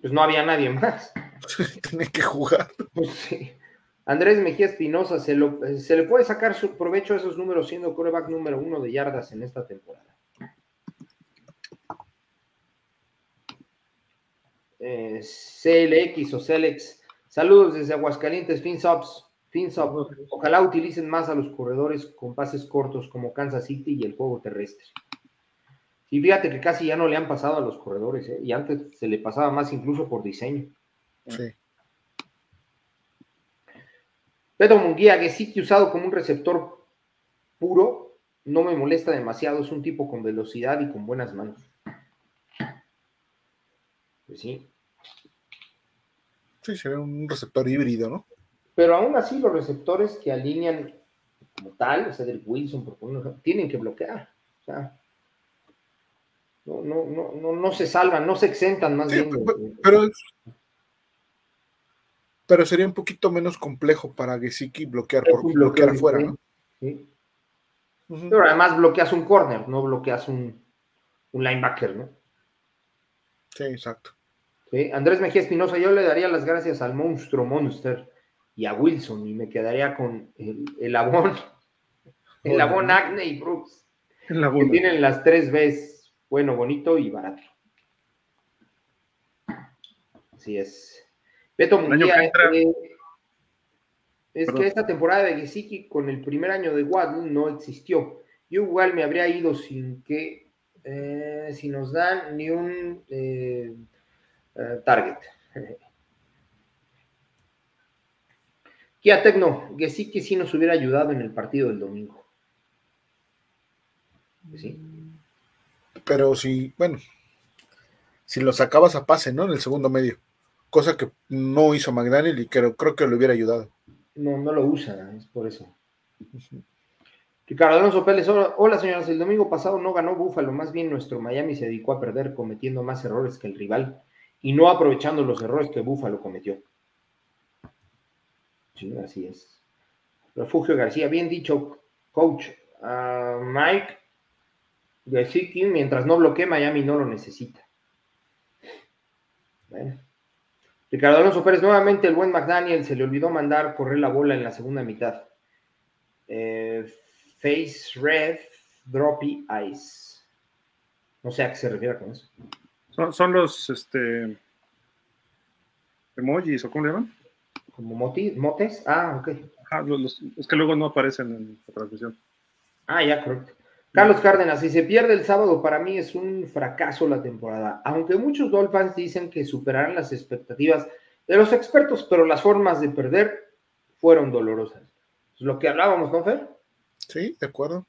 pues 0.00 0.12
no 0.12 0.22
había 0.22 0.44
nadie 0.44 0.70
más. 0.70 1.12
Tiene 1.88 2.06
que 2.08 2.22
jugar. 2.22 2.68
Pues 2.92 3.30
Andrés 4.04 4.38
Mejía 4.38 4.66
Espinosa, 4.66 5.20
se, 5.20 5.36
le 5.36 6.02
puede 6.04 6.24
sacar 6.24 6.54
su 6.54 6.76
provecho 6.76 7.14
a 7.14 7.18
esos 7.18 7.36
números 7.36 7.68
siendo 7.68 7.94
coreback 7.94 8.28
número 8.28 8.58
uno 8.58 8.80
de 8.80 8.90
yardas 8.90 9.32
en 9.32 9.42
esta 9.42 9.66
temporada. 9.66 10.16
Eh, 14.84 15.20
CLX 15.20 16.34
o 16.34 16.40
CLX. 16.40 17.00
Saludos 17.28 17.74
desde 17.74 17.94
Aguascalientes, 17.94 18.60
FinSops. 18.62 19.26
FinSops. 19.50 20.16
Ojalá 20.28 20.60
utilicen 20.60 21.08
más 21.08 21.28
a 21.28 21.36
los 21.36 21.54
corredores 21.54 22.06
con 22.06 22.34
pases 22.34 22.64
cortos 22.64 23.08
como 23.08 23.32
Kansas 23.32 23.66
City 23.66 23.96
y 24.00 24.04
el 24.04 24.16
juego 24.16 24.40
terrestre. 24.40 24.84
Y 26.10 26.20
fíjate 26.20 26.50
que 26.50 26.60
casi 26.60 26.86
ya 26.86 26.96
no 26.96 27.06
le 27.06 27.16
han 27.16 27.28
pasado 27.28 27.56
a 27.56 27.60
los 27.60 27.78
corredores, 27.78 28.28
¿eh? 28.28 28.40
y 28.42 28.52
antes 28.52 28.98
se 28.98 29.08
le 29.08 29.18
pasaba 29.18 29.50
más 29.50 29.72
incluso 29.72 30.08
por 30.08 30.22
diseño. 30.22 30.68
Sí. 31.26 31.54
Pedro 34.56 34.78
Munguía, 34.78 35.18
que 35.20 35.30
sí 35.30 35.52
que 35.52 35.60
usado 35.60 35.90
como 35.92 36.06
un 36.06 36.12
receptor 36.12 36.84
puro, 37.58 38.18
no 38.44 38.62
me 38.64 38.76
molesta 38.76 39.12
demasiado. 39.12 39.60
Es 39.60 39.70
un 39.70 39.82
tipo 39.82 40.10
con 40.10 40.22
velocidad 40.22 40.80
y 40.80 40.90
con 40.90 41.06
buenas 41.06 41.32
manos. 41.34 41.70
Pues 44.26 44.40
sí. 44.40 44.71
Sí, 46.62 46.76
sería 46.76 46.98
un 46.98 47.28
receptor 47.28 47.68
híbrido, 47.68 48.08
¿no? 48.08 48.26
Pero 48.74 48.96
aún 48.96 49.16
así, 49.16 49.38
los 49.38 49.52
receptores 49.52 50.18
que 50.22 50.32
alinean 50.32 50.94
como 51.56 51.70
tal, 51.72 52.08
o 52.08 52.12
sea, 52.12 52.24
del 52.24 52.42
Wilson, 52.44 52.84
por 52.84 52.94
ejemplo, 52.94 53.40
tienen 53.42 53.68
que 53.68 53.76
bloquear. 53.76 54.32
O 54.60 54.64
sea, 54.64 54.98
no, 56.64 56.82
no, 56.82 57.32
no, 57.34 57.52
no, 57.52 57.72
se 57.72 57.86
salvan, 57.86 58.26
no 58.26 58.36
se 58.36 58.46
exentan 58.46 58.96
más 58.96 59.12
bien. 59.12 59.28
Pero, 59.82 60.08
pero 62.46 62.64
sería 62.64 62.86
un 62.86 62.94
poquito 62.94 63.30
menos 63.32 63.58
complejo 63.58 64.14
para 64.14 64.38
Gesicki 64.38 64.86
bloquear 64.86 65.24
por 65.24 65.52
bloquear 65.52 65.90
afuera, 65.90 66.18
¿no? 66.20 66.38
Sí. 66.80 67.08
Pero 68.08 68.44
además 68.44 68.76
bloqueas 68.76 69.12
un 69.12 69.24
corner, 69.24 69.68
no 69.68 69.82
bloqueas 69.82 70.28
un, 70.28 70.62
un 71.32 71.44
linebacker, 71.44 71.96
¿no? 71.96 72.08
Sí, 73.50 73.64
exacto. 73.64 74.12
Sí. 74.72 74.90
Andrés 74.90 75.20
Mejía 75.20 75.42
Espinosa, 75.42 75.76
yo 75.76 75.92
le 75.92 76.02
daría 76.02 76.28
las 76.28 76.46
gracias 76.46 76.80
al 76.80 76.94
monstruo 76.94 77.44
Monster 77.44 78.10
y 78.56 78.64
a 78.64 78.72
Wilson 78.72 79.28
y 79.28 79.34
me 79.34 79.50
quedaría 79.50 79.94
con 79.94 80.32
el, 80.38 80.64
el 80.80 80.96
Abón, 80.96 81.34
el 82.42 82.58
Abón 82.58 82.90
Acne 82.90 83.22
y 83.26 83.38
Brooks, 83.38 83.86
que 84.26 84.68
tienen 84.70 85.02
las 85.02 85.22
tres 85.22 85.52
Bs, 85.52 86.14
bueno, 86.30 86.56
bonito 86.56 86.96
y 86.96 87.10
barato. 87.10 87.42
Así 90.32 90.56
es. 90.56 91.06
Beto 91.58 91.78
Munguía, 91.78 92.24
eh, 92.24 92.72
es 94.32 94.50
que 94.50 94.66
esta 94.66 94.86
temporada 94.86 95.24
de 95.24 95.36
Gesicki 95.36 95.86
con 95.86 96.08
el 96.08 96.22
primer 96.22 96.50
año 96.50 96.74
de 96.74 96.82
Waddle 96.82 97.30
no 97.30 97.50
existió. 97.50 98.22
Yo 98.48 98.62
igual 98.62 98.94
me 98.94 99.02
habría 99.02 99.28
ido 99.28 99.54
sin 99.54 100.02
que, 100.02 100.50
eh, 100.82 101.50
si 101.52 101.68
nos 101.68 101.92
dan 101.92 102.38
ni 102.38 102.48
un 102.48 103.04
eh, 103.10 103.74
target. 104.84 105.18
Kia 109.00 109.22
Tecno, 109.22 109.74
que 109.76 109.90
sí 109.90 110.10
que 110.10 110.20
sí 110.20 110.36
nos 110.36 110.54
hubiera 110.54 110.74
ayudado 110.74 111.10
en 111.10 111.20
el 111.20 111.32
partido 111.32 111.68
del 111.68 111.80
domingo. 111.80 112.24
Sí. 114.56 114.80
Pero 116.04 116.34
si, 116.34 116.72
bueno, 116.78 116.98
si 118.24 118.40
lo 118.40 118.52
sacabas 118.52 118.94
a 118.94 119.04
pase, 119.04 119.32
¿no? 119.32 119.44
En 119.44 119.50
el 119.50 119.60
segundo 119.60 119.90
medio. 119.90 120.18
Cosa 120.70 120.96
que 120.96 121.10
no 121.28 121.74
hizo 121.74 121.92
McDaniel 121.92 122.38
y 122.38 122.46
creo, 122.46 122.76
creo 122.76 122.94
que 122.94 123.06
lo 123.06 123.16
hubiera 123.16 123.34
ayudado. 123.34 123.70
No, 124.14 124.38
no 124.38 124.52
lo 124.52 124.64
usa, 124.64 125.12
es 125.16 125.26
por 125.26 125.46
eso. 125.46 125.76
Ricardo 127.46 127.78
Alonso 127.78 128.04
Pérez, 128.04 128.28
hola 128.28 128.78
señoras, 128.78 129.08
el 129.08 129.18
domingo 129.18 129.50
pasado 129.50 129.78
no 129.78 129.92
ganó 129.92 130.14
Búfalo, 130.14 130.52
más 130.52 130.72
bien 130.72 130.88
nuestro 130.88 131.20
Miami 131.20 131.56
se 131.56 131.66
dedicó 131.66 131.92
a 131.92 132.00
perder 132.00 132.34
cometiendo 132.34 132.82
más 132.82 133.04
errores 133.04 133.36
que 133.36 133.48
el 133.48 133.56
rival 133.56 134.02
y 134.42 134.52
no 134.52 134.68
aprovechando 134.68 135.22
los 135.22 135.40
errores 135.42 135.70
que 135.70 135.80
Búfalo 135.80 136.20
cometió 136.20 136.58
así 139.02 139.26
es. 139.26 139.60
Refugio 140.34 140.76
García, 140.76 141.08
bien 141.08 141.28
dicho, 141.28 141.82
coach. 142.10 142.48
Uh, 142.80 143.40
Mike 143.40 143.98
Gesicki, 145.08 145.64
mientras 145.66 146.04
no 146.06 146.16
bloquee, 146.16 146.46
Miami 146.46 146.82
no 146.82 146.98
lo 146.98 147.06
necesita. 147.06 147.60
Bueno. 149.68 150.00
Ricardo 150.90 151.18
Alonso 151.18 151.42
Pérez, 151.42 151.62
nuevamente 151.62 152.06
el 152.06 152.14
buen 152.14 152.30
McDaniel 152.30 152.84
se 152.84 152.94
le 152.94 153.04
olvidó 153.04 153.30
mandar 153.30 153.74
correr 153.74 153.98
la 153.98 154.08
bola 154.08 154.34
en 154.34 154.44
la 154.44 154.50
segunda 154.50 154.82
mitad. 154.82 155.22
Eh, 156.28 156.84
face 157.38 157.98
Red, 157.98 158.38
Droppy 158.84 159.46
Ice. 159.70 160.20
No 161.22 161.30
sé 161.30 161.44
a 161.44 161.50
qué 161.50 161.56
se 161.56 161.68
refiere 161.70 161.98
con 161.98 162.12
eso. 162.12 162.28
Son, 162.92 163.12
son 163.12 163.32
los 163.32 163.68
este, 163.70 164.38
emojis, 166.16 166.64
¿o 166.64 166.70
cómo 166.70 166.86
le 166.86 166.92
llaman? 166.92 167.12
como 167.72 167.94
motes. 167.96 168.82
Ah, 168.86 169.18
ok. 169.20 169.28
es 170.36 170.46
que 170.46 170.56
luego 170.56 170.76
no 170.76 170.86
aparecen 170.86 171.34
en 171.34 171.58
la 171.66 171.74
transmisión. 171.74 172.16
Ah, 172.86 173.02
ya, 173.02 173.24
correcto. 173.24 173.52
Carlos 173.92 174.20
Cárdenas, 174.20 174.60
si 174.60 174.70
se 174.70 174.84
pierde 174.84 175.12
el 175.12 175.24
sábado, 175.24 175.60
para 175.60 175.78
mí 175.78 175.98
es 175.98 176.14
un 176.14 176.46
fracaso 176.46 177.06
la 177.08 177.22
temporada. 177.22 177.82
Aunque 177.84 178.16
muchos 178.16 178.50
Dolphins 178.50 178.94
dicen 178.94 179.28
que 179.28 179.44
superarán 179.44 179.94
las 179.94 180.12
expectativas 180.12 180.86
de 181.26 181.36
los 181.36 181.52
expertos, 181.52 182.06
pero 182.08 182.24
las 182.24 182.40
formas 182.40 182.80
de 182.80 182.88
perder 182.88 183.50
fueron 183.98 184.32
dolorosas. 184.32 184.82
Es 185.34 185.42
lo 185.42 185.58
que 185.58 185.68
hablábamos, 185.68 186.10
¿no, 186.10 186.24
Fer? 186.24 186.48
Sí, 186.98 187.36
de 187.38 187.46
acuerdo. 187.46 187.86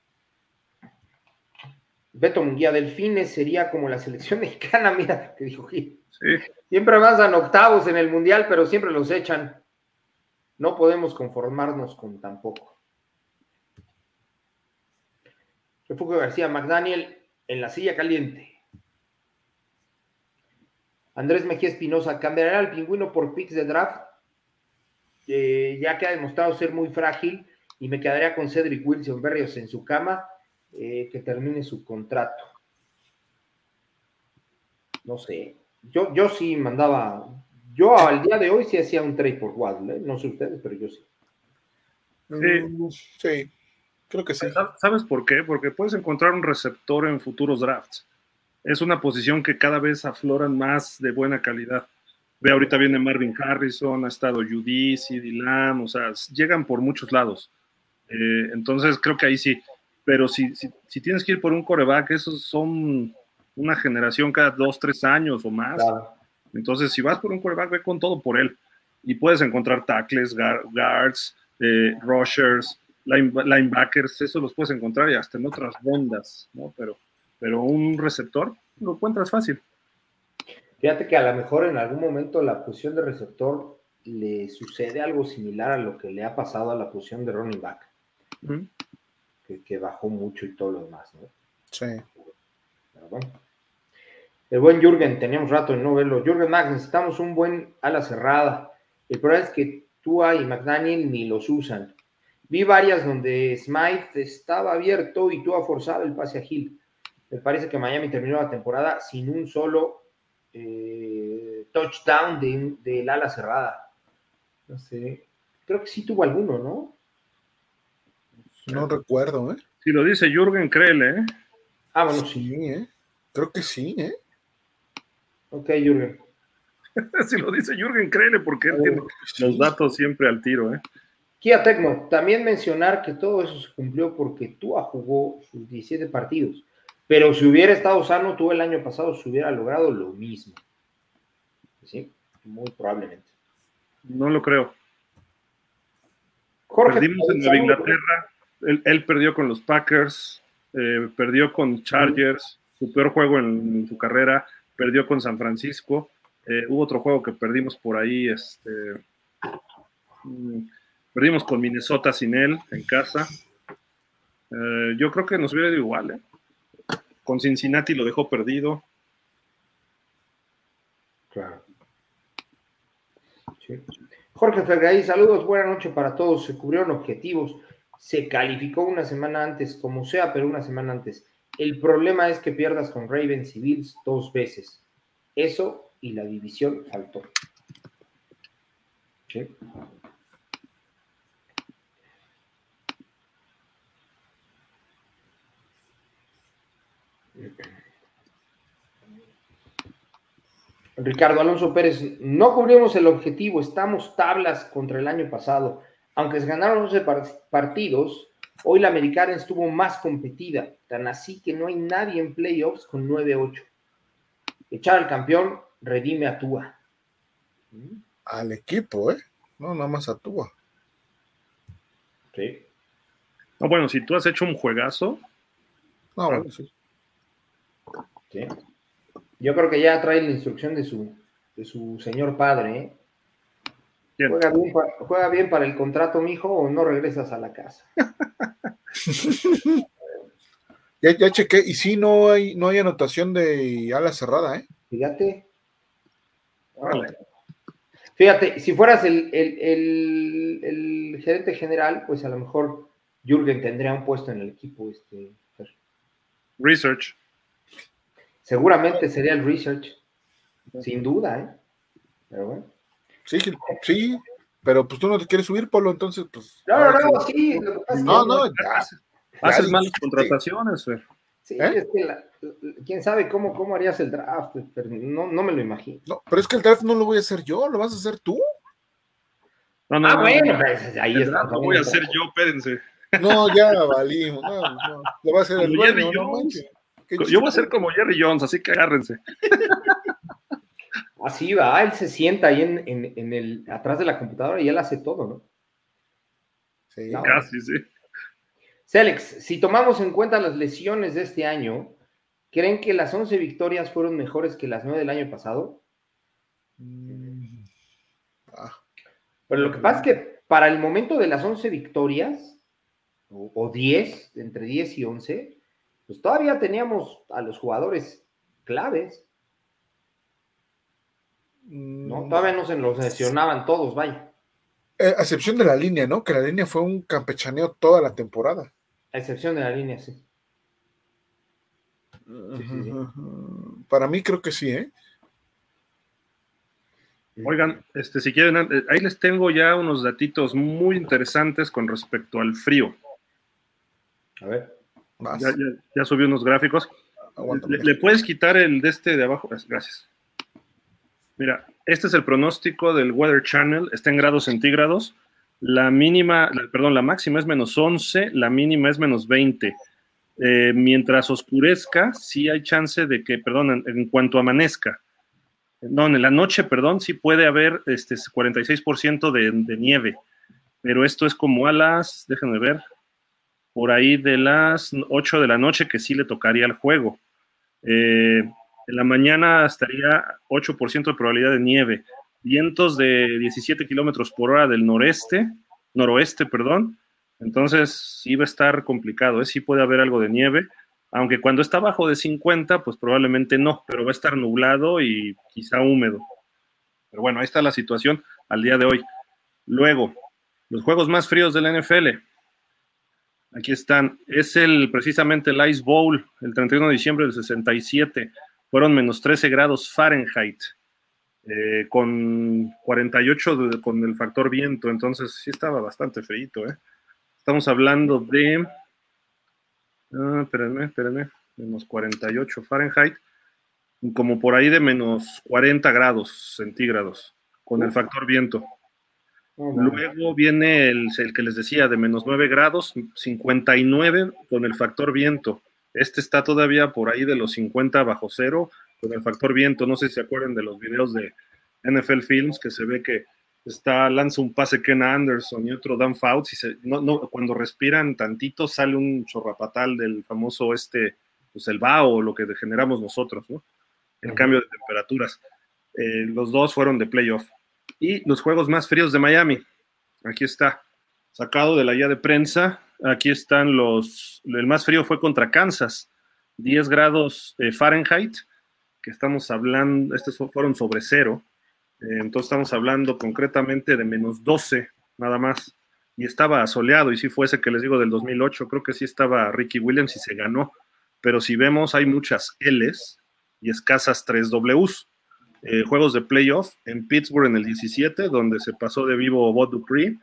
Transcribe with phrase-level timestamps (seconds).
[2.14, 6.00] Beto Munguía, Delfines sería como la selección mexicana, mira, que dijo Gil.
[6.10, 6.38] Sí.
[6.70, 9.62] Siempre avanzan octavos en el mundial, pero siempre los echan.
[10.60, 12.80] No podemos conformarnos con tan poco.
[15.90, 17.18] Refugio García, McDaniel
[17.48, 18.54] en la silla caliente.
[21.16, 24.02] Andrés Mejía Espinosa, cambiará al pingüino por picks de draft,
[25.28, 27.46] ya que ha demostrado ser muy frágil,
[27.80, 30.28] y me quedaría con Cedric Wilson Berrios en su cama,
[30.78, 32.44] eh, que termine su contrato.
[35.04, 37.44] No sé, yo, yo sí mandaba
[37.74, 40.00] yo al día de hoy sí hacía un trade por Waddle, ¿eh?
[40.00, 41.04] no sé ustedes, pero yo sí.
[42.30, 43.52] Mm, sí,
[44.08, 44.48] creo que sí.
[44.78, 45.44] ¿Sabes por qué?
[45.44, 48.06] Porque puedes encontrar un receptor en futuros drafts.
[48.64, 51.88] Es una posición que cada vez afloran más de buena calidad.
[52.40, 57.52] Ve, ahorita viene Marvin Harrison, ha estado Judici, Dylan, o sea, llegan por muchos lados.
[58.08, 59.60] Eh, entonces creo que ahí sí.
[60.06, 63.16] Pero si, si, si, tienes que ir por un coreback, esos son
[63.56, 65.82] una generación cada dos, tres años o más.
[66.54, 68.58] Entonces, si vas por un quarterback, ve con todo por él.
[69.04, 75.46] Y puedes encontrar tackles, guards, eh, rushers, linebackers, eso los puedes encontrar y hasta en
[75.46, 76.74] otras rondas, ¿no?
[76.78, 76.98] Pero,
[77.40, 79.62] pero un receptor lo encuentras fácil.
[80.80, 85.26] Fíjate que a lo mejor en algún momento la posición de receptor le sucede algo
[85.26, 87.88] similar a lo que le ha pasado a la posición de running back,
[89.46, 91.30] que, que, bajó mucho y todo lo demás, ¿no?
[91.72, 91.86] Sí.
[92.94, 93.32] Pero bueno.
[94.50, 96.24] El buen Jürgen, teníamos rato de no verlo.
[96.24, 98.72] Jürgen Max, necesitamos un buen ala cerrada.
[99.10, 101.96] El problema es que Tua y McDaniel ni los usan.
[102.50, 106.80] Vi varias donde Smythe estaba abierto y Tua forzado el pase a Hill.
[107.32, 110.04] Me parece que Miami terminó la temporada sin un solo
[110.54, 113.92] eh, touchdown del de, ala cerrada.
[114.68, 115.28] No sé.
[115.66, 116.96] Creo que sí tuvo alguno, ¿no?
[118.68, 119.56] No recuerdo, ¿eh?
[119.84, 121.26] Si lo dice Jürgen, créele, ¿eh?
[121.94, 122.54] Ah, bueno, sí.
[122.54, 122.88] ¿eh?
[123.34, 124.16] Creo que sí, ¿eh?
[125.50, 126.20] Ok, Jürgen.
[127.28, 129.02] si lo dice Jürgen, créele, porque él tiene
[129.40, 130.74] los datos siempre al tiro.
[130.74, 130.80] ¿eh?
[131.40, 136.64] Kia Tecno, también mencionar que todo eso se cumplió porque Tua jugó sus 17 partidos.
[137.06, 140.54] Pero si hubiera estado sano, tú el año pasado se hubiera logrado lo mismo.
[141.84, 142.14] Sí,
[142.46, 143.30] muy probablemente.
[144.04, 144.74] No lo creo.
[146.68, 148.32] Jorge, Perdimos en Nueva Inglaterra,
[148.66, 150.42] él, perdió con los Packers,
[150.74, 154.46] eh, perdió con Chargers, su peor juego en, su carrera,
[154.76, 156.10] perdió con San Francisco.
[156.46, 158.70] Eh, hubo otro juego que perdimos por ahí, este,
[160.24, 160.60] mm,
[161.14, 163.28] perdimos con Minnesota sin él en casa.
[164.52, 166.22] Eh, yo creo que nos hubiera ido igual.
[167.24, 168.84] Con Cincinnati lo dejó perdido.
[171.30, 171.64] Claro.
[174.34, 176.46] Jorge Fergay, saludos, buena noche para todos.
[176.46, 177.56] Se cubrieron objetivos
[178.04, 181.26] se calificó una semana antes, como sea, pero una semana antes.
[181.58, 184.84] El problema es que pierdas con Ravens y Bills dos veces.
[185.38, 187.22] Eso y la división faltó.
[200.98, 205.84] Ricardo Alonso Pérez, no cubrimos el objetivo, estamos tablas contra el año pasado
[206.16, 207.06] aunque se ganaron 11
[207.50, 208.30] partidos,
[208.64, 213.08] hoy la americana estuvo más competida, tan así que no hay nadie en playoffs con
[213.08, 213.64] 9-8.
[214.70, 216.80] Echar al campeón redime a Tua.
[218.26, 219.18] Al equipo, ¿eh?
[219.60, 220.52] No, nada más a Tua.
[222.36, 222.66] Sí.
[223.60, 225.20] No, bueno, si tú has hecho un juegazo.
[226.16, 226.72] No, bueno, sí.
[228.32, 228.48] Sí.
[229.40, 231.16] Yo creo que ya trae la instrucción de su,
[231.56, 232.94] de su señor padre, ¿eh?
[234.30, 237.86] Juega bien, para, el contrato, mijo, o no regresas a la casa.
[241.02, 244.68] ya, ya chequé, y sí, no hay, no hay anotación de ala cerrada, ¿eh?
[244.90, 245.48] Fíjate.
[248.16, 252.90] Fíjate, si fueras el, el, gerente general, pues a lo mejor
[253.24, 254.90] Jürgen tendría un puesto en el equipo.
[254.90, 255.34] Este,
[256.60, 257.16] research.
[258.42, 259.88] Seguramente sería el research,
[260.82, 261.50] sin duda, ¿eh?
[262.30, 262.73] Pero bueno.
[263.26, 263.40] Sí,
[263.82, 264.20] sí,
[264.64, 266.64] pero pues tú no te quieres subir, Polo, entonces pues.
[266.68, 267.60] No, no, no, sí.
[268.04, 268.44] No, no,
[269.42, 271.06] Haces malas contrataciones, Fer.
[271.42, 271.74] Sí, ¿Eh?
[271.76, 276.02] es que quién sabe cómo, cómo harías el draft, pero no, no me lo imagino.
[276.08, 277.98] No, pero es que el draft no lo voy a hacer yo, lo vas a
[277.98, 278.40] hacer tú.
[279.90, 281.44] No, no, ah, bueno, pues, ahí está.
[281.44, 282.80] Lo voy a hacer yo, espérense.
[283.22, 284.42] No, ya valimos.
[284.42, 286.10] No, no, lo va a hacer el dueño,
[287.28, 289.18] Yo voy a ser como Jerry Jones, así que agárrense.
[291.24, 294.98] Así va, él se sienta ahí en, el, atrás de la computadora y él hace
[294.98, 295.44] todo, ¿no?
[296.90, 297.74] Sí, casi, sí.
[298.86, 301.96] Celex, si tomamos en cuenta las lesiones de este año,
[302.52, 305.82] ¿creen que las 11 victorias fueron mejores que las 9 del año pasado?
[306.76, 307.64] Mm.
[308.48, 308.74] Ah.
[309.48, 312.60] Pero lo que pasa es que para el momento de las 11 victorias,
[313.30, 315.58] o, o 10, entre 10 y 11,
[316.06, 318.28] pues todavía teníamos a los jugadores
[318.66, 319.26] claves.
[321.66, 322.30] No, mm.
[322.30, 324.32] todavía no se los lesionaban todos, vaya.
[325.00, 326.24] Eh, a excepción de la línea, ¿no?
[326.24, 328.72] Que la línea fue un campechaneo toda la temporada.
[329.12, 330.24] A excepción de la línea, sí.
[333.90, 334.92] Para mí creo que sí, ¿eh?
[337.44, 342.40] Oigan, este, si quieren, eh, ahí les tengo ya unos datitos muy interesantes con respecto
[342.40, 342.96] al frío.
[344.42, 344.80] A ver.
[345.96, 346.90] Ya, subí unos gráficos.
[347.68, 349.50] Le, le, puedes quitar el de este de abajo?
[349.68, 350.08] Gracias.
[351.38, 355.16] Mira, este es el pronóstico del Weather Channel, está en grados centígrados.
[355.60, 359.76] La mínima, perdón, la máxima es menos 11, la mínima es menos 20.
[360.38, 365.00] Eh, mientras oscurezca, sí hay chance de que, perdón, en, cuanto amanezca,
[365.82, 370.16] no, en la noche, perdón, sí puede haber este 46% de, de nieve,
[370.82, 372.82] pero esto es como a las, déjenme ver,
[373.74, 377.20] por ahí de las 8 de la noche que sí le tocaría el juego.
[377.82, 378.44] Eh,
[378.88, 382.04] en la mañana estaría 8% de probabilidad de nieve.
[382.42, 385.50] Vientos de 17 kilómetros por hora del noreste,
[385.94, 386.98] noroeste, perdón.
[387.40, 389.46] Entonces sí va a estar complicado, ¿eh?
[389.46, 390.68] sí puede haber algo de nieve,
[391.12, 395.36] aunque cuando está bajo de 50, pues probablemente no, pero va a estar nublado y
[395.54, 396.20] quizá húmedo.
[397.12, 399.02] Pero bueno, ahí está la situación al día de hoy.
[399.66, 400.14] Luego,
[400.70, 402.10] los juegos más fríos de la NFL.
[403.56, 404.20] Aquí están.
[404.26, 408.32] Es el precisamente el Ice Bowl, el 31 de diciembre del 67
[408.74, 410.60] fueron menos 13 grados Fahrenheit,
[411.44, 416.76] eh, con 48 con el factor viento, entonces sí estaba bastante feito, ¿eh?
[417.38, 418.66] Estamos hablando de,
[420.14, 423.14] ah, espérenme, espérenme, menos 48 Fahrenheit,
[424.16, 428.66] como por ahí de menos 40 grados centígrados, con el factor viento.
[429.56, 435.14] Luego viene el, el, que les decía de menos 9 grados, 59 con el factor
[435.14, 435.62] viento.
[435.94, 439.86] Este está todavía por ahí de los 50 bajo cero con el factor viento.
[439.86, 441.34] No sé si se acuerdan de los videos de
[441.84, 443.26] NFL Films que se ve que
[443.66, 448.16] está, lanza un pase Ken Anderson y otro Dan Fouts, y se, no, cuando respiran
[448.16, 451.16] tantito sale un chorrapatal del famoso este,
[451.52, 453.64] pues el BAO, lo que generamos nosotros, ¿no?
[454.22, 455.40] El cambio de temperaturas.
[455.96, 457.50] Eh, los dos fueron de playoff.
[458.00, 459.60] Y los juegos más fríos de Miami.
[460.24, 460.82] Aquí está,
[461.34, 462.80] sacado de la guía de prensa.
[463.04, 464.42] Aquí están los.
[464.46, 466.10] El más frío fue contra Kansas,
[466.58, 468.36] 10 grados eh, Fahrenheit,
[469.02, 471.44] que estamos hablando, estos fueron sobre cero.
[472.00, 475.76] Eh, entonces estamos hablando concretamente de menos 12, nada más.
[476.16, 479.52] Y estaba soleado, y si fuese que les digo del 2008, creo que sí estaba
[479.52, 480.72] Ricky Williams y se ganó.
[481.22, 483.18] Pero si vemos, hay muchas L's
[483.62, 485.10] y escasas 3 Ws.
[485.64, 489.72] Eh, juegos de playoff en Pittsburgh en el 17, donde se pasó de vivo Bob
[489.72, 490.18] Dupree.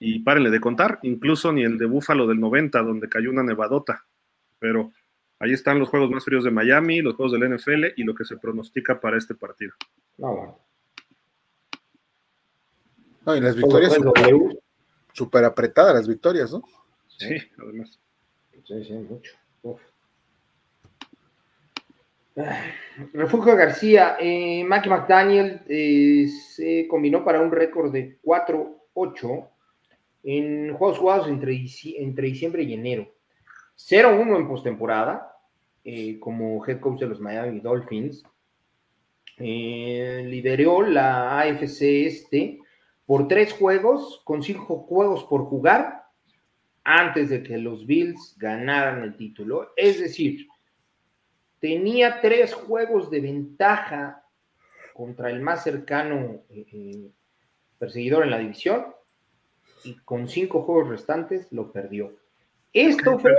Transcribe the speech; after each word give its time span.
Y 0.00 0.20
párenle 0.20 0.50
de 0.50 0.60
contar, 0.60 0.98
incluso 1.02 1.52
ni 1.52 1.62
el 1.62 1.78
de 1.78 1.86
Buffalo 1.86 2.26
del 2.26 2.40
90, 2.40 2.82
donde 2.82 3.08
cayó 3.08 3.30
una 3.30 3.42
nevadota. 3.42 4.06
Pero 4.58 4.92
ahí 5.38 5.52
están 5.52 5.78
los 5.78 5.88
juegos 5.88 6.10
más 6.10 6.24
fríos 6.24 6.42
de 6.42 6.50
Miami, 6.50 7.02
los 7.02 7.14
juegos 7.14 7.38
del 7.38 7.54
NFL 7.54 7.92
y 7.96 8.02
lo 8.04 8.14
que 8.14 8.24
se 8.24 8.38
pronostica 8.38 8.98
para 8.98 9.18
este 9.18 9.34
partido. 9.34 9.74
Ah, 10.22 10.30
bueno. 10.30 10.58
No, 13.26 13.36
y 13.36 13.40
las 13.40 13.54
victorias 13.54 13.96
súper 15.12 15.44
apretadas, 15.44 15.94
las 15.94 16.08
victorias, 16.08 16.50
¿no? 16.50 16.62
Sí, 17.06 17.36
además. 17.58 18.00
Sí, 18.64 18.84
sí, 18.84 18.92
mucho. 18.94 19.32
Refugio 23.12 23.56
García, 23.56 24.16
eh, 24.18 24.64
Mackie 24.64 24.88
McDaniel 24.88 25.60
eh, 25.68 26.28
se 26.28 26.86
combinó 26.88 27.24
para 27.24 27.40
un 27.40 27.50
récord 27.50 27.92
de 27.92 28.18
4-8 28.22 29.48
en 30.22 30.74
juegos 30.74 30.98
jugados 30.98 31.28
entre, 31.28 31.52
diciembre 31.52 32.62
y 32.62 32.74
enero. 32.74 33.12
0-1 33.76 34.36
en 34.36 34.48
postemporada 34.48 35.32
eh, 35.84 36.18
como 36.20 36.64
head 36.66 36.80
coach 36.80 37.00
de 37.00 37.06
los 37.06 37.20
Miami 37.20 37.60
Dolphins. 37.60 38.22
Eh, 39.38 40.22
lideró 40.26 40.82
la 40.82 41.40
AFC 41.40 41.82
este 42.06 42.58
por 43.06 43.26
tres 43.26 43.52
juegos, 43.52 44.20
con 44.24 44.42
cinco 44.42 44.80
juegos 44.80 45.24
por 45.24 45.46
jugar, 45.46 46.04
antes 46.84 47.30
de 47.30 47.42
que 47.42 47.58
los 47.58 47.86
Bills 47.86 48.36
ganaran 48.38 49.02
el 49.02 49.16
título. 49.16 49.72
Es 49.76 49.98
decir, 49.98 50.46
tenía 51.58 52.20
tres 52.20 52.54
juegos 52.54 53.10
de 53.10 53.20
ventaja 53.20 54.24
contra 54.94 55.30
el 55.30 55.40
más 55.40 55.64
cercano 55.64 56.42
eh, 56.50 56.66
eh, 56.72 57.10
perseguidor 57.78 58.24
en 58.24 58.30
la 58.30 58.38
división 58.38 58.86
y 59.84 59.94
con 60.04 60.28
cinco 60.28 60.62
juegos 60.62 60.88
restantes 60.88 61.48
lo 61.50 61.72
perdió. 61.72 62.16
Esto, 62.72 63.18
fue, 63.18 63.32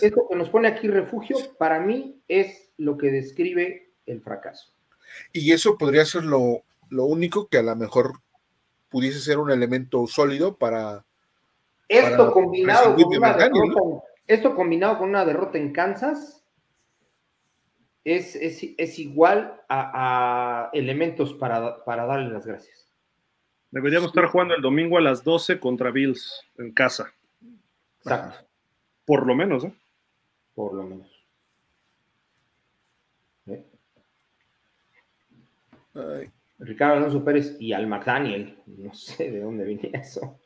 esto 0.00 0.28
que 0.28 0.36
nos 0.36 0.50
pone 0.50 0.68
aquí 0.68 0.86
refugio, 0.86 1.36
para 1.58 1.80
mí 1.80 2.22
es 2.28 2.70
lo 2.76 2.96
que 2.96 3.10
describe 3.10 3.90
el 4.06 4.20
fracaso. 4.20 4.72
Y 5.32 5.52
eso 5.52 5.76
podría 5.76 6.04
ser 6.04 6.24
lo, 6.24 6.62
único 6.90 7.48
que 7.48 7.58
a 7.58 7.62
lo 7.62 7.74
mejor 7.74 8.20
pudiese 8.88 9.18
ser 9.18 9.38
un 9.38 9.50
elemento 9.50 10.06
sólido 10.06 10.56
para... 10.56 11.04
Esto, 11.88 12.32
combinado, 12.32 12.94
con 12.94 13.16
una 13.16 13.32
derrota, 13.34 13.80
esto 14.26 14.54
combinado 14.54 14.98
con 14.98 15.08
una 15.08 15.24
derrota 15.24 15.56
en 15.56 15.72
Kansas, 15.72 16.44
es, 18.04 18.98
igual 18.98 19.60
a, 19.68 20.70
elementos 20.72 21.34
para, 21.34 21.84
para, 21.84 22.06
darle 22.06 22.30
las 22.30 22.46
gracias. 22.46 22.87
Deberíamos 23.70 24.08
estar 24.08 24.26
jugando 24.26 24.54
el 24.54 24.62
domingo 24.62 24.98
a 24.98 25.00
las 25.00 25.22
12 25.22 25.60
contra 25.60 25.90
Bills 25.90 26.42
en 26.56 26.72
casa. 26.72 27.12
Exacto. 27.98 28.46
Por 29.04 29.26
lo 29.26 29.34
menos, 29.34 29.64
¿eh? 29.64 29.74
Por 30.54 30.74
lo 30.74 30.82
menos. 30.84 31.18
Ricardo 36.58 36.96
Alonso 36.96 37.24
Pérez 37.24 37.56
y 37.60 37.72
al 37.72 37.86
McDaniel. 37.86 38.58
No 38.66 38.94
sé 38.94 39.30
de 39.30 39.40
dónde 39.40 39.64
viene 39.64 39.90
eso. 39.92 40.38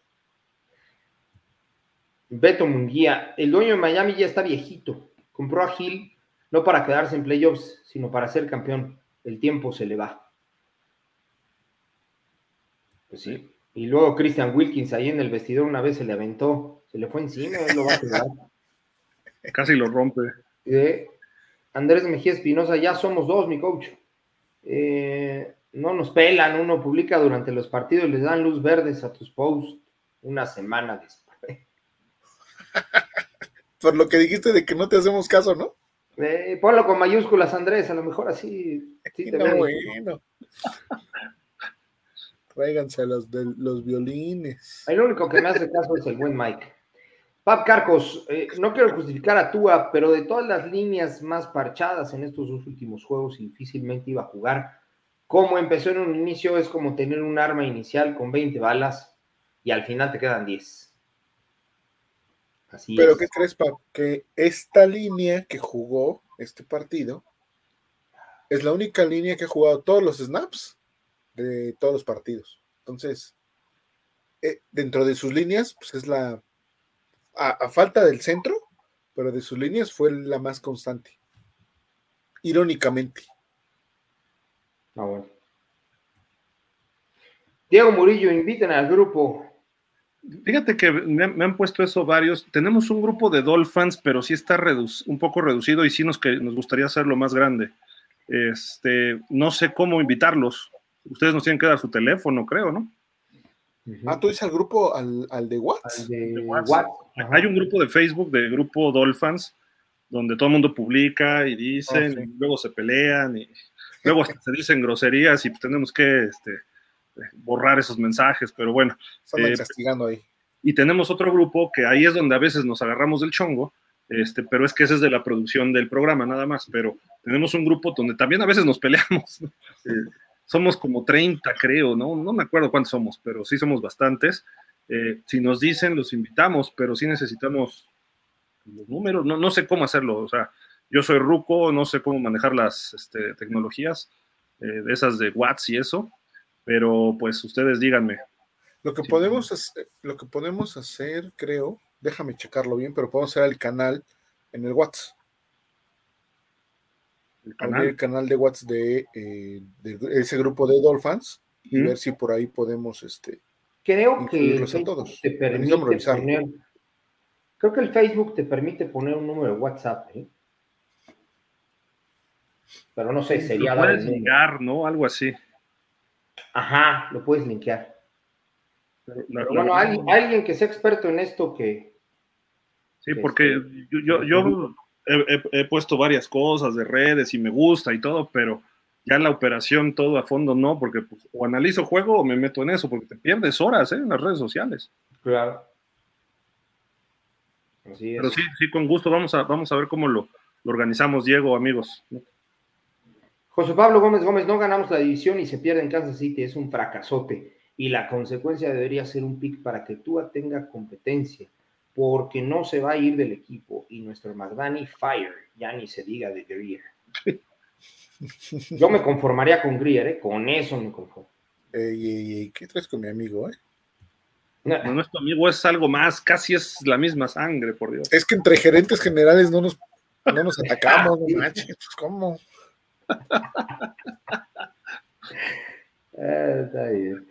Beto 2.29 2.67
Munguía. 2.67 3.35
El 3.37 3.51
dueño 3.51 3.75
de 3.75 3.81
Miami 3.81 4.15
ya 4.15 4.27
está 4.27 4.43
viejito. 4.43 5.13
Compró 5.33 5.63
a 5.63 5.69
Gil 5.69 6.13
no 6.51 6.63
para 6.63 6.85
quedarse 6.85 7.17
en 7.17 7.25
playoffs, 7.25 7.81
sino 7.85 8.11
para 8.11 8.29
ser 8.29 8.49
campeón. 8.49 9.01
El 9.25 9.41
tiempo 9.41 9.73
se 9.73 9.87
le 9.87 9.97
va. 9.97 10.22
Pues 13.13 13.25
sí. 13.25 13.47
Y 13.75 13.89
luego 13.89 14.17
Christian 14.17 14.57
Wilkins 14.57 14.95
ahí 14.95 15.11
en 15.11 15.21
el 15.21 15.29
vestidor 15.29 15.67
una 15.67 15.83
vez 15.83 15.99
se 15.99 16.05
le 16.05 16.15
aventó, 16.15 16.83
se 16.91 16.97
le 16.97 17.09
fue 17.09 17.21
encima, 17.21 17.59
él 17.59 17.77
lo 17.77 17.85
va 17.85 17.93
a 17.93 18.01
quedar. 18.01 18.23
Casi 19.53 19.75
lo 19.75 19.85
rompe. 19.85 20.23
Andrés 21.75 22.05
Mejía 22.05 22.33
Espinosa, 22.33 22.77
ya 22.77 22.95
somos 22.95 23.29
dos, 23.29 23.49
mi 23.49 23.61
coach. 23.61 23.89
Eh, 24.63 25.55
no 25.75 25.93
nos 25.93 26.09
pelan, 26.09 26.59
uno 26.59 26.83
publica 26.83 27.19
durante 27.19 27.53
los 27.53 27.69
partidos, 27.69 28.09
les 28.09 28.23
dan 28.23 28.43
luz 28.43 28.63
verdes 28.63 29.05
a 29.05 29.13
tus 29.13 29.31
posts 29.31 29.77
una 30.23 30.47
semana 30.47 30.97
después. 30.97 31.59
Por 33.79 33.95
lo 33.95 34.09
que 34.09 34.17
dijiste 34.17 34.55
de 34.55 34.65
que 34.65 34.75
no 34.75 34.89
te 34.89 34.97
hacemos 34.97 35.29
caso, 35.29 35.55
¿no? 35.55 35.75
Eh, 36.17 36.57
ponlo 36.63 36.87
con 36.87 36.99
mayúsculas, 36.99 37.53
Andrés, 37.53 37.91
a 37.91 37.95
lo 37.95 38.05
mejor 38.05 38.31
así. 38.31 38.99
Sí 39.15 39.31
te 39.31 39.37
no, 39.37 39.57
bueno. 39.57 40.23
Tráiganse 42.55 43.07
los, 43.07 43.31
de, 43.31 43.45
los 43.57 43.85
violines. 43.85 44.85
El 44.87 45.01
único 45.01 45.29
que 45.29 45.41
me 45.41 45.49
hace 45.49 45.71
caso 45.71 45.97
es 45.97 46.07
el 46.07 46.17
buen 46.17 46.37
Mike. 46.37 46.73
Pap 47.45 47.67
Carcos, 47.67 48.25
eh, 48.29 48.47
no 48.61 48.73
quiero 48.73 48.95
justificar 48.95 49.37
a 49.37 49.51
Tua, 49.51 49.91
pero 49.91 50.13
de 50.13 50.23
todas 50.23 50.47
las 50.47 50.71
líneas 50.71 51.23
más 51.23 51.49
parchadas 51.49 52.15
en 52.15 52.23
estos 52.23 52.49
dos 52.49 52.67
últimos 52.67 53.05
juegos, 53.05 53.39
difícilmente 53.39 54.13
iba 54.13 54.23
a 54.23 54.27
jugar. 54.27 54.79
Como 55.27 55.59
empezó 55.59 55.91
en 55.91 55.99
un 55.99 56.15
inicio, 56.15 56.57
es 56.57 56.69
como 56.69 56.95
tener 56.95 57.21
un 57.21 57.39
arma 57.39 57.67
inicial 57.67 58.15
con 58.17 58.31
20 58.31 58.61
balas 58.61 59.17
y 59.65 59.73
al 59.73 59.85
final 59.85 60.13
te 60.13 60.19
quedan 60.19 60.47
10. 60.47 60.95
Pero 62.97 63.17
¿qué 63.17 63.27
crees, 63.29 63.55
Pap? 63.55 63.75
Que 63.93 64.25
esta 64.37 64.87
línea 64.87 65.45
que 65.45 65.59
jugó 65.59 66.23
este 66.39 66.63
partido 66.63 67.25
es 68.49 68.63
la 68.63 68.73
única 68.73 69.05
línea 69.05 69.37
que 69.37 69.45
ha 69.45 69.49
jugado 69.49 69.81
todos 69.81 70.03
los 70.03 70.19
snaps 70.19 70.79
de 71.35 71.75
todos 71.75 71.95
los 71.95 72.05
partidos. 72.05 72.63
Entonces, 72.81 73.35
eh, 74.41 74.61
dentro 74.71 75.05
de 75.05 75.15
sus 75.15 75.33
líneas, 75.33 75.75
pues 75.79 75.95
es 75.95 76.07
la, 76.07 76.43
a, 77.35 77.69
falta 77.71 78.05
del 78.05 78.21
centro, 78.21 78.55
pero 79.15 79.31
de 79.31 79.41
sus 79.41 79.59
líneas 79.59 79.93
fue 79.93 80.11
la 80.11 80.39
más 80.39 80.61
constante. 80.61 81.19
Irónicamente. 82.43 83.23
Ah, 84.97 85.05
bueno. 85.05 85.27
Diego 87.71 87.93
Murillo, 87.93 88.31
inviten 88.31 88.71
al 88.71 88.89
grupo 88.89 89.53
Fíjate 90.45 90.77
que 90.77 90.93
me, 90.93 91.25
han 91.25 91.57
puesto 91.57 91.83
eso 91.83 92.05
varios. 92.07 92.47
Tenemos 92.53 92.91
un 92.91 93.03
grupo 93.03 93.29
de 93.29 93.43
Dolphins, 93.43 93.97
pero 93.97 94.23
sí 94.23 94.35
está 94.35 94.61
un 95.07 95.19
poco 95.19 95.41
reducido 95.41 95.85
y 95.85 95.91
sí 95.91 96.05
nos, 96.05 96.19
que, 96.19 96.37
nos 96.37 96.55
gustaría 96.55 96.87
hacerlo 96.87 97.17
más 97.17 97.35
grande. 97.35 97.73
Este, 98.29 99.21
no 99.31 99.51
sé 99.51 99.75
cómo 99.75 100.01
invitarlos. 100.01 100.71
Ustedes 101.05 101.35
nos 101.35 101.43
tienen 101.43 101.59
que 101.59 101.67
dar 101.67 101.79
su 101.79 101.91
teléfono, 101.91 102.47
creo, 102.47 102.73
¿no? 102.73 102.91
Ah, 104.07 104.19
tú 104.21 104.29
dices 104.29 104.45
al 104.45 104.51
grupo, 104.51 104.95
al, 104.95 105.49
de 105.49 105.59
WhatsApp. 105.59 106.87
Hay 107.31 107.47
un 107.47 107.55
grupo 107.55 107.81
de 107.81 107.89
Facebook 107.89 108.31
de 108.31 108.49
grupo 108.49 108.93
Dolphins 108.93 109.57
donde 110.09 110.37
todo 110.37 110.49
el 110.49 110.53
mundo 110.53 110.75
publica 110.75 111.49
y 111.49 111.57
dicen, 111.57 112.15
ah, 112.19 112.23
y 112.23 112.39
luego 112.39 112.57
se 112.57 112.71
pelean 112.71 113.37
y 113.37 113.49
luego 114.05 114.25
se 114.25 114.35
dicen 114.53 114.83
groserías 114.83 115.45
y 115.47 115.51
pues 115.51 115.61
tenemos 115.61 115.93
que 115.93 116.25
este, 116.25 116.51
borrar 117.33 117.79
esos 117.79 117.99
mensajes, 117.99 118.53
pero 118.53 118.73
bueno. 118.73 118.97
Están 119.25 119.57
castigando 119.57 120.09
eh, 120.09 120.13
ahí. 120.13 120.23
Y 120.63 120.75
tenemos 120.75 121.11
otro 121.11 121.33
grupo 121.33 121.71
que 121.75 121.87
ahí 121.87 122.05
es 122.05 122.15
donde 122.15 122.37
a 122.37 122.39
veces 122.39 122.65
nos 122.65 122.83
agarramos 122.83 123.21
del 123.21 123.31
chongo, 123.31 123.73
este, 124.09 124.43
pero 124.45 124.65
es 124.65 124.73
que 124.73 124.85
ese 124.85 124.95
es 124.95 125.01
de 125.01 125.11
la 125.11 125.25
producción 125.25 125.73
del 125.73 125.89
programa 125.89 126.27
nada 126.27 126.47
más, 126.47 126.69
pero 126.71 126.97
tenemos 127.23 127.55
un 127.55 127.65
grupo 127.65 127.93
donde 127.97 128.15
también 128.15 128.43
a 128.43 128.47
veces 128.47 128.65
nos 128.65 128.79
peleamos. 128.79 129.43
Eh, 129.85 129.91
somos 130.53 130.77
como 130.77 131.05
30, 131.05 131.53
creo, 131.59 131.97
¿no? 131.97 132.15
No 132.15 132.33
me 132.33 132.45
acuerdo 132.45 132.71
cuántos 132.71 132.91
somos, 132.91 133.19
pero 133.23 133.45
sí 133.45 133.59
somos 133.59 133.81
bastantes. 133.81 134.45
Eh, 134.89 135.23
si 135.27 135.41
nos 135.41 135.59
dicen, 135.59 135.97
los 135.97 136.13
invitamos, 136.13 136.73
pero 136.77 136.95
sí 136.95 137.07
necesitamos 137.07 137.89
los 138.67 138.89
números, 138.89 139.25
no, 139.25 139.37
no 139.37 139.51
sé 139.51 139.67
cómo 139.67 139.85
hacerlo, 139.85 140.19
o 140.19 140.29
sea, 140.29 140.51
yo 140.89 141.03
soy 141.03 141.19
ruco, 141.19 141.73
no 141.73 141.85
sé 141.85 142.01
cómo 142.01 142.21
manejar 142.21 142.55
las 142.55 142.95
este, 142.95 143.35
tecnologías, 143.35 144.11
de 144.59 144.93
esas 144.93 145.19
de 145.19 145.31
Watts 145.31 145.71
y 145.71 145.77
eso, 145.77 146.13
pero 146.63 147.17
pues 147.19 147.43
ustedes 147.43 147.81
díganme. 147.81 148.21
Lo 148.85 148.95
que, 148.95 149.03
podemos, 149.03 149.51
hacer, 149.51 149.89
lo 150.03 150.17
que 150.17 150.27
podemos 150.27 150.77
hacer, 150.77 151.33
creo, 151.35 151.81
déjame 152.01 152.37
checarlo 152.37 152.77
bien, 152.77 152.95
pero 152.95 153.11
podemos 153.11 153.37
hacer 153.37 153.51
el 153.51 153.59
canal 153.59 154.05
en 154.53 154.65
el 154.65 154.73
WhatsApp. 154.73 155.17
El 157.45 157.57
canal, 157.57 157.87
el 157.87 157.97
canal. 157.97 158.29
de 158.29 158.37
WhatsApp 158.37 158.71
de, 158.71 159.07
eh, 159.15 159.63
ese 160.13 160.39
grupo 160.39 160.67
de 160.67 160.81
Dolphins 160.81 161.43
y 161.65 161.81
ver 161.81 161.97
si 161.97 162.13
por 162.13 162.33
ahí 162.33 162.47
podemos 162.47 163.03
este 163.03 163.41
creo 163.83 164.27
que 164.27 164.63
a 164.63 164.85
todos. 164.85 165.21
te 165.21 165.33
permite 165.33 165.77
poner, 165.77 166.45
creo 167.59 167.73
que 167.73 167.81
el 167.81 167.93
Facebook 167.93 168.35
te 168.35 168.45
permite 168.45 168.87
poner 168.87 169.17
un 169.17 169.27
número 169.27 169.55
de 169.55 169.61
WhatsApp 169.61 170.11
¿eh? 170.15 170.29
pero 172.95 173.13
no 173.13 173.23
sé 173.23 173.41
sería 173.41 173.75
lo 173.75 173.83
puedes 173.83 174.05
linkear 174.05 174.61
no 174.61 174.87
algo 174.87 175.07
así. 175.07 175.33
Ajá 176.55 177.09
lo 177.13 177.25
puedes 177.25 177.47
linkear. 177.47 177.93
Pero, 179.05 179.27
bueno 179.51 179.75
alguien, 179.75 180.45
que 180.45 180.55
sea 180.55 180.69
experto 180.69 181.09
en 181.09 181.19
esto 181.19 181.55
que 181.55 181.97
sí 183.01 183.15
porque 183.17 183.57
este, 183.57 183.89
yo, 183.91 184.23
yo, 184.23 184.75
he, 185.07 185.65
puesto 185.65 185.97
varias 185.97 186.29
cosas 186.29 186.75
de 186.75 186.85
redes 186.85 187.35
y 187.35 187.39
me 187.39 187.51
gusta 187.51 187.93
y 187.93 188.01
todo 188.01 188.31
pero 188.33 188.63
ya 189.05 189.19
la 189.19 189.31
operación 189.31 189.95
todo 189.95 190.17
a 190.17 190.23
fondo 190.23 190.55
no, 190.55 190.79
porque 190.79 191.03
pues, 191.03 191.29
o 191.33 191.45
analizo 191.45 191.85
juego 191.85 192.19
o 192.19 192.25
me 192.25 192.37
meto 192.37 192.63
en 192.63 192.71
eso, 192.71 192.89
porque 192.89 193.07
te 193.07 193.17
pierdes 193.17 193.61
horas 193.61 193.91
¿eh? 193.93 193.97
en 193.97 194.09
las 194.09 194.21
redes 194.21 194.39
sociales. 194.39 194.91
Claro. 195.23 195.65
Pero 197.83 198.31
sí, 198.31 198.43
sí, 198.59 198.71
con 198.71 198.87
gusto. 198.87 199.11
Vamos 199.11 199.35
a, 199.35 199.43
vamos 199.43 199.73
a 199.73 199.77
ver 199.77 199.89
cómo 199.89 200.07
lo, 200.07 200.29
organizamos, 200.65 201.25
Diego, 201.25 201.57
amigos. 201.57 202.05
José 203.49 203.75
Pablo 203.75 204.01
Gómez 204.01 204.25
Gómez, 204.25 204.47
no 204.47 204.59
ganamos 204.59 204.91
la 204.91 204.99
división 204.99 205.41
y 205.41 205.47
se 205.47 205.59
pierde 205.59 205.83
en 205.83 205.91
Kansas 205.91 206.19
City, 206.19 206.43
es 206.43 206.57
un 206.57 206.71
fracasote. 206.71 207.57
Y 207.77 207.89
la 207.89 208.09
consecuencia 208.09 208.73
debería 208.73 209.05
ser 209.05 209.25
un 209.25 209.41
pick 209.41 209.63
para 209.63 209.85
que 209.85 209.97
Tua 209.97 210.31
tenga 210.31 210.69
competencia, 210.69 211.49
porque 211.95 212.41
no 212.43 212.65
se 212.65 212.81
va 212.81 212.93
a 212.93 212.97
ir 212.97 213.17
del 213.17 213.33
equipo. 213.33 213.87
Y 213.89 214.01
nuestro 214.01 214.35
McDani 214.35 214.87
Fire, 214.87 215.35
ya 215.57 215.73
ni 215.73 215.87
se 215.87 216.03
diga 216.03 216.31
de 216.31 216.45
Greer. 216.45 216.83
Yo 218.71 218.89
me 218.89 219.03
conformaría 219.03 219.61
con 219.61 219.79
Grier, 219.79 220.07
¿eh? 220.07 220.19
con 220.19 220.49
eso 220.49 220.81
me 220.81 220.93
conformo. 220.93 221.31
¿Qué 221.73 222.67
traes 222.71 222.87
con 222.87 223.01
mi 223.01 223.09
amigo? 223.09 223.49
Eh? 223.49 223.55
No, 224.65 224.93
nuestro 224.93 225.21
amigo 225.21 225.49
es 225.49 225.65
algo 225.65 225.89
más, 225.89 226.21
casi 226.21 226.55
es 226.55 226.77
la 226.87 226.97
misma 226.97 227.27
sangre, 227.27 227.73
por 227.73 227.91
Dios. 227.91 228.13
Es 228.13 228.25
que 228.25 228.37
entre 228.37 228.57
gerentes 228.57 229.01
generales 229.01 229.51
no 229.51 229.61
nos, 229.61 229.79
no 230.25 230.45
nos 230.45 230.59
atacamos, 230.65 231.19
no 231.19 231.39
manches, 231.39 231.67
pues 231.67 231.89
cómo. 231.97 232.39
Ah, 236.15 236.65
está 236.67 236.91
bien. 236.91 237.27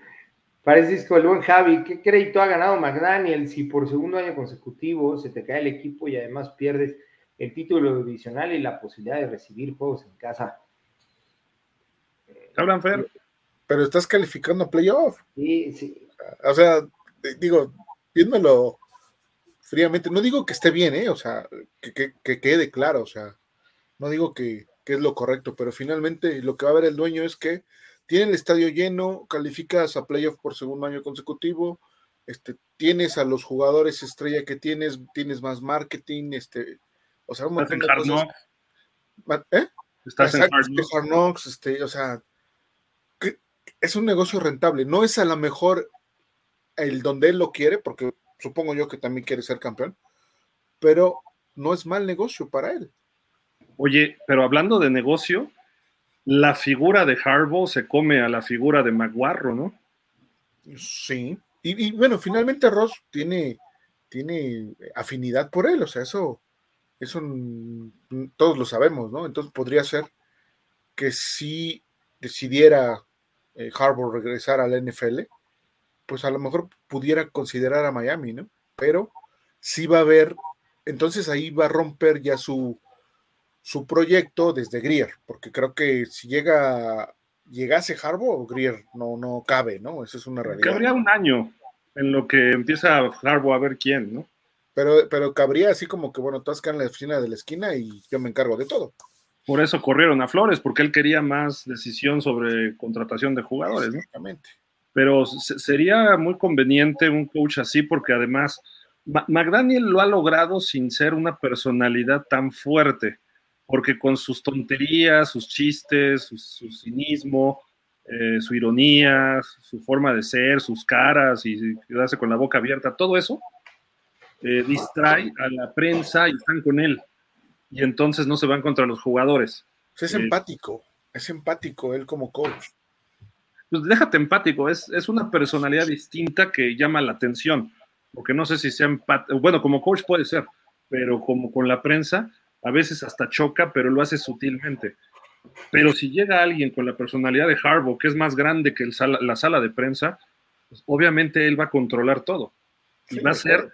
Francisco, 0.63 1.17
el 1.17 1.27
buen 1.27 1.41
Javi, 1.41 1.83
¿qué 1.83 2.01
crédito 2.01 2.41
ha 2.41 2.45
ganado 2.45 2.79
McDaniel 2.79 3.47
si 3.47 3.63
por 3.63 3.89
segundo 3.89 4.17
año 4.17 4.35
consecutivo 4.35 5.17
se 5.17 5.29
te 5.29 5.43
cae 5.43 5.61
el 5.61 5.67
equipo 5.67 6.07
y 6.07 6.17
además 6.17 6.51
pierdes 6.51 6.95
el 7.37 7.53
título 7.53 8.03
divisional 8.03 8.53
y 8.53 8.59
la 8.59 8.79
posibilidad 8.79 9.19
de 9.19 9.27
recibir 9.27 9.75
juegos 9.75 10.05
en 10.05 10.15
casa? 10.17 10.59
Hablan 12.55 12.81
Fer. 12.81 13.07
Pero 13.65 13.83
estás 13.83 14.05
calificando 14.05 14.65
a 14.65 14.69
playoff. 14.69 15.19
Sí, 15.35 15.71
sí. 15.71 16.07
O 16.43 16.53
sea, 16.53 16.81
digo, 17.39 17.73
viéndolo 18.13 18.79
fríamente, 19.59 20.09
no 20.09 20.21
digo 20.21 20.45
que 20.45 20.53
esté 20.53 20.69
bien, 20.69 20.93
¿eh? 20.93 21.09
O 21.09 21.15
sea, 21.15 21.47
que, 21.79 22.13
quede 22.23 22.69
claro, 22.69 23.03
o 23.03 23.05
sea, 23.05 23.37
no 23.97 24.09
digo 24.09 24.33
que, 24.33 24.67
es 24.85 24.99
lo 24.99 25.15
correcto, 25.15 25.55
pero 25.55 25.71
finalmente 25.71 26.41
lo 26.41 26.57
que 26.57 26.65
va 26.65 26.71
a 26.71 26.75
ver 26.75 26.83
el 26.83 26.97
dueño 26.97 27.23
es 27.23 27.37
que 27.37 27.63
tiene 28.05 28.25
el 28.25 28.35
estadio 28.35 28.69
lleno, 28.69 29.25
calificas 29.27 29.95
a 29.97 30.05
playoff 30.05 30.37
por 30.41 30.55
segundo 30.55 30.87
año 30.87 31.01
consecutivo, 31.01 31.79
este, 32.27 32.55
tienes 32.77 33.17
a 33.17 33.25
los 33.25 33.43
jugadores 33.43 34.03
estrella 34.03 34.45
que 34.45 34.55
tienes, 34.55 34.99
tienes 35.13 35.41
más 35.41 35.61
marketing, 35.61 36.33
este, 36.33 36.79
o 37.25 37.35
sea, 37.35 37.47
un 37.47 37.55
montón 37.55 37.79
de 37.79 37.87
cosas. 37.87 38.27
¿Eh? 39.51 39.67
Estás 40.05 40.35
en 40.35 40.43
Hard 40.43 41.35
este, 41.45 41.83
o 41.83 41.87
sea, 41.87 42.21
es 43.79 43.95
un 43.95 44.05
negocio 44.05 44.39
rentable. 44.39 44.85
No 44.85 45.03
es 45.03 45.17
a 45.17 45.25
lo 45.25 45.37
mejor 45.37 45.89
el 46.75 47.01
donde 47.01 47.29
él 47.29 47.37
lo 47.37 47.51
quiere, 47.51 47.77
porque 47.77 48.13
supongo 48.39 48.73
yo 48.73 48.87
que 48.87 48.97
también 48.97 49.25
quiere 49.25 49.41
ser 49.41 49.59
campeón, 49.59 49.95
pero 50.79 51.21
no 51.55 51.73
es 51.73 51.85
mal 51.85 52.05
negocio 52.05 52.49
para 52.49 52.71
él. 52.71 52.91
Oye, 53.77 54.17
pero 54.27 54.43
hablando 54.43 54.79
de 54.79 54.89
negocio, 54.89 55.51
la 56.25 56.55
figura 56.55 57.05
de 57.05 57.17
Harbaugh 57.23 57.67
se 57.67 57.87
come 57.87 58.21
a 58.21 58.29
la 58.29 58.41
figura 58.41 58.83
de 58.83 58.91
Maguarro, 58.91 59.55
¿no? 59.55 59.73
Sí. 60.77 61.37
Y, 61.63 61.91
bueno, 61.91 62.17
finalmente 62.17 62.69
Ross 62.69 62.93
tiene, 63.11 63.59
tiene 64.09 64.73
afinidad 64.95 65.49
por 65.49 65.67
él, 65.67 65.83
o 65.83 65.87
sea, 65.87 66.01
eso, 66.01 66.41
eso 66.99 67.21
todos 68.35 68.57
lo 68.57 68.65
sabemos, 68.65 69.11
¿no? 69.11 69.25
Entonces 69.25 69.53
podría 69.53 69.83
ser 69.83 70.05
que 70.95 71.11
si 71.11 71.83
decidiera 72.19 73.03
eh, 73.55 73.71
Harbour 73.77 74.13
regresar 74.13 74.59
al 74.59 74.83
NFL, 74.83 75.21
pues 76.05 76.25
a 76.25 76.31
lo 76.31 76.39
mejor 76.39 76.69
pudiera 76.87 77.29
considerar 77.29 77.85
a 77.85 77.91
Miami, 77.91 78.33
¿no? 78.33 78.49
Pero 78.75 79.11
sí 79.59 79.85
va 79.87 79.99
a 79.99 80.01
haber, 80.01 80.35
entonces 80.85 81.29
ahí 81.29 81.51
va 81.51 81.65
a 81.65 81.69
romper 81.69 82.21
ya 82.21 82.37
su, 82.37 82.79
su 83.61 83.85
proyecto 83.85 84.53
desde 84.53 84.79
Greer, 84.79 85.11
porque 85.25 85.51
creo 85.51 85.73
que 85.73 86.05
si 86.05 86.27
llega 86.27 87.13
llegase 87.49 87.97
Harbour, 88.01 88.47
Greer 88.47 88.85
no, 88.93 89.17
no 89.17 89.43
cabe, 89.45 89.79
¿no? 89.79 90.03
Eso 90.03 90.17
es 90.17 90.27
una 90.27 90.41
realidad. 90.41 90.71
Cabría 90.71 90.93
un 90.93 91.07
año 91.09 91.53
en 91.95 92.11
lo 92.11 92.27
que 92.27 92.51
empieza 92.51 92.97
Harbour 92.97 93.55
a 93.55 93.59
ver 93.59 93.77
quién, 93.77 94.13
¿no? 94.13 94.27
Pero, 94.73 95.09
pero 95.09 95.33
cabría 95.33 95.69
así 95.69 95.85
como 95.85 96.13
que, 96.13 96.21
bueno, 96.21 96.43
quedan 96.43 96.75
en 96.75 96.79
la 96.79 96.87
oficina 96.87 97.19
de 97.19 97.27
la 97.27 97.35
esquina 97.35 97.75
y 97.75 98.01
yo 98.09 98.19
me 98.19 98.29
encargo 98.29 98.55
de 98.55 98.65
todo. 98.65 98.93
Por 99.45 99.61
eso 99.61 99.81
corrieron 99.81 100.21
a 100.21 100.27
Flores, 100.27 100.59
porque 100.59 100.81
él 100.81 100.91
quería 100.91 101.21
más 101.21 101.65
decisión 101.65 102.21
sobre 102.21 102.77
contratación 102.77 103.35
de 103.35 103.41
jugadores, 103.41 103.93
¿no? 103.93 104.01
Pero 104.93 105.25
sería 105.25 106.15
muy 106.17 106.37
conveniente 106.37 107.09
un 107.09 107.25
coach 107.25 107.57
así, 107.59 107.81
porque 107.81 108.13
además 108.13 108.61
McDaniel 109.05 109.83
lo 109.83 109.99
ha 109.99 110.05
logrado 110.05 110.59
sin 110.59 110.91
ser 110.91 111.13
una 111.13 111.37
personalidad 111.37 112.25
tan 112.29 112.51
fuerte, 112.51 113.19
porque 113.71 113.97
con 113.97 114.17
sus 114.17 114.43
tonterías, 114.43 115.29
sus 115.29 115.47
chistes, 115.47 116.23
su, 116.23 116.69
cinismo, 116.69 117.61
eh, 118.03 118.41
su 118.41 118.53
ironía, 118.53 119.39
su 119.61 119.79
forma 119.79 120.13
de 120.13 120.21
ser, 120.21 120.59
sus 120.59 120.83
caras 120.83 121.45
y 121.45 121.75
quedarse 121.87 122.17
con 122.17 122.29
la 122.29 122.35
boca 122.35 122.57
abierta, 122.57 122.95
todo 122.95 123.15
eso 123.15 123.39
eh, 124.41 124.63
distrae 124.67 125.31
a 125.39 125.49
la 125.49 125.73
prensa 125.73 126.27
y 126.27 126.33
están 126.33 126.61
con 126.61 126.81
él 126.81 127.01
y 127.69 127.81
entonces 127.81 128.27
no 128.27 128.35
se 128.35 128.45
van 128.45 128.61
contra 128.61 128.85
los 128.85 129.01
jugadores. 129.01 129.65
Es 129.97 130.13
eh, 130.13 130.17
empático, 130.17 130.83
es 131.13 131.29
empático 131.29 131.95
él 131.95 132.05
como 132.05 132.29
coach. 132.29 132.65
Pues 133.69 133.83
déjate 133.83 134.17
empático, 134.17 134.67
es, 134.67 134.89
es 134.89 135.07
una 135.07 135.31
personalidad 135.31 135.87
distinta 135.87 136.51
que 136.51 136.75
llama 136.75 136.99
la 136.99 137.13
atención, 137.13 137.71
porque 138.13 138.33
no 138.33 138.45
sé 138.45 138.57
si 138.57 138.69
sea 138.69 138.87
empático, 138.87 139.39
bueno, 139.39 139.61
como 139.61 139.81
coach 139.81 140.01
puede 140.05 140.25
ser, 140.25 140.43
pero 140.89 141.21
como 141.21 141.49
con 141.53 141.69
la 141.69 141.81
prensa, 141.81 142.29
a 142.63 142.71
veces 142.71 143.03
hasta 143.03 143.29
choca, 143.29 143.71
pero 143.73 143.89
lo 143.89 144.01
hace 144.01 144.17
sutilmente. 144.17 144.95
Pero 145.71 145.93
si 145.93 146.11
llega 146.11 146.41
alguien 146.41 146.69
con 146.69 146.85
la 146.85 146.95
personalidad 146.95 147.47
de 147.47 147.57
Harbaugh, 147.61 147.97
que 147.97 148.07
es 148.07 148.15
más 148.15 148.35
grande 148.35 148.73
que 148.73 148.89
la 148.97 149.35
sala 149.35 149.59
de 149.59 149.69
prensa, 149.69 150.19
pues 150.69 150.83
obviamente 150.85 151.47
él 151.47 151.59
va 151.59 151.65
a 151.65 151.69
controlar 151.69 152.21
todo. 152.21 152.53
Y 153.09 153.19
va 153.19 153.31
a 153.31 153.35
ser 153.35 153.71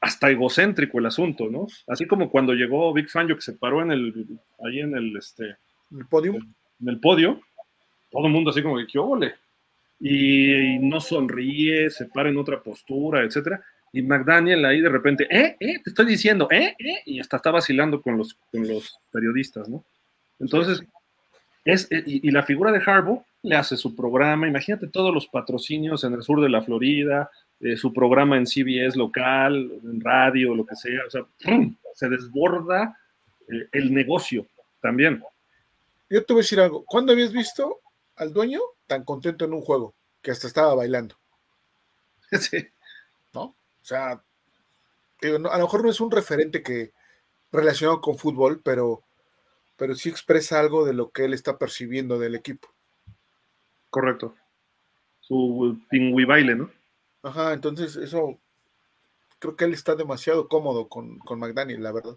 hasta 0.00 0.30
egocéntrico 0.30 0.98
el 0.98 1.06
asunto, 1.06 1.48
¿no? 1.48 1.66
Así 1.86 2.06
como 2.06 2.28
cuando 2.30 2.52
llegó 2.52 2.92
Big 2.92 3.08
Fangio 3.08 3.36
que 3.36 3.42
se 3.42 3.54
paró 3.54 3.80
en 3.80 3.90
el, 3.90 4.38
ahí 4.62 4.80
en 4.80 4.94
el, 4.94 5.16
este, 5.16 5.56
el 5.92 6.06
podio, 6.10 6.34
en 6.34 6.88
el 6.88 7.00
podio, 7.00 7.40
todo 8.10 8.26
el 8.26 8.32
mundo 8.32 8.50
así 8.50 8.62
como 8.62 8.76
que, 8.76 8.86
¿qué 8.86 8.98
ole? 8.98 9.34
Y, 9.98 10.78
no 10.78 11.00
sonríe, 11.00 11.88
se 11.88 12.06
para 12.06 12.28
en 12.28 12.36
otra 12.36 12.62
postura, 12.62 13.22
etcétera. 13.22 13.64
Y 13.94 14.02
McDaniel 14.02 14.64
ahí 14.64 14.80
de 14.80 14.88
repente, 14.88 15.26
eh, 15.30 15.56
eh, 15.60 15.80
te 15.82 15.90
estoy 15.90 16.06
diciendo, 16.06 16.48
eh, 16.50 16.74
eh, 16.78 17.02
y 17.06 17.20
hasta 17.20 17.36
está 17.36 17.50
vacilando 17.50 18.02
con 18.02 18.18
los, 18.18 18.34
con 18.50 18.66
los 18.66 18.98
periodistas, 19.10 19.68
¿no? 19.68 19.84
Entonces, 20.40 20.82
es, 21.64 21.90
eh, 21.90 22.02
y, 22.04 22.28
y 22.28 22.30
la 22.30 22.42
figura 22.42 22.72
de 22.72 22.82
Harbaugh 22.84 23.24
le 23.42 23.56
hace 23.56 23.76
su 23.76 23.94
programa, 23.94 24.48
imagínate 24.48 24.88
todos 24.88 25.14
los 25.14 25.26
patrocinios 25.28 26.04
en 26.04 26.14
el 26.14 26.22
sur 26.22 26.42
de 26.42 26.48
la 26.48 26.62
Florida, 26.62 27.30
eh, 27.60 27.76
su 27.76 27.92
programa 27.92 28.36
en 28.36 28.46
CBS 28.46 28.98
local, 28.98 29.70
en 29.82 30.00
radio, 30.00 30.54
lo 30.54 30.66
que 30.66 30.76
sea, 30.76 31.00
o 31.06 31.10
sea, 31.10 31.26
se 31.94 32.08
desborda 32.08 32.98
eh, 33.48 33.68
el, 33.72 33.94
negocio 33.94 34.46
también. 34.82 35.22
Yo 36.10 36.24
te 36.24 36.32
voy 36.32 36.40
a 36.40 36.42
decir 36.42 36.60
algo, 36.60 36.84
¿cuándo 36.84 37.12
habías 37.12 37.32
visto 37.32 37.80
al 38.16 38.32
dueño 38.32 38.60
tan 38.86 39.04
contento 39.04 39.44
en 39.44 39.54
un 39.54 39.62
juego 39.62 39.94
que 40.20 40.30
hasta 40.30 40.46
estaba 40.46 40.74
bailando? 40.74 41.16
Sí. 42.40 42.66
O 43.84 43.86
sea, 43.86 44.12
a 44.12 45.28
lo 45.58 45.64
mejor 45.64 45.84
no 45.84 45.90
es 45.90 46.00
un 46.00 46.10
referente 46.10 46.62
que 46.62 46.92
relacionado 47.52 48.00
con 48.00 48.16
fútbol, 48.16 48.62
pero, 48.64 49.02
pero 49.76 49.94
sí 49.94 50.08
expresa 50.08 50.58
algo 50.58 50.86
de 50.86 50.94
lo 50.94 51.10
que 51.10 51.26
él 51.26 51.34
está 51.34 51.58
percibiendo 51.58 52.18
del 52.18 52.34
equipo. 52.34 52.68
Correcto. 53.90 54.34
su 55.20 55.78
pingüi 55.90 56.24
baile, 56.24 56.54
¿no? 56.54 56.70
Ajá, 57.22 57.52
entonces 57.52 57.96
eso 57.96 58.38
creo 59.38 59.54
que 59.54 59.66
él 59.66 59.74
está 59.74 59.94
demasiado 59.94 60.48
cómodo 60.48 60.88
con, 60.88 61.18
con 61.18 61.38
McDaniel, 61.38 61.82
la 61.82 61.92
verdad. 61.92 62.16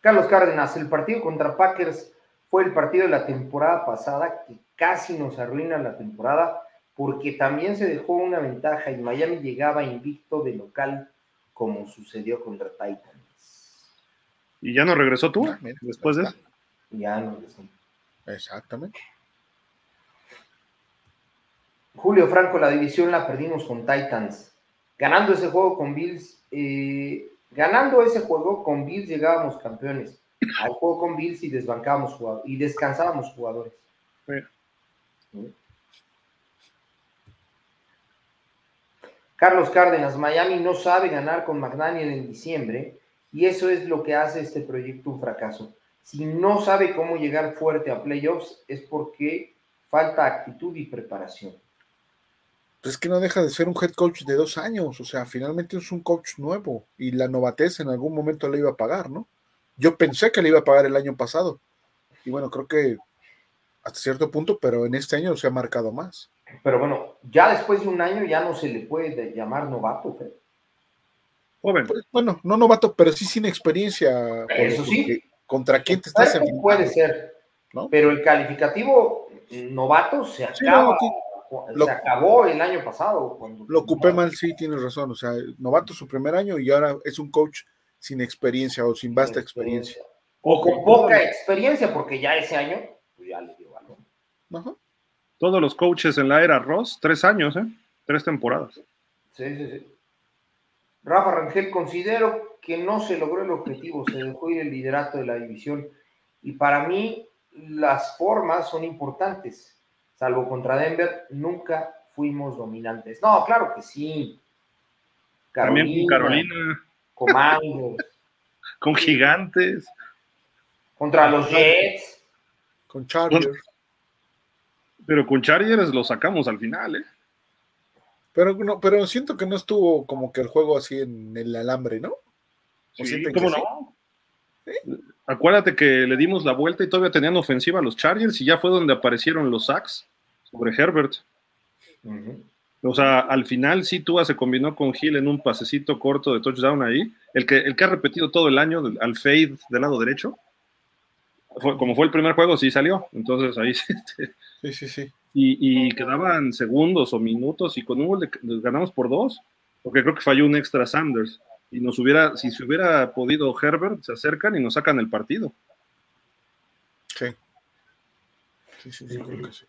Carlos 0.00 0.26
Cárdenas, 0.26 0.76
el 0.76 0.88
partido 0.88 1.20
contra 1.20 1.56
Packers 1.56 2.12
fue 2.48 2.64
el 2.64 2.74
partido 2.74 3.04
de 3.04 3.10
la 3.10 3.26
temporada 3.26 3.86
pasada 3.86 4.44
que 4.44 4.58
casi 4.74 5.16
nos 5.16 5.38
arruina 5.38 5.78
la 5.78 5.96
temporada 5.96 6.64
porque 7.00 7.32
también 7.32 7.78
se 7.78 7.86
dejó 7.86 8.12
una 8.12 8.40
ventaja 8.40 8.90
y 8.90 8.98
Miami 8.98 9.38
llegaba 9.38 9.82
invicto 9.82 10.42
de 10.42 10.52
local 10.52 11.10
como 11.54 11.88
sucedió 11.88 12.44
contra 12.44 12.68
Titans. 12.72 13.90
¿Y 14.60 14.74
ya 14.74 14.84
no 14.84 14.94
regresó 14.94 15.32
tú 15.32 15.48
después 15.80 16.16
de 16.16 16.24
eso? 16.24 16.34
Ya 16.90 17.18
no 17.20 17.36
regresó. 17.36 17.62
Exactamente. 18.26 19.00
Julio 21.96 22.28
Franco, 22.28 22.58
la 22.58 22.68
división 22.68 23.10
la 23.10 23.26
perdimos 23.26 23.64
con 23.64 23.86
Titans. 23.86 24.52
Ganando 24.98 25.32
ese 25.32 25.48
juego 25.48 25.78
con 25.78 25.94
Bills, 25.94 26.38
eh, 26.50 27.30
ganando 27.50 28.02
ese 28.02 28.20
juego 28.20 28.62
con 28.62 28.84
Bills 28.84 29.08
llegábamos 29.08 29.56
campeones. 29.56 30.20
Al 30.62 30.72
juego 30.72 30.98
con 31.00 31.16
Bills 31.16 31.42
y 31.44 31.48
desbancábamos 31.48 32.12
jugadores, 32.12 32.46
y 32.46 32.58
descansábamos 32.58 33.32
jugadores. 33.32 33.72
Carlos 39.40 39.70
Cárdenas, 39.70 40.18
Miami 40.18 40.56
no 40.56 40.74
sabe 40.74 41.08
ganar 41.08 41.46
con 41.46 41.58
McDaniel 41.58 42.12
en 42.12 42.28
diciembre 42.28 43.00
y 43.32 43.46
eso 43.46 43.70
es 43.70 43.86
lo 43.86 44.02
que 44.02 44.14
hace 44.14 44.40
este 44.40 44.60
proyecto 44.60 45.08
un 45.08 45.18
fracaso. 45.18 45.74
Si 46.02 46.26
no 46.26 46.60
sabe 46.60 46.94
cómo 46.94 47.16
llegar 47.16 47.54
fuerte 47.54 47.90
a 47.90 48.02
playoffs 48.02 48.62
es 48.68 48.82
porque 48.82 49.56
falta 49.88 50.26
actitud 50.26 50.76
y 50.76 50.84
preparación. 50.84 51.54
Pues 52.82 52.96
es 52.96 53.00
que 53.00 53.08
no 53.08 53.18
deja 53.18 53.42
de 53.42 53.48
ser 53.48 53.66
un 53.66 53.74
head 53.80 53.92
coach 53.92 54.24
de 54.24 54.34
dos 54.34 54.58
años, 54.58 55.00
o 55.00 55.04
sea, 55.04 55.24
finalmente 55.24 55.78
es 55.78 55.90
un 55.90 56.02
coach 56.02 56.32
nuevo 56.36 56.84
y 56.98 57.12
la 57.12 57.26
novatez 57.26 57.80
en 57.80 57.88
algún 57.88 58.14
momento 58.14 58.46
le 58.46 58.58
iba 58.58 58.68
a 58.68 58.76
pagar, 58.76 59.08
¿no? 59.08 59.26
Yo 59.78 59.96
pensé 59.96 60.30
que 60.30 60.42
le 60.42 60.50
iba 60.50 60.58
a 60.58 60.64
pagar 60.64 60.84
el 60.84 60.96
año 60.96 61.16
pasado 61.16 61.60
y 62.26 62.30
bueno, 62.30 62.50
creo 62.50 62.66
que 62.68 62.98
hasta 63.82 64.00
cierto 64.00 64.30
punto, 64.30 64.58
pero 64.58 64.84
en 64.84 64.94
este 64.94 65.16
año 65.16 65.34
se 65.34 65.46
ha 65.46 65.50
marcado 65.50 65.92
más. 65.92 66.28
Pero 66.62 66.78
bueno, 66.78 67.16
ya 67.30 67.50
después 67.50 67.80
de 67.82 67.88
un 67.88 68.00
año 68.00 68.24
ya 68.24 68.40
no 68.42 68.54
se 68.54 68.68
le 68.68 68.80
puede 68.80 69.32
llamar 69.34 69.68
novato, 69.68 70.16
Joven. 71.62 71.86
Pues, 71.86 72.04
bueno, 72.10 72.40
no 72.42 72.56
novato, 72.56 72.94
pero 72.94 73.12
sí 73.12 73.24
sin 73.24 73.44
experiencia. 73.44 74.46
Eso 74.48 74.84
sí. 74.84 75.22
¿Contra 75.46 75.82
quién 75.82 76.00
te 76.00 76.08
estás 76.08 76.34
enfrentando? 76.34 76.62
Puede 76.62 76.86
ser, 76.86 77.34
¿no? 77.72 77.88
pero 77.90 78.10
el 78.10 78.22
calificativo 78.22 79.28
novato 79.50 80.24
se 80.24 80.44
acaba. 80.44 80.96
se 81.76 81.90
acabó 81.90 82.46
el 82.46 82.60
año 82.60 82.84
pasado. 82.84 83.36
Cuando 83.36 83.64
lo 83.68 83.80
ocupé 83.80 84.12
mal, 84.12 84.30
sí, 84.32 84.54
tienes 84.56 84.80
razón. 84.80 85.10
O 85.10 85.14
sea, 85.14 85.32
novato 85.58 85.92
su 85.92 86.06
primer 86.06 86.34
año 86.34 86.58
y 86.58 86.70
ahora 86.70 86.96
es 87.04 87.18
un 87.18 87.30
coach 87.30 87.62
sin 87.98 88.20
experiencia 88.20 88.86
o 88.86 88.94
sin 88.94 89.14
vasta 89.14 89.40
experiencia. 89.40 90.02
O 90.40 90.62
con 90.62 90.84
poca 90.84 91.22
experiencia, 91.22 91.92
porque 91.92 92.20
ya 92.20 92.36
ese 92.36 92.56
año 92.56 92.78
pues 93.16 93.28
ya 93.28 93.40
le 93.40 93.54
dio 93.56 93.72
valor. 93.72 93.98
Ajá. 94.54 94.74
Todos 95.40 95.58
los 95.58 95.74
coaches 95.74 96.18
en 96.18 96.28
la 96.28 96.44
era 96.44 96.58
Ross, 96.58 96.98
tres 97.00 97.24
años, 97.24 97.56
¿eh? 97.56 97.64
Tres 98.04 98.22
temporadas. 98.22 98.74
Sí, 99.30 99.56
sí, 99.56 99.70
sí. 99.70 99.94
Rafa 101.02 101.30
Rangel, 101.30 101.70
considero 101.70 102.58
que 102.60 102.76
no 102.76 103.00
se 103.00 103.16
logró 103.16 103.42
el 103.42 103.50
objetivo, 103.50 104.04
se 104.04 104.22
dejó 104.22 104.50
ir 104.50 104.60
el 104.60 104.70
liderato 104.70 105.16
de 105.16 105.24
la 105.24 105.36
división. 105.36 105.88
Y 106.42 106.52
para 106.52 106.86
mí, 106.86 107.26
las 107.52 108.18
formas 108.18 108.68
son 108.68 108.84
importantes. 108.84 109.82
Salvo 110.14 110.46
contra 110.46 110.76
Denver, 110.76 111.24
nunca 111.30 111.94
fuimos 112.14 112.58
dominantes. 112.58 113.22
No, 113.22 113.42
claro 113.46 113.72
que 113.74 113.80
sí. 113.80 114.38
Carolina, 115.52 115.86
También 115.86 116.06
con 116.06 116.18
Carolina. 116.18 116.84
Comandos. 117.14 117.96
con 118.78 118.94
gigantes. 118.94 119.88
Contra 120.98 121.30
los 121.30 121.48
Jets. 121.48 122.22
Con 122.86 123.06
Chargers. 123.06 123.69
Pero 125.10 125.26
con 125.26 125.42
Chargers 125.42 125.92
lo 125.92 126.04
sacamos 126.04 126.46
al 126.46 126.60
final, 126.60 126.94
¿eh? 126.94 127.04
Pero, 128.32 128.54
no, 128.54 128.78
pero 128.78 129.04
siento 129.08 129.36
que 129.36 129.44
no 129.44 129.56
estuvo 129.56 130.06
como 130.06 130.32
que 130.32 130.40
el 130.40 130.46
juego 130.46 130.78
así 130.78 131.00
en 131.00 131.36
el 131.36 131.56
alambre, 131.56 131.98
¿no? 131.98 132.12
Sí, 132.92 133.20
¿cómo 133.34 133.50
no? 133.50 133.92
Acuérdate 135.26 135.74
que 135.74 136.06
le 136.06 136.16
dimos 136.16 136.44
la 136.44 136.52
vuelta 136.52 136.84
y 136.84 136.88
todavía 136.88 137.10
tenían 137.10 137.36
ofensiva 137.36 137.80
a 137.80 137.82
los 137.82 137.96
Chargers 137.96 138.40
y 138.40 138.44
ya 138.44 138.58
fue 138.58 138.70
donde 138.70 138.92
aparecieron 138.92 139.50
los 139.50 139.66
sacks 139.66 140.06
sobre 140.44 140.80
Herbert. 140.80 141.14
O 142.80 142.94
sea, 142.94 143.18
al 143.18 143.46
final 143.46 143.84
sí 143.84 143.98
Tua 143.98 144.24
se 144.24 144.36
combinó 144.36 144.76
con 144.76 144.92
Hill 144.94 145.16
en 145.16 145.26
un 145.26 145.42
pasecito 145.42 145.98
corto 145.98 146.34
de 146.34 146.40
touchdown 146.40 146.84
ahí. 146.84 147.12
El 147.34 147.46
que, 147.46 147.56
el 147.56 147.74
que 147.74 147.82
ha 147.82 147.88
repetido 147.88 148.30
todo 148.30 148.46
el 148.46 148.58
año 148.58 148.80
al 149.00 149.16
fade 149.16 149.56
del 149.70 149.80
lado 149.80 149.98
derecho 149.98 150.38
como 151.78 151.94
fue 151.94 152.06
el 152.06 152.12
primer 152.12 152.34
juego, 152.34 152.56
sí 152.56 152.70
salió. 152.70 153.06
Entonces 153.12 153.58
ahí 153.58 153.72
sí, 154.60 154.72
sí, 154.72 154.88
sí. 154.88 155.12
Y, 155.32 155.90
quedaban 155.94 156.52
segundos 156.52 157.12
o 157.12 157.20
minutos 157.20 157.78
y 157.78 157.84
con 157.84 158.00
un 158.00 158.08
gol 158.08 158.30
ganamos 158.42 158.90
por 158.90 159.08
dos, 159.08 159.40
porque 159.82 160.02
creo 160.02 160.14
que 160.14 160.22
falló 160.22 160.44
un 160.44 160.56
extra 160.56 160.86
Sanders. 160.86 161.40
Y 161.70 161.78
nos 161.80 161.98
hubiera, 162.00 162.36
si 162.36 162.50
se 162.50 162.64
hubiera 162.64 163.12
podido 163.12 163.54
Herbert, 163.60 164.02
se 164.02 164.12
acercan 164.12 164.56
y 164.56 164.60
nos 164.60 164.74
sacan 164.74 164.98
el 164.98 165.08
partido. 165.08 165.52
Sí. 167.06 167.26
Sí, 168.82 168.90
sí, 168.90 169.08
sí, 169.08 169.18
creo 169.18 169.42
que 169.42 169.52
sí. 169.52 169.66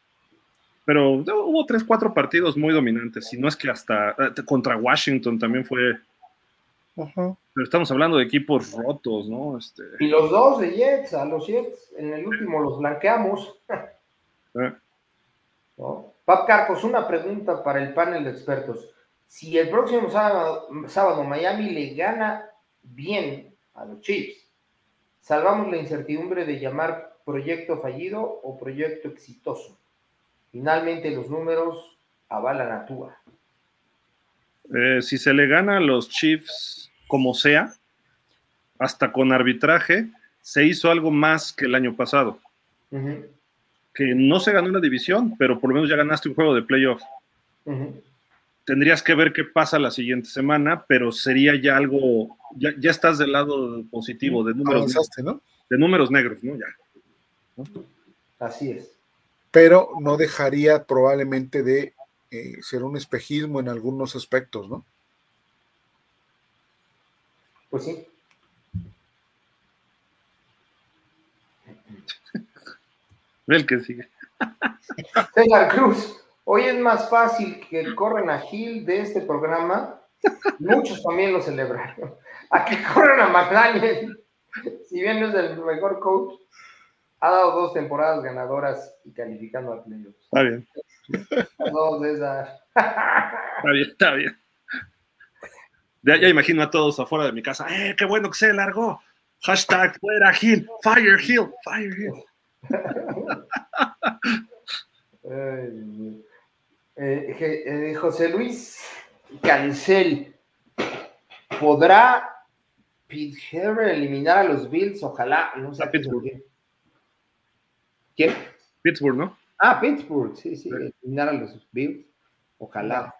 Pero 0.83 1.11
hubo 1.11 1.65
tres, 1.67 1.83
cuatro 1.83 2.11
partidos 2.11 2.57
muy 2.57 2.73
dominantes. 2.73 3.27
Si 3.27 3.37
no 3.37 3.47
es 3.47 3.55
que 3.55 3.69
hasta 3.69 4.11
eh, 4.11 4.43
contra 4.43 4.77
Washington 4.77 5.37
también 5.37 5.63
fue 5.63 5.99
pero 6.95 7.63
estamos 7.63 7.89
hablando 7.91 8.17
de 8.17 8.25
equipos 8.25 8.71
rotos, 8.73 9.29
¿no? 9.29 9.57
Este... 9.57 9.83
Y 9.99 10.07
los 10.07 10.29
dos 10.29 10.59
de 10.59 10.71
Jets, 10.71 11.13
a 11.13 11.25
los 11.25 11.47
Jets, 11.47 11.93
en 11.97 12.13
el 12.13 12.25
último 12.25 12.59
los 12.59 12.79
blanqueamos. 12.79 13.55
Eh. 14.55 14.73
Pap 16.25 16.47
Carcos, 16.47 16.83
una 16.83 17.07
pregunta 17.07 17.63
para 17.63 17.81
el 17.81 17.93
panel 17.93 18.23
de 18.23 18.31
expertos. 18.31 18.89
Si 19.25 19.57
el 19.57 19.69
próximo 19.69 20.09
sábado, 20.09 20.67
sábado 20.87 21.23
Miami 21.23 21.69
le 21.69 21.93
gana 21.95 22.49
bien 22.83 23.55
a 23.73 23.85
los 23.85 24.01
Chiefs, 24.01 24.47
¿salvamos 25.21 25.71
la 25.71 25.77
incertidumbre 25.77 26.45
de 26.45 26.59
llamar 26.59 27.17
proyecto 27.25 27.81
fallido 27.81 28.21
o 28.21 28.59
proyecto 28.59 29.07
exitoso? 29.07 29.77
Finalmente 30.51 31.09
los 31.11 31.29
números 31.29 31.97
avalan 32.29 32.71
a 32.71 32.85
Tua. 32.85 33.17
Eh, 34.73 35.01
si 35.01 35.17
se 35.17 35.33
le 35.33 35.47
gana 35.47 35.77
a 35.77 35.81
los 35.81 36.09
Chiefs 36.09 36.91
como 37.07 37.33
sea, 37.33 37.73
hasta 38.79 39.11
con 39.11 39.31
arbitraje, 39.31 40.07
se 40.41 40.65
hizo 40.65 40.89
algo 40.89 41.11
más 41.11 41.53
que 41.53 41.65
el 41.65 41.75
año 41.75 41.95
pasado. 41.95 42.39
Que 43.93 44.15
no 44.15 44.39
se 44.39 44.51
ganó 44.51 44.69
la 44.69 44.79
división, 44.79 45.35
pero 45.37 45.59
por 45.59 45.69
lo 45.69 45.75
menos 45.75 45.89
ya 45.89 45.95
ganaste 45.95 46.29
un 46.29 46.35
juego 46.35 46.55
de 46.55 46.61
playoff. 46.61 47.01
Tendrías 48.65 49.03
que 49.03 49.15
ver 49.15 49.33
qué 49.33 49.43
pasa 49.43 49.79
la 49.79 49.91
siguiente 49.91 50.29
semana, 50.29 50.85
pero 50.87 51.11
sería 51.11 51.59
ya 51.59 51.77
algo, 51.77 52.37
ya, 52.55 52.73
estás 52.89 53.17
del 53.17 53.31
lado 53.31 53.83
positivo, 53.89 54.43
de 54.43 54.53
números, 54.53 54.93
de 55.69 55.77
números 55.77 56.11
negros, 56.11 56.43
¿no? 56.43 56.55
Ya. 56.55 57.65
Así 58.39 58.71
es. 58.71 58.91
Pero 59.51 59.89
no 59.99 60.17
dejaría 60.17 60.85
probablemente 60.85 61.63
de 61.63 61.93
eh, 62.31 62.57
ser 62.61 62.83
un 62.83 62.95
espejismo 62.95 63.59
en 63.59 63.67
algunos 63.67 64.15
aspectos, 64.15 64.69
¿no? 64.69 64.85
Pues 67.69 67.85
sí. 67.85 68.05
El 73.51 73.65
que 73.65 73.79
sigue. 73.81 74.09
César 75.35 75.67
Cruz, 75.69 76.23
hoy 76.45 76.63
es 76.63 76.79
más 76.79 77.09
fácil 77.09 77.59
que 77.69 77.93
corren 77.95 78.29
a 78.29 78.39
Gil 78.39 78.85
de 78.85 79.01
este 79.01 79.21
programa. 79.21 80.01
Muchos 80.59 81.03
también 81.03 81.33
lo 81.33 81.41
celebraron. 81.41 82.15
A 82.49 82.63
que 82.63 82.77
corren 82.93 83.19
a 83.19 83.27
McDaniel. 83.27 84.23
Si 84.87 85.01
bien 85.01 85.19
no 85.19 85.27
es 85.27 85.35
el 85.35 85.57
mejor 85.57 85.99
coach, 85.99 86.39
ha 87.19 87.29
dado 87.29 87.51
dos 87.59 87.73
temporadas 87.73 88.23
ganadoras 88.23 88.95
y 89.03 89.13
calificando 89.13 89.73
a 89.73 89.83
playoffs. 89.83 90.23
Está 90.23 90.43
bien. 90.43 90.67
Dos 91.73 92.01
de 92.01 92.13
esas. 92.13 92.49
Está 92.73 93.71
bien, 93.73 93.89
está 93.89 94.13
bien. 94.13 94.41
Ya, 96.03 96.15
ya, 96.15 96.29
imagino 96.29 96.63
a 96.63 96.71
todos 96.71 96.99
afuera 97.01 97.25
de 97.25 97.33
mi 97.33 97.43
casa. 97.43 97.67
¡Eh, 97.69 97.95
qué 97.97 98.05
bueno 98.05 98.29
que 98.29 98.37
se 98.37 98.53
largó! 98.53 99.01
Hashtag 99.43 99.99
fuera 99.99 100.33
Hill, 100.39 100.69
Fire 100.81 101.19
Hill, 101.21 101.51
Fire 101.65 101.99
Hill. 101.99 102.23
Eh, 107.03 107.65
eh, 107.65 107.95
José 107.95 108.29
Luis 108.29 108.79
Cancel, 109.41 110.35
¿podrá 111.59 112.45
Pete 113.07 113.93
eliminar 113.93 114.39
a 114.39 114.43
los 114.43 114.69
Bills? 114.69 115.01
Ojalá, 115.01 115.53
no 115.57 115.73
sé. 115.73 115.87
Pittsburgh. 115.87 116.43
¿Quién? 118.15 118.33
Pittsburgh, 118.81 119.17
¿no? 119.17 119.37
Ah, 119.57 119.79
Pittsburgh, 119.79 120.35
sí, 120.35 120.55
sí, 120.55 120.69
eliminar 120.69 121.29
a 121.29 121.33
los 121.33 121.67
Bills. 121.71 122.05
Ojalá. 122.57 123.15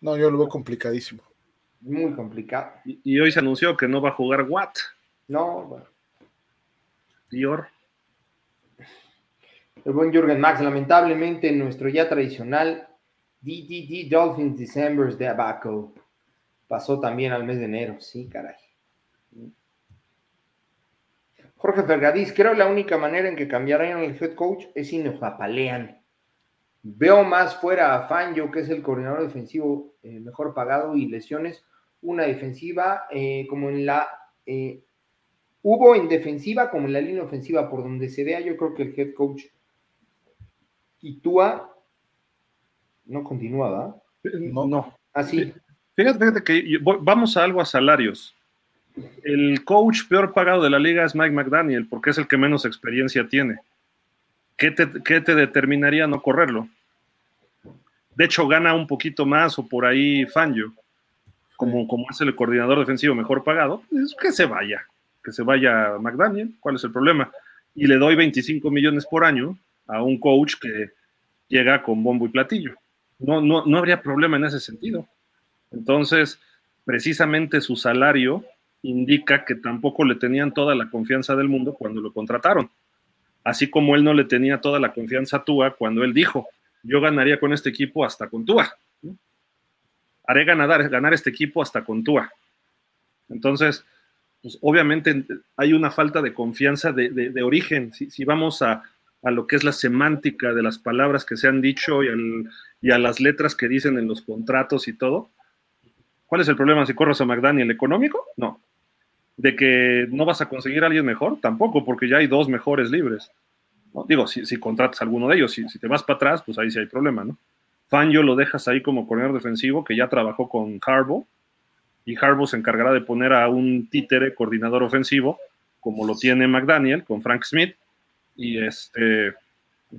No, 0.00 0.16
yo 0.16 0.30
lo 0.30 0.38
veo 0.38 0.48
complicadísimo. 0.48 1.22
Muy 1.80 2.12
complicado. 2.14 2.72
Y, 2.84 3.20
hoy 3.20 3.30
se 3.30 3.38
anunció 3.38 3.76
que 3.76 3.86
no 3.86 4.00
va 4.00 4.08
a 4.10 4.12
jugar 4.12 4.42
Watt. 4.48 4.78
No, 5.28 5.62
bueno. 5.62 5.86
Dior. 7.30 7.68
El 9.84 9.92
buen 9.92 10.12
Jürgen 10.12 10.40
Max, 10.40 10.60
lamentablemente 10.60 11.50
nuestro 11.52 11.88
ya 11.88 12.08
tradicional 12.08 12.88
DDD 13.40 14.10
Dolphins 14.10 14.58
December's 14.58 15.16
Debacle 15.16 15.86
pasó 16.66 17.00
también 17.00 17.32
al 17.32 17.44
mes 17.44 17.58
de 17.58 17.64
enero. 17.64 18.00
Sí, 18.00 18.28
caray. 18.28 18.56
Jorge 21.56 21.82
Fergadís, 21.82 22.32
creo 22.32 22.52
que 22.52 22.58
la 22.58 22.68
única 22.68 22.98
manera 22.98 23.28
en 23.28 23.34
que 23.34 23.48
cambiarían 23.48 24.00
el 24.00 24.16
head 24.20 24.34
coach 24.34 24.66
es 24.74 24.88
si 24.88 24.98
nos 24.98 25.20
apalean. 25.22 26.00
Veo 26.82 27.24
más 27.24 27.56
fuera 27.56 27.96
a 27.96 28.06
Fangio, 28.06 28.50
que 28.50 28.60
es 28.60 28.68
el 28.68 28.82
coordinador 28.82 29.22
defensivo 29.22 29.94
eh, 30.02 30.20
mejor 30.20 30.54
pagado 30.54 30.96
y 30.96 31.06
lesiones. 31.06 31.64
Una 32.00 32.24
defensiva 32.24 33.04
eh, 33.10 33.46
como 33.50 33.70
en 33.70 33.86
la... 33.86 34.06
Eh, 34.46 34.84
hubo 35.62 35.96
en 35.96 36.08
defensiva 36.08 36.70
como 36.70 36.86
en 36.86 36.92
la 36.92 37.00
línea 37.00 37.24
ofensiva, 37.24 37.68
por 37.68 37.82
donde 37.82 38.08
se 38.08 38.22
vea, 38.22 38.40
yo 38.40 38.56
creo 38.56 38.74
que 38.74 38.82
el 38.84 38.94
head 38.96 39.14
coach 39.14 39.42
y 41.00 41.20
Tua 41.20 41.74
no 43.06 43.24
continúa, 43.24 43.96
No, 44.22 44.66
no. 44.66 44.94
Así. 45.12 45.52
Ah, 45.54 45.60
fíjate, 45.96 46.18
fíjate 46.18 46.42
que 46.44 46.78
vamos 46.82 47.36
a 47.36 47.44
algo 47.44 47.60
a 47.60 47.64
salarios. 47.64 48.34
El 49.22 49.64
coach 49.64 50.02
peor 50.08 50.32
pagado 50.32 50.62
de 50.62 50.70
la 50.70 50.78
liga 50.78 51.04
es 51.04 51.14
Mike 51.14 51.30
McDaniel, 51.30 51.86
porque 51.88 52.10
es 52.10 52.18
el 52.18 52.28
que 52.28 52.36
menos 52.36 52.64
experiencia 52.64 53.26
tiene. 53.26 53.58
¿Qué 54.56 54.72
te, 54.72 54.88
qué 55.04 55.20
te 55.20 55.34
determinaría 55.34 56.06
no 56.06 56.20
correrlo? 56.20 56.68
De 58.14 58.24
hecho, 58.24 58.48
gana 58.48 58.74
un 58.74 58.86
poquito 58.86 59.24
más 59.24 59.58
o 59.58 59.66
por 59.66 59.86
ahí 59.86 60.26
Fangio, 60.26 60.74
como, 61.56 61.86
como 61.86 62.06
es 62.10 62.20
el 62.20 62.34
coordinador 62.34 62.80
defensivo 62.80 63.14
mejor 63.14 63.44
pagado, 63.44 63.82
es 63.92 64.14
que 64.20 64.32
se 64.32 64.44
vaya, 64.44 64.84
que 65.22 65.30
se 65.30 65.44
vaya 65.44 65.96
McDaniel, 66.00 66.54
¿cuál 66.58 66.74
es 66.74 66.84
el 66.84 66.90
problema? 66.90 67.30
Y 67.74 67.86
le 67.86 67.96
doy 67.96 68.16
25 68.16 68.70
millones 68.72 69.06
por 69.06 69.24
año 69.24 69.56
a 69.88 70.02
un 70.02 70.18
coach 70.20 70.54
que 70.60 70.90
llega 71.48 71.82
con 71.82 72.04
bombo 72.04 72.26
y 72.26 72.30
platillo. 72.30 72.74
No, 73.18 73.40
no, 73.40 73.66
no 73.66 73.78
habría 73.78 74.02
problema 74.02 74.36
en 74.36 74.44
ese 74.44 74.60
sentido. 74.60 75.08
Entonces, 75.70 76.38
precisamente 76.84 77.60
su 77.60 77.74
salario 77.74 78.44
indica 78.82 79.44
que 79.44 79.56
tampoco 79.56 80.04
le 80.04 80.14
tenían 80.14 80.54
toda 80.54 80.74
la 80.74 80.88
confianza 80.88 81.34
del 81.34 81.48
mundo 81.48 81.74
cuando 81.74 82.00
lo 82.00 82.12
contrataron. 82.12 82.70
Así 83.44 83.70
como 83.70 83.96
él 83.96 84.04
no 84.04 84.14
le 84.14 84.24
tenía 84.24 84.60
toda 84.60 84.78
la 84.78 84.92
confianza 84.92 85.38
a 85.38 85.44
Tua 85.44 85.74
cuando 85.74 86.04
él 86.04 86.12
dijo, 86.12 86.48
yo 86.82 87.00
ganaría 87.00 87.40
con 87.40 87.52
este 87.52 87.70
equipo 87.70 88.04
hasta 88.04 88.28
con 88.28 88.44
Tua. 88.44 88.76
Haré 90.26 90.44
ganar, 90.44 90.88
ganar 90.88 91.14
este 91.14 91.30
equipo 91.30 91.62
hasta 91.62 91.84
con 91.84 92.04
Tua. 92.04 92.30
Entonces, 93.28 93.84
pues 94.42 94.58
obviamente 94.60 95.24
hay 95.56 95.72
una 95.72 95.90
falta 95.90 96.22
de 96.22 96.34
confianza 96.34 96.92
de, 96.92 97.42
origen. 97.42 97.92
Si, 97.92 98.24
vamos 98.24 98.62
a, 98.62 98.82
lo 99.22 99.46
que 99.46 99.56
es 99.56 99.64
la 99.64 99.72
semántica 99.72 100.52
de 100.52 100.62
las 100.62 100.78
palabras 100.78 101.24
que 101.24 101.36
se 101.36 101.48
han 101.48 101.60
dicho 101.60 102.02
y, 102.02 102.90
a 102.90 102.98
las 102.98 103.20
letras 103.20 103.54
que 103.54 103.68
dicen 103.68 103.98
en 103.98 104.08
los 104.08 104.22
contratos 104.22 104.88
y 104.88 104.92
todo, 104.92 105.30
¿cuál 106.26 106.40
es 106.40 106.48
el 106.48 106.56
problema 106.56 106.86
si 106.86 106.94
corres 106.94 107.20
a 107.20 107.24
McDaniel? 107.24 107.70
¿Económico? 107.70 108.24
No. 108.36 108.60
¿De 109.36 109.54
que 109.56 110.06
no 110.10 110.24
vas 110.24 110.40
a 110.40 110.48
conseguir 110.48 110.82
a 110.82 110.86
alguien 110.86 111.04
mejor? 111.04 111.40
Tampoco, 111.40 111.84
porque 111.84 112.08
ya 112.08 112.18
hay 112.18 112.26
dos 112.26 112.48
mejores 112.48 112.90
libres. 112.90 113.30
Digo, 114.06 114.26
si, 114.26 114.46
si, 114.46 114.58
contratas 114.58 115.00
a 115.00 115.04
alguno 115.04 115.28
de 115.28 115.36
ellos, 115.36 115.52
si, 115.52 115.68
si, 115.68 115.78
te 115.78 115.88
vas 115.88 116.02
para 116.02 116.16
atrás, 116.16 116.42
pues 116.44 116.58
ahí 116.58 116.70
sí 116.70 116.78
hay 116.78 116.86
problema, 116.86 117.24
¿no? 117.24 117.38
Fangio 117.88 118.22
lo 118.22 118.36
dejas 118.36 118.68
ahí 118.68 118.82
como 118.82 119.06
corredor 119.06 119.32
defensivo 119.32 119.82
que 119.82 119.96
ya 119.96 120.08
trabajó 120.08 120.48
con 120.48 120.78
Harbaugh 120.84 121.26
y 122.04 122.16
Harbaugh 122.16 122.46
se 122.46 122.56
encargará 122.56 122.92
de 122.92 123.00
poner 123.00 123.32
a 123.32 123.48
un 123.48 123.88
títere 123.88 124.34
coordinador 124.34 124.82
ofensivo 124.82 125.38
como 125.80 126.06
lo 126.06 126.14
tiene 126.14 126.46
McDaniel 126.46 127.04
con 127.04 127.22
Frank 127.22 127.44
Smith 127.44 127.76
y 128.38 128.64
este, 128.64 129.34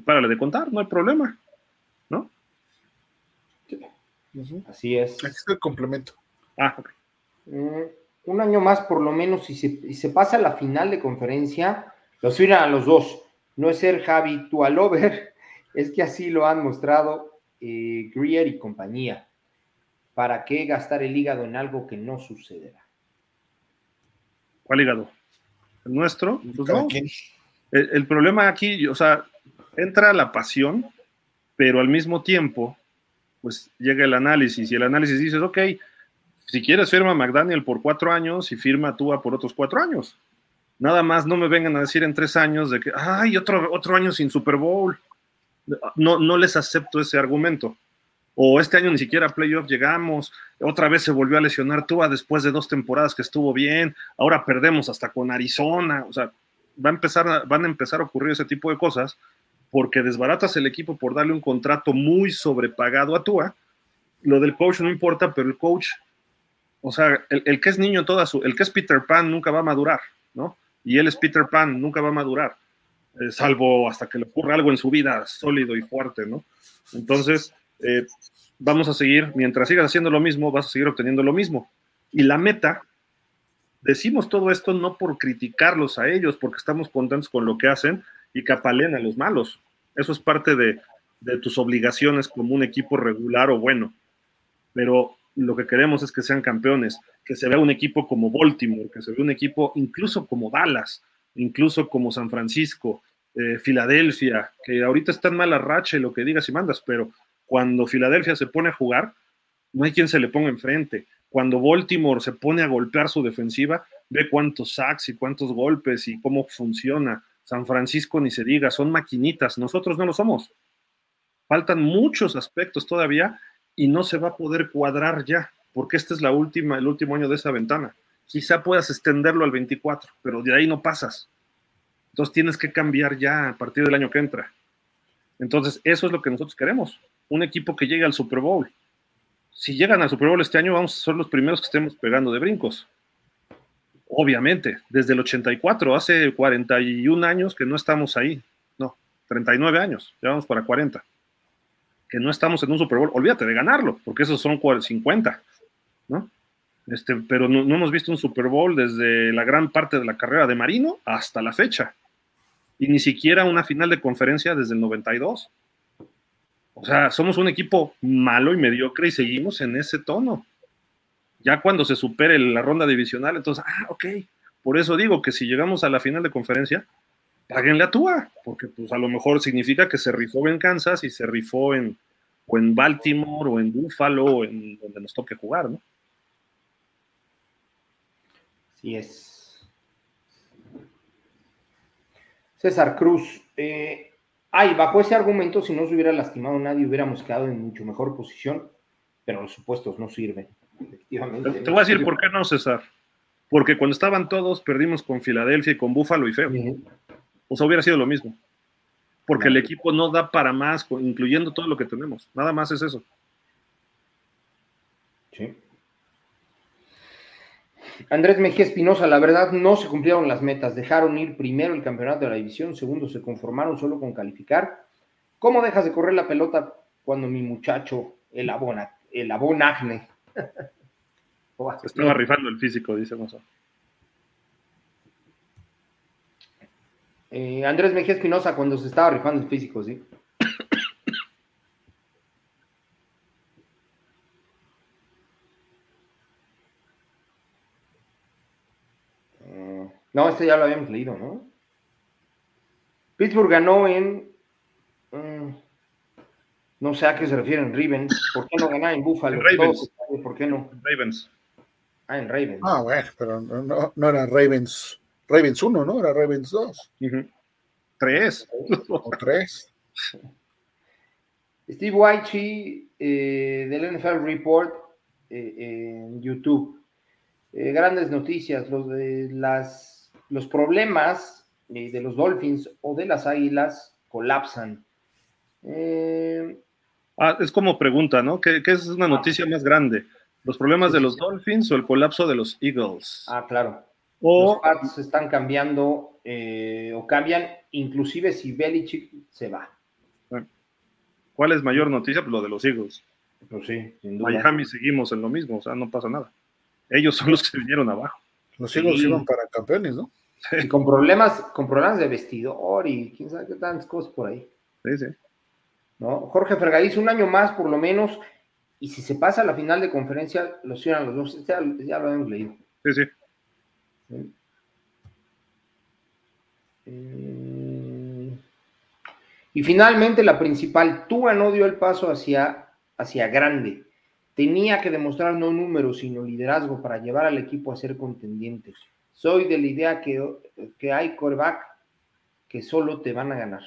párale 0.04 0.28
de 0.28 0.38
contar, 0.38 0.74
no 0.74 0.80
hay 0.80 0.88
problema, 0.88 1.38
¿no? 2.10 2.32
Así 4.68 4.98
es. 4.98 5.24
Aquí 5.24 5.36
está 5.36 5.54
el 5.54 5.60
complemento. 5.60 6.14
Ah, 6.58 6.74
ok. 6.78 6.90
Mm, 7.46 7.82
un 8.24 8.42
año 8.42 8.62
más 8.62 8.82
por 8.82 9.02
lo 9.02 9.12
menos, 9.12 9.48
y 9.50 9.56
se, 9.56 9.94
se 9.94 10.10
pasa 10.10 10.38
a 10.38 10.42
la 10.42 10.54
final 10.54 10.90
de 10.90 11.00
conferencia, 11.00 11.94
los 12.22 12.38
firman 12.38 12.64
a 12.64 12.68
los 12.68 12.86
dos 12.86 13.24
no 13.60 13.70
es 13.70 13.80
ser 13.80 14.04
Javi 14.04 14.48
Tualover, 14.48 15.34
es 15.74 15.92
que 15.92 16.02
así 16.02 16.30
lo 16.30 16.48
han 16.48 16.64
mostrado 16.64 17.42
eh, 17.60 18.10
Greer 18.16 18.48
y 18.48 18.58
compañía. 18.58 19.28
¿Para 20.14 20.46
qué 20.46 20.66
gastar 20.66 21.04
el 21.04 21.16
hígado 21.16 21.44
en 21.44 21.58
algo 21.58 21.86
que 21.86 21.98
no 21.98 22.20
sucederá? 22.20 22.88
¿Cuál 24.64 24.82
hígado? 24.82 25.10
¿El 25.86 25.94
nuestro? 25.94 26.42
Pues 26.56 27.34
el, 27.72 28.08
problema 28.08 28.48
aquí, 28.48 28.88
o 28.88 28.96
sea, 28.96 29.26
entra 29.78 30.14
la 30.14 30.32
pasión, 30.32 30.86
pero 31.56 31.80
al 31.80 31.88
mismo 31.88 32.24
tiempo, 32.24 32.78
pues 33.42 33.70
llega 33.78 34.06
el 34.06 34.14
análisis 34.14 34.72
y 34.72 34.76
el 34.76 34.84
análisis 34.84 35.20
dice, 35.20 35.38
ok, 35.38 35.58
si 36.46 36.62
quieres 36.62 36.90
firma 36.90 37.14
McDaniel 37.14 37.64
por 37.64 37.82
cuatro 37.82 38.12
años 38.12 38.52
y 38.52 38.56
firma 38.56 38.98
Tua 38.98 39.22
por 39.22 39.36
otros 39.36 39.54
cuatro 39.54 39.82
años. 39.82 40.18
Nada 40.80 41.04
más 41.04 41.26
no 41.26 41.38
me 41.38 41.48
vengan 41.48 41.76
a 41.76 41.82
decir 41.82 42.04
en 42.04 42.14
tres 42.14 42.36
años 42.36 42.72
de 42.72 42.80
que, 42.80 42.92
ay, 42.96 43.38
otro, 43.38 43.72
otro 43.72 43.96
año 43.96 44.12
sin 44.12 44.30
Super 44.30 44.56
Bowl. 44.56 44.98
No, 45.96 46.18
no 46.18 46.38
les 46.38 46.56
acepto 46.56 47.00
ese 47.00 47.20
argumento. 47.20 47.78
O 48.34 48.60
este 48.62 48.78
año 48.78 48.90
ni 48.90 48.98
siquiera 48.98 49.28
a 49.28 49.30
playoff 49.30 49.68
llegamos, 49.68 50.32
otra 50.62 50.88
vez 50.88 51.04
se 51.04 51.12
volvió 51.12 51.38
a 51.38 51.42
lesionar 51.42 51.86
Tua 51.86 52.08
después 52.08 52.42
de 52.42 52.52
dos 52.52 52.70
temporadas 52.70 53.14
que 53.14 53.22
estuvo 53.22 53.52
bien, 53.52 53.96
ahora 54.18 54.46
perdemos 54.46 54.88
hasta 54.88 55.10
con 55.10 55.30
Arizona. 55.30 56.06
O 56.08 56.14
sea, 56.14 56.32
va 56.84 56.90
a 56.90 56.94
empezar, 56.94 57.48
van 57.48 57.66
a 57.66 57.68
empezar 57.68 58.02
a 58.02 58.06
ocurrir 58.06 58.32
ese 58.32 58.46
tipo 58.46 58.70
de 58.72 58.78
cosas 58.78 59.18
porque 59.72 60.02
desbaratas 60.02 60.56
el 60.58 60.66
equipo 60.66 60.98
por 60.98 61.14
darle 61.14 61.34
un 61.34 61.42
contrato 61.42 61.94
muy 61.94 62.32
sobrepagado 62.32 63.16
a 63.16 63.24
Tua. 63.24 63.56
Lo 64.22 64.40
del 64.40 64.56
coach 64.56 64.80
no 64.82 64.90
importa, 64.90 65.34
pero 65.34 65.48
el 65.48 65.58
coach, 65.58 65.88
o 66.82 66.92
sea, 66.92 67.26
el, 67.30 67.44
el 67.46 67.62
que 67.62 67.70
es 67.70 67.78
niño 67.78 68.06
toda 68.06 68.26
su, 68.26 68.42
el 68.44 68.56
que 68.56 68.64
es 68.64 68.70
Peter 68.70 69.06
Pan 69.08 69.30
nunca 69.30 69.52
va 69.52 69.60
a 69.60 69.64
madurar, 69.64 70.00
¿no? 70.34 70.58
y 70.84 70.98
él 70.98 71.08
es 71.08 71.16
Peter 71.16 71.44
Pan, 71.50 71.80
nunca 71.80 72.02
va 72.02 72.10
a 72.10 72.14
madurar, 72.14 72.58
eh, 73.20 73.32
salvo 73.32 73.90
hasta 73.90 74.08
que 74.08 74.18
le 74.18 74.26
ocurra 74.26 74.56
algo 74.56 74.72
en 74.72 74.78
su 74.78 74.90
vida 74.90 75.26
sólido 75.26 75.76
y 75.76 75.82
fuerte, 75.82 76.26
¿no? 76.26 76.44
Entonces, 76.94 77.54
eh, 77.80 78.06
vamos 78.58 78.88
a 78.88 78.94
seguir, 78.94 79.32
mientras 79.36 79.68
sigas 79.68 79.86
haciendo 79.86 80.10
lo 80.10 80.20
mismo, 80.20 80.52
vas 80.52 80.68
a 80.68 80.70
seguir 80.70 80.88
obteniendo 80.88 81.24
lo 81.24 81.34
mismo. 81.34 81.70
Y 82.12 82.24
la 82.24 82.38
meta, 82.38 82.84
decimos 83.82 84.30
todo 84.30 84.52
esto 84.52 84.74
no 84.74 84.98
por 84.98 85.18
criticarlos 85.18 86.00
a 86.00 86.10
ellos, 86.10 86.38
porque 86.38 86.58
estamos 86.58 86.90
contentos 86.90 87.30
con 87.30 87.46
lo 87.46 87.58
que 87.58 87.68
hacen 87.68 88.04
y 88.34 88.44
que 88.44 88.54
apalen 88.54 88.96
a 88.96 89.00
los 89.00 89.18
malos. 89.18 89.60
Eso 89.96 90.12
es 90.12 90.20
parte 90.20 90.56
de, 90.56 90.80
tus 91.42 91.58
obligaciones 91.58 92.30
como 92.30 92.56
un 92.56 92.64
equipo 92.64 92.96
regular 92.96 93.50
o 93.50 93.60
bueno. 93.60 93.94
Pero 94.74 95.18
lo 95.36 95.56
que 95.56 95.68
queremos 95.68 96.02
es 96.02 96.12
que 96.12 96.22
sean 96.22 96.42
campeones, 96.42 96.98
que 97.26 97.36
se 97.36 97.50
vea 97.50 97.60
un 97.60 97.70
equipo 97.70 98.08
como 98.08 98.32
Baltimore, 98.32 98.90
que 98.94 99.02
se 99.02 99.12
vea 99.12 99.22
un 99.22 99.32
equipo 99.32 99.74
incluso 99.76 100.26
como 100.26 100.50
Dallas, 100.50 101.04
incluso 101.36 101.90
como 101.90 102.12
San 102.12 102.30
Francisco, 102.30 103.04
eh, 103.36 103.60
Filadelfia, 103.60 104.52
que 104.64 104.82
ahorita 104.84 105.12
está 105.12 105.28
en 105.28 105.36
mala 105.36 105.58
racha 105.58 105.98
y 105.98 106.00
lo 106.00 106.14
que 106.14 106.24
digas 106.24 106.48
y 106.48 106.52
mandas, 106.52 106.82
pero 106.86 107.12
cuando 107.46 107.86
Filadelfia 107.86 108.36
se 108.36 108.48
pone 108.48 108.70
a 108.70 108.74
jugar, 108.74 109.14
no 109.74 109.86
hay 109.86 109.92
quien 109.92 110.08
se 110.08 110.20
le 110.20 110.30
ponga 110.30 110.50
enfrente. 110.50 111.08
Cuando 111.30 111.62
Baltimore 111.62 112.22
se 112.22 112.34
pone 112.34 112.62
a 112.62 112.68
golpear 112.68 113.10
su 113.10 113.22
defensiva, 113.22 113.86
ve 114.10 114.30
cuántos 114.30 114.74
sacks 114.74 115.10
y 115.10 115.16
cuántos 115.16 115.54
golpes 115.54 116.08
y 116.08 116.20
cómo 116.20 116.46
funciona. 116.46 117.24
San 117.44 117.66
Francisco 117.66 118.20
ni 118.20 118.32
se 118.32 118.44
diga, 118.44 118.72
son 118.72 118.92
maquinitas, 118.92 119.58
nosotros 119.58 119.98
no 119.98 120.06
lo 120.06 120.14
somos. 120.14 120.52
Faltan 121.48 121.82
muchos 121.82 122.36
aspectos 122.36 122.86
todavía 122.86 123.40
y 123.76 123.88
no 123.88 124.04
se 124.04 124.18
va 124.18 124.30
a 124.30 124.38
poder 124.38 124.72
cuadrar 124.72 125.26
ya, 125.26 125.52
porque 125.74 125.98
este 125.98 126.14
es 126.14 126.22
la 126.22 126.32
última, 126.32 126.78
el 126.78 126.88
último 126.88 127.16
año 127.16 127.28
de 127.28 127.36
esa 127.36 127.52
ventana. 127.52 127.96
Quizá 128.26 128.62
puedas 128.62 128.90
extenderlo 128.90 129.46
al 129.46 129.52
24, 129.52 130.12
pero 130.22 130.44
de 130.44 130.56
ahí 130.56 130.68
no 130.68 130.82
pasas. 130.82 131.30
Entonces 132.12 132.34
tienes 132.34 132.58
que 132.58 132.72
cambiar 132.72 133.18
ya 133.18 133.50
a 133.50 133.58
partir 133.58 133.86
del 133.86 133.96
año 133.96 134.10
que 134.10 134.20
entra. 134.20 134.52
Entonces, 135.40 135.80
eso 135.84 136.06
es 136.06 136.12
lo 136.12 136.22
que 136.22 136.30
nosotros 136.30 136.56
queremos. 136.56 137.00
Un 137.30 137.44
equipo 137.44 137.76
que 137.76 137.88
llegue 137.88 138.04
al 138.04 138.14
Super 138.14 138.40
Bowl. 138.40 138.70
Si 139.60 139.76
llegan 139.76 140.02
al 140.02 140.10
Super 140.10 140.30
Bowl 140.30 140.40
este 140.40 140.58
año, 140.58 140.74
vamos 140.74 140.98
a 140.98 141.04
ser 141.04 141.16
los 141.16 141.28
primeros 141.28 141.60
que 141.60 141.66
estemos 141.66 141.94
pegando 141.96 142.32
de 142.32 142.40
brincos. 142.40 142.88
Obviamente, 144.08 144.78
desde 144.90 145.12
el 145.12 145.20
84, 145.20 145.96
hace 145.96 146.34
41 146.34 147.28
años 147.28 147.54
que 147.54 147.66
no 147.66 147.76
estamos 147.76 148.16
ahí. 148.16 148.42
No, 148.78 148.96
39 149.28 149.80
años, 149.80 150.16
ya 150.22 150.30
vamos 150.30 150.46
para 150.46 150.64
40 150.64 151.04
que 152.10 152.20
no 152.20 152.32
estamos 152.32 152.64
en 152.64 152.72
un 152.72 152.80
Super 152.80 152.98
Bowl, 152.98 153.12
olvídate 153.14 153.46
de 153.46 153.54
ganarlo, 153.54 154.00
porque 154.04 154.24
esos 154.24 154.42
son 154.42 154.60
50, 154.82 155.42
¿no? 156.08 156.30
Este, 156.88 157.16
pero 157.16 157.48
no, 157.48 157.60
hemos 157.62 157.92
visto 157.92 158.12
un 158.12 158.18
Super 158.18 158.48
Bowl 158.48 158.76
desde 158.76 159.32
la 159.32 159.44
gran 159.44 159.70
parte 159.70 160.00
de 160.00 160.06
la 160.06 160.18
carrera 160.18 160.48
de 160.48 160.56
Marino 160.56 160.98
hasta 161.06 161.42
la 161.42 161.54
fecha. 161.54 161.94
y 162.82 162.88
ni 162.88 162.98
siquiera 162.98 163.44
una 163.44 163.66
final 163.66 163.90
de 163.90 164.00
conferencia 164.00 164.56
desde 164.56 164.74
el 164.74 164.80
92. 164.80 165.50
O 166.82 166.86
sea, 166.86 167.12
somos 167.12 167.38
un 167.38 167.50
equipo 167.50 167.94
malo 168.02 168.54
y 168.54 168.58
mediocre 168.58 169.10
y 169.10 169.12
seguimos 169.12 169.60
en 169.60 169.76
ese 169.76 170.00
tono. 170.00 170.46
Ya 171.40 171.60
cuando 171.60 171.84
se 171.84 171.96
supere 171.96 172.40
la 172.40 172.62
ronda 172.62 172.88
divisional, 172.88 173.36
entonces, 173.36 173.64
ah, 173.68 173.88
ok. 173.90 174.06
Por 174.64 174.78
eso 174.78 174.96
digo 174.96 175.22
que 175.22 175.34
si 175.34 175.46
llegamos 175.46 175.84
a 175.84 175.90
la 175.90 176.00
final 176.00 176.24
de 176.24 176.32
conferencia, 176.32 176.86
páguenle 177.50 177.84
a 177.84 177.92
Tua, 177.92 178.32
porque 178.46 178.68
pues 178.68 178.94
a 178.94 178.98
lo 178.98 179.10
mejor 179.10 179.42
significa 179.42 179.90
que 179.90 179.98
se 179.98 180.12
rifó 180.14 180.48
en 180.48 180.58
Kansas 180.58 181.04
y 181.04 181.10
se 181.10 181.26
rifó 181.26 181.76
en, 181.76 181.98
o 182.48 182.58
en 182.58 182.74
Baltimore 182.74 183.50
o 183.50 183.60
en 183.60 183.74
Buffalo 183.74 184.26
o 184.26 184.44
en 184.46 184.80
donde 184.80 185.02
nos 185.02 185.14
toque 185.14 185.36
jugar, 185.36 185.70
¿no? 185.70 185.82
Así 188.74 188.96
es. 188.96 189.70
César 192.58 192.96
Cruz, 192.96 193.42
eh, 193.58 194.09
ay, 194.52 194.74
bajo 194.74 195.00
ese 195.02 195.16
argumento, 195.16 195.62
si 195.62 195.74
no 195.74 195.88
se 195.88 195.94
hubiera 195.94 196.12
lastimado 196.12 196.58
nadie, 196.60 196.86
hubiéramos 196.86 197.24
quedado 197.24 197.46
en 197.46 197.62
mucho 197.62 197.86
mejor 197.86 198.16
posición, 198.16 198.70
pero 199.26 199.42
los 199.42 199.54
supuestos 199.54 200.00
no 200.00 200.10
sirven. 200.10 200.48
Efectivamente. 200.80 201.62
Te, 201.62 201.70
voy 201.70 201.80
a 201.80 201.86
decir 201.86 202.04
por 202.04 202.18
qué 202.18 202.30
no, 202.30 202.44
César. 202.44 202.82
Porque 203.50 203.78
cuando 203.78 203.94
estaban 203.94 204.30
todos, 204.30 204.62
perdimos 204.62 205.04
con 205.04 205.22
Filadelfia 205.22 205.74
y 205.74 205.78
con 205.78 205.94
Buffalo 205.94 206.28
y 206.28 206.34
Feo. 206.34 206.52
O 207.48 207.58
sea, 207.58 207.66
hubiera 207.66 207.82
sido 207.82 207.98
lo 207.98 208.06
mismo. 208.06 208.36
Porque 209.26 209.48
el 209.48 209.58
equipo 209.58 209.92
no 209.92 210.10
da 210.10 210.32
para 210.32 210.54
más, 210.54 210.88
incluyendo 210.90 211.52
todo 211.52 211.68
lo 211.68 211.78
que 211.78 211.86
tenemos. 211.86 212.30
Nada 212.34 212.54
más 212.54 212.72
es 212.72 212.82
eso. 212.82 213.04
Sí. 215.34 215.56
Andrés 218.10 218.40
Mejía 218.40 218.66
Espinosa, 218.66 219.08
la 219.08 219.20
verdad 219.20 219.52
no 219.52 219.76
se 219.76 219.88
cumplieron 219.88 220.28
las 220.28 220.42
metas. 220.42 220.76
Dejaron 220.76 221.18
ir 221.18 221.36
primero 221.38 221.74
el 221.74 221.84
campeonato 221.84 222.22
de 222.22 222.30
la 222.30 222.36
división, 222.36 222.76
segundo 222.76 223.10
se 223.10 223.22
conformaron 223.22 223.78
solo 223.78 224.00
con 224.00 224.14
calificar. 224.14 224.86
¿Cómo 225.38 225.62
dejas 225.62 225.86
de 225.86 225.92
correr 225.92 226.14
la 226.14 226.28
pelota 226.28 226.74
cuando 227.04 227.28
mi 227.28 227.42
muchacho, 227.42 228.16
el 228.32 228.50
abona, 228.50 228.98
el 229.12 229.32
abonagne? 229.32 230.08
Estaba 231.84 232.14
rifando 232.14 232.48
el 232.48 232.58
físico, 232.58 232.96
dice 232.96 233.16
Mozo. 233.16 233.42
Eh, 237.32 237.66
Andrés 237.66 237.94
Mejía 237.94 238.16
Espinosa 238.16 238.56
cuando 238.56 238.78
se 238.78 238.88
estaba 238.88 239.10
rifando 239.12 239.42
el 239.42 239.50
físico, 239.50 239.84
sí. 239.84 240.02
No, 250.20 250.28
este 250.28 250.46
ya 250.46 250.58
lo 250.58 250.66
habíamos 250.66 250.90
leído, 250.90 251.18
¿no? 251.18 251.50
Pittsburgh 253.16 253.50
ganó 253.50 253.88
en. 253.88 254.30
Mm, 255.12 255.56
no 256.82 256.94
sé 256.94 257.08
a 257.08 257.16
qué 257.18 257.26
se 257.26 257.38
refieren, 257.38 257.72
Ravens. 257.72 258.32
¿Por 258.34 258.46
qué 258.48 258.58
no 258.58 258.68
ganar 258.68 258.94
en 258.96 259.04
Buffalo? 259.04 259.42
Ravens. 259.42 259.90
¿Por 260.22 260.36
qué 260.36 260.46
no? 260.46 260.70
Ravens. 260.84 261.32
Ah, 262.08 262.18
en 262.18 262.28
Ravens. 262.28 262.60
Ah, 262.64 262.82
bueno, 262.82 263.08
pero 263.18 263.40
no, 263.40 263.94
no 263.96 264.10
era 264.10 264.26
Ravens. 264.26 265.00
Ravens 265.30 265.64
1, 265.64 265.86
¿no? 265.86 266.00
Era 266.00 266.12
Ravens 266.12 266.52
2. 266.52 266.92
Tres. 267.98 268.48
O 268.90 269.10
tres. 269.18 269.72
Steve 271.70 271.96
Whitey 271.96 272.90
eh, 273.00 273.68
del 273.70 273.98
NFL 273.98 274.26
Report 274.26 274.74
eh, 275.30 275.54
en 275.58 276.22
YouTube. 276.22 276.84
Eh, 277.54 277.72
grandes 277.72 278.10
noticias, 278.10 278.70
los 278.70 278.88
de 278.90 279.30
las 279.32 279.99
los 280.30 280.48
problemas 280.48 281.50
eh, 281.74 281.92
de 281.92 282.02
los 282.02 282.16
Dolphins 282.16 282.70
o 282.82 282.96
de 282.96 283.06
las 283.06 283.28
Águilas 283.28 283.96
colapsan. 284.08 284.86
Eh, 285.64 286.60
ah, 287.18 287.38
es 287.40 287.52
como 287.52 287.78
pregunta, 287.78 288.24
¿no? 288.24 288.40
¿Qué, 288.40 288.62
es 288.66 288.88
una 288.88 289.06
ah. 289.06 289.10
noticia 289.10 289.46
más 289.46 289.64
grande? 289.64 290.06
¿Los 290.44 290.58
problemas 290.58 290.92
de 290.92 291.02
los 291.02 291.18
Dolphins 291.18 291.72
o 291.72 291.76
el 291.76 291.84
colapso 291.84 292.26
de 292.26 292.36
los 292.36 292.58
Eagles? 292.62 293.26
Ah, 293.28 293.46
claro. 293.48 293.84
O, 294.22 294.54
los 294.54 294.62
Pats 294.62 294.98
están 294.98 295.30
cambiando 295.30 296.20
eh, 296.24 296.92
o 296.96 297.06
cambian, 297.06 297.48
inclusive 297.72 298.32
si 298.32 298.52
Belichick 298.52 299.12
se 299.30 299.50
va. 299.50 299.70
¿Cuál 301.34 301.54
es 301.54 301.64
mayor 301.64 301.90
noticia? 301.90 302.22
Pues 302.22 302.32
lo 302.32 302.42
de 302.42 302.50
los 302.50 302.66
Eagles. 302.66 303.02
Pues 303.50 303.66
sí, 303.66 303.94
sin 304.02 304.18
duda. 304.18 304.30
Miami 304.30 304.66
seguimos 304.66 305.14
en 305.14 305.22
lo 305.22 305.30
mismo, 305.30 305.58
o 305.58 305.62
sea, 305.62 305.74
no 305.74 305.90
pasa 305.90 306.10
nada. 306.10 306.32
Ellos 306.90 307.16
son 307.16 307.32
los 307.32 307.50
que 307.50 307.58
vinieron 307.58 307.90
abajo. 307.90 308.20
Los 308.58 308.76
Eagles 308.76 309.02
iban 309.02 309.24
para 309.24 309.48
campeones, 309.50 309.96
¿no? 309.96 310.12
Y 310.52 310.68
con 310.68 310.86
problemas, 310.86 311.42
con 311.54 311.68
problemas 311.68 311.98
de 312.00 312.08
vestidor 312.08 312.88
y 312.88 313.14
quién 313.16 313.30
sabe 313.30 313.48
qué 313.48 313.56
tantas 313.56 313.86
cosas 313.86 314.12
por 314.14 314.30
ahí. 314.30 314.50
Sí, 314.84 314.98
sí. 314.98 315.06
¿No? 316.00 316.22
Jorge 316.28 316.56
Fergadiz, 316.56 316.96
un 316.98 317.10
año 317.10 317.28
más 317.28 317.52
por 317.52 317.70
lo 317.70 317.78
menos, 317.78 318.20
y 318.80 318.88
si 318.90 319.02
se 319.02 319.16
pasa 319.16 319.42
a 319.42 319.46
la 319.46 319.54
final 319.54 319.82
de 319.82 319.92
conferencia, 319.92 320.58
los 320.64 320.82
cierran 320.82 321.08
los 321.08 321.16
dos. 321.16 321.46
Ya, 321.46 321.60
lo 322.00 322.14
hemos 322.14 322.30
leído. 322.30 322.56
Sí, 322.86 322.94
sí. 322.94 324.32
Eh, 326.86 328.38
y 329.54 329.64
finalmente 329.64 330.24
la 330.24 330.40
principal, 330.40 331.08
Tua 331.08 331.34
no 331.34 331.52
dio 331.52 331.66
el 331.66 331.76
paso 331.76 332.10
hacia, 332.10 332.70
hacia 332.98 333.28
grande. 333.28 333.84
Tenía 334.34 334.80
que 334.80 334.90
demostrar 334.90 335.34
no 335.34 335.52
números, 335.52 335.98
sino 336.00 336.24
liderazgo 336.24 336.82
para 336.82 337.00
llevar 337.00 337.26
al 337.26 337.38
equipo 337.38 337.74
a 337.74 337.76
ser 337.76 337.98
contendientes. 337.98 338.78
Soy 339.20 339.50
de 339.50 339.58
la 339.58 339.68
idea 339.68 340.00
que, 340.00 340.18
que 340.78 340.94
hay 340.94 341.18
coreback 341.18 341.62
que 342.48 342.62
solo 342.62 343.02
te 343.02 343.12
van 343.12 343.34
a 343.34 343.36
ganar. 343.36 343.62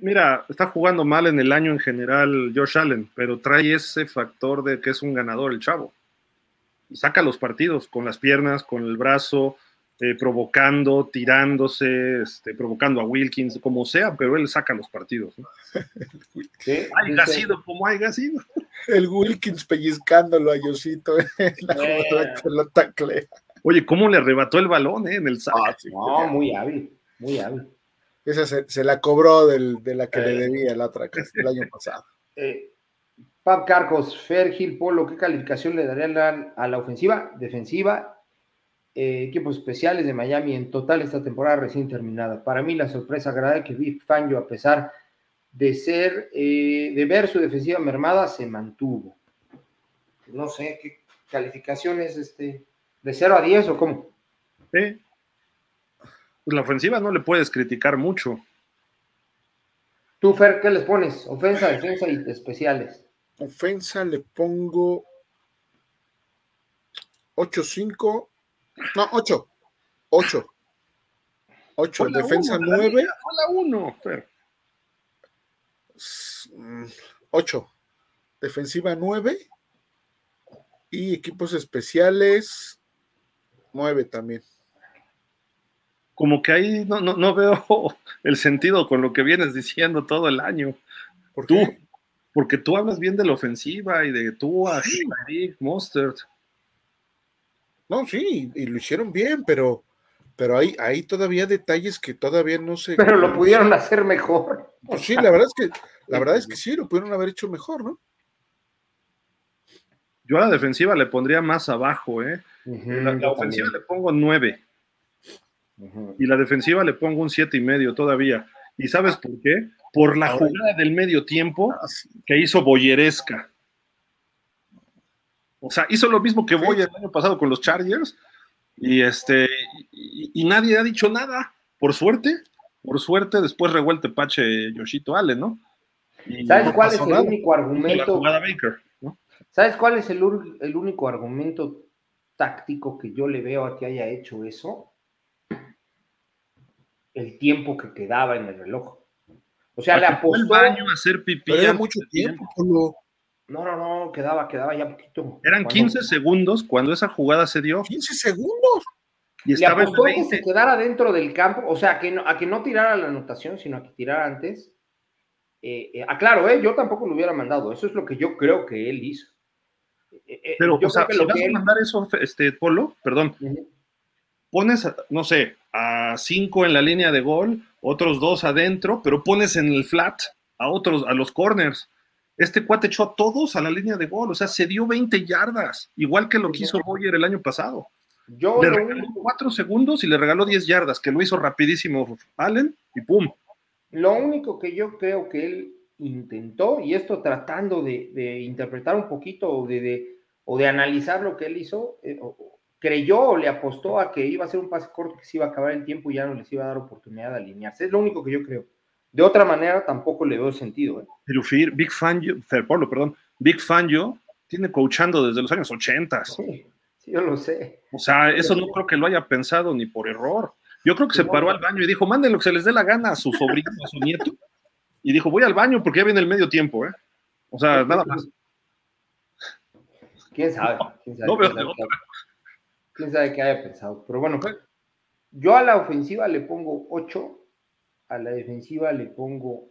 mira, 0.00 0.44
está 0.48 0.66
jugando 0.66 1.04
mal 1.04 1.28
en 1.28 1.38
el 1.38 1.52
año 1.52 1.70
en 1.70 1.78
general 1.78 2.52
Josh 2.52 2.76
Allen, 2.76 3.08
pero 3.14 3.38
trae 3.38 3.74
ese 3.74 4.06
factor 4.06 4.64
de 4.64 4.80
que 4.80 4.90
es 4.90 5.02
un 5.02 5.14
ganador 5.14 5.52
el 5.52 5.60
chavo. 5.60 5.92
Y 6.88 6.96
saca 6.96 7.22
los 7.22 7.38
partidos 7.38 7.86
con 7.86 8.04
las 8.04 8.18
piernas, 8.18 8.64
con 8.64 8.82
el 8.82 8.96
brazo, 8.96 9.56
eh, 10.02 10.14
provocando, 10.18 11.10
tirándose, 11.12 12.22
este, 12.22 12.54
provocando 12.54 13.02
a 13.02 13.04
Wilkins, 13.04 13.58
como 13.60 13.84
sea, 13.84 14.16
pero 14.16 14.34
él 14.36 14.48
saca 14.48 14.72
los 14.72 14.88
partidos. 14.88 15.38
¿no? 15.38 15.46
Haya 16.96 17.26
sido 17.26 17.62
como 17.62 17.86
haya 17.86 18.10
sido. 18.10 18.42
El 18.88 19.08
Wilkins 19.08 19.66
pellizcándolo 19.66 20.52
a 20.52 20.56
Yosito 20.56 21.18
en 21.18 21.54
la 21.66 22.90
que 22.96 23.28
Oye, 23.62 23.84
¿cómo 23.84 24.08
le 24.08 24.16
arrebató 24.16 24.58
el 24.58 24.68
balón 24.68 25.06
eh, 25.06 25.16
en 25.16 25.28
el 25.28 25.38
saco? 25.38 25.66
Ah, 25.66 25.76
no, 25.92 26.28
muy 26.28 26.54
hábil, 26.54 26.98
muy 27.18 27.38
hábil. 27.38 27.68
Esa 28.24 28.64
se, 28.66 28.84
la 28.84 29.02
cobró 29.02 29.48
de 29.48 29.94
la 29.94 30.06
que 30.06 30.20
le 30.20 30.32
eh. 30.32 30.38
debía 30.38 30.76
la 30.76 30.86
otra, 30.86 31.10
el 31.34 31.46
año 31.46 31.68
pasado. 31.70 32.04
Eh, 32.36 32.72
Pap 33.42 33.66
Carcos, 33.66 34.16
Fergil, 34.16 34.78
Polo, 34.78 35.04
¿qué 35.04 35.16
calificación 35.16 35.76
le 35.76 35.84
darían 35.84 36.54
a 36.56 36.68
la 36.68 36.78
ofensiva, 36.78 37.32
defensiva 37.38 38.19
eh, 38.94 39.24
equipos 39.28 39.58
especiales 39.58 40.04
de 40.04 40.12
Miami 40.12 40.54
en 40.54 40.70
total 40.70 41.02
esta 41.02 41.22
temporada 41.22 41.56
recién 41.56 41.88
terminada. 41.88 42.42
Para 42.42 42.62
mí 42.62 42.74
la 42.74 42.88
sorpresa 42.88 43.30
agradable 43.30 43.64
que 43.64 43.74
Big 43.74 44.02
Fangio, 44.02 44.38
a 44.38 44.46
pesar 44.46 44.92
de 45.52 45.74
ser, 45.74 46.30
eh, 46.32 46.92
de 46.94 47.04
ver 47.04 47.28
su 47.28 47.38
defensiva 47.38 47.78
mermada, 47.78 48.26
se 48.26 48.46
mantuvo. 48.46 49.16
No 50.26 50.48
sé 50.48 50.78
qué 50.82 51.00
calificación 51.30 52.00
es 52.00 52.16
este, 52.16 52.64
de 53.02 53.14
0 53.14 53.36
a 53.36 53.42
10 53.42 53.68
o 53.68 53.76
cómo. 53.76 54.10
Pues 54.70 54.96
la 56.46 56.62
ofensiva 56.62 57.00
no 57.00 57.12
le 57.12 57.20
puedes 57.20 57.50
criticar 57.50 57.96
mucho. 57.96 58.38
Tú, 60.18 60.34
Fer, 60.34 60.60
¿qué 60.60 60.70
les 60.70 60.84
pones? 60.84 61.26
Ofensa, 61.28 61.68
defensa 61.68 62.08
y 62.08 62.30
especiales. 62.30 63.04
Ofensa 63.38 64.04
le 64.04 64.18
pongo 64.18 65.04
8-5 67.36 68.29
no, 68.96 69.08
8. 69.12 69.48
8. 70.10 70.46
8. 71.76 72.04
Defensa 72.10 72.58
9. 72.58 72.90
Fue 72.90 73.32
la 73.36 73.48
1. 73.48 73.96
8. 77.30 77.72
Defensiva 78.40 78.94
9. 78.94 79.50
Y 80.90 81.14
equipos 81.14 81.52
especiales 81.52 82.80
9 83.72 84.04
también. 84.04 84.42
Como 86.14 86.42
que 86.42 86.52
ahí 86.52 86.84
no, 86.84 87.00
no, 87.00 87.16
no, 87.16 87.34
veo 87.34 87.64
el 88.24 88.36
sentido 88.36 88.86
con 88.88 89.00
lo 89.00 89.12
que 89.12 89.22
vienes 89.22 89.54
diciendo 89.54 90.04
todo 90.04 90.28
el 90.28 90.40
año. 90.40 90.76
¿Por 91.34 91.46
tú, 91.46 91.56
porque 92.32 92.58
tú 92.58 92.76
hablas 92.76 92.98
bien 92.98 93.16
de 93.16 93.24
la 93.24 93.32
ofensiva 93.32 94.04
y 94.04 94.10
de 94.10 94.32
tú, 94.32 94.68
así, 94.68 95.02
Mustard. 95.60 96.16
No, 97.90 98.06
sí, 98.06 98.52
y 98.54 98.66
lo 98.66 98.76
hicieron 98.76 99.12
bien, 99.12 99.42
pero, 99.44 99.82
pero 100.36 100.56
hay, 100.56 100.76
hay 100.78 101.02
todavía 101.02 101.44
detalles 101.44 101.98
que 101.98 102.14
todavía 102.14 102.56
no 102.56 102.76
se. 102.76 102.94
Pero 102.94 103.16
lo 103.16 103.34
pudieron 103.34 103.72
hacer 103.72 104.04
mejor. 104.04 104.76
Sí, 104.96 105.16
la 105.16 105.32
verdad 105.32 105.48
es 105.48 105.54
que, 105.56 105.80
la 106.06 106.20
verdad 106.20 106.36
es 106.36 106.46
que 106.46 106.54
sí, 106.54 106.76
lo 106.76 106.88
pudieron 106.88 107.12
haber 107.12 107.30
hecho 107.30 107.48
mejor, 107.48 107.82
¿no? 107.82 108.00
Yo 110.22 110.36
a 110.38 110.42
la 110.42 110.50
defensiva 110.50 110.94
le 110.94 111.06
pondría 111.06 111.42
más 111.42 111.68
abajo, 111.68 112.22
¿eh? 112.22 112.40
la, 112.64 113.32
ofensiva 113.32 113.66
le 113.72 113.80
pongo 113.80 114.12
nueve. 114.12 114.62
Y 116.16 116.26
la 116.26 116.36
defensiva 116.36 116.84
le 116.84 116.94
pongo 116.94 117.22
un 117.22 117.30
siete 117.30 117.56
y 117.56 117.60
medio 117.60 117.92
todavía. 117.92 118.46
¿Y 118.78 118.86
sabes 118.86 119.16
por 119.16 119.32
qué? 119.42 119.68
Por 119.92 120.16
la 120.16 120.28
jugada 120.28 120.76
del 120.78 120.92
medio 120.92 121.24
tiempo 121.24 121.72
ah, 121.72 121.86
que 122.24 122.38
hizo 122.38 122.62
Boyeresca. 122.62 123.50
O 125.60 125.70
sea, 125.70 125.86
hizo 125.90 126.08
lo 126.08 126.20
mismo 126.20 126.46
que 126.46 126.54
Boyer 126.54 126.88
el 126.88 126.96
año 126.96 127.12
pasado 127.12 127.38
con 127.38 127.50
los 127.50 127.60
Chargers 127.60 128.16
y 128.76 129.02
este 129.02 129.46
y, 129.92 130.44
nadie 130.44 130.78
ha 130.78 130.82
dicho 130.82 131.08
nada. 131.08 131.54
Por 131.78 131.92
suerte, 131.94 132.42
por 132.82 132.98
suerte, 132.98 133.40
después 133.40 133.72
revuelte 133.72 134.08
Pache 134.08 134.72
Yoshito 134.74 135.16
Ale, 135.16 135.36
¿no? 135.36 135.58
¿Sabes 136.46 136.72
cuál 136.72 136.92
es 136.92 137.00
el 137.00 137.12
único 137.12 137.54
argumento? 137.54 138.22
¿Sabes 139.50 139.76
cuál 139.76 139.98
es 139.98 140.08
el, 140.10 140.22
el 140.60 140.76
único 140.76 141.08
argumento 141.08 141.86
táctico 142.36 142.98
que 142.98 143.12
yo 143.12 143.28
le 143.28 143.42
veo 143.42 143.64
a 143.64 143.78
que 143.78 143.86
haya 143.86 144.06
hecho 144.08 144.44
eso? 144.44 144.92
El 147.12 147.38
tiempo 147.38 147.76
que 147.76 147.92
quedaba 147.92 148.36
en 148.36 148.46
el 148.46 148.58
reloj. 148.58 148.98
O 149.74 149.82
sea, 149.82 149.98
le 149.98 150.06
apostó. 150.06 150.54
a 150.54 150.74
hacer 150.92 151.24
pipí. 151.24 151.52
mucho 151.76 152.00
tiempo. 152.10 152.46
No, 153.50 153.64
no, 153.64 153.76
no, 153.76 154.12
quedaba, 154.12 154.46
quedaba 154.46 154.76
ya 154.76 154.88
poquito. 154.88 155.40
Eran 155.42 155.64
15 155.64 156.04
segundos 156.04 156.62
cuando 156.62 156.92
esa 156.92 157.08
jugada 157.08 157.48
se 157.48 157.60
dio. 157.60 157.82
15 157.82 158.14
segundos. 158.14 158.84
Y 159.44 159.54
estaba 159.54 159.78
Le 159.78 159.82
apostó 159.82 160.04
que 160.04 160.24
se 160.24 160.40
quedara 160.40 160.76
dentro 160.76 161.12
del 161.12 161.32
campo, 161.32 161.62
o 161.66 161.74
sea, 161.74 161.98
que 161.98 162.12
no, 162.12 162.22
a 162.24 162.38
que 162.38 162.46
no 162.46 162.62
tirara 162.62 162.96
la 162.96 163.08
anotación, 163.08 163.58
sino 163.58 163.78
a 163.78 163.82
que 163.82 163.88
tirara 163.90 164.24
antes. 164.24 164.72
Eh, 165.62 165.90
eh, 165.94 166.04
aclaro, 166.06 166.48
eh, 166.48 166.62
yo 166.62 166.76
tampoco 166.76 167.08
lo 167.08 167.14
hubiera 167.14 167.32
mandado. 167.32 167.72
Eso 167.72 167.88
es 167.88 167.92
lo 167.92 168.04
que 168.04 168.16
yo 168.16 168.36
creo 168.36 168.64
que 168.66 168.88
él 168.88 169.02
hizo. 169.02 169.26
Eh, 170.12 170.40
eh, 170.44 170.56
Pero, 170.56 170.76
o 170.76 170.90
sea, 170.90 171.08
si 171.10 171.24
vas 171.24 171.36
a 171.36 171.50
mandar 171.50 171.76
eso, 171.82 172.06
este, 172.20 172.52
Polo, 172.52 172.94
perdón, 173.02 173.34
pones, 174.48 174.86
no 175.08 175.24
sé, 175.24 175.56
a 175.72 176.16
cinco 176.16 176.64
en 176.64 176.72
la 176.72 176.82
línea 176.82 177.10
de 177.10 177.20
gol, 177.20 177.62
otros 177.80 178.20
dos 178.20 178.44
adentro, 178.44 179.00
pero 179.02 179.24
pones 179.24 179.56
en 179.56 179.72
el 179.72 179.84
flat 179.84 180.20
a 180.56 180.70
otros, 180.70 181.04
a 181.08 181.14
los 181.14 181.32
corners. 181.32 181.90
Este 182.40 182.64
cuate 182.64 182.86
echó 182.86 183.02
a 183.02 183.14
todos 183.14 183.54
a 183.54 183.60
la 183.60 183.70
línea 183.70 183.98
de 183.98 184.06
gol, 184.06 184.30
o 184.30 184.34
sea, 184.34 184.48
se 184.48 184.66
dio 184.66 184.86
20 184.86 185.26
yardas, 185.26 185.92
igual 185.94 186.26
que 186.26 186.38
lo 186.38 186.50
que 186.50 186.62
hizo 186.62 186.80
Boyer 186.82 187.14
el 187.14 187.24
año 187.24 187.42
pasado. 187.42 187.88
Yo 188.28 188.62
le 188.62 188.70
regaló 188.70 189.08
cuatro 189.12 189.50
segundos 189.50 190.02
y 190.04 190.06
le 190.06 190.16
regaló 190.16 190.46
10 190.46 190.66
yardas, 190.66 191.00
que 191.00 191.12
lo 191.12 191.20
hizo 191.20 191.36
rapidísimo 191.36 192.16
Allen 192.38 192.74
y 192.94 193.02
pum. 193.02 193.28
Lo 193.90 194.14
único 194.14 194.58
que 194.58 194.74
yo 194.74 194.96
creo 194.96 195.28
que 195.28 195.44
él 195.44 195.74
intentó, 195.98 196.80
y 196.80 196.94
esto 196.94 197.20
tratando 197.20 197.82
de, 197.82 198.40
interpretar 198.40 198.96
un 198.96 199.06
poquito 199.06 199.50
o 199.50 199.66
de, 199.66 200.16
o 200.46 200.56
de 200.56 200.66
analizar 200.66 201.20
lo 201.20 201.36
que 201.36 201.44
él 201.44 201.58
hizo, 201.58 201.98
eh, 202.02 202.18
creyó 202.78 203.20
o 203.20 203.36
le 203.36 203.48
apostó 203.48 204.00
a 204.00 204.12
que 204.12 204.26
iba 204.26 204.46
a 204.46 204.48
ser 204.48 204.60
un 204.60 204.70
pase 204.70 204.88
corto 204.94 205.18
que 205.18 205.26
se 205.26 205.36
iba 205.36 205.44
a 205.44 205.48
acabar 205.50 205.72
el 205.72 205.84
tiempo 205.84 206.10
y 206.10 206.14
ya 206.14 206.24
no 206.24 206.32
les 206.32 206.50
iba 206.50 206.64
a 206.64 206.68
dar 206.68 206.78
oportunidad 206.78 207.32
de 207.32 207.36
alinearse. 207.36 207.84
Es 207.84 207.90
lo 207.90 207.98
único 207.98 208.24
que 208.24 208.32
yo 208.32 208.42
creo. 208.42 208.64
De 209.12 209.22
otra 209.22 209.44
manera, 209.44 209.84
tampoco 209.84 210.24
le 210.24 210.38
veo 210.38 210.52
sentido. 210.52 211.00
¿eh? 211.00 211.06
Pero 211.24 211.42
Fir, 211.42 211.72
Big 211.72 211.90
Fan, 211.90 212.22
Pablo, 212.68 212.88
perdón, 212.88 213.16
Big 213.38 213.60
Fan 213.60 213.88
yo 213.88 214.16
tiene 214.46 214.70
coachando 214.70 215.26
desde 215.26 215.42
los 215.42 215.50
años 215.52 215.70
80. 215.70 216.24
Sí, 216.24 216.66
sí, 216.98 217.12
yo 217.12 217.20
lo 217.20 217.36
sé. 217.36 217.80
O 217.92 217.98
sea, 217.98 218.30
eso 218.30 218.54
no 218.54 218.68
creo 218.68 218.86
que 218.86 218.96
lo 218.96 219.06
haya 219.06 219.26
pensado 219.26 219.74
ni 219.74 219.86
por 219.86 220.08
error. 220.08 220.54
Yo 220.84 220.94
creo 220.94 221.08
que 221.08 221.16
se 221.16 221.24
paró 221.24 221.50
al 221.50 221.58
baño 221.58 221.82
y 221.82 221.86
dijo, 221.86 222.06
manden 222.06 222.32
lo 222.32 222.38
que 222.38 222.44
se 222.44 222.52
les 222.52 222.64
dé 222.64 222.72
la 222.72 222.84
gana 222.84 223.10
a 223.10 223.16
su 223.16 223.32
sobrino, 223.32 223.70
a 223.84 223.88
su 223.88 223.98
nieto. 223.98 224.32
Y 225.02 225.12
dijo, 225.12 225.30
voy 225.30 225.42
al 225.42 225.54
baño 225.54 225.82
porque 225.82 226.00
ya 226.00 226.04
viene 226.04 226.20
el 226.20 226.26
medio 226.26 226.48
tiempo, 226.48 226.86
¿eh? 226.86 226.92
O 227.50 227.58
sea, 227.58 227.84
nada 227.84 228.04
más. 228.04 228.28
¿Quién 230.32 230.52
sabe? 230.52 230.78
¿Quién 231.04 231.18
sabe? 231.18 231.26
No 231.26 231.36
veo 231.36 231.52
de 231.52 231.64
otra 231.64 231.86
quién 233.00 233.12
sabe 233.12 233.32
qué 233.32 233.42
haya 233.42 233.62
pensado. 233.62 234.04
Pero 234.06 234.20
bueno, 234.20 234.38
yo 235.30 235.56
a 235.56 235.62
la 235.62 235.76
ofensiva 235.76 236.28
le 236.28 236.40
pongo 236.40 236.86
8, 236.90 237.39
a 238.10 238.18
la 238.18 238.32
defensiva 238.32 238.92
le 238.92 239.06
pongo 239.06 239.70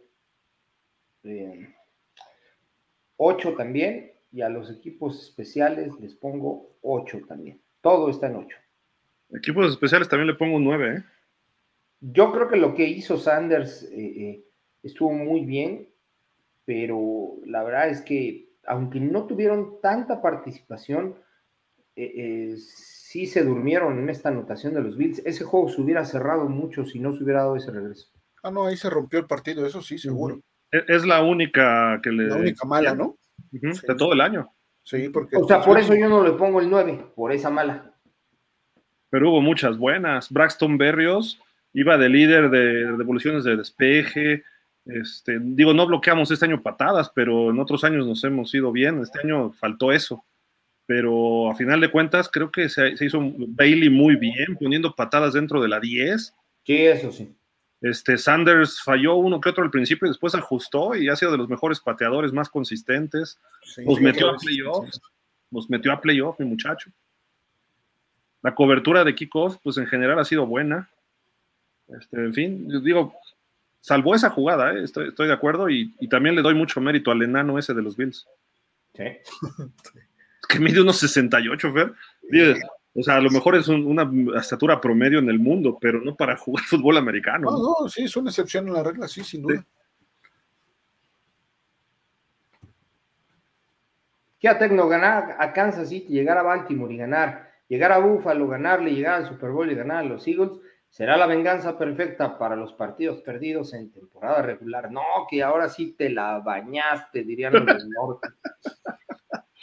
8 3.16 3.48
eh, 3.48 3.54
también, 3.56 4.12
y 4.32 4.40
a 4.40 4.48
los 4.48 4.70
equipos 4.70 5.22
especiales 5.22 5.92
les 6.00 6.14
pongo 6.14 6.76
8 6.80 7.20
también. 7.28 7.60
Todo 7.82 8.08
está 8.08 8.28
en 8.28 8.36
8. 8.36 8.56
Equipos 9.32 9.70
especiales 9.70 10.08
también 10.08 10.28
le 10.28 10.34
pongo 10.34 10.56
un 10.56 10.64
9, 10.64 10.96
¿eh? 10.96 11.04
Yo 12.00 12.32
creo 12.32 12.48
que 12.48 12.56
lo 12.56 12.74
que 12.74 12.88
hizo 12.88 13.18
Sanders 13.18 13.82
eh, 13.82 13.90
eh, 13.92 14.44
estuvo 14.82 15.12
muy 15.12 15.44
bien, 15.44 15.90
pero 16.64 17.36
la 17.44 17.62
verdad 17.62 17.90
es 17.90 18.00
que 18.00 18.48
aunque 18.64 19.00
no 19.00 19.26
tuvieron 19.26 19.80
tanta 19.82 20.22
participación, 20.22 21.16
sí 21.94 23.26
se 23.26 23.44
durmieron 23.44 23.98
en 23.98 24.08
esta 24.08 24.30
anotación 24.30 24.72
de 24.72 24.80
los 24.80 24.96
Bills. 24.96 25.20
Ese 25.26 25.44
juego 25.44 25.68
se 25.68 25.80
hubiera 25.82 26.04
cerrado 26.06 26.48
mucho 26.48 26.86
si 26.86 26.98
no 26.98 27.12
se 27.12 27.22
hubiera 27.22 27.40
dado 27.40 27.56
ese 27.56 27.70
regreso. 27.70 28.10
Ah, 28.42 28.50
no, 28.50 28.66
ahí 28.66 28.76
se 28.76 28.90
rompió 28.90 29.18
el 29.18 29.26
partido, 29.26 29.66
eso 29.66 29.82
sí, 29.82 29.98
seguro. 29.98 30.40
Es 30.70 31.04
la 31.04 31.22
única 31.22 32.00
que 32.02 32.10
le. 32.10 32.28
La 32.28 32.36
única 32.36 32.66
mala, 32.66 32.94
¿no? 32.94 33.16
De 33.50 33.94
todo 33.96 34.12
el 34.12 34.20
año. 34.20 34.52
Sí, 34.82 35.08
porque. 35.08 35.36
O 35.36 35.46
sea, 35.46 35.62
por 35.62 35.78
eso 35.78 35.94
yo 35.94 36.08
no 36.08 36.22
le 36.22 36.32
pongo 36.32 36.60
el 36.60 36.70
9, 36.70 37.12
por 37.14 37.32
esa 37.32 37.50
mala. 37.50 37.92
Pero 39.10 39.30
hubo 39.30 39.40
muchas 39.40 39.76
buenas. 39.76 40.30
Braxton 40.30 40.78
Berrios 40.78 41.40
iba 41.72 41.98
de 41.98 42.08
líder 42.08 42.50
de 42.50 42.96
devoluciones 42.96 43.44
de 43.44 43.56
despeje. 43.56 44.44
Este, 44.86 45.38
digo, 45.40 45.74
no 45.74 45.86
bloqueamos 45.86 46.30
este 46.30 46.46
año 46.46 46.62
patadas, 46.62 47.10
pero 47.14 47.50
en 47.50 47.58
otros 47.58 47.84
años 47.84 48.06
nos 48.06 48.22
hemos 48.24 48.54
ido 48.54 48.70
bien. 48.70 49.00
Este 49.00 49.20
año 49.20 49.52
faltó 49.52 49.92
eso 49.92 50.24
pero 50.90 51.48
a 51.48 51.54
final 51.54 51.80
de 51.80 51.88
cuentas 51.88 52.28
creo 52.28 52.50
que 52.50 52.68
se, 52.68 52.94
hizo 53.00 53.20
Bailey 53.20 53.88
muy 53.88 54.16
bien, 54.16 54.56
poniendo 54.58 54.92
patadas 54.92 55.34
dentro 55.34 55.62
de 55.62 55.68
la 55.68 55.78
10. 55.78 56.34
Sí, 56.66 56.76
eso 56.78 57.12
sí. 57.12 57.32
Este, 57.80 58.18
Sanders 58.18 58.82
falló 58.82 59.16
uno 59.16 59.40
que 59.40 59.48
otro 59.48 59.64
al 59.64 59.70
principio 59.70 60.06
y 60.06 60.10
después 60.10 60.34
ajustó 60.34 60.94
y 60.94 61.08
ha 61.08 61.16
sido 61.16 61.32
de 61.32 61.38
los 61.38 61.48
mejores 61.48 61.80
pateadores 61.80 62.32
más 62.32 62.48
consistentes. 62.48 63.38
nos 63.78 64.00
metió 64.00 64.30
a 64.30 64.36
playoffs. 64.36 65.00
Nos 65.50 65.68
metió 65.70 65.92
a 65.92 66.00
playoff, 66.00 66.38
mi 66.38 66.46
muchacho. 66.46 66.90
La 68.42 68.54
cobertura 68.54 69.04
de 69.04 69.14
kickoff, 69.14 69.56
pues 69.62 69.76
en 69.78 69.86
general 69.86 70.18
ha 70.18 70.24
sido 70.24 70.46
buena. 70.46 70.90
Este, 71.88 72.16
en 72.16 72.32
fin, 72.32 72.84
digo, 72.84 73.14
salvó 73.80 74.14
esa 74.14 74.30
jugada, 74.30 74.74
¿eh? 74.74 74.84
estoy, 74.84 75.12
de 75.26 75.32
acuerdo, 75.32 75.68
y, 75.68 75.92
y, 75.98 76.08
también 76.08 76.36
le 76.36 76.42
doy 76.42 76.54
mucho 76.54 76.80
mérito 76.80 77.10
al 77.10 77.22
enano 77.22 77.58
ese 77.58 77.74
de 77.74 77.82
los 77.82 77.96
Bills. 77.96 78.28
Sí. 78.94 79.04
que 80.48 80.58
mide 80.60 80.80
unos 80.80 80.98
68, 80.98 81.72
Fer. 81.72 81.92
O 82.94 83.02
sea, 83.02 83.16
a 83.16 83.20
lo 83.20 83.30
mejor 83.30 83.54
es 83.54 83.68
una 83.68 84.10
estatura 84.38 84.80
promedio 84.80 85.20
en 85.20 85.28
el 85.28 85.38
mundo, 85.38 85.78
pero 85.80 86.00
no 86.00 86.16
para 86.16 86.36
jugar 86.36 86.64
fútbol 86.68 86.96
americano. 86.96 87.50
No, 87.50 87.58
no, 87.82 87.88
sí, 87.88 88.04
es 88.04 88.16
una 88.16 88.30
excepción 88.30 88.66
en 88.68 88.74
la 88.74 88.82
regla, 88.82 89.06
sí, 89.06 89.22
sin 89.22 89.42
duda. 89.42 89.64
¿Qué 94.40 94.48
a 94.48 94.58
Tecno 94.58 94.88
ganar 94.88 95.36
a 95.38 95.52
Kansas 95.52 95.90
City, 95.90 96.14
llegar 96.14 96.38
a 96.38 96.42
Baltimore 96.42 96.92
y 96.94 96.96
ganar, 96.96 97.50
llegar 97.68 97.92
a 97.92 97.98
Buffalo, 97.98 98.48
ganarle, 98.48 98.94
llegar 98.94 99.16
al 99.16 99.28
Super 99.28 99.50
Bowl 99.50 99.70
y 99.70 99.74
ganar 99.74 99.98
a 99.98 100.04
los 100.04 100.26
Eagles? 100.26 100.52
Será 100.88 101.16
la 101.16 101.26
venganza 101.26 101.78
perfecta 101.78 102.36
para 102.36 102.56
los 102.56 102.72
partidos 102.72 103.20
perdidos 103.20 103.74
en 103.74 103.92
temporada 103.92 104.42
regular. 104.42 104.90
No, 104.90 105.02
que 105.28 105.42
ahora 105.42 105.68
sí 105.68 105.92
te 105.92 106.08
la 106.08 106.40
bañaste, 106.40 107.22
dirían 107.22 107.52
los 107.52 107.66
del 107.66 107.88
norte. 107.90 108.28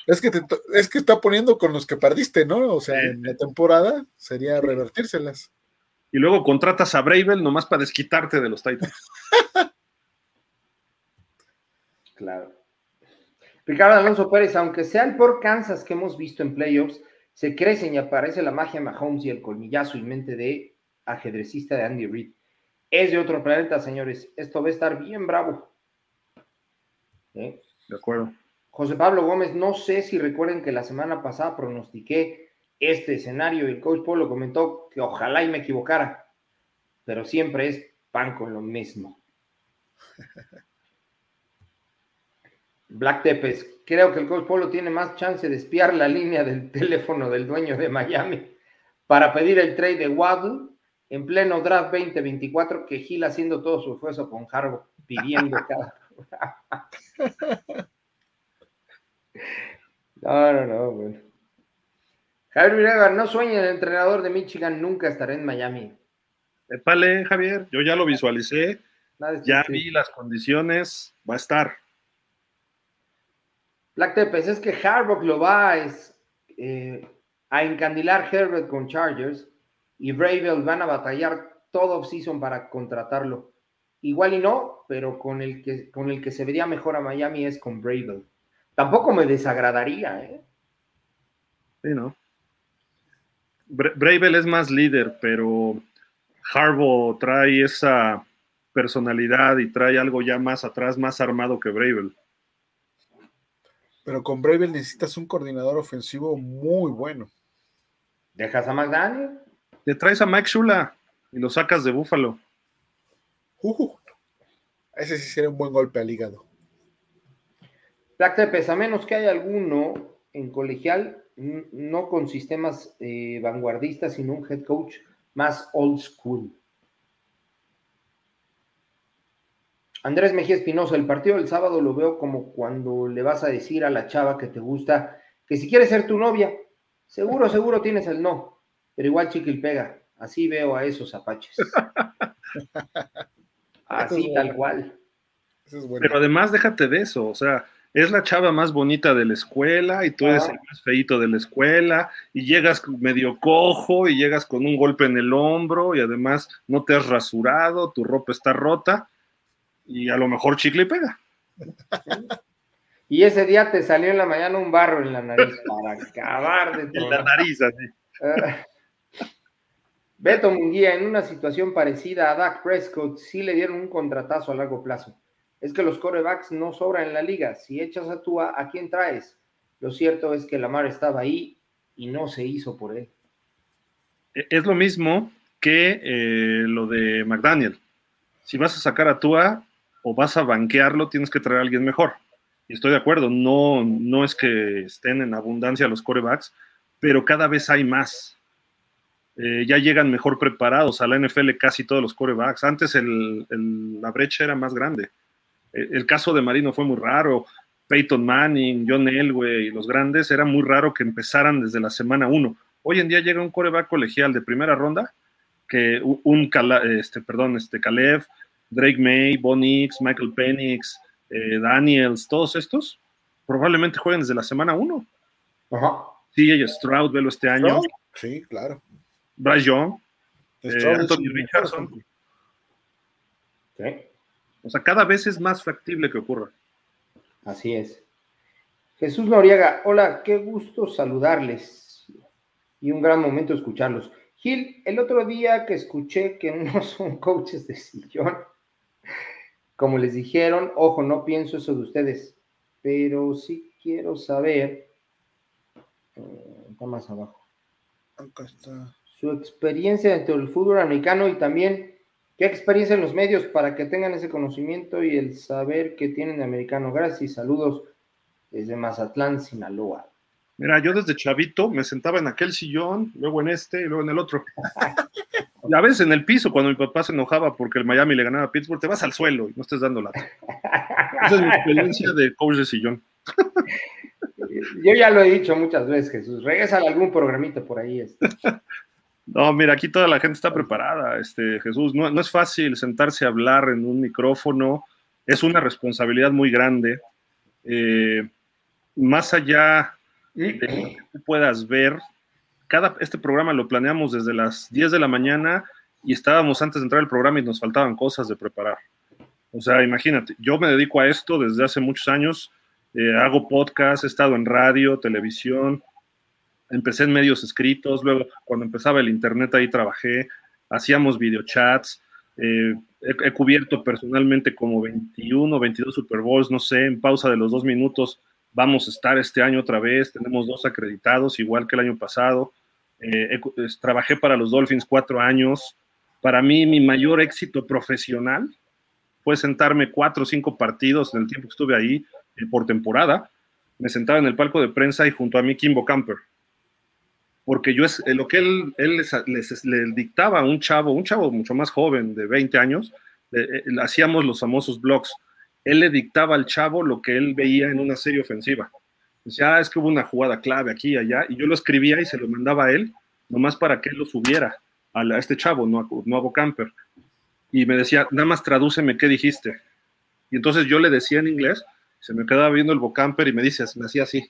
Es 0.08 0.22
que, 0.22 0.32
es 0.74 0.90
que 0.90 1.00
está 1.00 1.20
poniendo 1.20 1.58
con 1.58 1.74
los 1.74 1.86
que 1.86 1.98
perdiste, 1.98 2.46
¿no? 2.46 2.74
O 2.74 2.80
sea, 2.80 2.98
en 3.02 3.22
la 3.24 3.36
temporada 3.36 4.06
sería 4.16 4.62
revertírselas. 4.62 5.52
Y 6.14 6.18
luego 6.18 6.44
contratas 6.44 6.96
a 6.96 7.02
Bravel 7.02 7.44
nomás 7.44 7.66
para 7.66 7.82
desquitarte 7.82 8.40
de 8.40 8.48
los 8.48 8.64
Titans. 8.64 8.94
claro. 12.16 12.54
Ricardo 13.66 14.00
Alonso 14.00 14.32
Pérez, 14.32 14.56
aunque 14.56 14.86
sea 14.86 15.04
el 15.04 15.18
por 15.18 15.42
Kansas 15.42 15.84
que 15.84 15.94
hemos 15.94 16.18
visto 16.18 16.42
en 16.42 16.56
playoffs, 16.56 17.02
se 17.34 17.54
crecen 17.54 17.94
y 17.94 17.98
aparece 17.98 18.42
la 18.42 18.52
magia 18.52 18.80
Mahomes 18.80 19.26
y 19.26 19.30
el 19.30 19.42
colmillazo 19.42 19.98
y 19.98 20.04
mente 20.04 20.38
de 20.38 20.78
ajedrecista 21.06 21.76
de 21.76 21.84
Andy 21.84 22.08
Reid. 22.08 22.32
Es 22.90 23.12
de 23.12 23.18
otro 23.18 23.44
planeta, 23.44 23.78
señores. 23.82 24.32
Esto 24.38 24.62
va 24.62 24.70
a 24.70 24.72
estar 24.72 25.04
bien 25.04 25.28
bravo. 25.28 25.70
¿Eh? 27.34 27.62
De 27.90 27.96
acuerdo. 27.96 28.32
José 28.78 28.96
Pablo 28.96 29.26
Gómez, 29.26 29.56
no 29.56 29.74
sé 29.74 30.04
si 30.04 30.20
recuerden 30.20 30.62
que 30.62 30.72
la 30.72 30.84
semana 30.84 31.24
pasada 31.24 31.58
pronostiqué 31.58 32.52
este 32.80 33.16
escenario 33.16 33.68
y 33.68 33.72
el 33.72 33.82
coach 33.82 34.06
Polo 34.06 34.30
comentó 34.30 34.88
que 34.92 35.02
ojalá 35.02 35.44
y 35.44 35.50
me 35.50 35.58
equivocara, 35.58 36.28
pero 37.04 37.26
siempre 37.26 37.70
es 37.70 37.84
pan 38.12 38.36
con 38.36 38.54
lo 38.54 38.62
mismo. 38.62 39.20
Black 42.90 43.24
Tepes, 43.24 43.80
creo 43.84 44.14
que 44.14 44.20
el 44.20 44.28
coach 44.28 44.46
Polo 44.46 44.70
tiene 44.70 44.92
más 44.92 45.16
chance 45.16 45.50
de 45.50 45.56
espiar 45.56 45.96
la 45.96 46.08
línea 46.08 46.44
del 46.44 46.72
teléfono 46.72 47.32
del 47.32 47.48
dueño 47.48 47.78
de 47.78 47.90
Miami 47.90 48.56
para 49.08 49.34
pedir 49.34 49.58
el 49.58 49.76
trade 49.76 49.98
de 49.98 50.08
Waddle 50.08 50.70
en 51.10 51.26
pleno 51.26 51.62
draft 51.62 51.92
2024 51.94 52.86
que 52.86 53.00
Gil 53.00 53.24
haciendo 53.24 53.64
todo 53.64 53.82
su 53.82 53.96
esfuerzo 53.96 54.30
con 54.30 54.46
Harbaugh 54.52 54.86
pidiendo 55.08 55.58
cada 55.68 55.96
No, 60.22 60.54
no, 60.54 60.66
no, 60.66 60.92
bueno. 60.92 61.22
Javier 62.50 62.76
Villanueva, 62.76 63.10
no 63.10 63.28
sueña 63.28 63.60
el 63.62 63.70
entrenador 63.76 64.22
de 64.24 64.30
Michigan, 64.30 64.82
nunca 64.82 65.08
estará 65.08 65.34
en 65.34 65.46
Miami. 65.46 65.96
Epale, 66.70 67.24
Javier, 67.26 67.68
yo 67.72 67.82
ya 67.82 67.96
lo 67.96 68.06
visualicé, 68.06 68.82
ya 69.44 69.64
vi 69.70 69.92
las 69.92 70.10
condiciones, 70.10 71.16
va 71.30 71.36
a 71.36 71.38
estar. 71.38 71.78
Black 73.96 74.16
Tepes, 74.16 74.48
es 74.48 74.60
que 74.60 74.74
Harbaugh 74.74 75.24
lo 75.24 75.40
va 75.40 75.74
a, 75.74 75.88
eh, 76.58 77.08
a 77.50 77.64
encandilar 77.64 78.30
Herbert 78.32 78.68
con 78.68 78.88
Chargers 78.88 79.48
y 79.98 80.12
Bravel 80.12 80.64
van 80.64 80.82
a 80.82 80.86
batallar 80.86 81.64
todo 81.72 82.00
off-season 82.00 82.40
para 82.40 82.70
contratarlo. 82.70 83.54
Igual 84.02 84.36
y 84.36 84.40
no, 84.40 84.86
pero 84.88 85.18
con 85.18 85.42
el, 85.42 85.64
que, 85.64 85.90
con 85.90 86.12
el 86.12 86.22
que 86.22 86.32
se 86.32 86.46
vería 86.46 86.68
mejor 86.68 86.96
a 86.96 87.02
Miami 87.02 87.46
es 87.46 87.60
con 87.60 87.82
Bravel. 87.82 88.24
Tampoco 88.78 89.12
me 89.12 89.26
desagradaría, 89.26 90.24
¿eh? 90.24 90.46
Sí, 91.82 91.90
¿no? 91.96 92.16
Bravel 93.66 94.36
es 94.36 94.46
más 94.46 94.70
líder, 94.70 95.18
pero 95.20 95.82
Harbaugh 96.54 97.18
trae 97.18 97.64
esa 97.64 98.24
personalidad 98.74 99.58
y 99.58 99.72
trae 99.72 99.98
algo 99.98 100.22
ya 100.22 100.38
más 100.38 100.64
atrás, 100.64 100.96
más 100.96 101.20
armado 101.20 101.60
que 101.60 101.72
Bravel. 101.72 102.16
Pero 104.06 104.22
con 104.22 104.44
Bravel 104.44 104.72
necesitas 104.72 105.18
un 105.18 105.26
coordinador 105.26 105.80
ofensivo 105.80 106.38
muy 106.38 106.92
bueno. 106.92 107.32
¿Dejas 108.36 108.68
a 108.68 108.74
McDaniel? 108.76 109.40
Le 109.86 109.96
traes 109.96 110.22
a 110.22 110.28
Mike 110.28 110.50
Shula 110.50 110.96
y 111.32 111.40
lo 111.40 111.50
sacas 111.50 111.84
de 111.84 111.92
Búfalo. 111.92 112.38
Uh, 113.64 113.98
ese 114.94 115.18
sí 115.18 115.30
sería 115.32 115.50
un 115.50 115.58
buen 115.58 115.74
golpe 115.74 116.00
al 116.00 116.12
hígado. 116.12 116.47
Black 118.18 118.70
a 118.70 118.76
menos 118.76 119.06
que 119.06 119.16
haya 119.16 119.32
alguno 119.32 119.94
en 120.34 120.52
colegial, 120.52 121.24
no 121.36 122.10
con 122.10 122.28
sistemas 122.28 122.96
eh, 123.00 123.40
vanguardistas, 123.42 124.14
sino 124.14 124.34
un 124.34 124.46
head 124.50 124.64
coach 124.64 124.96
más 125.36 125.70
old 125.74 126.00
school. 126.00 126.52
Andrés 130.04 130.34
Mejía 130.34 130.56
Espinosa, 130.56 130.96
el 130.96 131.06
partido 131.06 131.38
del 131.38 131.48
sábado 131.48 131.82
lo 131.82 131.94
veo 131.94 132.18
como 132.18 132.52
cuando 132.54 133.08
le 133.08 133.22
vas 133.22 133.44
a 133.44 133.50
decir 133.50 133.84
a 133.84 133.90
la 133.90 134.08
chava 134.08 134.38
que 134.38 134.48
te 134.48 134.60
gusta 134.60 135.22
que 135.46 135.58
si 135.58 135.70
quiere 135.70 135.86
ser 135.86 136.08
tu 136.08 136.18
novia, 136.18 136.52
seguro, 137.06 137.50
seguro 137.50 137.82
tienes 137.82 138.08
el 138.08 138.22
no, 138.22 138.62
pero 138.96 139.08
igual 139.08 139.30
chiquil 139.30 139.62
pega. 139.62 140.02
Así 140.18 140.48
veo 140.48 140.76
a 140.76 140.86
esos 140.86 141.14
apaches. 141.14 141.56
Así 143.86 144.34
tal 144.34 144.56
cual. 144.56 144.98
Pero 146.00 146.18
además 146.18 146.52
déjate 146.52 146.88
de 146.88 147.02
eso, 147.02 147.28
o 147.28 147.36
sea, 147.36 147.66
es 147.98 148.12
la 148.12 148.22
chava 148.22 148.52
más 148.52 148.74
bonita 148.74 149.16
de 149.16 149.26
la 149.26 149.34
escuela 149.34 150.06
y 150.06 150.12
tú 150.12 150.28
eres 150.28 150.48
el 150.48 150.60
más 150.70 150.84
feito 150.84 151.18
de 151.18 151.28
la 151.28 151.38
escuela 151.38 152.12
y 152.32 152.46
llegas 152.46 152.88
medio 152.88 153.40
cojo 153.40 154.08
y 154.08 154.16
llegas 154.16 154.46
con 154.46 154.68
un 154.68 154.78
golpe 154.78 155.06
en 155.06 155.18
el 155.18 155.34
hombro 155.34 155.96
y 155.96 156.02
además 156.02 156.48
no 156.68 156.84
te 156.84 156.96
has 156.96 157.08
rasurado, 157.08 157.92
tu 157.92 158.04
ropa 158.04 158.34
está 158.34 158.54
rota 158.54 159.10
y 159.84 160.10
a 160.10 160.18
lo 160.18 160.28
mejor 160.28 160.58
chicle 160.58 160.84
y 160.84 160.86
pega. 160.86 161.20
Y 163.10 163.24
ese 163.24 163.46
día 163.46 163.72
te 163.72 163.84
salió 163.84 164.12
en 164.12 164.18
la 164.18 164.26
mañana 164.26 164.58
un 164.58 164.70
barro 164.70 165.02
en 165.02 165.14
la 165.14 165.22
nariz 165.22 165.56
para 165.66 165.94
acabar 165.94 166.76
de 166.76 167.00
En 167.00 167.10
la 167.10 167.24
nariz, 167.24 167.62
así. 167.62 167.86
Ah. 168.22 168.66
Beto 170.18 170.52
Munguía, 170.52 170.94
en 170.94 171.06
una 171.06 171.22
situación 171.22 171.74
parecida 171.74 172.30
a 172.30 172.36
Dak 172.36 172.64
Prescott, 172.64 173.18
sí 173.18 173.44
le 173.44 173.54
dieron 173.54 173.80
un 173.80 173.88
contratazo 173.88 174.52
a 174.52 174.56
largo 174.56 174.84
plazo. 174.84 175.18
Es 175.62 175.74
que 175.74 175.84
los 175.84 175.98
corebacks 175.98 176.52
no 176.52 176.74
sobran 176.74 177.08
en 177.08 177.14
la 177.14 177.22
liga. 177.22 177.56
Si 177.56 177.82
echas 177.82 178.10
a 178.10 178.22
Tua, 178.22 178.54
¿a 178.56 178.70
quién 178.70 178.90
traes? 178.90 179.38
Lo 179.80 179.92
cierto 179.92 180.34
es 180.34 180.46
que 180.46 180.60
Lamar 180.60 180.86
estaba 180.86 181.22
ahí 181.22 181.58
y 181.96 182.08
no 182.08 182.28
se 182.28 182.46
hizo 182.46 182.78
por 182.78 182.98
él. 182.98 183.10
E, 184.36 184.46
es 184.50 184.66
lo 184.66 184.76
mismo 184.76 185.32
que 185.60 186.00
eh, 186.04 186.64
lo 186.68 186.88
de 186.88 187.24
McDaniel. 187.26 187.80
Si 188.44 188.58
vas 188.58 188.76
a 188.78 188.80
sacar 188.80 189.08
a 189.08 189.20
Tua 189.20 189.64
o 190.04 190.14
vas 190.14 190.38
a 190.38 190.44
banquearlo, 190.44 191.10
tienes 191.10 191.30
que 191.30 191.40
traer 191.40 191.60
a 191.60 191.62
alguien 191.64 191.84
mejor. 191.84 192.14
Y 192.68 192.74
estoy 192.74 192.92
de 192.92 192.98
acuerdo, 192.98 193.30
no, 193.30 193.84
no 193.84 194.24
es 194.24 194.36
que 194.36 194.82
estén 194.82 195.22
en 195.22 195.34
abundancia 195.34 195.88
los 195.88 196.02
corebacks, 196.02 196.54
pero 197.00 197.26
cada 197.26 197.48
vez 197.48 197.70
hay 197.70 197.84
más 197.84 198.38
eh, 199.38 199.66
ya 199.68 199.78
llegan 199.78 200.10
mejor 200.10 200.40
preparados 200.40 201.00
a 201.00 201.08
la 201.08 201.20
NFL 201.20 201.52
casi 201.60 201.84
todos 201.84 202.02
los 202.02 202.14
corebacks. 202.16 202.64
Antes 202.64 202.96
la 202.96 204.12
brecha 204.12 204.44
era 204.44 204.56
más 204.56 204.74
grande. 204.74 205.12
Eh, 205.78 205.90
el, 205.92 206.06
caso 206.06 206.34
de 206.34 206.42
Marino 206.42 206.74
fue 206.74 206.86
muy 206.86 206.98
raro. 206.98 207.46
Peyton 207.88 208.26
Manning, 208.26 208.86
John 208.88 209.08
Elway 209.08 209.68
y 209.68 209.72
los 209.72 209.88
grandes, 209.88 210.30
era 210.32 210.44
muy 210.44 210.62
raro 210.62 210.94
que 210.94 211.04
empezaran 211.04 211.62
desde 211.62 211.80
la 211.80 211.90
semana 211.90 212.28
uno. 212.28 212.58
Hoy 212.82 213.00
en 213.00 213.08
día 213.08 213.22
llega 213.22 213.42
un 213.42 213.52
coreback 213.52 213.88
colegial 213.88 214.34
de 214.34 214.42
primera 214.42 214.76
ronda, 214.76 215.14
que 215.70 216.02
un, 216.04 216.50
este, 217.00 217.22
perdón, 217.22 217.56
este 217.56 217.80
Caleb, 217.80 218.26
Drake 218.70 218.98
May, 218.98 219.38
Bonix, 219.38 220.02
Michael 220.02 220.34
Penix, 220.34 221.00
eh, 221.30 221.60
Daniels, 221.60 222.28
todos 222.28 222.58
estos, 222.58 223.00
probablemente 223.46 224.00
jueguen 224.00 224.22
desde 224.22 224.36
la 224.36 224.44
semana 224.44 224.74
uno. 224.74 225.06
Ajá. 225.72 226.04
Sí, 226.32 226.52
ellos 226.52 226.76
Stroud, 226.76 227.12
velo 227.12 227.30
este 227.30 227.50
año. 227.50 227.82
Sí, 228.14 228.44
claro. 228.50 228.82
Bryce 229.38 229.66
Young, 229.66 229.94
eh, 230.64 230.96
Anthony 231.00 231.30
Richardson. 231.34 232.04
O 234.64 234.70
sea, 234.70 234.84
cada 234.84 235.06
vez 235.06 235.28
es 235.28 235.40
más 235.40 235.64
factible 235.64 236.10
que 236.12 236.18
ocurra. 236.18 236.52
Así 237.46 237.74
es. 237.74 238.04
Jesús 238.98 239.26
Noriega, 239.26 239.82
hola, 239.86 240.24
qué 240.24 240.38
gusto 240.38 240.88
saludarles 240.88 242.08
y 242.82 242.92
un 242.92 243.02
gran 243.02 243.22
momento 243.22 243.54
escucharlos. 243.54 244.12
Gil, 244.36 244.82
el 244.86 245.00
otro 245.00 245.26
día 245.26 245.66
que 245.66 245.74
escuché 245.74 246.38
que 246.38 246.52
no 246.52 246.82
son 246.84 247.18
coaches 247.18 247.68
de 247.68 247.76
sillón, 247.76 248.38
como 249.76 249.98
les 249.98 250.14
dijeron, 250.14 250.72
ojo, 250.76 251.04
no 251.04 251.24
pienso 251.24 251.58
eso 251.58 251.76
de 251.76 251.84
ustedes, 251.84 252.36
pero 252.82 253.36
sí 253.36 253.72
quiero 253.82 254.16
saber, 254.16 254.92
eh, 256.16 256.66
está 256.72 256.86
más 256.86 257.10
abajo. 257.10 257.48
Acá 258.18 258.46
está 258.46 258.96
su 259.20 259.32
experiencia 259.32 260.16
dentro 260.16 260.38
del 260.38 260.48
fútbol 260.48 260.80
americano 260.80 261.28
y 261.28 261.36
también 261.36 261.97
qué 262.38 262.46
experiencia 262.46 262.96
en 262.96 263.02
los 263.02 263.14
medios 263.14 263.46
para 263.46 263.76
que 263.76 263.86
tengan 263.86 264.14
ese 264.14 264.30
conocimiento 264.30 265.04
y 265.04 265.18
el 265.18 265.36
saber 265.38 265.96
que 265.96 266.10
tienen 266.10 266.38
de 266.38 266.44
americano. 266.44 266.94
Gracias 266.94 267.22
y 267.24 267.28
saludos 267.28 267.84
desde 268.52 268.76
Mazatlán, 268.76 269.42
Sinaloa. 269.42 270.08
Mira, 270.58 270.80
yo 270.80 270.94
desde 270.94 271.16
chavito 271.16 271.70
me 271.70 271.84
sentaba 271.84 272.20
en 272.20 272.28
aquel 272.28 272.52
sillón, 272.52 273.12
luego 273.16 273.42
en 273.42 273.50
este 273.50 273.82
y 273.82 273.86
luego 273.86 274.04
en 274.04 274.10
el 274.10 274.18
otro. 274.18 274.44
y 275.70 275.76
a 275.76 275.82
veces 275.82 276.02
en 276.02 276.12
el 276.12 276.26
piso, 276.26 276.52
cuando 276.52 276.70
mi 276.70 276.76
papá 276.76 277.04
se 277.04 277.14
enojaba 277.14 277.56
porque 277.56 277.80
el 277.80 277.86
Miami 277.86 278.16
le 278.16 278.24
ganaba 278.24 278.46
a 278.46 278.52
Pittsburgh, 278.52 278.80
te 278.80 278.88
vas 278.88 279.04
al 279.04 279.14
suelo 279.14 279.50
y 279.50 279.54
no 279.56 279.62
estés 279.62 279.82
dando 279.82 280.02
lata. 280.02 280.26
Esa 281.26 281.36
es 281.36 281.42
mi 281.42 281.48
experiencia 281.48 282.12
de 282.14 282.34
coach 282.36 282.58
de 282.58 282.66
sillón. 282.66 283.04
yo 284.84 284.94
ya 284.96 285.12
lo 285.12 285.22
he 285.22 285.32
dicho 285.32 285.56
muchas 285.56 285.88
veces, 285.88 286.12
Jesús. 286.12 286.44
Regresa 286.44 286.78
a 286.78 286.88
algún 286.88 287.12
programito 287.12 287.64
por 287.64 287.80
ahí. 287.80 288.02
Este. 288.02 288.28
No, 289.28 289.52
mira, 289.52 289.74
aquí 289.74 289.90
toda 289.90 290.08
la 290.08 290.20
gente 290.20 290.38
está 290.38 290.54
preparada, 290.54 291.20
este, 291.20 291.60
Jesús. 291.62 291.94
No, 291.94 292.08
es 292.20 292.32
fácil 292.32 292.78
sentarse 292.78 293.26
a 293.26 293.28
hablar 293.28 293.70
en 293.70 293.86
un 293.86 294.00
micrófono, 294.00 294.86
es 295.26 295.44
una 295.44 295.60
responsabilidad 295.60 296.32
muy 296.32 296.50
grande. 296.50 297.02
Eh, 297.66 298.28
más 298.96 299.34
allá 299.34 299.94
de 300.34 300.58
que 300.58 300.98
tú 301.12 301.22
puedas 301.26 301.68
ver, 301.68 302.00
cada, 302.68 302.96
este 303.02 303.18
programa 303.18 303.52
lo 303.52 303.68
planeamos 303.68 304.14
desde 304.14 304.34
las 304.34 304.72
10 304.72 304.92
de 304.92 305.00
la 305.00 305.10
mañana 305.10 305.66
y 306.04 306.14
estábamos 306.14 306.62
antes 306.62 306.82
de 306.82 306.86
entrar 306.86 307.02
al 307.02 307.10
programa 307.10 307.40
y 307.40 307.44
nos 307.44 307.60
faltaban 307.60 307.98
cosas 307.98 308.30
de 308.30 308.38
preparar. 308.38 308.78
O 309.52 309.60
sea, 309.60 309.84
imagínate, 309.84 310.36
yo 310.40 310.58
me 310.58 310.68
dedico 310.68 311.02
a 311.02 311.08
esto 311.08 311.38
desde 311.38 311.66
hace 311.66 311.82
muchos 311.82 312.08
años, 312.08 312.52
eh, 312.94 313.14
hago 313.18 313.48
podcast, 313.48 314.06
he 314.06 314.08
estado 314.08 314.36
en 314.36 314.46
radio, 314.46 315.00
televisión, 315.00 315.84
empecé 316.70 317.04
en 317.04 317.14
medios 317.14 317.44
escritos, 317.44 318.04
luego 318.04 318.28
cuando 318.46 318.66
empezaba 318.66 319.00
el 319.00 319.10
internet 319.10 319.54
ahí 319.56 319.70
trabajé, 319.70 320.28
hacíamos 320.70 321.18
videochats, 321.18 322.02
eh, 322.38 322.76
he, 323.02 323.32
cubierto 323.32 323.84
personalmente 323.84 324.54
como 324.54 324.82
21, 324.82 325.60
22 325.60 325.96
Super 325.96 326.22
Bowls, 326.22 326.52
no 326.52 326.60
sé, 326.60 326.86
en 326.86 327.02
pausa 327.02 327.30
de 327.30 327.38
los 327.38 327.52
dos 327.52 327.64
minutos 327.64 328.22
vamos 328.54 328.88
a 328.88 328.92
estar 328.92 329.18
este 329.18 329.42
año 329.42 329.60
otra 329.60 329.80
vez, 329.80 330.12
tenemos 330.12 330.48
dos 330.48 330.66
acreditados, 330.66 331.40
igual 331.40 331.68
que 331.68 331.76
el 331.76 331.82
año 331.82 331.98
pasado, 331.98 332.54
eh, 333.00 333.40
trabajé 333.80 334.18
para 334.18 334.36
los 334.36 334.52
Dolphins 334.52 334.86
cuatro 334.86 335.22
años, 335.22 335.78
para 336.22 336.42
mí 336.42 336.66
mi 336.66 336.80
mayor 336.80 337.22
éxito 337.22 337.68
profesional 337.68 338.50
fue 339.24 339.38
sentarme 339.38 339.92
cuatro 339.92 340.24
o 340.24 340.26
cinco 340.26 340.58
partidos 340.58 341.14
en 341.14 341.22
el 341.22 341.28
tiempo 341.28 341.48
que 341.48 341.54
estuve 341.54 341.76
ahí 341.76 342.06
eh, 342.36 342.46
por 342.50 342.66
temporada, 342.66 343.30
me 343.78 343.90
sentaba 343.90 344.18
en 344.18 344.26
el 344.26 344.36
palco 344.36 344.60
de 344.60 344.70
prensa 344.70 345.06
y 345.06 345.12
junto 345.12 345.38
a 345.38 345.44
mí 345.44 345.56
Kimbo 345.56 345.86
Camper, 345.86 346.18
porque 347.48 347.74
yo 347.74 347.86
es 347.86 348.04
eh, 348.06 348.14
lo 348.14 348.28
que 348.28 348.40
él, 348.40 348.74
él 348.78 348.98
les, 348.98 349.64
le 349.64 349.86
dictaba 349.94 350.42
a 350.42 350.44
un 350.44 350.60
chavo, 350.60 350.92
un 350.92 351.06
chavo 351.06 351.32
mucho 351.32 351.54
más 351.54 351.70
joven, 351.70 352.14
de 352.14 352.26
20 352.26 352.58
años, 352.58 352.94
eh, 353.32 353.64
hacíamos 353.82 354.26
los 354.26 354.42
famosos 354.42 354.82
blogs. 354.82 355.14
Él 355.64 355.80
le 355.80 355.90
dictaba 355.90 356.36
al 356.36 356.46
chavo 356.46 356.84
lo 356.84 357.02
que 357.02 357.16
él 357.16 357.36
veía 357.36 357.68
en 357.68 357.80
una 357.80 357.96
serie 357.96 358.20
ofensiva. 358.20 358.70
Decía, 359.24 359.56
ah, 359.56 359.60
es 359.62 359.70
que 359.70 359.80
hubo 359.80 359.88
una 359.88 360.04
jugada 360.04 360.42
clave 360.42 360.72
aquí 360.72 360.90
y 360.90 360.98
allá, 360.98 361.26
y 361.30 361.38
yo 361.38 361.48
lo 361.48 361.54
escribía 361.54 362.02
y 362.02 362.06
se 362.06 362.18
lo 362.18 362.28
mandaba 362.28 362.66
a 362.66 362.72
él, 362.74 362.92
nomás 363.30 363.56
para 363.56 363.80
que 363.80 363.92
él 363.92 363.96
lo 363.96 364.06
subiera 364.06 364.58
a, 364.94 365.18
este 365.18 365.38
chavo, 365.38 365.66
no 365.66 365.80
a, 365.80 365.88
no 366.04 366.18
a 366.18 366.20
Bocamper. 366.20 366.74
Y 367.54 367.66
me 367.66 367.78
decía, 367.78 368.10
nada 368.12 368.26
más 368.26 368.44
tradúceme 368.44 368.98
qué 368.98 369.08
dijiste. 369.08 369.62
Y 370.30 370.36
entonces 370.36 370.66
yo 370.66 370.80
le 370.80 370.90
decía 370.90 371.20
en 371.20 371.30
inglés, 371.30 371.64
se 372.02 372.14
me 372.14 372.26
quedaba 372.26 372.50
viendo 372.50 372.74
el 372.74 372.80
Bocamper 372.80 373.30
y 373.30 373.32
me 373.32 373.42
dice, 373.42 373.64
me 373.78 373.86
hacía 373.86 374.04
así. 374.04 374.30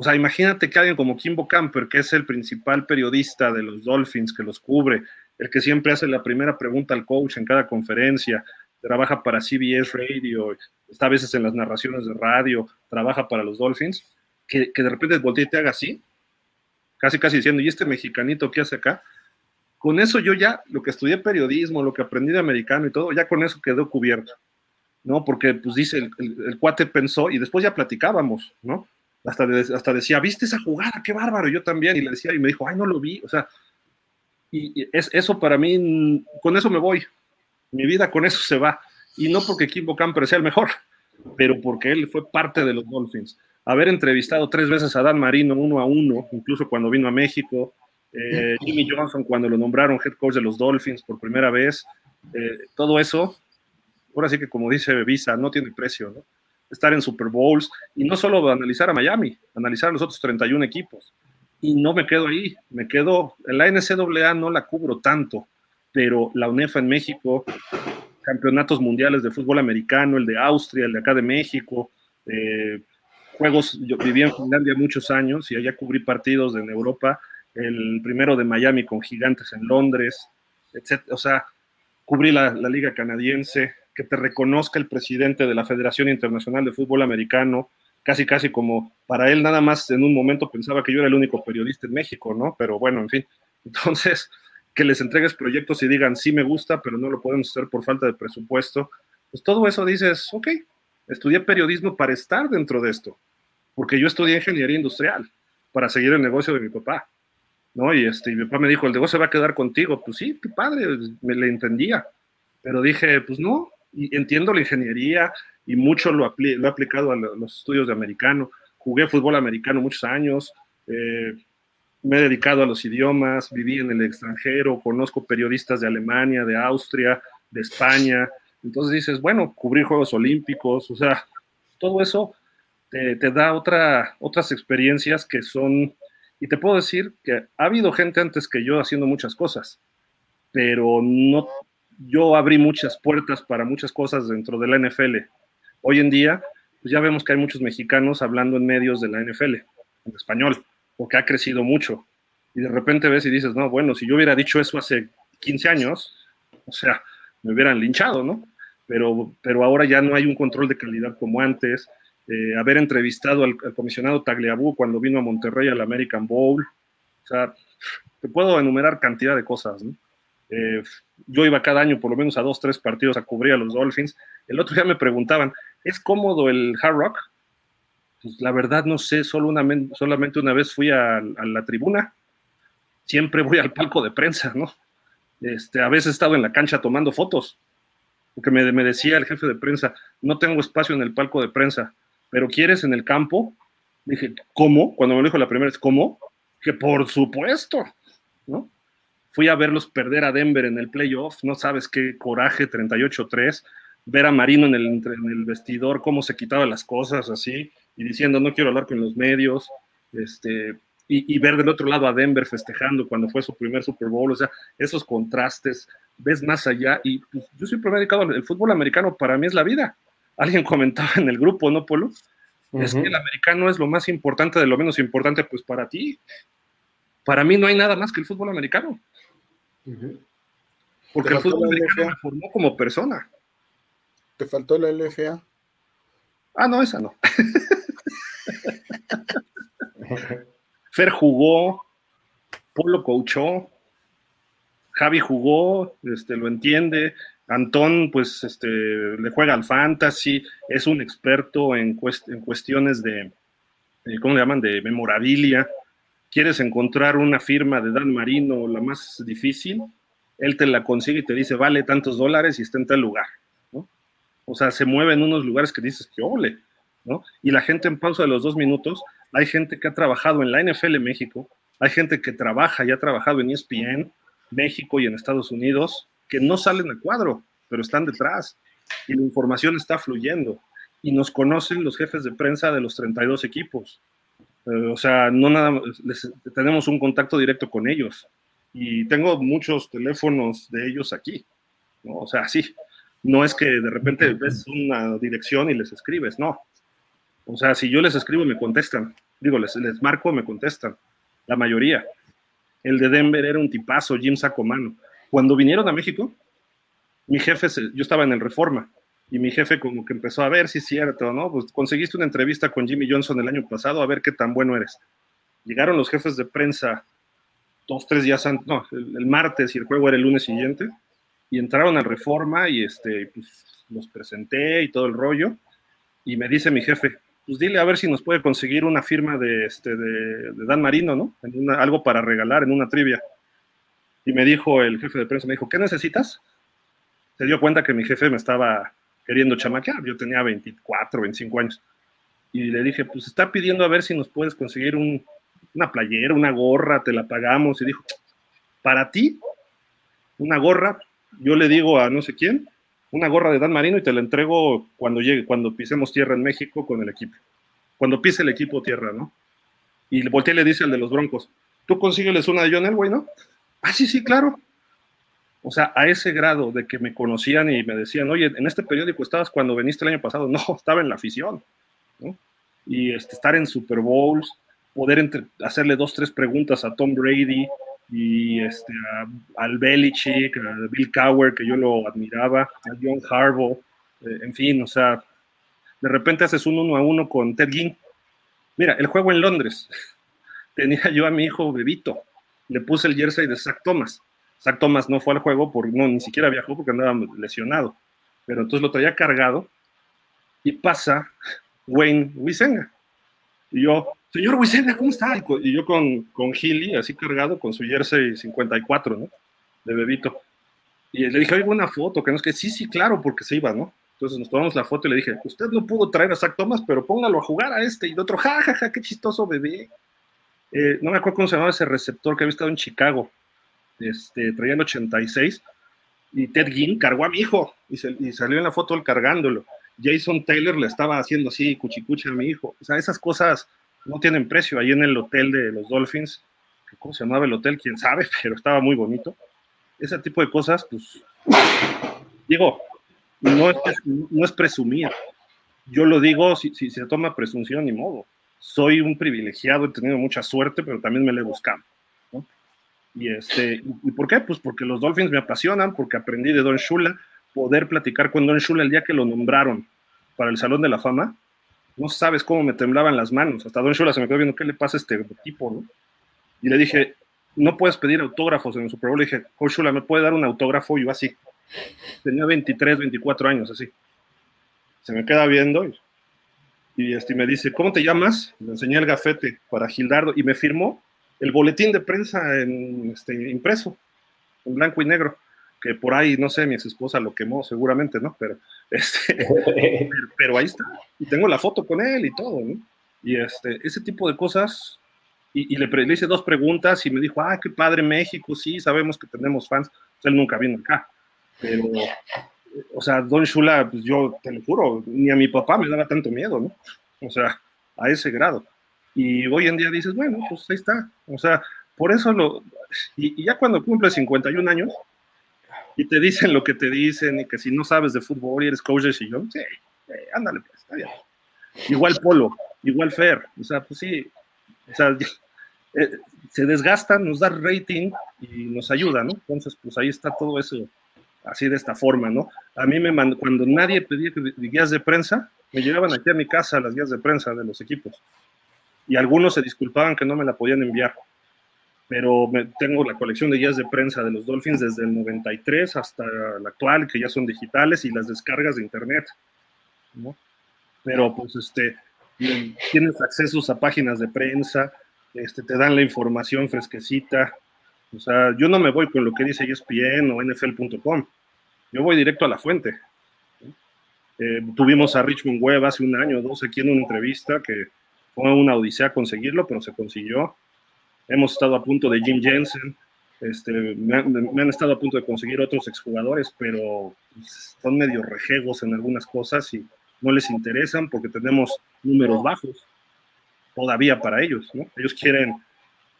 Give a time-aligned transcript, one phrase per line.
[0.00, 3.82] O sea, imagínate que alguien como Kimbo Camper, que es el principal periodista de los
[3.82, 5.02] Dolphins, que los cubre,
[5.38, 8.44] el que siempre hace la primera pregunta al coach en cada conferencia,
[8.80, 13.58] trabaja para CBS Radio, está a veces en las narraciones de radio, trabaja para los
[13.58, 14.08] Dolphins,
[14.46, 16.00] que, de repente voltee y te haga así,
[16.98, 19.02] casi casi diciendo, ¿y este mexicanito qué hace acá?
[19.78, 23.10] Con eso yo ya, lo que estudié periodismo, lo que aprendí de americano y todo,
[23.10, 24.32] ya con eso quedó cubierto,
[25.02, 25.24] ¿no?
[25.24, 26.12] Porque pues dice, el,
[26.46, 28.86] el cuate pensó y después ya platicábamos, ¿no?
[29.24, 31.02] Hasta, hasta decía, ¿viste esa jugada?
[31.04, 31.48] ¡Qué bárbaro!
[31.48, 31.96] Yo también.
[31.96, 33.20] Y le decía, y me dijo, ay, no lo vi.
[33.24, 33.48] O sea,
[34.50, 37.02] y, es, eso para mí, con eso me voy.
[37.70, 38.80] Mi vida con eso se va.
[39.16, 40.68] Y no porque Kimbo Camper sea el mejor,
[41.36, 43.38] pero porque él fue parte de los Dolphins.
[43.64, 47.74] Haber entrevistado tres veces a Dan Marino uno a uno, incluso cuando vino a México,
[48.12, 51.84] eh, Jimmy Johnson cuando lo nombraron head coach de los Dolphins por primera vez,
[52.32, 53.36] eh, todo eso,
[54.14, 56.24] ahora sí que como dice Visa, no tiene precio, ¿no?
[56.70, 60.64] Estar en Super Bowls y no solo analizar a Miami, analizar a los otros 31
[60.64, 61.14] equipos.
[61.60, 65.48] Y no me quedo ahí, me quedo, en la NCAA no la cubro tanto,
[65.92, 67.44] pero la UNEFA en México,
[68.22, 71.90] campeonatos mundiales de fútbol americano, el de Austria, el de acá de México,
[72.26, 72.82] eh,
[73.38, 77.18] juegos, yo viví en Finlandia muchos años y allá cubrí partidos en Europa,
[77.54, 80.28] el primero de Miami con gigantes en Londres,
[80.72, 81.02] etc.
[81.10, 81.44] O sea,
[82.04, 86.70] cubrí la, la liga canadiense, que te reconozca el presidente de la Federación Internacional de
[86.70, 87.72] Fútbol Americano,
[88.04, 91.14] casi casi como para él nada más en un momento pensaba que yo era el
[91.14, 92.54] único periodista en México, ¿no?
[92.56, 93.26] Pero bueno, en fin.
[93.64, 94.30] Entonces,
[94.72, 97.82] que les entregues proyectos y digan, sí me gusta, pero no lo podemos hacer por
[97.82, 98.88] falta de presupuesto,
[99.32, 100.46] pues todo eso dices, ok,
[101.08, 103.18] estudié periodismo para estar dentro de esto,
[103.74, 105.28] porque yo estudié ingeniería industrial
[105.72, 107.08] para seguir el negocio de mi papá,
[107.74, 107.92] ¿no?
[107.92, 110.38] Y, este, y mi papá me dijo, el negocio va a quedar contigo, pues sí,
[110.40, 110.86] qué padre,
[111.20, 112.06] me le entendía,
[112.62, 115.32] pero dije, pues no, y entiendo la ingeniería
[115.66, 118.50] y mucho lo, lo he aplicado a los estudios de americano.
[118.76, 120.52] Jugué fútbol americano muchos años,
[120.86, 121.34] eh,
[122.02, 126.56] me he dedicado a los idiomas, viví en el extranjero, conozco periodistas de Alemania, de
[126.56, 128.28] Austria, de España.
[128.62, 131.26] Entonces dices, bueno, cubrir Juegos Olímpicos, o sea,
[131.78, 132.34] todo eso
[132.88, 135.94] te, te da otra, otras experiencias que son,
[136.40, 139.80] y te puedo decir que ha habido gente antes que yo haciendo muchas cosas,
[140.50, 141.48] pero no,
[141.98, 145.16] yo abrí muchas puertas para muchas cosas dentro de la NFL.
[145.80, 146.42] Hoy en día,
[146.80, 150.64] pues ya vemos que hay muchos mexicanos hablando en medios de la NFL, en español,
[150.96, 152.06] porque ha crecido mucho.
[152.54, 155.08] Y de repente ves y dices, no, bueno, si yo hubiera dicho eso hace
[155.40, 156.14] 15 años,
[156.64, 157.02] o sea,
[157.42, 158.46] me hubieran linchado, ¿no?
[158.86, 161.88] Pero, pero ahora ya no hay un control de calidad como antes.
[162.26, 167.26] Eh, haber entrevistado al, al, comisionado Tagliabue cuando vino a Monterrey al American Bowl, o
[167.26, 167.54] sea,
[168.20, 169.94] te puedo enumerar cantidad de cosas, ¿no?
[170.50, 170.82] Eh,
[171.26, 173.74] yo iba cada año por lo menos a dos, tres partidos a cubrir a los
[173.74, 174.16] Dolphins.
[174.46, 175.52] El otro día me preguntaban,
[175.84, 177.18] ¿es cómodo el Hard Rock?
[178.22, 182.14] Pues la verdad no sé, solo una, solamente una vez fui a, la tribuna.
[183.04, 184.72] Siempre voy al palco de prensa, ¿no?
[185.40, 187.58] Este, a veces he estado en la cancha tomando fotos,
[188.34, 191.48] porque me, me decía el jefe de prensa, no tengo espacio en el palco de
[191.48, 191.94] prensa,
[192.28, 193.54] pero ¿quieres en el campo?
[194.04, 194.96] Dije, ¿cómo?
[194.96, 196.18] Cuando me lo dijo la primera vez, ¿cómo?
[196.60, 197.84] Que por supuesto,
[198.46, 198.68] ¿no?
[199.30, 203.64] Fui a verlos perder a Denver en el playoff, no sabes qué coraje, 38-3,
[204.06, 208.04] ver a Marino en el, en el vestidor, cómo se quitaba las cosas así, y
[208.04, 209.68] diciendo, no quiero hablar con los medios,
[210.12, 214.08] este, y, y, ver del otro lado a Denver festejando cuando fue su primer Super
[214.08, 218.22] Bowl, o sea, esos contrastes, ves más allá, y pues, yo siempre me he dedicado
[218.22, 219.96] al fútbol americano, para mí es la vida.
[220.36, 222.10] Alguien comentaba en el grupo, ¿no, Polo?
[222.70, 222.84] Uh -huh.
[222.84, 226.18] Es que el americano es lo más importante de lo menos importante, pues para ti.
[227.28, 228.98] Para mí no hay nada más que el fútbol americano.
[231.12, 233.28] Porque el fútbol americano me formó como persona.
[234.38, 235.44] ¿Te faltó la LFA?
[236.54, 237.14] Ah, no, esa no.
[240.90, 241.84] Fer jugó,
[242.72, 243.68] Polo coachó,
[244.92, 247.14] Javi jugó, este, lo entiende,
[247.46, 253.30] Antón, pues, este, le juega al fantasy, es un experto en, cuest en cuestiones de,
[254.22, 255.68] ¿cómo le llaman?, de memorabilia
[256.30, 259.82] quieres encontrar una firma de Dan Marino, la más difícil,
[260.38, 263.26] él te la consigue y te dice, vale tantos dólares y está en tal lugar,
[263.72, 263.88] ¿no?
[264.44, 266.58] O sea, se mueve en unos lugares que dices, que ole,
[267.04, 267.24] ¿no?
[267.42, 270.52] Y la gente en pausa de los dos minutos, hay gente que ha trabajado en
[270.52, 271.48] la NFL en México,
[271.80, 274.12] hay gente que trabaja y ha trabajado en ESPN,
[274.50, 278.58] México y en Estados Unidos, que no salen al cuadro, pero están detrás
[279.06, 280.60] y la información está fluyendo.
[281.02, 284.00] Y nos conocen los jefes de prensa de los 32 equipos
[284.68, 288.28] o sea, no nada les, tenemos un contacto directo con ellos.
[288.72, 291.44] y tengo muchos teléfonos de ellos aquí,
[292.02, 292.18] ¿no?
[292.18, 292.74] O sea, sí,
[293.22, 296.60] no es que de repente ves una dirección y les escribes, no.
[297.46, 299.14] O sea, si yo les escribo, me contestan.
[299.40, 300.96] Digo, les, les marco, me contestan.
[301.46, 302.04] La mayoría.
[302.82, 304.96] El de Denver era un tipazo, Jim Sacomano.
[305.30, 306.32] Cuando vinieron a México,
[307.26, 308.90] mi jefe, yo estaba en el Reforma,
[309.30, 311.50] y mi jefe como que empezó a ver si es cierto, ¿no?
[311.50, 314.76] Pues conseguiste una entrevista con Jimmy Johnson el año pasado, a ver qué tan bueno
[314.76, 314.98] eres.
[315.64, 317.04] Llegaron los jefes de prensa
[317.86, 320.88] dos, tres días antes, no, el, martes y el juego era el lunes siguiente,
[321.50, 325.56] y entraron a Reforma y este, pues, los presenté y todo el rollo,
[326.24, 327.16] y me dice mi jefe,
[327.46, 331.16] pues dile a ver si nos puede conseguir una firma de, este, de, Dan Marino,
[331.16, 331.34] ¿no?
[331.42, 333.22] En algo para regalar en una trivia.
[334.26, 336.42] Y me dijo el jefe de prensa, me dijo, ¿qué necesitas?
[337.38, 338.92] Se dio cuenta que mi jefe me estaba
[339.28, 341.82] queriendo chamaquear, yo tenía 24, 25 años.
[342.50, 346.50] Y le dije, pues está pidiendo a ver si nos puedes conseguir una playera, una
[346.50, 347.82] gorra, te la pagamos.
[347.82, 348.02] Y dijo,
[348.80, 349.38] para ti,
[350.38, 350.98] una gorra,
[351.40, 352.70] yo le digo a no sé quién,
[353.10, 356.42] una gorra de Dan Marino y te la entrego cuando llegue, cuando pisemos tierra en
[356.42, 357.36] México con el equipo.
[357.98, 359.30] Cuando pise el equipo tierra, ¿no?
[360.08, 361.50] Y volteé y le dice al de los Broncos,
[361.84, 363.26] tú consígueles una de John Elway, ¿no?
[363.82, 364.58] Ah, sí, sí, claro.
[365.68, 368.82] O sea, a ese grado de que me conocían y me decían, oye, en este
[368.82, 370.48] periódico estabas cuando viniste el año pasado.
[370.50, 371.62] No, estaba en la afición.
[372.20, 372.34] ¿no?
[372.86, 374.50] Y este, estar en Super Bowls,
[374.94, 375.30] poder
[375.62, 377.68] hacerle dos, tres preguntas a Tom Brady,
[378.10, 378.94] y este,
[379.58, 383.78] al Belichick, a Bill Cowher, que yo lo admiraba, a John Harbaugh,
[384.22, 385.22] eh, en fin, o sea,
[386.00, 387.94] de repente haces un uno a uno con Ted Ginn.
[388.78, 389.86] Mira, el juego en Londres,
[390.74, 392.22] tenía yo a mi hijo bebito,
[392.68, 394.22] le puse el jersey de Zach Thomas.
[394.60, 397.96] Zach Thomas no fue al juego, porque no, ni siquiera viajó porque andaba lesionado,
[398.46, 399.68] pero entonces lo traía cargado
[400.64, 401.30] y pasa
[401.86, 402.90] Wayne Wisenga.
[403.70, 405.42] Y yo, señor Wisenga, ¿cómo está?
[405.62, 409.28] Y yo con, con Gilly, así cargado, con su jersey 54, ¿no?
[409.84, 410.40] De bebito.
[411.12, 413.56] Y le dije, oye, una foto, que no es que sí, sí, claro, porque se
[413.56, 413.92] iba, ¿no?
[414.14, 416.82] Entonces nos tomamos la foto y le dije, usted no pudo traer a Zach Thomas,
[416.86, 418.08] pero póngalo a jugar a este.
[418.08, 419.88] Y el otro, ja, ja, ja, qué chistoso bebé.
[420.72, 423.30] Eh, no me acuerdo cómo se llamaba ese receptor que había estado en Chicago.
[423.98, 425.62] Este, traía el 86.
[426.32, 429.64] Y Ted Ginn cargó a mi hijo y, salió en la foto él cargándolo.
[430.00, 432.76] Jason Taylor le estaba haciendo así, cuchicucha a mi hijo.
[432.80, 433.68] O sea, esas cosas
[434.04, 434.78] no tienen precio.
[434.78, 436.42] Ahí en el hotel de los Dolphins,
[436.98, 437.78] ¿cómo se llamaba el hotel?
[437.78, 439.36] Quién sabe, pero estaba muy bonito.
[439.98, 441.20] Ese tipo de cosas, pues,
[442.46, 442.80] digo,
[443.40, 445.10] no es, no es presumir.
[445.90, 448.26] Yo lo digo si, se toma presunción, ni modo.
[448.58, 451.82] Soy un privilegiado, he tenido mucha suerte, pero también me le he buscado.
[453.14, 454.40] Y, este, ¿Y por qué?
[454.40, 457.18] Pues porque los Dolphins me apasionan, porque aprendí de Don Shula,
[457.52, 459.86] poder platicar con Don Shula el día que lo nombraron
[460.36, 461.34] para el Salón de la Fama,
[461.96, 463.66] no sabes cómo me temblaban las manos.
[463.66, 465.84] Hasta Don Shula se me quedó viendo qué le pasa a este tipo, ¿no?
[466.62, 467.16] Y le dije,
[467.56, 469.18] no puedes pedir autógrafos en el Super Bowl.
[469.18, 470.96] Le dije, Coach Shula, ¿me puede dar un autógrafo?
[470.96, 471.36] Yo así.
[472.22, 473.90] Tenía 23, 24 años, así.
[475.02, 475.98] Se me queda viendo y,
[476.96, 478.54] y este, me dice, ¿cómo te llamas?
[478.60, 481.02] Le enseñé el gafete para Gildardo y me firmó
[481.40, 483.96] el boletín de prensa en, este, impreso,
[484.64, 485.36] en blanco y negro
[485.80, 488.36] que por ahí, no sé, mi ex esposa lo quemó seguramente, ¿no?
[488.38, 488.56] Pero,
[488.90, 490.84] este, pero, ahí está.
[491.18, 492.80] Y tengo la foto con él y todo, ¿no?
[493.22, 494.98] Y este, ese tipo de cosas.
[495.54, 499.26] Y, le, hice dos preguntas y me dijo, ah, qué padre México, sí, sabemos que
[499.26, 499.90] tenemos fans.
[500.22, 501.08] él nunca vino acá.
[501.60, 501.84] Pero,
[502.94, 506.06] o sea, Don Shula, pues yo te lo juro, ni a mi papá me daba
[506.06, 506.76] tanto miedo, ¿no?
[507.20, 507.60] O sea,
[507.96, 508.64] a ese grado.
[509.18, 511.10] Y hoy en día dices, bueno, pues ahí está.
[511.26, 511.60] O sea,
[511.96, 512.62] por eso lo.
[513.16, 514.92] Y, ya cuando cumple 51 años,
[515.96, 518.68] y te dicen lo que te dicen y que si no sabes de fútbol y
[518.68, 519.58] eres coach de sillón, sí,
[520.32, 521.08] ándale, pues, está bien.
[521.88, 524.24] Igual Polo, igual Fer, o sea, pues sí,
[524.88, 525.18] o sea,
[525.94, 526.10] eh,
[526.52, 529.32] se desgasta, nos da rating y nos ayuda, ¿no?
[529.32, 530.76] Entonces, pues ahí está todo eso,
[531.44, 532.50] así de esta forma, ¿no?
[532.76, 536.46] A mí me mandó, cuando nadie pedía guías de prensa, me llegaban aquí a mi
[536.46, 538.22] casa las guías de prensa de los equipos.
[539.08, 541.14] Y algunos se disculpaban que no me la podían enviar
[542.08, 546.24] pero tengo la colección de guías de prensa de los Dolphins desde el 93 hasta
[546.24, 549.26] la actual, que ya son digitales, y las descargas de internet,
[550.14, 550.34] ¿no?
[551.04, 551.96] Pero pues este,
[552.90, 554.90] tienes accesos a páginas de prensa,
[555.34, 557.54] este, te dan la información fresquecita,
[558.16, 561.26] o sea, yo no me voy con lo que dice ESPN o NFL.com,
[561.92, 562.98] yo voy directo a la fuente.
[564.38, 567.88] Eh, tuvimos a Richmond Webb hace un año o dos aquí en una entrevista que
[568.38, 570.54] fue una odisea conseguirlo, pero se consiguió
[571.28, 572.96] hemos estado a punto de Jim Jensen,
[573.40, 577.14] este, me, han, estado a punto de conseguir otros exjugadores, pero
[577.80, 579.86] son medio rejegos en algunas cosas y
[580.20, 582.84] no les interesan porque tenemos números bajos
[583.76, 584.86] todavía para ellos, ¿no?
[584.96, 585.54] Ellos quieren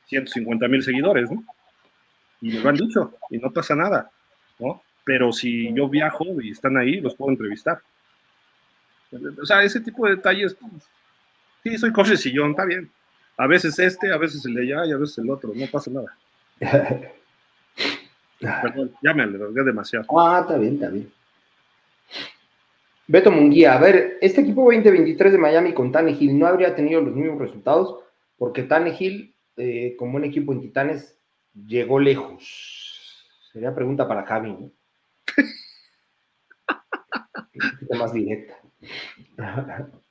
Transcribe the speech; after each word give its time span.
150 0.07 0.69
mil 0.69 0.83
seguidores, 0.83 1.29
¿no? 1.31 1.43
Y 2.41 2.53
me 2.53 2.61
lo 2.61 2.69
han 2.69 2.77
dicho, 2.77 3.15
y 3.31 3.39
no 3.39 3.51
pasa 3.51 3.75
nada, 3.75 4.11
¿no? 4.61 4.81
Pero 5.05 5.33
si 5.33 5.73
yo 5.75 5.89
viajo 5.89 6.41
y 6.41 6.51
están 6.51 6.77
ahí, 6.77 7.01
los 7.01 7.17
puedo 7.17 7.33
entrevistar. 7.33 7.81
O 9.43 9.47
sea, 9.47 9.65
ese 9.65 9.81
tipo 9.81 10.07
de 10.07 10.17
detalles, 10.17 10.55
pues, 10.55 10.85
sí, 11.62 11.78
soy 11.78 11.93
coche 11.93 12.17
sillón, 12.17 12.51
está 12.51 12.65
bien. 12.65 12.91
A 13.37 13.47
veces 13.47 13.78
este, 13.78 14.12
a 14.12 14.19
veces 14.19 14.45
el 14.47 14.55
de 14.55 14.62
allá 14.62 14.87
y 14.87 14.93
a 14.93 14.97
veces 14.97 15.19
el 15.19 15.31
otro, 15.31 15.53
no 15.55 15.67
pasa 15.67 15.91
nada. 15.91 16.17
Perdón, 18.41 18.93
ya 19.03 19.15
me 19.15 19.23
alargué 19.23 19.62
demasiado. 19.65 20.07
Ah, 20.19 20.41
está 20.43 20.59
bien, 20.59 20.75
está 20.75 20.89
bien. 20.89 21.11
Beto 23.07 23.31
Munguía, 23.31 23.75
a 23.75 23.81
ver, 23.81 24.19
este 24.20 24.43
equipo 24.43 24.65
2023 24.65 25.33
de 25.33 25.39
Miami 25.39 25.73
con 25.73 25.93
Hill 26.09 26.39
no 26.39 26.47
habría 26.47 26.75
tenido 26.75 27.01
los 27.01 27.15
mismos 27.15 27.41
resultados 27.41 28.01
porque 28.37 28.65
Tannehill, 28.65 29.35
eh, 29.57 29.97
como 29.97 30.17
un 30.17 30.25
equipo 30.25 30.53
en 30.53 30.61
Titanes, 30.61 31.19
llegó 31.55 31.99
lejos. 31.99 33.25
Sería 33.53 33.75
pregunta 33.75 34.07
para 34.07 34.27
Javi, 34.27 34.53
¿no? 34.53 34.70
un 37.89 37.99
más 37.99 38.12
directa. 38.12 38.61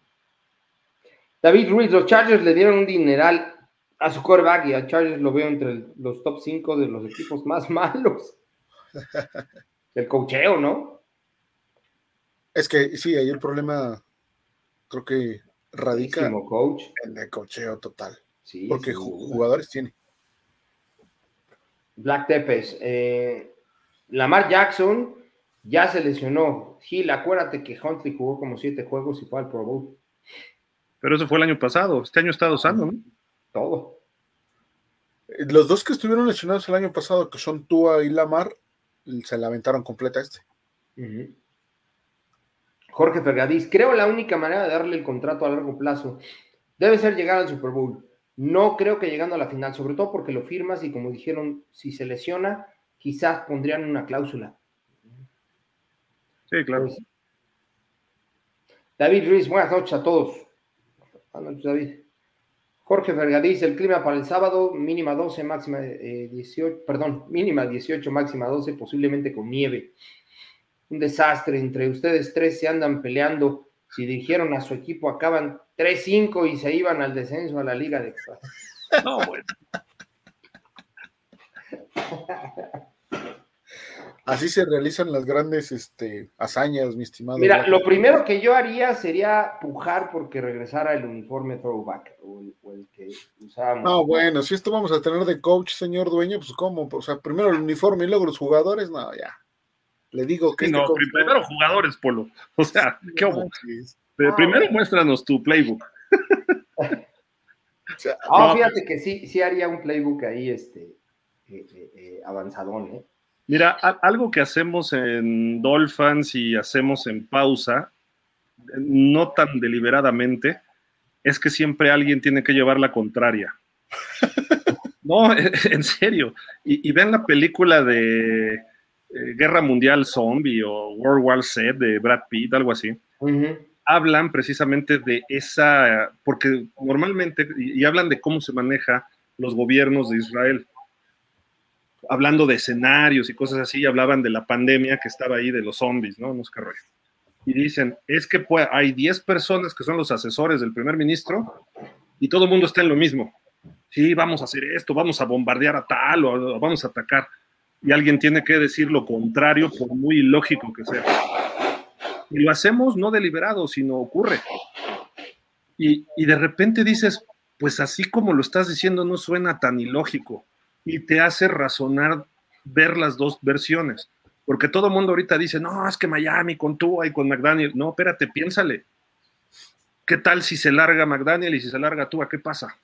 David 1.41 1.69
Ruiz, 1.69 1.91
los 1.91 2.05
Chargers 2.05 2.43
le 2.43 2.53
dieron 2.53 2.79
un 2.79 2.85
dineral 2.85 3.53
a 3.99 4.11
su 4.11 4.21
quarterback 4.21 4.65
y 4.67 4.73
a 4.73 4.87
Chargers 4.87 5.21
lo 5.21 5.31
veo 5.31 5.47
entre 5.47 5.85
los 5.97 6.23
top 6.23 6.39
5 6.41 6.77
de 6.77 6.87
los 6.87 7.05
equipos 7.05 7.45
más 7.45 7.69
malos. 7.69 8.37
El 9.93 10.07
cocheo, 10.07 10.59
¿no? 10.59 11.01
Es 12.53 12.67
que 12.67 12.97
sí, 12.97 13.15
ahí 13.15 13.29
el 13.29 13.39
problema 13.39 14.03
creo 14.87 15.05
que 15.05 15.41
radica 15.71 16.31
coach. 16.47 16.83
en 17.03 17.17
el 17.17 17.29
cocheo 17.29 17.77
total. 17.79 18.17
Sí, 18.43 18.67
porque 18.67 18.93
jugadores 18.93 19.69
tiene. 19.69 19.93
Black 21.95 22.27
Tepes, 22.27 22.77
eh, 22.79 23.55
Lamar 24.09 24.49
Jackson 24.49 25.15
ya 25.63 25.87
se 25.91 26.03
lesionó. 26.03 26.79
Gil, 26.81 27.09
acuérdate 27.09 27.63
que 27.63 27.77
Huntley 27.81 28.15
jugó 28.15 28.39
como 28.39 28.57
siete 28.57 28.85
juegos 28.85 29.21
y 29.21 29.25
fue 29.25 29.39
al 29.39 29.49
Pro 29.49 29.63
Bowl. 29.63 29.97
Pero 30.99 31.15
eso 31.15 31.27
fue 31.27 31.37
el 31.37 31.43
año 31.43 31.59
pasado. 31.59 32.01
Este 32.01 32.19
año 32.19 32.31
está 32.31 32.51
usando, 32.51 32.85
¿no? 32.85 32.93
Todo. 33.51 33.99
Los 35.27 35.67
dos 35.67 35.83
que 35.83 35.93
estuvieron 35.93 36.27
lesionados 36.27 36.67
el 36.69 36.75
año 36.75 36.93
pasado, 36.93 37.29
que 37.29 37.37
son 37.37 37.65
Tua 37.65 38.03
y 38.03 38.09
Lamar, 38.09 38.55
se 39.23 39.37
la 39.37 39.47
aventaron 39.47 39.83
completa 39.83 40.21
este. 40.21 40.39
Jorge 42.91 43.21
Fergadís, 43.21 43.67
creo 43.69 43.93
la 43.93 44.07
única 44.07 44.37
manera 44.37 44.63
de 44.63 44.69
darle 44.69 44.97
el 44.97 45.03
contrato 45.03 45.45
a 45.45 45.49
largo 45.49 45.77
plazo 45.77 46.17
debe 46.77 46.97
ser 46.97 47.15
llegar 47.15 47.37
al 47.37 47.47
Super 47.47 47.71
Bowl. 47.71 48.07
No 48.35 48.77
creo 48.77 48.99
que 48.99 49.09
llegando 49.09 49.35
a 49.35 49.37
la 49.37 49.49
final, 49.49 49.73
sobre 49.73 49.95
todo 49.95 50.11
porque 50.11 50.31
lo 50.31 50.43
firmas 50.43 50.83
y 50.83 50.91
como 50.91 51.11
dijeron, 51.11 51.63
si 51.71 51.91
se 51.91 52.05
lesiona, 52.05 52.67
quizás 52.97 53.45
pondrían 53.47 53.83
una 53.83 54.05
cláusula. 54.05 54.55
Sí, 56.45 56.63
claro. 56.65 56.85
Pues, 56.85 56.97
David 58.97 59.29
Ruiz, 59.29 59.47
buenas 59.47 59.71
noches 59.71 59.93
a 59.93 60.03
todos. 60.03 60.46
Buenas 61.37 61.63
noches, 61.63 61.65
David. 61.65 61.99
Jorge 62.79 63.11
Vergadís, 63.11 63.61
el 63.61 63.75
clima 63.75 64.03
para 64.03 64.17
el 64.17 64.25
sábado, 64.25 64.71
mínima 64.73 65.13
12, 65.13 65.43
máxima 65.43 65.79
18, 65.79 66.67
eh, 66.67 66.83
perdón, 66.87 67.25
mínima 67.29 67.67
18, 67.67 68.09
máxima 68.11 68.47
12, 68.47 68.73
posiblemente 68.73 69.31
con 69.31 69.47
nieve. 69.49 69.93
Un 70.89 70.97
desastre, 70.97 71.59
entre 71.59 71.89
ustedes 71.89 72.33
tres 72.33 72.59
se 72.59 72.67
andan 72.67 73.03
peleando. 73.03 73.69
Si 73.89 74.05
dirigieron 74.05 74.53
a 74.53 74.61
su 74.61 74.73
equipo, 74.73 75.09
acaban 75.09 75.61
3-5 75.77 76.51
y 76.51 76.57
se 76.57 76.73
iban 76.73 77.01
al 77.01 77.13
descenso 77.13 77.59
a 77.59 77.63
la 77.63 77.75
Liga 77.75 78.01
de. 78.01 78.15
No, 79.05 79.17
bueno. 79.27 79.43
Así 84.27 84.49
se 84.49 84.65
realizan 84.65 85.11
las 85.11 85.23
grandes 85.23 85.71
este, 85.71 86.31
hazañas, 86.37 86.97
mi 86.97 87.03
estimado. 87.03 87.39
Mira, 87.39 87.65
lo 87.65 87.81
primero 87.81 88.25
que 88.25 88.41
yo 88.41 88.53
haría 88.53 88.93
sería 88.93 89.53
pujar 89.61 90.11
porque 90.11 90.41
regresara 90.41 90.93
el 90.93 91.05
uniforme 91.05 91.55
throwback 91.55 92.17
o 92.21 92.73
el, 92.73 92.87
que 92.91 93.07
usábamos. 93.39 93.85
No, 93.85 94.05
bueno, 94.05 94.41
si 94.41 94.53
esto 94.53 94.69
vamos 94.69 94.91
a 94.91 95.01
tener 95.01 95.23
de 95.23 95.39
coach, 95.39 95.71
señor 95.71 96.09
dueño, 96.09 96.39
pues 96.39 96.51
¿cómo? 96.51 96.89
O 96.91 97.01
sea, 97.01 97.19
primero 97.19 97.49
el 97.49 97.61
uniforme 97.61 98.03
y 98.03 98.07
luego 98.07 98.25
los 98.25 98.37
jugadores, 98.37 98.89
no, 98.89 99.15
ya. 99.15 99.33
Le 100.11 100.25
digo 100.25 100.55
que. 100.57 100.65
Este 100.65 100.77
no, 100.77 100.85
primero 100.93 101.43
jugadores, 101.45 101.95
Polo. 101.95 102.27
O 102.55 102.65
sea, 102.65 102.99
¿qué 103.15 103.25
hubo? 103.25 103.49
primero 104.35 104.69
muéstranos 104.71 105.23
tu 105.23 105.41
playbook. 105.41 105.83
Ah, 108.29 108.53
fíjate 108.53 108.83
que 108.85 108.99
sí, 108.99 109.25
sí 109.25 109.41
haría 109.41 109.67
un 109.67 109.81
playbook 109.81 110.23
ahí, 110.25 110.49
este, 110.49 110.97
eh, 111.47 111.65
eh, 111.73 111.91
eh, 111.95 112.21
avanzadón, 112.25 112.87
¿eh? 112.93 113.05
Mira, 113.47 113.71
algo 113.71 114.29
que 114.29 114.41
hacemos 114.41 114.91
en 114.91 115.61
Dolphins 115.61 116.35
y 116.35 116.55
hacemos 116.55 117.07
en 117.07 117.25
pausa, 117.25 117.93
no 118.77 119.29
tan 119.31 119.61
deliberadamente, 119.61 120.59
es 121.23 121.39
que 121.39 121.49
siempre 121.49 121.89
alguien 121.89 122.19
tiene 122.19 122.43
que 122.43 122.53
llevar 122.53 122.77
la 122.77 122.91
contraria. 122.91 123.55
no, 125.01 125.31
en 125.33 125.83
serio. 125.83 126.35
Y, 126.65 126.91
ven 126.91 127.11
la 127.11 127.25
película 127.25 127.81
de 127.83 128.55
eh, 128.55 128.59
Guerra 129.37 129.61
Mundial 129.61 130.05
Zombie 130.05 130.63
o 130.63 130.95
World 130.95 131.23
War 131.23 131.43
Z 131.43 131.73
de 131.79 131.99
Brad 131.99 132.23
Pitt, 132.29 132.53
algo 132.53 132.73
así. 132.73 132.99
Hablan 133.85 134.33
precisamente 134.33 134.99
de 134.99 135.23
esa, 135.29 136.11
porque 136.25 136.67
normalmente, 136.81 137.47
y 137.57 137.85
hablan 137.85 138.09
de 138.09 138.19
cómo 138.19 138.41
se 138.41 138.51
maneja 138.51 139.07
los 139.37 139.55
gobiernos 139.55 140.09
de 140.09 140.17
Israel 140.17 140.67
hablando 142.09 142.45
de 142.45 142.55
escenarios 142.55 143.29
y 143.29 143.33
cosas 143.33 143.59
así, 143.59 143.85
hablaban 143.85 144.21
de 144.21 144.29
la 144.29 144.45
pandemia 144.45 144.99
que 145.01 145.07
estaba 145.07 145.37
ahí, 145.37 145.51
de 145.51 145.61
los 145.61 145.77
zombies, 145.77 146.19
¿no? 146.19 146.33
No 146.33 146.43
sé 146.43 146.51
qué 146.53 146.61
rollo. 146.61 146.81
Y 147.45 147.53
dicen, 147.53 147.97
es 148.07 148.27
que 148.27 148.45
hay 148.71 148.91
10 148.91 149.21
personas 149.21 149.73
que 149.73 149.83
son 149.83 149.97
los 149.97 150.11
asesores 150.11 150.59
del 150.59 150.73
primer 150.73 150.97
ministro 150.97 151.67
y 152.19 152.27
todo 152.27 152.43
el 152.43 152.49
mundo 152.49 152.65
está 152.65 152.81
en 152.81 152.89
lo 152.89 152.95
mismo. 152.95 153.33
Sí, 153.89 154.13
vamos 154.13 154.41
a 154.41 154.45
hacer 154.45 154.63
esto, 154.75 154.93
vamos 154.93 155.21
a 155.21 155.25
bombardear 155.25 155.75
a 155.77 155.85
tal 155.85 156.25
o, 156.25 156.59
vamos 156.59 156.83
a 156.83 156.89
atacar. 156.89 157.27
Y 157.81 157.91
alguien 157.91 158.19
tiene 158.19 158.43
que 158.43 158.57
decir 158.57 158.91
lo 158.91 159.05
contrario, 159.05 159.71
por 159.71 159.89
muy 159.95 160.19
ilógico 160.19 160.73
que 160.73 160.83
sea. 160.83 161.03
Y 162.29 162.39
lo 162.39 162.51
hacemos 162.51 162.97
no 162.97 163.11
deliberado, 163.11 163.67
sino 163.67 163.95
ocurre. 163.95 164.39
Y, 165.77 166.05
y 166.17 166.25
de 166.25 166.35
repente 166.35 166.83
dices, 166.83 167.25
pues 167.57 167.79
así 167.79 168.09
como 168.09 168.33
lo 168.33 168.41
estás 168.41 168.67
diciendo 168.67 169.05
no 169.05 169.15
suena 169.15 169.59
tan 169.59 169.79
ilógico 169.79 170.46
y 170.87 170.99
te 170.99 171.19
hace 171.19 171.47
razonar 171.47 172.25
ver 172.63 172.97
las 172.97 173.17
dos 173.17 173.39
versiones. 173.41 174.09
Porque 174.45 174.69
todo 174.69 174.87
el 174.87 174.93
mundo 174.93 175.11
ahorita 175.11 175.37
dice, 175.37 175.59
no, 175.59 175.87
es 175.87 175.97
que 175.97 176.07
Miami 176.07 176.55
con 176.55 176.77
Tua 176.77 177.05
y 177.05 177.11
con 177.11 177.27
McDaniel. 177.27 177.73
No, 177.75 177.89
espérate, 177.89 178.27
piénsale. 178.27 178.85
¿Qué 180.05 180.17
tal 180.17 180.41
si 180.41 180.55
se 180.55 180.71
larga 180.71 181.05
McDaniel 181.05 181.53
y 181.53 181.59
si 181.59 181.69
se 181.69 181.77
larga 181.77 182.07
Tua? 182.07 182.29
¿Qué 182.29 182.39
pasa? 182.39 182.77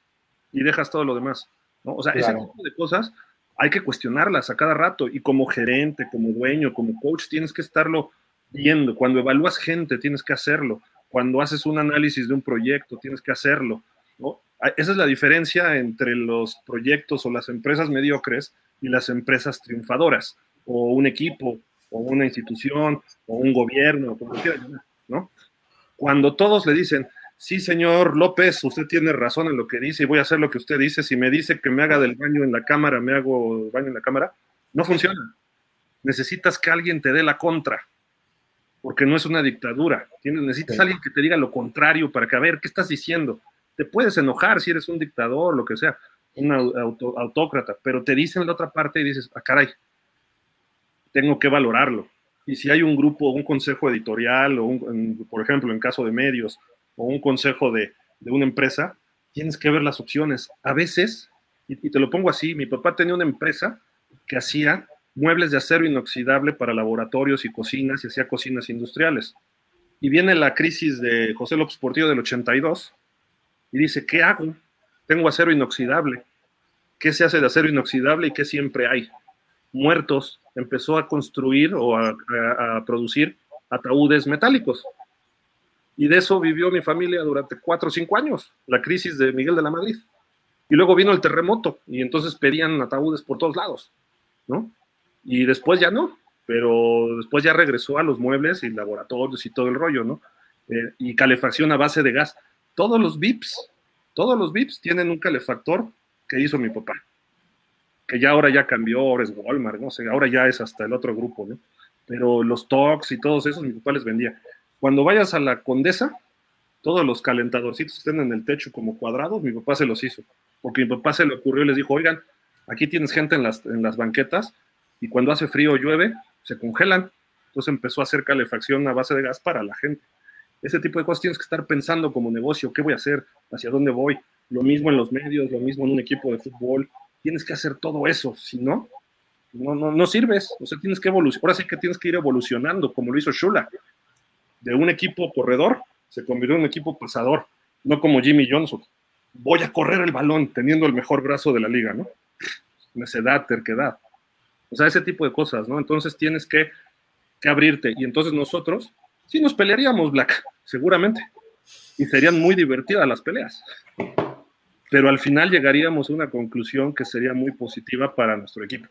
Y 0.52 0.62
dejas 0.62 0.90
todo 0.90 1.06
lo 1.06 1.16
demás. 1.16 1.48
¿no? 1.86 1.96
O 1.96 2.04
sea, 2.04 2.12
ese 2.14 2.34
tipo 2.34 2.62
de 2.62 2.76
cosas 2.76 3.14
hay 3.58 3.70
que 3.70 3.82
cuestionarlas 3.82 4.50
a 4.50 4.56
cada 4.58 4.74
rato. 4.74 5.08
Y 5.08 5.22
como 5.22 5.46
gerente, 5.46 6.08
como 6.12 6.30
dueño, 6.30 6.74
como 6.74 7.00
coach, 7.00 7.30
tienes 7.30 7.54
que 7.54 7.62
estarlo 7.62 8.12
viendo. 8.50 8.96
Cuando 8.96 9.20
evalúas 9.20 9.58
gente, 9.58 9.98
tienes 9.98 10.22
que 10.22 10.34
hacerlo. 10.34 10.82
Cuando 11.08 11.42
haces 11.42 11.66
un 11.66 11.80
análisis 11.80 12.28
de 12.28 12.34
un 12.34 12.42
proyecto, 12.42 12.98
tienes 12.98 13.22
que 13.22 13.32
hacerlo. 13.32 13.82
¿no? 14.18 14.42
Esa 14.78 14.92
es 14.92 14.98
la 14.98 15.06
diferencia 15.06 15.76
entre 15.78 16.16
los 16.16 16.58
proyectos 16.66 17.26
o 17.26 17.32
las 17.32 17.50
empresas 17.50 17.90
mediocres 17.90 18.54
y 18.82 18.90
las 18.90 19.10
empresas 19.10 19.62
triunfadoras, 19.62 20.38
o 20.66 20.94
un 20.94 21.06
equipo, 21.06 21.60
o 21.90 22.00
una 22.00 22.26
institución, 22.26 23.02
o 23.26 23.36
un 23.36 23.54
gobierno, 23.54 24.18
como 24.18 24.34
quieran, 24.34 24.82
¿no? 25.08 25.32
Cuando 25.96 26.36
todos 26.36 26.66
le 26.66 26.74
dicen, 26.74 27.08
sí, 27.38 27.60
señor 27.60 28.18
López, 28.18 28.64
usted 28.64 28.88
tiene 28.88 29.14
razón 29.14 29.48
en 29.48 29.58
lo 29.58 29.68
que 29.68 29.80
dice 29.80 30.04
y 30.04 30.06
voy 30.06 30.20
a 30.20 30.24
hacer 30.24 30.40
lo 30.40 30.50
que 30.50 30.58
usted 30.58 30.78
dice, 30.80 31.04
si 31.04 31.16
me 31.16 31.30
dice 31.30 31.60
que 31.60 31.70
me 31.70 31.84
haga 31.84 32.00
del 32.00 32.16
baño 32.16 32.44
en 32.44 32.52
la 32.52 32.64
cámara, 32.64 33.00
me 33.00 33.14
hago 33.14 33.70
baño 33.72 33.88
en 33.88 33.94
la 33.94 34.02
cámara, 34.02 34.34
no 34.74 34.84
funciona. 34.84 35.36
Necesitas 36.04 36.58
que 36.58 36.72
alguien 36.72 37.02
te 37.02 37.12
dé 37.12 37.22
la 37.22 37.38
contra, 37.38 37.88
porque 38.82 39.06
no 39.06 39.16
es 39.16 39.26
una 39.26 39.42
dictadura. 39.42 40.08
necesitas 40.24 40.80
alguien 40.80 41.00
que 41.02 41.10
te 41.10 41.22
diga 41.22 41.38
lo 41.38 41.52
contrario 41.52 42.12
para 42.12 42.28
que, 42.28 42.36
a 42.36 42.40
ver, 42.40 42.60
¿qué 42.60 42.68
estás 42.68 42.88
diciendo? 42.88 43.42
Te 43.76 43.86
puedes 43.86 44.18
enojar 44.18 44.62
si 44.62 44.72
eres 44.72 44.88
un 44.90 45.00
dictador, 45.00 45.56
lo 45.56 45.66
que 45.66 45.78
sea, 45.78 45.98
un 46.36 46.52
autócrata, 46.52 47.78
pero 47.82 48.04
te 48.04 48.16
dicen 48.16 48.46
la 48.46 48.54
otra 48.54 48.72
parte 48.72 49.02
y 49.02 49.04
dices, 49.04 49.30
ah, 49.36 49.42
caray, 49.42 49.70
tengo 51.12 51.38
que 51.40 51.48
valorarlo. 51.48 52.08
Y 52.46 52.56
si 52.56 52.70
hay 52.70 52.82
un 52.82 52.96
grupo, 52.96 53.30
un 53.30 53.44
consejo 53.44 53.90
editorial, 53.90 54.60
o 54.60 54.66
un, 54.66 55.28
por 55.30 55.42
ejemplo, 55.42 55.72
en 55.72 55.80
caso 55.80 56.04
de 56.04 56.12
medios, 56.12 56.58
o 56.96 57.06
un 57.06 57.22
consejo 57.22 57.72
de, 57.72 57.94
una 58.26 58.46
empresa, 58.46 58.98
tienes 59.32 59.58
que 59.58 59.70
ver 59.70 59.82
las 59.82 60.00
opciones. 60.00 60.50
A 60.64 60.74
veces, 60.74 61.30
y, 61.68 61.88
y 61.88 61.92
te 61.92 62.00
lo 62.00 62.10
pongo 62.10 62.30
así, 62.30 62.56
mi 62.56 62.66
papá 62.66 62.96
tenía 62.96 63.14
una 63.14 63.24
empresa 63.24 63.80
que 64.28 64.38
hacía 64.38 64.88
muebles 65.16 65.52
de 65.52 65.58
acero 65.58 65.86
inoxidable 65.86 66.54
para 66.54 66.74
laboratorios 66.74 67.46
y 67.46 67.52
cocinas 67.52 68.04
y 68.04 68.08
hacía 68.08 68.28
cocinas 68.28 68.70
industriales. 68.70 69.36
Y 70.00 70.10
viene 70.10 70.36
la 70.36 70.54
crisis 70.54 71.00
de 71.00 71.34
José 71.34 71.56
López 71.56 71.78
Portillo 71.78 72.10
del 72.10 72.20
82 72.20 72.94
y 73.74 73.78
dice, 73.78 74.06
¿qué 74.06 74.24
hago? 74.24 74.56
Tengo 75.06 75.28
acero 75.28 75.52
inoxidable. 75.52 76.24
¿Qué 76.98 77.12
se 77.12 77.26
hace 77.26 77.42
de 77.42 77.48
acero 77.48 77.68
inoxidable 77.68 78.28
y 78.28 78.32
qué 78.32 78.46
siempre 78.46 78.88
hay? 78.88 79.10
muertos, 79.74 80.40
empezó 80.56 80.98
a 80.98 81.08
construir 81.08 81.74
o 81.74 81.98
a, 81.98 82.16
producir 82.86 83.36
ataúdes 83.70 84.26
metálicos. 84.28 84.86
Y 85.98 86.08
de 86.08 86.18
eso 86.18 86.40
vivió 86.40 86.72
mi 86.72 86.82
familia 86.82 87.22
durante 87.22 87.60
cuatro 87.60 87.90
o 87.90 87.92
cinco 87.92 88.16
años, 88.16 88.52
la 88.68 88.82
crisis 88.82 89.18
de 89.18 89.34
Miguel 89.34 89.56
de 89.56 89.62
la 89.62 89.72
Madrid. 89.72 89.98
Y 90.70 90.76
luego 90.76 90.96
vino 90.96 91.12
el 91.12 91.22
terremoto 91.22 91.80
y 91.88 92.02
entonces 92.02 92.36
pedían 92.36 92.82
ataúdes 92.82 93.22
por 93.22 93.38
todos 93.38 93.56
lados, 93.56 93.92
¿no? 94.48 94.72
Y 95.24 95.46
después 95.46 95.80
ya 95.80 95.92
no, 95.92 96.18
pero 96.46 97.18
después 97.18 97.44
ya 97.44 97.54
regresó 97.54 97.98
a 97.98 98.04
los 98.04 98.18
muebles 98.18 98.64
y 98.64 98.70
laboratorios 98.70 99.46
y 99.46 99.50
todo 99.50 99.68
el 99.68 99.76
rollo, 99.76 100.04
¿no? 100.04 100.22
Eh, 100.70 100.94
y 100.98 101.16
calefacción 101.16 101.72
a 101.72 101.78
base 101.78 102.02
de 102.02 102.12
gas. 102.12 102.36
Todos 102.76 103.00
los 103.00 103.20
VIPs, 103.20 103.70
todos 104.14 104.38
los 104.38 104.52
VIPs 104.52 104.82
tienen 104.82 105.10
un 105.10 105.20
calefactor 105.20 105.88
que 106.28 106.40
hizo 106.40 106.58
mi 106.58 106.70
papá, 106.70 106.94
que 108.08 108.20
ya 108.20 108.32
ahora 108.32 108.50
ya 108.50 108.66
cambió, 108.66 109.00
ahora 109.00 109.24
es 109.24 109.34
Walmart, 109.36 109.80
no 109.80 109.92
sé, 109.92 110.08
ahora 110.08 110.28
ya 110.28 110.48
es 110.48 110.60
hasta 110.62 110.86
el 110.86 110.94
otro 110.94 111.16
grupo, 111.16 111.46
¿no? 111.48 111.58
Pero 112.06 112.44
los 112.44 112.68
TOCs 112.68 113.12
y 113.12 113.20
todos 113.20 113.46
esos 113.46 113.64
mi 113.64 113.72
papá 113.72 113.94
les 113.94 114.04
vendía. 114.04 114.42
Cuando 114.80 115.04
vayas 115.04 115.34
a 115.34 115.40
la 115.40 115.62
Condesa, 115.62 116.18
todos 116.82 117.06
los 117.06 117.22
calentadorcitos 117.22 117.98
estén 117.98 118.20
en 118.20 118.34
el 118.34 118.44
techo 118.44 118.72
como 118.72 118.98
cuadrados, 118.98 119.42
mi 119.42 119.52
papá 119.52 119.76
se 119.76 119.86
los 119.86 120.04
hizo, 120.04 120.24
porque 120.62 120.82
mi 120.82 120.90
papá 120.90 121.14
se 121.14 121.26
le 121.26 121.36
ocurrió 121.36 121.64
y 121.64 121.68
les 121.68 121.78
dijo, 121.78 121.94
oigan, 121.94 122.20
aquí 122.68 122.88
tienes 122.88 123.12
gente 123.12 123.36
en 123.36 123.44
las, 123.44 123.66
en 123.66 123.82
las 123.82 123.96
banquetas 123.96 124.54
y 125.00 125.08
cuando 125.08 125.32
hace 125.32 125.48
frío 125.48 125.74
o 125.74 125.78
llueve, 125.78 126.14
se 126.44 126.58
congelan. 126.58 127.12
Entonces 127.48 127.72
empezó 127.72 128.02
a 128.02 128.04
hacer 128.04 128.24
calefacción 128.24 128.88
a 128.88 128.94
base 128.94 129.14
de 129.14 129.22
gas 129.22 129.40
para 129.40 129.64
la 129.64 129.76
gente. 129.76 130.02
Ese 130.64 130.80
tipo 130.80 130.98
de 130.98 131.06
cosas 131.06 131.22
tienes 131.22 131.38
que 131.38 131.44
estar 131.44 131.66
pensando 131.68 132.12
como 132.12 132.32
negocio, 132.32 132.74
¿qué 132.74 132.82
voy 132.82 132.94
a 132.94 132.96
hacer? 132.96 133.24
¿Hacia 133.52 133.70
dónde 133.70 133.92
voy? 133.92 134.18
Lo 134.50 134.64
mismo 134.64 134.90
en 134.90 134.98
los 134.98 135.12
medios, 135.12 135.52
lo 135.52 135.60
mismo 135.60 135.86
en 135.86 135.92
un 135.92 136.00
equipo 136.00 136.32
de 136.32 136.40
fútbol. 136.40 136.90
Tienes 137.22 137.44
que 137.44 137.54
hacer 137.54 137.76
todo 137.76 138.08
eso, 138.08 138.36
si 138.36 138.58
no, 138.58 138.88
no, 139.54 139.92
no, 139.92 140.08
sirves. 140.08 140.54
O 140.60 140.66
sea, 140.66 140.80
tienes 140.80 141.00
que 141.00 141.10
evolucionar. 141.10 141.44
Ahora 141.44 141.54
sí 141.54 141.68
que 141.68 141.78
tienes 141.78 141.98
que 141.98 142.10
ir 142.10 142.16
evolucionando, 142.16 142.92
como 142.92 143.12
lo 143.12 143.20
hizo 143.20 143.32
Shula. 143.32 143.70
De 144.62 144.74
un 144.74 144.90
equipo 144.90 145.32
corredor 145.32 145.82
se 146.10 146.26
convirtió 146.26 146.56
en 146.56 146.62
un 146.62 146.68
equipo 146.68 146.98
pasador, 146.98 147.46
no 147.84 148.00
como 148.00 148.22
Jimmy 148.22 148.48
Johnson. 148.50 148.84
Voy 149.34 149.62
a 149.62 149.72
correr 149.72 150.02
el 150.02 150.12
balón 150.12 150.48
teniendo 150.54 150.86
el 150.86 150.94
mejor 150.94 151.22
brazo 151.22 151.54
de 151.54 151.60
la 151.60 151.68
liga, 151.68 151.94
¿no? 151.94 152.08
Necedad, 152.94 153.46
terquedad. 153.46 153.98
O 154.70 154.76
sea, 154.76 154.88
ese 154.88 155.02
tipo 155.02 155.26
de 155.26 155.32
cosas, 155.32 155.68
¿no? 155.68 155.78
Entonces 155.78 156.18
tienes 156.18 156.46
que, 156.46 156.70
abrirte. 157.46 157.94
Y 157.98 158.06
entonces 158.06 158.32
nosotros 158.32 158.92
sí 159.28 159.42
nos 159.42 159.54
pelearíamos, 159.54 160.12
Black, 160.12 160.44
seguramente. 160.64 161.22
Y 161.98 162.06
serían 162.06 162.40
muy 162.40 162.56
divertidas 162.56 163.08
las 163.08 163.22
peleas. 163.22 163.64
Pero 164.90 165.10
al 165.10 165.20
final 165.20 165.50
llegaríamos 165.50 166.10
a 166.10 166.14
una 166.14 166.30
conclusión 166.30 166.94
que 166.94 167.06
sería 167.06 167.34
muy 167.34 167.52
positiva 167.52 168.14
para 168.14 168.38
nuestro 168.38 168.64
equipo. 168.64 168.88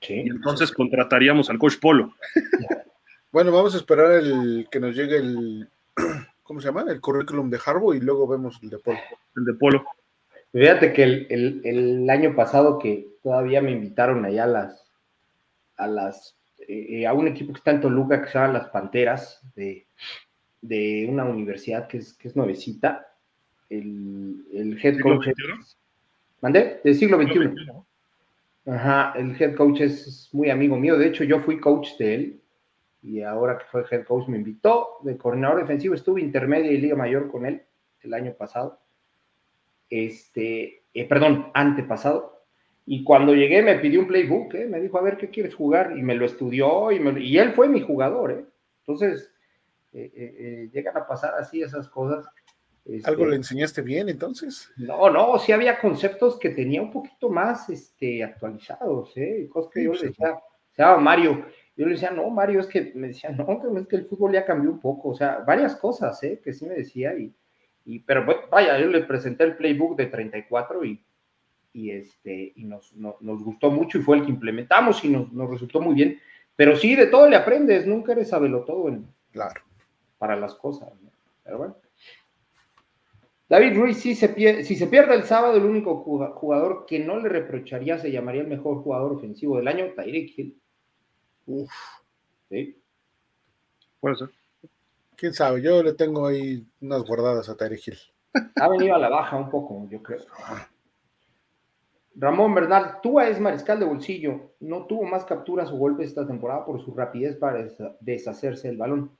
Sí. 0.00 0.14
Y 0.14 0.28
entonces 0.28 0.70
contrataríamos 0.70 1.50
al 1.50 1.58
coach 1.58 1.78
Polo. 1.80 2.14
Bueno, 3.32 3.52
vamos 3.52 3.74
a 3.74 3.76
esperar 3.76 4.12
el 4.12 4.66
que 4.70 4.80
nos 4.80 4.96
llegue 4.96 5.18
el, 5.18 5.68
¿cómo 6.42 6.58
se 6.58 6.68
llama? 6.68 6.86
El 6.88 7.02
currículum 7.02 7.50
de 7.50 7.60
Harbo 7.62 7.92
y 7.92 8.00
luego 8.00 8.26
vemos 8.26 8.58
el 8.62 8.70
de 8.70 8.78
Polo. 8.78 8.98
El 9.36 9.44
de 9.44 9.52
Polo. 9.52 9.84
Fíjate 10.52 10.94
que 10.94 11.02
el, 11.02 11.60
el 11.62 12.08
año 12.08 12.34
pasado 12.34 12.78
que 12.78 13.08
todavía 13.22 13.60
me 13.60 13.72
invitaron 13.72 14.24
allá 14.24 14.44
a 14.44 14.46
las 14.46 14.86
a 15.76 15.86
las 15.86 16.36
eh, 16.66 17.06
a 17.06 17.12
un 17.12 17.28
equipo 17.28 17.52
que 17.52 17.58
está 17.58 17.72
en 17.72 17.80
Toluca 17.80 18.22
que 18.22 18.28
se 18.28 18.38
llama 18.38 18.54
Las 18.54 18.68
Panteras 18.68 19.40
de, 19.54 19.86
una 20.62 21.24
universidad 21.24 21.86
que 21.88 21.98
es, 21.98 22.14
que 22.14 22.28
es 22.28 22.36
nuevecita. 22.36 23.06
El, 23.68 24.44
el 24.52 24.78
head 24.82 25.00
coach. 25.00 25.28
¿Mandé? 26.40 26.80
Del 26.84 26.94
siglo 26.94 27.20
XXI. 27.20 27.50
Ajá, 28.66 29.14
el 29.16 29.40
head 29.40 29.54
coach 29.54 29.80
es 29.80 30.28
muy 30.32 30.50
amigo 30.50 30.76
mío. 30.76 30.98
De 30.98 31.08
hecho, 31.08 31.24
yo 31.24 31.40
fui 31.40 31.58
coach 31.58 31.96
de 31.98 32.14
él 32.14 32.40
y 33.02 33.22
ahora 33.22 33.58
que 33.58 33.64
fue 33.66 33.84
head 33.90 34.04
coach 34.04 34.28
me 34.28 34.38
invitó 34.38 34.98
de 35.02 35.16
coordinador 35.16 35.60
defensivo. 35.60 35.94
Estuve 35.94 36.20
intermedia 36.20 36.72
y 36.72 36.78
liga 36.78 36.96
mayor 36.96 37.30
con 37.30 37.46
él 37.46 37.62
el 38.02 38.14
año 38.14 38.32
pasado. 38.34 38.80
Este, 39.88 40.82
eh, 40.92 41.04
perdón, 41.08 41.50
antepasado. 41.54 42.42
Y 42.84 43.04
cuando 43.04 43.34
llegué 43.34 43.62
me 43.62 43.78
pidió 43.78 44.00
un 44.00 44.06
playbook, 44.06 44.54
¿eh? 44.54 44.66
me 44.66 44.80
dijo, 44.80 44.98
a 44.98 45.02
ver, 45.02 45.16
¿qué 45.16 45.30
quieres 45.30 45.54
jugar? 45.54 45.96
Y 45.96 46.02
me 46.02 46.14
lo 46.14 46.24
estudió 46.24 46.90
y, 46.92 47.00
y 47.20 47.38
él 47.38 47.52
fue 47.52 47.68
mi 47.68 47.80
jugador. 47.80 48.32
¿eh? 48.32 48.44
Entonces, 48.80 49.32
eh, 50.04 50.34
eh, 50.38 50.70
llegan 50.72 50.96
a 50.96 51.06
pasar 51.06 51.34
así 51.38 51.62
esas 51.62 51.88
cosas. 51.88 52.26
¿Algo 53.04 53.22
este 53.22 53.30
le 53.30 53.36
enseñaste 53.36 53.82
bien 53.82 54.08
entonces? 54.08 54.70
No, 54.76 55.10
no, 55.10 55.38
sí 55.38 55.52
había 55.52 55.78
conceptos 55.78 56.38
que 56.38 56.50
tenía 56.50 56.80
un 56.80 56.92
poquito 56.92 57.28
más 57.28 57.68
este, 57.68 58.22
actualizados, 58.22 59.16
¿eh? 59.16 59.48
Cosas 59.52 59.72
que 59.72 59.84
yo 59.84 59.92
le 59.92 60.08
decía, 60.08 60.38
se 60.70 60.82
llama 60.82 60.98
Mario, 60.98 61.46
yo 61.76 61.86
le 61.86 61.92
decía, 61.92 62.10
no, 62.10 62.30
Mario, 62.30 62.60
es 62.60 62.66
que 62.68 62.92
me 62.94 63.08
decía, 63.08 63.30
no, 63.30 63.60
es 63.76 63.88
que 63.88 63.96
el 63.96 64.06
fútbol 64.06 64.32
ya 64.32 64.44
cambió 64.44 64.70
un 64.70 64.80
poco, 64.80 65.08
o 65.08 65.14
sea, 65.14 65.38
varias 65.38 65.74
cosas, 65.76 66.22
¿eh? 66.22 66.40
Que 66.42 66.52
sí 66.52 66.64
me 66.64 66.74
decía, 66.74 67.18
y, 67.18 67.34
y 67.84 67.98
pero 68.00 68.24
vaya, 68.50 68.78
yo 68.78 68.86
le 68.86 69.02
presenté 69.02 69.44
el 69.44 69.56
playbook 69.56 69.96
de 69.96 70.06
34 70.06 70.84
y 70.84 71.04
y, 71.76 71.90
este, 71.90 72.54
y 72.56 72.64
nos, 72.64 72.94
gustó 73.20 73.70
mucho 73.70 73.98
y 73.98 74.00
fue 74.00 74.16
el 74.16 74.24
que 74.24 74.30
implementamos 74.30 75.04
y 75.04 75.10
nos, 75.10 75.50
resultó 75.50 75.78
muy 75.78 75.94
bien. 75.94 76.18
Pero 76.56 76.74
sí, 76.74 76.96
de 76.96 77.06
todo 77.08 77.28
le 77.28 77.36
aprendes, 77.36 77.86
nunca 77.86 78.12
eres 78.12 78.30
sabelo 78.30 78.64
todo 78.64 78.88
en, 78.88 79.06
claro. 79.30 79.60
Para 80.18 80.36
las 80.36 80.54
cosas. 80.54 80.90
Pero 81.44 81.58
bueno. 81.58 81.76
David 83.48 83.76
Ruiz, 83.76 83.98
si 83.98 84.14
se, 84.16 84.64
si 84.64 84.74
se 84.74 84.86
pierde 84.88 85.14
el 85.14 85.22
sábado, 85.22 85.56
el 85.56 85.64
único 85.64 85.98
jugador 85.98 86.84
que 86.86 86.98
no 86.98 87.18
le 87.20 87.28
reprocharía 87.28 87.98
se 87.98 88.10
llamaría 88.10 88.42
el 88.42 88.48
mejor 88.48 88.82
jugador 88.82 89.12
ofensivo 89.12 89.56
del 89.56 89.68
año, 89.68 89.92
Tyreek 89.94 90.36
Hill. 90.36 90.60
Uf. 91.46 91.70
Sí. 92.48 92.76
Puede 94.00 94.16
ser. 94.16 94.30
Quién 95.16 95.32
sabe, 95.32 95.62
yo 95.62 95.82
le 95.82 95.94
tengo 95.94 96.26
ahí 96.26 96.66
unas 96.80 97.04
guardadas 97.04 97.48
a 97.48 97.56
Tyreek 97.56 97.86
Hill. 97.86 97.98
Ha 98.56 98.68
venido 98.68 98.96
a 98.96 98.98
la 98.98 99.08
baja 99.08 99.36
un 99.36 99.48
poco, 99.48 99.86
yo 99.88 100.02
creo. 100.02 100.20
Ramón 102.16 102.54
Bernal, 102.54 103.00
Tua 103.02 103.28
es 103.28 103.38
mariscal 103.38 103.78
de 103.78 103.86
bolsillo, 103.86 104.54
no 104.60 104.86
tuvo 104.86 105.04
más 105.04 105.24
capturas 105.24 105.70
o 105.70 105.76
golpes 105.76 106.08
esta 106.08 106.26
temporada 106.26 106.64
por 106.64 106.82
su 106.82 106.94
rapidez 106.94 107.36
para 107.36 107.68
deshacerse 108.00 108.68
del 108.68 108.78
balón, 108.78 109.16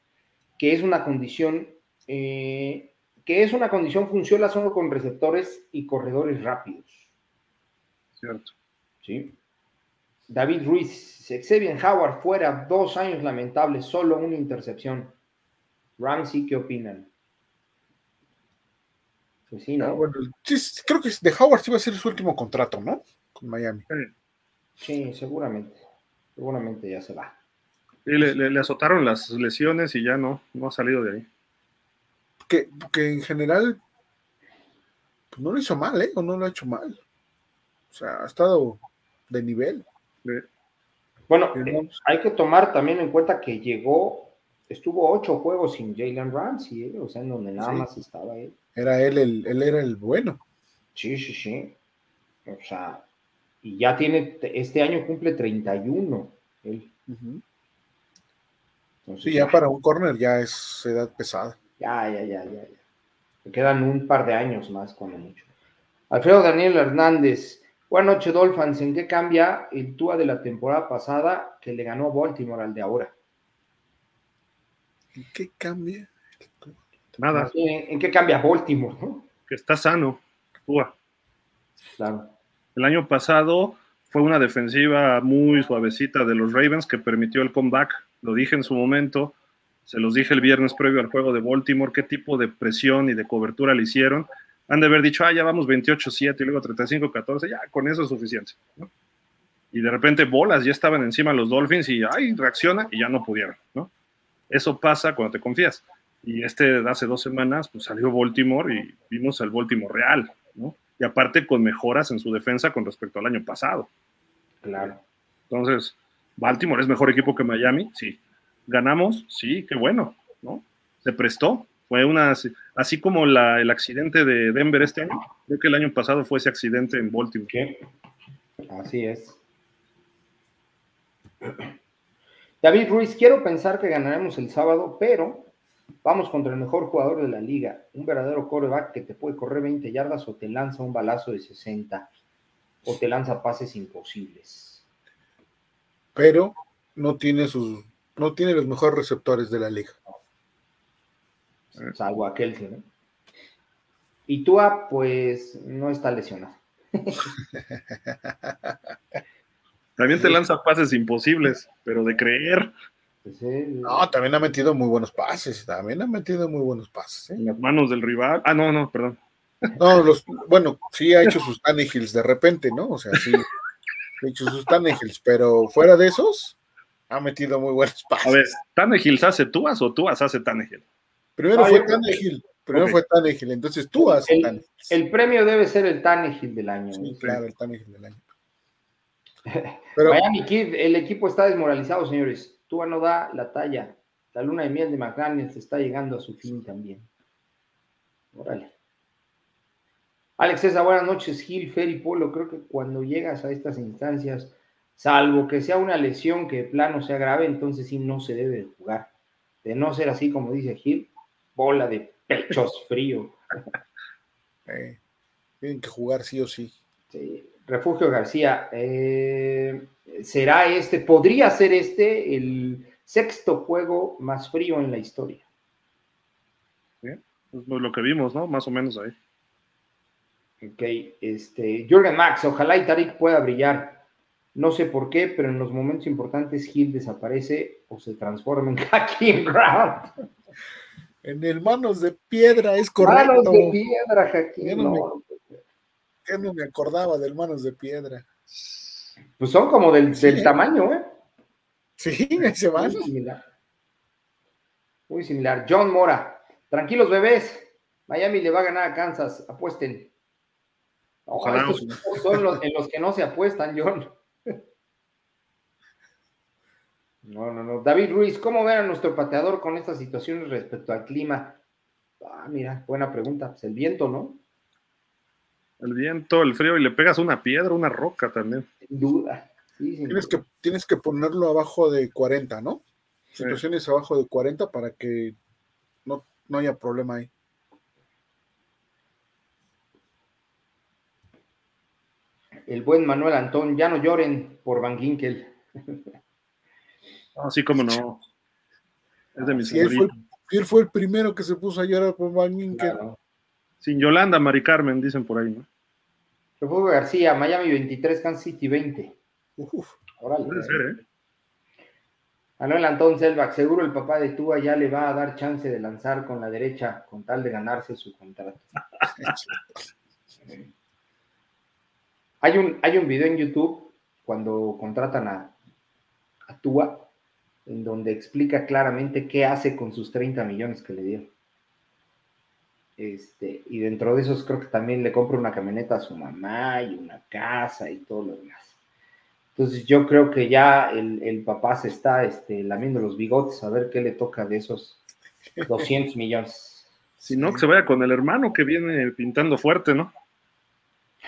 que 0.59 0.73
es 0.73 0.83
una 0.83 1.05
condición, 1.05 1.68
eh, 2.07 2.94
que 3.25 3.43
es 3.43 3.52
una 3.52 3.68
condición 3.68 4.09
funcional 4.09 4.51
solo 4.51 4.73
con 4.73 4.91
receptores 4.91 5.67
y 5.73 5.86
corredores 5.86 6.43
rápidos. 6.43 7.10
Cierto. 8.15 8.52
Sí. 9.02 9.36
David 10.28 10.65
Ruiz, 10.65 11.26
Xavier 11.28 11.78
Howard 11.85 12.20
fuera, 12.20 12.67
dos 12.68 12.97
años 12.97 13.23
lamentables, 13.23 13.85
solo 13.85 14.18
una 14.18 14.36
intercepción. 14.36 15.12
Ramsey, 15.99 16.47
¿qué 16.47 16.57
opinan? 16.57 17.09
Pues 19.49 19.62
sí, 19.62 19.76
¿no? 19.76 19.86
Ah, 19.86 19.93
bueno, 19.93 20.12
creo 20.43 21.01
que 21.01 21.10
de 21.20 21.35
Howard 21.39 21.60
sí 21.60 21.70
va 21.70 21.76
a 21.76 21.81
ser 21.81 21.94
su 21.94 22.09
último 22.09 22.35
contrato, 22.35 22.81
¿no? 22.81 23.02
Con 23.33 23.49
Miami. 23.49 23.85
Sí, 24.75 25.15
seguramente. 25.15 25.76
Seguramente 26.35 26.91
ya 26.91 27.01
se 27.01 27.15
va. 27.15 27.35
Y 28.07 28.12
le, 28.12 28.60
azotaron 28.60 29.05
las 29.05 29.31
lesiones 29.31 29.94
y 29.97 30.05
ya 30.05 30.17
no, 30.17 30.41
no 30.55 30.68
ha 30.68 30.70
salido 30.70 31.02
de 31.02 31.12
ahí. 31.12 31.26
Que, 32.49 32.68
que 32.93 33.12
en 33.12 33.23
general 33.23 33.81
pues 35.36 35.44
no 35.44 35.52
lo 35.52 35.59
hizo 35.59 35.76
mal, 35.76 36.01
¿eh? 36.01 36.12
O 36.15 36.23
no 36.23 36.36
lo 36.36 36.47
ha 36.47 36.49
hecho 36.49 36.65
mal. 36.65 36.99
O 37.91 37.93
sea, 37.93 38.23
ha 38.23 38.26
estado 38.26 38.78
de 39.28 39.43
nivel. 39.43 39.85
Bueno, 41.28 41.52
eh, 41.57 41.89
hay 42.07 42.20
que 42.20 42.31
tomar 42.31 42.73
también 42.73 43.01
en 43.01 43.10
cuenta 43.10 43.41
que 43.41 43.60
llegó, 43.60 44.31
estuvo 44.68 45.10
ocho 45.10 45.41
juegos 45.41 45.75
sin 45.75 45.94
Jalen 45.94 46.33
Ramsey, 46.33 46.85
¿eh? 46.85 46.99
o 46.99 47.09
sea, 47.09 47.20
en 47.20 47.28
donde 47.28 47.52
nada 47.52 47.73
más 47.73 47.99
estaba 47.99 48.39
él. 48.39 48.55
Era 48.75 49.02
él, 49.02 49.18
el, 49.18 49.47
él 49.47 49.62
era 49.62 49.83
el 49.83 49.97
bueno. 49.97 50.39
Sí, 50.94 51.18
sí, 51.18 51.35
sí. 51.35 51.75
O 52.47 52.62
sea, 52.62 53.05
y 53.60 53.78
ya 53.78 53.97
tiene, 53.97 54.39
este 54.41 54.81
año 54.81 55.07
cumple 55.07 55.33
31. 55.33 56.33
Él. 56.65 56.91
Sí, 59.18 59.33
ya, 59.33 59.49
para 59.49 59.68
un 59.68 59.81
corner 59.81 60.17
ya 60.17 60.41
es 60.41 60.83
edad 60.86 61.10
pesada. 61.17 61.59
Ya, 61.78 62.09
ya, 62.10 62.23
ya, 62.25 62.44
ya, 62.44 62.51
ya. 62.51 62.76
Me 63.44 63.52
quedan 63.52 63.83
un 63.83 64.07
par 64.07 64.26
de 64.26 64.35
años 64.35 64.70
más, 64.70 64.94
cuando 64.94 65.18
mucho. 65.18 65.44
Alfredo 66.10 66.43
Daniel 66.43 66.76
Hernández. 66.76 67.62
Buenas 67.89 68.17
noches, 68.17 68.33
Dolphins. 68.33 68.81
¿En 68.81 68.94
qué 68.94 69.07
cambia 69.07 69.68
el 69.70 69.97
Tua 69.97 70.17
de 70.17 70.26
la 70.26 70.43
temporada 70.43 70.89
pasada 70.89 71.59
que 71.60 71.73
le 71.73 71.85
ganó 71.85 72.12
Baltimore 72.12 72.62
al 72.62 72.75
de 72.75 72.83
ahora? 72.83 73.12
¿En 75.15 75.25
qué 75.33 75.51
cambia? 75.57 76.09
Nada. 77.18 77.51
¿En, 77.55 77.99
qué 77.99 78.10
cambia 78.10 78.39
Baltimore? 78.39 78.97
Que 79.49 79.55
está 79.55 79.76
sano. 79.76 80.20
Claro. 81.97 82.31
El 82.75 82.85
año 82.85 83.09
pasado 83.09 83.76
fue 84.09 84.23
una 84.23 84.39
defensiva 84.39 85.20
muy 85.20 85.62
suavecita 85.62 86.25
de 86.25 86.35
los 86.35 86.52
Ravens 86.52 86.86
que 86.86 86.99
permitió 86.99 87.43
el 87.43 87.52
comeback. 87.52 88.06
Lo 88.26 88.34
dije 88.34 88.56
en 88.56 88.64
su 88.64 88.74
momento. 88.74 89.34
Se 89.84 90.00
los 90.00 90.14
dije 90.14 90.34
el 90.34 90.40
viernes 90.40 90.74
previo 90.74 90.98
al 90.98 91.06
juego 91.06 91.32
de 91.32 91.40
Baltimore, 91.40 91.92
qué 91.94 92.02
tipo 92.02 92.36
de 92.36 92.48
presión 92.48 93.08
y 93.08 93.14
de 93.14 93.24
cobertura 93.24 93.72
le 93.72 93.84
hicieron. 93.84 94.26
Han 94.66 94.80
de 94.80 94.86
haber 94.86 95.00
dicho, 95.00 95.24
ah, 95.24 95.32
ya 95.32 95.44
vamos 95.44 95.68
28-7 95.68 96.40
y 96.40 96.44
luego 96.44 96.60
35-14, 96.60 97.48
ya 97.48 97.60
con 97.70 97.86
eso 97.86 98.02
es 98.02 98.08
suficiente. 98.08 98.55
Y 99.70 99.80
de 99.80 99.88
repente 99.88 100.24
bolas 100.24 100.64
ya 100.64 100.72
estaban 100.72 101.05
encima 101.05 101.32
los 101.32 101.48
Dolphins 101.48 101.88
y 101.88 102.02
ay, 102.02 102.34
reacciona 102.34 102.88
y 102.90 102.98
ya 102.98 103.08
no 103.08 103.22
pudieron, 103.22 103.55
¿no? 103.74 103.92
Eso 104.48 104.80
pasa 104.80 105.14
cuando 105.14 105.32
te 105.32 105.40
confías. 105.40 105.84
Y 106.24 106.42
este 106.42 106.82
hace 106.88 107.06
dos 107.06 107.22
semanas 107.22 107.68
pues 107.68 107.84
salió 107.84 108.10
Baltimore 108.10 108.74
y 108.74 108.92
vimos 109.08 109.40
al 109.40 109.50
Baltimore 109.50 109.94
real, 109.94 110.32
¿no? 110.56 110.74
Y 110.98 111.05
aparte 111.05 111.46
con 111.46 111.62
mejoras 111.62 112.10
en 112.10 112.18
su 112.18 112.32
defensa 112.32 112.72
con 112.72 112.84
respecto 112.84 113.20
al 113.20 113.26
año 113.26 113.44
pasado. 113.44 113.88
Claro. 114.62 115.00
Entonces, 115.48 115.96
Baltimore 116.36 116.82
es 116.82 116.89
mejor 116.89 117.10
equipo 117.10 117.34
que 117.34 117.44
Miami, 117.44 117.90
sí. 117.94 118.18
Ganamos, 118.66 119.24
sí, 119.28 119.65
qué 119.68 119.74
bueno, 119.76 120.15
¿no? 120.42 120.62
Se 121.00 121.12
prestó. 121.12 121.66
Fue 121.89 122.05
una, 122.05 122.34
así 122.74 123.00
como 123.00 123.24
el 123.24 123.70
accidente 123.70 124.24
de 124.24 124.50
Denver 124.50 124.82
este 124.82 125.02
año, 125.02 125.20
creo 125.47 125.58
que 125.60 125.68
el 125.68 125.76
año 125.76 125.92
pasado 125.92 126.24
fue 126.24 126.39
ese 126.39 126.48
accidente 126.48 126.98
en 126.98 127.12
Baltimore. 127.12 127.78
Así 128.70 129.05
es. 129.05 129.36
David 132.60 132.89
Ruiz, 132.89 133.15
quiero 133.16 133.44
pensar 133.44 133.78
que 133.78 133.89
ganaremos 133.89 134.36
el 134.39 134.50
sábado, 134.50 134.97
pero 134.98 135.44
vamos 136.02 136.28
contra 136.28 136.52
el 136.52 136.58
mejor 136.58 136.86
jugador 136.86 137.23
de 137.23 137.28
la 137.28 137.40
liga, 137.40 137.84
un 137.94 138.05
verdadero 138.05 138.48
coreback 138.48 138.92
que 138.92 139.02
te 139.02 139.15
puede 139.15 139.36
correr 139.36 139.62
20 139.62 139.92
yardas 139.92 140.26
o 140.26 140.34
te 140.34 140.48
lanza 140.48 140.82
un 140.82 140.92
balazo 140.92 141.31
de 141.31 141.39
60 141.39 142.10
o 142.84 142.98
te 142.98 143.06
lanza 143.06 143.42
pases 143.42 143.76
imposibles. 143.76 144.75
Pero 146.16 146.54
no 146.96 147.16
tiene 147.16 147.46
sus 147.46 147.84
no 148.16 148.34
tiene 148.34 148.54
los 148.54 148.66
mejores 148.66 148.96
receptores 148.96 149.50
de 149.50 149.60
la 149.60 149.70
liga. 149.70 149.92
Salvo 151.94 152.26
a 152.26 152.34
Kelsey, 152.34 152.68
¿no? 152.68 152.82
Y 154.26 154.42
Tua, 154.42 154.88
pues, 154.88 155.60
no 155.64 155.90
está 155.90 156.10
lesionado. 156.10 156.54
También 159.96 160.20
te 160.20 160.30
lanza 160.30 160.62
pases 160.62 160.92
imposibles, 160.92 161.68
pero 161.84 162.02
de 162.04 162.16
creer. 162.16 162.72
Pues 163.22 163.40
no, 163.42 164.08
también 164.10 164.34
ha 164.34 164.38
metido 164.38 164.74
muy 164.74 164.88
buenos 164.88 165.10
pases, 165.10 165.64
también 165.64 166.02
ha 166.02 166.06
metido 166.06 166.48
muy 166.48 166.60
buenos 166.60 166.90
pases. 166.90 167.30
¿eh? 167.30 167.34
En 167.34 167.46
las 167.46 167.58
manos 167.58 167.88
del 167.90 168.02
rival. 168.02 168.42
Ah, 168.44 168.52
no, 168.54 168.70
no, 168.72 168.90
perdón. 168.90 169.18
No, 169.80 170.02
los, 170.02 170.24
bueno, 170.48 170.78
sí 170.92 171.14
ha 171.14 171.22
hecho 171.22 171.40
sus 171.40 171.62
Tannehills 171.62 172.12
de 172.12 172.22
repente, 172.22 172.70
¿no? 172.70 172.88
O 172.90 172.98
sea, 172.98 173.12
sí 173.14 173.32
hecho 174.22 174.44
sus 174.46 174.64
Tannehills, 174.64 175.20
pero 175.20 175.68
fuera 175.68 175.96
de 175.96 176.08
esos, 176.08 176.56
ha 177.08 177.20
metido 177.20 177.60
muy 177.60 177.72
buenos 177.72 178.04
pases. 178.08 178.26
A 178.26 178.30
ver, 178.30 178.44
¿Tannehills 178.74 179.24
hace 179.24 179.46
Tuas 179.46 179.80
o 179.82 179.92
Tuas 179.92 180.20
hace 180.22 180.40
Tannehill? 180.40 180.84
Primero 181.34 181.66
fue 181.66 181.84
Tannehill, 181.84 182.44
primero 182.64 182.88
fue 182.88 183.02
Tannehill, 183.02 183.52
entonces 183.52 183.90
tú 183.90 184.10
haces 184.10 184.42
el, 184.42 184.64
el 184.90 185.10
premio 185.10 185.44
debe 185.44 185.66
ser 185.66 185.86
el 185.86 186.02
Tannehill 186.02 186.54
del 186.54 186.68
año. 186.68 186.92
Sí, 186.92 187.16
claro, 187.20 187.44
el 187.44 187.54
Tannehill 187.54 187.92
del 187.92 188.04
año. 188.06 188.20
Miami 189.96 190.44
Kid, 190.44 190.74
el 190.74 190.96
equipo 190.96 191.28
está 191.28 191.46
desmoralizado, 191.46 192.06
señores. 192.06 192.58
Tua 192.66 192.86
no 192.86 193.00
da 193.00 193.30
la 193.32 193.52
talla. 193.52 193.96
La 194.32 194.42
luna 194.42 194.64
de 194.64 194.70
miel 194.70 194.90
de 194.90 194.98
McDaniels 194.98 195.56
está 195.56 195.78
llegando 195.78 196.16
a 196.16 196.20
su 196.20 196.34
fin 196.34 196.64
también. 196.64 197.00
Órale. 198.34 198.72
Alex 200.39 200.60
César, 200.60 200.84
buenas 200.84 201.05
noches. 201.05 201.40
Gil, 201.40 201.73
Fer 201.73 201.89
y 201.89 201.98
Polo, 201.98 202.31
creo 202.31 202.48
que 202.48 202.58
cuando 202.58 203.02
llegas 203.02 203.44
a 203.44 203.50
estas 203.50 203.78
instancias, 203.78 204.55
salvo 204.94 205.48
que 205.48 205.62
sea 205.62 205.78
una 205.78 205.97
lesión 205.97 206.47
que 206.47 206.58
de 206.58 206.65
plano 206.65 207.00
sea 207.00 207.16
grave, 207.16 207.47
entonces 207.47 207.89
sí 207.89 207.98
no 207.98 208.20
se 208.20 208.34
debe 208.34 208.68
jugar. 208.76 209.10
De 209.65 209.74
no 209.74 209.94
ser 209.94 210.10
así, 210.10 210.31
como 210.31 210.52
dice 210.52 210.76
Gil, 210.76 211.08
bola 211.55 211.86
de 211.86 212.12
pechos 212.26 212.84
frío. 212.89 213.34
tienen 215.58 215.81
que 215.81 215.89
jugar 215.89 216.23
sí 216.23 216.40
o 216.40 216.47
sí. 216.47 216.70
Sí. 217.08 217.48
Refugio 217.66 218.10
García, 218.10 218.68
eh, 218.73 219.89
¿será 220.23 220.66
este, 220.66 221.00
podría 221.00 221.50
ser 221.50 221.73
este 221.73 222.36
el 222.36 222.86
sexto 223.05 223.65
juego 223.65 224.16
más 224.20 224.50
frío 224.50 224.81
en 224.81 224.90
la 224.90 224.98
historia? 224.98 225.44
es 227.02 227.66
lo 227.68 227.90
que 227.90 228.02
vimos, 228.02 228.34
¿no? 228.34 228.47
Más 228.47 228.68
o 228.68 228.70
menos 228.70 228.98
ahí. 228.98 229.10
Ok, 230.62 230.83
este, 231.20 231.86
Jürgen 231.86 232.17
Max, 232.17 232.44
ojalá 232.44 232.76
y 232.76 232.86
Tarik 232.86 233.18
pueda 233.18 233.41
brillar. 233.41 234.05
No 234.55 234.73
sé 234.73 234.86
por 234.86 235.10
qué, 235.10 235.28
pero 235.28 235.51
en 235.51 235.59
los 235.59 235.70
momentos 235.70 236.07
importantes 236.07 236.65
Gil 236.65 236.93
desaparece 236.93 237.85
o 237.89 238.01
se 238.01 238.15
transforma 238.15 238.70
en 238.70 238.78
Hakim 238.91 239.44
Ground. 239.44 240.31
En 241.23 241.44
el 241.44 241.60
manos 241.60 242.01
de 242.01 242.12
piedra, 242.12 242.76
es 242.76 242.91
correcto. 242.91 243.26
Manos 243.26 243.52
de 243.52 243.68
piedra, 243.70 244.31
Hakim. 244.33 244.83
No, 244.83 245.23
no 246.39 246.55
me 246.55 246.65
acordaba 246.65 247.18
del 247.18 247.35
manos 247.35 247.62
de 247.62 247.73
piedra. 247.73 248.25
Pues 249.36 249.51
son 249.51 249.68
como 249.68 249.93
del, 249.93 250.15
tamaño, 250.43 250.93
¿eh? 250.94 251.05
Sí, 251.97 252.28
se 252.55 252.68
van. 252.68 252.93
Muy 252.93 253.02
similar. 253.02 253.44
Muy 255.09 255.25
similar. 255.25 255.67
John 255.68 255.93
Mora. 255.93 256.43
Tranquilos, 256.68 257.10
bebés. 257.10 257.62
Miami 258.07 258.41
le 258.41 258.51
va 258.51 258.60
a 258.60 258.65
ganar 258.65 258.91
a 258.91 258.94
Kansas. 258.94 259.44
Apuesten. 259.49 260.10
Ojalá. 261.26 261.66
son 262.22 262.42
los 262.42 262.62
en 262.62 262.72
los 262.72 262.88
que 262.88 263.00
no 263.00 263.12
se 263.12 263.22
apuestan, 263.22 263.78
John. 263.78 264.08
No, 267.28 267.52
no, 267.52 267.64
no. 267.64 267.82
David 267.82 268.12
Ruiz, 268.12 268.38
¿cómo 268.38 268.62
ver 268.62 268.78
a 268.78 268.86
nuestro 268.86 269.16
pateador 269.16 269.60
con 269.60 269.76
estas 269.76 269.98
situaciones 269.98 270.48
respecto 270.48 270.92
al 270.92 271.05
clima? 271.05 271.56
Ah, 272.24 272.46
mira, 272.48 272.84
buena 272.86 273.12
pregunta. 273.12 273.50
Pues 273.50 273.64
el 273.64 273.72
viento, 273.72 274.08
¿no? 274.08 274.38
El 275.80 275.92
viento, 275.94 276.42
el 276.42 276.55
frío, 276.55 276.78
y 276.78 276.82
le 276.84 276.92
pegas 276.92 277.18
una 277.18 277.42
piedra, 277.42 277.74
una 277.74 277.88
roca 277.88 278.30
también. 278.30 278.64
Sin 278.78 279.00
duda. 279.00 279.50
tienes, 279.76 280.28
Que, 280.28 280.40
tienes 280.60 280.86
que 280.86 280.98
ponerlo 280.98 281.48
abajo 281.48 281.90
de 281.90 282.12
40, 282.12 282.60
¿no? 282.60 282.82
Situaciones 283.32 283.88
abajo 283.88 284.16
de 284.16 284.28
40 284.28 284.70
para 284.70 284.90
que 284.92 285.34
no, 286.05 286.24
no 286.46 286.58
haya 286.58 286.76
problema 286.76 287.16
ahí. 287.16 287.30
El 292.66 292.82
buen 292.82 293.06
Manuel 293.06 293.34
Antón, 293.34 293.76
ya 293.76 293.88
no 293.88 294.02
lloren 294.02 294.58
por 294.64 294.80
Van 294.80 294.98
Ginkel. 294.98 295.46
Así 297.36 297.64
como 297.64 297.82
no. 297.82 298.20
Es 299.34 299.46
de 299.46 299.54
mis 299.54 299.68
sí, 299.68 299.78
él, 299.78 299.90
fue, 299.90 300.08
él, 300.50 300.64
fue, 300.64 300.82
el 300.82 300.90
primero 300.90 301.34
que 301.34 301.42
se 301.42 301.56
puso 301.56 301.80
a 301.80 301.84
llorar 301.84 302.14
por 302.14 302.32
Van 302.32 302.58
Ginkel. 302.58 302.96
Sin 303.78 304.00
Yolanda, 304.00 304.38
Mari 304.38 304.62
Carmen, 304.62 305.00
dicen 305.00 305.24
por 305.24 305.38
ahí, 305.38 305.50
¿no? 305.50 305.66
Refugio 306.60 306.86
García, 306.86 307.34
Miami 307.34 307.70
23, 307.70 308.20
Kansas 308.20 308.42
City 308.42 308.66
20. 308.66 309.14
Uf, 309.56 309.88
Puede 310.20 310.62
ser, 310.62 310.80
¿eh? 310.80 311.06
Manuel 312.58 312.86
Antón 312.86 313.18
Selvak, 313.18 313.52
seguro 313.52 313.84
el 313.84 313.92
papá 313.92 314.18
de 314.18 314.30
Túa 314.30 314.58
ya 314.58 314.76
le 314.76 314.88
va 314.88 315.10
a 315.10 315.12
dar 315.12 315.36
chance 315.36 315.68
de 315.68 315.78
lanzar 315.78 316.24
con 316.24 316.40
la 316.40 316.48
derecha 316.48 317.04
con 317.08 317.22
tal 317.22 317.42
de 317.42 317.50
ganarse 317.50 317.94
su 317.96 318.16
contrato. 318.16 318.58
hay, 322.47 322.58
un, 322.58 322.78
hay 322.83 322.97
un 322.97 323.08
video 323.08 323.26
en 323.26 323.36
YouTube 323.36 323.92
cuando 324.25 324.76
contratan 324.78 325.26
a, 325.26 325.57
a 326.47 326.58
Túa 326.60 327.10
en 327.66 327.83
donde 327.83 328.12
explica 328.12 328.66
claramente 328.66 329.26
qué 329.26 329.44
hace 329.44 329.75
con 329.75 329.92
sus 329.92 330.12
30 330.12 330.44
millones 330.44 330.81
que 330.81 330.92
le 330.92 331.02
dieron. 331.02 331.28
Este, 332.97 333.65
y 333.66 333.81
dentro 333.81 334.15
de 334.15 334.23
esos 334.23 334.44
creo 334.44 334.60
que 334.60 334.66
también 334.66 335.02
le 335.02 335.10
compro 335.12 335.39
una 335.39 335.52
camioneta 335.52 335.97
a 335.97 336.00
su 336.00 336.16
mamá 336.16 336.81
y 336.83 336.94
una 336.94 337.20
casa 337.28 337.91
y 337.91 337.99
todo 337.99 338.23
lo 338.23 338.36
demás. 338.36 338.62
Entonces 339.50 339.84
yo 339.84 340.07
creo 340.07 340.31
que 340.31 340.49
ya 340.49 340.91
el, 340.91 341.42
papá 341.44 341.75
se 341.75 341.89
está 341.89 342.25
este, 342.25 342.62
lamiendo 342.62 343.00
los 343.00 343.16
bigotes 343.16 343.62
a 343.65 343.70
ver 343.70 343.91
qué 343.91 344.00
le 344.00 344.12
toca 344.12 344.47
de 344.47 344.58
esos 344.58 345.02
200 345.68 346.15
millones. 346.15 346.86
Si 347.18 347.36
no, 347.36 347.52
que 347.52 347.58
se 347.58 347.66
vaya 347.66 347.84
con 347.84 348.02
el 348.05 348.12
hermano 348.12 348.52
que 348.52 348.62
viene 348.62 349.10
pintando 349.10 349.58
fuerte, 349.58 349.92
¿no? 349.92 350.12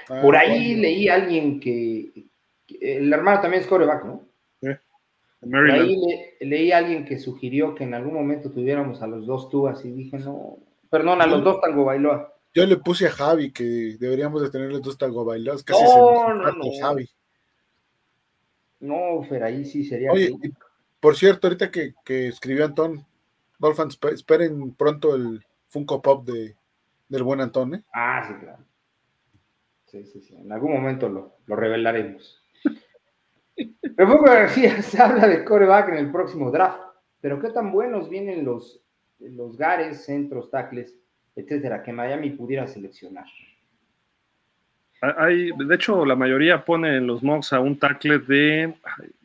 Ah, 0.09 0.21
Por 0.23 0.37
ahí 0.37 0.77
leí 0.77 1.09
a 1.09 1.15
alguien 1.15 1.61
que, 1.61 2.27
el 2.81 3.13
hermano 3.13 3.41
también 3.41 3.63
es 3.63 3.69
coreback, 3.69 4.05
¿no? 4.05 4.29
Por 5.41 5.71
ahí 5.71 5.97
leí 6.41 6.73
a 6.73 6.79
alguien 6.79 7.05
que 7.05 7.19
sugirió 7.19 7.75
que 7.75 7.85
en 7.85 7.95
algún 7.95 8.15
momento 8.15 8.51
tuviéramos 8.51 9.03
a 9.03 9.07
los 9.07 9.25
dos 9.25 9.49
tubas 9.49 9.85
y 9.85 9.93
dije, 9.93 10.19
no, 10.19 10.59
Perdón, 10.91 11.21
a 11.21 11.27
los 11.27 11.45
dos 11.45 11.61
Tango 11.61 11.85
Bailoa. 11.85 12.35
Yo 12.55 12.67
le 12.67 12.77
puse 12.77 13.07
a 13.07 13.11
Javi 13.11 13.53
que 13.53 13.97
deberíamos 13.99 14.43
de 14.43 14.51
tener 14.51 14.71
los 14.71 14.83
dos 14.83 14.97
Tango 14.97 15.25
Bailoa. 15.25 15.57
Casi 15.65 15.85
no, 15.85 16.35
no, 16.35 16.53
no. 16.53 16.65
Javi. 16.81 17.09
No, 18.81 19.23
Fer, 19.25 19.43
ahí 19.45 19.65
sí 19.65 19.85
sería. 19.85 20.13
Oye, 20.13 20.33
por 21.01 21.17
cierto, 21.17 21.47
ahorita 21.47 21.71
que, 21.71 21.95
escribió 22.29 22.65
Antón, 22.65 23.05
Dolphins, 23.59 23.99
esperen 24.13 24.73
pronto 24.75 25.15
el 25.15 25.45
Funko 25.69 26.01
Pop 26.01 26.25
de, 26.25 26.57
del 27.09 27.23
buen 27.23 27.41
Antón, 27.41 27.75
¿eh? 27.75 27.83
Ah, 27.93 28.25
sí, 28.27 28.35
claro. 28.41 28.65
Sí, 29.91 30.05
sí, 30.05 30.21
sí. 30.21 30.35
En 30.37 30.53
algún 30.53 30.73
momento 30.73 31.09
lo, 31.09 31.37
lo 31.47 31.57
revelaremos. 31.57 32.43
Refugio 33.97 34.23
García 34.23 34.83
se 34.83 35.03
habla 35.03 35.27
de 35.27 35.45
coreback 35.45 35.89
en 35.91 35.99
el 35.99 36.13
próximo 36.13 36.51
draft, 36.51 36.81
pero 37.21 37.41
qué 37.41 37.51
tan 37.51 37.73
buenos 37.73 38.09
vienen 38.09 38.45
los 38.45 38.83
los 39.21 39.57
gares, 39.57 40.05
centros, 40.05 40.51
tacles, 40.51 40.97
etcétera, 41.35 41.83
que 41.83 41.93
Miami 41.93 42.31
pudiera 42.31 42.67
seleccionar. 42.67 43.27
Hay, 45.01 45.51
de 45.57 45.75
hecho, 45.75 46.05
la 46.05 46.17
mayoría 46.17 46.65
pone 46.65 46.97
en 46.97 47.07
los 47.07 47.23
mocks 47.23 47.53
a 47.53 47.61
un 47.61 47.79
tackle 47.79 48.19
de, 48.19 48.75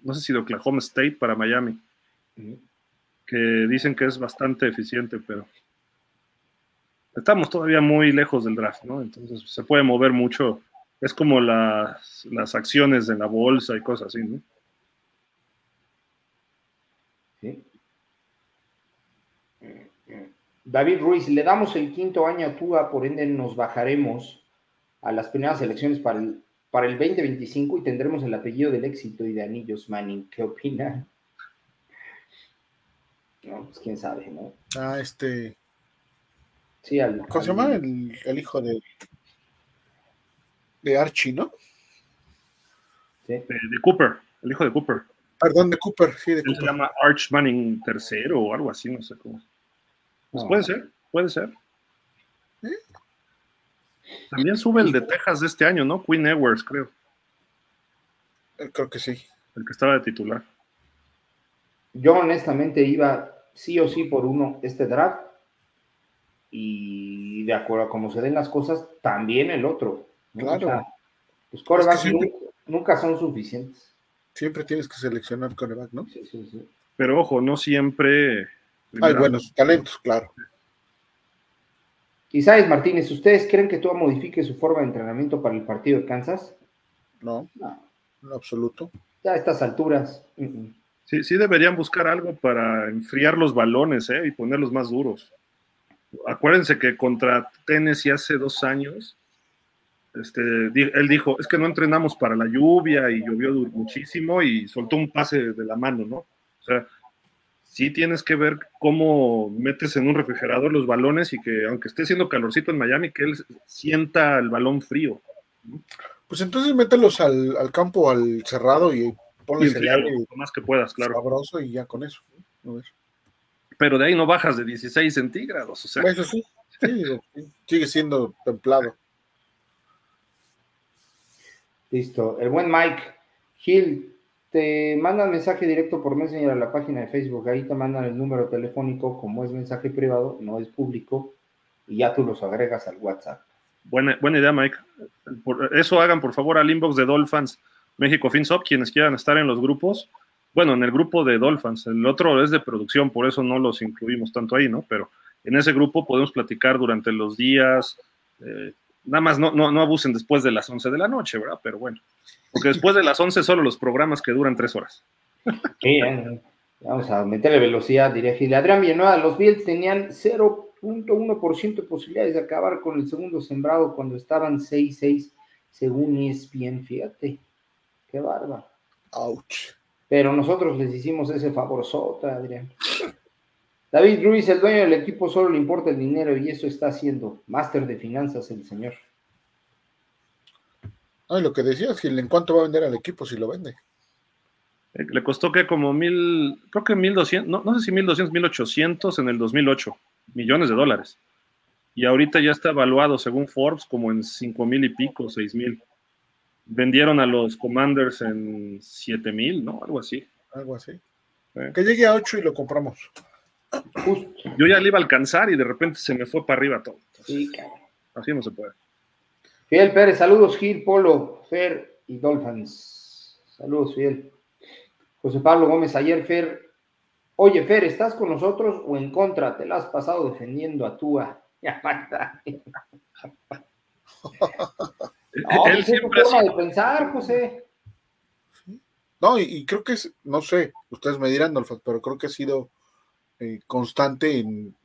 no 0.04 0.14
sé 0.14 0.22
si 0.22 0.34
de 0.34 0.40
Oklahoma 0.40 0.78
State 0.80 1.14
para 1.14 1.36
Miami, 1.36 1.80
que 3.26 3.38
dicen 3.68 3.96
que 3.96 4.06
es 4.06 4.20
bastante 4.20 4.68
eficiente, 4.68 5.18
pero 5.26 5.48
estamos 7.16 7.50
todavía 7.50 7.82
muy 7.82 8.12
lejos 8.12 8.46
del 8.46 8.56
draft, 8.56 8.84
¿no? 8.84 9.02
Entonces 9.02 9.44
se 9.50 9.64
puede 9.64 9.84
mover 9.84 10.12
mucho. 10.12 10.62
Es 11.00 11.14
como 11.14 11.42
las, 11.42 12.26
las 12.32 12.56
acciones 12.56 13.10
en 13.10 13.20
la 13.20 13.26
bolsa 13.26 13.76
y 13.76 13.82
cosas 13.82 14.08
así, 14.08 14.24
¿no? 14.24 14.42
David 20.66 21.00
Ruiz, 21.02 21.28
le 21.28 21.44
damos 21.44 21.76
el 21.76 21.94
quinto 21.94 22.26
año 22.26 22.48
a 22.48 22.56
Tua, 22.56 22.90
por 22.90 23.06
ende 23.06 23.26
nos 23.26 23.56
bajaremos 23.56 24.44
a 25.02 25.12
las 25.12 25.28
primeras 25.28 25.62
elecciones 25.62 26.00
para 26.00 26.20
el, 26.20 26.42
para 26.72 26.88
el 26.88 26.98
2025 26.98 27.80
y 27.80 27.84
tendremos 27.84 28.24
el 28.24 28.34
apellido 28.34 28.72
del 28.72 28.86
éxito 28.86 29.26
y 29.26 29.34
de 29.34 29.44
Anillos 29.44 29.90
Manning. 29.90 30.30
¿Qué 30.30 30.42
opina? 30.42 31.06
No, 33.44 33.66
pues 33.66 33.80
quién 33.80 33.98
sabe, 33.98 34.28
¿no? 34.32 34.54
Ah, 34.80 35.00
este. 35.02 35.58
Sí, 36.84 37.00
al, 37.00 37.20
¿Cómo 37.28 37.42
se 37.42 37.48
llama? 37.48 37.74
El, 37.74 38.40
hijo 38.40 38.62
de. 38.62 38.80
de 40.82 40.98
Archie, 40.98 41.34
¿no? 41.34 41.52
Sí. 43.26 43.34
De, 43.34 43.82
Cooper, 43.82 44.18
el 44.44 44.52
hijo 44.52 44.66
de 44.66 44.72
Cooper. 44.72 45.02
Perdón, 45.40 45.70
de 45.70 45.78
Cooper, 45.78 46.14
sí, 46.18 46.34
de 46.34 46.42
Él 46.46 46.56
se 46.56 46.66
llama 46.66 46.92
Arch 47.02 47.32
Manning 47.32 47.82
III 47.86 48.34
o 48.34 48.54
algo 48.54 48.70
así, 48.70 48.90
no 48.92 49.02
sé 49.02 49.16
cómo. 49.18 49.42
Pues 50.32 50.46
puede 50.46 50.64
ser, 50.64 50.90
puede 51.12 51.30
ser. 51.30 51.50
También 54.30 54.58
sube 54.58 54.82
el 54.82 54.92
de 54.92 55.02
Texas 55.02 55.40
de 55.40 55.48
este 55.48 55.66
año, 55.66 55.86
¿no? 55.86 56.04
Queen 56.04 56.26
Ewers, 56.28 56.64
creo. 56.64 56.90
Eh, 58.58 58.70
creo 58.72 58.90
que 58.90 59.00
sí. 59.00 59.12
El 59.56 59.66
que 59.66 59.72
estaba 59.72 59.94
de 59.94 60.00
titular. 60.02 60.44
Yo 61.94 62.16
honestamente 62.16 62.82
iba 62.84 63.32
sí 63.54 63.80
o 63.80 63.88
sí 63.88 64.06
por 64.06 64.26
uno 64.26 64.60
este 64.64 64.88
draft. 64.88 65.33
Y 66.56 67.44
de 67.46 67.54
acuerdo 67.54 67.86
a 67.86 67.90
cómo 67.90 68.12
se 68.12 68.22
den 68.22 68.36
las 68.36 68.48
cosas, 68.48 68.86
también 69.02 69.50
el 69.50 69.66
otro. 69.66 70.06
Claro. 70.38 70.86
los 71.52 71.64
corebacks 71.64 72.06
nunca, 72.68 72.96
son 72.98 73.18
suficientes. 73.18 73.92
Siempre 74.36 74.64
tienes 74.64 74.88
que 74.88 74.98
seleccionar 74.98 75.56
coreback, 75.56 75.92
¿no? 75.92 76.06
Sí, 76.06 76.24
sí, 76.30 76.48
sí. 76.52 76.70
Pero 76.96 77.20
ojo, 77.20 77.42
no 77.42 77.58
siempre. 77.58 78.48
Hay 79.02 79.14
buenos 79.16 79.52
talentos, 79.56 79.98
claro. 79.98 80.32
Isaías 82.32 82.68
Martínez, 82.68 83.10
¿ustedes 83.10 83.48
creen 83.50 83.68
que 83.68 83.78
Tua 83.80 83.94
modifique 83.94 84.44
su 84.44 84.56
forma 84.56 84.80
de 84.80 84.86
entrenamiento 84.86 85.42
para 85.42 85.56
el 85.56 85.64
partido 85.64 86.00
de 86.00 86.06
Kansas? 86.06 86.56
No, 87.22 87.50
no, 87.56 87.90
en 88.22 88.32
absoluto. 88.32 88.92
Ya 89.24 89.32
a 89.32 89.36
estas 89.38 89.62
alturas. 89.62 90.24
Sí, 91.06 91.24
sí 91.24 91.38
deberían 91.38 91.76
buscar 91.76 92.08
algo 92.08 92.36
para 92.36 92.90
enfriar 92.90 93.38
los 93.38 93.54
balones 93.54 94.10
¿eh? 94.10 94.22
y 94.26 94.32
ponerlos 94.32 94.72
más 94.72 94.90
duros. 94.90 95.32
Acuérdense 96.28 96.78
que 96.78 96.96
contra 96.96 97.50
Tennessee 97.66 98.12
hace 98.12 98.38
dos 98.38 98.64
años, 98.64 99.18
este, 100.14 100.42
él 100.42 101.08
dijo, 101.08 101.40
es 101.40 101.48
que 101.48 101.58
no 101.58 101.66
entrenamos 101.66 102.16
para 102.16 102.36
la 102.36 102.46
lluvia 102.46 103.10
y 103.10 103.26
llovió 103.26 103.52
muchísimo 103.54 104.42
y 104.42 104.68
soltó 104.68 104.96
un 104.96 105.10
pase 105.10 105.54
de 105.54 105.66
la 105.66 105.76
mano, 105.76 106.06
¿no? 106.06 106.18
O 106.18 106.64
sea, 106.66 106.88
sí 107.64 107.90
tienes 107.90 108.22
que 108.22 108.36
ver 108.36 108.60
cómo 108.80 109.50
metes 109.50 109.96
en 109.96 110.08
un 110.08 110.14
refrigerador 110.14 110.72
los 110.72 110.86
balones 110.86 111.34
y 111.34 111.42
que 111.42 111.66
aunque 111.66 111.88
esté 111.88 112.04
haciendo 112.04 112.30
calorcito 112.30 112.70
en 112.70 112.78
Miami, 112.78 113.12
que 113.12 113.24
él 113.24 113.34
sienta 113.66 114.38
el 114.38 114.50
balón 114.50 114.82
frío. 114.82 115.22
Pues 116.28 116.42
entonces 116.42 116.76
mételos 116.76 117.20
al, 117.20 117.72
campo, 117.72 118.12
al 118.12 118.44
cerrado 118.46 118.94
y 118.94 119.16
ponles 119.46 119.76
el 119.76 119.88
aire 119.88 120.12
lo 120.12 120.38
más 120.38 120.52
que 120.52 120.62
puedas, 120.62 120.94
claro. 120.94 121.16
Sabroso 121.16 121.60
y 121.60 121.72
ya 121.72 121.86
con 121.86 122.04
eso. 122.04 122.22
Pero 123.78 123.98
de 123.98 124.06
ahí 124.06 124.16
no 124.16 124.26
bajas 124.26 124.58
de 124.58 124.66
16 124.66 125.14
centígrados, 125.14 125.86
o 125.86 125.88
sea. 125.88 126.04
Eso 126.04 126.24
sí, 126.24 126.44
sigue 127.66 127.88
siendo 127.88 128.34
templado. 128.46 128.96
Listo. 131.92 132.40
El 132.40 132.50
buen 132.50 132.72
Mike 132.72 133.04
Gil 133.58 134.14
te 134.50 134.96
mandan 134.98 135.32
mensaje 135.32 135.66
directo 135.66 136.02
por 136.02 136.16
Messenger 136.16 136.52
a 136.52 136.56
la 136.56 136.72
página 136.72 137.02
de 137.02 137.08
Facebook, 137.08 137.50
ahí 137.50 137.64
te 137.64 137.74
mandan 137.74 138.06
el 138.06 138.18
número 138.18 138.50
telefónico, 138.50 139.20
como 139.20 139.44
es 139.44 139.52
mensaje 139.52 139.90
privado, 139.90 140.38
no 140.42 140.60
es 140.60 140.68
público, 140.68 141.34
y 141.88 141.98
ya 141.98 142.14
tú 142.14 142.24
los 142.24 142.44
agregas 142.44 142.88
al 142.88 142.98
WhatsApp. 142.98 143.42
Buena, 143.84 144.18
buena 144.22 144.40
idea, 144.40 144.52
Mike. 144.52 144.78
eso 145.74 146.00
hagan 146.00 146.22
por 146.22 146.34
favor 146.34 146.58
al 146.58 146.70
inbox 146.70 146.96
de 146.96 147.06
Dolphins 147.06 147.60
México 147.98 148.30
FinSop, 148.30 148.64
quienes 148.64 148.92
quieran 148.92 149.14
estar 149.14 149.38
en 149.38 149.48
los 149.48 149.60
grupos. 149.60 150.10
Bueno, 150.54 150.74
en 150.74 150.84
el 150.84 150.92
grupo 150.92 151.24
de 151.24 151.38
Dolphins, 151.38 151.88
el 151.88 152.06
otro 152.06 152.44
es 152.44 152.52
de 152.52 152.60
producción, 152.60 153.10
por 153.10 153.28
eso 153.28 153.42
no 153.42 153.58
los 153.58 153.82
incluimos 153.82 154.32
tanto 154.32 154.56
ahí, 154.56 154.70
¿no? 154.70 154.86
Pero 154.88 155.10
en 155.44 155.56
ese 155.56 155.74
grupo 155.74 156.06
podemos 156.06 156.32
platicar 156.32 156.78
durante 156.78 157.12
los 157.12 157.36
días. 157.36 158.00
Eh, 158.40 158.74
nada 159.06 159.22
más 159.22 159.40
no, 159.40 159.52
no, 159.52 159.72
no 159.72 159.82
abusen 159.82 160.14
después 160.14 160.44
de 160.44 160.52
las 160.52 160.70
11 160.70 160.92
de 160.92 160.98
la 160.98 161.08
noche, 161.08 161.38
¿verdad? 161.40 161.60
Pero 161.62 161.80
bueno. 161.80 162.00
Porque 162.52 162.70
después 162.70 162.96
de 162.96 163.04
las 163.04 163.20
11 163.20 163.44
solo 163.44 163.64
los 163.64 163.78
programas 163.78 164.22
que 164.22 164.32
duran 164.32 164.56
tres 164.56 164.76
horas. 164.76 165.04
Sí, 165.82 166.00
vamos 166.80 167.10
a 167.10 167.26
meterle 167.26 167.60
velocidad, 167.60 168.14
diría 168.14 168.36
Gil. 168.36 168.54
Adrián 168.54 168.82
Villanueva, 168.82 169.18
los 169.18 169.38
Bills 169.38 169.66
tenían 169.66 170.10
0.1% 170.10 171.76
de 171.76 171.84
posibilidades 171.84 172.36
de 172.36 172.42
acabar 172.42 172.80
con 172.80 173.00
el 173.00 173.08
segundo 173.08 173.42
sembrado 173.42 173.96
cuando 173.96 174.16
estaban 174.16 174.60
6-6, 174.60 175.32
según 175.72 176.18
ESPN. 176.18 176.86
Fíjate, 176.86 177.40
qué 178.08 178.20
barba. 178.20 178.70
Ouch. 179.12 179.74
Pero 180.14 180.32
nosotros 180.32 180.78
les 180.78 180.94
hicimos 180.94 181.32
ese 181.32 181.52
favor 181.52 181.84
sota, 181.84 182.36
Adrián. 182.36 182.72
David 183.92 184.24
Ruiz, 184.24 184.48
el 184.48 184.62
dueño 184.62 184.82
del 184.82 184.94
equipo, 184.94 185.28
solo 185.28 185.50
le 185.50 185.58
importa 185.58 185.90
el 185.90 185.98
dinero 185.98 186.38
y 186.38 186.50
eso 186.50 186.68
está 186.68 186.90
haciendo. 186.90 187.42
Máster 187.48 187.88
de 187.88 187.96
finanzas, 187.96 188.52
el 188.52 188.64
señor. 188.64 188.94
Ay, 191.28 191.42
lo 191.42 191.52
que 191.52 191.64
decías, 191.64 192.00
Gil, 192.00 192.20
¿en 192.20 192.28
cuánto 192.28 192.54
va 192.54 192.60
a 192.60 192.64
vender 192.66 192.84
al 192.84 192.94
equipo 192.94 193.26
si 193.26 193.38
lo 193.38 193.48
vende? 193.48 193.72
Eh, 194.94 195.04
le 195.10 195.24
costó 195.24 195.52
que 195.52 195.66
como 195.66 195.92
mil, 195.94 196.62
creo 196.70 196.84
que 196.84 196.96
mil 196.96 197.16
doscientos, 197.16 197.50
no, 197.50 197.64
no 197.64 197.80
sé 197.80 197.86
si 197.86 197.92
mil 197.92 198.06
doscientos, 198.06 198.34
mil 198.34 198.46
ochocientos 198.46 199.18
en 199.18 199.30
el 199.30 199.40
2008, 199.40 199.98
millones 200.36 200.70
de 200.70 200.76
dólares. 200.76 201.18
Y 201.96 202.06
ahorita 202.06 202.40
ya 202.40 202.52
está 202.52 202.70
evaluado, 202.70 203.18
según 203.18 203.48
Forbes, 203.48 203.86
como 203.86 204.12
en 204.12 204.24
cinco 204.24 204.64
mil 204.64 204.86
y 204.86 204.90
pico, 204.90 205.28
seis 205.28 205.56
mil. 205.56 205.82
Vendieron 206.66 207.20
a 207.20 207.26
los 207.26 207.58
Commanders 207.58 208.22
en 208.22 208.80
siete 208.82 209.32
mil, 209.32 209.64
¿no? 209.64 209.82
Algo 209.84 210.00
así. 210.00 210.28
Algo 210.52 210.76
así. 210.76 211.00
Que 211.74 211.84
llegue 211.84 212.06
a 212.06 212.16
ocho 212.16 212.38
y 212.38 212.42
lo 212.42 212.54
compramos. 212.54 213.00
Yo 214.58 214.68
ya 214.68 214.80
le 214.80 214.88
iba 214.88 214.98
a 214.98 215.02
alcanzar 215.02 215.50
y 215.50 215.58
de 215.58 215.64
repente 215.64 216.00
se 216.00 216.16
me 216.16 216.26
fue 216.26 216.46
para 216.46 216.60
arriba 216.60 216.84
todo. 216.84 216.98
sí, 217.26 217.52
Así 218.16 218.34
no 218.34 218.44
se 218.44 218.52
puede. 218.52 218.74
Fidel 219.66 219.92
Pérez, 219.92 220.20
saludos 220.20 220.58
Gil, 220.58 220.84
Polo, 220.84 221.44
Fer 221.50 222.02
y 222.08 222.20
Dolphins. 222.20 223.42
Saludos, 223.46 223.96
Fidel. 223.96 224.32
José 225.18 225.40
Pablo 225.40 225.68
Gómez, 225.68 225.96
ayer 225.96 226.24
Fer. 226.26 226.62
Oye, 227.36 227.64
Fer, 227.64 227.84
¿estás 227.86 228.14
con 228.14 228.30
nosotros 228.30 228.82
o 228.86 228.96
en 228.98 229.12
contra? 229.12 229.58
Te 229.58 229.66
la 229.66 229.78
has 229.78 229.88
pasado 229.88 230.30
defendiendo 230.30 230.86
a 230.86 230.96
Tua. 230.98 231.44
no, 235.34 235.66
Él 235.68 235.84
siempre 235.84 236.22
es 236.22 236.30
forma 236.30 236.44
de 236.44 236.56
pensar, 236.56 237.12
José. 237.12 237.66
No, 239.20 239.40
y, 239.40 239.66
creo 239.66 239.84
que 239.84 239.94
es, 239.94 240.14
no 240.24 240.42
sé, 240.42 240.74
ustedes 240.90 241.18
me 241.18 241.30
dirán, 241.30 241.54
Dolphins, 241.54 241.82
pero 241.86 242.02
creo 242.02 242.18
que 242.18 242.28
ha 242.28 242.30
sido 242.30 242.70
eh, 243.40 243.60
constante 243.68 244.40
en, 244.40 244.76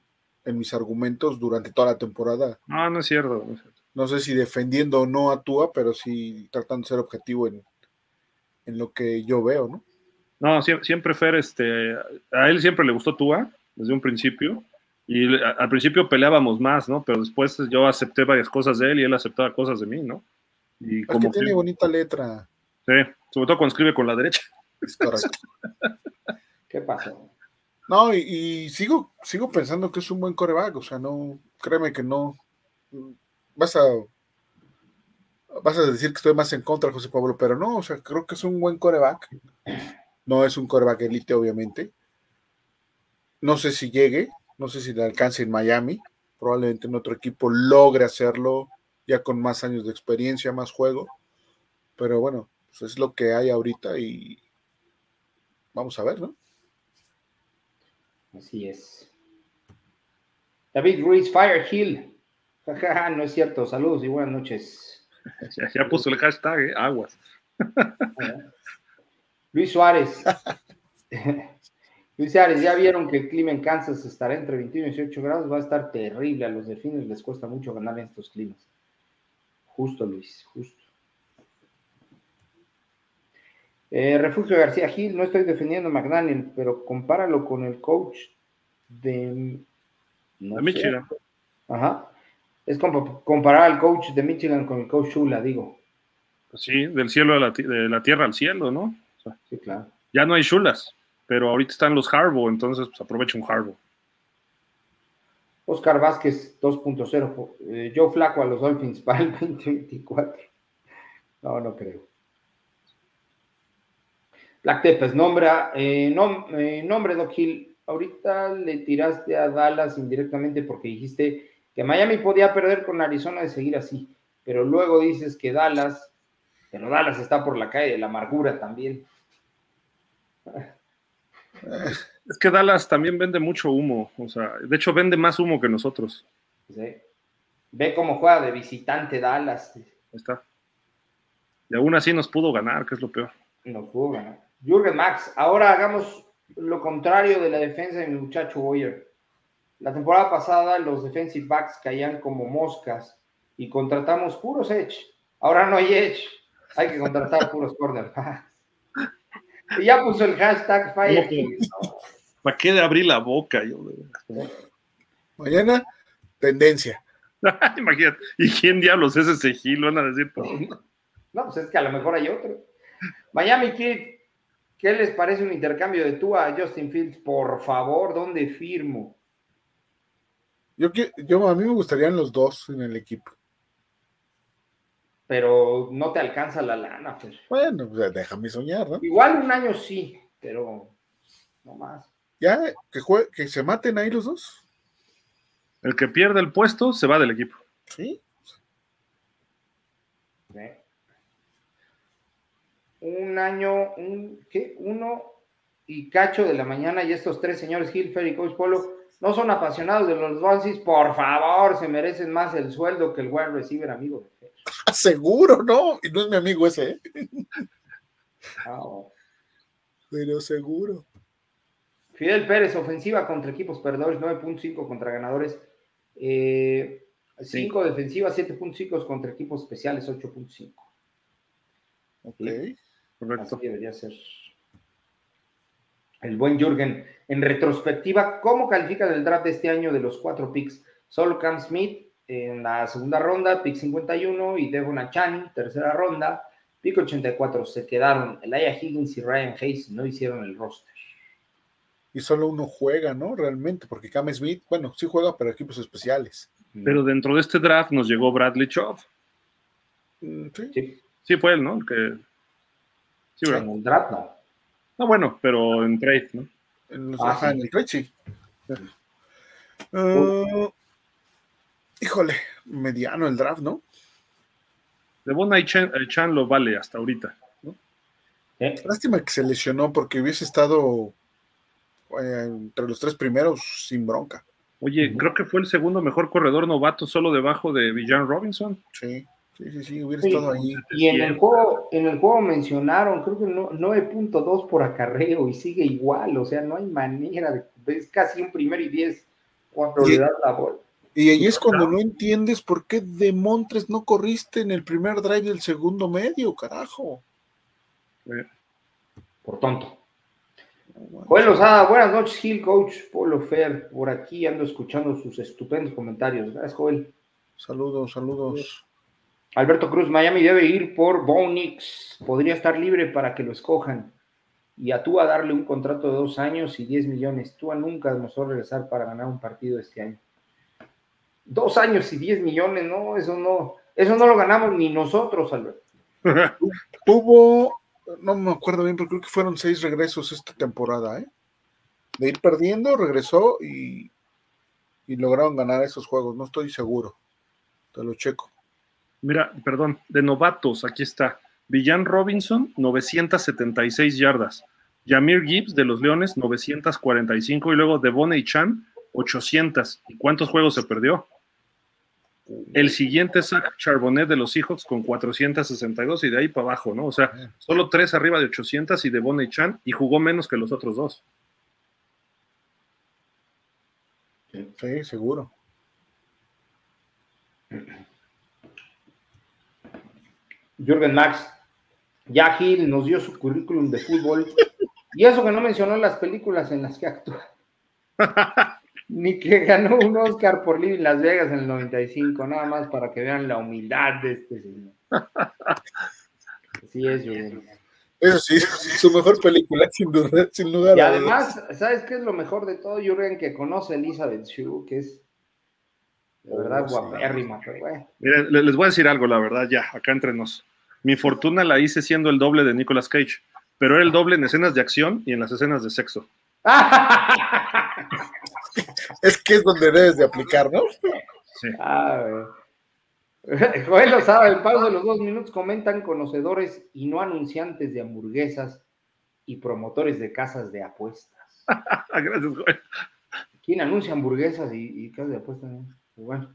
en, 0.44 0.58
mis 0.58 0.72
argumentos 0.72 1.40
durante 1.40 1.72
toda 1.72 1.92
la 1.92 1.98
temporada. 1.98 2.60
No, 2.68 2.88
no 2.88 3.00
es 3.00 3.06
cierto. 3.06 3.44
No 3.44 3.54
es 3.54 3.60
cierto 3.60 3.78
no 3.98 4.06
sé 4.06 4.20
si 4.20 4.32
defendiendo 4.32 5.00
o 5.00 5.06
no 5.06 5.32
a 5.32 5.42
Tua, 5.42 5.72
pero 5.72 5.92
sí 5.92 6.48
tratando 6.52 6.84
de 6.84 6.88
ser 6.88 7.00
objetivo 7.00 7.48
en, 7.48 7.64
lo 8.66 8.92
que 8.92 9.24
yo 9.24 9.42
veo, 9.42 9.66
¿no? 9.66 9.82
No, 10.38 10.62
siempre, 10.62 11.14
Fer, 11.14 11.34
este, 11.34 11.96
a 12.30 12.48
él 12.48 12.60
siempre 12.60 12.86
le 12.86 12.92
gustó 12.92 13.16
Tua 13.16 13.50
desde 13.74 13.92
un 13.92 14.00
principio. 14.00 14.62
Y 15.04 15.26
al 15.42 15.68
principio 15.68 16.08
peleábamos 16.08 16.60
más, 16.60 16.88
¿no? 16.88 17.02
Pero 17.02 17.18
después 17.18 17.58
yo 17.70 17.88
acepté 17.88 18.22
varias 18.22 18.48
cosas 18.48 18.78
de 18.78 18.92
él 18.92 19.00
y 19.00 19.02
él 19.02 19.14
aceptaba 19.14 19.52
cosas 19.52 19.80
de 19.80 19.86
mí, 19.86 20.00
¿no? 20.00 20.22
Y 20.80 21.04
como 21.04 21.20
que 21.20 21.38
tiene 21.38 21.52
bonita 21.52 21.88
letra. 21.88 22.48
Sí, 22.86 22.92
sobre 23.32 23.46
todo 23.46 23.58
cuando 23.58 23.68
escribe 23.68 23.94
con 23.94 24.06
la 24.06 24.16
derecha. 24.16 24.42
Es 24.80 24.96
correcto. 24.96 25.38
¿Qué 26.68 26.80
pasó? 26.82 27.30
No, 27.88 28.14
y, 28.14 28.18
y, 28.18 28.68
sigo, 28.70 29.14
sigo 29.22 29.50
pensando 29.50 29.90
que 29.90 30.00
es 30.00 30.10
un 30.10 30.20
buen 30.20 30.34
coreback, 30.34 30.76
o 30.76 30.82
sea, 30.82 30.98
no, 30.98 31.40
créeme 31.58 31.92
que 31.92 32.02
no, 32.02 32.36
vas 33.54 33.76
a 33.76 33.82
vas 35.62 35.78
a 35.78 35.82
decir 35.90 36.10
que 36.10 36.18
estoy 36.18 36.34
más 36.34 36.52
en 36.52 36.62
contra, 36.62 36.92
José 36.92 37.08
Pablo, 37.08 37.36
pero 37.36 37.56
no, 37.56 37.76
o 37.76 37.82
sea, 37.82 37.98
creo 37.98 38.26
que 38.26 38.34
es 38.34 38.44
un 38.44 38.60
buen 38.60 38.78
coreback. 38.78 39.28
No 40.26 40.44
es 40.44 40.56
un 40.56 40.66
coreback 40.66 41.02
elite, 41.02 41.34
obviamente. 41.34 41.92
No 43.40 43.56
sé 43.56 43.72
si 43.72 43.90
llegue, 43.90 44.28
no 44.58 44.68
sé 44.68 44.80
si 44.80 44.92
le 44.92 45.04
alcance 45.04 45.42
en 45.42 45.50
Miami. 45.50 46.00
Probablemente 46.38 46.86
en 46.86 46.94
otro 46.94 47.14
equipo 47.14 47.50
logre 47.50 48.04
hacerlo 48.04 48.68
ya 49.08 49.22
con 49.22 49.40
más 49.40 49.64
años 49.64 49.86
de 49.86 49.90
experiencia, 49.90 50.52
más 50.52 50.70
juego. 50.70 51.08
Pero 51.96 52.20
bueno, 52.20 52.48
pues 52.68 52.92
es 52.92 52.98
lo 52.98 53.14
que 53.14 53.32
hay 53.32 53.48
ahorita 53.48 53.98
y 53.98 54.38
vamos 55.72 55.98
a 55.98 56.04
ver, 56.04 56.20
¿no? 56.20 56.36
Así 58.34 58.68
es. 58.68 59.10
David 60.74 61.02
Ruiz, 61.02 61.32
Firehill. 61.32 62.14
no 63.16 63.22
es 63.24 63.32
cierto. 63.32 63.66
Saludos 63.66 64.04
y 64.04 64.08
buenas 64.08 64.30
noches. 64.30 65.08
Ya, 65.74 65.88
puso 65.88 66.10
el 66.10 66.18
hashtag, 66.18 66.60
¿eh? 66.60 66.74
aguas. 66.76 67.18
Luis 69.52 69.72
Suárez. 69.72 70.22
Luis 72.18 72.32
Suárez, 72.32 72.60
ya 72.60 72.74
vieron 72.74 73.08
que 73.08 73.16
el 73.16 73.28
clima 73.30 73.52
en 73.52 73.62
Kansas 73.62 74.04
estará 74.04 74.34
entre 74.34 74.58
21 74.58 74.88
y 74.88 74.90
18 74.90 75.22
grados. 75.22 75.50
Va 75.50 75.56
a 75.56 75.60
estar 75.60 75.90
terrible. 75.90 76.44
A 76.44 76.50
los 76.50 76.66
delfines 76.66 77.06
les 77.06 77.22
cuesta 77.22 77.46
mucho 77.46 77.72
ganar 77.72 77.98
en 77.98 78.06
estos 78.06 78.30
climas. 78.30 78.68
Justo, 79.78 80.04
Luis, 80.04 80.44
justo. 80.52 80.82
Eh, 83.92 84.18
Refugio 84.18 84.58
García 84.58 84.88
Gil, 84.88 85.16
no 85.16 85.22
estoy 85.22 85.44
defendiendo 85.44 85.88
a 85.88 85.92
McDaniel, 85.92 86.50
pero 86.56 86.84
compáralo 86.84 87.44
con 87.44 87.64
el 87.64 87.80
coach 87.80 88.16
de, 88.88 89.60
Michigan. 90.40 91.06
Ajá. 91.68 92.10
Es 92.66 92.76
como 92.76 93.22
comparar 93.22 93.70
al 93.70 93.78
coach 93.78 94.10
de 94.14 94.22
Michigan 94.24 94.66
con 94.66 94.80
el 94.80 94.88
coach 94.88 95.14
Shula, 95.14 95.40
digo. 95.40 95.78
Pues 96.50 96.64
sí, 96.64 96.86
del 96.86 97.08
cielo 97.08 97.34
a 97.34 97.38
la, 97.38 97.50
de 97.52 97.88
la 97.88 98.02
tierra 98.02 98.24
al 98.24 98.34
cielo, 98.34 98.72
¿no? 98.72 98.96
sí, 99.48 99.58
claro. 99.58 99.86
Ya 100.12 100.26
no 100.26 100.34
hay 100.34 100.42
Shulas, 100.42 100.92
pero 101.24 101.50
ahorita 101.50 101.70
están 101.70 101.94
los 101.94 102.12
Harbo, 102.12 102.48
entonces 102.48 102.88
pues 102.88 103.00
aprovecha 103.00 103.38
un 103.38 103.44
Harbo. 103.48 103.78
Oscar 105.70 106.00
Vázquez 106.00 106.58
2.0. 106.62 107.56
Eh, 107.68 107.92
yo 107.94 108.10
flaco 108.10 108.40
a 108.40 108.46
los 108.46 108.62
Dolphins 108.62 109.00
para 109.00 109.20
el 109.20 109.32
2024. 109.38 110.42
No, 111.42 111.60
no 111.60 111.76
creo. 111.76 112.08
Black 114.62 114.82
Tepes, 114.82 115.14
nombra, 115.14 115.72
eh, 115.74 116.14
eh, 116.56 116.82
nombre 116.82 117.14
Doc 117.14 117.32
Hill. 117.36 117.76
Ahorita 117.84 118.54
le 118.54 118.78
tiraste 118.78 119.36
a 119.36 119.50
Dallas 119.50 119.98
indirectamente 119.98 120.62
porque 120.62 120.88
dijiste 120.88 121.50
que 121.74 121.84
Miami 121.84 122.16
podía 122.16 122.54
perder 122.54 122.86
con 122.86 123.02
Arizona 123.02 123.42
de 123.42 123.50
seguir 123.50 123.76
así, 123.76 124.08
pero 124.44 124.64
luego 124.64 125.00
dices 125.00 125.36
que 125.36 125.52
Dallas, 125.52 126.10
pero 126.70 126.88
Dallas 126.88 127.18
está 127.18 127.44
por 127.44 127.58
la 127.58 127.68
calle 127.68 127.92
de 127.92 127.98
la 127.98 128.06
amargura 128.06 128.58
también. 128.58 129.06
Es 132.28 132.38
que 132.38 132.50
Dallas 132.50 132.88
también 132.88 133.16
vende 133.18 133.38
mucho 133.38 133.70
humo, 133.70 134.10
o 134.18 134.28
sea, 134.28 134.52
de 134.60 134.76
hecho 134.76 134.92
vende 134.92 135.16
más 135.16 135.38
humo 135.38 135.60
que 135.60 135.68
nosotros. 135.68 136.26
Ve 137.70 137.94
cómo 137.94 138.18
juega 138.18 138.42
de 138.42 138.50
visitante 138.50 139.20
Dallas. 139.20 139.74
está. 140.12 140.42
Y 141.70 141.76
aún 141.76 141.94
así 141.94 142.12
nos 142.12 142.28
pudo 142.28 142.52
ganar, 142.52 142.86
que 142.86 142.94
es 142.94 143.00
lo 143.00 143.10
peor. 143.10 143.30
No 143.64 143.90
pudo 143.90 144.12
ganar. 144.12 144.40
Jürgen 144.64 144.96
Max, 144.96 145.32
ahora 145.36 145.72
hagamos 145.72 146.24
lo 146.56 146.80
contrario 146.80 147.40
de 147.40 147.50
la 147.50 147.58
defensa 147.58 147.98
de 147.98 148.08
mi 148.08 148.18
muchacho 148.20 148.60
Boyer. 148.60 149.12
La 149.80 149.92
temporada 149.92 150.30
pasada 150.30 150.78
los 150.78 151.04
defensive 151.04 151.46
backs 151.46 151.78
caían 151.82 152.20
como 152.20 152.46
moscas 152.46 153.16
y 153.56 153.68
contratamos 153.68 154.36
puros 154.36 154.70
edge. 154.70 154.96
Ahora 155.40 155.68
no 155.68 155.76
hay 155.76 155.94
edge, 155.94 156.24
hay 156.76 156.88
que 156.88 156.98
contratar 156.98 157.50
puros 157.50 157.74
cornerbacks. 157.78 158.44
Y 159.78 159.84
ya 159.84 160.02
puso 160.02 160.24
el 160.24 160.36
hashtag 160.36 160.94
Fire. 160.94 161.28
¿Para 162.42 162.56
qué 162.56 162.72
de 162.72 162.80
abrir 162.80 163.06
la 163.06 163.18
boca? 163.18 163.62
Yo, 163.64 163.78
Mañana, 165.36 165.84
tendencia. 166.38 167.02
Imagínate. 167.76 168.18
¿Y 168.38 168.50
quién 168.50 168.80
diablos 168.80 169.16
es 169.16 169.28
ese 169.28 169.54
Gil? 169.54 169.84
Van 169.84 169.98
a 169.98 170.02
decir 170.02 170.32
todo. 170.32 170.46
No, 171.32 171.44
pues 171.44 171.58
es 171.58 171.66
que 171.68 171.78
a 171.78 171.82
lo 171.82 171.92
mejor 171.92 172.14
hay 172.14 172.28
otro. 172.28 172.64
Miami 173.32 173.72
Kid, 173.72 173.98
¿qué 174.78 174.92
les 174.92 175.10
parece 175.10 175.42
un 175.42 175.52
intercambio 175.52 176.04
de 176.04 176.12
tú 176.12 176.36
a 176.36 176.52
Justin 176.56 176.90
Fields? 176.90 177.18
Por 177.18 177.60
favor, 177.60 178.14
¿dónde 178.14 178.48
firmo? 178.48 179.16
Yo, 180.76 180.90
yo 181.18 181.48
a 181.48 181.54
mí 181.54 181.64
me 181.64 181.72
gustarían 181.72 182.16
los 182.16 182.32
dos 182.32 182.68
en 182.68 182.82
el 182.82 182.96
equipo. 182.96 183.32
Pero 185.28 185.90
no 185.92 186.10
te 186.10 186.18
alcanza 186.18 186.60
la 186.62 186.74
lana, 186.74 187.14
Fer. 187.14 187.38
Bueno, 187.48 187.88
pues 187.88 188.12
déjame 188.12 188.48
soñar, 188.48 188.88
¿no? 188.88 188.98
Igual 189.00 189.42
un 189.44 189.52
año 189.52 189.74
sí, 189.74 190.18
pero 190.40 190.88
no 191.62 191.74
más. 191.74 192.12
Ya, 192.40 192.58
que, 192.90 193.00
que 193.32 193.46
se 193.46 193.62
maten 193.62 193.98
ahí 193.98 194.10
los 194.10 194.24
dos. 194.24 194.66
El 195.82 195.94
que 195.94 196.08
pierde 196.08 196.40
el 196.40 196.50
puesto 196.50 196.92
se 196.92 197.06
va 197.06 197.18
del 197.18 197.30
equipo. 197.30 197.56
Sí. 197.84 198.20
Un 203.00 203.38
año, 203.38 203.94
un, 203.96 204.44
¿qué? 204.50 204.74
Uno 204.78 205.22
y 205.86 206.10
cacho 206.10 206.44
de 206.44 206.54
la 206.54 206.64
mañana 206.64 207.04
y 207.04 207.12
estos 207.12 207.40
tres 207.40 207.60
señores, 207.60 207.90
Gil, 207.90 208.12
Fer 208.12 208.26
y 208.26 208.34
Coach 208.34 208.56
Polo, 208.56 208.97
no 209.20 209.34
son 209.34 209.50
apasionados 209.50 210.08
de 210.08 210.14
los 210.14 210.40
Dolphins, 210.40 210.78
por 210.78 211.14
favor, 211.14 211.76
se 211.78 211.88
merecen 211.88 212.32
más 212.32 212.54
el 212.54 212.70
sueldo 212.70 213.12
que 213.12 213.22
el 213.22 213.28
wide 213.28 213.48
receiver 213.48 213.90
amigo 213.90 214.30
Seguro, 214.92 215.62
¿no? 215.62 215.98
Y 216.02 216.10
no 216.10 216.22
es 216.22 216.28
mi 216.28 216.36
amigo 216.36 216.66
ese, 216.66 216.90
¿eh? 216.90 217.00
Pero 220.10 220.40
seguro. 220.40 221.04
Fidel 222.14 222.46
Pérez, 222.46 222.74
ofensiva 222.74 223.26
contra 223.26 223.50
equipos 223.50 223.80
perdedores, 223.80 224.20
9.5 224.20 224.88
contra 224.88 225.12
ganadores. 225.12 225.58
5 226.14 226.20
eh, 226.20 227.04
defensivas, 227.90 228.36
7.5 228.36 229.06
contra 229.06 229.32
equipos 229.32 229.62
especiales, 229.62 230.08
8.5. 230.08 230.72
Ok, 232.22 232.36
correcto. 233.18 233.56
Así 233.56 233.66
debería 233.66 233.92
ser 233.92 234.12
el 236.20 236.36
buen 236.36 236.58
Jürgen. 236.58 237.06
En 237.28 237.42
retrospectiva, 237.42 238.40
¿cómo 238.40 238.68
califican 238.68 239.12
el 239.12 239.24
draft 239.24 239.44
de 239.44 239.50
este 239.50 239.68
año 239.68 239.92
de 239.92 240.00
los 240.00 240.18
cuatro 240.18 240.52
picks? 240.52 240.82
Solo 241.08 241.38
Cam 241.38 241.60
Smith 241.60 242.08
en 242.28 242.62
la 242.62 242.86
segunda 242.86 243.18
ronda, 243.18 243.62
pick 243.62 243.76
51, 243.76 244.58
y 244.58 244.70
Devon 244.70 244.98
Achani, 244.98 245.48
tercera 245.54 245.92
ronda, 245.92 246.42
pick 246.80 246.98
84. 246.98 247.64
Se 247.64 247.86
quedaron 247.86 248.38
Elijah 248.42 248.78
Higgins 248.80 249.16
y 249.16 249.22
Ryan 249.22 249.54
Hayes, 249.58 249.90
no 249.90 250.04
hicieron 250.04 250.44
el 250.44 250.56
roster. 250.56 250.94
Y 252.12 252.20
solo 252.20 252.48
uno 252.48 252.66
juega, 252.66 253.14
¿no? 253.14 253.34
Realmente, 253.34 253.86
porque 253.86 254.10
Cam 254.10 254.32
Smith, 254.32 254.62
bueno, 254.68 254.92
sí 254.94 255.06
juega 255.10 255.36
para 255.36 255.50
equipos 255.50 255.78
especiales. 255.78 256.50
Pero 256.84 257.02
dentro 257.02 257.34
de 257.34 257.40
este 257.40 257.58
draft 257.58 257.90
nos 257.90 258.08
llegó 258.08 258.30
Bradley 258.30 258.68
Chow. 258.68 258.96
Mm, 260.20 260.48
sí. 260.72 261.00
sí. 261.22 261.36
fue 261.36 261.54
él, 261.54 261.64
¿no? 261.64 261.78
que... 261.80 262.18
Sí, 263.34 263.50
en 263.50 263.70
el 263.70 263.82
draft 263.82 264.10
no. 264.10 264.37
No, 264.98 265.06
bueno, 265.06 265.38
pero 265.40 265.84
en 265.84 265.98
trade, 265.98 266.28
¿no? 266.32 266.48
En, 266.90 267.16
ah, 267.20 267.52
el 267.54 267.70
trade 267.70 267.86
sí. 267.86 268.12
Uh, 269.92 270.68
híjole, 272.00 272.34
mediano 272.64 273.26
el 273.28 273.36
draft, 273.36 273.62
¿no? 273.62 273.80
De 275.24 275.32
Bona 275.32 275.58
y 275.58 275.64
Chan, 275.64 276.34
lo 276.34 276.46
vale 276.46 276.76
hasta 276.76 276.98
ahorita. 276.98 277.36
¿no? 277.62 277.76
Lástima 278.58 279.20
que 279.20 279.32
se 279.32 279.42
lesionó 279.42 279.92
porque 279.92 280.20
hubiese 280.20 280.44
estado 280.44 281.12
eh, 282.20 282.44
entre 282.48 282.88
los 282.88 282.98
tres 282.98 283.14
primeros 283.14 283.60
sin 283.86 284.06
bronca. 284.06 284.44
Oye, 284.80 285.14
creo 285.16 285.34
que 285.34 285.44
fue 285.44 285.60
el 285.60 285.66
segundo 285.66 286.00
mejor 286.00 286.30
corredor 286.30 286.66
novato 286.66 287.06
solo 287.06 287.32
debajo 287.32 287.72
de 287.72 287.92
Villan 287.92 288.26
Robinson. 288.26 288.82
Sí. 288.92 289.26
Sí, 289.58 289.72
sí, 289.72 289.82
sí, 289.82 290.04
hubiera 290.04 290.24
estado 290.24 290.52
ahí. 290.52 290.72
Y 290.92 291.08
en 291.08 291.20
el 291.20 291.36
juego, 291.36 291.88
en 291.90 292.06
el 292.06 292.20
juego 292.20 292.40
mencionaron, 292.40 293.24
creo 293.24 293.40
que 293.40 293.44
9.2 293.46 294.68
por 294.68 294.84
acarreo 294.84 295.48
y 295.48 295.54
sigue 295.54 295.84
igual, 295.84 296.36
o 296.36 296.44
sea, 296.44 296.60
no 296.60 296.76
hay 296.76 296.86
manera 296.86 297.50
de, 297.50 297.64
es 297.92 298.08
casi 298.08 298.40
un 298.40 298.52
primer 298.52 298.80
y 298.80 298.88
10 298.88 299.26
cuando 299.72 300.06
le 300.06 300.16
das 300.16 300.30
la 300.44 300.52
bola. 300.52 300.76
Y 301.12 301.30
ahí 301.30 301.44
es 301.46 301.58
cuando 301.58 301.88
no 301.88 301.98
entiendes 301.98 302.62
por 302.62 302.86
qué 302.86 303.00
de 303.00 303.32
Montres 303.32 303.90
no 303.90 304.04
corriste 304.04 304.60
en 304.60 304.70
el 304.70 304.84
primer 304.84 305.16
drive 305.22 305.48
del 305.48 305.60
segundo 305.60 306.08
medio, 306.08 306.54
carajo. 306.54 307.24
Por 309.42 309.58
tonto. 309.58 309.98
Bueno, 310.94 311.56
buenas 311.88 312.12
noches, 312.12 312.36
Gil, 312.36 312.62
coach 312.62 312.94
Polo 313.10 313.40
Fer. 313.40 313.88
Por 313.90 314.08
aquí 314.08 314.46
ando 314.46 314.62
escuchando 314.62 315.16
sus 315.16 315.40
estupendos 315.40 315.94
comentarios. 315.94 316.52
Gracias, 316.52 316.74
Joel. 316.74 317.12
Saludos, 317.56 318.12
saludos. 318.12 318.87
Alberto 319.54 319.90
Cruz, 319.90 320.08
Miami 320.08 320.42
debe 320.42 320.66
ir 320.66 320.94
por 320.94 321.24
Bonix. 321.24 322.18
Podría 322.24 322.54
estar 322.54 322.78
libre 322.78 323.06
para 323.06 323.34
que 323.34 323.42
lo 323.42 323.52
escojan. 323.52 324.12
Y 324.76 324.92
a 324.92 325.02
Tua 325.02 325.24
darle 325.24 325.52
un 325.52 325.64
contrato 325.64 326.08
de 326.08 326.16
dos 326.16 326.38
años 326.38 326.78
y 326.78 326.84
10 326.84 327.06
millones. 327.06 327.56
Tua 327.56 327.74
nunca 327.74 328.12
demostró 328.12 328.46
regresar 328.46 328.88
para 328.88 329.06
ganar 329.06 329.26
un 329.26 329.40
partido 329.40 329.80
este 329.80 330.02
año. 330.02 330.18
Dos 331.44 331.78
años 331.78 332.12
y 332.12 332.18
10 332.18 332.42
millones, 332.42 332.84
no, 332.84 333.16
eso 333.16 333.36
no, 333.36 333.76
eso 333.96 334.16
no 334.16 334.26
lo 334.26 334.36
ganamos 334.36 334.72
ni 334.74 334.90
nosotros, 334.90 335.52
Alberto. 335.52 335.82
Tuvo, 337.06 337.80
no 338.20 338.34
me 338.36 338.50
acuerdo 338.52 338.84
bien, 338.84 338.96
pero 338.96 339.08
creo 339.08 339.20
que 339.20 339.28
fueron 339.28 339.56
seis 339.56 339.80
regresos 339.80 340.30
esta 340.30 340.52
temporada, 340.52 341.18
¿eh? 341.18 341.26
De 342.18 342.28
ir 342.28 342.40
perdiendo, 342.40 342.96
regresó 342.96 343.56
y, 343.60 344.10
y 345.06 345.16
lograron 345.16 345.56
ganar 345.56 345.82
esos 345.82 346.06
juegos. 346.06 346.36
No 346.36 346.44
estoy 346.44 346.68
seguro. 346.70 347.16
Te 347.92 348.04
lo 348.04 348.14
checo. 348.14 348.50
Mira, 349.20 349.52
perdón, 349.64 349.98
de 350.08 350.22
novatos, 350.22 350.84
aquí 350.84 351.02
está. 351.02 351.40
Villan 351.68 352.04
Robinson, 352.04 352.72
976 352.76 354.16
yardas. 354.16 354.64
Yamir 355.04 355.42
Gibbs 355.42 355.74
de 355.74 355.84
los 355.84 356.00
Leones, 356.00 356.36
945. 356.36 357.72
Y 357.72 357.76
luego 357.76 357.98
Devone 357.98 358.38
y 358.38 358.44
Chan, 358.44 358.86
800. 359.12 360.02
¿Y 360.08 360.16
cuántos 360.16 360.48
juegos 360.48 360.74
se 360.74 360.82
perdió? 360.82 361.26
El 362.72 362.88
siguiente 362.88 363.40
es 363.40 363.48
Zach 363.48 363.76
Charbonnet 363.76 364.26
de 364.26 364.36
los 364.36 364.52
Seahawks 364.52 364.84
con 364.84 365.02
462 365.02 366.24
y 366.24 366.30
de 366.30 366.38
ahí 366.38 366.48
para 366.48 366.68
abajo, 366.68 366.94
¿no? 366.94 367.06
O 367.06 367.12
sea, 367.12 367.30
solo 367.58 367.90
tres 367.90 368.14
arriba 368.14 368.38
de 368.38 368.46
800 368.46 369.04
y 369.04 369.10
de 369.10 369.42
y 369.42 369.48
Chan 369.50 369.80
y 369.84 369.92
jugó 369.92 370.18
menos 370.18 370.48
que 370.48 370.56
los 370.56 370.72
otros 370.72 370.96
dos. 370.96 371.24
Sí, 374.50 375.04
seguro. 375.04 375.52
Jürgen 380.78 381.14
Max, 381.14 381.46
ya 382.26 382.54
Gil 382.54 382.88
nos 382.88 383.06
dio 383.06 383.20
su 383.20 383.38
currículum 383.38 383.90
de 383.90 383.98
fútbol 383.98 384.46
y 385.14 385.24
eso 385.24 385.44
que 385.44 385.50
no 385.50 385.60
mencionó 385.60 385.96
las 385.96 386.16
películas 386.16 386.70
en 386.70 386.82
las 386.82 386.98
que 386.98 387.06
actúa. 387.06 387.42
Ni 389.08 389.38
que 389.38 389.60
ganó 389.60 389.96
un 389.96 390.16
Oscar 390.18 390.62
por 390.62 390.78
Living 390.78 391.02
Las 391.02 391.22
Vegas 391.22 391.50
en 391.50 391.60
el 391.60 391.68
95, 391.68 392.46
nada 392.46 392.66
más 392.66 392.88
para 392.88 393.10
que 393.10 393.22
vean 393.22 393.48
la 393.48 393.56
humildad 393.56 394.22
de 394.22 394.32
este 394.32 394.60
señor. 394.60 394.92
Así 396.84 397.06
es, 397.06 397.24
Jürgen. 397.24 397.66
Eso 398.20 398.38
sí, 398.38 398.58
su 398.60 399.10
mejor 399.10 399.40
película, 399.40 399.88
sin 399.92 400.10
duda, 400.10 400.48
sin 400.52 400.72
lugar 400.72 400.98
Y 400.98 401.00
además, 401.00 401.62
¿sabes 401.72 402.02
qué 402.02 402.16
es 402.16 402.20
lo 402.20 402.32
mejor 402.32 402.66
de 402.66 402.74
todo, 402.74 402.98
Jürgen? 402.98 403.38
Que 403.38 403.54
conoce 403.54 403.94
a 403.94 403.96
Elizabeth 403.96 404.44
Shue, 404.44 404.84
que 404.86 404.98
es 404.98 405.22
de 406.48 406.56
verdad 406.56 406.84
oh, 406.84 406.88
guapérrima, 406.88 407.60
Miren, 408.18 408.50
les 408.50 408.74
voy 408.74 408.84
a 408.84 408.88
decir 408.88 409.06
algo, 409.06 409.26
la 409.26 409.38
verdad, 409.38 409.68
ya, 409.70 409.84
acá 409.92 410.12
entre 410.12 410.32
nos. 410.32 410.64
Mi 411.02 411.16
fortuna 411.16 411.64
la 411.64 411.78
hice 411.78 412.02
siendo 412.02 412.30
el 412.30 412.38
doble 412.38 412.64
de 412.64 412.74
Nicolas 412.74 413.08
Cage, 413.08 413.42
pero 413.76 413.96
era 413.96 414.04
el 414.04 414.12
doble 414.12 414.36
en 414.36 414.44
escenas 414.44 414.74
de 414.74 414.80
acción 414.80 415.22
y 415.26 415.32
en 415.32 415.40
las 415.40 415.52
escenas 415.52 415.82
de 415.82 415.90
sexo. 415.90 416.28
es 419.22 419.42
que 419.42 419.56
es 419.56 419.62
donde 419.62 419.92
debes 419.92 420.16
de 420.16 420.24
aplicar, 420.24 420.72
¿no? 420.72 420.82
Sí. 421.60 421.68
Ah, 421.78 422.46
Joel 423.86 424.10
lo 424.10 424.20
sabe, 424.20 424.48
el 424.48 424.62
paso 424.62 424.86
de 424.86 424.90
los 424.90 425.04
dos 425.04 425.20
minutos 425.20 425.50
comentan 425.50 426.02
conocedores 426.02 426.86
y 426.92 427.06
no 427.06 427.20
anunciantes 427.20 427.94
de 427.94 428.00
hamburguesas 428.00 428.82
y 429.46 429.56
promotores 429.56 430.18
de 430.18 430.32
casas 430.32 430.72
de 430.72 430.82
apuestas. 430.82 431.64
Gracias, 432.12 432.56
Joel. 432.56 432.80
¿Quién 433.62 433.80
anuncia 433.80 434.12
hamburguesas 434.12 434.72
y, 434.72 435.10
casas 435.12 435.30
de 435.30 435.36
apuestas? 435.36 435.70
Pues 435.70 435.97
bueno. 436.24 436.54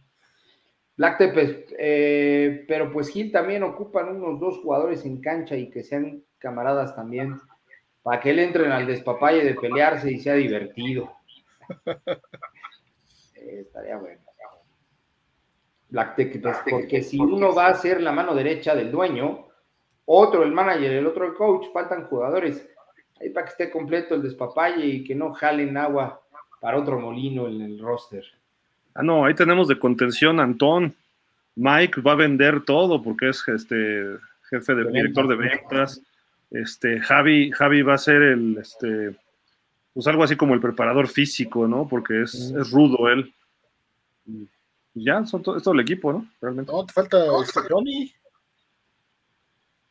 Black 0.96 1.18
Tepes, 1.18 1.74
eh, 1.78 2.66
pero 2.68 2.92
pues 2.92 3.10
Gil 3.10 3.32
también 3.32 3.64
ocupan 3.64 4.16
unos 4.16 4.40
dos 4.40 4.60
jugadores 4.60 5.06
en 5.06 5.22
cancha 5.22 5.56
y 5.56 5.70
que 5.70 5.84
sean 5.84 6.24
camaradas 6.38 6.96
también, 6.96 7.40
para 8.04 8.22
que 8.22 8.30
él 8.30 8.40
entren 8.40 8.72
al 8.72 8.86
despapalle 8.86 9.44
de 9.44 9.56
pelearse 9.56 10.12
y 10.12 10.20
sea 10.20 10.36
divertido. 10.36 11.12
Eh, 13.36 13.60
estaría 13.60 13.98
bueno. 13.98 14.22
Black 15.90 16.16
Tepes, 16.16 16.58
porque 16.70 17.02
si 17.02 17.20
uno 17.20 17.54
va 17.54 17.68
a 17.68 17.74
ser 17.74 18.02
la 18.02 18.14
mano 18.14 18.34
derecha 18.34 18.74
del 18.74 18.90
dueño, 18.90 19.48
otro 20.06 20.44
el 20.44 20.52
manager, 20.52 20.92
el 20.92 21.08
otro 21.08 21.26
el 21.26 21.34
coach, 21.34 21.68
faltan 21.74 22.06
jugadores. 22.08 22.68
Ahí 23.20 23.30
para 23.30 23.46
que 23.46 23.52
esté 23.52 23.72
completo 23.72 24.16
el 24.16 24.22
despapalle 24.22 24.86
y 24.86 25.04
que 25.04 25.14
no 25.14 25.34
jalen 25.34 25.76
agua 25.78 26.22
para 26.62 26.80
otro 26.80 27.00
molino 27.00 27.48
en 27.48 27.62
el 27.62 27.80
roster. 27.80 28.24
Ah, 28.96 29.04
no, 29.04 29.26
ahí 29.26 29.34
tenemos 29.34 29.68
de 29.68 29.80
contención 29.80 30.40
a 30.40 30.44
Antón. 30.44 30.96
Mike 31.56 32.02
va 32.02 32.14
a 32.14 32.16
vender 32.16 32.64
todo 32.64 33.02
porque 33.02 33.30
es 33.30 33.44
este 33.48 34.18
jefe 34.50 34.76
de 34.76 34.92
director 34.92 35.28
de 35.28 35.36
ventas. 35.36 36.02
Este, 36.52 37.00
Javi, 37.00 37.52
Javi 37.52 37.82
va 37.82 37.96
a 37.96 37.98
ser 37.98 38.22
el, 38.22 38.58
este, 38.58 39.16
pues 39.94 40.08
algo 40.08 40.24
así 40.24 40.36
como 40.36 40.54
el 40.54 40.62
preparador 40.62 41.08
físico, 41.08 41.68
¿no? 41.68 41.88
Porque 41.88 42.24
es, 42.24 42.52
mm. 42.52 42.62
es 42.62 42.72
rudo 42.72 43.10
él. 43.10 43.34
Y 44.96 45.06
ya, 45.06 45.26
son 45.26 45.42
todo, 45.42 45.58
es 45.58 45.64
todo 45.64 45.74
el 45.74 45.80
equipo, 45.80 46.14
¿no? 46.14 46.28
Realmente. 46.42 46.72
No, 46.72 46.86
te 46.86 46.94
falta 46.94 47.18
este, 47.42 47.62
Tony. 47.68 48.14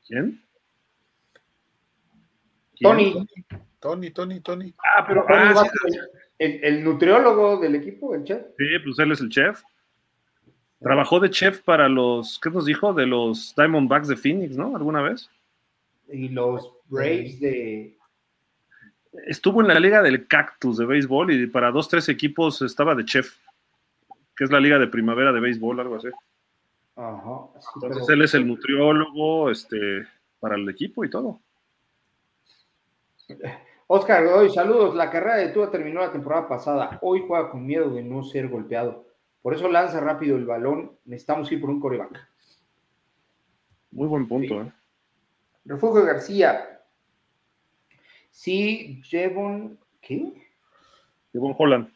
¿Quién? 0.07 0.41
Tony. 2.81 3.27
Tony, 3.81 4.11
Tony, 4.11 4.41
Tony. 4.41 4.75
Ah, 4.79 5.05
pero 5.07 5.25
ah, 5.29 5.67
el, 6.43 6.85
nutriólogo 6.85 7.59
del 7.59 7.77
equipo, 7.77 8.15
el 8.15 8.25
chef. 8.25 8.43
Sí, 8.59 8.65
pues 8.85 8.99
él 8.99 9.13
es 9.13 9.21
el 9.21 9.29
chef. 9.29 9.63
Trabajó 10.81 11.21
de 11.21 11.31
chef 11.31 11.63
para 11.63 11.89
los, 11.89 12.41
¿qué 12.41 12.51
nos 12.51 12.67
dijo? 12.67 12.93
De 12.93 13.07
los 13.07 13.55
Diamondbacks 13.57 14.09
de 14.09 14.17
Phoenix, 14.17 14.57
¿no? 14.57 14.75
¿Alguna 14.77 15.03
vez? 15.03 15.31
Y 16.09 16.29
los 16.29 16.73
Braves 16.89 17.39
de... 17.41 17.97
Estuvo 19.27 19.61
en 19.61 19.69
la 19.69 19.79
liga 19.79 20.03
del 20.03 20.27
cactus 20.27 20.79
de 20.79 20.87
béisbol 20.87 21.33
y 21.33 21.47
para 21.47 21.71
dos, 21.71 21.89
tres 21.89 22.09
equipos 22.09 22.63
estaba 22.63 22.95
de 22.95 23.05
chef, 23.05 23.37
que 24.37 24.45
es 24.45 24.51
la 24.51 24.59
liga 24.59 24.79
de 24.79 24.89
primavera 24.89 25.33
de 25.33 25.41
béisbol, 25.41 25.79
algo 25.79 25.97
así. 25.97 26.09
Ajá. 26.97 27.47
Entonces 27.77 28.09
él 28.09 28.23
es 28.23 28.35
el 28.35 28.47
nutriólogo 28.47 29.51
este, 29.51 30.07
para 30.41 30.57
el 30.57 30.69
equipo 30.69 31.05
y 31.05 31.11
todo. 31.11 31.41
Oscar 33.95 34.25
Godoy, 34.25 34.49
saludos. 34.49 34.95
La 34.95 35.11
carrera 35.11 35.37
de 35.37 35.49
Tua 35.49 35.71
terminó 35.71 36.01
la 36.01 36.11
temporada 36.11 36.49
pasada. 36.49 36.99
Hoy 37.03 37.25
juega 37.29 37.51
con 37.51 37.67
miedo 37.67 37.91
de 37.91 38.03
no 38.03 38.23
ser 38.23 38.49
golpeado. 38.49 39.05
Por 39.43 39.53
eso 39.53 39.69
lanza 39.69 40.01
rápido 40.01 40.39
el 40.39 40.47
balón. 40.47 40.97
Necesitamos 41.05 41.53
ir 41.53 41.61
por 41.61 41.69
un 41.69 41.79
coreback. 41.79 42.27
Muy 43.91 44.09
buen 44.09 44.27
punto, 44.27 44.63
¿eh? 44.63 44.73
Refugio 45.67 46.07
García. 46.07 46.81
Sí, 48.31 49.03
Jevon. 49.05 49.79
¿Qué? 50.01 50.43
Jevon 51.31 51.55
Holland. 51.59 51.93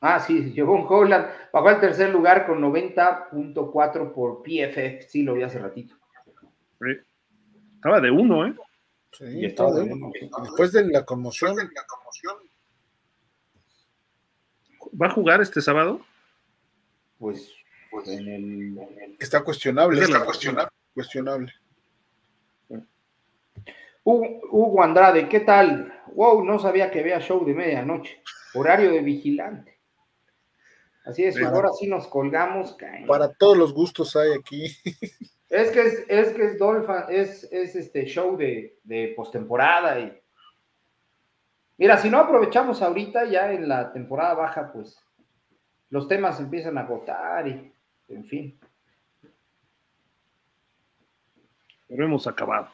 Ah, 0.00 0.20
sí, 0.20 0.52
Jevon 0.54 0.86
Holland. 0.88 1.26
Bajó 1.52 1.70
al 1.70 1.80
tercer 1.80 2.10
lugar 2.10 2.46
con 2.46 2.60
90.4 2.60 4.12
por 4.12 4.44
PFF. 4.44 5.08
Sí, 5.08 5.24
lo 5.24 5.34
vi 5.34 5.42
hace 5.42 5.58
ratito. 5.58 5.96
Estaba 7.74 8.00
de 8.00 8.12
uno, 8.12 8.46
¿eh? 8.46 8.54
Después 9.20 10.72
de 10.72 10.86
la 10.88 11.04
conmoción. 11.04 11.56
¿Va 15.00 15.06
a 15.06 15.10
jugar 15.10 15.40
este 15.40 15.60
sábado? 15.60 16.00
Pues, 17.18 17.52
pues 17.90 18.08
en 18.08 18.28
el. 18.28 19.16
Está 19.18 19.42
cuestionable. 19.42 20.00
Está 20.00 20.24
cuestionable. 20.24 20.70
cuestionable. 20.94 21.52
Hugo, 24.04 24.82
Andrade, 24.82 25.28
¿qué 25.28 25.40
tal? 25.40 25.92
Wow, 26.14 26.44
no 26.44 26.60
sabía 26.60 26.90
que 26.90 27.02
vea 27.02 27.20
show 27.20 27.44
de 27.44 27.54
medianoche. 27.54 28.22
Horario 28.54 28.92
de 28.92 29.00
vigilante. 29.00 29.80
Así 31.04 31.24
es, 31.24 31.40
ahora 31.42 31.70
sí 31.78 31.86
nos 31.86 32.06
colgamos. 32.08 32.76
Para 33.06 33.32
todos 33.32 33.56
los 33.56 33.72
gustos 33.72 34.14
hay 34.16 34.32
aquí. 34.32 34.76
Es 35.48 35.70
que 35.70 35.80
es, 35.80 36.04
es 36.08 36.32
que 36.34 36.44
es 36.44 36.58
Dolphin, 36.58 37.04
es, 37.08 37.44
es 37.52 37.76
este 37.76 38.04
show 38.04 38.36
de, 38.36 38.78
de 38.82 39.12
postemporada 39.16 40.00
y 40.00 40.20
mira, 41.78 41.98
si 41.98 42.10
no 42.10 42.18
aprovechamos 42.18 42.82
ahorita 42.82 43.26
ya 43.26 43.52
en 43.52 43.68
la 43.68 43.92
temporada 43.92 44.34
baja, 44.34 44.72
pues 44.72 44.98
los 45.90 46.08
temas 46.08 46.40
empiezan 46.40 46.78
a 46.78 46.80
agotar 46.80 47.46
y 47.46 47.72
en 48.08 48.24
fin. 48.24 48.58
Pero 51.86 52.04
hemos 52.04 52.26
acabado. 52.26 52.68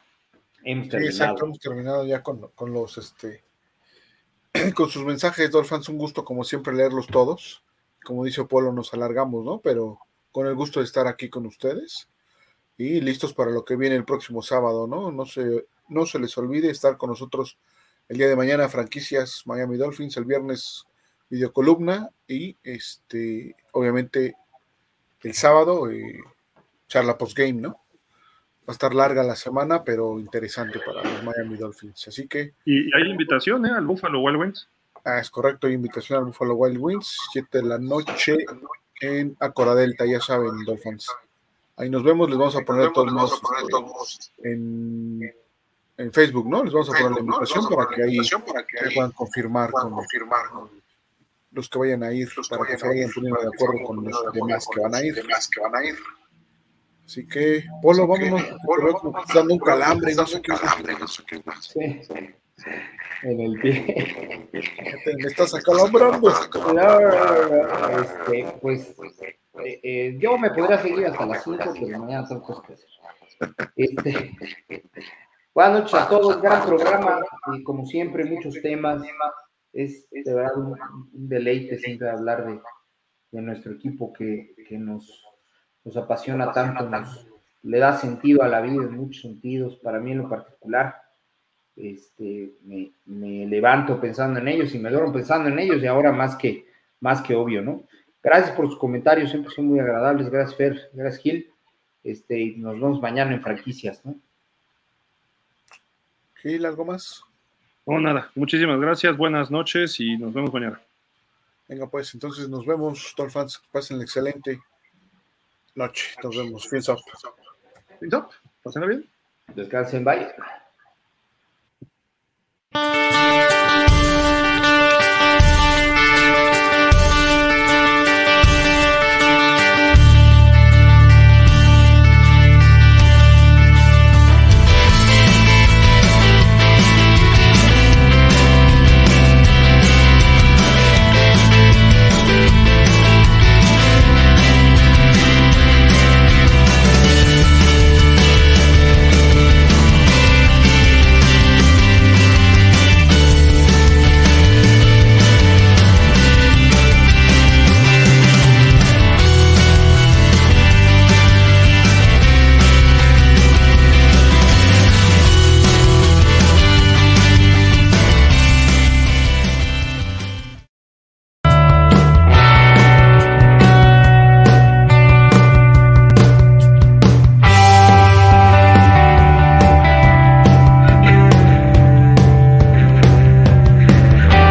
Hemos 0.63 0.89
terminado. 0.89 1.37
hemos 1.43 1.59
terminado 1.59 2.05
ya 2.07 2.23
con, 2.23 2.49
con 2.55 2.73
los 2.73 2.97
este 2.97 3.43
con 4.75 4.89
sus 4.89 5.05
mensajes, 5.05 5.51
Dolphins, 5.51 5.89
un 5.89 5.99
gusto 5.99 6.25
como 6.25 6.43
siempre 6.43 6.73
leerlos 6.73 7.05
todos. 7.05 7.63
Como 8.03 8.25
dice 8.25 8.43
Polo, 8.45 8.73
nos 8.73 8.93
alargamos, 8.95 9.45
¿no? 9.45 9.59
Pero 9.59 9.99
con 10.31 10.47
el 10.47 10.55
gusto 10.55 10.79
de 10.79 10.85
estar 10.85 11.07
aquí 11.07 11.29
con 11.29 11.45
ustedes 11.45 12.09
y 12.77 13.01
listos 13.01 13.33
para 13.33 13.51
lo 13.51 13.63
que 13.63 13.75
viene 13.75 13.95
el 13.95 14.05
próximo 14.05 14.41
sábado, 14.41 14.87
¿no? 14.87 15.11
No 15.11 15.25
se, 15.25 15.67
no 15.89 16.05
se 16.05 16.19
les 16.19 16.37
olvide 16.37 16.69
estar 16.69 16.97
con 16.97 17.09
nosotros 17.09 17.57
el 18.09 18.17
día 18.17 18.27
de 18.27 18.35
mañana, 18.35 18.69
franquicias 18.69 19.43
Miami 19.45 19.77
Dolphins, 19.77 20.17
el 20.17 20.25
viernes 20.25 20.85
videocolumna 21.29 22.09
y 22.27 22.57
este, 22.63 23.55
obviamente 23.71 24.35
el 25.21 25.33
sábado 25.33 25.89
eh, 25.89 26.19
charla 26.87 27.17
postgame, 27.17 27.53
¿no? 27.53 27.69
Va 27.69 28.67
a 28.67 28.71
estar 28.71 28.93
larga 28.93 29.23
la 29.23 29.35
semana, 29.35 29.83
pero 29.83 30.19
interesante 30.19 30.79
para 30.79 31.03
los 31.03 31.23
Miami 31.23 31.57
Dolphins. 31.57 32.07
Así 32.07 32.27
que. 32.27 32.53
Y 32.65 32.93
hay 32.95 33.09
invitación, 33.09 33.65
¿eh? 33.65 33.71
Al 33.71 33.85
Buffalo 33.85 34.21
Wild 34.21 34.39
Wings. 34.39 34.69
Ah, 35.03 35.19
es 35.19 35.29
correcto, 35.29 35.67
hay 35.67 35.73
invitación 35.73 36.19
al 36.19 36.25
Buffalo 36.25 36.55
Wild 36.55 36.77
Wings, 36.79 37.17
7 37.33 37.57
de 37.57 37.63
la 37.63 37.77
noche 37.77 38.37
en 39.01 39.35
Acora 39.39 39.75
Delta, 39.75 40.05
ya 40.05 40.21
saben, 40.21 40.63
Dolphins. 40.65 41.07
Ahí 41.75 41.89
nos 41.89 42.03
vemos, 42.03 42.29
les 42.29 42.37
vamos 42.37 42.55
a 42.55 42.61
poner 42.61 42.91
todos 42.91 43.11
este, 44.31 44.51
en, 44.51 45.33
en, 45.97 46.13
Facebook, 46.13 46.47
¿no? 46.47 46.63
Les 46.63 46.71
vamos 46.71 46.89
a 46.89 46.93
poner 46.93 47.11
la 47.11 47.19
invitación 47.19 47.67
para 47.67 47.87
que 47.87 48.03
ahí 48.03 48.17
puedan 48.93 49.11
confirmar, 49.11 49.71
con, 49.71 49.95
los 51.51 51.69
que 51.69 51.79
vayan 51.79 52.03
a 52.03 52.13
ir, 52.13 52.29
para 52.49 52.65
que 52.65 52.77
se 52.77 52.87
vayan 52.87 53.09
poniendo 53.13 53.41
de 53.41 53.47
acuerdo 53.47 53.83
con 53.85 54.03
los 54.03 54.33
demás 54.33 54.67
que 54.71 54.81
van 54.81 54.95
a 54.95 55.03
ir. 55.03 55.95
Así 57.05 57.27
que, 57.27 57.65
Polo, 57.81 58.07
vámonos, 58.07 58.43
Polo, 58.65 58.93
como 58.93 59.23
dando 59.33 59.53
un 59.53 59.59
calambre, 59.59 60.15
no 60.15 60.25
sé 60.25 60.41
qué. 60.41 60.53
Sí, 61.59 62.01
sí, 62.03 62.69
En 63.23 63.39
el 63.39 63.59
pie. 63.59 64.49
Me 64.51 65.27
estás 65.27 65.53
acalambrando. 65.53 66.29
Este, 66.29 66.45
pues, 68.61 68.95
eh, 69.61 69.79
eh, 69.83 70.17
yo 70.19 70.37
me 70.37 70.49
podría 70.49 70.79
seguir 70.79 71.05
hasta 71.05 71.25
las 71.25 71.43
5, 71.43 71.73
pero 71.79 71.99
mañana 71.99 72.27
tengo 72.27 72.41
cosas 72.41 72.65
que 72.65 72.73
hacer. 72.73 72.89
Este, 73.75 74.31
buenas 75.53 75.73
noches 75.81 75.93
a 75.93 76.09
todos, 76.09 76.41
gran 76.41 76.65
programa 76.65 77.21
y 77.53 77.63
como 77.63 77.85
siempre 77.85 78.25
muchos 78.25 78.59
temas. 78.61 79.03
Es 79.71 80.07
de 80.09 80.33
verdad 80.33 80.57
un, 80.57 80.77
deleite 81.11 81.77
siempre 81.77 82.09
hablar 82.09 82.45
de, 82.45 82.59
de 83.31 83.41
nuestro 83.41 83.73
equipo 83.73 84.13
que, 84.13 84.55
que 84.67 84.77
nos, 84.77 85.23
nos, 85.83 85.97
apasiona 85.97 86.51
tanto, 86.51 86.87
nos 86.89 87.27
le 87.63 87.79
da 87.79 87.97
sentido 87.97 88.43
a 88.43 88.47
la 88.47 88.61
vida 88.61 88.83
en 88.83 88.97
muchos 88.97 89.21
sentidos, 89.21 89.77
para 89.77 89.99
mí 89.99 90.11
en 90.11 90.19
lo 90.19 90.29
particular. 90.29 90.95
Este, 91.75 92.53
me, 92.63 92.91
me 93.05 93.47
levanto 93.47 93.99
pensando 93.99 94.39
en 94.39 94.47
ellos 94.47 94.73
y 94.75 94.79
me 94.79 94.91
duermo 94.91 95.11
pensando 95.11 95.49
en 95.49 95.57
ellos 95.57 95.81
y 95.81 95.87
ahora 95.87 96.11
más 96.11 96.35
que, 96.35 96.67
más 96.99 97.21
que 97.21 97.33
obvio, 97.33 97.63
¿no? 97.63 97.83
Gracias 98.23 98.55
por 98.55 98.67
sus 98.67 98.77
comentarios, 98.77 99.29
siempre 99.29 99.53
son 99.53 99.67
muy 99.67 99.79
agradables. 99.79 100.29
Gracias, 100.29 100.55
Fer. 100.55 100.89
Gracias, 100.93 101.21
Gil. 101.21 101.51
Este, 102.03 102.39
y 102.39 102.55
nos 102.55 102.75
vemos 102.75 103.01
mañana 103.01 103.33
en 103.33 103.41
franquicias, 103.41 104.03
¿no? 104.05 104.15
Gil, 106.35 106.65
¿algo 106.65 106.85
más? 106.85 107.23
No, 107.85 107.99
nada. 107.99 108.31
Muchísimas 108.35 108.79
gracias. 108.79 109.17
Buenas 109.17 109.51
noches 109.51 109.99
y 109.99 110.17
nos 110.17 110.33
vemos 110.33 110.53
mañana. 110.53 110.81
Venga, 111.67 111.87
pues 111.87 112.13
entonces 112.13 112.47
nos 112.47 112.65
vemos, 112.65 113.13
fans. 113.29 113.61
Pasen 113.71 114.01
excelente 114.01 114.61
noche. 115.75 116.15
Nos 116.23 116.37
vemos. 116.37 116.67
Fins 116.67 116.89
up. 116.89 116.99
Fins 117.99 118.13
up. 118.13 118.29
Pasen 118.63 118.87
bien. 118.87 119.09
Descansen. 119.55 120.03
Bye. 120.03 120.27